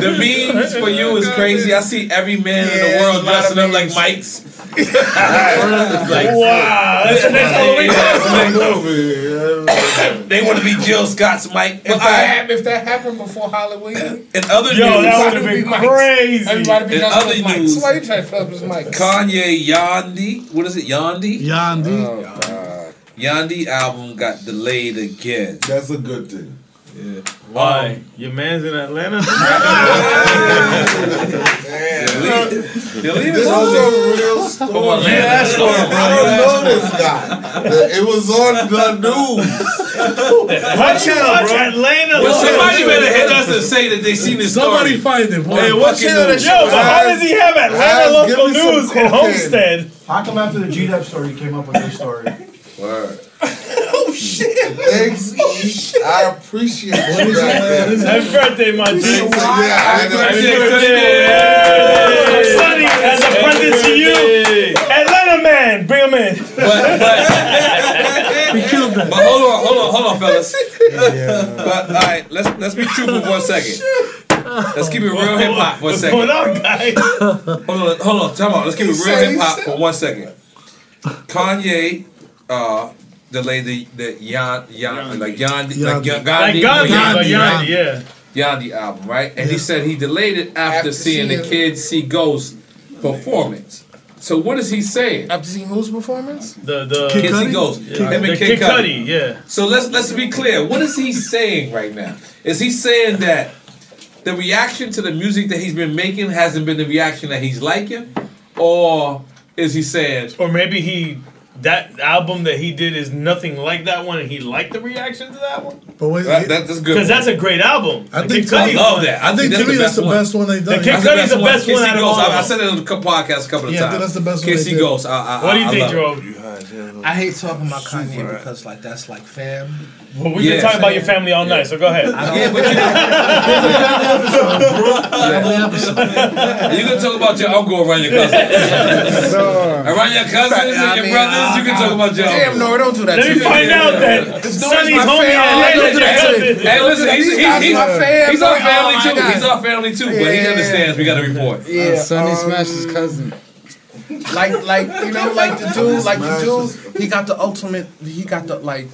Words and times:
The 0.00 0.52
memes 0.54 0.74
for 0.74 0.88
you 0.88 1.18
is 1.18 1.28
crazy. 1.32 1.74
I 1.74 1.80
see 1.80 2.10
every 2.10 2.38
man 2.38 2.66
in 2.66 2.78
the 2.78 2.96
world 2.98 3.16
a 3.16 3.18
lot 3.26 3.44
of 3.44 3.54
dressing 3.54 3.58
up 3.58 3.72
like 3.72 3.84
memes. 3.84 3.94
Mike's. 3.94 4.40
wow, 5.90 7.02
that's 7.04 7.24
the 7.24 7.30
next 7.30 7.50
Halloween. 7.52 7.90
They 10.30 10.42
want 10.42 10.58
to 10.58 10.64
be 10.64 10.74
Jill 10.84 11.06
Scott's 11.06 11.52
Mike. 11.52 11.82
If 11.84 11.88
But 11.88 11.98
that, 11.98 12.02
I, 12.02 12.22
hap- 12.22 12.50
if 12.50 12.62
that 12.64 12.86
happened 12.86 13.18
before 13.18 13.50
Halloween, 13.50 13.96
in 13.96 14.44
other 14.50 14.72
Yo, 14.72 14.88
news, 14.88 15.02
that 15.02 15.24
would 15.34 15.42
have 15.42 15.52
been 15.52 15.68
Mike's. 15.68 15.86
crazy. 15.88 16.50
Everybody 16.50 16.84
be 16.88 16.94
In 16.94 17.00
dressed 17.00 17.16
other 17.16 17.34
up 17.34 17.42
Mike's. 17.42 17.58
news- 17.58 17.82
Why 17.82 17.92
you 17.94 18.00
trying 18.00 18.22
to 18.22 18.28
fill 18.28 18.42
up 18.42 18.48
his 18.48 18.62
mic? 18.62 18.86
Kanye 18.88 19.66
Yandhi, 19.66 20.52
what 20.54 20.66
is 20.66 20.76
it, 20.76 20.86
Yandhi? 20.86 21.40
Yandhi. 21.40 22.04
Oh, 22.06 22.92
Yandhi 23.18 23.66
album 23.66 24.14
got 24.16 24.44
delayed 24.44 24.96
again. 24.96 25.58
That's 25.66 25.90
a 25.90 25.98
good 25.98 26.30
thing. 26.30 26.56
Why? 27.52 27.94
Um, 27.96 28.04
your 28.16 28.32
man's 28.32 28.64
in 28.64 28.74
Atlanta? 28.74 29.20
You're 33.02 33.14
leaving 33.14 33.32
This 33.34 33.46
us 33.46 33.68
is 33.68 33.74
a 33.74 33.76
real 34.22 34.42
story. 34.48 34.72
From 34.72 34.82
Atlanta. 34.84 35.10
You 35.10 35.16
asked 35.22 35.56
for 35.56 35.70
it, 35.70 35.88
bro. 35.88 35.96
I 35.96 35.98
don't 36.16 36.36
know 36.36 36.64
this 36.74 36.90
guy. 36.90 37.20
It 37.96 38.04
was 38.04 38.28
on 38.30 38.54
the 38.68 38.92
news. 39.00 39.46
What 40.78 40.98
channel, 41.00 41.46
bro? 41.46 41.56
Atlanta. 41.56 42.20
Well, 42.22 42.34
somebody 42.34 42.84
better 42.84 43.06
hit 43.06 43.30
us 43.30 43.48
and 43.48 43.62
say 43.62 43.88
that 43.94 44.02
they 44.02 44.14
seen 44.14 44.36
this 44.38 44.52
Somebody 44.54 44.98
story. 45.00 45.00
find 45.00 45.30
it, 45.32 45.44
boy. 45.46 45.56
Hey, 45.56 45.72
what 45.72 45.96
channel 45.96 46.26
that 46.26 46.40
Yo, 46.42 46.66
but 46.66 46.82
how 46.84 47.02
does 47.04 47.22
he 47.22 47.30
have 47.32 47.56
Atlanta 47.56 47.78
Guys, 47.78 48.26
give 48.26 48.38
local 48.38 48.48
news 48.48 48.92
in. 48.96 49.06
Homestead? 49.06 49.90
How 50.06 50.22
come 50.24 50.38
after 50.38 50.58
the 50.58 50.68
G-Dub 50.70 51.04
story 51.04 51.28
you 51.30 51.36
came 51.36 51.54
up 51.54 51.66
with 51.66 51.76
this 51.76 51.94
story? 51.94 52.24
Word. 52.78 53.18
Oh 54.10 54.12
shit! 54.12 54.76
Thanks, 54.76 55.34
E. 55.34 56.02
I 56.04 56.34
appreciate 56.36 56.96
you. 56.96 57.38
Happy 58.02 58.32
birthday, 58.32 58.72
my 58.76 58.86
G. 58.92 59.00
Thanks, 59.00 59.36
yeah, 59.36 59.46
I 59.46 60.08
know. 60.08 60.18
Happy 60.18 60.42
birthday. 60.58 61.30
Sonny, 62.56 62.86
as 62.86 63.20
a 63.20 63.30
present 63.40 63.84
to 63.84 63.90
you. 63.96 64.74
Atlanta 64.74 65.42
man, 65.44 65.86
bring 65.86 66.08
him 66.08 66.14
in. 66.14 66.36
But, 66.56 66.98
but, 66.98 68.54
We 68.54 68.62
killed 68.62 68.94
that. 68.94 69.06
but 69.10 69.22
hold 69.22 69.42
on, 69.42 69.64
hold 69.64 69.78
on, 69.78 69.90
hold 69.94 70.06
on, 70.06 70.18
fellas. 70.18 70.54
But 70.90 71.88
all 71.88 71.94
right, 71.94 72.26
let's 72.32 72.48
let's 72.58 72.74
be 72.74 72.84
truthful 72.86 73.20
for 73.20 73.36
a 73.36 73.40
second. 73.40 73.80
Let's 74.74 74.88
keep 74.88 75.02
it 75.02 75.12
real 75.12 75.38
hip 75.38 75.52
hop 75.52 75.76
for 75.78 75.82
a 75.82 75.84
What's 75.84 76.00
second. 76.00 76.18
going 76.18 76.30
on, 76.30 76.54
guys? 76.60 76.94
Hold 76.98 77.68
on, 77.68 77.96
hold 78.00 78.22
on, 78.22 78.34
time 78.34 78.52
out. 78.54 78.64
Let's 78.66 78.76
keep 78.76 78.88
it 78.88 78.98
real 79.06 79.18
hip 79.30 79.38
hop 79.40 79.60
for 79.60 79.76
one 79.76 79.94
second. 79.94 80.32
Kanye 81.28 82.06
uh 82.48 82.92
delayed 83.30 83.64
the 83.64 83.84
the 83.96 84.16
Yan 84.20 84.66
Yan 84.70 85.18
like 85.18 85.36
Yandhi 85.36 85.82
like 85.82 86.02
Yandhi. 86.02 86.24
Gandhi 86.24 86.62
Like 86.62 86.62
Gandhi, 86.62 86.62
but 86.62 86.86
Yandhi, 86.86 87.24
Yandhi, 87.30 87.68
yeah. 87.68 88.02
Yandhi 88.34 88.72
album, 88.72 89.06
right? 89.08 89.32
And 89.36 89.50
he 89.50 89.58
said 89.58 89.86
he 89.86 89.96
delayed 89.96 90.38
it 90.38 90.48
after, 90.56 90.88
After 90.88 90.92
seeing 90.92 91.28
the 91.28 91.42
kids 91.42 91.82
see 91.82 92.02
Ghost 92.02 92.56
performance. 93.00 93.84
So 94.18 94.36
what 94.36 94.58
is 94.58 94.70
he 94.70 94.82
saying? 94.82 95.30
After 95.30 95.48
seeing 95.48 95.66
whose 95.66 95.90
performance? 95.90 96.52
The 96.54 96.84
the 96.84 97.08
Kids 97.08 97.38
see 97.38 97.52
Ghost. 97.52 97.80
Yeah. 97.80 98.10
Him 98.10 98.24
and 98.24 98.32
The 98.32 98.36
Kid 98.36 98.58
Kid 98.58 98.60
Cudi. 98.60 99.04
Cudi, 99.04 99.06
yeah. 99.06 99.40
So 99.46 99.66
let's 99.66 99.88
let's 99.88 100.12
be 100.12 100.28
clear. 100.28 100.66
What 100.66 100.82
is 100.82 100.96
he 100.96 101.12
saying 101.12 101.72
right 101.72 101.94
now? 101.94 102.16
Is 102.44 102.60
he 102.60 102.70
saying 102.70 103.18
that 103.18 103.54
the 104.24 104.34
reaction 104.34 104.90
to 104.92 105.02
the 105.02 105.12
music 105.12 105.48
that 105.48 105.58
he's 105.58 105.74
been 105.74 105.94
making 105.94 106.30
hasn't 106.30 106.66
been 106.66 106.76
the 106.76 106.86
reaction 106.86 107.30
that 107.30 107.42
he's 107.42 107.62
liking, 107.62 108.14
or 108.58 109.24
is 109.56 109.72
he 109.74 109.82
saying, 109.82 110.34
Or 110.38 110.52
maybe 110.52 110.80
he 110.80 111.18
that 111.62 111.98
album 112.00 112.44
that 112.44 112.58
he 112.58 112.72
did 112.72 112.96
is 112.96 113.10
nothing 113.12 113.56
like 113.56 113.84
that 113.84 114.04
one, 114.06 114.18
and 114.18 114.30
he 114.30 114.40
liked 114.40 114.72
the 114.72 114.80
reaction 114.80 115.32
to 115.32 115.38
that 115.38 115.64
one. 115.64 115.80
But 115.98 116.08
wait, 116.08 116.22
that, 116.24 116.48
that- 116.48 116.66
that's 116.66 116.80
good? 116.80 116.94
Because 116.94 117.08
that's 117.08 117.26
a 117.26 117.36
great 117.36 117.60
album. 117.60 118.08
I 118.12 118.22
The 118.22 118.28
think 118.34 118.48
Kid 118.48 118.54
Cudi 118.56 118.72
I 118.72 118.72
love 118.76 118.96
one- 118.98 119.04
that. 119.04 119.22
I 119.22 119.36
think 119.36 119.50
that's 119.52 119.62
to 119.64 119.68
me 119.68 119.76
that's 119.76 119.96
the 119.96 120.02
best 120.02 120.34
one 120.34 120.46
they've 120.48 120.64
done. 120.64 120.78
The 120.78 120.84
Kid 120.84 120.94
Cudi's 121.00 121.30
the 121.30 121.36
best 121.38 121.66
Kid 121.66 121.74
one 121.74 121.82
out 121.84 121.94
of 121.96 122.00
Ghost. 122.00 122.20
all 122.20 122.30
I, 122.32 122.38
I 122.38 122.42
said 122.42 122.60
it 122.60 122.68
on 122.70 122.76
the 122.76 122.82
podcast 122.82 123.46
a 123.46 123.50
couple 123.50 123.68
of 123.68 123.74
Yeah, 123.74 123.80
I 123.86 123.88
times. 123.88 123.92
think 123.92 124.00
that's 124.02 124.14
the 124.14 124.20
best 124.20 124.42
one 124.42 124.48
Kid 124.48 124.58
they 124.58 124.62
See 124.62 124.70
did. 124.70 124.78
Ghost. 124.80 125.06
I, 125.06 125.10
I, 125.40 125.44
What 125.44 125.52
do 125.54 125.58
you 125.60 125.66
I 125.66 125.70
think, 125.70 125.80
love 125.80 126.18
it. 126.18 126.24
Jerome? 126.24 127.04
I 127.04 127.14
hate 127.14 127.34
talking 127.36 127.66
about 127.66 127.82
Kanye 127.82 128.28
because 128.38 128.64
like 128.66 128.80
that's 128.82 129.08
like 129.08 129.22
fam. 129.22 129.68
Well, 130.16 130.34
we've 130.34 130.44
Yeah. 130.44 130.52
been 130.56 130.62
talking 130.62 130.78
about 130.80 130.94
your 130.94 131.02
family 131.04 131.32
all 131.32 131.44
night, 131.46 131.66
so 131.66 131.78
go 131.78 131.86
ahead. 131.86 132.06
Yeah, 132.10 132.52
but 132.52 132.64
you 132.64 132.74
You 135.60 136.84
can 136.86 136.98
talk 137.00 137.16
about 137.16 137.38
your 137.38 137.48
uncle 137.50 137.88
around 137.88 138.02
your 138.02 138.12
cousins. 138.12 139.34
around 139.34 140.12
your 140.12 140.24
cousins 140.24 140.76
and 140.76 140.96
your 140.96 141.04
mean, 141.04 141.14
brothers, 141.52 141.56
you 141.58 141.64
can 141.72 141.74
talk 141.82 141.92
about 141.92 142.16
your 142.16 142.26
Damn, 142.26 142.52
uncle. 142.52 142.68
no, 142.68 142.78
don't 142.78 142.94
do 142.94 143.04
that. 143.06 143.18
Let 143.18 143.26
to 143.26 143.34
me 143.34 143.40
find 143.40 143.70
out 143.70 143.92
that 144.00 144.42
This 144.42 144.56
is 144.56 144.60
Sonny's 144.62 144.96
my 144.96 145.04
homie 145.04 145.30
in. 145.30 145.36
Atlanta 145.36 146.60
hey, 146.70 146.80
listen, 146.82 147.08
he's, 147.14 147.26
he's, 147.26 147.36
That's 147.36 147.64
he's, 147.64 147.74
my 147.74 147.86
fam, 147.86 148.30
he's 148.30 148.42
our 148.42 148.58
family 148.58 148.94
Oh, 148.96 149.14
too. 149.14 149.32
He's 149.32 149.42
our 149.44 149.62
family 149.62 149.94
too, 149.94 150.06
but 150.06 150.34
he 150.34 150.46
understands 150.46 150.98
we 150.98 151.04
got 151.04 151.20
to 151.20 151.26
report. 151.28 151.66
Yeah, 151.68 151.96
Sonny 152.00 152.30
um, 152.30 152.36
smashed 152.36 152.70
his 152.72 152.86
cousin. 152.86 153.32
like 154.34 154.52
like 154.64 154.86
you 155.06 155.12
know 155.12 155.32
like 155.34 155.58
the 155.58 155.68
dude 155.74 156.04
like 156.04 156.18
the 156.18 156.40
dude 156.42 156.96
he 157.00 157.06
got 157.06 157.26
the 157.28 157.38
ultimate 157.40 157.86
he 158.04 158.24
got 158.24 158.46
the 158.46 158.58
like 158.58 158.88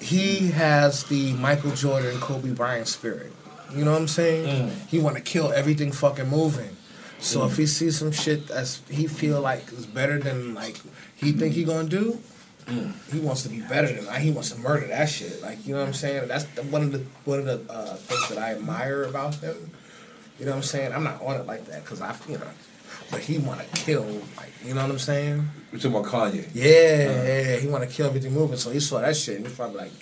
he 0.00 0.48
has 0.50 1.04
the 1.04 1.32
Michael 1.34 1.70
Jordan 1.72 2.20
Kobe 2.20 2.50
Bryant 2.52 2.88
spirit 2.88 3.32
you 3.74 3.84
know 3.84 3.92
what 3.92 4.00
I'm 4.02 4.08
saying 4.08 4.70
he 4.88 4.98
want 4.98 5.16
to 5.16 5.22
kill 5.22 5.50
everything 5.52 5.92
fucking 5.92 6.28
moving 6.28 6.76
so 7.20 7.44
if 7.46 7.56
he 7.56 7.66
sees 7.66 7.98
some 7.98 8.12
shit 8.12 8.48
that's 8.48 8.82
he 8.88 9.06
feel 9.06 9.40
like 9.40 9.72
is 9.72 9.86
better 9.86 10.18
than 10.18 10.54
like 10.54 10.80
he 11.14 11.32
think 11.32 11.54
he 11.54 11.64
gonna 11.64 11.88
do 11.88 12.18
he 13.12 13.20
wants 13.20 13.42
to 13.42 13.48
be 13.48 13.60
better 13.60 13.92
than 13.92 14.04
that. 14.06 14.20
He 14.20 14.30
wants 14.30 14.50
to 14.50 14.60
murder 14.60 14.86
that 14.88 15.08
shit. 15.08 15.42
Like 15.42 15.66
you 15.66 15.74
know 15.74 15.80
what 15.80 15.88
I'm 15.88 15.94
saying. 15.94 16.28
That's 16.28 16.44
the, 16.44 16.62
one 16.64 16.82
of 16.82 16.92
the 16.92 17.04
one 17.24 17.40
of 17.40 17.44
the 17.44 17.72
uh, 17.72 17.96
things 17.96 18.28
that 18.28 18.38
I 18.38 18.52
admire 18.52 19.04
about 19.04 19.34
him. 19.36 19.70
You 20.38 20.46
know 20.46 20.52
what 20.52 20.58
I'm 20.58 20.62
saying. 20.62 20.92
I'm 20.92 21.04
not 21.04 21.20
on 21.22 21.40
it 21.40 21.46
like 21.46 21.66
that 21.66 21.84
because 21.84 22.00
I, 22.00 22.14
you 22.28 22.38
know, 22.38 22.46
but 23.10 23.20
he 23.20 23.38
want 23.38 23.60
to 23.60 23.66
kill. 23.82 24.04
Like 24.36 24.52
you 24.64 24.74
know 24.74 24.82
what 24.82 24.90
I'm 24.90 24.98
saying. 24.98 25.48
We're 25.72 25.78
talking 25.78 25.96
about 25.96 26.10
Kanye. 26.10 26.48
Yeah, 26.54 27.22
yeah, 27.24 27.56
he 27.56 27.68
want 27.68 27.88
to 27.88 27.90
kill 27.90 28.06
everything 28.06 28.32
moving. 28.32 28.56
So 28.56 28.70
he 28.70 28.80
saw 28.80 29.00
that 29.00 29.16
shit 29.16 29.36
and 29.36 29.46
he's 29.46 29.56
probably 29.56 29.78
like, 29.78 29.92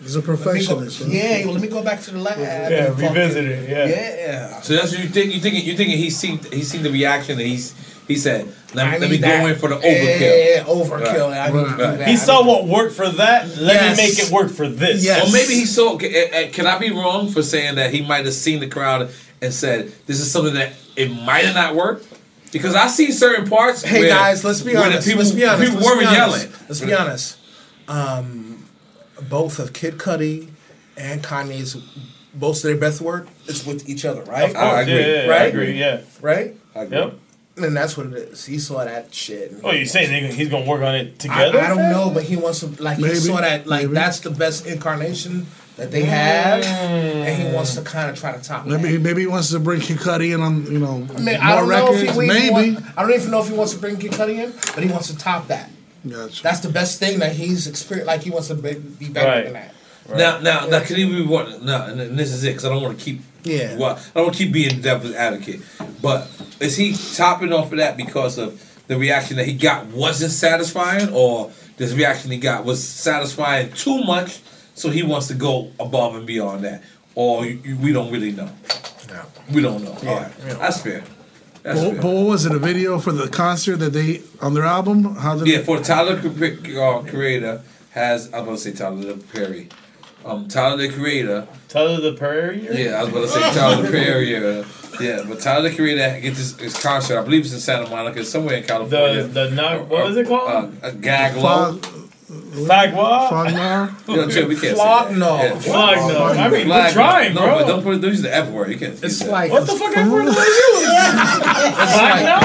He's 0.00 0.16
a 0.16 0.20
let 0.20 0.28
me 0.28 0.66
go- 0.66 0.82
Yeah, 1.06 1.44
well, 1.44 1.52
let 1.52 1.62
me 1.62 1.68
go 1.68 1.82
back 1.82 2.00
to 2.02 2.10
the 2.12 2.18
lab. 2.18 2.38
Yeah, 2.38 2.86
and 2.86 2.98
revisit 2.98 3.44
it, 3.44 3.68
yeah. 3.68 3.86
yeah. 3.86 4.60
So 4.60 4.74
that's 4.74 4.90
what 4.92 5.00
you 5.02 5.08
think. 5.08 5.32
You 5.34 5.40
thinking? 5.40 5.64
You 5.64 5.76
thinking 5.76 5.96
he 5.96 6.10
seen 6.10 6.38
he 6.52 6.62
seen 6.62 6.82
the 6.82 6.90
reaction 6.90 7.36
that 7.38 7.44
he's 7.46 7.72
he 8.08 8.16
said. 8.16 8.52
Let, 8.74 8.86
me- 8.86 8.98
let 8.98 9.00
me 9.02 9.16
need 9.18 9.20
go 9.22 9.46
in 9.46 9.54
for 9.56 9.68
the 9.68 9.76
overkill. 9.76 10.20
yeah, 10.20 10.54
yeah, 10.56 10.64
overkill. 10.64 11.30
I 11.36 11.50
need 11.50 11.76
to 11.98 11.98
do. 11.98 12.10
He 12.10 12.16
saw 12.16 12.44
what 12.44 12.66
worked 12.66 12.94
for 12.96 13.08
that. 13.08 13.48
Let 13.58 13.74
Yes. 13.74 13.96
me 13.96 14.02
make 14.08 14.18
it 14.18 14.30
work 14.32 14.50
for 14.50 14.66
this. 14.68 15.04
Yes. 15.04 15.28
Or 15.28 15.32
maybe 15.32 15.54
he 15.54 15.66
saw. 15.66 15.96
ca- 15.98 16.06
eh, 16.08 16.28
eh, 16.32 16.48
Can 16.50 16.66
I 16.66 16.78
be 16.78 16.90
wrong 16.90 17.28
for 17.30 17.42
saying 17.42 17.76
that 17.76 17.92
he 17.94 18.02
might 18.04 18.24
have 18.24 18.34
seen 18.34 18.58
the 18.60 18.66
crowd 18.68 19.08
and 19.40 19.52
said, 19.54 19.92
"This 20.06 20.18
is 20.20 20.30
something 20.32 20.54
that 20.54 20.72
it 20.96 21.10
might 21.10 21.44
have 21.44 21.54
not 21.54 21.76
worked." 21.76 22.06
Because 22.50 22.74
I 22.74 22.88
see 22.88 23.12
certain 23.12 23.48
parts. 23.48 23.82
Hey 23.82 24.00
where- 24.00 24.08
guys, 24.08 24.42
let's 24.44 24.62
be 24.62 24.74
honest. 24.74 25.06
People, 25.06 25.22
let's 25.22 25.32
be 25.34 25.44
honest. 25.44 25.62
People 25.62 25.76
let's 25.76 25.86
weren't 25.86 26.00
be 26.00 26.06
honest. 26.06 26.36
yelling. 26.46 26.52
Let's 26.68 26.80
be 26.80 26.92
honest. 26.92 27.36
Um, 27.88 28.51
both 29.28 29.58
of 29.58 29.72
Kid 29.72 29.98
Cudi 29.98 30.48
and 30.96 31.22
Kanye's 31.22 31.76
most 32.34 32.64
of 32.64 32.70
their 32.70 32.78
best 32.78 33.00
work 33.00 33.28
is 33.46 33.66
with 33.66 33.88
each 33.88 34.04
other, 34.04 34.22
right? 34.22 34.44
Of 34.44 34.54
course, 34.54 34.64
I 34.64 34.82
agree. 34.82 34.94
yeah, 34.94 35.06
yeah, 35.06 35.28
right? 35.28 35.42
I 35.42 35.44
agree, 35.44 35.78
yeah. 35.78 36.00
Right? 36.20 36.56
I 36.74 36.82
agree. 36.82 36.98
Yep. 36.98 37.18
And 37.58 37.76
that's 37.76 37.98
what 37.98 38.06
it 38.06 38.14
is. 38.14 38.46
He 38.46 38.58
saw 38.58 38.84
that 38.84 39.12
shit. 39.12 39.52
Oh, 39.62 39.72
you 39.72 39.84
saying 39.84 40.10
they- 40.10 40.34
he's 40.34 40.48
gonna 40.48 40.64
work 40.64 40.80
on 40.80 40.94
it 40.94 41.18
together? 41.18 41.60
I 41.60 41.68
don't 41.68 41.90
know, 41.90 42.10
but 42.10 42.22
he 42.22 42.36
wants 42.36 42.60
to 42.60 42.68
like 42.82 42.98
Maybe, 42.98 43.12
he 43.12 43.20
saw 43.20 43.42
that 43.42 43.66
like 43.66 43.82
maybe. 43.82 43.94
that's 43.94 44.20
the 44.20 44.30
best 44.30 44.66
incarnation 44.66 45.46
that 45.76 45.90
they 45.90 46.04
have, 46.04 46.64
and 46.64 47.42
he 47.42 47.54
wants 47.54 47.74
to 47.74 47.80
mm. 47.80 47.86
kind 47.86 48.10
of 48.10 48.18
try 48.18 48.32
to 48.32 48.42
top 48.42 48.64
that. 48.66 48.80
Maybe 48.80 48.98
maybe 48.98 49.22
he 49.22 49.26
wants 49.26 49.50
to 49.50 49.58
bring 49.58 49.80
Kid 49.80 49.98
Cudi 49.98 50.34
in 50.34 50.40
on 50.40 50.64
you 50.64 50.78
know 50.78 51.06
I 51.14 51.20
mean, 51.20 51.24
more 51.24 51.34
I 51.42 51.56
don't 51.56 51.68
know 51.68 51.92
records. 51.92 52.02
if 52.02 52.14
he 52.14 52.26
maybe. 52.26 52.50
Want, 52.72 52.84
I 52.96 53.02
don't 53.02 53.12
even 53.12 53.30
know 53.30 53.40
if 53.40 53.48
he 53.48 53.54
wants 53.54 53.72
to 53.74 53.78
bring 53.78 53.98
Kid 53.98 54.12
Cudi 54.12 54.44
in, 54.44 54.52
but 54.74 54.82
he 54.82 54.90
wants 54.90 55.08
to 55.08 55.18
top 55.18 55.48
that. 55.48 55.68
Gotcha. 56.08 56.42
That's 56.42 56.60
the 56.60 56.68
best 56.68 56.98
thing 56.98 57.18
that 57.20 57.32
he's 57.32 57.66
experienced. 57.66 58.06
Like 58.08 58.22
he 58.22 58.30
wants 58.30 58.48
to 58.48 58.54
be, 58.54 58.74
be 58.74 59.08
better 59.08 59.28
Right. 59.28 59.44
than 59.44 59.52
that. 59.54 59.74
Now, 60.08 60.40
now, 60.40 60.66
now, 60.66 60.80
can 60.84 60.96
he 60.96 61.04
be 61.04 61.22
what? 61.24 61.62
Now, 61.62 61.86
and 61.86 62.00
and 62.00 62.18
this 62.18 62.32
is 62.32 62.42
it 62.42 62.48
because 62.48 62.64
I 62.64 62.70
don't 62.70 62.82
want 62.82 62.98
to 62.98 63.04
keep. 63.04 63.20
Yeah. 63.44 63.76
Well, 63.76 63.96
I 63.96 64.00
don't 64.14 64.24
want 64.24 64.36
to 64.36 64.44
keep 64.44 64.52
being 64.52 64.80
devil's 64.80 65.14
advocate, 65.14 65.60
but 66.02 66.28
is 66.60 66.76
he 66.76 66.94
topping 67.14 67.52
off 67.52 67.70
of 67.72 67.78
that 67.78 67.96
because 67.96 68.36
of 68.38 68.60
the 68.88 68.96
reaction 68.98 69.36
that 69.36 69.46
he 69.46 69.52
got 69.54 69.86
wasn't 69.86 70.32
satisfying, 70.32 71.08
or 71.12 71.52
this 71.76 71.92
reaction 71.92 72.30
he 72.32 72.38
got 72.38 72.64
was 72.64 72.82
satisfying 72.82 73.72
too 73.72 74.02
much, 74.02 74.40
so 74.74 74.90
he 74.90 75.02
wants 75.04 75.28
to 75.28 75.34
go 75.34 75.70
above 75.78 76.16
and 76.16 76.26
beyond 76.26 76.64
that, 76.64 76.82
or 77.14 77.46
you, 77.46 77.60
you- 77.64 77.76
we 77.76 77.92
don't 77.92 78.10
really 78.10 78.32
know. 78.32 78.50
Yeah. 79.08 79.24
We 79.52 79.62
don't 79.62 79.84
know. 79.84 79.92
All 80.08 80.16
right, 80.16 80.32
that's 80.58 80.80
fair. 80.82 81.04
That's 81.62 81.80
But, 81.80 82.00
but 82.00 82.10
what 82.12 82.26
was 82.26 82.46
it? 82.46 82.52
A 82.52 82.58
video 82.58 82.98
for 82.98 83.12
the 83.12 83.28
concert 83.28 83.76
that 83.76 83.90
they 83.92 84.22
on 84.40 84.54
their 84.54 84.64
album? 84.64 85.14
How 85.16 85.36
did 85.38 85.46
Yeah, 85.46 85.62
for 85.62 85.78
Tyler 85.78 86.16
the 86.16 86.82
uh, 86.82 87.02
Creator 87.02 87.62
has 87.90 88.32
I'm 88.32 88.44
gonna 88.44 88.58
say 88.58 88.72
Tyler 88.72 89.14
the 89.14 89.22
Perry. 89.32 89.68
Um, 90.24 90.48
Tyler 90.48 90.76
the 90.76 90.88
Creator. 90.92 91.46
Tyler 91.68 92.00
the 92.00 92.14
Perry. 92.14 92.66
Yeah, 92.70 93.00
I 93.00 93.04
was 93.04 93.12
gonna 93.12 93.28
say 93.28 93.40
Tyler 93.54 93.82
the 93.82 93.90
Perry. 93.90 94.36
uh, 94.36 94.64
Yeah, 95.00 95.24
but 95.28 95.40
Tyler 95.40 95.68
the 95.68 95.74
Creator 95.74 96.20
gets 96.20 96.38
his, 96.38 96.58
his 96.58 96.76
concert. 96.82 97.18
I 97.18 97.22
believe 97.22 97.44
it's 97.44 97.52
in 97.54 97.60
Santa 97.60 97.88
Monica, 97.88 98.24
somewhere 98.24 98.56
in 98.56 98.64
California. 98.64 99.22
The 99.22 99.28
the 99.28 99.50
not 99.50 99.86
what 99.88 100.04
was 100.04 100.16
it 100.16 100.26
called? 100.26 100.50
Uh, 100.82 100.88
a 100.88 100.92
gag 100.92 101.36
low. 101.36 101.78
Fagwa. 102.32 103.28
Fagnar. 103.28 104.08
Yo, 104.16 104.28
chill, 104.28 104.48
we 104.48 104.56
can't 104.56 104.76
Flog 104.76 105.08
say 105.08 105.14
that. 105.14 105.18
no. 105.18 105.36
Yeah. 105.36 105.58
Flag 105.58 105.98
no. 106.08 106.24
I 106.26 106.48
mean, 106.48 106.52
we're 106.60 106.64
Flag 106.66 106.92
trying, 106.92 107.34
no, 107.34 107.40
bro. 107.42 107.58
but 107.58 107.66
don't 107.66 107.82
put 107.82 108.00
don't 108.00 108.10
use 108.10 108.22
the 108.22 108.34
F 108.34 108.48
word. 108.48 108.70
You 108.70 108.78
can't. 108.78 108.92
use 108.92 109.02
It's 109.04 109.18
that. 109.20 109.30
like 109.30 109.50
What 109.52 109.66
the 109.66 109.74
fuck 109.74 109.96
I 109.96 110.08
word 110.08 110.24
did 110.26 110.34
I 110.36 110.44
use? 110.44 110.86
Flag 111.92 112.24
no. 112.24 112.40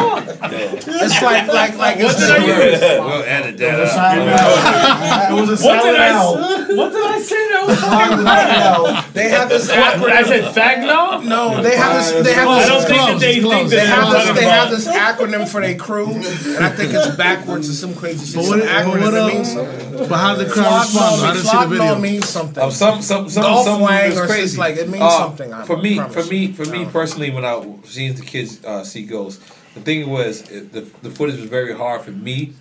It's 1.05 1.21
like 1.21 1.47
like 1.47 1.77
like 1.77 1.97
What 1.99 2.11
it's 2.11 2.19
did 2.19 2.31
I 2.31 2.37
use? 2.45 2.81
We'll 2.81 3.23
edit 3.23 3.57
that 3.57 3.79
out. 3.79 5.31
It 5.31 5.33
was 5.41 5.49
a 5.61 5.65
What 5.65 5.83
did 5.83 5.95
silent 5.95 5.97
I? 5.97 6.09
L. 6.09 6.66
s- 6.69 6.77
What 6.77 6.91
did 6.91 7.05
I 7.05 7.19
say? 7.19 7.47
That 7.51 7.63
was 7.67 7.79
fucking 7.79 9.13
They 9.13 9.29
have 9.29 9.49
this 9.49 9.67
What, 9.69 10.11
I 10.11 10.23
said 10.23 10.43
fag 10.55 10.81
no. 10.81 11.21
No, 11.21 11.61
they 11.61 11.75
have 11.75 11.93
this. 11.95 12.23
They 12.25 12.33
have 12.33 12.47
this. 12.47 12.65
I 12.65 12.67
don't 12.67 12.87
think 12.87 13.01
that 13.09 13.19
they 13.19 13.39
think 13.41 13.69
that 13.69 13.75
They 13.75 13.85
have 13.87 14.11
this. 14.11 14.35
They 14.39 14.45
have 14.45 14.69
this 14.71 14.87
acronym 14.87 15.47
for 15.47 15.61
their 15.61 15.75
crew, 15.77 16.07
and 16.13 16.63
I 16.65 16.69
think 16.69 16.93
it's 16.93 17.15
backwards 17.15 17.69
or 17.69 17.73
some 17.73 17.95
crazy 17.95 18.25
shit. 18.25 18.35
But 18.35 18.43
Some 18.43 18.59
what, 18.59 18.67
but 18.67 18.69
acronym 18.69 19.01
what, 19.01 19.11
that 19.11 19.23
uh, 19.23 19.27
means 19.27 19.51
something. 19.53 20.07
but 20.09 20.17
how 20.17 20.35
did 20.35 20.47
the 20.47 20.51
crowd 20.53 20.81
respond? 20.81 21.21
I 21.21 21.33
didn't 21.33 21.45
see 21.47 21.57
the 21.57 21.67
video. 21.67 21.99
means 21.99 22.29
something. 22.29 22.63
Um, 22.63 22.71
some 22.71 23.01
some 23.01 23.29
some 23.29 23.43
Golf 23.43 23.65
some 23.65 23.81
wang 23.81 24.17
or 24.17 24.25
crazy. 24.27 24.57
like 24.57 24.75
it 24.77 24.89
means 24.89 25.03
Uh, 25.03 25.17
something. 25.19 25.53
I 25.53 25.65
for 25.65 25.77
me, 25.77 25.97
for 25.99 26.23
me, 26.25 26.51
for 26.51 26.65
me 26.65 26.85
personally, 26.85 27.31
when 27.31 27.45
I 27.45 27.61
seen 27.85 28.15
the 28.15 28.21
kids 28.23 28.63
uh, 28.63 28.83
see 28.83 29.03
ghosts, 29.03 29.43
the 29.73 29.81
thing 29.81 30.09
was 30.09 30.41
it, 30.51 30.71
the 30.71 30.81
the 31.01 31.09
footage 31.09 31.39
was 31.39 31.49
very 31.49 31.75
hard 31.75 32.01
for 32.01 32.11
me 32.11 32.53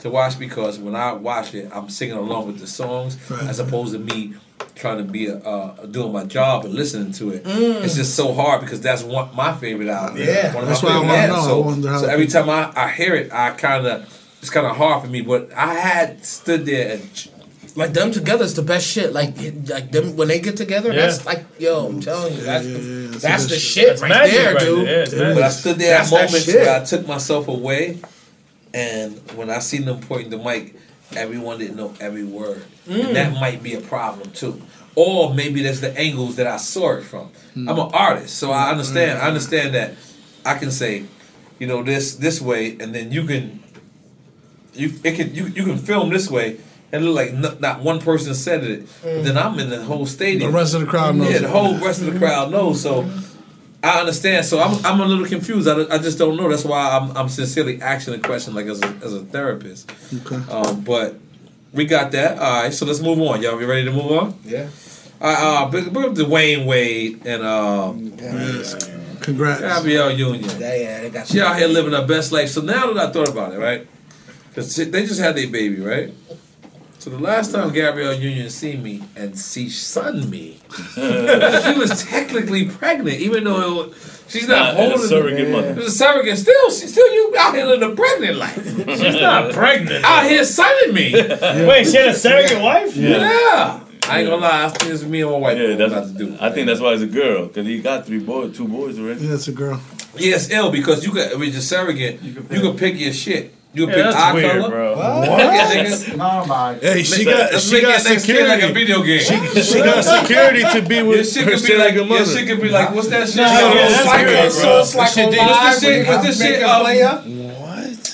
to 0.00 0.10
watch 0.10 0.38
because 0.38 0.78
when 0.78 0.94
I 0.94 1.12
watch 1.12 1.54
it, 1.54 1.70
I'm 1.74 1.88
singing 1.88 2.16
along 2.16 2.46
with 2.46 2.58
the 2.60 2.66
songs 2.66 3.16
as 3.42 3.58
opposed 3.58 3.92
to 3.92 3.98
me 3.98 4.34
trying 4.74 4.98
to 4.98 5.04
be 5.04 5.26
a, 5.26 5.38
uh, 5.38 5.86
doing 5.86 6.12
my 6.12 6.24
job 6.24 6.64
and 6.64 6.74
listening 6.74 7.12
to 7.12 7.30
it. 7.30 7.44
Mm. 7.44 7.82
It's 7.82 7.96
just 7.96 8.14
so 8.14 8.32
hard 8.32 8.60
because 8.60 8.80
that's 8.80 9.02
one 9.02 9.34
my 9.34 9.52
favorite 9.56 9.88
album. 9.88 10.18
Yeah. 10.18 10.54
one 10.54 10.64
of 10.64 10.68
That's 10.68 10.82
my 10.82 10.88
why 10.90 10.94
I 10.96 11.00
favorite 11.00 11.32
wanna 11.36 11.48
albums. 11.48 11.84
know. 11.84 11.92
So, 11.98 12.06
so 12.06 12.06
every 12.08 12.26
time 12.28 12.48
I, 12.50 12.72
I 12.76 12.88
hear 12.90 13.14
it, 13.14 13.32
I 13.32 13.50
kind 13.52 13.86
of 13.86 14.02
it's 14.40 14.50
kind 14.50 14.66
of 14.66 14.76
hard 14.76 15.02
for 15.02 15.08
me. 15.08 15.20
But 15.20 15.52
I 15.52 15.74
had 15.74 16.24
stood 16.24 16.64
there 16.66 16.94
and 16.96 17.30
Like 17.74 17.92
them 17.92 18.10
together 18.12 18.44
is 18.44 18.54
the 18.54 18.62
best 18.62 18.86
shit. 18.86 19.12
Like 19.12 19.36
like 19.68 19.90
them 19.90 20.16
when 20.16 20.28
they 20.28 20.38
get 20.40 20.56
together, 20.56 20.92
Yeah. 20.92 21.02
that's 21.06 21.26
like 21.26 21.44
yo, 21.58 21.86
I'm 21.88 22.00
telling 22.00 22.34
you, 22.34 22.42
that's 22.42 22.64
the, 22.64 22.70
yeah, 22.70 23.08
that's 23.10 23.22
that's 23.22 23.42
the 23.44 23.48
the 23.48 23.54
best 23.56 23.64
shit 23.66 23.88
That's 23.88 24.02
right 24.02 24.08
magic 24.10 24.34
there, 24.34 24.54
right 24.54 24.62
dude. 24.62 24.86
there. 24.86 25.28
Yeah, 25.28 25.34
But 25.34 25.42
I 25.42 25.48
stood 25.50 25.76
there 25.78 25.94
at 25.94 25.98
That's 25.98 26.10
that 26.10 26.16
moments 26.30 26.46
where 26.54 26.80
I 26.80 26.84
took 26.84 27.06
myself 27.08 27.48
away, 27.48 27.98
and 28.74 29.16
when 29.36 29.50
I 29.50 29.58
seen 29.60 29.84
them 29.84 30.00
pointing 30.00 30.30
the 30.30 30.38
mic, 30.38 30.74
everyone 31.16 31.58
didn't 31.58 31.76
know 31.76 31.94
every 32.00 32.24
word, 32.24 32.64
Mm. 32.88 33.06
and 33.08 33.16
that 33.16 33.32
might 33.40 33.62
be 33.62 33.74
a 33.74 33.80
problem 33.80 34.30
too. 34.32 34.60
Or 34.94 35.32
maybe 35.34 35.62
that's 35.62 35.80
the 35.80 35.96
angles 35.96 36.36
that 36.36 36.46
I 36.46 36.56
saw 36.56 36.96
it 36.96 37.04
from. 37.04 37.30
Mm. 37.56 37.70
I'm 37.70 37.78
an 37.78 37.90
artist, 37.92 38.36
so 38.36 38.50
I 38.50 38.70
understand. 38.70 39.18
I 39.18 39.26
understand 39.28 39.74
that 39.74 39.94
I 40.44 40.54
can 40.58 40.70
say, 40.70 41.04
you 41.58 41.66
know, 41.66 41.82
this 41.82 42.16
this 42.16 42.40
way, 42.40 42.76
and 42.80 42.94
then 42.94 43.12
you 43.12 43.24
can, 43.24 43.60
you 44.74 44.92
it 45.04 45.14
can 45.16 45.34
you 45.34 45.46
you 45.46 45.64
can 45.64 45.78
film 45.78 46.10
this 46.10 46.30
way. 46.30 46.58
And 46.90 47.04
look 47.04 47.16
like 47.16 47.34
not, 47.34 47.60
not 47.60 47.82
one 47.82 48.00
person 48.00 48.34
said 48.34 48.64
it. 48.64 48.86
Mm. 49.02 49.22
Then 49.22 49.36
I'm 49.36 49.58
in 49.58 49.68
the 49.68 49.82
whole 49.82 50.06
stadium. 50.06 50.50
The 50.52 50.56
rest 50.58 50.72
of 50.74 50.80
the 50.80 50.86
crowd 50.86 51.16
knows. 51.16 51.30
Yeah, 51.32 51.40
the 51.40 51.48
whole 51.48 51.76
rest 51.78 52.00
of 52.00 52.10
the 52.10 52.18
crowd 52.18 52.50
knows. 52.50 52.80
So 52.80 53.02
I 53.82 54.00
understand. 54.00 54.44
So 54.44 54.60
I'm, 54.60 54.84
I'm 54.84 55.00
a 55.00 55.04
little 55.06 55.26
confused. 55.26 55.68
I, 55.68 55.94
I 55.94 55.98
just 55.98 56.18
don't 56.18 56.36
know. 56.36 56.48
That's 56.48 56.64
why 56.64 56.90
I'm, 56.90 57.16
I'm 57.16 57.28
sincerely 57.28 57.80
asking 57.80 58.14
the 58.14 58.20
question, 58.26 58.54
like 58.54 58.66
as 58.66 58.82
a, 58.82 58.88
as 59.04 59.14
a 59.14 59.20
therapist. 59.20 59.90
Okay. 60.26 60.36
Um, 60.50 60.80
but 60.80 61.16
we 61.72 61.84
got 61.84 62.10
that. 62.12 62.38
All 62.38 62.62
right. 62.62 62.74
So 62.74 62.86
let's 62.86 63.00
move 63.00 63.20
on. 63.20 63.40
Y'all, 63.42 63.56
we 63.56 63.64
ready 63.64 63.84
to 63.84 63.92
move 63.92 64.10
on? 64.10 64.38
Yeah. 64.44 64.68
All 65.20 65.28
right. 65.32 65.42
Uh, 65.62 65.68
big, 65.68 65.92
big 65.92 66.04
up 66.04 66.14
to 66.16 66.24
Wayne 66.24 66.66
Wade 66.66 67.24
and 67.26 67.44
um, 67.44 68.12
Yes. 68.18 68.90
Congrats. 69.20 69.60
Gabrielle 69.60 70.10
Union. 70.12 70.48
Yeah, 70.58 70.74
yeah, 70.74 71.00
they 71.02 71.10
got 71.10 71.26
She 71.26 71.40
out 71.40 71.56
here 71.56 71.68
living 71.68 71.92
her 71.92 72.06
best 72.06 72.32
life. 72.32 72.48
So 72.48 72.60
now 72.62 72.92
that 72.92 73.08
I 73.08 73.12
thought 73.12 73.28
about 73.28 73.52
it, 73.52 73.58
right? 73.58 73.86
Because 74.48 74.74
they 74.74 75.06
just 75.06 75.20
had 75.20 75.36
their 75.36 75.48
baby, 75.48 75.80
right? 75.80 76.12
So 76.98 77.10
the 77.10 77.18
last 77.18 77.52
time 77.52 77.72
Gabrielle 77.72 78.14
Union 78.14 78.50
seen 78.50 78.82
me 78.82 79.04
and 79.14 79.38
she 79.38 79.68
sunned 79.70 80.28
me, 80.30 80.58
she 80.94 81.00
was 81.78 82.04
technically 82.04 82.66
pregnant, 82.68 83.20
even 83.20 83.44
though 83.44 83.82
it, 83.84 83.88
was- 83.88 84.22
she's 84.28 84.48
not 84.48 84.74
Not 84.74 84.84
a 84.84 84.88
holding. 84.90 85.06
surrogate 85.06 85.48
mother. 85.50 85.68
It 85.70 85.78
a 85.78 85.90
surrogate. 85.90 86.38
Still, 86.38 86.70
she 86.72 86.86
still 86.88 87.12
you 87.14 87.34
out 87.38 87.54
here 87.54 87.66
living 87.66 87.92
a 87.92 87.94
pregnant 87.94 88.36
life. 88.36 88.64
She's 88.98 89.20
not 89.20 89.52
pregnant. 89.54 90.04
out 90.04 90.28
here 90.28 90.44
sunning 90.44 90.92
me. 90.94 91.12
Wait, 91.68 91.86
she 91.86 91.96
had 91.98 92.08
a 92.08 92.14
surrogate 92.14 92.60
wife? 92.60 92.96
Yeah. 92.96 93.80
I 94.10 94.20
ain't 94.20 94.28
gonna 94.30 94.42
lie. 94.42 94.64
I 94.64 94.68
think 94.70 94.92
it's 94.94 95.04
me 95.04 95.20
and 95.20 95.30
my 95.30 95.36
wife. 95.36 95.58
Yeah, 95.58 95.76
that's 95.76 95.92
that's. 95.92 96.12
to 96.12 96.18
do. 96.18 96.36
I 96.40 96.50
think 96.50 96.66
that's 96.66 96.80
why 96.80 96.94
it's 96.94 97.02
a 97.02 97.06
girl 97.06 97.46
because 97.46 97.66
he 97.66 97.80
got 97.80 98.06
three 98.06 98.18
boys, 98.20 98.56
two 98.56 98.66
boys 98.66 98.98
already. 98.98 99.26
Yeah, 99.26 99.34
it's 99.34 99.48
a 99.48 99.52
girl. 99.52 99.80
Yeah, 100.16 100.34
it's 100.36 100.48
ill 100.50 100.70
because 100.72 101.04
you 101.04 101.12
could 101.12 101.38
with 101.38 101.52
your 101.52 101.60
surrogate, 101.60 102.22
you 102.22 102.32
can 102.32 102.76
pick 102.76 102.98
your 102.98 103.12
shit. 103.12 103.54
You 103.74 103.86
Yeah, 103.86 103.94
pick 103.94 104.04
that's 104.04 104.16
eye 104.16 104.32
weird, 104.34 104.50
color? 104.62 104.70
bro. 104.70 104.96
What? 104.96 106.16
No, 106.16 106.46
man. 106.46 106.78
Hey, 106.80 107.02
she 107.02 107.24
got 107.24 107.52
let's 107.52 107.68
she 107.68 107.80
got 107.82 108.00
it 108.00 108.04
next 108.08 108.24
kid 108.26 108.36
security 108.36 108.48
like 108.48 108.62
a 108.62 108.72
video 108.72 109.02
game. 109.02 109.20
She, 109.20 109.62
she 109.62 109.78
got 109.80 110.02
security 110.02 110.62
to 110.72 110.88
be 110.88 110.96
Your 110.96 111.06
with 111.06 111.30
shit 111.32 111.44
her 111.44 111.50
could 111.52 111.62
be 111.62 111.76
like, 111.76 111.92
surrogate 111.92 111.94
your 111.96 112.06
mother. 112.06 112.24
shit 112.24 112.46
could 112.48 112.62
be 112.62 112.68
like, 112.70 112.94
what's 112.94 113.08
that 113.08 113.26
shit? 113.28 113.36
No, 113.36 113.44
called? 113.44 113.74
yeah, 113.76 113.88
that's 113.88 114.04
Psycho, 114.04 114.24
weird, 114.24 114.52
bro. 114.52 114.60
bro. 114.62 114.78
What's 114.78 114.94
like 114.94 115.14
the 115.14 115.20
shit? 115.20 115.34
a 115.34 115.36
What's 115.36 115.50
live 115.52 115.80
the 115.80 115.86
shit? 115.86 116.08
What's 116.08 116.22
the 116.38 116.44
you 116.46 116.52
shit? 116.52 116.62
a 116.62 116.68
Um, 116.68 116.80
player? 116.80 117.08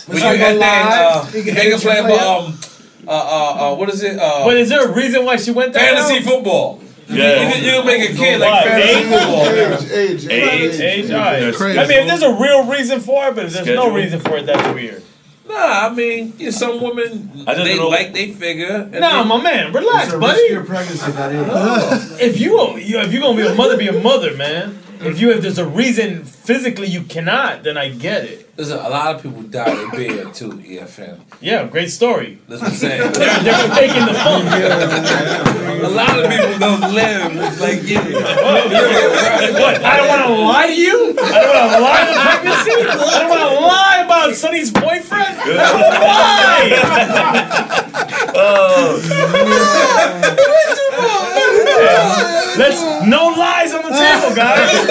When 0.06 0.20
like 0.20 0.38
you 0.38 0.44
a 0.44 0.48
at 0.50 0.58
that, 0.58 0.92
uh, 0.92 1.22
live, 1.22 1.34
you 1.34 1.42
can 1.44 1.54
make 1.54 1.64
a 1.64 1.70
hit 1.70 1.80
play 1.80 1.94
your 1.96 2.04
player. 2.04 2.20
um, 2.20 2.58
uh, 3.06 3.10
uh, 3.10 3.72
uh, 3.72 3.74
what 3.76 3.88
is 3.90 4.02
it? 4.02 4.18
Uh, 4.18 4.44
But 4.44 4.56
is 4.56 4.68
there 4.68 4.84
a 4.88 4.92
reason 4.92 5.24
why 5.24 5.36
she 5.36 5.50
went 5.52 5.72
there? 5.72 5.94
fantasy 5.94 6.20
football. 6.20 6.80
You, 7.06 7.16
Yeah. 7.22 7.52
can, 7.52 7.62
you 7.64 7.70
can 7.70 7.86
make 7.86 8.10
a 8.10 8.12
kid 8.14 8.40
like 8.40 8.64
fantasy 8.64 8.98
Age? 8.98 9.06
football. 9.06 9.46
Age, 9.48 10.26
age, 10.26 10.74
Age, 10.74 10.80
age, 10.80 11.10
all 11.10 11.18
right. 11.20 11.40
That's 11.40 11.60
I 11.62 11.86
mean, 11.86 11.98
if 12.00 12.06
there's 12.08 12.22
a 12.22 12.34
real 12.34 12.64
reason 12.66 13.00
for 13.00 13.28
it, 13.28 13.34
but 13.36 13.44
if 13.46 13.52
there's 13.52 13.66
no 13.68 13.94
reason 13.94 14.20
for 14.20 14.36
it, 14.36 14.46
that's 14.46 14.74
weird. 14.74 15.02
Nah, 15.46 15.86
I 15.86 15.94
mean, 15.94 16.32
yeah, 16.38 16.50
some 16.50 16.80
women 16.80 17.44
I 17.46 17.54
just 17.54 17.64
they 17.66 17.76
know- 17.76 17.88
like 17.88 18.14
they 18.14 18.30
figure. 18.32 18.88
and 18.90 18.92
Nah, 19.00 19.22
they- 19.22 19.28
my 19.28 19.42
man, 19.42 19.72
relax, 19.72 20.12
buddy. 20.14 20.40
riskier 20.50 20.66
pregnancy, 20.66 21.10
that 21.12 21.32
is. 21.32 22.20
If 22.20 22.40
you 22.40 22.78
you- 22.78 22.98
if 23.00 23.12
you're 23.12 23.20
gonna 23.22 23.36
be 23.36 23.46
a 23.46 23.54
mother, 23.54 23.76
be 23.76 23.88
a 23.88 23.92
mother, 23.92 24.34
man. 24.36 24.78
If 25.00 25.20
you 25.20 25.30
if 25.30 25.42
there's 25.42 25.58
a 25.58 25.66
reason 25.66 26.24
physically 26.24 26.86
you 26.88 27.02
cannot, 27.02 27.62
then 27.62 27.76
I 27.76 27.88
get 27.88 28.24
it. 28.24 28.48
Listen, 28.56 28.78
a 28.78 28.88
lot 28.88 29.16
of 29.16 29.22
people 29.22 29.42
die 29.42 29.82
in 29.82 29.90
bed 29.90 30.34
too. 30.34 30.52
EFN. 30.52 31.20
Yeah, 31.40 31.66
great 31.66 31.90
story. 31.90 32.38
That's 32.48 32.62
what 32.62 32.70
I'm 32.70 32.76
saying. 32.76 33.00
They're, 33.12 33.42
they're 33.42 33.68
faking 33.74 34.06
the 34.06 34.14
funk. 34.14 34.44
a 35.84 35.88
lot 35.88 36.18
of 36.18 36.30
people 36.30 36.58
don't 36.58 36.94
live. 36.94 37.36
It's 37.36 37.60
like 37.60 37.82
yeah. 37.82 38.04
What? 39.60 39.82
I 39.84 39.96
don't 39.96 40.08
want 40.08 40.26
to 40.26 40.34
lie 40.34 40.66
to 40.68 40.74
you. 40.74 41.16
I 41.18 41.40
don't 41.40 41.54
want 41.54 41.72
to 41.72 41.80
lie 41.80 42.04
to 42.06 42.14
pregnancy. 42.20 42.70
I 42.70 43.18
don't 43.20 43.28
want 43.30 43.42
to 43.42 43.60
lie 43.66 44.02
about 44.04 44.34
Sonny's 44.34 44.70
boyfriend. 44.70 45.38
I 45.38 45.46
don't 45.46 45.80
want 45.80 46.00
lie. 46.04 47.80
Oh. 48.36 49.00
Let's 52.56 52.80
no 53.06 53.28
lies 53.36 53.74
on 53.74 53.82
the 53.82 53.90
table, 53.90 54.34
guys. 54.34 54.83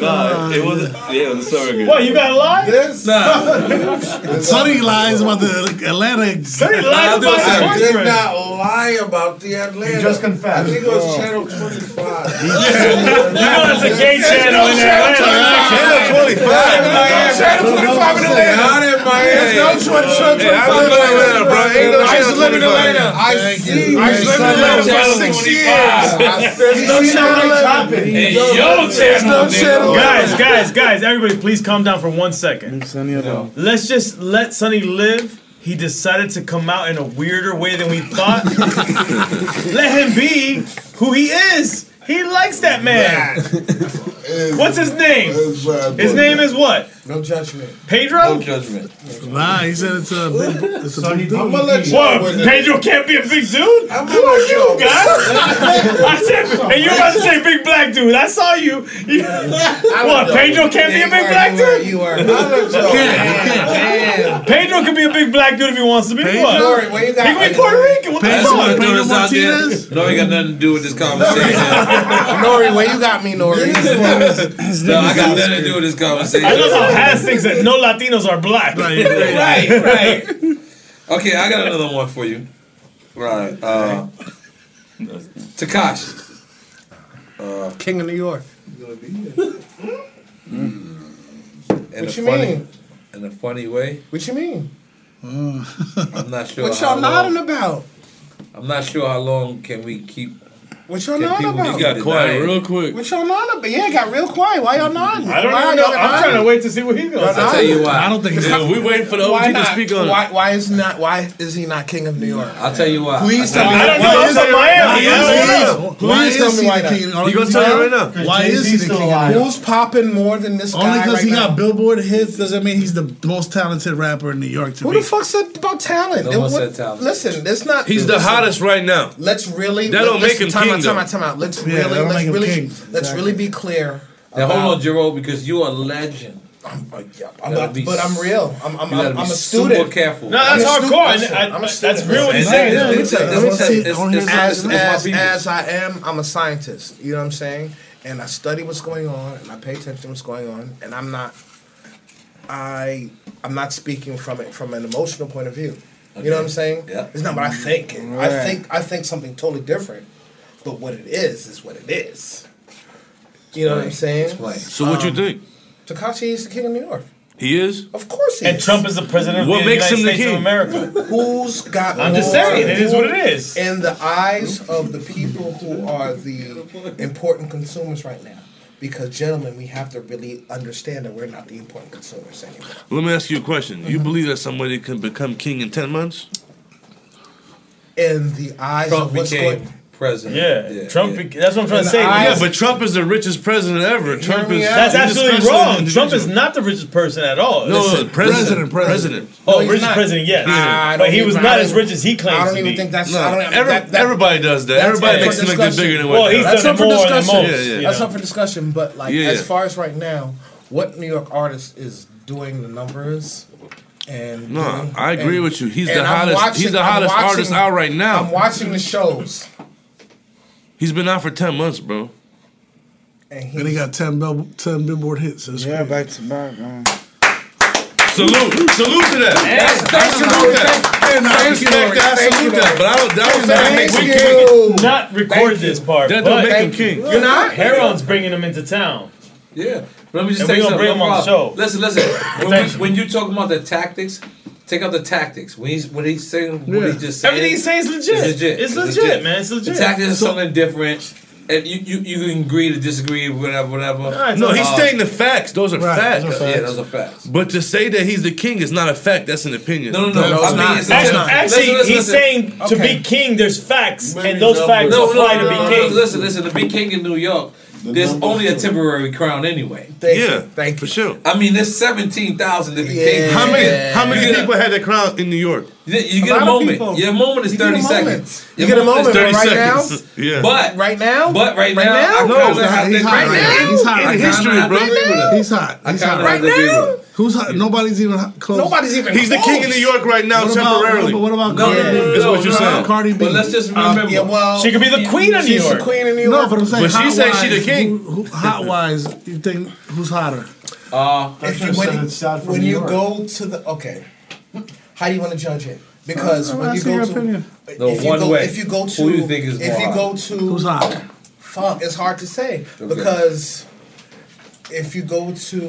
Nah, 0.00 0.50
it 0.50 0.64
wasn't. 0.64 0.92
Yeah, 1.12 1.30
it 1.30 1.36
was 1.36 1.46
a 1.46 1.50
surrogate. 1.50 1.86
What? 1.88 2.04
You 2.04 2.12
got 2.14 2.28
to 2.28 2.36
lie? 2.36 2.66
This? 2.70 3.04
Sonny 4.48 4.80
lies 4.80 5.20
about 5.20 5.40
the 5.40 5.84
Atlanta. 5.86 6.44
Sonny 6.44 6.80
lies 6.80 7.18
about 7.18 7.38
his 7.38 7.48
I 7.48 7.78
did 7.78 7.94
boyfriend. 7.94 8.08
Not 8.62 8.68
lie 8.68 8.90
about 9.02 9.40
the 9.40 9.54
Atlanta. 9.54 9.96
He 9.96 10.02
just 10.02 10.20
confessed. 10.20 10.68
I 10.68 10.72
think 10.72 10.84
it 10.84 10.88
was 10.88 11.16
Channel 11.16 11.42
25. 11.46 12.42
You 12.42 12.48
know 12.48 13.32
that's 13.34 13.82
a 13.82 13.92
gay 13.98 14.18
channel 14.22 14.66
in 14.66 14.78
Atlanta, 14.78 15.22
right? 15.22 15.68
Channel 15.68 16.00
25. 16.22 16.42
Channel 17.38 17.72
25 17.72 18.16
in 18.18 18.24
Atlanta. 18.24 18.56
Not 18.56 18.82
in 18.82 19.04
Miami. 19.04 19.56
No, 19.56 19.78
Channel 19.78 20.14
25 20.14 20.42
Hey, 20.42 20.54
I 20.54 20.70
live 20.70 20.92
in 20.92 21.02
Atlanta, 21.02 21.44
bro. 21.44 21.60
Ain't 21.72 21.92
no 21.92 21.98
I 22.02 22.18
used 22.18 22.30
to 22.30 22.34
Channel 22.34 22.38
live 22.38 22.54
in 22.54 22.62
Atlanta. 22.62 23.06
I 23.14 23.56
see. 23.56 23.96
I 23.96 24.10
used 24.10 24.22
to 24.22 24.28
live 24.28 24.40
in 24.40 24.46
Atlanta 24.46 24.82
for 24.82 25.04
six 25.18 25.34
years. 25.46 26.58
There's 26.58 26.82
no 26.88 26.96
Channel 27.02 27.50
11. 27.50 28.12
No, 28.12 28.52
yo, 28.52 28.90
channel, 28.90 29.50
Channel 29.50 29.94
guys, 29.94 30.34
guys, 30.38 30.72
guys! 30.72 31.02
Everybody, 31.02 31.40
please 31.40 31.60
calm 31.62 31.82
down 31.84 32.00
for 32.00 32.10
one 32.10 32.32
second. 32.32 32.86
Sonny 32.86 33.14
Adele. 33.14 33.50
Let's 33.56 33.88
just 33.88 34.18
let 34.18 34.54
Sonny 34.54 34.80
live. 34.80 35.40
He 35.62 35.76
decided 35.76 36.30
to 36.30 36.42
come 36.42 36.68
out 36.68 36.90
in 36.90 36.98
a 36.98 37.04
weirder 37.04 37.54
way 37.54 37.76
than 37.76 37.88
we 37.88 38.00
thought. 38.00 38.44
let 39.72 39.96
him 39.96 40.12
be 40.12 40.66
who 40.96 41.12
he 41.12 41.26
is. 41.26 41.91
He 42.06 42.24
likes 42.24 42.60
that 42.60 42.82
man. 42.82 43.36
What's 44.56 44.76
his 44.76 44.92
name? 44.94 45.32
His 45.98 46.14
name 46.14 46.38
is 46.40 46.54
what? 46.54 46.88
No 47.04 47.20
judgment. 47.20 47.68
Pedro? 47.88 48.34
No 48.34 48.40
judgment. 48.40 48.88
Nah, 49.26 49.58
he 49.58 49.74
said 49.74 49.96
it's 49.96 50.12
a 50.12 50.30
big. 50.30 50.62
It's 50.86 50.96
a 50.98 51.16
big 51.16 51.32
I'm 51.34 51.50
gonna 51.50 51.64
let 51.64 51.84
you 51.86 51.94
What? 51.96 52.22
Pedro 52.46 52.78
can't 52.78 53.06
be 53.08 53.16
a 53.16 53.22
big 53.22 53.50
dude? 53.50 53.90
I'm 53.90 54.06
Who 54.06 54.22
are 54.22 54.38
you, 54.38 54.58
y'all- 54.58 54.78
guy? 54.78 54.86
I 54.86 56.22
said, 56.24 56.60
and 56.70 56.82
you're 56.82 56.94
about 56.94 57.12
to 57.14 57.20
say 57.20 57.42
big 57.42 57.64
black 57.64 57.92
dude. 57.92 58.14
I 58.14 58.28
saw 58.28 58.54
you. 58.54 58.86
You- 59.06 59.24
what? 59.26 60.32
Pedro 60.32 60.68
can't 60.70 60.92
be 60.94 61.02
a 61.02 61.08
big 61.10 61.26
black 61.28 61.56
dude? 61.56 61.86
You 61.88 62.00
are. 62.02 62.18
Y'all 62.18 62.92
Damn. 62.92 64.44
Pedro 64.44 64.82
can 64.84 64.94
be 64.94 65.02
a 65.04 65.12
big 65.12 65.32
black 65.32 65.58
dude 65.58 65.70
if 65.70 65.76
he 65.76 65.82
wants 65.82 66.08
to 66.10 66.14
be. 66.14 66.22
What? 66.22 66.62
Nori, 66.62 66.90
you 67.00 67.06
He 67.08 67.12
got? 67.14 67.24
can 67.26 67.50
be 67.50 67.56
Puerto 67.56 67.82
Rican. 67.82 68.12
What 68.14 68.22
the 68.22 68.28
I 68.30 68.42
fuck? 68.42 68.78
Pedro 68.78 68.94
this 69.02 69.10
out 69.10 69.30
there. 69.30 69.50
Martinez? 69.52 69.90
No, 69.90 70.06
ain't 70.08 70.16
got 70.18 70.28
nothing 70.30 70.52
to 70.52 70.58
do 70.58 70.72
with 70.72 70.82
this 70.84 70.94
conversation. 70.94 71.50
Nori, 72.42 72.74
where 72.74 72.92
you 72.92 73.00
got 73.00 73.22
me, 73.24 73.32
Nori? 73.34 73.72
no, 74.84 75.00
I 75.00 75.14
got 75.14 75.36
nothing 75.36 75.58
to 75.58 75.62
do 75.64 75.74
with 75.74 75.84
this 75.84 75.94
conversation. 75.94 76.46
I 76.46 76.54
love 76.54 76.72
how 76.72 76.94
Has 76.94 77.24
thinks 77.24 77.42
that 77.44 77.62
no 77.64 77.78
Latinos 77.78 78.26
are 78.28 78.40
black. 78.40 78.76
right, 78.78 79.68
right. 79.68 80.58
Okay, 81.10 81.34
I 81.36 81.50
got 81.50 81.66
another 81.66 81.94
one 81.94 82.08
for 82.08 82.24
you. 82.24 82.46
Right. 83.14 83.62
Uh, 83.62 84.06
Tekashi. 84.98 86.18
Uh, 87.38 87.70
King 87.78 88.00
of 88.00 88.06
New 88.06 88.14
York. 88.14 88.42
in 88.78 88.84
What 90.48 91.92
a 91.92 92.00
you 92.00 92.24
funny, 92.24 92.46
mean? 92.46 92.68
In 93.14 93.24
a 93.24 93.30
funny 93.30 93.66
way. 93.66 94.02
What 94.10 94.26
you 94.26 94.34
mean? 94.34 94.70
I'm 95.22 96.30
not 96.30 96.48
sure. 96.48 96.68
What 96.68 96.80
y'all 96.80 97.00
nodding 97.00 97.34
long, 97.34 97.44
about? 97.44 97.84
I'm 98.54 98.66
not 98.66 98.84
sure 98.84 99.08
how 99.08 99.18
long 99.18 99.62
can 99.62 99.82
we 99.82 100.00
keep. 100.00 100.41
What 100.88 101.06
y'all 101.06 101.16
Can 101.18 101.22
nodding 101.28 101.46
people 101.46 101.60
about? 101.60 101.76
be 101.76 101.82
got 101.82 102.00
Quiet, 102.02 102.42
real 102.42 102.60
quick. 102.60 102.94
What 102.94 103.08
y'all 103.08 103.24
nodding 103.24 103.58
about? 103.60 103.70
Yeah, 103.70 103.90
got 103.92 104.12
real 104.12 104.26
quiet. 104.28 104.62
Why 104.64 104.76
y'all 104.76 104.92
nodding? 104.92 105.28
I 105.28 105.40
don't 105.42 105.52
Why 105.52 105.74
know. 105.74 105.84
I'm 105.84 105.92
nodding? 105.94 106.22
trying 106.22 106.34
to 106.34 106.42
wait 106.42 106.62
to 106.62 106.70
see 106.70 106.82
what 106.82 106.98
he 106.98 107.08
gonna 107.08 107.24
I'll 107.26 107.52
tell 107.52 107.62
you 107.62 107.82
why. 107.82 107.98
I 108.04 108.08
don't 108.08 108.20
think 108.22 108.36
it's. 108.36 108.48
Yeah, 108.48 108.68
we 108.70 108.80
waiting 108.80 109.06
for 109.06 109.16
the 109.16 109.30
Why 109.30 109.48
OG 109.50 109.54
to 109.54 109.64
speak 109.66 109.92
on 109.92 110.08
why, 110.08 110.26
it. 110.26 110.32
why 110.32 110.50
is 110.50 110.70
not? 110.70 110.98
Why 110.98 111.32
is 111.38 111.54
he 111.54 111.66
not 111.66 111.86
king 111.86 112.08
of 112.08 112.18
New 112.18 112.26
York? 112.26 112.48
I'll 112.56 112.74
tell 112.74 112.88
you 112.88 113.04
why. 113.04 113.20
Please 113.20 113.56
I'll 113.56 113.62
tell 113.62 113.72
me. 113.72 113.78
I 113.80 113.86
don't 113.86 114.00
why 114.00 114.06
know. 114.12 114.20
I'm 114.20 114.46
he- 114.46 114.52
Miami. 114.52 115.06
Why 115.06 115.12
I 115.12 115.46
don't 115.46 115.62
is 115.62 115.78
know. 115.82 115.90
he- 115.90 115.96
Please 115.96 116.36
tell 116.36 116.52
me 116.62 116.66
why 116.66 116.76
the 116.80 116.82
not. 116.82 116.90
king? 116.98 117.26
He 117.26 117.32
gonna 117.32 117.50
tell 117.50 117.68
you 117.76 117.82
right 117.82 118.14
now. 118.16 118.24
Why 118.26 118.42
is 118.44 118.66
he 118.66 118.76
the 118.76 118.84
still 118.84 118.98
king? 118.98 119.06
alive. 119.08 119.34
Who's 119.34 119.58
popping 119.58 120.12
more 120.12 120.38
than 120.38 120.56
this 120.58 120.74
Only 120.74 120.98
because 120.98 121.22
he 121.22 121.30
got 121.30 121.56
Billboard 121.56 122.00
hits 122.00 122.36
doesn't 122.36 122.64
mean 122.64 122.76
he's 122.78 122.92
the 122.94 123.14
most 123.24 123.52
talented 123.52 123.94
rapper 123.94 124.32
in 124.32 124.40
New 124.40 124.46
York. 124.46 124.74
To 124.76 124.84
Who 124.84 124.94
the 124.94 125.02
fuck 125.02 125.24
said 125.24 125.56
about 125.56 125.78
talent? 125.80 126.28
No 126.28 126.40
one 126.40 126.50
said 126.50 126.74
talent. 126.74 127.02
Listen, 127.02 127.46
it's 127.46 127.64
not. 127.64 127.86
He's 127.86 128.06
the 128.06 128.18
hottest 128.18 128.60
right 128.60 128.84
now. 128.84 129.12
Let's 129.16 129.46
really. 129.46 129.88
That 129.88 130.04
don't 130.04 130.20
make 130.20 130.38
him 130.40 130.50
king, 130.50 130.71
Out, 130.78 130.82
time 130.82 130.98
out, 130.98 131.08
time 131.08 131.22
out. 131.22 131.38
Let's 131.38 131.66
Yeah, 131.66 131.74
really, 131.86 132.00
let's 132.00 132.14
make 132.24 132.32
really, 132.34 132.48
king. 132.48 132.72
let's 132.90 133.12
really 133.12 133.32
be 133.32 133.48
clear. 133.48 134.00
Now 134.36 134.46
about- 134.46 134.60
hold 134.60 134.74
on, 134.76 134.80
Jerome, 134.80 135.14
because 135.14 135.46
you're 135.46 135.66
a 135.66 135.70
legend. 135.70 136.40
I'm, 136.64 136.86
uh, 136.92 137.02
yeah, 137.18 137.26
I'm 137.42 137.54
not, 137.54 137.74
but 137.84 137.98
I'm 137.98 138.16
real. 138.18 138.54
I'm, 138.64 138.78
I'm, 138.78 138.94
I'm, 138.94 139.18
I'm 139.18 139.24
a 139.24 139.26
super 139.26 139.64
student. 139.74 139.92
careful. 139.92 140.30
No, 140.30 140.38
that's 140.38 140.64
I'm 140.64 140.82
hardcore. 140.84 141.12
listen, 141.18 141.36
I- 141.36 141.46
I'm 141.50 141.62
a 141.62 141.64
I- 141.64 141.66
student. 141.66 141.96
that's 141.98 142.08
real 142.08 142.26
what 142.26 142.36
he's 142.36 142.44
Listen, 142.46 142.52
saying. 142.60 142.74
let 142.74 142.90
me 142.90 142.96
Let 142.96 143.02
me 143.02 143.08
tell 143.10 143.20
you, 143.20 143.26
tell 143.26 143.34
let 143.34 143.42
me 143.42 143.50
you, 143.50 143.56
tell 143.56 143.72
you, 143.72 143.80
it's- 143.80 143.96
I 143.96 143.98
wanna 143.98 144.12
hear 144.12 144.20
it's- 144.22 144.58
as, 144.64 144.64
as, 144.66 145.06
as 145.06 145.46
I 145.48 145.62
am, 145.66 146.00
I'm 146.04 146.18
a 146.20 146.24
scientist. 146.24 147.00
You 147.02 147.12
know 147.12 147.18
what 147.18 147.24
I'm 147.24 147.32
saying? 147.32 147.72
And 148.04 148.22
I 148.22 148.26
study 148.26 148.62
what's 148.62 148.80
going 148.80 149.08
on, 149.08 149.38
and 149.38 149.50
I 149.50 149.56
pay 149.56 149.72
attention 149.72 150.02
to 150.02 150.08
what's 150.08 150.22
going 150.22 150.48
on, 150.48 150.76
and 150.82 150.94
I'm 150.94 151.10
not, 151.10 151.34
I, 152.48 153.10
I'm 153.44 153.54
not 153.54 153.72
speaking 153.72 154.16
from 154.16 154.40
it 154.40 154.54
from 154.54 154.72
an 154.74 154.84
emotional 154.84 155.28
point 155.28 155.48
of 155.48 155.54
view. 155.54 155.76
You 156.16 156.30
know 156.30 156.36
what 156.36 156.42
I'm 156.42 156.48
saying? 156.48 156.84
Yeah. 156.88 157.08
It's 157.14 157.22
not 157.22 157.34
what 157.34 157.44
I 157.44 157.50
think. 157.50 157.94
I 157.94 158.44
think 158.44 158.66
I 158.72 158.82
think 158.82 159.04
something 159.06 159.34
totally 159.34 159.62
different, 159.62 160.06
but 160.64 160.80
what 160.80 160.94
it 160.94 161.06
is 161.06 161.46
is 161.46 161.64
what 161.64 161.76
it 161.76 161.90
is. 161.90 162.46
You 163.54 163.66
know 163.68 163.76
what 163.76 163.84
I'm 163.84 163.90
saying? 163.90 164.26
Explain. 164.26 164.58
So 164.58 164.84
what 164.86 165.02
you 165.02 165.10
Um, 165.10 165.16
think? 165.16 165.42
Tekashi 165.86 166.28
is 166.28 166.48
the 166.48 166.54
king 166.54 166.66
of 166.66 166.72
New 166.72 166.80
York. 166.80 167.04
He 167.38 167.58
is. 167.58 167.86
Of 167.92 168.08
course 168.08 168.38
he 168.40 168.46
And 168.46 168.56
is. 168.58 168.64
Trump 168.64 168.86
is 168.86 168.94
the 168.94 169.02
president 169.02 169.42
of 169.42 169.48
What 169.48 169.60
the 169.60 169.66
makes 169.66 169.90
United 169.90 169.98
him 169.98 170.06
the 170.06 170.12
States 170.12 170.24
of 170.24 170.30
king? 170.30 170.36
America. 170.38 171.02
Who's 171.08 171.60
got 171.62 171.98
I'm 171.98 172.14
just 172.14 172.32
more- 172.32 172.44
saying, 172.44 172.68
it 172.68 172.78
is 172.78 172.92
what 172.92 173.04
it 173.06 173.26
is. 173.32 173.56
In 173.56 173.80
the 173.80 174.00
eyes 174.00 174.66
of 174.68 174.92
the 174.92 175.00
people 175.00 175.52
who 175.54 175.86
are 175.88 176.14
the 176.14 176.94
important 176.98 177.50
consumers 177.50 178.04
right 178.04 178.22
now. 178.22 178.38
Because, 178.80 179.16
gentlemen, 179.16 179.56
we 179.56 179.66
have 179.66 179.90
to 179.90 180.00
really 180.00 180.44
understand 180.50 181.04
that 181.06 181.14
we're 181.14 181.26
not 181.26 181.46
the 181.46 181.56
important 181.56 181.92
consumers 181.92 182.42
anymore. 182.42 182.68
Let 182.90 183.04
me 183.04 183.12
ask 183.12 183.30
you 183.30 183.38
a 183.38 183.40
question. 183.40 183.86
You 183.86 184.00
believe 184.00 184.26
that 184.26 184.38
somebody 184.38 184.78
can 184.80 184.98
become 184.98 185.36
king 185.36 185.60
in 185.60 185.70
ten 185.70 185.90
months? 185.90 186.26
In 187.96 188.34
the 188.34 188.54
eyes 188.58 188.88
Trump 188.88 189.10
of 189.10 189.16
what's 189.16 189.30
became 189.30 189.58
going 189.64 189.72
president. 190.02 190.34
Yeah, 190.74 190.88
Trump. 190.88 191.16
be- 191.16 191.22
That's 191.24 191.54
what 191.54 191.62
I'm 191.62 191.68
trying 191.68 191.78
In 191.80 191.84
to 191.84 191.90
say. 191.90 192.02
eyes- 192.02 192.40
Yeah, 192.40 192.46
but 192.48 192.52
Trump 192.54 192.82
is 192.82 192.94
the 192.94 193.04
richest 193.04 193.44
president 193.44 193.84
ever. 193.84 194.16
Trump 194.18 194.50
is. 194.50 194.66
out. 194.66 194.74
That's 194.74 194.94
he's 194.94 195.00
a 195.00 195.04
absolutely 195.26 195.48
wrong. 195.48 195.86
Trump 195.86 196.12
is 196.12 196.26
not 196.26 196.54
the 196.54 196.62
richest 196.62 196.90
person 196.90 197.22
at 197.22 197.38
all. 197.38 197.66
No, 197.66 197.78
Listen, 197.82 198.10
president, 198.10 198.70
president, 198.72 198.72
president. 198.72 199.30
oh, 199.46 199.52
No, 199.60 199.66
richest 199.66 199.82
not. 199.82 199.94
president, 199.94 200.26
yes, 200.26 200.48
I 200.48 200.96
but 200.98 201.12
he 201.12 201.22
was 201.22 201.36
not 201.36 201.60
as 201.60 201.72
rich 201.72 201.92
as 201.92 202.02
he 202.02 202.16
claims 202.16 202.40
I 202.40 202.44
don't 202.46 202.58
even 202.58 202.74
think 202.76 202.90
that's. 202.90 203.12
No, 203.12 203.20
I 203.20 203.30
don't, 203.30 203.52
every- 203.54 203.72
that, 203.72 203.92
that, 203.92 204.00
everybody 204.00 204.40
does 204.42 204.66
that. 204.66 204.78
Everybody 204.78 205.20
makes 205.22 205.36
for 205.36 205.42
him 205.42 205.48
look 205.48 205.56
bigger 205.58 205.70
discussion. 205.70 205.96
than 205.98 206.08
Well, 206.08 206.22
what. 206.22 206.34
he's 206.34 206.44
That's 206.44 206.62
done 206.64 206.72
up 206.72 206.78
for 206.78 206.84
more 206.86 206.94
than 207.08 207.16
discussion. 207.18 207.42
most. 207.44 207.50
Yeah, 207.52 207.56
yeah. 207.68 207.74
you 207.76 207.82
That's 207.82 208.00
up 208.00 208.12
for 208.12 208.18
discussion. 208.18 208.70
But 208.72 208.96
like, 208.96 209.14
as 209.14 209.46
far 209.46 209.64
as 209.64 209.76
right 209.76 209.94
now, 209.96 210.34
what 210.68 210.98
New 210.98 211.06
York 211.06 211.28
artist 211.30 211.78
is 211.78 212.06
doing 212.26 212.62
the 212.62 212.68
numbers, 212.68 213.46
and 214.08 214.50
No, 214.50 214.62
doing- 214.62 214.94
I 214.96 215.12
agree 215.12 215.36
and- 215.36 215.44
with 215.44 215.60
you. 215.60 215.68
He's 215.68 215.86
the 215.88 216.00
I'm 216.00 216.06
hottest. 216.06 216.34
watching- 216.36 216.62
he's 216.62 216.72
the 216.72 216.82
hottest 216.82 217.14
watching- 217.14 217.28
artist 217.30 217.52
out 217.52 217.72
right 217.72 217.92
now. 217.92 218.20
I'm 218.24 218.30
watching 218.32 218.72
the 218.72 218.78
shows, 218.78 219.46
He's 220.82 220.92
been 220.92 221.06
out 221.06 221.22
for 221.22 221.30
ten 221.30 221.56
months, 221.56 221.78
bro. 221.78 222.10
And 223.30 223.44
he, 223.44 223.58
and 223.60 223.68
he 223.68 223.74
got 223.76 223.92
10, 223.94 224.18
bel- 224.18 224.48
10 224.56 224.84
billboard 224.84 225.20
hits. 225.20 225.46
That's 225.46 225.64
yeah, 225.64 225.84
back 225.84 226.08
to 226.08 226.22
back, 226.22 226.58
man. 226.58 226.84
Salute, 228.16 228.52
salute 228.72 229.06
to 229.12 229.18
that. 229.22 229.38
That's, 229.46 229.92
that's 229.92 230.16
salute 230.16 230.54
that. 230.56 230.82
I 231.04 231.54
salute 231.54 232.50
that. 232.54 232.74
But 232.76 232.86
I 232.86 232.96
don't. 232.96 233.14
That 233.14 233.36
was 233.36 233.46
not 233.46 233.72
make 233.76 233.92
we 233.92 234.12
can 234.12 234.74
not 234.82 235.12
record 235.12 235.58
this 235.58 235.78
part. 235.78 236.08
That 236.08 236.24
don't 236.24 236.42
make 236.42 236.56
him 236.56 236.72
king. 236.72 236.98
You're 236.98 237.20
not. 237.20 237.52
Heron's 237.52 238.02
bringing 238.02 238.32
him 238.32 238.42
into 238.42 238.64
town. 238.64 239.12
Yeah. 239.54 239.84
Let 240.12 240.24
me 240.24 240.30
just 240.30 240.40
and 240.40 240.48
say 240.48 240.60
something. 240.62 240.78
Bring 240.78 240.94
him 240.96 241.00
on 241.00 241.18
the 241.18 241.24
show. 241.24 241.52
Listen, 241.54 241.80
listen. 241.80 242.02
when, 242.48 242.64
we, 242.64 242.70
when 242.80 242.94
you 242.96 243.08
talk 243.08 243.30
about 243.30 243.50
the 243.50 243.60
tactics, 243.60 244.20
Take 244.66 244.82
out 244.82 244.92
the 244.92 245.02
tactics. 245.02 245.58
When 245.58 245.70
he's 245.70 245.88
when 245.88 246.04
he's 246.04 246.28
saying 246.28 246.64
yeah. 246.66 246.76
what 246.76 246.92
he 246.92 246.98
just 246.98 247.20
saying, 247.20 247.34
everything 247.34 247.50
he's 247.50 247.64
saying 247.64 247.78
is 247.80 247.88
legit. 247.88 248.14
It's 248.14 248.26
legit. 248.26 248.60
It's, 248.60 248.76
it's 248.76 248.96
legit. 248.96 249.22
man. 249.22 249.40
It's 249.40 249.50
legit. 249.50 249.74
The 249.74 249.80
tactics 249.80 250.06
so, 250.06 250.12
is 250.12 250.18
something 250.18 250.52
different. 250.52 251.14
And 251.50 251.66
you, 251.66 251.80
you 251.80 251.98
you 251.98 252.28
can 252.28 252.44
agree 252.44 252.72
to 252.72 252.78
disagree, 252.78 253.28
whatever, 253.28 253.68
whatever. 253.68 254.04
Right, 254.04 254.38
no, 254.38 254.52
he's 254.52 254.64
uh, 254.64 254.76
stating 254.76 254.98
the 255.00 255.06
facts. 255.06 255.50
Those 255.50 255.74
are 255.74 255.80
right, 255.80 255.98
facts. 255.98 256.24
Those 256.24 256.34
are 256.34 256.38
facts. 256.38 256.56
Yeah, 256.56 256.62
those 256.62 256.78
are 256.78 256.84
facts. 256.84 257.26
But 257.26 257.50
to 257.50 257.60
say 257.60 257.88
that 257.88 258.06
he's 258.06 258.22
the 258.22 258.30
king 258.30 258.58
is 258.58 258.70
not 258.70 258.88
a 258.88 258.94
fact. 258.94 259.26
That's 259.26 259.44
an 259.44 259.54
opinion. 259.54 259.92
No, 259.92 260.06
no, 260.06 260.12
no. 260.12 260.20
no, 260.20 260.30
no 260.30 260.42
it's 260.44 260.54
not. 260.54 260.78
It's 260.78 260.90
actually, 260.90 261.12
not. 261.12 261.30
actually 261.30 261.56
listen, 261.56 261.74
listen, 261.74 261.88
he's 261.88 261.96
listen. 261.96 262.12
saying 262.14 262.62
okay. 262.62 262.74
to 262.74 262.80
be 262.80 263.02
king, 263.02 263.36
there's 263.36 263.62
facts, 263.62 264.14
Maybe 264.14 264.30
and 264.30 264.40
those 264.40 264.58
no, 264.58 264.66
facts 264.68 264.90
no, 264.90 265.10
apply 265.10 265.34
no, 265.34 265.42
no, 265.42 265.48
to 265.48 265.70
be 265.70 265.76
king. 265.76 265.94
listen, 265.94 266.20
listen. 266.20 266.44
To 266.44 266.54
be 266.54 266.68
king 266.68 266.92
in 266.92 267.02
New 267.02 267.16
York, 267.16 267.52
the 267.82 267.92
there's 267.92 268.12
only 268.22 268.46
a 268.46 268.56
temporary 268.56 269.12
crown 269.12 269.44
anyway. 269.44 269.86
Thank 269.98 270.18
yeah, 270.18 270.34
you. 270.34 270.40
thank 270.42 270.78
for 270.78 270.84
you. 270.84 270.92
sure. 270.92 271.18
I 271.24 271.36
mean, 271.36 271.52
there's 271.52 271.76
seventeen 271.76 272.38
thousand 272.38 272.76
different 272.76 272.98
yeah. 272.98 273.30
How 273.30 273.50
many? 273.50 273.92
How 273.92 274.06
many 274.06 274.34
people 274.34 274.54
had 274.54 274.72
that 274.72 274.82
crown 274.82 275.18
in 275.18 275.30
New 275.30 275.36
York? 275.36 275.66
You, 275.84 276.24
get 276.24 276.38
a, 276.38 276.42
a 276.42 276.44
moment. 276.44 276.98
Your 276.98 277.12
moment 277.12 277.46
is 277.46 277.56
thirty 277.56 277.82
seconds. 277.82 278.46
You 278.56 278.66
get 278.68 278.78
a 278.78 278.84
moment, 278.84 279.12
get 279.12 279.16
a 279.16 279.32
moment 279.32 279.34
right 279.34 279.48
seconds. 279.48 280.16
now. 280.16 280.22
yeah, 280.22 280.42
but 280.42 280.76
right 280.76 280.98
now, 280.98 281.32
but 281.32 281.56
right, 281.56 281.74
right 281.74 281.84
now, 281.84 281.92
now? 281.92 282.18
I 282.18 282.26
know 282.26 282.88
he's 282.88 283.02
hot. 283.02 283.26
Right 283.26 283.32
now, 283.32 283.70
he's 283.70 283.84
hot. 283.84 284.14
In 284.14 284.20
history, 284.20 284.68
bro. 284.68 285.36
He's 285.36 285.50
hot. 285.50 285.80
He's 285.90 286.02
hot 286.02 286.22
right 286.22 286.40
now. 286.40 287.01
Who's 287.14 287.34
hot? 287.34 287.54
nobody's 287.54 288.00
even 288.00 288.18
close? 288.40 288.58
Nobody's 288.58 288.96
even. 288.96 289.12
He's 289.16 289.28
the 289.28 289.36
king 289.36 289.62
of 289.64 289.70
New 289.70 289.76
York 289.76 290.04
right 290.06 290.24
now, 290.24 290.44
What 290.44 290.52
about, 290.56 290.82
temporarily. 290.82 291.14
what 291.14 291.32
about 291.32 291.56
Cardi 291.58 291.82
no, 291.82 291.92
no, 291.92 291.92
no, 291.92 292.12
Is 292.14 292.24
what 292.24 292.42
you're 292.44 292.52
no. 292.52 292.58
saying. 292.58 292.84
Cardi 292.86 293.12
B. 293.12 293.18
But 293.18 293.32
let's 293.32 293.50
just 293.52 293.70
um, 293.76 293.90
remember. 293.90 294.12
yeah, 294.12 294.20
well, 294.22 294.60
She 294.60 294.70
could 294.72 294.80
be 294.80 294.88
the 294.88 295.06
queen 295.10 295.34
of 295.34 295.44
New 295.44 295.48
she's 295.52 295.68
the 295.68 295.78
queen 295.78 296.06
of 296.06 296.16
New 296.16 296.22
York. 296.22 296.32
no, 296.32 296.48
but 296.48 296.58
I'm 296.60 296.66
saying. 296.66 296.84
But 296.84 296.90
she 296.90 297.10
says 297.10 297.38
said 297.38 297.50
the 297.52 297.62
king. 297.64 297.98
Who, 297.98 298.22
who, 298.22 298.24
hot 298.24 298.64
wise, 298.64 299.04
you 299.26 299.38
think 299.38 299.68
who's 299.88 300.08
hotter? 300.08 300.46
Uh, 300.92 301.34
if 301.42 301.60
you, 301.60 301.72
when, 301.72 302.08
when 302.46 302.60
New 302.60 302.66
you 302.66 302.80
go 302.80 303.26
to 303.26 303.46
the 303.46 303.66
okay, 303.66 304.04
how 304.94 305.08
do 305.08 305.14
you 305.14 305.20
want 305.20 305.32
to 305.32 305.38
judge 305.38 305.66
it? 305.66 305.80
Because 306.06 306.50
I'm 306.50 306.58
when 306.58 306.68
you 306.68 306.76
asking 306.76 306.92
go 306.92 306.96
your 306.96 307.04
to 307.06 307.12
opinion. 307.12 307.44
The 307.64 307.88
if 307.88 308.02
you 308.02 308.08
one 308.08 308.18
go, 308.18 308.30
way. 308.30 308.44
if 308.44 308.58
you 308.58 308.64
go 308.64 308.86
to 308.86 309.02
Who 309.02 309.10
you 309.10 309.26
think 309.26 309.44
is 309.44 309.60
if 309.60 309.78
you 309.78 309.86
go 309.94 310.14
to 310.16 310.36
Who's 310.36 310.64
hotter? 310.64 311.08
fuck, 311.38 311.82
it's 311.82 311.94
hard 311.94 312.18
to 312.18 312.26
say 312.26 312.64
because 312.78 313.66
if 314.70 314.94
you 314.94 315.02
go 315.02 315.34
to 315.34 315.60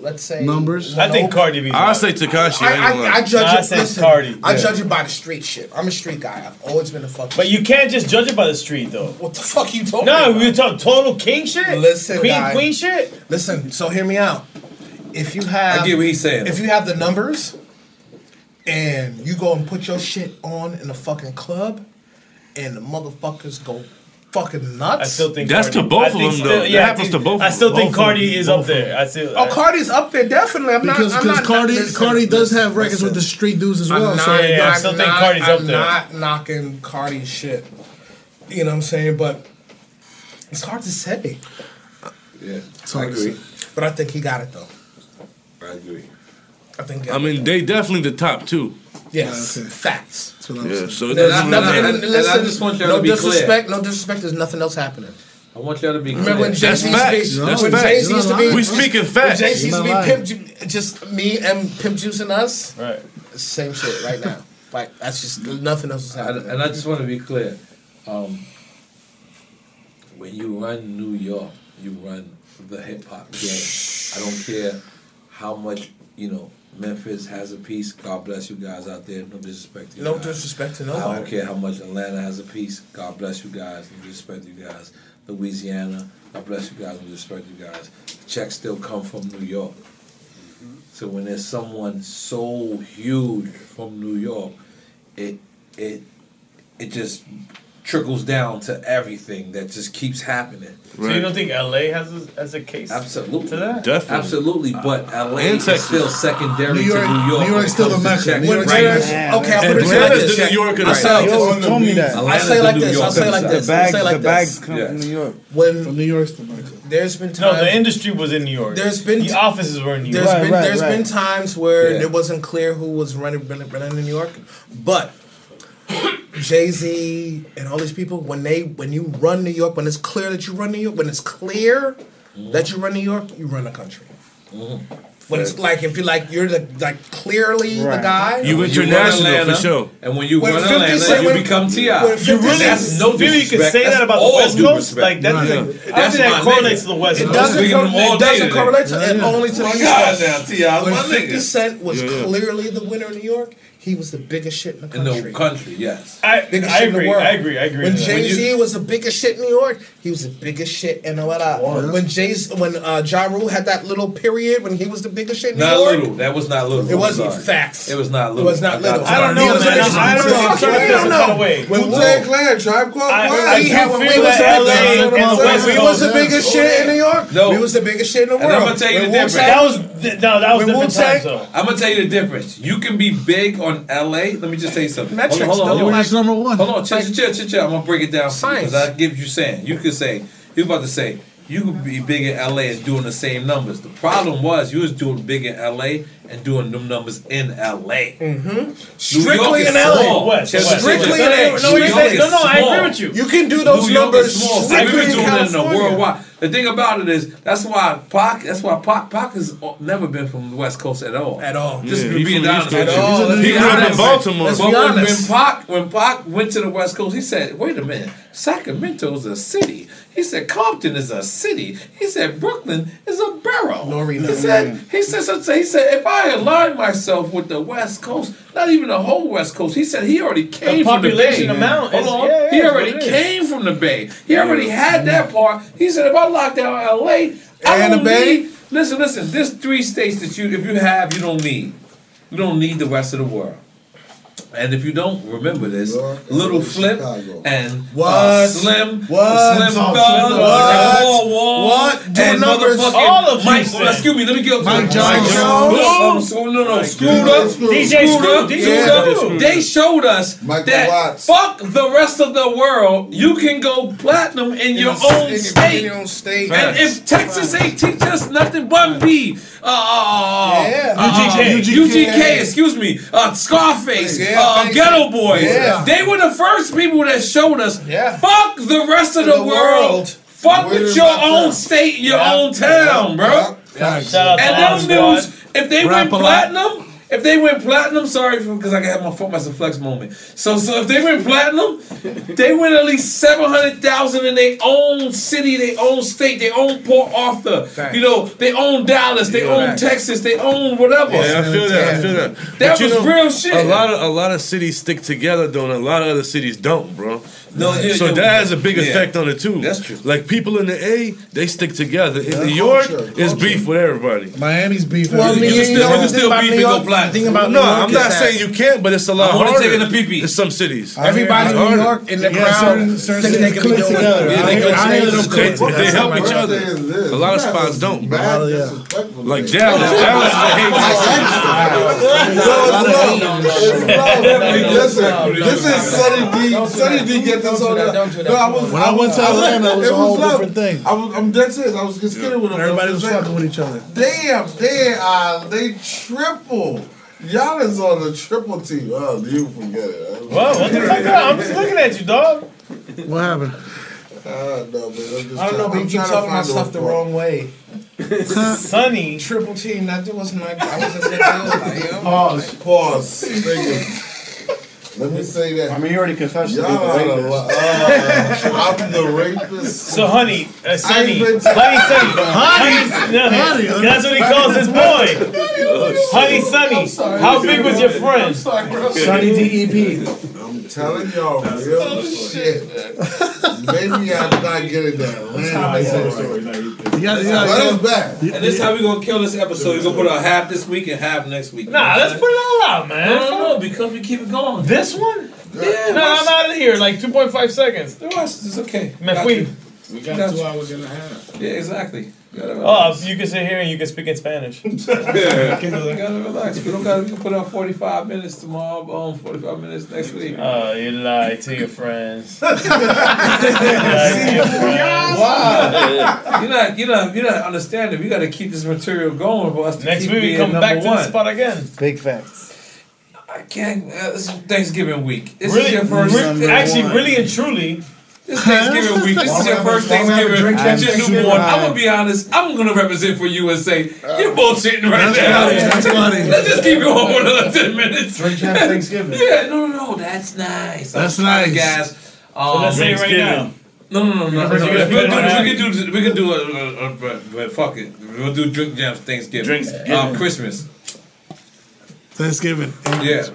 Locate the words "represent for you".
432.74-433.50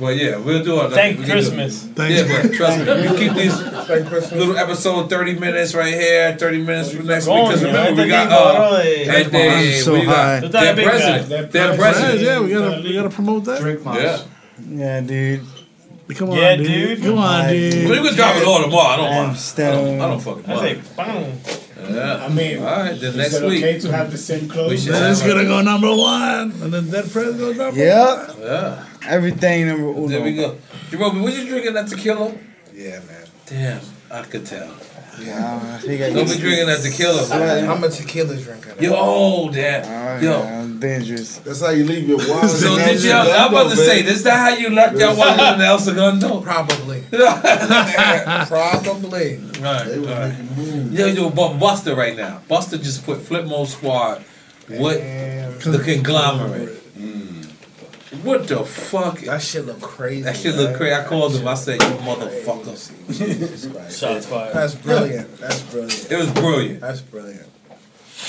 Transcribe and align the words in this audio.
Well, 0.00 0.10
yeah, 0.12 0.36
we'll 0.38 0.64
do 0.64 0.80
it. 0.80 0.90
Thank 0.92 1.18
We 1.18 1.24
can 1.26 1.32
Christmas. 1.32 1.82
Thanks. 1.84 2.28
Yeah, 2.28 2.42
but 2.42 2.52
trust 2.54 2.78
me, 2.78 3.02
you 3.04 3.14
keep 3.14 3.34
these 3.36 3.54
Thank 3.86 4.08
Christmas. 4.08 4.32
little 4.32 4.56
episode 4.56 5.10
30 5.10 5.38
minutes 5.38 5.74
right 5.74 5.92
here, 5.92 6.34
30 6.36 6.62
minutes 6.64 6.92
for 6.94 7.02
next 7.02 7.26
week. 7.26 7.36
Going, 7.36 7.46
Because 7.48 7.62
yeah. 7.62 7.68
remember, 7.68 8.02
we 8.02 8.08
got 8.08 8.28
Ahorita 8.30 8.72
uh, 8.72 8.82
digo, 8.82 9.22
and 9.22 9.32
they, 9.32 9.76
I'm 9.76 9.82
so 9.82 9.92
we 9.92 10.04
got 10.06 10.42
Tú 10.42 10.46
estás 10.48 10.74
their 10.74 10.74
president. 10.88 11.52
Their 11.52 11.76
president. 11.76 12.20
yeah, 12.22 12.40
we 12.40 12.48
gotta, 12.50 12.82
we 12.82 12.92
gotta 12.94 13.10
promote 13.10 13.44
that. 13.44 13.60
Drink 13.60 13.84
moms. 13.84 14.02
Yeah. 14.02 14.22
Yeah, 14.66 15.00
dude. 15.02 15.44
Come 16.16 16.30
on, 16.30 16.36
Yeah, 16.36 16.56
dude. 16.56 16.66
dude. 16.66 17.02
Come 17.02 17.18
on, 17.18 17.44
Well, 17.44 17.48
dude. 17.52 17.74
you 17.88 18.02
can 18.02 18.14
drop 18.16 18.36
it 18.36 18.44
all 18.44 18.62
tomorrow. 18.62 18.88
I 18.88 18.96
don't 18.96 19.12
I'm 19.12 19.26
mind. 19.28 19.38
I 19.58 19.70
don't, 19.70 20.00
I 20.00 20.08
don't 20.08 20.20
fucking 20.20 20.44
I 20.46 20.54
mind. 20.54 20.84
say, 20.84 20.94
bang. 20.96 21.40
Yeah. 21.90 22.24
I 22.24 22.28
mean, 22.28 22.58
All 22.58 22.64
right, 22.64 22.98
then 23.00 23.10
is 23.10 23.16
next 23.16 23.34
it 23.34 23.44
week. 23.48 23.62
okay 23.64 23.78
to 23.80 23.92
have 23.92 24.10
the 24.10 24.18
same 24.18 24.48
clothes? 24.48 24.84
should 24.84 24.94
Then 24.94 25.10
it's 25.10 25.22
gonna 25.22 25.44
go 25.44 25.60
number 25.62 25.94
one, 25.94 26.52
and 26.62 26.72
then 26.72 26.90
Dead 26.90 27.10
Prez 27.10 27.36
goes 27.36 27.56
number 27.56 27.78
Yeah. 27.78 28.32
Yeah. 28.40 28.84
Everything 29.06 29.66
number 29.68 29.88
uno. 29.88 30.08
There 30.08 30.22
we 30.22 30.34
go. 30.36 30.56
Jerome, 30.90 31.22
what 31.22 31.32
you 31.34 31.46
drinking 31.48 31.74
that 31.74 31.88
tequila? 31.88 32.32
Yeah, 32.74 33.00
man. 33.00 33.26
Damn. 33.46 33.80
I 34.10 34.22
could 34.22 34.44
tell. 34.46 34.70
Yeah, 35.24 35.60
I 35.74 35.78
think 35.78 36.00
I 36.02 36.10
Don't 36.12 36.28
be 36.28 36.36
drinking 36.38 36.66
that 36.66 36.80
tequila. 36.82 37.28
man. 37.28 37.70
I'm 37.70 37.82
a 37.84 37.88
tequila 37.88 38.36
drinker. 38.36 38.74
Yo, 38.80 38.92
oh, 38.96 39.50
damn. 39.50 39.84
Oh, 39.84 40.20
Yo. 40.20 40.42
yeah, 40.42 40.66
dangerous. 40.78 41.38
That's 41.38 41.60
how 41.60 41.70
you 41.70 41.84
leave 41.84 42.08
your 42.08 42.18
wallet. 42.28 42.50
So 42.50 42.76
did 42.76 43.02
y'all? 43.02 43.30
I'm 43.30 43.50
about 43.52 43.70
to 43.70 43.76
say, 43.76 44.02
this 44.02 44.16
is 44.16 44.22
that 44.24 44.38
how 44.38 44.58
you 44.58 44.70
left 44.70 44.96
your 44.98 45.14
wallet 45.16 45.52
in 45.54 45.58
the 45.60 45.64
El 45.66 45.78
Segundo? 45.78 46.40
Probably. 46.40 47.02
Probably. 48.48 49.36
Right, 49.60 49.96
right. 49.96 50.34
Yo, 50.90 51.06
yo, 51.06 51.30
but 51.30 51.52
Busta 51.58 51.96
right 51.96 52.16
now. 52.16 52.40
Busta 52.48 52.82
just 52.82 53.04
put 53.04 53.18
Flipmode 53.18 53.66
Squad 53.68 54.24
with 54.68 55.62
the 55.64 55.78
conglomerate. 55.78 56.81
What 58.22 58.46
the 58.46 58.62
fuck? 58.64 59.20
That 59.20 59.40
shit 59.40 59.64
look 59.64 59.80
crazy. 59.80 60.22
That 60.22 60.36
shit 60.36 60.54
look 60.54 60.76
crazy. 60.76 60.94
I 60.94 61.04
called 61.04 61.34
him. 61.34 61.48
I 61.48 61.54
said, 61.54 61.80
"You 61.82 61.88
motherfuckers." 61.88 62.90
Shots 63.98 64.26
fired. 64.26 64.54
That's 64.54 64.74
brilliant. 64.74 65.38
That's 65.38 65.62
brilliant. 65.62 66.10
It 66.12 66.16
was 66.16 66.30
brilliant. 66.30 66.80
That's 66.80 67.00
brilliant. 67.00 67.48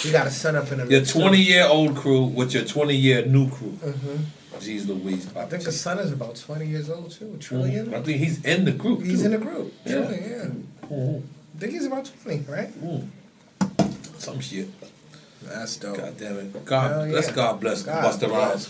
You 0.03 0.11
got 0.11 0.23
to 0.23 0.31
set 0.31 0.55
up 0.55 0.71
in 0.71 0.79
a 0.79 0.85
Your 0.87 1.05
20 1.05 1.37
year 1.37 1.65
old 1.67 1.95
crew 1.97 2.23
with 2.25 2.53
your 2.53 2.63
20 2.63 2.95
year 2.95 3.25
new 3.25 3.49
crew. 3.49 3.77
Mhm. 3.83 4.19
Jeez 4.59 4.87
Louise. 4.87 5.27
I 5.35 5.45
think 5.45 5.63
his 5.63 5.79
son 5.79 5.99
is 5.99 6.11
about 6.13 6.35
20 6.37 6.65
years 6.65 6.89
old 6.89 7.11
too. 7.11 7.25
Mm-hmm. 7.25 7.39
Trillion. 7.39 7.93
I 7.93 8.01
think 8.01 8.17
he's 8.19 8.43
in 8.45 8.63
the 8.65 8.71
group. 8.71 9.03
He's 9.03 9.19
too. 9.19 9.25
in 9.25 9.31
the 9.31 9.37
group. 9.37 9.73
Yeah. 9.85 9.91
Trillion, 9.93 10.23
yeah. 10.81 10.87
Mm-hmm. 10.87 11.17
I 11.57 11.59
think 11.59 11.73
he's 11.73 11.85
about 11.85 12.09
20, 12.23 12.45
right? 12.49 12.69
Mm-hmm. 12.81 14.17
Some 14.19 14.39
shit. 14.39 14.69
That's 15.47 15.75
dope. 15.77 15.97
God 15.97 16.17
damn 16.17 16.37
it. 16.37 16.65
God, 16.65 16.91
Hell 16.91 17.07
yeah. 17.07 17.13
let's 17.15 17.31
God 17.31 17.59
bless 17.59 17.83
God 17.83 18.03
Busta. 18.03 18.29
Rhymes. 18.29 18.69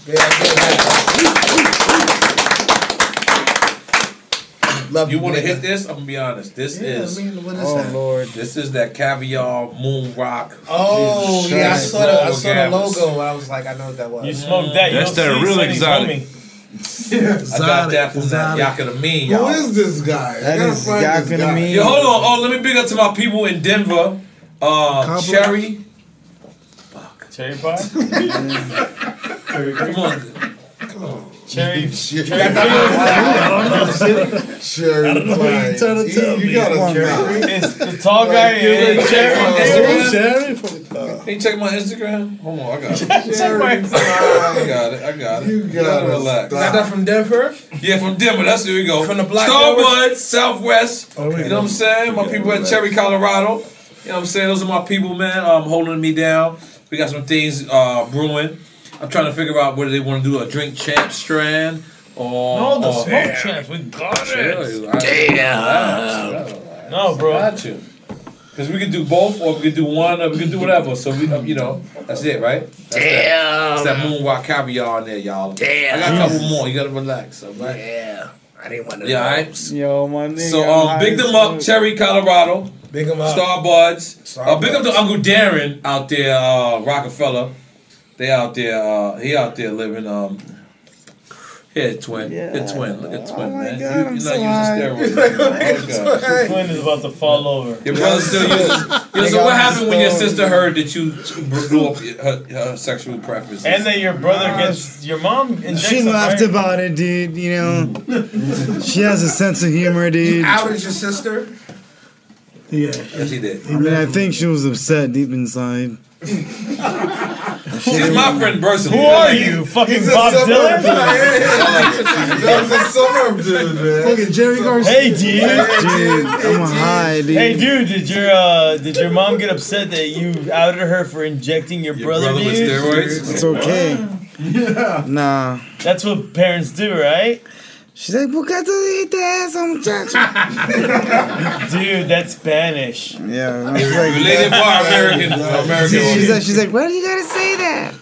Love 4.92 5.10
you 5.11 5.18
you, 5.18 5.24
want 5.24 5.35
to 5.35 5.42
hit 5.42 5.61
this? 5.61 5.88
I'm 5.88 5.95
gonna 5.95 6.06
be 6.06 6.18
honest. 6.18 6.56
This 6.56 6.80
Yeah, 6.80 6.88
is. 7.02 7.18
I 7.18 7.24
mean, 7.24 7.43
what 7.43 7.56
is 7.56 7.61
Oh, 7.66 7.77
that? 7.77 7.93
Lord. 7.93 8.27
This 8.30 8.56
is 8.58 8.74
that 8.74 8.93
caviar 8.93 9.72
moon 9.74 10.14
rock. 10.16 10.56
Oh 10.69 11.42
Jesus 11.43 11.52
yeah, 11.58 11.74
I 11.74 11.77
saw 11.77 12.00
the 12.00 12.11
I 12.11 12.26
Logo 12.27 12.35
saw 12.35 12.53
the 12.53 12.69
logo. 13.10 13.19
I 13.22 13.34
was 13.34 13.50
like, 13.50 13.66
I 13.66 13.74
know 13.74 13.88
what 13.88 13.98
that 13.98 14.11
was. 14.11 14.26
You 14.27 14.34
smoked 14.35 14.74
that. 14.76 14.92
You 14.92 15.00
That's 15.00 15.11
that 15.14 15.35
see 15.35 15.43
real 15.43 15.56
Sonny's 15.56 15.72
exotic. 15.77 16.10
homie. 16.22 17.53
I 17.53 17.58
got 17.60 17.92
that 17.92 18.14
from 18.14 18.30
that 18.30 18.58
Yaka 18.58 18.84
the 18.85 18.93
Mean, 18.95 19.27
Who 19.27 19.34
y'all. 19.34 19.48
is 19.50 19.76
this 19.76 20.02
guy? 20.02 20.38
I 20.38 20.42
That 20.42 20.60
is 20.69 20.85
this 20.85 21.30
the 21.30 21.38
guy. 21.38 21.56
Mean. 21.56 21.72
Yo, 21.76 21.84
hold 21.84 22.06
on. 22.06 22.40
Oh, 22.40 22.42
let 22.42 22.52
me 22.52 22.60
big 22.61 22.77
up 22.77 22.85
to 22.88 22.95
my 22.95 23.14
people 23.16 23.45
in 23.45 23.61
Denver. 23.64 24.19
Uh, 24.61 25.22
Cherry. 25.22 25.83
Cherry 27.34 27.56
pie. 27.58 27.78
Come 30.80 31.03
on. 31.03 31.32
Cherry. 31.48 31.90
Shit. 31.92 32.28
Cherry 32.28 32.53
Cherry 34.62 35.10
I 35.10 35.14
don't 35.14 35.28
know 35.28 35.38
where 35.40 35.72
you 35.72 35.78
trying 35.78 35.95
to 35.98 36.03
You- 36.08 36.14
tell 36.22 36.40
you 36.40 36.45
me. 36.48 36.53
gotta 36.53 36.76
Come 36.76 36.84
on, 36.84 36.95
stop. 36.95 37.28
It's 37.50 37.74
the 37.74 37.98
tall 38.02 38.26
guy 38.28 38.52
and 38.52 39.00
Check 39.00 39.10
Cherry. 39.10 39.36
my 39.42 39.52
Cherry, 39.58 39.86
Instagram. 40.56 40.92
Cherry. 40.92 41.20
Can 41.24 41.34
you 41.34 41.40
check 41.42 41.58
my 41.60 41.70
Instagram? 41.70 42.40
Hold 42.42 42.60
on, 42.60 42.66
I 42.78 42.82
got 42.82 42.92
it. 42.92 42.98
Check 43.00 43.10
my 43.60 43.72
I 43.72 43.76
got 44.68 44.94
it. 44.94 45.02
I 45.03 45.12
got 45.18 45.44
it. 45.44 45.50
You 45.50 45.64
gotta 45.64 46.08
relax. 46.08 46.53
Is 46.53 46.60
that 46.60 46.86
from 46.90 47.03
Denver? 47.06 47.56
Yeah, 47.82 47.98
from 47.98 48.16
Denver. 48.18 48.44
That's 48.44 48.66
where 48.66 48.76
we 48.76 48.84
go. 48.86 49.03
From 49.06 49.18
the 49.18 49.24
Black 49.24 49.50
Starbuds, 49.50 50.18
Southwest. 50.18 51.14
Oh, 51.18 51.30
you 51.32 51.38
know 51.50 51.56
what 51.56 51.62
I'm 51.64 51.68
saying? 51.68 52.14
My 52.16 52.28
people 52.28 52.52
at 52.52 52.66
Cherry, 52.68 52.92
Colorado. 52.92 53.64
You 54.03 54.10
know 54.10 54.16
what 54.16 54.20
I'm 54.22 54.26
saying? 54.26 54.48
Those 54.50 54.62
are 54.64 54.68
my 54.68 54.82
people, 54.86 55.14
man. 55.16 55.44
Um, 55.45 55.64
holding 55.64 56.00
me 56.02 56.14
down. 56.14 56.58
We 56.94 56.98
got 56.98 57.10
some 57.10 57.26
things 57.26 57.68
uh, 57.68 58.08
brewing. 58.12 58.60
I'm 59.02 59.10
trying 59.10 59.26
to 59.26 59.34
figure 59.34 59.60
out 59.60 59.76
whether 59.76 59.90
they 59.90 60.00
want 60.00 60.24
to 60.24 60.30
do 60.30 60.40
a 60.44 60.48
drink 60.48 60.76
champ 60.76 61.12
strand 61.12 61.84
or 62.16 62.60
No, 62.60 62.80
the 62.82 62.88
or- 62.90 62.94
smoke 63.04 63.36
champs. 63.42 63.68
We 63.68 63.78
got 63.80 64.28
it. 64.28 65.00
Damn. 65.02 66.92
No, 66.92 67.16
bro. 67.18 67.32
Got 67.32 67.66
you. 67.66 67.82
Because 68.52 68.70
we 68.70 68.78
could 68.78 68.92
do 68.92 69.04
both, 69.06 69.42
or 69.42 69.56
we 69.56 69.62
could 69.64 69.74
do 69.74 69.86
one, 69.86 70.22
or 70.22 70.30
we 70.30 70.38
could 70.38 70.52
do 70.52 70.60
whatever. 70.60 70.96
So 70.96 71.10
we, 71.10 71.34
um, 71.34 71.48
you 71.48 71.56
know, 71.56 71.82
that's 72.06 72.24
it, 72.26 72.40
right? 72.40 72.72
That's 72.72 72.90
That, 72.94 73.02
that's 73.02 73.84
that 73.86 74.08
moon 74.08 74.24
rock 74.24 74.44
caviar 74.44 75.00
in 75.00 75.06
there, 75.06 75.18
y'all. 75.18 75.52
Damn. 75.54 75.96
I 75.98 76.00
got 76.00 76.14
a 76.14 76.18
couple 76.32 76.48
more. 76.48 76.68
You 76.68 76.76
gotta 76.76 76.90
relax, 76.90 77.42
all 77.42 77.54
right? 77.54 77.76
Yeah. 77.76 78.30
I 78.64 78.70
didn't 78.70 78.86
want 78.86 79.02
to. 79.02 79.08
Yeah, 79.10 79.24
all 79.24 79.32
right. 79.32 79.72
Yo, 79.72 80.08
my 80.08 80.28
nigga. 80.28 80.52
So 80.52 80.72
um, 80.72 81.00
big 81.00 81.14
as 81.14 81.26
them 81.26 81.34
up. 81.36 81.60
Cherry, 81.60 81.96
Colorado. 81.98 82.72
Big 82.94 83.08
him 83.08 83.20
up. 83.20 83.36
Starbuds. 83.36 84.38
Uh, 84.38 84.60
big 84.60 84.76
up 84.76 84.84
to 84.84 84.92
Uncle 84.92 85.16
Darren 85.16 85.82
out 85.84 86.10
there, 86.10 86.38
uh, 86.38 86.80
Rockefeller. 86.82 87.52
They 88.18 88.30
out 88.30 88.54
there. 88.54 88.80
Uh, 88.80 89.18
he 89.18 89.36
out 89.36 89.56
there 89.56 89.72
living. 89.72 90.06
Um, 90.06 90.38
here, 91.74 91.96
twin. 91.98 92.30
Here, 92.32 92.52
twin. 92.72 93.02
Look 93.02 93.14
at 93.14 93.28
twin, 93.28 93.52
Oh 93.52 93.58
man. 93.58 93.80
God, 93.80 93.96
you, 93.96 94.06
I'm 94.06 94.12
you're 94.12 94.20
so 94.20 94.38
not 94.38 94.44
high. 94.44 94.92
using 94.92 95.16
steroids. 95.18 95.34
Oh, 95.34 96.20
God. 96.20 96.22
Your 96.22 96.48
twin 96.48 96.70
is 96.70 96.84
about 96.84 97.02
to 97.02 97.10
fall 97.10 97.48
over. 97.48 97.84
Your 97.84 97.96
brother 97.96 98.22
still 98.22 98.48
uses. 98.48 98.88
Yo, 99.16 99.26
so 99.26 99.44
what 99.44 99.56
happened 99.56 99.90
when 99.90 100.00
your 100.00 100.12
sister 100.12 100.48
heard 100.48 100.76
that 100.76 100.94
you 100.94 101.14
blew 101.50 101.88
up 101.88 101.98
her, 101.98 102.44
her 102.54 102.78
sexual 102.78 103.18
preferences? 103.18 103.66
And 103.66 103.84
then 103.84 104.02
your 104.02 104.14
brother 104.14 104.56
gets 104.56 105.04
your 105.04 105.18
mom. 105.18 105.64
She 105.78 106.04
laughed 106.04 106.42
right? 106.42 106.50
about 106.52 106.80
it, 106.80 106.96
dude. 106.96 107.36
You 107.36 107.56
know, 107.56 107.94
she 108.82 109.02
has 109.02 109.24
a 109.24 109.30
sense 109.30 109.64
of 109.64 109.72
humor, 109.72 110.12
dude. 110.12 110.46
I 110.46 110.62
Outed 110.62 110.84
your 110.84 110.92
sister? 110.92 111.48
Yeah. 112.74 112.88
yes, 112.88 113.30
he 113.30 113.40
did. 113.40 113.66
mean, 113.69 113.93
I 113.93 114.06
think 114.08 114.34
she 114.34 114.45
was 114.48 114.66
upset 114.66 115.11
deep 115.11 115.30
inside. 115.30 115.98
She's 117.82 118.11
my 118.11 118.38
friend 118.40 118.61
personally. 118.61 118.98
Who 118.98 119.03
are 119.06 119.34
you? 119.34 119.66
Fucking 119.66 119.93
He's 119.95 120.08
a 120.08 120.11
Bob 120.14 120.34
suburb 120.34 120.48
Dylan? 120.50 120.77
dude. 120.77 122.43
That 122.43 122.61
was 122.61 122.72
a 122.72 122.80
suburb 122.92 123.43
dude, 123.43 123.76
man. 123.76 124.03
Fucking 124.10 124.32
Jerry 124.34 124.58
Garcia. 124.58 124.92
Hey, 124.93 125.10
dude. 125.10 125.19
Dude, 125.22 126.26
I'm 126.26 126.61
a 126.61 126.68
high, 126.68 127.22
dude. 127.22 127.35
Hey, 127.38 127.53
dude. 127.58 127.88
Did 127.90 128.10
your 128.10 128.32
uh, 128.32 128.77
did 128.77 128.95
your 128.95 129.10
mom 129.11 129.38
get 129.38 129.50
upset 129.50 129.92
that 129.92 130.10
you 130.10 130.52
outed 130.52 130.82
her 130.82 131.03
for 131.06 131.24
injecting 131.24 131.84
your, 131.84 131.95
Your 131.95 132.08
brother, 132.08 132.32
brother 132.32 132.45
with 132.45 132.56
dude? 132.56 132.69
steroids? 132.72 133.32
It's 133.34 133.43
okay. 133.43 134.08
Yeah. 134.40 135.03
Nah. 135.08 135.60
That's 135.84 136.03
what 136.06 136.34
parents 136.34 136.72
do, 136.72 136.93
right? 137.00 137.42
She's 137.96 138.16
like, 138.16 138.32
¿Por 138.32 138.46
qué 138.48 138.64
tú 138.64 138.72
dijiste 138.72 139.46
eso, 139.46 139.68
muchacho? 139.68 140.18
Dude, 141.72 142.08
that's 142.08 142.34
Spanish. 142.34 143.20
Yeah. 143.20 143.70
I 143.70 143.72
was 143.72 143.96
like, 143.96 144.16
Related 144.16 144.50
bar 144.50 144.82
American. 144.88 145.34
American. 145.34 145.88
she's 145.90 146.30
like, 146.30 146.42
she's 146.42 146.58
like, 146.58 146.72
why 146.74 146.88
do 146.88 146.94
you 146.94 147.06
gotta 147.06 147.24
say 147.24 147.56
that? 147.58 147.94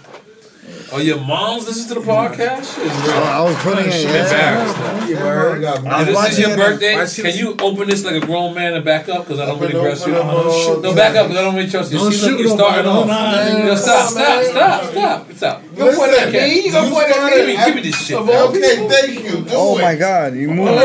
Oh, 0.94 0.98
your 1.00 1.22
mom's 1.22 1.66
listening 1.68 1.88
to 1.88 1.94
the 2.02 2.02
podcast? 2.11 2.76
Shit 2.76 2.84
is. 2.86 2.92
Oh, 2.92 3.24
I 3.24 3.42
was 3.42 3.56
putting 3.64 3.86
it. 3.88 3.94
She 3.94 4.03
Yeah. 4.08 4.24
embarrassed. 4.26 5.10
You 5.10 5.16
heard? 5.16 5.64
I 5.64 6.02
If 6.02 6.08
was 6.10 6.18
this 6.26 6.34
is 6.34 6.40
your 6.40 6.58
birthday, 6.58 6.94
can 7.24 7.38
you 7.38 7.56
open 7.61 7.88
this 7.88 8.03
like 8.03 8.16
a 8.22 8.26
grown 8.26 8.53
man 8.53 8.74
and 8.74 8.84
back 8.84 9.08
up? 9.08 9.26
Because 9.26 9.40
I 9.40 9.45
don't 9.45 9.58
really 9.60 9.74
Open, 9.76 9.86
trust 9.88 10.06
you. 10.08 10.16
open, 10.18 10.30
open, 10.30 10.82
No, 10.82 10.94
back 10.94 11.16
up 11.16 11.28
because 11.28 11.40
I 11.42 11.45
don't 11.45 11.56
really 11.56 11.70
trust 11.70 11.94
you. 11.94 12.00
Don't 12.00 12.11
shoot 12.14 12.40
you're 12.42 12.50
starting 12.50 12.86
off. 12.88 13.08
Don't 13.08 13.78
stop, 13.78 14.10
stop, 14.10 14.44
stop, 14.44 14.84
stop. 14.92 15.32
Stop. 15.34 15.61
You 15.72 15.78
gonna 15.78 15.95
point 15.95 16.11
at 16.11 16.32
me? 16.34 16.66
You 16.66 16.72
gonna 16.74 16.92
point 16.92 17.08
at 17.10 17.48
me? 17.48 17.56
Give 17.56 17.76
me, 17.76 17.82
this 17.82 18.06
shit. 18.06 18.18
Okay, 18.18 18.88
thank 18.90 19.24
you. 19.24 19.45
Oh 19.52 19.78
my 19.78 19.95
god, 19.95 20.36
you 20.36 20.50
moved. 20.52 20.82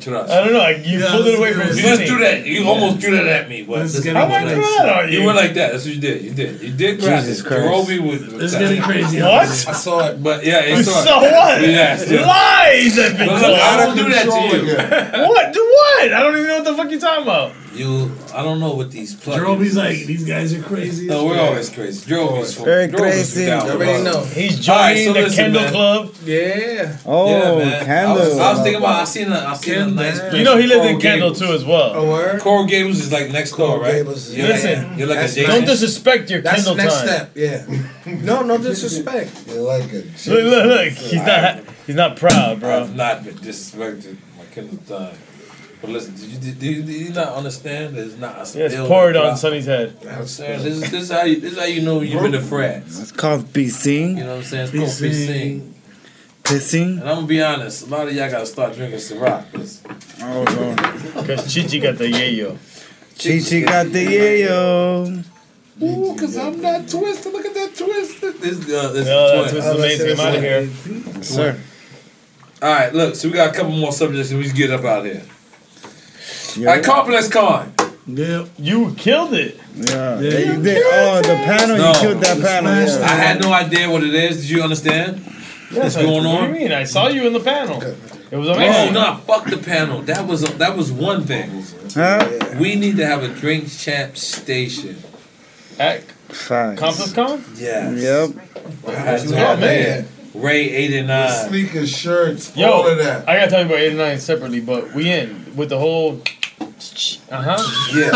Good 0.00 0.10
trust. 0.10 0.32
I 0.32 0.44
don't 0.44 0.52
know. 0.52 0.58
like, 0.58 0.86
You 0.86 0.98
Yeah, 1.00 1.10
pulled 1.10 1.26
it 1.26 1.38
away 1.38 1.52
from 1.52 1.62
it. 1.62 1.76
You 1.76 1.82
just 1.82 2.00
me. 2.00 2.06
do 2.06 2.18
that. 2.18 2.46
You 2.46 2.66
almost 2.68 3.00
threw 3.00 3.12
that 3.16 3.26
at 3.26 3.48
me. 3.48 3.62
But 3.62 3.78
Let's 3.80 3.92
this- 3.94 4.04
How 4.06 4.26
it. 4.26 4.30
am 4.30 4.48
I 4.48 4.90
are 4.90 5.06
you? 5.08 5.20
you 5.20 5.26
went 5.26 5.36
like 5.36 5.54
that. 5.54 5.72
That's 5.72 5.84
what 5.84 5.94
you 5.94 6.00
did. 6.00 6.22
You 6.22 6.30
did. 6.32 6.60
You 6.60 6.72
did 6.72 7.00
grab 7.00 7.20
Jesus 7.20 7.40
it. 7.40 7.46
Christ. 7.46 7.62
Jarobi 7.64 7.98
was. 8.00 8.42
It's 8.42 8.54
getting 8.56 8.82
crazy. 8.82 9.20
What? 9.20 9.48
I 9.48 9.72
saw 9.72 10.06
it. 10.08 10.22
But 10.22 10.44
yeah, 10.44 10.64
You 10.66 10.76
it's 10.78 10.90
saw 10.90 11.20
what? 11.20 11.60
Yes. 11.62 12.10
yes. 12.10 12.26
Lies 12.26 12.96
have 12.96 13.18
been 13.18 13.28
told. 13.28 13.58
I 13.58 13.76
don't 13.84 13.96
do 13.96 14.08
that 14.10 14.24
to 14.24 14.56
you. 14.56 15.26
What? 15.28 15.52
Do 15.52 15.60
what? 15.60 16.12
I 16.14 16.20
don't 16.22 16.34
even 16.36 16.46
know 16.48 16.54
what 16.56 16.64
the 16.64 16.74
fuck 16.74 16.90
you're 16.90 17.00
talking 17.00 17.22
about. 17.22 17.52
You, 17.72 18.10
I 18.34 18.42
don't 18.42 18.58
know 18.58 18.74
what 18.74 18.90
these 18.90 19.14
plugins. 19.14 19.36
Jerome's 19.36 19.76
like, 19.76 19.96
these 20.04 20.24
guys 20.24 20.52
are 20.52 20.60
crazy. 20.62 21.06
No, 21.06 21.24
we're 21.26 21.38
always 21.40 21.70
crazy. 21.70 22.10
Jarobi's 22.10 22.54
from 22.54 22.64
Very 22.64 22.88
Jarobi's 22.88 23.00
crazy. 23.00 23.46
down 23.46 23.64
You 23.66 23.78
with 23.78 23.88
already 23.88 24.02
know. 24.04 24.24
He's 24.24 24.68
All 24.68 24.76
right, 24.76 24.94
joining 24.96 25.06
so 25.06 25.12
the 25.12 25.20
listen, 25.22 25.36
Kendall 25.44 25.62
man. 25.62 25.72
Club. 25.72 26.14
Yeah. 26.24 26.96
Oh, 27.06 27.30
yeah, 27.30 27.64
man. 27.86 28.06
I 28.08 28.12
was. 28.12 28.38
I 28.38 28.50
was 28.52 28.60
thinking 28.62 28.82
about. 28.82 29.00
I 29.00 29.04
seen 29.04 29.30
a, 29.30 29.36
I 29.38 29.54
seen 29.54 29.74
a 29.78 29.86
nice. 29.86 30.18
place 30.18 30.34
You 30.34 30.42
know 30.44 30.56
he 30.56 30.64
in 30.64 30.68
lives 30.70 30.80
in 30.84 30.88
Coral 30.88 31.00
Kendall 31.00 31.30
Gables. 31.30 31.38
too 31.38 31.54
as 31.54 31.64
well. 31.64 31.94
A 31.94 32.08
word? 32.10 32.40
Coral 32.40 32.66
Gables 32.66 32.98
is 32.98 33.12
like 33.12 33.30
next 33.30 33.50
door, 33.52 33.68
Coral 33.68 33.82
right? 33.82 33.92
Gables 33.92 34.26
is- 34.28 34.36
Listen, 34.36 34.88
like, 34.88 34.98
you're 34.98 35.06
like 35.06 35.18
that's 35.18 35.32
adjacent. 35.34 35.54
Don't 35.56 35.66
disrespect 35.66 36.30
your 36.30 36.40
That's 36.40 36.56
Kendall 36.64 36.74
the 36.74 36.82
next 36.82 36.94
time. 36.98 37.06
step. 37.06 37.30
Yeah. 37.36 37.66
No, 38.24 38.42
no 38.42 38.58
disrespect. 38.58 39.44
You 39.46 39.60
like 39.60 39.84
it. 39.92 40.06
Look, 40.26 40.42
look, 40.44 40.64
look. 40.66 40.88
He's 40.88 41.12
not. 41.22 41.60
He's 41.86 41.94
not 41.94 42.16
proud, 42.16 42.58
bro. 42.58 42.80
I've 42.80 42.96
not 42.96 43.22
been 43.24 43.36
disrespected 43.36 44.16
my 44.36 44.44
Kendall 44.46 44.78
time. 44.78 45.16
But 45.80 45.90
listen, 45.90 46.14
did 46.14 46.28
you, 46.30 46.38
did, 46.38 46.62
you, 46.62 46.82
did 46.82 47.00
you 47.08 47.12
not 47.14 47.28
understand? 47.34 47.96
There's 47.96 48.16
not 48.18 48.34
a 48.34 48.38
Yes, 48.58 48.72
spill 48.72 48.86
pour 48.86 49.10
it 49.10 49.14
that 49.14 49.20
on 49.20 49.26
drop. 49.28 49.38
Sonny's 49.38 49.64
head. 49.66 49.96
You 50.00 50.06
know 50.08 50.12
I'm 50.16 50.26
saying? 50.26 50.62
This, 50.62 50.74
is, 50.74 50.90
this, 50.90 51.02
is 51.04 51.10
how 51.10 51.22
you, 51.24 51.40
this 51.40 51.52
is 51.52 51.58
how 51.58 51.64
you 51.64 51.80
know 51.82 52.00
you've 52.02 52.22
been 52.22 52.32
to 52.32 52.42
France. 52.42 53.00
It's 53.00 53.12
called 53.12 53.46
BC. 53.46 54.08
You 54.18 54.24
know 54.24 54.26
what 54.26 54.36
I'm 54.36 54.42
saying? 54.42 54.64
It's 54.64 54.72
called 55.00 55.10
Pissing. 55.12 55.60
piscine. 55.60 55.72
Pissing. 56.42 57.00
And 57.00 57.08
I'm 57.08 57.14
gonna 57.16 57.26
be 57.26 57.42
honest, 57.42 57.86
a 57.86 57.90
lot 57.90 58.08
of 58.08 58.14
y'all 58.14 58.30
gotta 58.30 58.46
start 58.46 58.74
drinking 58.74 58.98
Ciroc. 58.98 59.52
'cause 59.52 59.82
Oh, 60.22 60.44
no. 60.44 61.22
Because 61.22 61.52
Chichi 61.52 61.80
got 61.80 61.96
the 61.96 62.04
yayo. 62.12 62.58
Chichi 63.16 63.62
got 63.62 63.86
the 63.86 64.04
yayo. 64.06 65.24
Ooh, 65.82 66.14
cause 66.18 66.36
I'm 66.36 66.60
not 66.60 66.86
twisted. 66.88 67.32
Look 67.32 67.46
at 67.46 67.54
that 67.54 67.74
twist. 67.74 68.20
This, 68.20 68.70
uh, 68.70 68.92
this 68.92 69.06
No, 69.06 69.30
twin. 69.32 69.42
that's 69.42 69.54
what's 69.54 69.66
amazing. 69.78 70.10
I'm 70.12 70.20
out 70.20 70.34
of 70.36 70.42
here. 70.42 70.60
yes, 71.16 71.26
Sir. 71.28 71.58
All 72.60 72.70
right, 72.74 72.92
look. 72.94 73.14
So 73.14 73.28
we 73.28 73.34
got 73.34 73.48
a 73.54 73.56
couple 73.56 73.72
more 73.72 73.92
subjects, 73.92 74.30
and 74.30 74.38
we 74.38 74.44
just 74.44 74.56
get 74.56 74.70
up 74.70 74.84
out 74.84 75.06
of 75.06 75.12
here. 75.12 75.22
All 76.58 76.64
right, 76.64 76.82
Complex 76.84 77.28
Con. 77.28 77.72
Yeah. 78.06 78.46
You 78.58 78.94
killed 78.96 79.34
it. 79.34 79.58
Yeah. 79.74 80.18
yeah 80.20 80.38
you 80.38 80.62
did. 80.62 80.82
Oh, 80.84 81.20
the 81.22 81.34
panel. 81.34 81.76
No. 81.76 81.92
You 81.92 82.00
killed 82.00 82.22
that 82.24 82.40
panel. 82.40 82.72
I 83.04 83.08
had 83.14 83.40
no 83.40 83.52
idea 83.52 83.88
what 83.90 84.02
it 84.02 84.14
is. 84.14 84.40
Did 84.42 84.50
you 84.50 84.62
understand? 84.62 85.18
What's 85.72 85.94
What 85.96 86.02
going 86.04 86.22
do 86.24 86.28
on? 86.28 86.48
you 86.54 86.60
mean? 86.60 86.72
I 86.72 86.84
saw 86.84 87.06
you 87.08 87.26
in 87.26 87.32
the 87.32 87.40
panel. 87.40 87.80
It 87.82 88.36
was 88.36 88.48
Oh 88.48 88.90
no! 88.92 89.16
Fuck 89.26 89.46
the 89.50 89.58
panel. 89.58 90.02
That 90.02 90.26
was 90.26 90.42
that 90.58 90.76
was 90.76 90.90
one 90.92 91.24
thing. 91.24 91.64
We 92.58 92.74
need 92.76 92.96
to 92.96 93.06
have 93.06 93.22
a 93.22 93.28
drink 93.28 93.70
champ 93.70 94.16
station. 94.16 94.96
At 95.78 96.02
Facts. 96.02 96.80
Complex 96.80 97.12
Con? 97.12 97.44
Yes. 97.56 98.02
Yep. 98.02 98.94
Has 98.96 99.24
to 99.24 99.34
Oh, 99.34 99.36
have 99.36 99.60
man. 99.60 100.08
Ray 100.34 100.70
eight 100.70 100.92
and 100.94 101.08
nine. 101.08 101.48
Sneakers, 101.48 101.90
shirts, 101.90 102.56
Yo, 102.56 102.70
all 102.70 102.86
of 102.86 102.98
that. 102.98 103.28
I 103.28 103.36
gotta 103.36 103.50
tell 103.50 103.60
you 103.60 103.66
about 103.66 103.78
89 103.80 104.18
separately, 104.20 104.60
but 104.60 104.92
we 104.94 105.10
in 105.10 105.56
with 105.56 105.70
the 105.70 105.78
whole. 105.78 106.22
Uh 107.30 107.42
huh. 107.42 107.58
Yeah. 107.94 108.10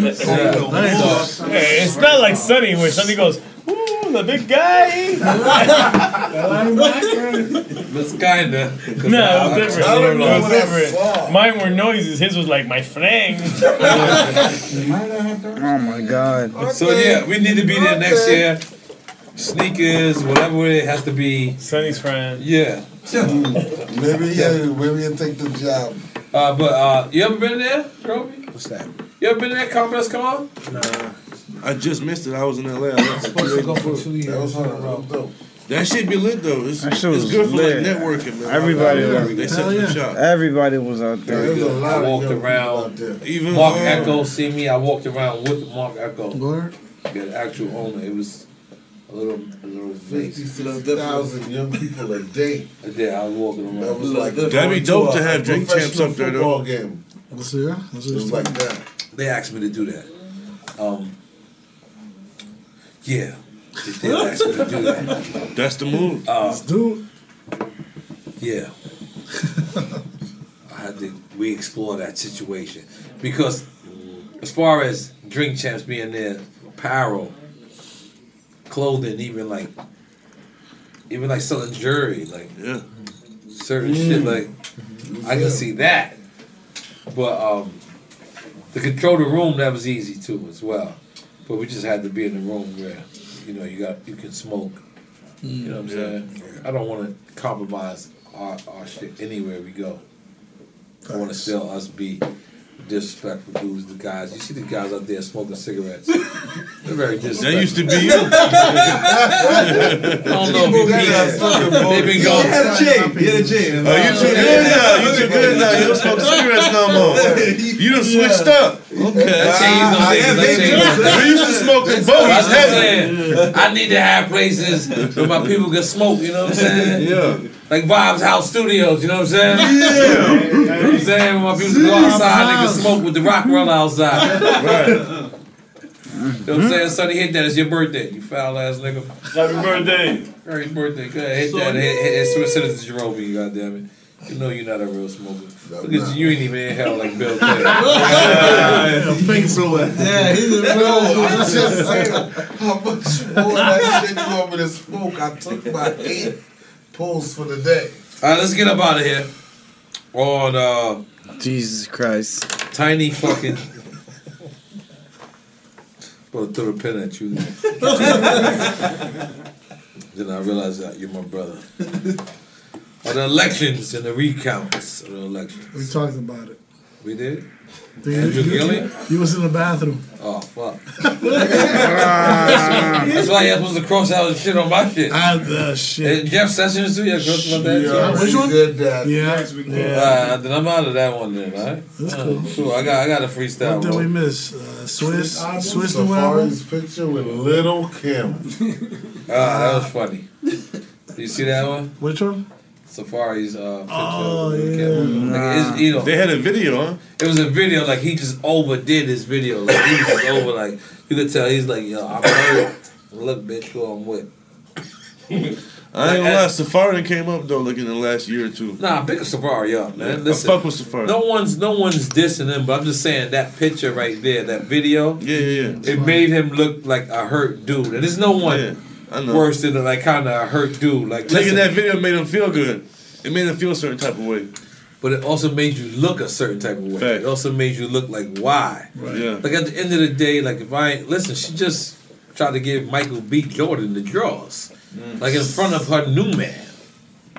Hey, 0.50 1.82
it's 1.84 1.96
not 1.96 2.20
like 2.20 2.36
Sonny 2.36 2.74
where 2.76 2.90
Sonny 2.90 3.14
goes, 3.14 3.38
"Ooh, 3.68 4.12
the 4.12 4.22
big 4.24 4.48
guy." 4.48 5.14
That's 7.90 8.12
kinda. 8.12 8.72
no, 9.08 9.54
it 9.56 9.64
was 9.64 9.74
different. 9.76 9.88
I 9.88 9.94
don't 10.00 10.20
It 10.20 10.40
was 10.40 10.50
different. 10.50 11.32
Mine 11.32 11.58
were 11.58 11.70
noises. 11.70 12.18
His 12.18 12.36
was 12.36 12.46
like 12.48 12.66
my 12.66 12.82
flang. 12.82 13.40
Oh 15.62 15.78
my 15.78 16.00
god. 16.00 16.72
So 16.72 16.90
yeah, 16.90 17.24
we 17.26 17.38
need 17.38 17.56
to 17.56 17.66
be 17.66 17.78
there 17.78 17.98
next 17.98 18.28
year. 18.28 18.58
Sneakers, 19.40 20.22
whatever 20.22 20.66
it 20.66 20.84
has 20.84 21.02
to 21.04 21.12
be. 21.12 21.56
Sonny's 21.56 21.98
friend. 21.98 22.42
Yeah. 22.42 22.84
Maybe 23.12 24.26
yeah, 24.34 24.66
maybe 24.66 25.00
he'll 25.02 25.16
take 25.16 25.38
the 25.38 25.48
job. 25.58 25.96
Uh, 26.32 26.54
but 26.56 26.72
uh, 26.72 27.08
you 27.10 27.22
ever 27.24 27.36
been 27.36 27.58
there, 27.58 27.84
Jarobi? 27.84 28.46
What's 28.48 28.64
that? 28.68 28.86
You 29.20 29.30
ever 29.30 29.40
been 29.40 29.50
there, 29.50 29.68
Complex 29.68 30.08
Con? 30.08 30.50
Nah. 30.70 31.12
I 31.64 31.74
just 31.74 32.02
missed 32.02 32.26
it. 32.26 32.34
I 32.34 32.44
was 32.44 32.58
in 32.58 32.66
LA. 32.66 32.88
I 32.88 32.92
left 32.92 33.24
supposed 33.24 33.58
to 33.58 33.64
go 33.64 33.74
for 33.74 33.96
two 33.96 34.12
years. 34.12 34.26
That 34.26 34.40
was 34.40 34.54
hard. 34.54 35.30
That 35.68 35.86
shit 35.86 36.08
be 36.08 36.16
lit 36.16 36.42
though. 36.42 36.66
It's, 36.66 36.82
That 36.82 36.94
shit 36.96 37.12
it's 37.12 37.24
was 37.24 37.30
good 37.32 37.50
for 37.50 37.56
lit. 37.56 37.82
like 37.84 37.96
networking, 37.96 38.40
man. 38.40 38.50
Everybody 38.54 39.00
They 39.34 39.42
was- 39.42 39.50
set 39.54 39.58
Hell 39.64 39.70
the 39.70 39.76
yeah. 39.76 39.86
shop. 39.88 40.16
Everybody 40.16 40.78
was 40.78 41.00
out 41.02 41.24
there. 41.26 41.42
There's 41.42 41.62
a 41.62 41.72
lot 41.72 42.04
I 42.04 42.08
walked 42.08 42.24
young 42.30 42.42
around. 42.42 42.78
out 42.84 42.96
there. 42.96 43.16
Even 43.24 43.54
Marc 43.54 43.76
uh, 43.76 43.80
Ecko 43.80 44.24
see 44.24 44.50
me. 44.50 44.68
I 44.68 44.76
walked 44.76 45.06
around 45.06 45.48
with 45.48 45.68
Marc 45.72 45.96
Ecko. 45.96 46.34
Word. 46.36 46.74
The 47.12 47.36
actual 47.36 47.76
owner. 47.76 48.02
It 48.04 48.14
was 48.14 48.46
a 49.12 49.16
little, 49.16 49.40
a 49.62 49.66
little 49.66 49.94
face. 49.94 50.36
56,000 50.38 51.50
young 51.50 51.72
people 51.72 52.12
a 52.12 52.22
day. 52.22 52.68
Yeah, 52.94 53.20
I 53.22 53.24
was 53.28 53.34
walking 53.34 53.66
around. 53.66 53.80
That 53.80 53.98
was 54.00 54.12
like 54.12 54.34
That'd 54.34 54.70
be 54.70 54.80
dope 54.80 55.10
a- 55.14 55.18
to 55.18 55.22
have 55.22 55.42
drink 55.44 55.68
champs 55.68 55.98
up 56.00 56.12
there, 56.12 56.30
though. 56.30 56.58
football 56.58 56.64
game. 56.64 57.04
Let's 57.30 57.48
see. 57.48 57.58
Let's 57.58 58.06
It 58.06 58.14
was 58.14 58.32
like 58.32 58.44
that. 58.54 58.80
They 59.14 59.28
asked 59.28 59.52
me 59.52 59.60
to 59.60 59.68
do 59.68 59.84
that. 59.86 60.06
Um, 60.78 61.16
yeah, 63.04 63.34
they 63.86 63.92
did 64.08 64.14
ask 64.32 64.46
me 64.46 64.52
to 64.52 64.64
do 64.64 64.82
that. 64.82 65.52
That's 65.56 65.76
the 65.76 65.86
move. 65.86 66.28
Uh, 66.28 66.46
Let's 66.46 66.60
do 66.62 67.06
yeah, 68.40 68.70
I 70.72 70.80
had 70.80 70.98
to. 71.00 71.12
We 71.36 71.52
explore 71.52 71.96
that 71.98 72.16
situation 72.16 72.84
because, 73.20 73.66
as 74.40 74.50
far 74.50 74.82
as 74.82 75.12
drink 75.28 75.58
champs 75.58 75.82
being 75.82 76.10
there, 76.12 76.40
apparel, 76.66 77.32
clothing, 78.70 79.20
even 79.20 79.48
like, 79.48 79.68
even 81.10 81.28
like 81.28 81.40
selling 81.40 81.72
jewelry, 81.72 82.24
like 82.24 82.50
yeah, 82.58 82.80
certain 83.48 83.94
shit, 83.94 84.24
like 84.24 84.48
I 85.26 85.36
can 85.36 85.50
see 85.50 85.72
that. 85.72 86.16
But 87.14 87.40
um, 87.40 87.72
to 88.72 88.80
control 88.80 89.18
the 89.18 89.24
room, 89.24 89.56
that 89.58 89.72
was 89.72 89.86
easy 89.88 90.20
too 90.20 90.46
as 90.48 90.62
well. 90.62 90.94
But 91.48 91.56
we 91.56 91.66
just 91.66 91.84
had 91.84 92.02
to 92.04 92.08
be 92.08 92.26
in 92.26 92.34
the 92.34 92.40
room 92.40 92.80
where, 92.80 93.02
you 93.46 93.54
know, 93.54 93.64
you 93.64 93.78
got 93.78 94.06
you 94.06 94.14
can 94.16 94.32
smoke. 94.32 94.72
You 95.42 95.70
know 95.70 95.76
what 95.76 95.82
I'm 95.82 95.88
saying? 95.88 96.62
I 96.64 96.70
don't 96.70 96.86
want 96.86 97.26
to 97.26 97.34
compromise 97.34 98.10
our, 98.34 98.56
our 98.68 98.86
shit 98.86 99.20
anywhere 99.20 99.60
we 99.60 99.72
go. 99.72 99.98
I 101.08 101.16
want 101.16 101.30
to 101.30 101.34
still 101.34 101.68
us 101.70 101.88
be 101.88 102.20
disrespectful 102.90 103.54
dudes, 103.62 103.86
the 103.86 103.94
guys. 103.94 104.34
You 104.34 104.40
see 104.40 104.54
the 104.54 104.62
guys 104.62 104.92
out 104.92 105.06
there 105.06 105.22
smoking 105.22 105.54
cigarettes. 105.54 106.06
They're 106.84 106.98
very 106.98 107.16
disrespectful. 107.16 107.54
That 107.54 107.60
used 107.62 107.76
to 107.76 107.86
be 107.86 107.94
you. 107.94 108.12
I 108.18 108.26
don't 110.26 110.52
know 110.52 110.66
if 110.66 110.74
you 110.74 110.90
They've 110.90 112.04
been 112.04 112.22
going. 112.26 112.44
You 112.44 112.50
had 112.50 112.66
a 112.66 112.74
chain. 112.76 113.14
You 113.14 113.30
had 113.30 113.40
a 113.40 113.46
chain. 113.46 113.86
Oh, 113.86 113.94
you 113.94 114.12
too 114.18 114.34
good 114.34 114.66
now. 114.66 114.98
You 114.98 115.10
too 115.16 115.28
good 115.30 115.54
now. 115.58 115.70
You 115.78 115.86
don't 115.86 116.02
smoke 116.02 116.20
cigarettes 116.20 116.72
no 116.74 116.90
more. 116.90 117.14
You 117.54 117.88
done 117.94 118.04
switched 118.04 118.48
up. 118.50 118.82
Okay. 118.90 119.24
That 119.24 119.46
ah, 119.46 119.62
changed 119.62 119.94
on 119.94 120.10
niggas. 120.10 120.36
That 120.36 120.50
changed 120.58 120.82
on 120.82 120.98
niggas. 120.98 121.22
We 121.22 121.30
used 121.30 121.46
to 121.46 121.54
smoke 121.62 121.86
in 121.88 122.02
boats 122.04 122.20
what 122.20 122.30
I'm 122.30 122.50
heavy. 122.50 122.74
saying. 122.74 123.54
I 123.54 123.72
need 123.72 123.88
to 123.88 124.00
have 124.00 124.28
places 124.28 124.88
where 125.14 125.28
my 125.28 125.46
people 125.46 125.70
can 125.70 125.82
smoke, 125.82 126.18
you 126.20 126.32
know 126.32 126.44
what 126.44 126.58
I'm 126.58 126.58
saying? 126.58 127.08
Yeah. 127.08 127.38
Like 127.70 127.84
Vibes 127.84 128.20
House 128.20 128.50
Studios, 128.50 129.00
you 129.00 129.06
know 129.08 129.20
what 129.20 129.20
I'm 129.20 129.26
saying? 129.28 129.58
Yeah. 129.58 130.32
You 130.32 130.64
know 130.66 130.76
what 130.82 130.94
I'm 130.94 130.98
saying? 130.98 131.34
Where 131.42 131.52
my 131.52 131.58
people 131.58 131.74
can 131.74 131.82
go 131.84 131.94
outside, 131.94 132.46
they 132.48 132.66
can 132.66 132.68
smoke 132.68 133.04
with 133.04 133.14
the 133.14 133.22
rock 133.22 133.44
roller 133.46 133.72
outside. 133.72 134.42
Right. 136.20 136.26
You 136.26 136.44
know 136.46 136.56
what 136.56 136.64
I'm 136.64 136.68
saying? 136.68 136.90
Sonny, 136.90 137.14
hit 137.14 137.32
that. 137.32 137.46
It's 137.46 137.56
your 137.56 137.70
birthday. 137.70 138.10
You 138.10 138.20
foul 138.20 138.58
ass 138.58 138.76
nigga. 138.76 139.06
Happy 139.32 139.54
birthday. 139.54 140.16
Happy 140.44 140.74
birthday. 140.74 141.08
Go 141.08 141.20
ahead. 141.20 141.36
Hit 141.38 141.52
that. 141.54 141.74
Hit, 141.74 142.02
hit, 142.02 142.36
hit, 142.36 142.48
send 142.48 142.66
it 142.66 142.76
to 142.76 142.84
Jerome, 142.84 143.14
you 143.18 143.34
goddamn 143.34 143.76
it. 143.76 144.30
You 144.30 144.38
know 144.38 144.50
you're 144.50 144.66
not 144.66 144.82
a 144.82 144.86
real 144.86 145.08
smoker. 145.08 145.46
Look 145.70 145.84
at 145.84 146.14
you. 146.14 146.26
You 146.26 146.30
ain't 146.30 146.42
even 146.42 146.58
in 146.58 146.76
hell 146.76 146.96
like 146.98 147.16
Bill 147.16 147.38
Clinton. 147.38 149.14
Fake 149.24 149.48
sweat. 149.48 149.94
Yeah, 149.98 150.34
he's 150.34 150.58
a 150.58 150.62
no, 150.62 150.98
I'm 151.26 151.38
just 151.38 151.52
saying 151.52 152.12
how 152.12 152.74
much 152.74 152.84
more 152.84 153.54
that 153.54 154.04
shit 154.06 154.16
you 154.18 154.36
want 154.36 154.50
me 154.50 154.56
to 154.58 154.68
smoke. 154.68 155.20
I 155.22 155.36
took 155.36 155.72
my 155.72 155.94
eight 156.00 156.34
pulls 157.00 157.34
for 157.34 157.44
the 157.44 157.56
day. 157.56 157.90
All 158.22 158.28
right, 158.28 158.38
let's 158.38 158.52
get 158.52 158.68
up 158.68 158.78
out 158.78 158.98
of 158.98 159.06
here. 159.06 159.26
On 160.12 160.54
uh, 160.54 161.02
Jesus 161.38 161.86
Christ. 161.86 162.46
tiny 162.74 163.08
fucking. 163.08 163.56
But 166.30 166.54
throw 166.54 166.68
a 166.68 166.72
pen 166.74 166.98
at 166.98 167.18
you. 167.18 167.30
then 170.14 170.30
I 170.30 170.40
realized 170.40 170.82
that 170.82 170.98
you're 170.98 171.08
my 171.08 171.22
brother. 171.22 171.58
Are 173.06 173.14
the 173.14 173.24
elections 173.24 173.94
and 173.94 174.04
the 174.04 174.12
recounts 174.12 175.00
of 175.02 175.12
the 175.12 175.16
elections? 175.16 175.74
We 175.74 175.86
talked 175.86 176.18
about 176.18 176.50
it. 176.50 176.59
We 177.04 177.14
did? 177.16 177.44
You- 178.04 178.14
Andrew 178.14 178.42
you- 178.42 178.50
Gillum? 178.50 178.90
You 179.08 179.20
was 179.20 179.34
in 179.34 179.42
the 179.42 179.48
bathroom. 179.48 180.02
Oh, 180.22 180.40
fuck. 180.40 180.78
That's 183.10 183.28
why 183.28 183.44
you're 183.46 183.56
supposed 183.56 183.76
to 183.78 183.82
cross 183.84 184.12
out 184.12 184.36
shit 184.36 184.56
on 184.56 184.68
my 184.68 184.88
shit. 184.90 185.10
I, 185.12 185.36
uh, 185.36 185.74
shit. 185.74 186.20
And 186.20 186.30
Jeff 186.30 186.50
Sessions 186.50 186.96
too? 186.96 187.04
Yeah, 187.04 187.14
cross 187.14 187.46
about 187.52 187.64
that 187.64 187.80
Yeah, 187.82 188.12
too? 188.12 188.20
Which 188.24 188.34
one? 188.34 188.48
did 188.50 188.76
that. 188.78 189.06
Yeah. 189.06 189.46
Uh, 190.00 190.36
then 190.38 190.52
I'm 190.52 190.68
out 190.68 190.86
of 190.86 190.94
that 190.94 191.16
one 191.18 191.34
then, 191.34 191.54
alright? 191.54 191.82
That's 191.98 192.14
Uh, 192.14 192.24
cool. 192.24 192.42
Cool. 192.54 192.72
I 192.72 192.82
got 192.82 193.02
I 193.04 193.08
got 193.08 193.22
a 193.22 193.28
freestyle 193.28 193.74
What 193.76 193.82
did 193.82 193.90
we 193.92 193.96
one. 193.96 194.12
miss? 194.12 194.52
Uh, 194.54 194.58
Swizz, 194.84 195.38
Swizz 195.58 195.94
the 195.94 196.02
album. 196.14 196.50
Safaree's 196.50 196.62
picture 196.64 197.06
with 197.06 197.26
Little 197.26 197.88
Kim. 197.88 198.34
Ah, 199.30 199.58
that 199.58 199.74
was 199.74 199.86
funny. 199.90 200.28
You 201.16 201.26
see 201.28 201.44
that 201.44 201.66
one? 201.68 201.88
Which 202.00 202.20
one? 202.20 202.46
Safaree's 202.90 203.54
uh, 203.54 203.78
picture. 203.80 203.94
Oh, 203.96 204.52
of 204.52 204.58
yeah. 204.58 204.76
Kim. 204.76 205.30
Like, 205.32 205.80
you 205.80 205.92
know, 205.92 206.00
They 206.02 206.16
had 206.16 206.28
a 206.30 206.36
video, 206.36 206.84
huh? 206.84 206.96
it 207.20 207.26
was 207.26 207.38
a 207.38 207.48
video 207.48 207.86
like 207.86 208.00
he 208.00 208.16
just 208.16 208.38
overdid 208.42 209.08
his 209.08 209.24
video. 209.24 209.60
Like 209.60 209.76
he 209.84 209.92
was 209.96 210.06
just 210.06 210.26
over. 210.26 210.52
Like 210.52 210.72
you 211.08 211.16
could 211.16 211.32
tell 211.32 211.48
he's 211.48 211.66
like, 211.66 211.84
yo, 211.84 212.06
I'm 212.06 212.22
hurt. 212.22 212.90
Look, 213.12 213.44
bitch, 213.46 213.64
who 213.68 213.84
I'm 213.84 214.04
with. 214.06 214.30
I 215.92 216.14
ain't 216.14 216.22
gonna 216.22 216.34
lie, 216.34 216.46
Safaree 216.46 217.04
came 217.04 217.28
up 217.28 217.46
though, 217.48 217.58
like 217.58 217.76
in 217.76 217.84
the 217.86 217.94
last 217.94 218.28
year 218.28 218.46
or 218.46 218.48
two. 218.48 218.74
Nah, 218.80 219.04
pick 219.04 219.18
a 219.18 219.22
Safaree 219.22 219.76
up, 219.76 219.96
man. 219.96 220.10
I 220.10 220.14
Listen, 220.16 220.48
fuck 220.48 220.64
with 220.64 220.74
Safaree. 220.74 221.06
no 221.08 221.20
one's 221.20 221.58
no 221.58 221.78
one's 221.78 222.08
dissing 222.08 222.52
him, 222.54 222.64
but 222.66 222.78
I'm 222.80 222.84
just 222.84 223.02
saying 223.02 223.32
that 223.32 223.56
picture 223.56 223.92
right 223.92 224.20
there, 224.22 224.44
that 224.44 224.62
video, 224.62 225.18
Yeah, 225.18 225.36
yeah, 225.38 225.68
yeah. 225.68 225.92
it 225.92 226.00
made 226.06 226.30
him 226.30 226.50
look 226.50 226.86
like 226.86 227.08
a 227.08 227.26
hurt 227.26 227.66
dude. 227.66 227.86
And 227.86 228.02
there's 228.04 228.18
no 228.18 228.32
one 228.32 228.58
Yeah, 228.58 228.64
I 228.66 228.70
know. 228.70 228.76
Worse 229.10 229.62
than 229.62 229.82
like 229.84 230.02
kind 230.02 230.28
of 230.28 230.48
hurt 230.48 230.78
dude. 230.80 231.08
Like 231.08 231.28
Taking 231.28 231.36
listen, 231.36 231.56
that 231.56 231.72
video 231.72 232.00
made 232.00 232.14
him 232.14 232.26
feel 232.26 232.50
good. 232.50 232.86
It 233.24 233.32
made 233.32 233.46
him 233.46 233.56
feel 233.56 233.72
a 233.72 233.76
certain 233.76 233.98
type 233.98 234.14
of 234.14 234.24
way. 234.26 234.46
but 235.02 235.12
it 235.12 235.24
also 235.24 235.50
made 235.50 235.74
you 235.78 235.88
look 235.98 236.20
a 236.20 236.28
certain 236.28 236.58
type 236.60 236.76
of 236.76 236.84
way. 236.84 237.00
Fact. 237.00 237.22
It 237.22 237.26
also 237.26 237.52
made 237.52 237.76
you 237.76 237.88
look 237.88 238.08
like 238.08 238.38
why. 238.38 238.88
Yeah. 238.94 239.38
Like 239.42 239.52
at 239.52 239.66
the 239.66 239.74
end 239.76 239.92
of 239.92 239.98
the 240.00 240.08
day, 240.08 240.40
like 240.42 240.60
if 240.60 240.72
I 240.72 240.92
ain't 240.92 241.08
listen, 241.08 241.34
she 241.34 241.54
just 241.54 241.96
tried 242.34 242.52
to 242.52 242.60
give 242.60 242.90
Michael 242.90 243.20
B. 243.20 243.42
Jordan 243.42 243.94
the 243.94 244.00
draws, 244.02 244.72
Mm. 244.96 245.20
like 245.20 245.34
in 245.34 245.44
front 245.44 245.72
of 245.74 245.86
her 245.88 246.06
new 246.06 246.32
man. 246.36 246.66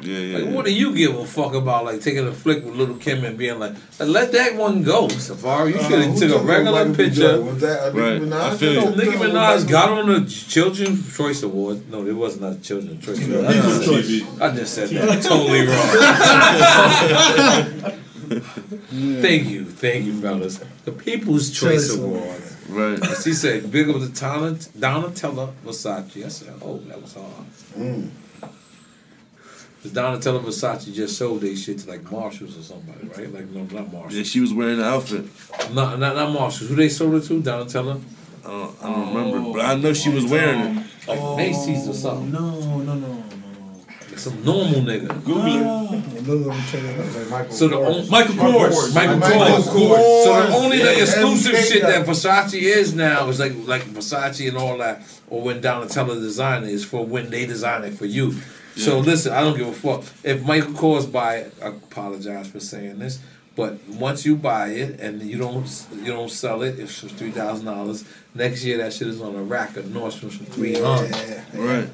Yeah, 0.04 0.18
yeah. 0.20 0.38
Like, 0.40 0.56
what 0.56 0.66
do 0.66 0.74
you 0.74 0.96
give 0.96 1.16
a 1.16 1.26
fuck 1.26 1.54
about? 1.54 1.86
Like 1.86 2.02
taking 2.02 2.28
a 2.28 2.32
flick 2.32 2.64
with 2.66 2.76
Little 2.76 2.96
Kim 2.96 3.24
and 3.24 3.38
being 3.38 3.60
like, 3.60 3.74
let 4.00 4.32
that 4.32 4.56
one 4.56 4.84
go, 4.84 5.08
Safaree. 5.08 5.74
You 5.74 5.80
Uh, 5.80 5.90
should 5.90 6.02
have 6.02 6.14
who 6.14 6.20
took 6.28 6.42
a 6.42 6.44
regular 6.44 6.80
Michael 6.86 6.96
picture. 6.96 7.22
Jordan? 7.22 7.46
Was 7.46 7.62
that, 7.62 7.94
Nicki 7.94 8.06
Right. 8.06 8.22
Minaj? 8.22 8.42
I 8.42 8.58
feel 8.58 8.74
you. 8.74 8.96
Nicki 8.96 9.18
Minaj 9.18 9.70
got 9.70 9.90
on 9.90 10.08
the 10.12 10.30
Children's 10.30 11.16
Choice 11.16 11.44
Award. 11.44 11.90
No, 11.92 12.06
it 12.06 12.16
was 12.16 12.40
not 12.40 12.62
Children's 12.62 13.06
Choice 13.06 13.28
Award. 13.28 13.46
I 13.46 13.54
People's 13.54 13.86
just- 13.86 14.10
Choice. 14.10 14.42
I 14.42 14.56
just 14.56 14.74
said 14.74 14.90
that 14.90 15.24
totally 15.24 15.68
wrong. 15.68 17.98
thank 19.22 19.50
you, 19.50 19.66
thank 19.66 20.06
you, 20.06 20.14
fellas. 20.22 20.60
The 20.86 20.92
People's 20.92 21.50
Choice, 21.52 21.90
Choice 21.90 21.98
Award. 21.98 22.42
Right. 22.70 23.00
She 23.24 23.34
said, 23.34 23.72
"Big 23.72 23.90
up 23.90 24.00
the 24.00 24.10
talent, 24.10 24.70
Donatella 24.78 25.52
Versace." 25.66 26.26
I 26.26 26.30
said, 26.30 26.54
"Oh, 26.62 26.78
that 26.88 27.02
was 27.02 27.14
hard." 27.14 27.46
Mm. 27.78 28.10
Because 29.82 29.98
Donatella 29.98 30.44
Versace 30.44 30.94
just 30.94 31.18
sold 31.18 31.42
they 31.42 31.56
shit 31.56 31.80
to 31.80 31.90
like 31.90 32.10
Marshalls 32.12 32.56
or 32.56 32.62
somebody, 32.62 33.08
right? 33.08 33.34
Like 33.34 33.50
no, 33.50 33.64
not 33.64 33.92
Marshalls. 33.92 34.14
Yeah, 34.16 34.24
she 34.24 34.40
was 34.40 34.54
wearing 34.54 34.78
the 34.78 34.86
outfit. 34.86 35.26
Not 35.74 35.98
not, 35.98 36.16
not 36.16 36.32
Marshalls. 36.32 36.70
Who 36.70 36.76
they 36.76 36.90
sold 36.90 37.16
it 37.16 37.24
to? 37.28 37.42
Donatella. 37.42 38.00
Uh, 38.46 38.70
I 38.82 38.90
don't 38.90 39.16
remember, 39.16 39.54
but 39.54 39.66
I 39.66 39.76
know 39.76 39.94
she 39.94 40.10
was 40.10 40.26
wearing 40.26 40.60
it. 40.60 40.86
Like 41.08 41.38
Macy's 41.38 41.88
or 41.88 41.94
something. 41.94 42.32
No, 42.32 42.60
no, 42.60 42.94
no. 42.94 42.96
No. 42.96 43.24
Like 44.10 44.20
some 44.20 44.44
normal 44.44 44.82
nigga. 44.82 45.24
Google 45.24 46.54
Michael 47.30 47.52
So 47.52 47.68
the 47.68 47.78
Michael 47.78 47.96
Kors. 47.96 48.12
Michael 48.12 48.36
Kors, 48.36 48.94
Michael, 48.94 49.18
Michael 49.18 49.38
Kors. 49.40 49.64
Kors. 49.64 50.24
So 50.24 50.48
the 50.48 50.54
only 50.54 50.78
Yeah, 50.78 50.86
like, 50.86 50.98
exclusive 51.00 51.54
MK 51.54 51.72
shit 51.72 51.82
that 51.84 52.06
Versace 52.06 52.54
is 52.62 52.94
now 52.94 53.30
is 53.30 53.40
like 53.40 53.54
like 53.66 53.84
Versace 53.84 54.48
and 54.48 54.58
all 54.58 54.78
that, 54.78 55.02
or 55.28 55.42
when 55.42 55.62
Donatella 55.62 56.20
design 56.22 56.66
it 56.66 56.70
is 56.70 56.86
for 56.86 57.04
when 57.06 57.30
they 57.32 57.46
design 57.48 57.84
it 57.84 57.94
for 57.94 58.06
you. 58.06 58.36
So 58.76 59.00
listen, 59.00 59.34
I 59.34 59.42
don't 59.42 59.58
give 59.58 59.68
a 59.68 59.74
fuck 59.74 60.04
if 60.24 60.44
Michael 60.46 60.72
Kors 60.74 61.12
buy 61.12 61.38
it. 61.38 61.54
I 61.62 61.68
apologize 61.68 62.50
for 62.50 62.60
saying 62.60 63.00
this, 63.00 63.20
but 63.56 63.78
once 63.90 64.26
you 64.26 64.36
buy 64.36 64.68
it 64.70 65.00
and 65.00 65.22
you 65.22 65.38
don't 65.38 65.68
you 65.98 66.12
don't 66.14 66.32
sell 66.32 66.62
it, 66.64 66.80
it's 66.80 67.00
for 67.00 67.08
three 67.10 67.32
thousand 67.32 67.66
dollars. 67.66 68.06
Next 68.34 68.64
year 68.64 68.78
that 68.78 68.94
shit 68.94 69.08
is 69.10 69.22
on 69.22 69.36
a 69.36 69.44
rack 69.44 69.76
of 69.76 69.86
Nordstrom's 69.86 70.38
for 70.38 70.46
three 70.46 70.76
hundred. 70.80 71.12
Yeah, 71.12 71.44
Right. 71.54 71.90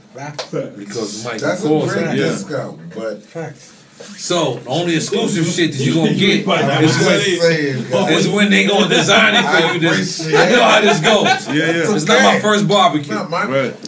Because 0.78 1.24
Michael 1.26 1.40
That's 1.40 1.64
a 1.64 1.68
Kors. 1.68 1.88
great 1.90 2.06
yeah. 2.06 2.14
discount, 2.16 2.94
but 2.94 3.24
So 3.98 4.56
the 4.60 4.70
only 4.70 4.96
exclusive 4.96 5.48
shit 5.48 5.72
that 5.72 5.80
you 5.84 5.96
gonna 5.96 6.14
get 6.14 6.48
I'm 6.48 6.84
is 6.84 6.96
just 6.96 7.42
saying, 7.42 7.78
when, 7.90 7.92
guys. 8.06 8.26
is 8.28 8.32
when 8.32 8.50
they 8.52 8.68
gonna 8.68 8.88
design 8.88 9.34
it 9.34 9.42
for 9.42 9.48
I 9.48 9.74
you. 9.74 9.80
This, 9.80 10.20
appreciate 10.20 10.40
I 10.40 10.52
know 10.52 10.64
how 10.64 10.82
this 10.82 11.00
goes. 11.00 11.48
Yeah, 11.48 11.54
yeah. 11.88 11.96
It's 11.96 12.06
not 12.06 12.22
my 12.22 12.40
first 12.40 12.68
barbecue. 12.68 13.14
Not 13.16 13.30
my 13.32 13.46
Right. 13.46 13.87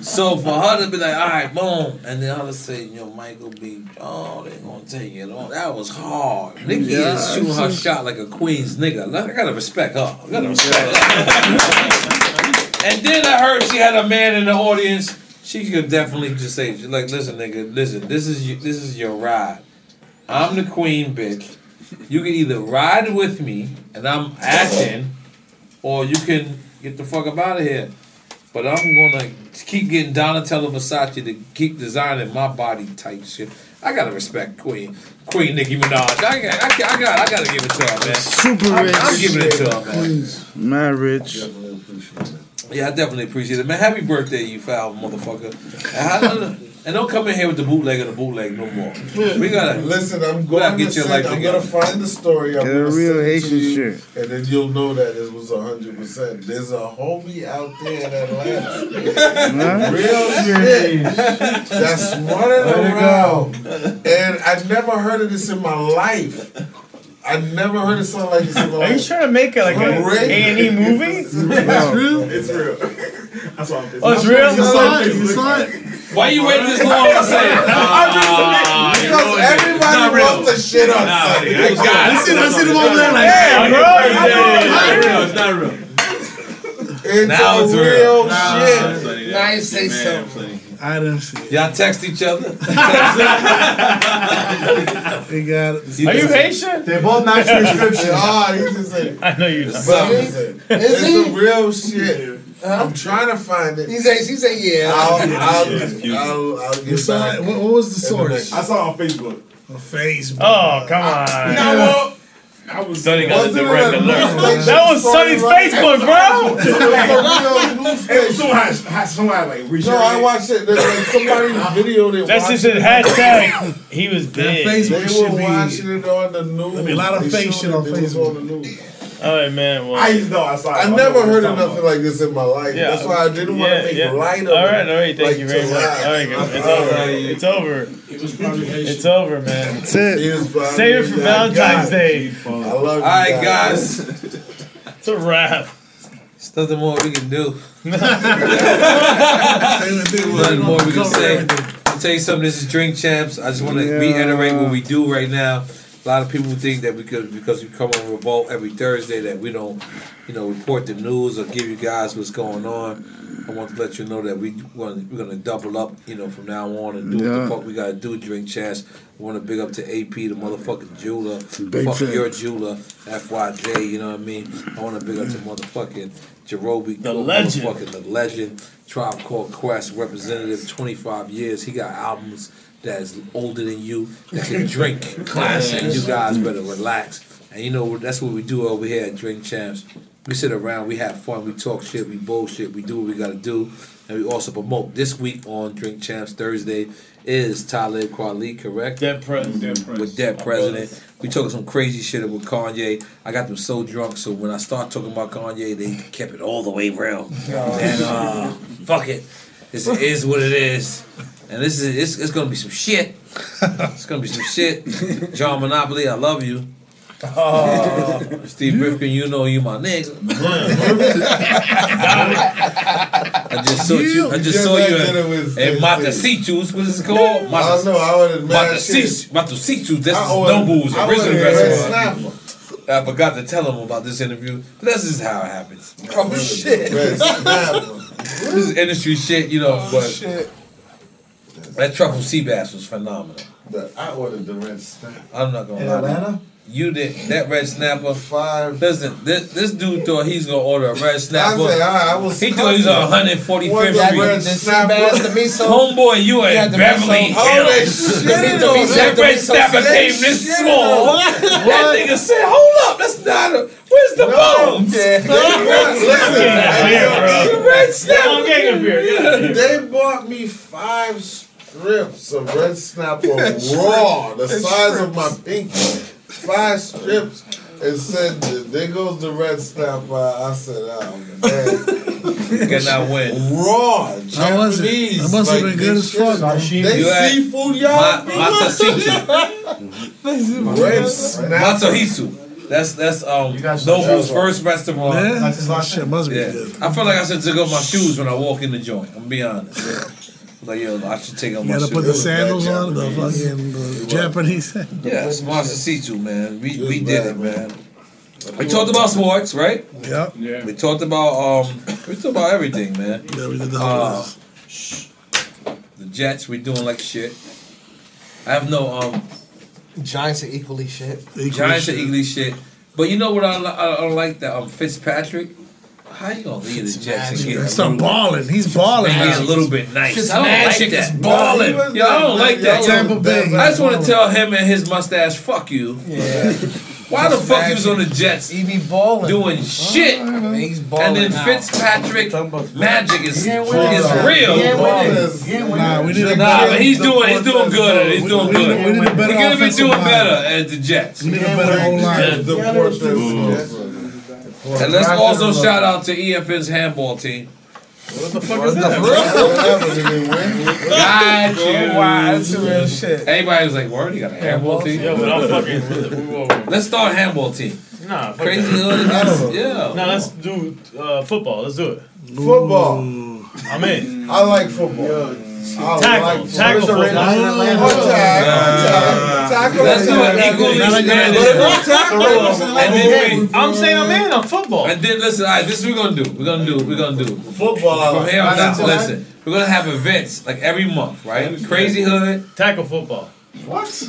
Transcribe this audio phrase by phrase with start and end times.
[0.00, 3.10] So for her to be like, all right, boom, and then her to say, yo,
[3.10, 3.82] Michael B.
[4.00, 5.50] Oh, they gonna take it on.
[5.50, 6.66] That was hard.
[6.66, 9.14] Nicki Yeah, is shooting her shot like a queen's nigga.
[9.14, 10.18] I gotta respect her.
[10.22, 12.86] I gotta respect her.
[12.86, 15.18] and then I heard she had a man in the audience.
[15.42, 19.14] She could definitely just say, like, listen, nigga, listen, this is you, this is your
[19.14, 19.60] ride.
[20.28, 21.56] I'm the queen, bitch.
[22.08, 25.14] You can either ride with me and I'm acting,
[25.82, 27.90] or you can get the fuck up out of here.
[28.52, 33.48] But I'm gonna keep getting Donatella Versace to keep designing my body type shit.
[33.82, 36.24] I gotta respect Queen, Queen Nicki Minaj.
[36.24, 38.14] I, got- I, got- I got, I gotta give it to her, man.
[38.16, 38.96] Super I'm, rich.
[38.98, 40.24] I'm giving it to her, man.
[40.70, 41.36] Mad rich.
[42.72, 43.78] Yeah, I definitely appreciate it, man.
[43.78, 45.52] Happy birthday, you foul motherfucker.
[46.86, 48.92] And, don't come in here with the bootleg of the bootleg no more.
[49.38, 51.58] We gotta Listen, I'm we gotta going get to your send, life I'm together.
[51.60, 52.58] gonna find the story.
[52.58, 54.16] I'm Get a gonna real send it to Haitian you, shit.
[54.16, 56.42] and then you'll know that it was hundred percent.
[56.42, 61.02] There's a homie out there in Atlanta, real shit,
[61.68, 66.52] that's running around, and I've never heard of this in my life.
[67.26, 68.90] I never heard of something like this in my life.
[68.90, 70.30] Are you trying to make it like a Great.
[70.30, 71.04] A and E movie?
[71.20, 72.22] It's real.
[72.30, 72.76] It's real.
[73.56, 74.54] That's all I'm Oh, it's real.
[74.54, 75.06] You saw it?
[75.06, 75.84] You saw it?
[76.14, 77.60] Why you waiting this long to say it?
[77.64, 81.54] Because everybody wants to shit on something.
[81.54, 83.82] I see, I see them over there like, Hey, bro.
[84.04, 85.22] It's not real.
[85.24, 85.74] It's not real.
[87.06, 88.28] It's Now a it's real real.
[88.30, 89.30] shit.
[89.32, 90.60] Now you say something.
[90.80, 91.52] I didn't see it.
[91.52, 92.50] Y'all text each other.
[95.28, 96.06] They got it.
[96.06, 96.84] Are you Haitian?
[96.84, 98.10] They both match your description.
[98.12, 99.16] Ah, you just say.
[99.22, 99.86] I know you're not.
[99.86, 101.24] But listen, it's he?
[101.24, 102.38] a real shit.
[102.64, 103.88] I'm trying to find it.
[103.88, 104.92] He say, he say, yeah.
[104.94, 107.40] I'll, I'll, I'll, I'll You get saw back.
[107.40, 108.52] What, what was the in the source?
[108.52, 109.42] I saw it on Facebook.
[109.70, 110.38] On Facebook.
[110.40, 111.48] Oh, come on.
[111.50, 112.18] You know what?
[112.66, 114.64] I was Sonny got a Wasn't it direct alert.
[114.64, 116.56] That was station Sonny's story, Facebook, bro.
[117.96, 119.90] It's a Hey, someone had, had someone had like research.
[119.92, 120.66] No, I watched it.
[120.66, 121.48] There's like somebody
[121.82, 122.26] videoed it.
[122.26, 123.92] That's just watching a hashtag.
[123.92, 124.66] He was That big.
[124.66, 126.72] Facebook They were watching it on the news.
[126.72, 128.93] There'll a lot of fake shit on Facebook.
[129.24, 129.32] On the news.
[129.32, 129.88] All right, man.
[129.88, 130.86] Well, I used to know I saw it.
[130.86, 132.74] I never know heard you're of talking nothing like this in my life.
[132.74, 132.90] Yeah.
[132.90, 134.50] That's why I didn't want to make light of it.
[134.52, 135.16] All right, all right.
[135.16, 135.70] Thank like, you very much.
[135.72, 136.06] laugh.
[136.06, 136.96] All right, it's over.
[137.30, 137.82] It's over.
[138.10, 138.40] It was.
[138.40, 139.74] It's over, man.
[139.74, 140.18] That's it.
[140.18, 141.90] Here's Save it for I Valentine's got it.
[141.90, 142.32] Day.
[142.46, 144.00] I love you All right, guys.
[144.98, 145.68] It's a wrap.
[146.32, 147.54] There's nothing more we can do.
[147.84, 147.92] Same
[150.04, 151.46] thing with- Nothing more we can say.
[151.86, 152.42] I'll tell you something.
[152.42, 153.38] This is Drink Champs.
[153.38, 155.64] I just want to reiterate what we do right now.
[156.04, 159.38] A lot of people think that because because we come on Revolt every Thursday that
[159.38, 159.82] we don't,
[160.28, 163.22] you know, report the news or give you guys what's going on.
[163.48, 166.28] I want to let you know that we want we're gonna double up, you know,
[166.28, 168.18] from now on and do what the fuck we gotta do.
[168.18, 168.84] Drink Champs.
[169.18, 171.38] I want to big up to AP, the motherfucking jeweler.
[171.70, 172.12] Big Fuck fan.
[172.12, 173.90] your jeweler, FYJ.
[173.92, 174.52] You know what I mean?
[174.76, 176.10] I want to big up to motherfucking
[176.46, 177.64] Jarobi, The legend.
[177.64, 178.62] motherfucking the legend.
[178.86, 181.62] Tribe Called Quest representative, 25 years.
[181.62, 182.52] He got albums
[182.84, 185.26] that is older than you that can drink.
[185.26, 185.82] Classic.
[185.82, 187.24] And you guys better relax.
[187.52, 189.84] And you know that's what we do over here at Drink Champs.
[190.26, 193.14] We sit around, we have fun, we talk shit, we bullshit, we do what we
[193.14, 193.70] gotta do,
[194.08, 194.94] and we also promote.
[194.94, 196.88] This week on Drink Champs Thursday
[197.26, 199.00] is Talib Kweli, correct?
[199.00, 199.46] Dead Prez.
[199.98, 201.02] with Dead Prez.
[201.20, 203.04] We talking some crazy shit with Kanye.
[203.24, 206.40] I got them so drunk, so when I start talking about Kanye, they kept it
[206.40, 207.30] all the way real.
[207.48, 208.52] And uh,
[208.84, 209.24] fuck it,
[209.72, 211.04] this is what it is.
[211.50, 213.14] And this is it's, it's gonna be some shit.
[213.62, 214.84] It's gonna be some shit.
[215.34, 216.66] John Monopoly, I love you.
[217.22, 218.20] Oh.
[218.44, 220.14] Steve Rifkin, you know you my nigga.
[223.50, 224.30] I just saw you.
[224.30, 226.74] I just saw you in, Matasichus.
[226.74, 227.52] What is it called?
[227.52, 227.98] I don't know.
[227.98, 229.04] I mad shit.
[229.32, 230.02] Matasichus.
[230.02, 232.40] That's I ordered- Nobu's I original restaurant.
[232.88, 235.94] I forgot to tell him about this interview, but this is how it happens.
[236.14, 236.92] Oh shit!
[238.24, 239.78] This is industry shit, you know.
[239.78, 240.48] Oh, but shit.
[241.76, 243.36] That truffle sea bass was phenomenal.
[243.70, 245.22] The- I ordered the red snapper.
[245.32, 245.96] I'm not gonna In lie.
[245.96, 246.40] Atlanta?
[246.66, 248.14] You did that red snapper.
[248.14, 248.80] Five.
[248.80, 251.60] Listen, this this dude thought he's gonna order a red snapper.
[251.62, 254.18] I said, I- I was he thought he was on 145th Street.
[254.20, 254.94] red snapper?
[255.18, 255.66] The miso?
[255.68, 257.52] Homeboy, you are in Beverly miso.
[257.52, 258.22] Hills.
[258.22, 259.18] shit that that.
[259.18, 261.16] red snapper came this small.
[261.18, 263.68] That nigga said, "Hold up, that's not a.
[263.90, 264.94] Where's the bones?
[264.94, 265.28] Listen,
[267.48, 269.52] The red snapper.
[269.54, 271.22] They bought me five
[271.78, 275.70] strips of red snapper raw, the size of my pinky.
[276.28, 277.42] Five strips.
[277.82, 280.14] And said, there goes the red snapper.
[280.14, 282.68] I said, oh man.
[282.68, 283.52] Cannot win.
[283.52, 284.84] Raw, How was it?
[284.84, 285.30] Japanese.
[285.30, 286.38] That must have like, been they good as fuck.
[286.38, 286.82] Sashimi.
[286.84, 287.10] They You
[287.42, 288.24] seafood, y'all.
[288.24, 289.26] Ma- Matsuhisa.
[290.82, 291.54] Red snapper.
[291.64, 292.68] Matsuhisa.
[292.68, 295.14] That's that's um Nobu's first restaurant.
[295.16, 295.50] Yeah?
[295.50, 296.52] That shit must be Yeah.
[296.52, 296.82] good.
[296.82, 299.08] I feel like I should take off my shoes when I walk in the joint.
[299.10, 300.20] I'm gonna be honest.
[300.66, 301.90] Like yo, I should take off You gotta shoes.
[301.90, 305.04] put the sandals on, the fucking the Japanese sandals.
[305.04, 306.60] Yeah, it's Matsuhisa, man.
[306.60, 307.70] We we did it, man.
[308.58, 309.86] We talked about sports, right?
[310.02, 310.30] Yeah.
[310.64, 313.24] We talked about um we talked about everything, man.
[313.36, 314.24] Yeah, we did the Uh, whole
[315.98, 317.32] the Jets, we doing like shit.
[318.46, 319.22] I have no um
[320.02, 321.24] Giants are equally shit.
[321.52, 322.54] Giants are equally shit.
[322.96, 325.50] But you know what I, li- I, I like that um Fitzpatrick.
[326.14, 328.48] How you gonna leave the Jets and get Start balling.
[328.48, 329.40] He's balling Maybe now.
[329.40, 330.14] a little bit nice.
[330.14, 331.14] Fitz I don't like Magic that.
[331.14, 331.96] is balling.
[331.96, 332.84] Yeah, I don't like that.
[332.84, 333.54] Tampa Bay.
[333.54, 335.98] I just want to tell him and his mustache, fuck you.
[336.06, 336.52] Yeah.
[337.10, 338.48] Why the fuck he was on the Jets?
[338.48, 339.28] He be balling.
[339.28, 340.18] Doing shit.
[340.54, 341.44] He's balling And then now.
[341.44, 342.32] Fitzpatrick
[342.74, 344.56] magic is, is real.
[345.76, 348.12] Nah, we need Nah, but he's doing he's doing good.
[348.14, 348.70] He's doing good.
[348.70, 351.22] a- we need a He could have been doing better at the Jets.
[351.22, 353.83] We need a better whole line.
[354.66, 357.48] And let's also shout out to EFN's handball team.
[358.14, 359.00] What the fuck What is the that?
[360.90, 361.98] Got you.
[361.98, 363.26] Wow, that's real shit.
[363.26, 366.66] Everybody was like, "Word, you got a handball team?" Yeah, but I'm fucking.
[366.66, 367.78] Let's start handball team.
[368.06, 368.70] Nah, Crazy that.
[368.70, 369.92] hood against yeah.
[369.94, 371.62] Nah, let's do uh, football.
[371.62, 372.02] Let's do it.
[372.34, 372.98] Football.
[372.98, 374.28] I'm in.
[374.30, 375.34] I like football.
[375.64, 376.44] I Tackle.
[376.44, 377.06] like Tackle football.
[377.06, 377.88] football.
[377.88, 379.50] Oh, tag.
[379.50, 379.84] Tackle.
[379.84, 380.78] Let's do it equally.
[380.78, 381.34] Not like that.
[381.34, 381.84] split.
[381.84, 382.78] Tackle.
[382.78, 384.86] And then we, I'm saying I'm in on football.
[384.86, 385.46] and then listen.
[385.46, 386.32] All right, this is what we're gonna do.
[386.32, 386.84] We're gonna do.
[386.84, 388.00] We're gonna do Football.
[388.00, 388.56] I from here on out.
[388.56, 391.56] That's Listen, we're gonna have events like every month, right?
[391.66, 392.50] Crazy hood.
[392.56, 393.30] Tackle football.
[393.62, 393.84] What?
[393.84, 394.02] Let's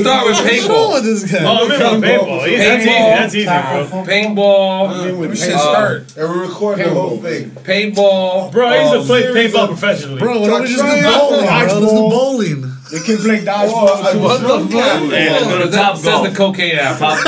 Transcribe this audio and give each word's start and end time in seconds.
start 0.00 0.26
with 0.26 0.36
paintball. 0.38 0.88
What's 0.90 1.06
this 1.06 1.32
guy? 1.32 1.38
Oh, 1.44 1.64
I'm 1.64 1.72
in 1.72 1.82
on 1.82 2.02
paintball. 2.02 2.50
Yeah, 2.50 2.58
that's 2.58 3.34
easy. 3.34 3.44
That's 3.44 3.86
easy, 3.86 3.90
bro. 3.90 4.04
Paintball. 4.04 5.30
shit's 5.30 5.54
uh, 5.54 5.74
hurt. 5.74 6.16
And 6.16 6.30
we 6.30 6.38
record 6.40 6.78
the 6.80 6.90
whole 6.90 7.18
thing. 7.18 7.50
Paintball. 7.50 8.52
Bro, 8.52 8.66
I 8.66 8.80
used 8.80 8.92
to 8.92 8.98
um, 9.00 9.06
play 9.06 9.22
paintball 9.22 9.68
professionally. 9.68 10.18
Bro, 10.18 10.40
why 10.40 10.46
don't 10.48 10.62
we 10.62 10.68
just 10.68 10.84
do 10.84 10.90
bowling? 10.90 11.44
Bro, 11.46 11.78
let's 11.78 11.92
do 11.92 11.98
bowling. 12.10 12.72
We 12.92 13.00
can 13.00 13.16
play 13.16 13.40
dodgeball. 13.40 13.72
Oh, 13.72 14.18
what 14.18 14.40
the 14.42 14.58
fuck? 14.68 15.10
Hey, 15.10 15.30
let's 15.30 15.46
go 15.46 15.62
to 15.62 15.68
That 15.68 15.82
top 15.82 15.96
says 15.96 16.04
golf. 16.04 16.28
the 16.28 16.34
cocaine 16.36 16.76
athlete. 16.76 17.18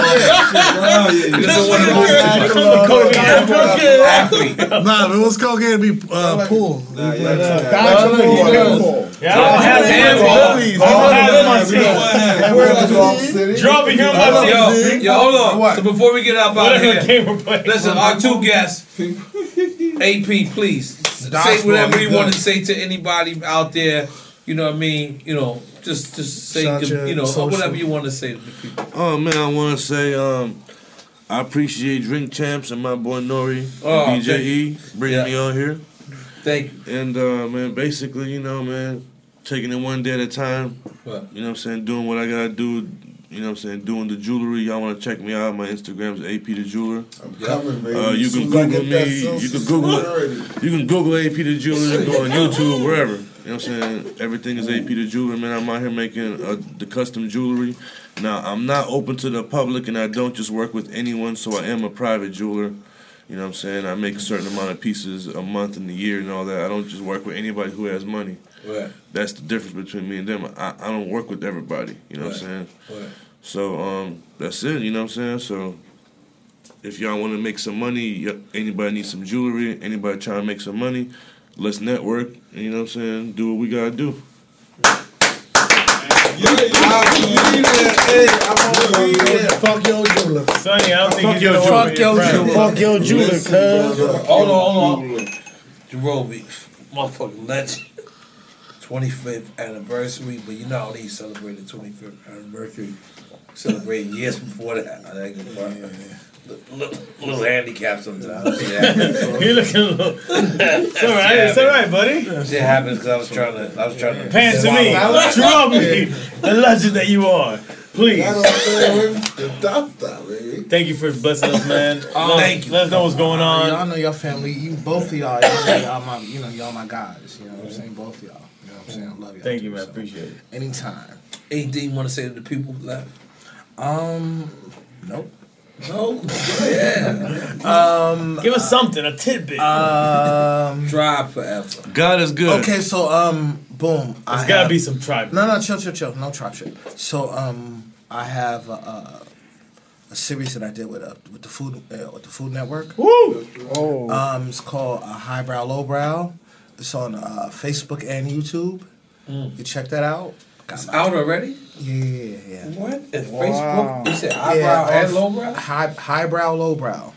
He 1.24 1.40
This 1.40 1.46
doesn't 1.46 1.70
want 1.70 1.82
to 1.82 1.88
nigga 1.88 1.94
move 1.94 2.08
said 2.08 2.36
to 2.36 2.42
become 2.48 2.68
a 2.68 2.86
cocaine 2.86 4.00
athlete. 4.04 4.84
Nah, 4.84 5.06
if 5.08 5.14
it 5.14 5.18
was 5.24 5.36
cocaine, 5.38 5.80
it'd 5.80 5.80
be 5.80 6.08
uh, 6.12 6.46
pool. 6.46 6.80
Dodgeball. 6.92 8.52
Yeah, 8.52 9.13
I 9.32 9.34
don't 9.34 9.62
have 9.62 9.84
handball. 9.84 10.28
I 10.28 10.90
don't 10.90 11.14
have 11.14 12.90
him 12.90 13.00
on 13.00 13.16
team. 13.18 13.56
Draw 13.56 13.86
me 13.86 13.92
here 13.96 14.08
on 14.08 14.14
my 14.16 14.48
Yo, 14.48 14.96
yo, 15.00 15.12
hold 15.14 15.62
on. 15.62 15.76
So 15.76 15.82
before 15.82 16.12
we 16.14 16.22
get 16.22 16.36
up 16.36 16.56
out 16.56 16.76
of 16.76 16.82
here, 16.82 17.02
game 17.04 17.26
we're 17.26 17.38
playing. 17.38 17.66
listen, 17.66 17.96
our 17.96 18.18
two 18.18 18.42
guests, 18.42 18.84
AP, 19.00 20.52
please 20.52 20.98
say 21.08 21.66
whatever 21.66 22.00
you 22.00 22.14
want 22.14 22.32
to 22.32 22.38
say 22.38 22.62
to 22.64 22.74
anybody 22.74 23.42
out 23.44 23.72
there. 23.72 24.08
You 24.46 24.54
know 24.54 24.64
what 24.66 24.74
I 24.74 24.78
mean? 24.78 25.22
You 25.24 25.34
know, 25.36 25.62
just 25.82 26.16
just 26.16 26.50
say 26.50 26.64
your 26.64 27.06
you 27.06 27.14
know 27.14 27.24
social. 27.24 27.48
whatever 27.50 27.76
you 27.76 27.86
want 27.86 28.04
to 28.04 28.10
say 28.10 28.32
to 28.32 28.38
the 28.38 28.52
people. 28.60 28.86
Oh 28.94 29.16
man, 29.16 29.36
I 29.36 29.50
want 29.50 29.78
to 29.78 29.82
say 29.82 30.12
um, 30.14 30.62
I 31.30 31.40
appreciate 31.40 32.02
Drink 32.02 32.30
Champs 32.30 32.70
and 32.70 32.82
my 32.82 32.94
boy 32.94 33.20
Nori, 33.22 33.66
Oh, 33.82 34.04
and 34.06 34.22
BJE, 34.22 34.98
bringing 34.98 35.18
Yeah. 35.20 35.24
me 35.24 35.36
on 35.36 35.54
here. 35.54 35.80
Thank 36.42 36.72
you. 36.86 36.94
And 37.00 37.16
uh, 37.16 37.48
man, 37.48 37.72
basically, 37.72 38.32
you 38.34 38.40
know, 38.42 38.62
man, 38.62 39.06
taking 39.44 39.72
it 39.72 39.76
one 39.76 40.02
day 40.02 40.12
at 40.12 40.20
a 40.20 40.26
time. 40.26 40.82
Right. 41.04 41.22
You 41.32 41.40
know 41.40 41.48
what 41.48 41.50
I'm 41.50 41.56
saying? 41.56 41.84
Doing 41.84 42.06
what 42.06 42.18
I 42.18 42.26
gotta 42.26 42.48
do. 42.48 42.88
You 43.30 43.40
know 43.40 43.46
what 43.46 43.50
I'm 43.50 43.56
saying? 43.56 43.80
Doing 43.80 44.08
the 44.08 44.16
jewelry. 44.16 44.60
Y'all 44.60 44.80
want 44.80 44.96
to 44.96 45.02
check 45.02 45.20
me 45.20 45.34
out? 45.34 45.56
My 45.56 45.66
Instagram's 45.66 46.20
AP 46.20 46.44
the 46.46 46.62
Jeweler. 46.64 47.04
I'm 47.22 47.34
coming, 47.34 47.80
baby. 47.80 47.98
Uh, 47.98 48.10
you 48.12 48.30
can 48.30 48.42
soon 48.42 48.50
Google 48.50 48.82
me. 48.84 49.38
You 49.38 49.48
can 49.50 49.64
Google 49.64 49.96
security. 49.98 50.66
You 50.66 50.78
can 50.78 50.86
Google 50.86 51.16
AP 51.16 51.32
the 51.32 51.58
Jeweler. 51.58 52.04
Go 52.04 52.24
on 52.24 52.30
YouTube, 52.30 52.84
wherever. 52.84 53.12
You 53.12 53.18
know 53.18 53.24
what 53.44 53.52
I'm 53.54 53.60
saying? 53.60 54.14
Everything 54.20 54.56
is 54.56 54.68
AP 54.68 54.86
the 54.86 55.06
Jeweler, 55.06 55.36
man. 55.36 55.52
I'm 55.52 55.68
out 55.68 55.80
here 55.80 55.90
making 55.90 56.44
uh, 56.44 56.56
the 56.78 56.86
custom 56.86 57.28
jewelry. 57.28 57.74
Now, 58.22 58.38
I'm 58.38 58.66
not 58.66 58.86
open 58.88 59.16
to 59.16 59.30
the 59.30 59.42
public, 59.42 59.88
and 59.88 59.98
I 59.98 60.06
don't 60.06 60.34
just 60.34 60.50
work 60.50 60.72
with 60.72 60.92
anyone. 60.94 61.34
So 61.34 61.58
I 61.58 61.64
am 61.64 61.82
a 61.82 61.90
private 61.90 62.30
jeweler. 62.30 62.72
You 63.34 63.40
know 63.40 63.46
what 63.46 63.48
I'm 63.48 63.54
saying? 63.54 63.84
I 63.84 63.96
make 63.96 64.14
a 64.14 64.20
certain 64.20 64.46
amount 64.46 64.70
of 64.70 64.80
pieces 64.80 65.26
a 65.26 65.42
month 65.42 65.76
and 65.76 65.88
the 65.88 65.92
year 65.92 66.20
and 66.20 66.30
all 66.30 66.44
that. 66.44 66.64
I 66.64 66.68
don't 66.68 66.86
just 66.86 67.02
work 67.02 67.26
with 67.26 67.34
anybody 67.34 67.72
who 67.72 67.86
has 67.86 68.04
money. 68.04 68.36
Right. 68.64 68.92
That's 69.12 69.32
the 69.32 69.42
difference 69.42 69.74
between 69.74 70.08
me 70.08 70.18
and 70.18 70.28
them. 70.28 70.54
I, 70.56 70.72
I 70.78 70.92
don't 70.92 71.08
work 71.08 71.30
with 71.30 71.42
everybody. 71.42 71.96
You 72.08 72.18
know 72.18 72.26
what 72.26 72.34
I'm 72.34 72.38
saying? 72.38 72.68
Right. 72.88 73.08
So 73.42 73.80
um, 73.80 74.22
that's 74.38 74.62
it. 74.62 74.82
You 74.82 74.92
know 74.92 75.00
what 75.00 75.10
I'm 75.16 75.38
saying? 75.38 75.38
So 75.40 75.76
if 76.84 77.00
y'all 77.00 77.20
want 77.20 77.32
to 77.32 77.40
make 77.40 77.58
some 77.58 77.76
money, 77.76 78.24
anybody 78.54 78.92
need 78.92 79.06
some 79.06 79.24
jewelry, 79.24 79.82
anybody 79.82 80.20
trying 80.20 80.42
to 80.42 80.46
make 80.46 80.60
some 80.60 80.78
money, 80.78 81.10
let's 81.56 81.80
network. 81.80 82.28
You 82.52 82.70
know 82.70 82.76
what 82.76 82.82
I'm 82.82 82.86
saying? 82.86 83.32
Do 83.32 83.52
what 83.52 83.58
we 83.58 83.68
gotta 83.68 83.90
do. 83.90 84.22
Fuck 88.44 89.86
your 89.86 90.04
jeweler. 90.04 90.46
Sonny, 90.58 90.92
I 90.92 91.08
don't 91.08 91.14
think 91.14 91.22
Fuck 91.22 91.34
he's 91.34 91.42
your 91.42 91.52
gonna 91.54 91.94
jeweler. 91.94 91.94
your 91.98 92.16
Fuck 92.16 92.30
friend. 92.30 92.46
your- 92.46 92.54
fuck 92.54 92.78
your 92.78 92.98
jeweler, 93.00 93.30
cuz. 93.30 94.26
Hold 94.26 94.48
on, 94.50 94.74
hold 94.74 95.20
on. 95.20 95.26
Jarobi, 95.90 96.44
motherfucking 96.94 97.48
legend. 97.48 97.86
25th 98.82 99.46
anniversary, 99.58 100.40
but 100.44 100.54
you 100.54 100.66
not 100.66 100.88
only 100.88 101.08
celebrate 101.08 101.54
the 101.54 101.62
25th 101.62 102.16
anniversary, 102.28 102.94
Celebrating 103.56 104.12
years 104.14 104.36
before 104.40 104.74
that. 104.74 105.06
I 105.06 105.12
think 105.12 105.36
it's 105.38 105.54
fun. 105.54 106.20
Little, 106.46 106.98
little 107.20 107.42
handicap 107.42 108.00
sometimes. 108.00 108.60
Yeah. 108.70 108.94
You're 109.38 109.54
looking 109.54 109.76
a 109.76 109.84
little. 109.84 110.18
It's 110.28 111.02
all 111.02 111.10
right. 111.10 111.36
It's 111.38 111.58
all 111.58 111.66
right, 111.66 111.90
buddy. 111.90 112.24
Shit 112.24 112.60
happens 112.60 112.98
because 112.98 113.08
I 113.08 113.16
was 113.16 113.30
trying 113.30 113.54
to. 113.54 113.80
I 113.80 113.86
was 113.86 113.96
trying 113.96 114.22
to. 114.22 114.28
Pants 114.30 114.62
to 114.62 114.72
me. 114.72 114.92
Draw 114.92 115.68
me. 115.68 116.04
The 116.40 116.54
legend 116.54 116.96
that 116.96 117.08
you 117.08 117.26
are. 117.26 117.58
Please. 117.94 118.24
Thank 120.68 120.88
you 120.88 120.94
for 120.94 121.12
blessing 121.12 121.50
us, 121.50 121.68
man. 121.68 121.98
Um, 122.14 122.30
Thank 122.38 122.66
you. 122.66 122.72
Let 122.72 122.86
us 122.86 122.90
know 122.90 123.04
what's 123.04 123.14
going 123.14 123.40
on. 123.40 123.68
Y'all 123.68 123.86
know 123.86 123.94
your 123.94 124.12
family. 124.12 124.50
You 124.50 124.74
both 124.74 125.12
of 125.12 125.18
y'all. 125.18 125.40
Y'all, 125.40 125.66
know 125.66 125.76
y'all 125.76 126.04
my, 126.04 126.18
you 126.18 126.40
know, 126.40 126.48
y'all 126.48 126.72
my 126.72 126.86
guys. 126.86 127.38
You 127.40 127.48
know 127.48 127.54
what 127.54 127.66
I'm 127.66 127.70
saying? 127.70 127.94
Both 127.94 128.16
of 128.16 128.22
y'all. 128.24 128.40
You 128.64 128.72
know 128.72 128.78
what 128.78 128.86
I'm 128.86 128.92
saying? 128.92 129.08
I 129.08 129.12
love 129.12 129.34
y'all. 129.36 129.44
Thank 129.44 129.60
too, 129.60 129.66
you, 129.66 129.70
man. 129.70 129.84
so. 129.84 129.90
Appreciate 129.90 130.24
it. 130.24 130.34
Anytime. 130.52 131.18
Anything 131.52 131.90
you 131.90 131.96
want 131.96 132.08
to 132.08 132.14
say 132.14 132.24
to 132.24 132.30
the 132.30 132.42
people 132.42 132.74
left? 132.80 133.08
Um, 133.78 134.50
nope. 135.06 135.30
No. 135.88 136.20
yeah. 136.62 137.56
Um, 137.64 138.38
Give 138.42 138.54
us 138.54 138.70
something, 138.70 139.04
a 139.04 139.16
tidbit. 139.16 139.58
Um, 139.58 140.86
Drive 140.86 141.32
forever. 141.32 141.68
God 141.92 142.20
is 142.20 142.32
good. 142.32 142.60
Okay, 142.60 142.80
so 142.80 143.10
um, 143.10 143.64
boom. 143.70 144.14
There's 144.26 144.46
gotta 144.46 144.68
be 144.68 144.78
some 144.78 145.00
tribe. 145.00 145.32
No, 145.32 145.46
no, 145.46 145.60
chill, 145.60 145.78
chill, 145.78 145.92
chill. 145.92 146.14
No 146.14 146.30
tribe 146.30 146.54
shit. 146.54 146.76
So 146.98 147.30
um, 147.30 147.92
I 148.10 148.24
have 148.24 148.70
uh, 148.70 149.20
a 150.10 150.16
series 150.16 150.54
that 150.54 150.62
I 150.62 150.70
did 150.70 150.86
with 150.86 151.02
uh, 151.02 151.14
with 151.32 151.42
the 151.42 151.48
food 151.48 151.82
uh, 151.92 152.10
with 152.12 152.22
the 152.22 152.28
Food 152.28 152.52
Network. 152.52 152.96
Woo! 152.96 153.46
Oh. 153.74 154.08
Um, 154.10 154.48
it's 154.48 154.60
called 154.60 155.02
uh, 155.02 155.06
Highbrow 155.06 155.64
Lowbrow. 155.64 156.32
It's 156.78 156.94
on 156.94 157.14
uh, 157.14 157.50
Facebook 157.50 158.04
and 158.08 158.30
YouTube. 158.30 158.82
You 159.26 159.64
check 159.64 159.88
that 159.88 160.02
out. 160.04 160.34
It's 160.68 160.88
out 160.88 161.14
already? 161.14 161.56
Yeah, 161.78 162.04
yeah, 162.04 162.38
yeah. 162.48 162.64
What? 162.78 163.02
It's 163.12 163.28
Facebook? 163.30 164.06
You 164.08 164.14
said 164.14 164.32
highbrow 164.32 164.54
Yeah, 164.58 164.88
and 165.00 165.06
off- 165.08 165.12
lowbrow? 165.14 165.52
High, 165.54 165.86
highbrow, 165.88 166.54
lowbrow. 166.54 167.12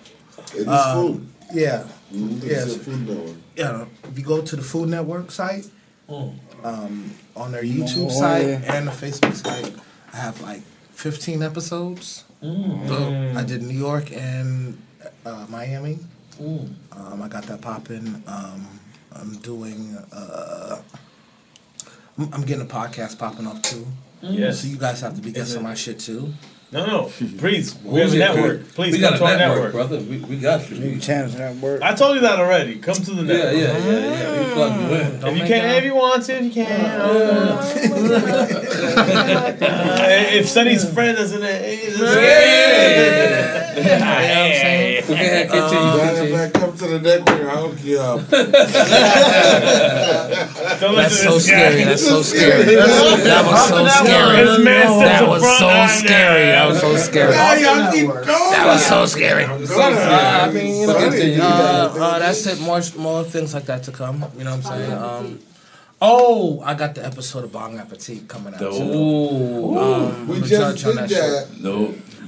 It 0.56 0.62
is 0.62 0.68
Um, 0.68 0.96
food. 1.08 1.28
Yeah. 1.54 1.84
Mm, 2.14 2.44
Yes. 2.44 2.66
It's 2.76 2.84
food 2.86 3.08
network. 3.08 3.36
Yeah. 3.56 3.86
If 4.10 4.18
you 4.18 4.24
go 4.24 4.42
to 4.42 4.56
the 4.56 4.62
Food 4.64 4.90
Network 4.90 5.32
site, 5.32 5.66
Mm. 6.10 6.34
um, 6.64 7.12
on 7.36 7.52
their 7.52 7.62
Oh, 7.62 7.66
YouTube 7.66 8.10
yeah. 8.10 8.20
site 8.20 8.46
and 8.70 8.88
the 8.88 8.92
Facebook 8.92 9.36
site, 9.36 9.74
I 10.14 10.18
have 10.18 10.42
like 10.42 10.62
15 10.94 11.44
episodes. 11.44 12.24
Mm. 12.44 13.36
I 13.36 13.44
did 13.44 13.62
New 13.64 13.78
York 13.78 14.12
and 14.16 14.78
uh, 15.26 15.46
Miami. 15.50 16.00
Mm. 16.42 16.70
Um, 16.96 17.22
I 17.22 17.28
got 17.28 17.44
that 17.48 17.62
popping. 17.62 18.24
Um, 18.28 18.68
I'm 19.14 19.36
doing. 19.38 19.98
Uh, 20.12 20.78
I'm, 22.18 22.30
I'm 22.34 22.42
getting 22.44 22.64
a 22.64 22.70
podcast 22.70 23.18
popping 23.20 23.46
up 23.48 23.62
too. 23.64 23.86
Yes. 24.22 24.62
So 24.62 24.68
you 24.68 24.78
guys 24.78 25.00
have 25.02 25.16
to 25.16 25.22
be 25.22 25.30
Is 25.30 25.36
guests 25.36 25.54
it- 25.54 25.58
on 25.58 25.64
my 25.64 25.74
shit 25.76 26.00
too. 26.00 26.34
No, 26.70 26.86
no, 26.86 27.04
please. 27.38 27.76
We 27.82 28.02
have 28.02 28.12
a 28.12 28.16
it? 28.16 28.20
network. 28.20 28.68
Please 28.74 28.92
we 28.92 29.00
come 29.00 29.12
got 29.12 29.18
to 29.20 29.24
a 29.24 29.28
our 29.32 29.38
network, 29.38 29.58
network. 29.58 29.72
brother. 29.72 30.00
We, 30.00 30.18
we 30.20 30.36
got 30.38 30.70
you. 30.70 30.78
New 30.78 31.00
channels 31.00 31.36
network. 31.38 31.82
I 31.82 31.94
told 31.96 32.16
you 32.16 32.22
that 32.22 32.40
already. 32.40 32.76
Come 32.80 32.96
to 32.96 33.12
the 33.12 33.24
Yeah, 33.24 33.38
network. 33.38 33.56
yeah, 33.56 33.78
yeah, 33.88 34.34
yeah. 34.34 34.48
We 34.48 34.54
plug 34.54 34.82
you 34.82 34.88
in. 34.98 35.28
If 35.28 35.38
you 35.38 35.46
can, 35.48 35.76
if 35.78 35.84
you 35.86 35.96
want 35.96 36.24
to, 36.26 36.34
if 36.36 36.44
you 36.44 36.52
can. 36.52 37.02
Uh, 37.02 37.74
if 40.34 40.50
Sonny's 40.50 40.84
friend 40.94 41.16
doesn't, 41.18 41.42
Hey. 41.42 41.88
Go 43.78 45.14
ahead, 45.14 45.50
continue, 45.50 45.80
Matter 45.80 46.18
continue. 46.18 46.34
of 46.34 46.40
fact, 46.40 46.54
come 46.56 46.78
to 46.78 46.88
the 46.88 47.00
network. 47.00 47.42
I'll 47.48 47.70
hook 47.70 47.84
you 47.84 48.00
up. 48.00 48.20
That's 50.96 51.22
so 51.22 51.38
scary. 51.40 51.84
That's 51.90 52.06
so 52.06 52.22
scary. 52.22 52.64
That 52.76 53.46
was 53.46 53.68
so 53.68 53.88
scary. 53.88 54.46
That 54.66 55.28
was 55.28 55.44
so 55.60 55.88
scary. 55.88 56.46
That 56.52 56.68
was 56.68 56.80
so 56.82 56.96
scary. 56.98 57.32
That 57.32 58.68
was 58.70 58.88
so 58.88 59.06
scary. 59.06 59.46
Uh, 59.46 60.48
I 60.48 60.52
mean, 60.52 60.82
you 60.82 60.88
know, 60.88 60.94
uh, 61.44 61.94
uh, 61.98 62.20
that's 62.20 62.46
it. 62.48 62.60
More, 62.62 62.82
more 62.98 63.24
things 63.24 63.54
like 63.54 63.66
that 63.66 63.84
to 63.84 63.92
come. 63.92 64.26
You 64.38 64.44
know 64.44 64.56
what 64.58 64.66
I'm 64.66 64.80
saying? 64.80 64.94
Um, 64.94 65.40
oh, 66.02 66.62
I 66.62 66.74
got 66.74 66.96
the 66.96 67.06
episode 67.06 67.44
of 67.44 67.52
Bong 67.52 67.78
Appetit 67.80 68.28
coming 68.28 68.54
out. 68.54 68.60
too. 68.60 68.66
Ooh. 68.68 69.78
Um, 69.78 70.28
We 70.28 70.40
just 70.40 70.52
judge 70.52 70.84
on 70.86 70.96
did 70.96 71.10
that 71.10 71.10
that. 71.10 71.48
shit. 71.50 71.62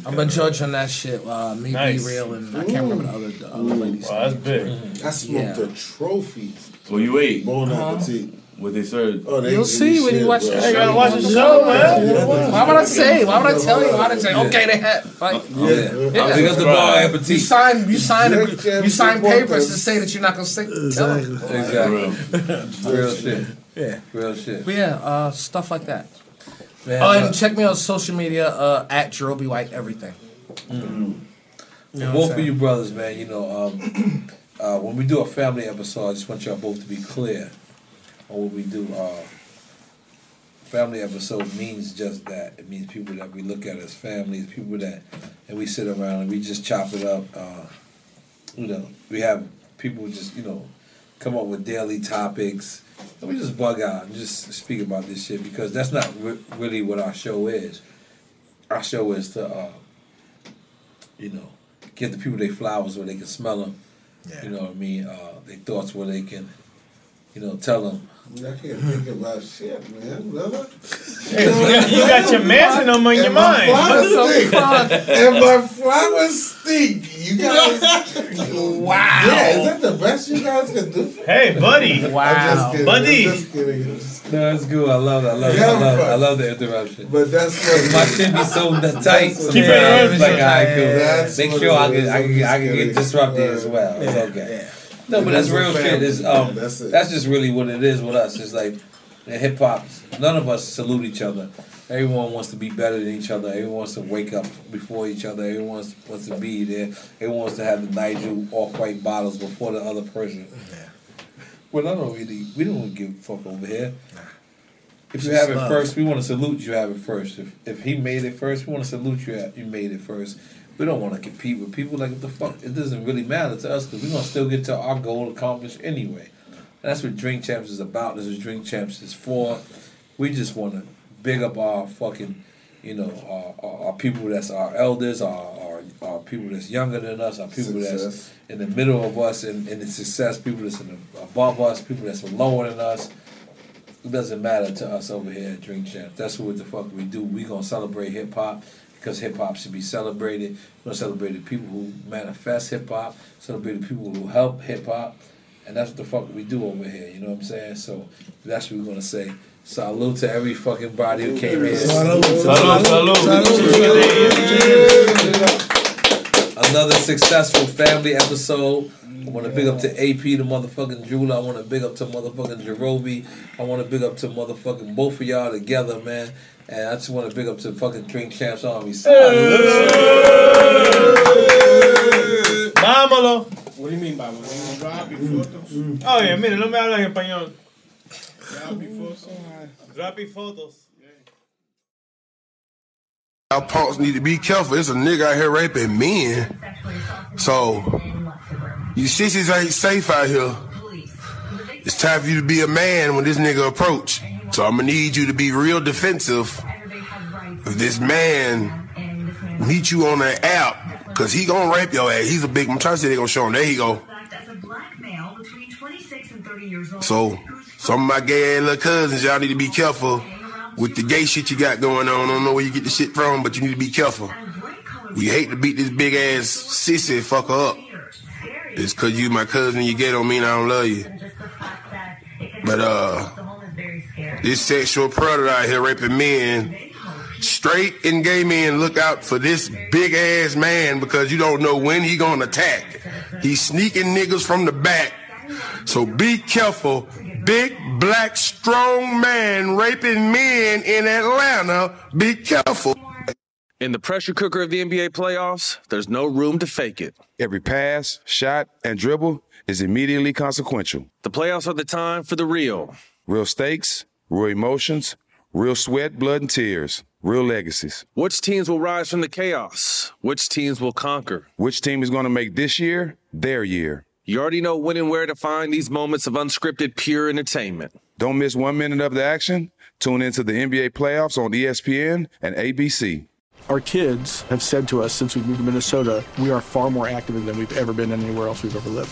No. 0.04 0.10
I'm 0.12 0.20
a 0.20 0.26
judge 0.26 0.62
on 0.62 0.72
that 0.74 0.90
shit. 0.90 1.26
Uh, 1.26 1.56
me 1.56 1.72
Nice. 1.72 2.02
be 2.04 2.10
real, 2.14 2.34
and 2.34 2.56
I 2.56 2.64
can't 2.66 2.84
remember 2.90 3.04
the 3.04 3.10
other, 3.18 3.30
the 3.30 3.48
other 3.54 3.64
ladies. 3.76 4.08
Wow, 4.10 4.30
that's 4.30 4.36
big. 4.36 4.68
I 5.04 5.10
smoked 5.12 5.58
Yeah. 5.58 5.64
a 5.66 5.68
trophy. 5.68 6.54
Well, 6.90 7.00
you 7.00 7.18
ate. 7.20 7.46
Bon 7.46 7.72
Uh-huh. 7.72 7.96
appetit. 7.96 8.30
What 8.58 8.74
they 8.74 8.84
served. 8.84 9.24
Oh, 9.26 9.40
they 9.40 9.54
You'll 9.54 9.64
see 9.64 10.02
when 10.04 10.16
you 10.20 10.28
watch 10.28 10.42
bro. 10.42 10.52
the 10.52 10.62
Hey, 10.62 10.74
show. 10.74 10.80
gotta 10.80 10.92
watch 10.92 11.14
the 11.14 11.30
show, 11.30 11.66
man. 11.66 12.52
Why 12.52 12.68
would 12.68 12.76
I 12.76 12.84
say? 12.84 13.24
Why 13.24 13.42
would 13.42 13.56
I 13.56 13.58
tell 13.58 13.82
you? 13.82 13.92
Why 13.94 14.08
would 14.10 14.18
I 14.18 14.20
say? 14.20 14.34
Okay, 14.36 14.66
they 14.66 14.78
had. 14.78 15.04
Like, 15.22 15.44
Yeah. 15.56 16.36
Big 16.36 16.46
got 16.46 16.58
the 16.58 16.66
bar 16.66 17.02
you 17.02 17.08
appetit. 17.08 17.40
sign, 17.40 17.90
you 17.90 17.98
sign, 17.98 18.34
a, 18.34 18.46
you 18.84 18.90
sign 18.90 19.22
papers 19.22 19.68
to 19.68 19.74
say 19.80 20.00
that 20.00 20.14
you're 20.14 20.22
not 20.22 20.34
gonna 20.34 20.46
stick. 20.46 20.68
Tell 20.94 21.16
them. 21.16 21.42
Exactly. 21.50 22.92
Real 22.92 23.16
shit. 23.16 23.46
Yeah. 23.76 24.00
Real 24.12 24.36
shit. 24.36 24.66
But 24.66 24.74
yeah, 24.76 24.96
uh, 24.96 25.32
stuff 25.32 25.72
like 25.72 25.86
that. 25.86 26.08
Man, 26.90 27.04
Oh, 27.04 27.26
and 27.28 27.36
check 27.36 27.56
me 27.56 27.64
on 27.64 27.76
social 27.76 28.16
media 28.16 28.50
uh, 28.50 28.88
at 28.90 29.12
Jarobi 29.12 29.46
White 29.48 29.72
Everything. 29.72 30.14
You 30.72 31.16
know 31.94 32.12
both 32.14 32.32
of 32.32 32.40
you 32.40 32.54
brothers, 32.56 32.92
man, 32.92 33.18
you 33.18 33.28
know, 33.28 33.68
um, 33.68 34.28
uh, 34.60 34.80
when 34.80 34.96
we 34.96 35.06
do 35.06 35.20
a 35.20 35.26
family 35.26 35.66
episode, 35.66 36.10
I 36.10 36.14
just 36.14 36.28
want 36.28 36.46
y'all 36.46 36.58
both 36.58 36.82
to 36.82 36.88
be 36.88 36.98
clear 36.98 37.52
on 38.28 38.38
what 38.44 38.54
we 38.54 38.64
do. 38.64 38.92
Uh, 38.92 39.22
family 40.66 41.02
episode 41.02 41.54
means 41.54 41.94
just 41.94 42.26
that. 42.26 42.54
It 42.58 42.68
means 42.68 42.92
people 42.92 43.14
that 43.16 43.32
we 43.32 43.44
look 43.44 43.68
at 43.68 43.78
as 43.78 43.94
families, 43.94 44.48
people 44.48 44.80
that, 44.80 45.04
and 45.48 45.60
we 45.60 45.68
sit 45.68 45.88
around 45.88 46.22
and 46.22 46.30
we 46.32 46.40
just 46.42 46.66
chop 46.66 46.92
it 46.94 47.04
up. 47.06 47.24
Uh, 47.36 47.66
you 48.56 48.66
know, 48.66 48.88
we 49.12 49.22
have 49.22 49.48
people 49.78 50.08
just, 50.08 50.36
you 50.36 50.42
know, 50.44 50.68
come 51.20 51.38
up 51.38 51.46
with 51.46 51.66
daily 51.66 52.00
topics. 52.00 52.82
And 53.22 53.30
me 53.30 53.38
just 53.38 53.58
bug 53.58 53.82
out 53.82 54.06
and 54.06 54.16
just 54.16 54.52
speak 54.54 54.82
about 54.82 55.06
this 55.06 55.26
shit 55.26 55.44
because 55.44 55.74
that's 55.74 55.92
not 55.92 56.10
re- 56.22 56.40
really 56.58 56.82
what 56.82 57.00
our 57.00 57.14
show 57.14 57.48
is. 57.48 57.82
Our 58.70 58.84
show 58.84 59.12
is 59.14 59.30
to, 59.34 59.48
uh, 59.48 59.72
you 61.18 61.30
know, 61.30 61.50
give 61.96 62.12
the 62.12 62.18
people 62.18 62.38
their 62.38 62.50
flowers 62.54 62.98
where 62.98 63.06
they 63.06 63.16
can 63.16 63.26
smell 63.26 63.58
them. 63.62 63.80
You 64.44 64.50
know 64.50 64.60
what 64.60 64.72
I 64.72 64.74
mean? 64.74 65.06
Uh, 65.06 65.34
their 65.46 65.58
thoughts 65.58 65.96
where 65.96 66.08
they 66.08 66.22
can, 66.22 66.50
you 67.34 67.42
know, 67.42 67.56
tell 67.56 67.90
them. 67.90 68.10
I 68.32 68.42
can't 68.56 68.80
think 68.80 69.08
about 69.08 69.42
shit, 69.42 69.82
man, 70.00 70.30
brother. 70.30 70.68
Hey, 71.30 71.46
you 71.46 71.74
got- 71.74 71.92
you 71.92 71.98
got 72.08 72.32
your 72.32 72.44
Manson 72.44 72.90
on 72.90 73.08
in 73.08 73.24
your 73.24 73.32
my 73.32 73.42
mind. 73.42 73.72
flowers 73.72 74.12
What 74.16 74.28
the 74.28 74.34
stink. 74.40 74.52
fuck? 74.52 74.92
And 75.10 75.40
my 75.40 75.68
flowers 75.68 76.44
stink. 76.46 77.28
You 77.28 77.38
guys. 77.42 77.82
Wow. 78.54 79.24
Yeah, 79.26 79.50
is 79.50 79.66
that 79.66 79.82
the 79.82 79.92
best 79.98 80.30
you 80.30 80.44
guys 80.44 80.72
can 80.72 80.92
do? 80.92 81.04
Hey, 81.26 81.58
buddy. 81.60 82.06
I'm 82.06 82.12
just 82.12 82.72
kidding. 82.72 82.86
Buddy. 82.86 83.26
I'm 83.28 83.34
just 83.34 83.52
kidding. 83.52 83.82
I'm 83.84 84.00
just 84.00 84.24
kidding. 84.24 84.40
No, 84.40 84.52
that's 84.54 84.66
good. 84.66 84.90
I 84.90 84.96
love 84.96 85.26
it. 85.26 85.28
I 85.30 85.34
love 85.34 85.56
it. 85.56 85.60
I 85.62 85.72
love 85.80 86.00
it. 86.00 86.04
I 86.04 86.16
love 86.16 86.38
the 86.38 86.52
interruption. 86.52 87.08
But 87.12 87.32
that's 87.32 87.68
what 87.68 87.92
my 87.94 88.06
shit 88.06 88.34
be 88.34 88.44
so 88.44 89.02
tight. 89.02 89.30
Keep 89.36 89.56
it 89.56 89.70
it 89.70 90.12
is. 90.14 90.20
like, 90.22 90.32
all 90.34 90.38
right, 90.40 90.68
cool. 90.76 91.50
Make 91.50 91.60
sure 91.60 91.72
I 91.74 91.88
it 91.88 91.92
can. 91.96 92.10
I 92.10 92.22
can, 92.22 92.44
I 92.44 92.58
can 92.58 92.66
get 92.68 92.76
kidding. 92.76 92.94
disrupted 92.96 93.50
as 93.50 93.66
well. 93.66 94.02
It's 94.02 94.16
okay. 94.16 94.70
No, 95.10 95.24
but 95.24 95.32
that's 95.32 95.50
real 95.50 95.74
what 95.74 95.82
shit. 95.82 96.04
Is 96.04 96.22
family- 96.22 96.50
um, 96.50 96.56
that's 96.56 96.80
that's, 96.80 97.10
just 97.10 97.28
really 97.28 97.52
what 97.52 97.68
it 97.68 97.84
is 97.84 98.02
with 98.02 98.16
us. 98.16 98.40
It's 98.40 98.54
like 98.54 98.76
in 99.26 99.40
hip 99.40 99.58
hop. 99.58 99.86
None 100.20 100.38
of 100.38 100.48
us 100.48 100.64
salute 100.68 101.06
each 101.06 101.22
other. 101.22 101.50
Everyone 101.90 102.32
wants 102.32 102.50
to 102.52 102.56
be 102.56 102.70
better 102.70 103.00
than 103.00 103.10
each 103.16 103.32
other. 103.32 103.50
Everyone 103.50 103.78
wants 103.78 103.96
to 103.96 104.02
wake 104.02 104.32
up 104.34 104.46
before 104.72 105.08
each 105.08 105.26
other. 105.26 105.44
Everyone 105.44 105.70
wants, 105.70 105.96
wants 106.08 106.28
to 106.28 106.38
be 106.38 106.64
there. 106.64 106.90
Everyone 107.16 107.40
wants 107.40 107.56
to 107.56 107.64
have 107.64 107.88
the 107.88 107.94
Nigel 108.00 108.48
off 108.52 108.78
white 108.78 109.04
bottles 109.04 109.38
before 109.38 109.72
the 109.72 109.80
other 109.80 110.04
person. 110.04 110.48
Well, 111.72 111.88
I 111.88 111.96
don't 111.96 112.14
really. 112.14 112.46
We 112.56 112.64
don't 112.64 112.94
give 112.94 113.10
a 113.10 113.14
fuck 113.14 113.46
over 113.46 113.66
here. 113.66 113.94
If 115.14 115.24
you 115.24 115.32
have 115.32 115.50
it 115.50 115.56
love. 115.56 115.70
first, 115.70 115.96
we 115.96 116.04
want 116.04 116.18
to 116.18 116.24
salute 116.24 116.60
you. 116.60 116.74
Have 116.74 116.92
it 116.92 117.00
first. 117.00 117.40
If 117.40 117.56
if 117.66 117.84
he 117.84 117.98
made 117.98 118.24
it 118.24 118.36
first, 118.36 118.68
we 118.68 118.74
want 118.74 118.84
to 118.84 118.90
salute 118.90 119.26
you. 119.26 119.52
You 119.56 119.66
made 119.66 119.92
it 119.92 120.02
first. 120.02 120.40
We 120.80 120.86
don't 120.86 121.02
want 121.02 121.14
to 121.14 121.20
compete 121.20 121.60
with 121.60 121.74
people 121.74 121.98
like 121.98 122.12
what 122.12 122.22
the 122.22 122.30
fuck. 122.30 122.64
It 122.64 122.74
doesn't 122.74 123.04
really 123.04 123.24
matter 123.24 123.58
to 123.58 123.70
us 123.70 123.86
because 123.86 124.02
we're 124.02 124.14
gonna 124.14 124.24
still 124.24 124.48
get 124.48 124.64
to 124.66 124.78
our 124.78 124.98
goal 124.98 125.30
accomplished 125.30 125.82
anyway. 125.84 126.30
And 126.48 126.58
that's 126.82 127.04
what 127.04 127.18
Drink 127.18 127.44
Champs 127.44 127.70
is 127.70 127.82
about. 127.82 128.16
This 128.16 128.26
is 128.26 128.40
Drink 128.40 128.66
Champs 128.66 129.02
is 129.02 129.14
for. 129.14 129.60
We 130.18 130.30
just 130.30 130.56
want 130.56 130.76
to 130.76 130.84
big 131.22 131.44
up 131.44 131.58
our 131.58 131.86
fucking, 131.86 132.46
you 132.82 132.94
know, 132.94 133.12
our, 133.28 133.70
our, 133.70 133.88
our 133.88 133.94
people 133.94 134.30
that's 134.30 134.50
our 134.50 134.74
elders, 134.74 135.22
our, 135.22 135.36
our 135.60 135.82
our 136.02 136.20
people 136.20 136.50
that's 136.50 136.70
younger 136.70 137.02
than 137.02 137.20
us, 137.20 137.40
our 137.40 137.50
people 137.50 137.74
that's 137.74 138.32
in 138.48 138.60
the 138.60 138.68
middle 138.68 139.04
of 139.04 139.18
us 139.20 139.44
and 139.44 139.68
in 139.68 139.80
the 139.80 139.88
success, 139.88 140.38
people 140.38 140.62
that's 140.62 140.80
in 140.80 140.88
the, 140.88 141.22
above 141.22 141.60
us, 141.60 141.82
people 141.82 142.06
that's 142.06 142.24
lower 142.32 142.70
than 142.70 142.80
us. 142.80 143.10
It 144.06 144.14
doesn't 144.14 144.42
matter 144.42 144.74
to 144.76 144.92
us 144.92 145.12
over 145.12 145.30
here 145.30 145.50
at 145.50 145.60
Drink 145.60 145.88
Champs. 145.88 146.18
That's 146.18 146.40
what 146.40 146.58
the 146.58 146.64
fuck 146.64 146.90
we 146.96 147.04
do. 147.04 147.22
We 147.22 147.44
gonna 147.44 147.64
celebrate 147.64 148.14
hip 148.14 148.34
hop 148.34 148.64
because 149.00 149.20
hip 149.20 149.38
hop 149.38 149.56
should 149.56 149.72
be 149.72 149.82
celebrated. 149.82 150.52
We're 150.52 150.92
gonna 150.92 150.96
celebrate 150.96 151.32
the 151.34 151.40
people 151.40 151.68
who 151.68 151.94
manifest 152.08 152.70
hip 152.70 152.90
hop, 152.90 153.16
celebrate 153.40 153.82
the 153.82 153.88
people 153.88 154.14
who 154.14 154.28
help 154.28 154.62
hip 154.62 154.86
hop, 154.86 155.18
and 155.66 155.76
that's 155.76 155.92
what 155.92 155.98
the 155.98 156.04
fuck 156.04 156.34
we 156.34 156.44
do 156.44 156.66
over 156.66 156.84
here. 156.84 157.10
You 157.10 157.20
know 157.22 157.30
what 157.30 157.38
I'm 157.38 157.44
saying? 157.44 157.76
So 157.76 158.10
that's 158.44 158.70
what 158.70 158.80
we're 158.80 158.86
gonna 158.86 159.02
say. 159.02 159.32
Salute 159.64 160.18
to 160.18 160.32
every 160.32 160.54
fucking 160.54 160.96
body 160.96 161.24
who 161.24 161.40
came 161.40 161.64
in. 161.64 161.76
Salute. 161.78 162.26
Salute. 162.26 162.88
Salute. 162.88 163.50
Another 166.70 166.96
successful 166.96 167.66
family 167.68 168.16
episode. 168.16 168.92
I 169.26 169.30
want 169.32 169.46
to 169.46 169.52
big 169.52 169.68
up 169.68 169.80
to 169.82 169.90
AP, 169.90 170.22
the 170.22 170.38
motherfucking 170.44 171.06
jeweler. 171.06 171.36
I 171.36 171.40
want 171.40 171.58
to 171.58 171.64
big 171.64 171.84
up 171.84 171.96
to 171.98 172.06
motherfucking 172.06 172.62
Jarobi. 172.64 173.26
I 173.60 173.64
want 173.64 173.84
to 173.84 173.88
big 173.88 174.02
up 174.02 174.18
to 174.18 174.28
motherfucking 174.28 174.96
both 174.96 175.22
of 175.22 175.28
y'all 175.28 175.52
together, 175.52 176.00
man. 176.00 176.32
And 176.72 176.88
I 176.88 176.94
just 176.94 177.10
want 177.10 177.28
to 177.28 177.36
big 177.36 177.48
up 177.48 177.58
to 177.60 177.74
fucking 177.74 178.04
Drink 178.04 178.32
Champs 178.32 178.64
Army. 178.64 178.92
Vámonos. 182.76 183.48
What 183.76 183.90
do 183.90 183.96
you 183.96 184.02
mean 184.02 184.16
by 184.16 184.30
what? 184.30 184.54
You 184.54 184.62
gonna 184.62 184.80
drop 184.80 185.10
your 185.10 185.20
photos? 185.20 185.74
Oye, 186.06 186.36
mire, 186.36 186.58
no 186.58 186.68
me 186.68 186.78
hablan 186.78 187.00
en 187.00 187.12
español. 187.12 187.52
Drop 188.52 188.82
your 188.84 188.92
photos. 188.92 189.28
Drop 189.96 190.20
your 190.20 190.28
photos. 190.28 190.86
Our 193.50 193.66
punks 193.66 193.98
need 193.98 194.14
to 194.14 194.22
be 194.22 194.38
careful. 194.38 194.76
There's 194.76 194.90
a 194.90 194.94
nigga 194.94 195.26
out 195.26 195.38
here 195.38 195.50
raping 195.50 195.98
men. 195.98 196.56
So, 197.38 198.00
you 198.96 199.08
sissies 199.08 199.50
ain't 199.50 199.74
safe 199.74 200.08
out 200.12 200.28
here. 200.28 200.56
It's 201.84 201.98
time 201.98 202.22
for 202.22 202.28
you 202.28 202.40
to 202.40 202.46
be 202.46 202.62
a 202.62 202.68
man 202.68 203.16
when 203.16 203.26
this 203.26 203.40
nigga 203.40 203.68
approach. 203.68 204.22
So 204.52 204.66
I'm 204.66 204.78
gonna 204.78 204.84
need 204.84 205.16
you 205.16 205.28
to 205.28 205.34
be 205.34 205.52
real 205.52 205.80
defensive. 205.80 206.62
If 207.66 207.76
this 207.76 208.00
man 208.00 208.90
meet 209.60 209.92
you 209.92 210.08
on 210.08 210.20
the 210.20 210.46
app, 210.46 211.16
cause 211.16 211.32
he 211.32 211.46
gonna 211.46 211.74
rape 211.76 211.94
your 211.94 212.12
ass. 212.12 212.28
He's 212.28 212.44
a 212.44 212.48
big, 212.48 212.70
I'm 212.70 212.80
trying 212.80 212.96
to 212.96 213.02
say 213.02 213.10
they 213.10 213.16
gonna 213.16 213.28
show 213.28 213.48
him. 213.48 213.54
There 213.54 213.64
he 213.64 213.76
go. 213.76 214.02
So, 217.02 217.40
some 217.78 218.02
of 218.02 218.08
my 218.08 218.20
gay 218.20 218.58
ass 218.58 218.64
little 218.64 218.78
cousins, 218.78 219.24
y'all 219.24 219.40
need 219.40 219.50
to 219.50 219.56
be 219.56 219.70
careful 219.70 220.22
with 220.78 220.96
the 220.96 221.04
gay 221.04 221.26
shit 221.26 221.52
you 221.52 221.58
got 221.58 221.82
going 221.82 222.08
on. 222.08 222.30
I 222.30 222.34
don't 222.34 222.44
know 222.44 222.54
where 222.54 222.64
you 222.64 222.72
get 222.72 222.84
the 222.84 222.90
shit 222.90 223.14
from, 223.14 223.44
but 223.44 223.56
you 223.56 223.62
need 223.64 223.72
to 223.72 223.78
be 223.78 223.90
careful. 223.90 224.32
We 225.16 225.26
hate 225.26 225.50
to 225.50 225.56
beat 225.56 225.78
this 225.78 225.90
big 225.90 226.14
ass 226.14 226.48
sissy 226.48 227.20
fucker 227.22 227.72
up. 227.72 227.78
It's 228.72 228.94
cause 228.94 229.12
you 229.12 229.30
my 229.30 229.46
cousin, 229.46 229.84
you 229.84 229.96
gay 229.96 230.12
don't 230.12 230.28
mean 230.28 230.44
I 230.44 230.56
don't 230.58 230.68
love 230.70 230.88
you. 230.88 231.06
But 232.64 232.80
uh 232.80 233.30
this 234.44 234.62
sexual 234.62 235.10
predator 235.10 235.50
out 235.50 235.66
here 235.66 235.82
raping 235.82 236.18
men, 236.18 236.76
straight 237.40 238.06
and 238.06 238.24
gay 238.24 238.44
men, 238.44 238.80
look 238.80 238.98
out 238.98 239.24
for 239.24 239.40
this 239.40 239.70
big 239.92 240.14
ass 240.14 240.56
man 240.56 241.00
because 241.00 241.32
you 241.32 241.38
don't 241.38 241.62
know 241.62 241.78
when 241.78 242.04
he 242.04 242.18
gonna 242.18 242.46
attack. 242.46 243.02
He's 243.42 243.62
sneaking 243.62 244.16
niggas 244.16 244.46
from 244.46 244.66
the 244.66 244.72
back. 244.72 245.14
So 245.86 246.06
be 246.06 246.38
careful. 246.38 247.08
Big 247.46 247.76
black 248.00 248.38
strong 248.38 249.20
man 249.22 249.76
raping 249.76 250.32
men 250.32 250.84
in 250.84 251.08
Atlanta. 251.08 251.96
Be 252.16 252.36
careful. 252.36 252.96
In 253.80 253.94
the 253.94 254.00
pressure 254.00 254.34
cooker 254.34 254.62
of 254.62 254.70
the 254.70 254.84
NBA 254.84 255.12
playoffs, 255.12 255.78
there's 255.88 256.10
no 256.10 256.26
room 256.26 256.60
to 256.60 256.68
fake 256.68 257.00
it. 257.00 257.16
Every 257.40 257.62
pass, 257.62 258.20
shot, 258.26 258.68
and 258.84 259.00
dribble 259.00 259.42
is 259.68 259.82
immediately 259.82 260.34
consequential. 260.34 261.06
The 261.22 261.32
playoffs 261.32 261.66
are 261.66 261.74
the 261.74 261.86
time 261.86 262.24
for 262.24 262.36
the 262.36 262.46
real. 262.46 262.94
Real 263.26 263.46
stakes, 263.46 264.06
real 264.30 264.46
emotions, 264.46 265.16
real 265.54 265.76
sweat, 265.76 266.20
blood, 266.20 266.42
and 266.42 266.50
tears, 266.50 267.04
real 267.22 267.44
legacies. 267.44 268.06
Which 268.14 268.42
teams 268.42 268.70
will 268.70 268.80
rise 268.80 269.10
from 269.10 269.22
the 269.22 269.30
chaos? 269.30 270.12
Which 270.22 270.50
teams 270.50 270.80
will 270.80 270.92
conquer? 270.92 271.48
Which 271.56 271.82
team 271.82 272.04
is 272.04 272.10
going 272.10 272.24
to 272.24 272.30
make 272.30 272.56
this 272.56 272.80
year 272.80 273.18
their 273.34 273.64
year? 273.64 274.06
You 274.26 274.40
already 274.40 274.62
know 274.62 274.78
when 274.78 274.98
and 274.98 275.10
where 275.10 275.26
to 275.26 275.36
find 275.36 275.74
these 275.74 275.90
moments 275.90 276.28
of 276.28 276.34
unscripted, 276.34 276.96
pure 276.96 277.30
entertainment. 277.30 278.00
Don't 278.20 278.38
miss 278.38 278.56
one 278.56 278.78
minute 278.78 279.02
of 279.02 279.14
the 279.14 279.24
action. 279.24 279.72
Tune 280.00 280.22
into 280.22 280.44
the 280.44 280.54
NBA 280.54 280.92
playoffs 280.92 281.38
on 281.38 281.52
ESPN 281.52 282.28
and 282.42 282.56
ABC. 282.56 283.26
Our 283.70 283.80
kids 283.80 284.44
have 284.44 284.62
said 284.62 284.88
to 284.90 285.02
us 285.02 285.14
since 285.14 285.36
we 285.36 285.42
moved 285.42 285.60
to 285.60 285.64
Minnesota, 285.64 286.24
we 286.38 286.52
are 286.52 286.62
far 286.62 286.90
more 286.90 287.08
active 287.08 287.44
than 287.46 287.58
we've 287.58 287.76
ever 287.78 287.94
been 287.94 288.12
anywhere 288.12 288.48
else 288.48 288.64
we've 288.64 288.76
ever 288.76 288.90
lived. 288.90 289.12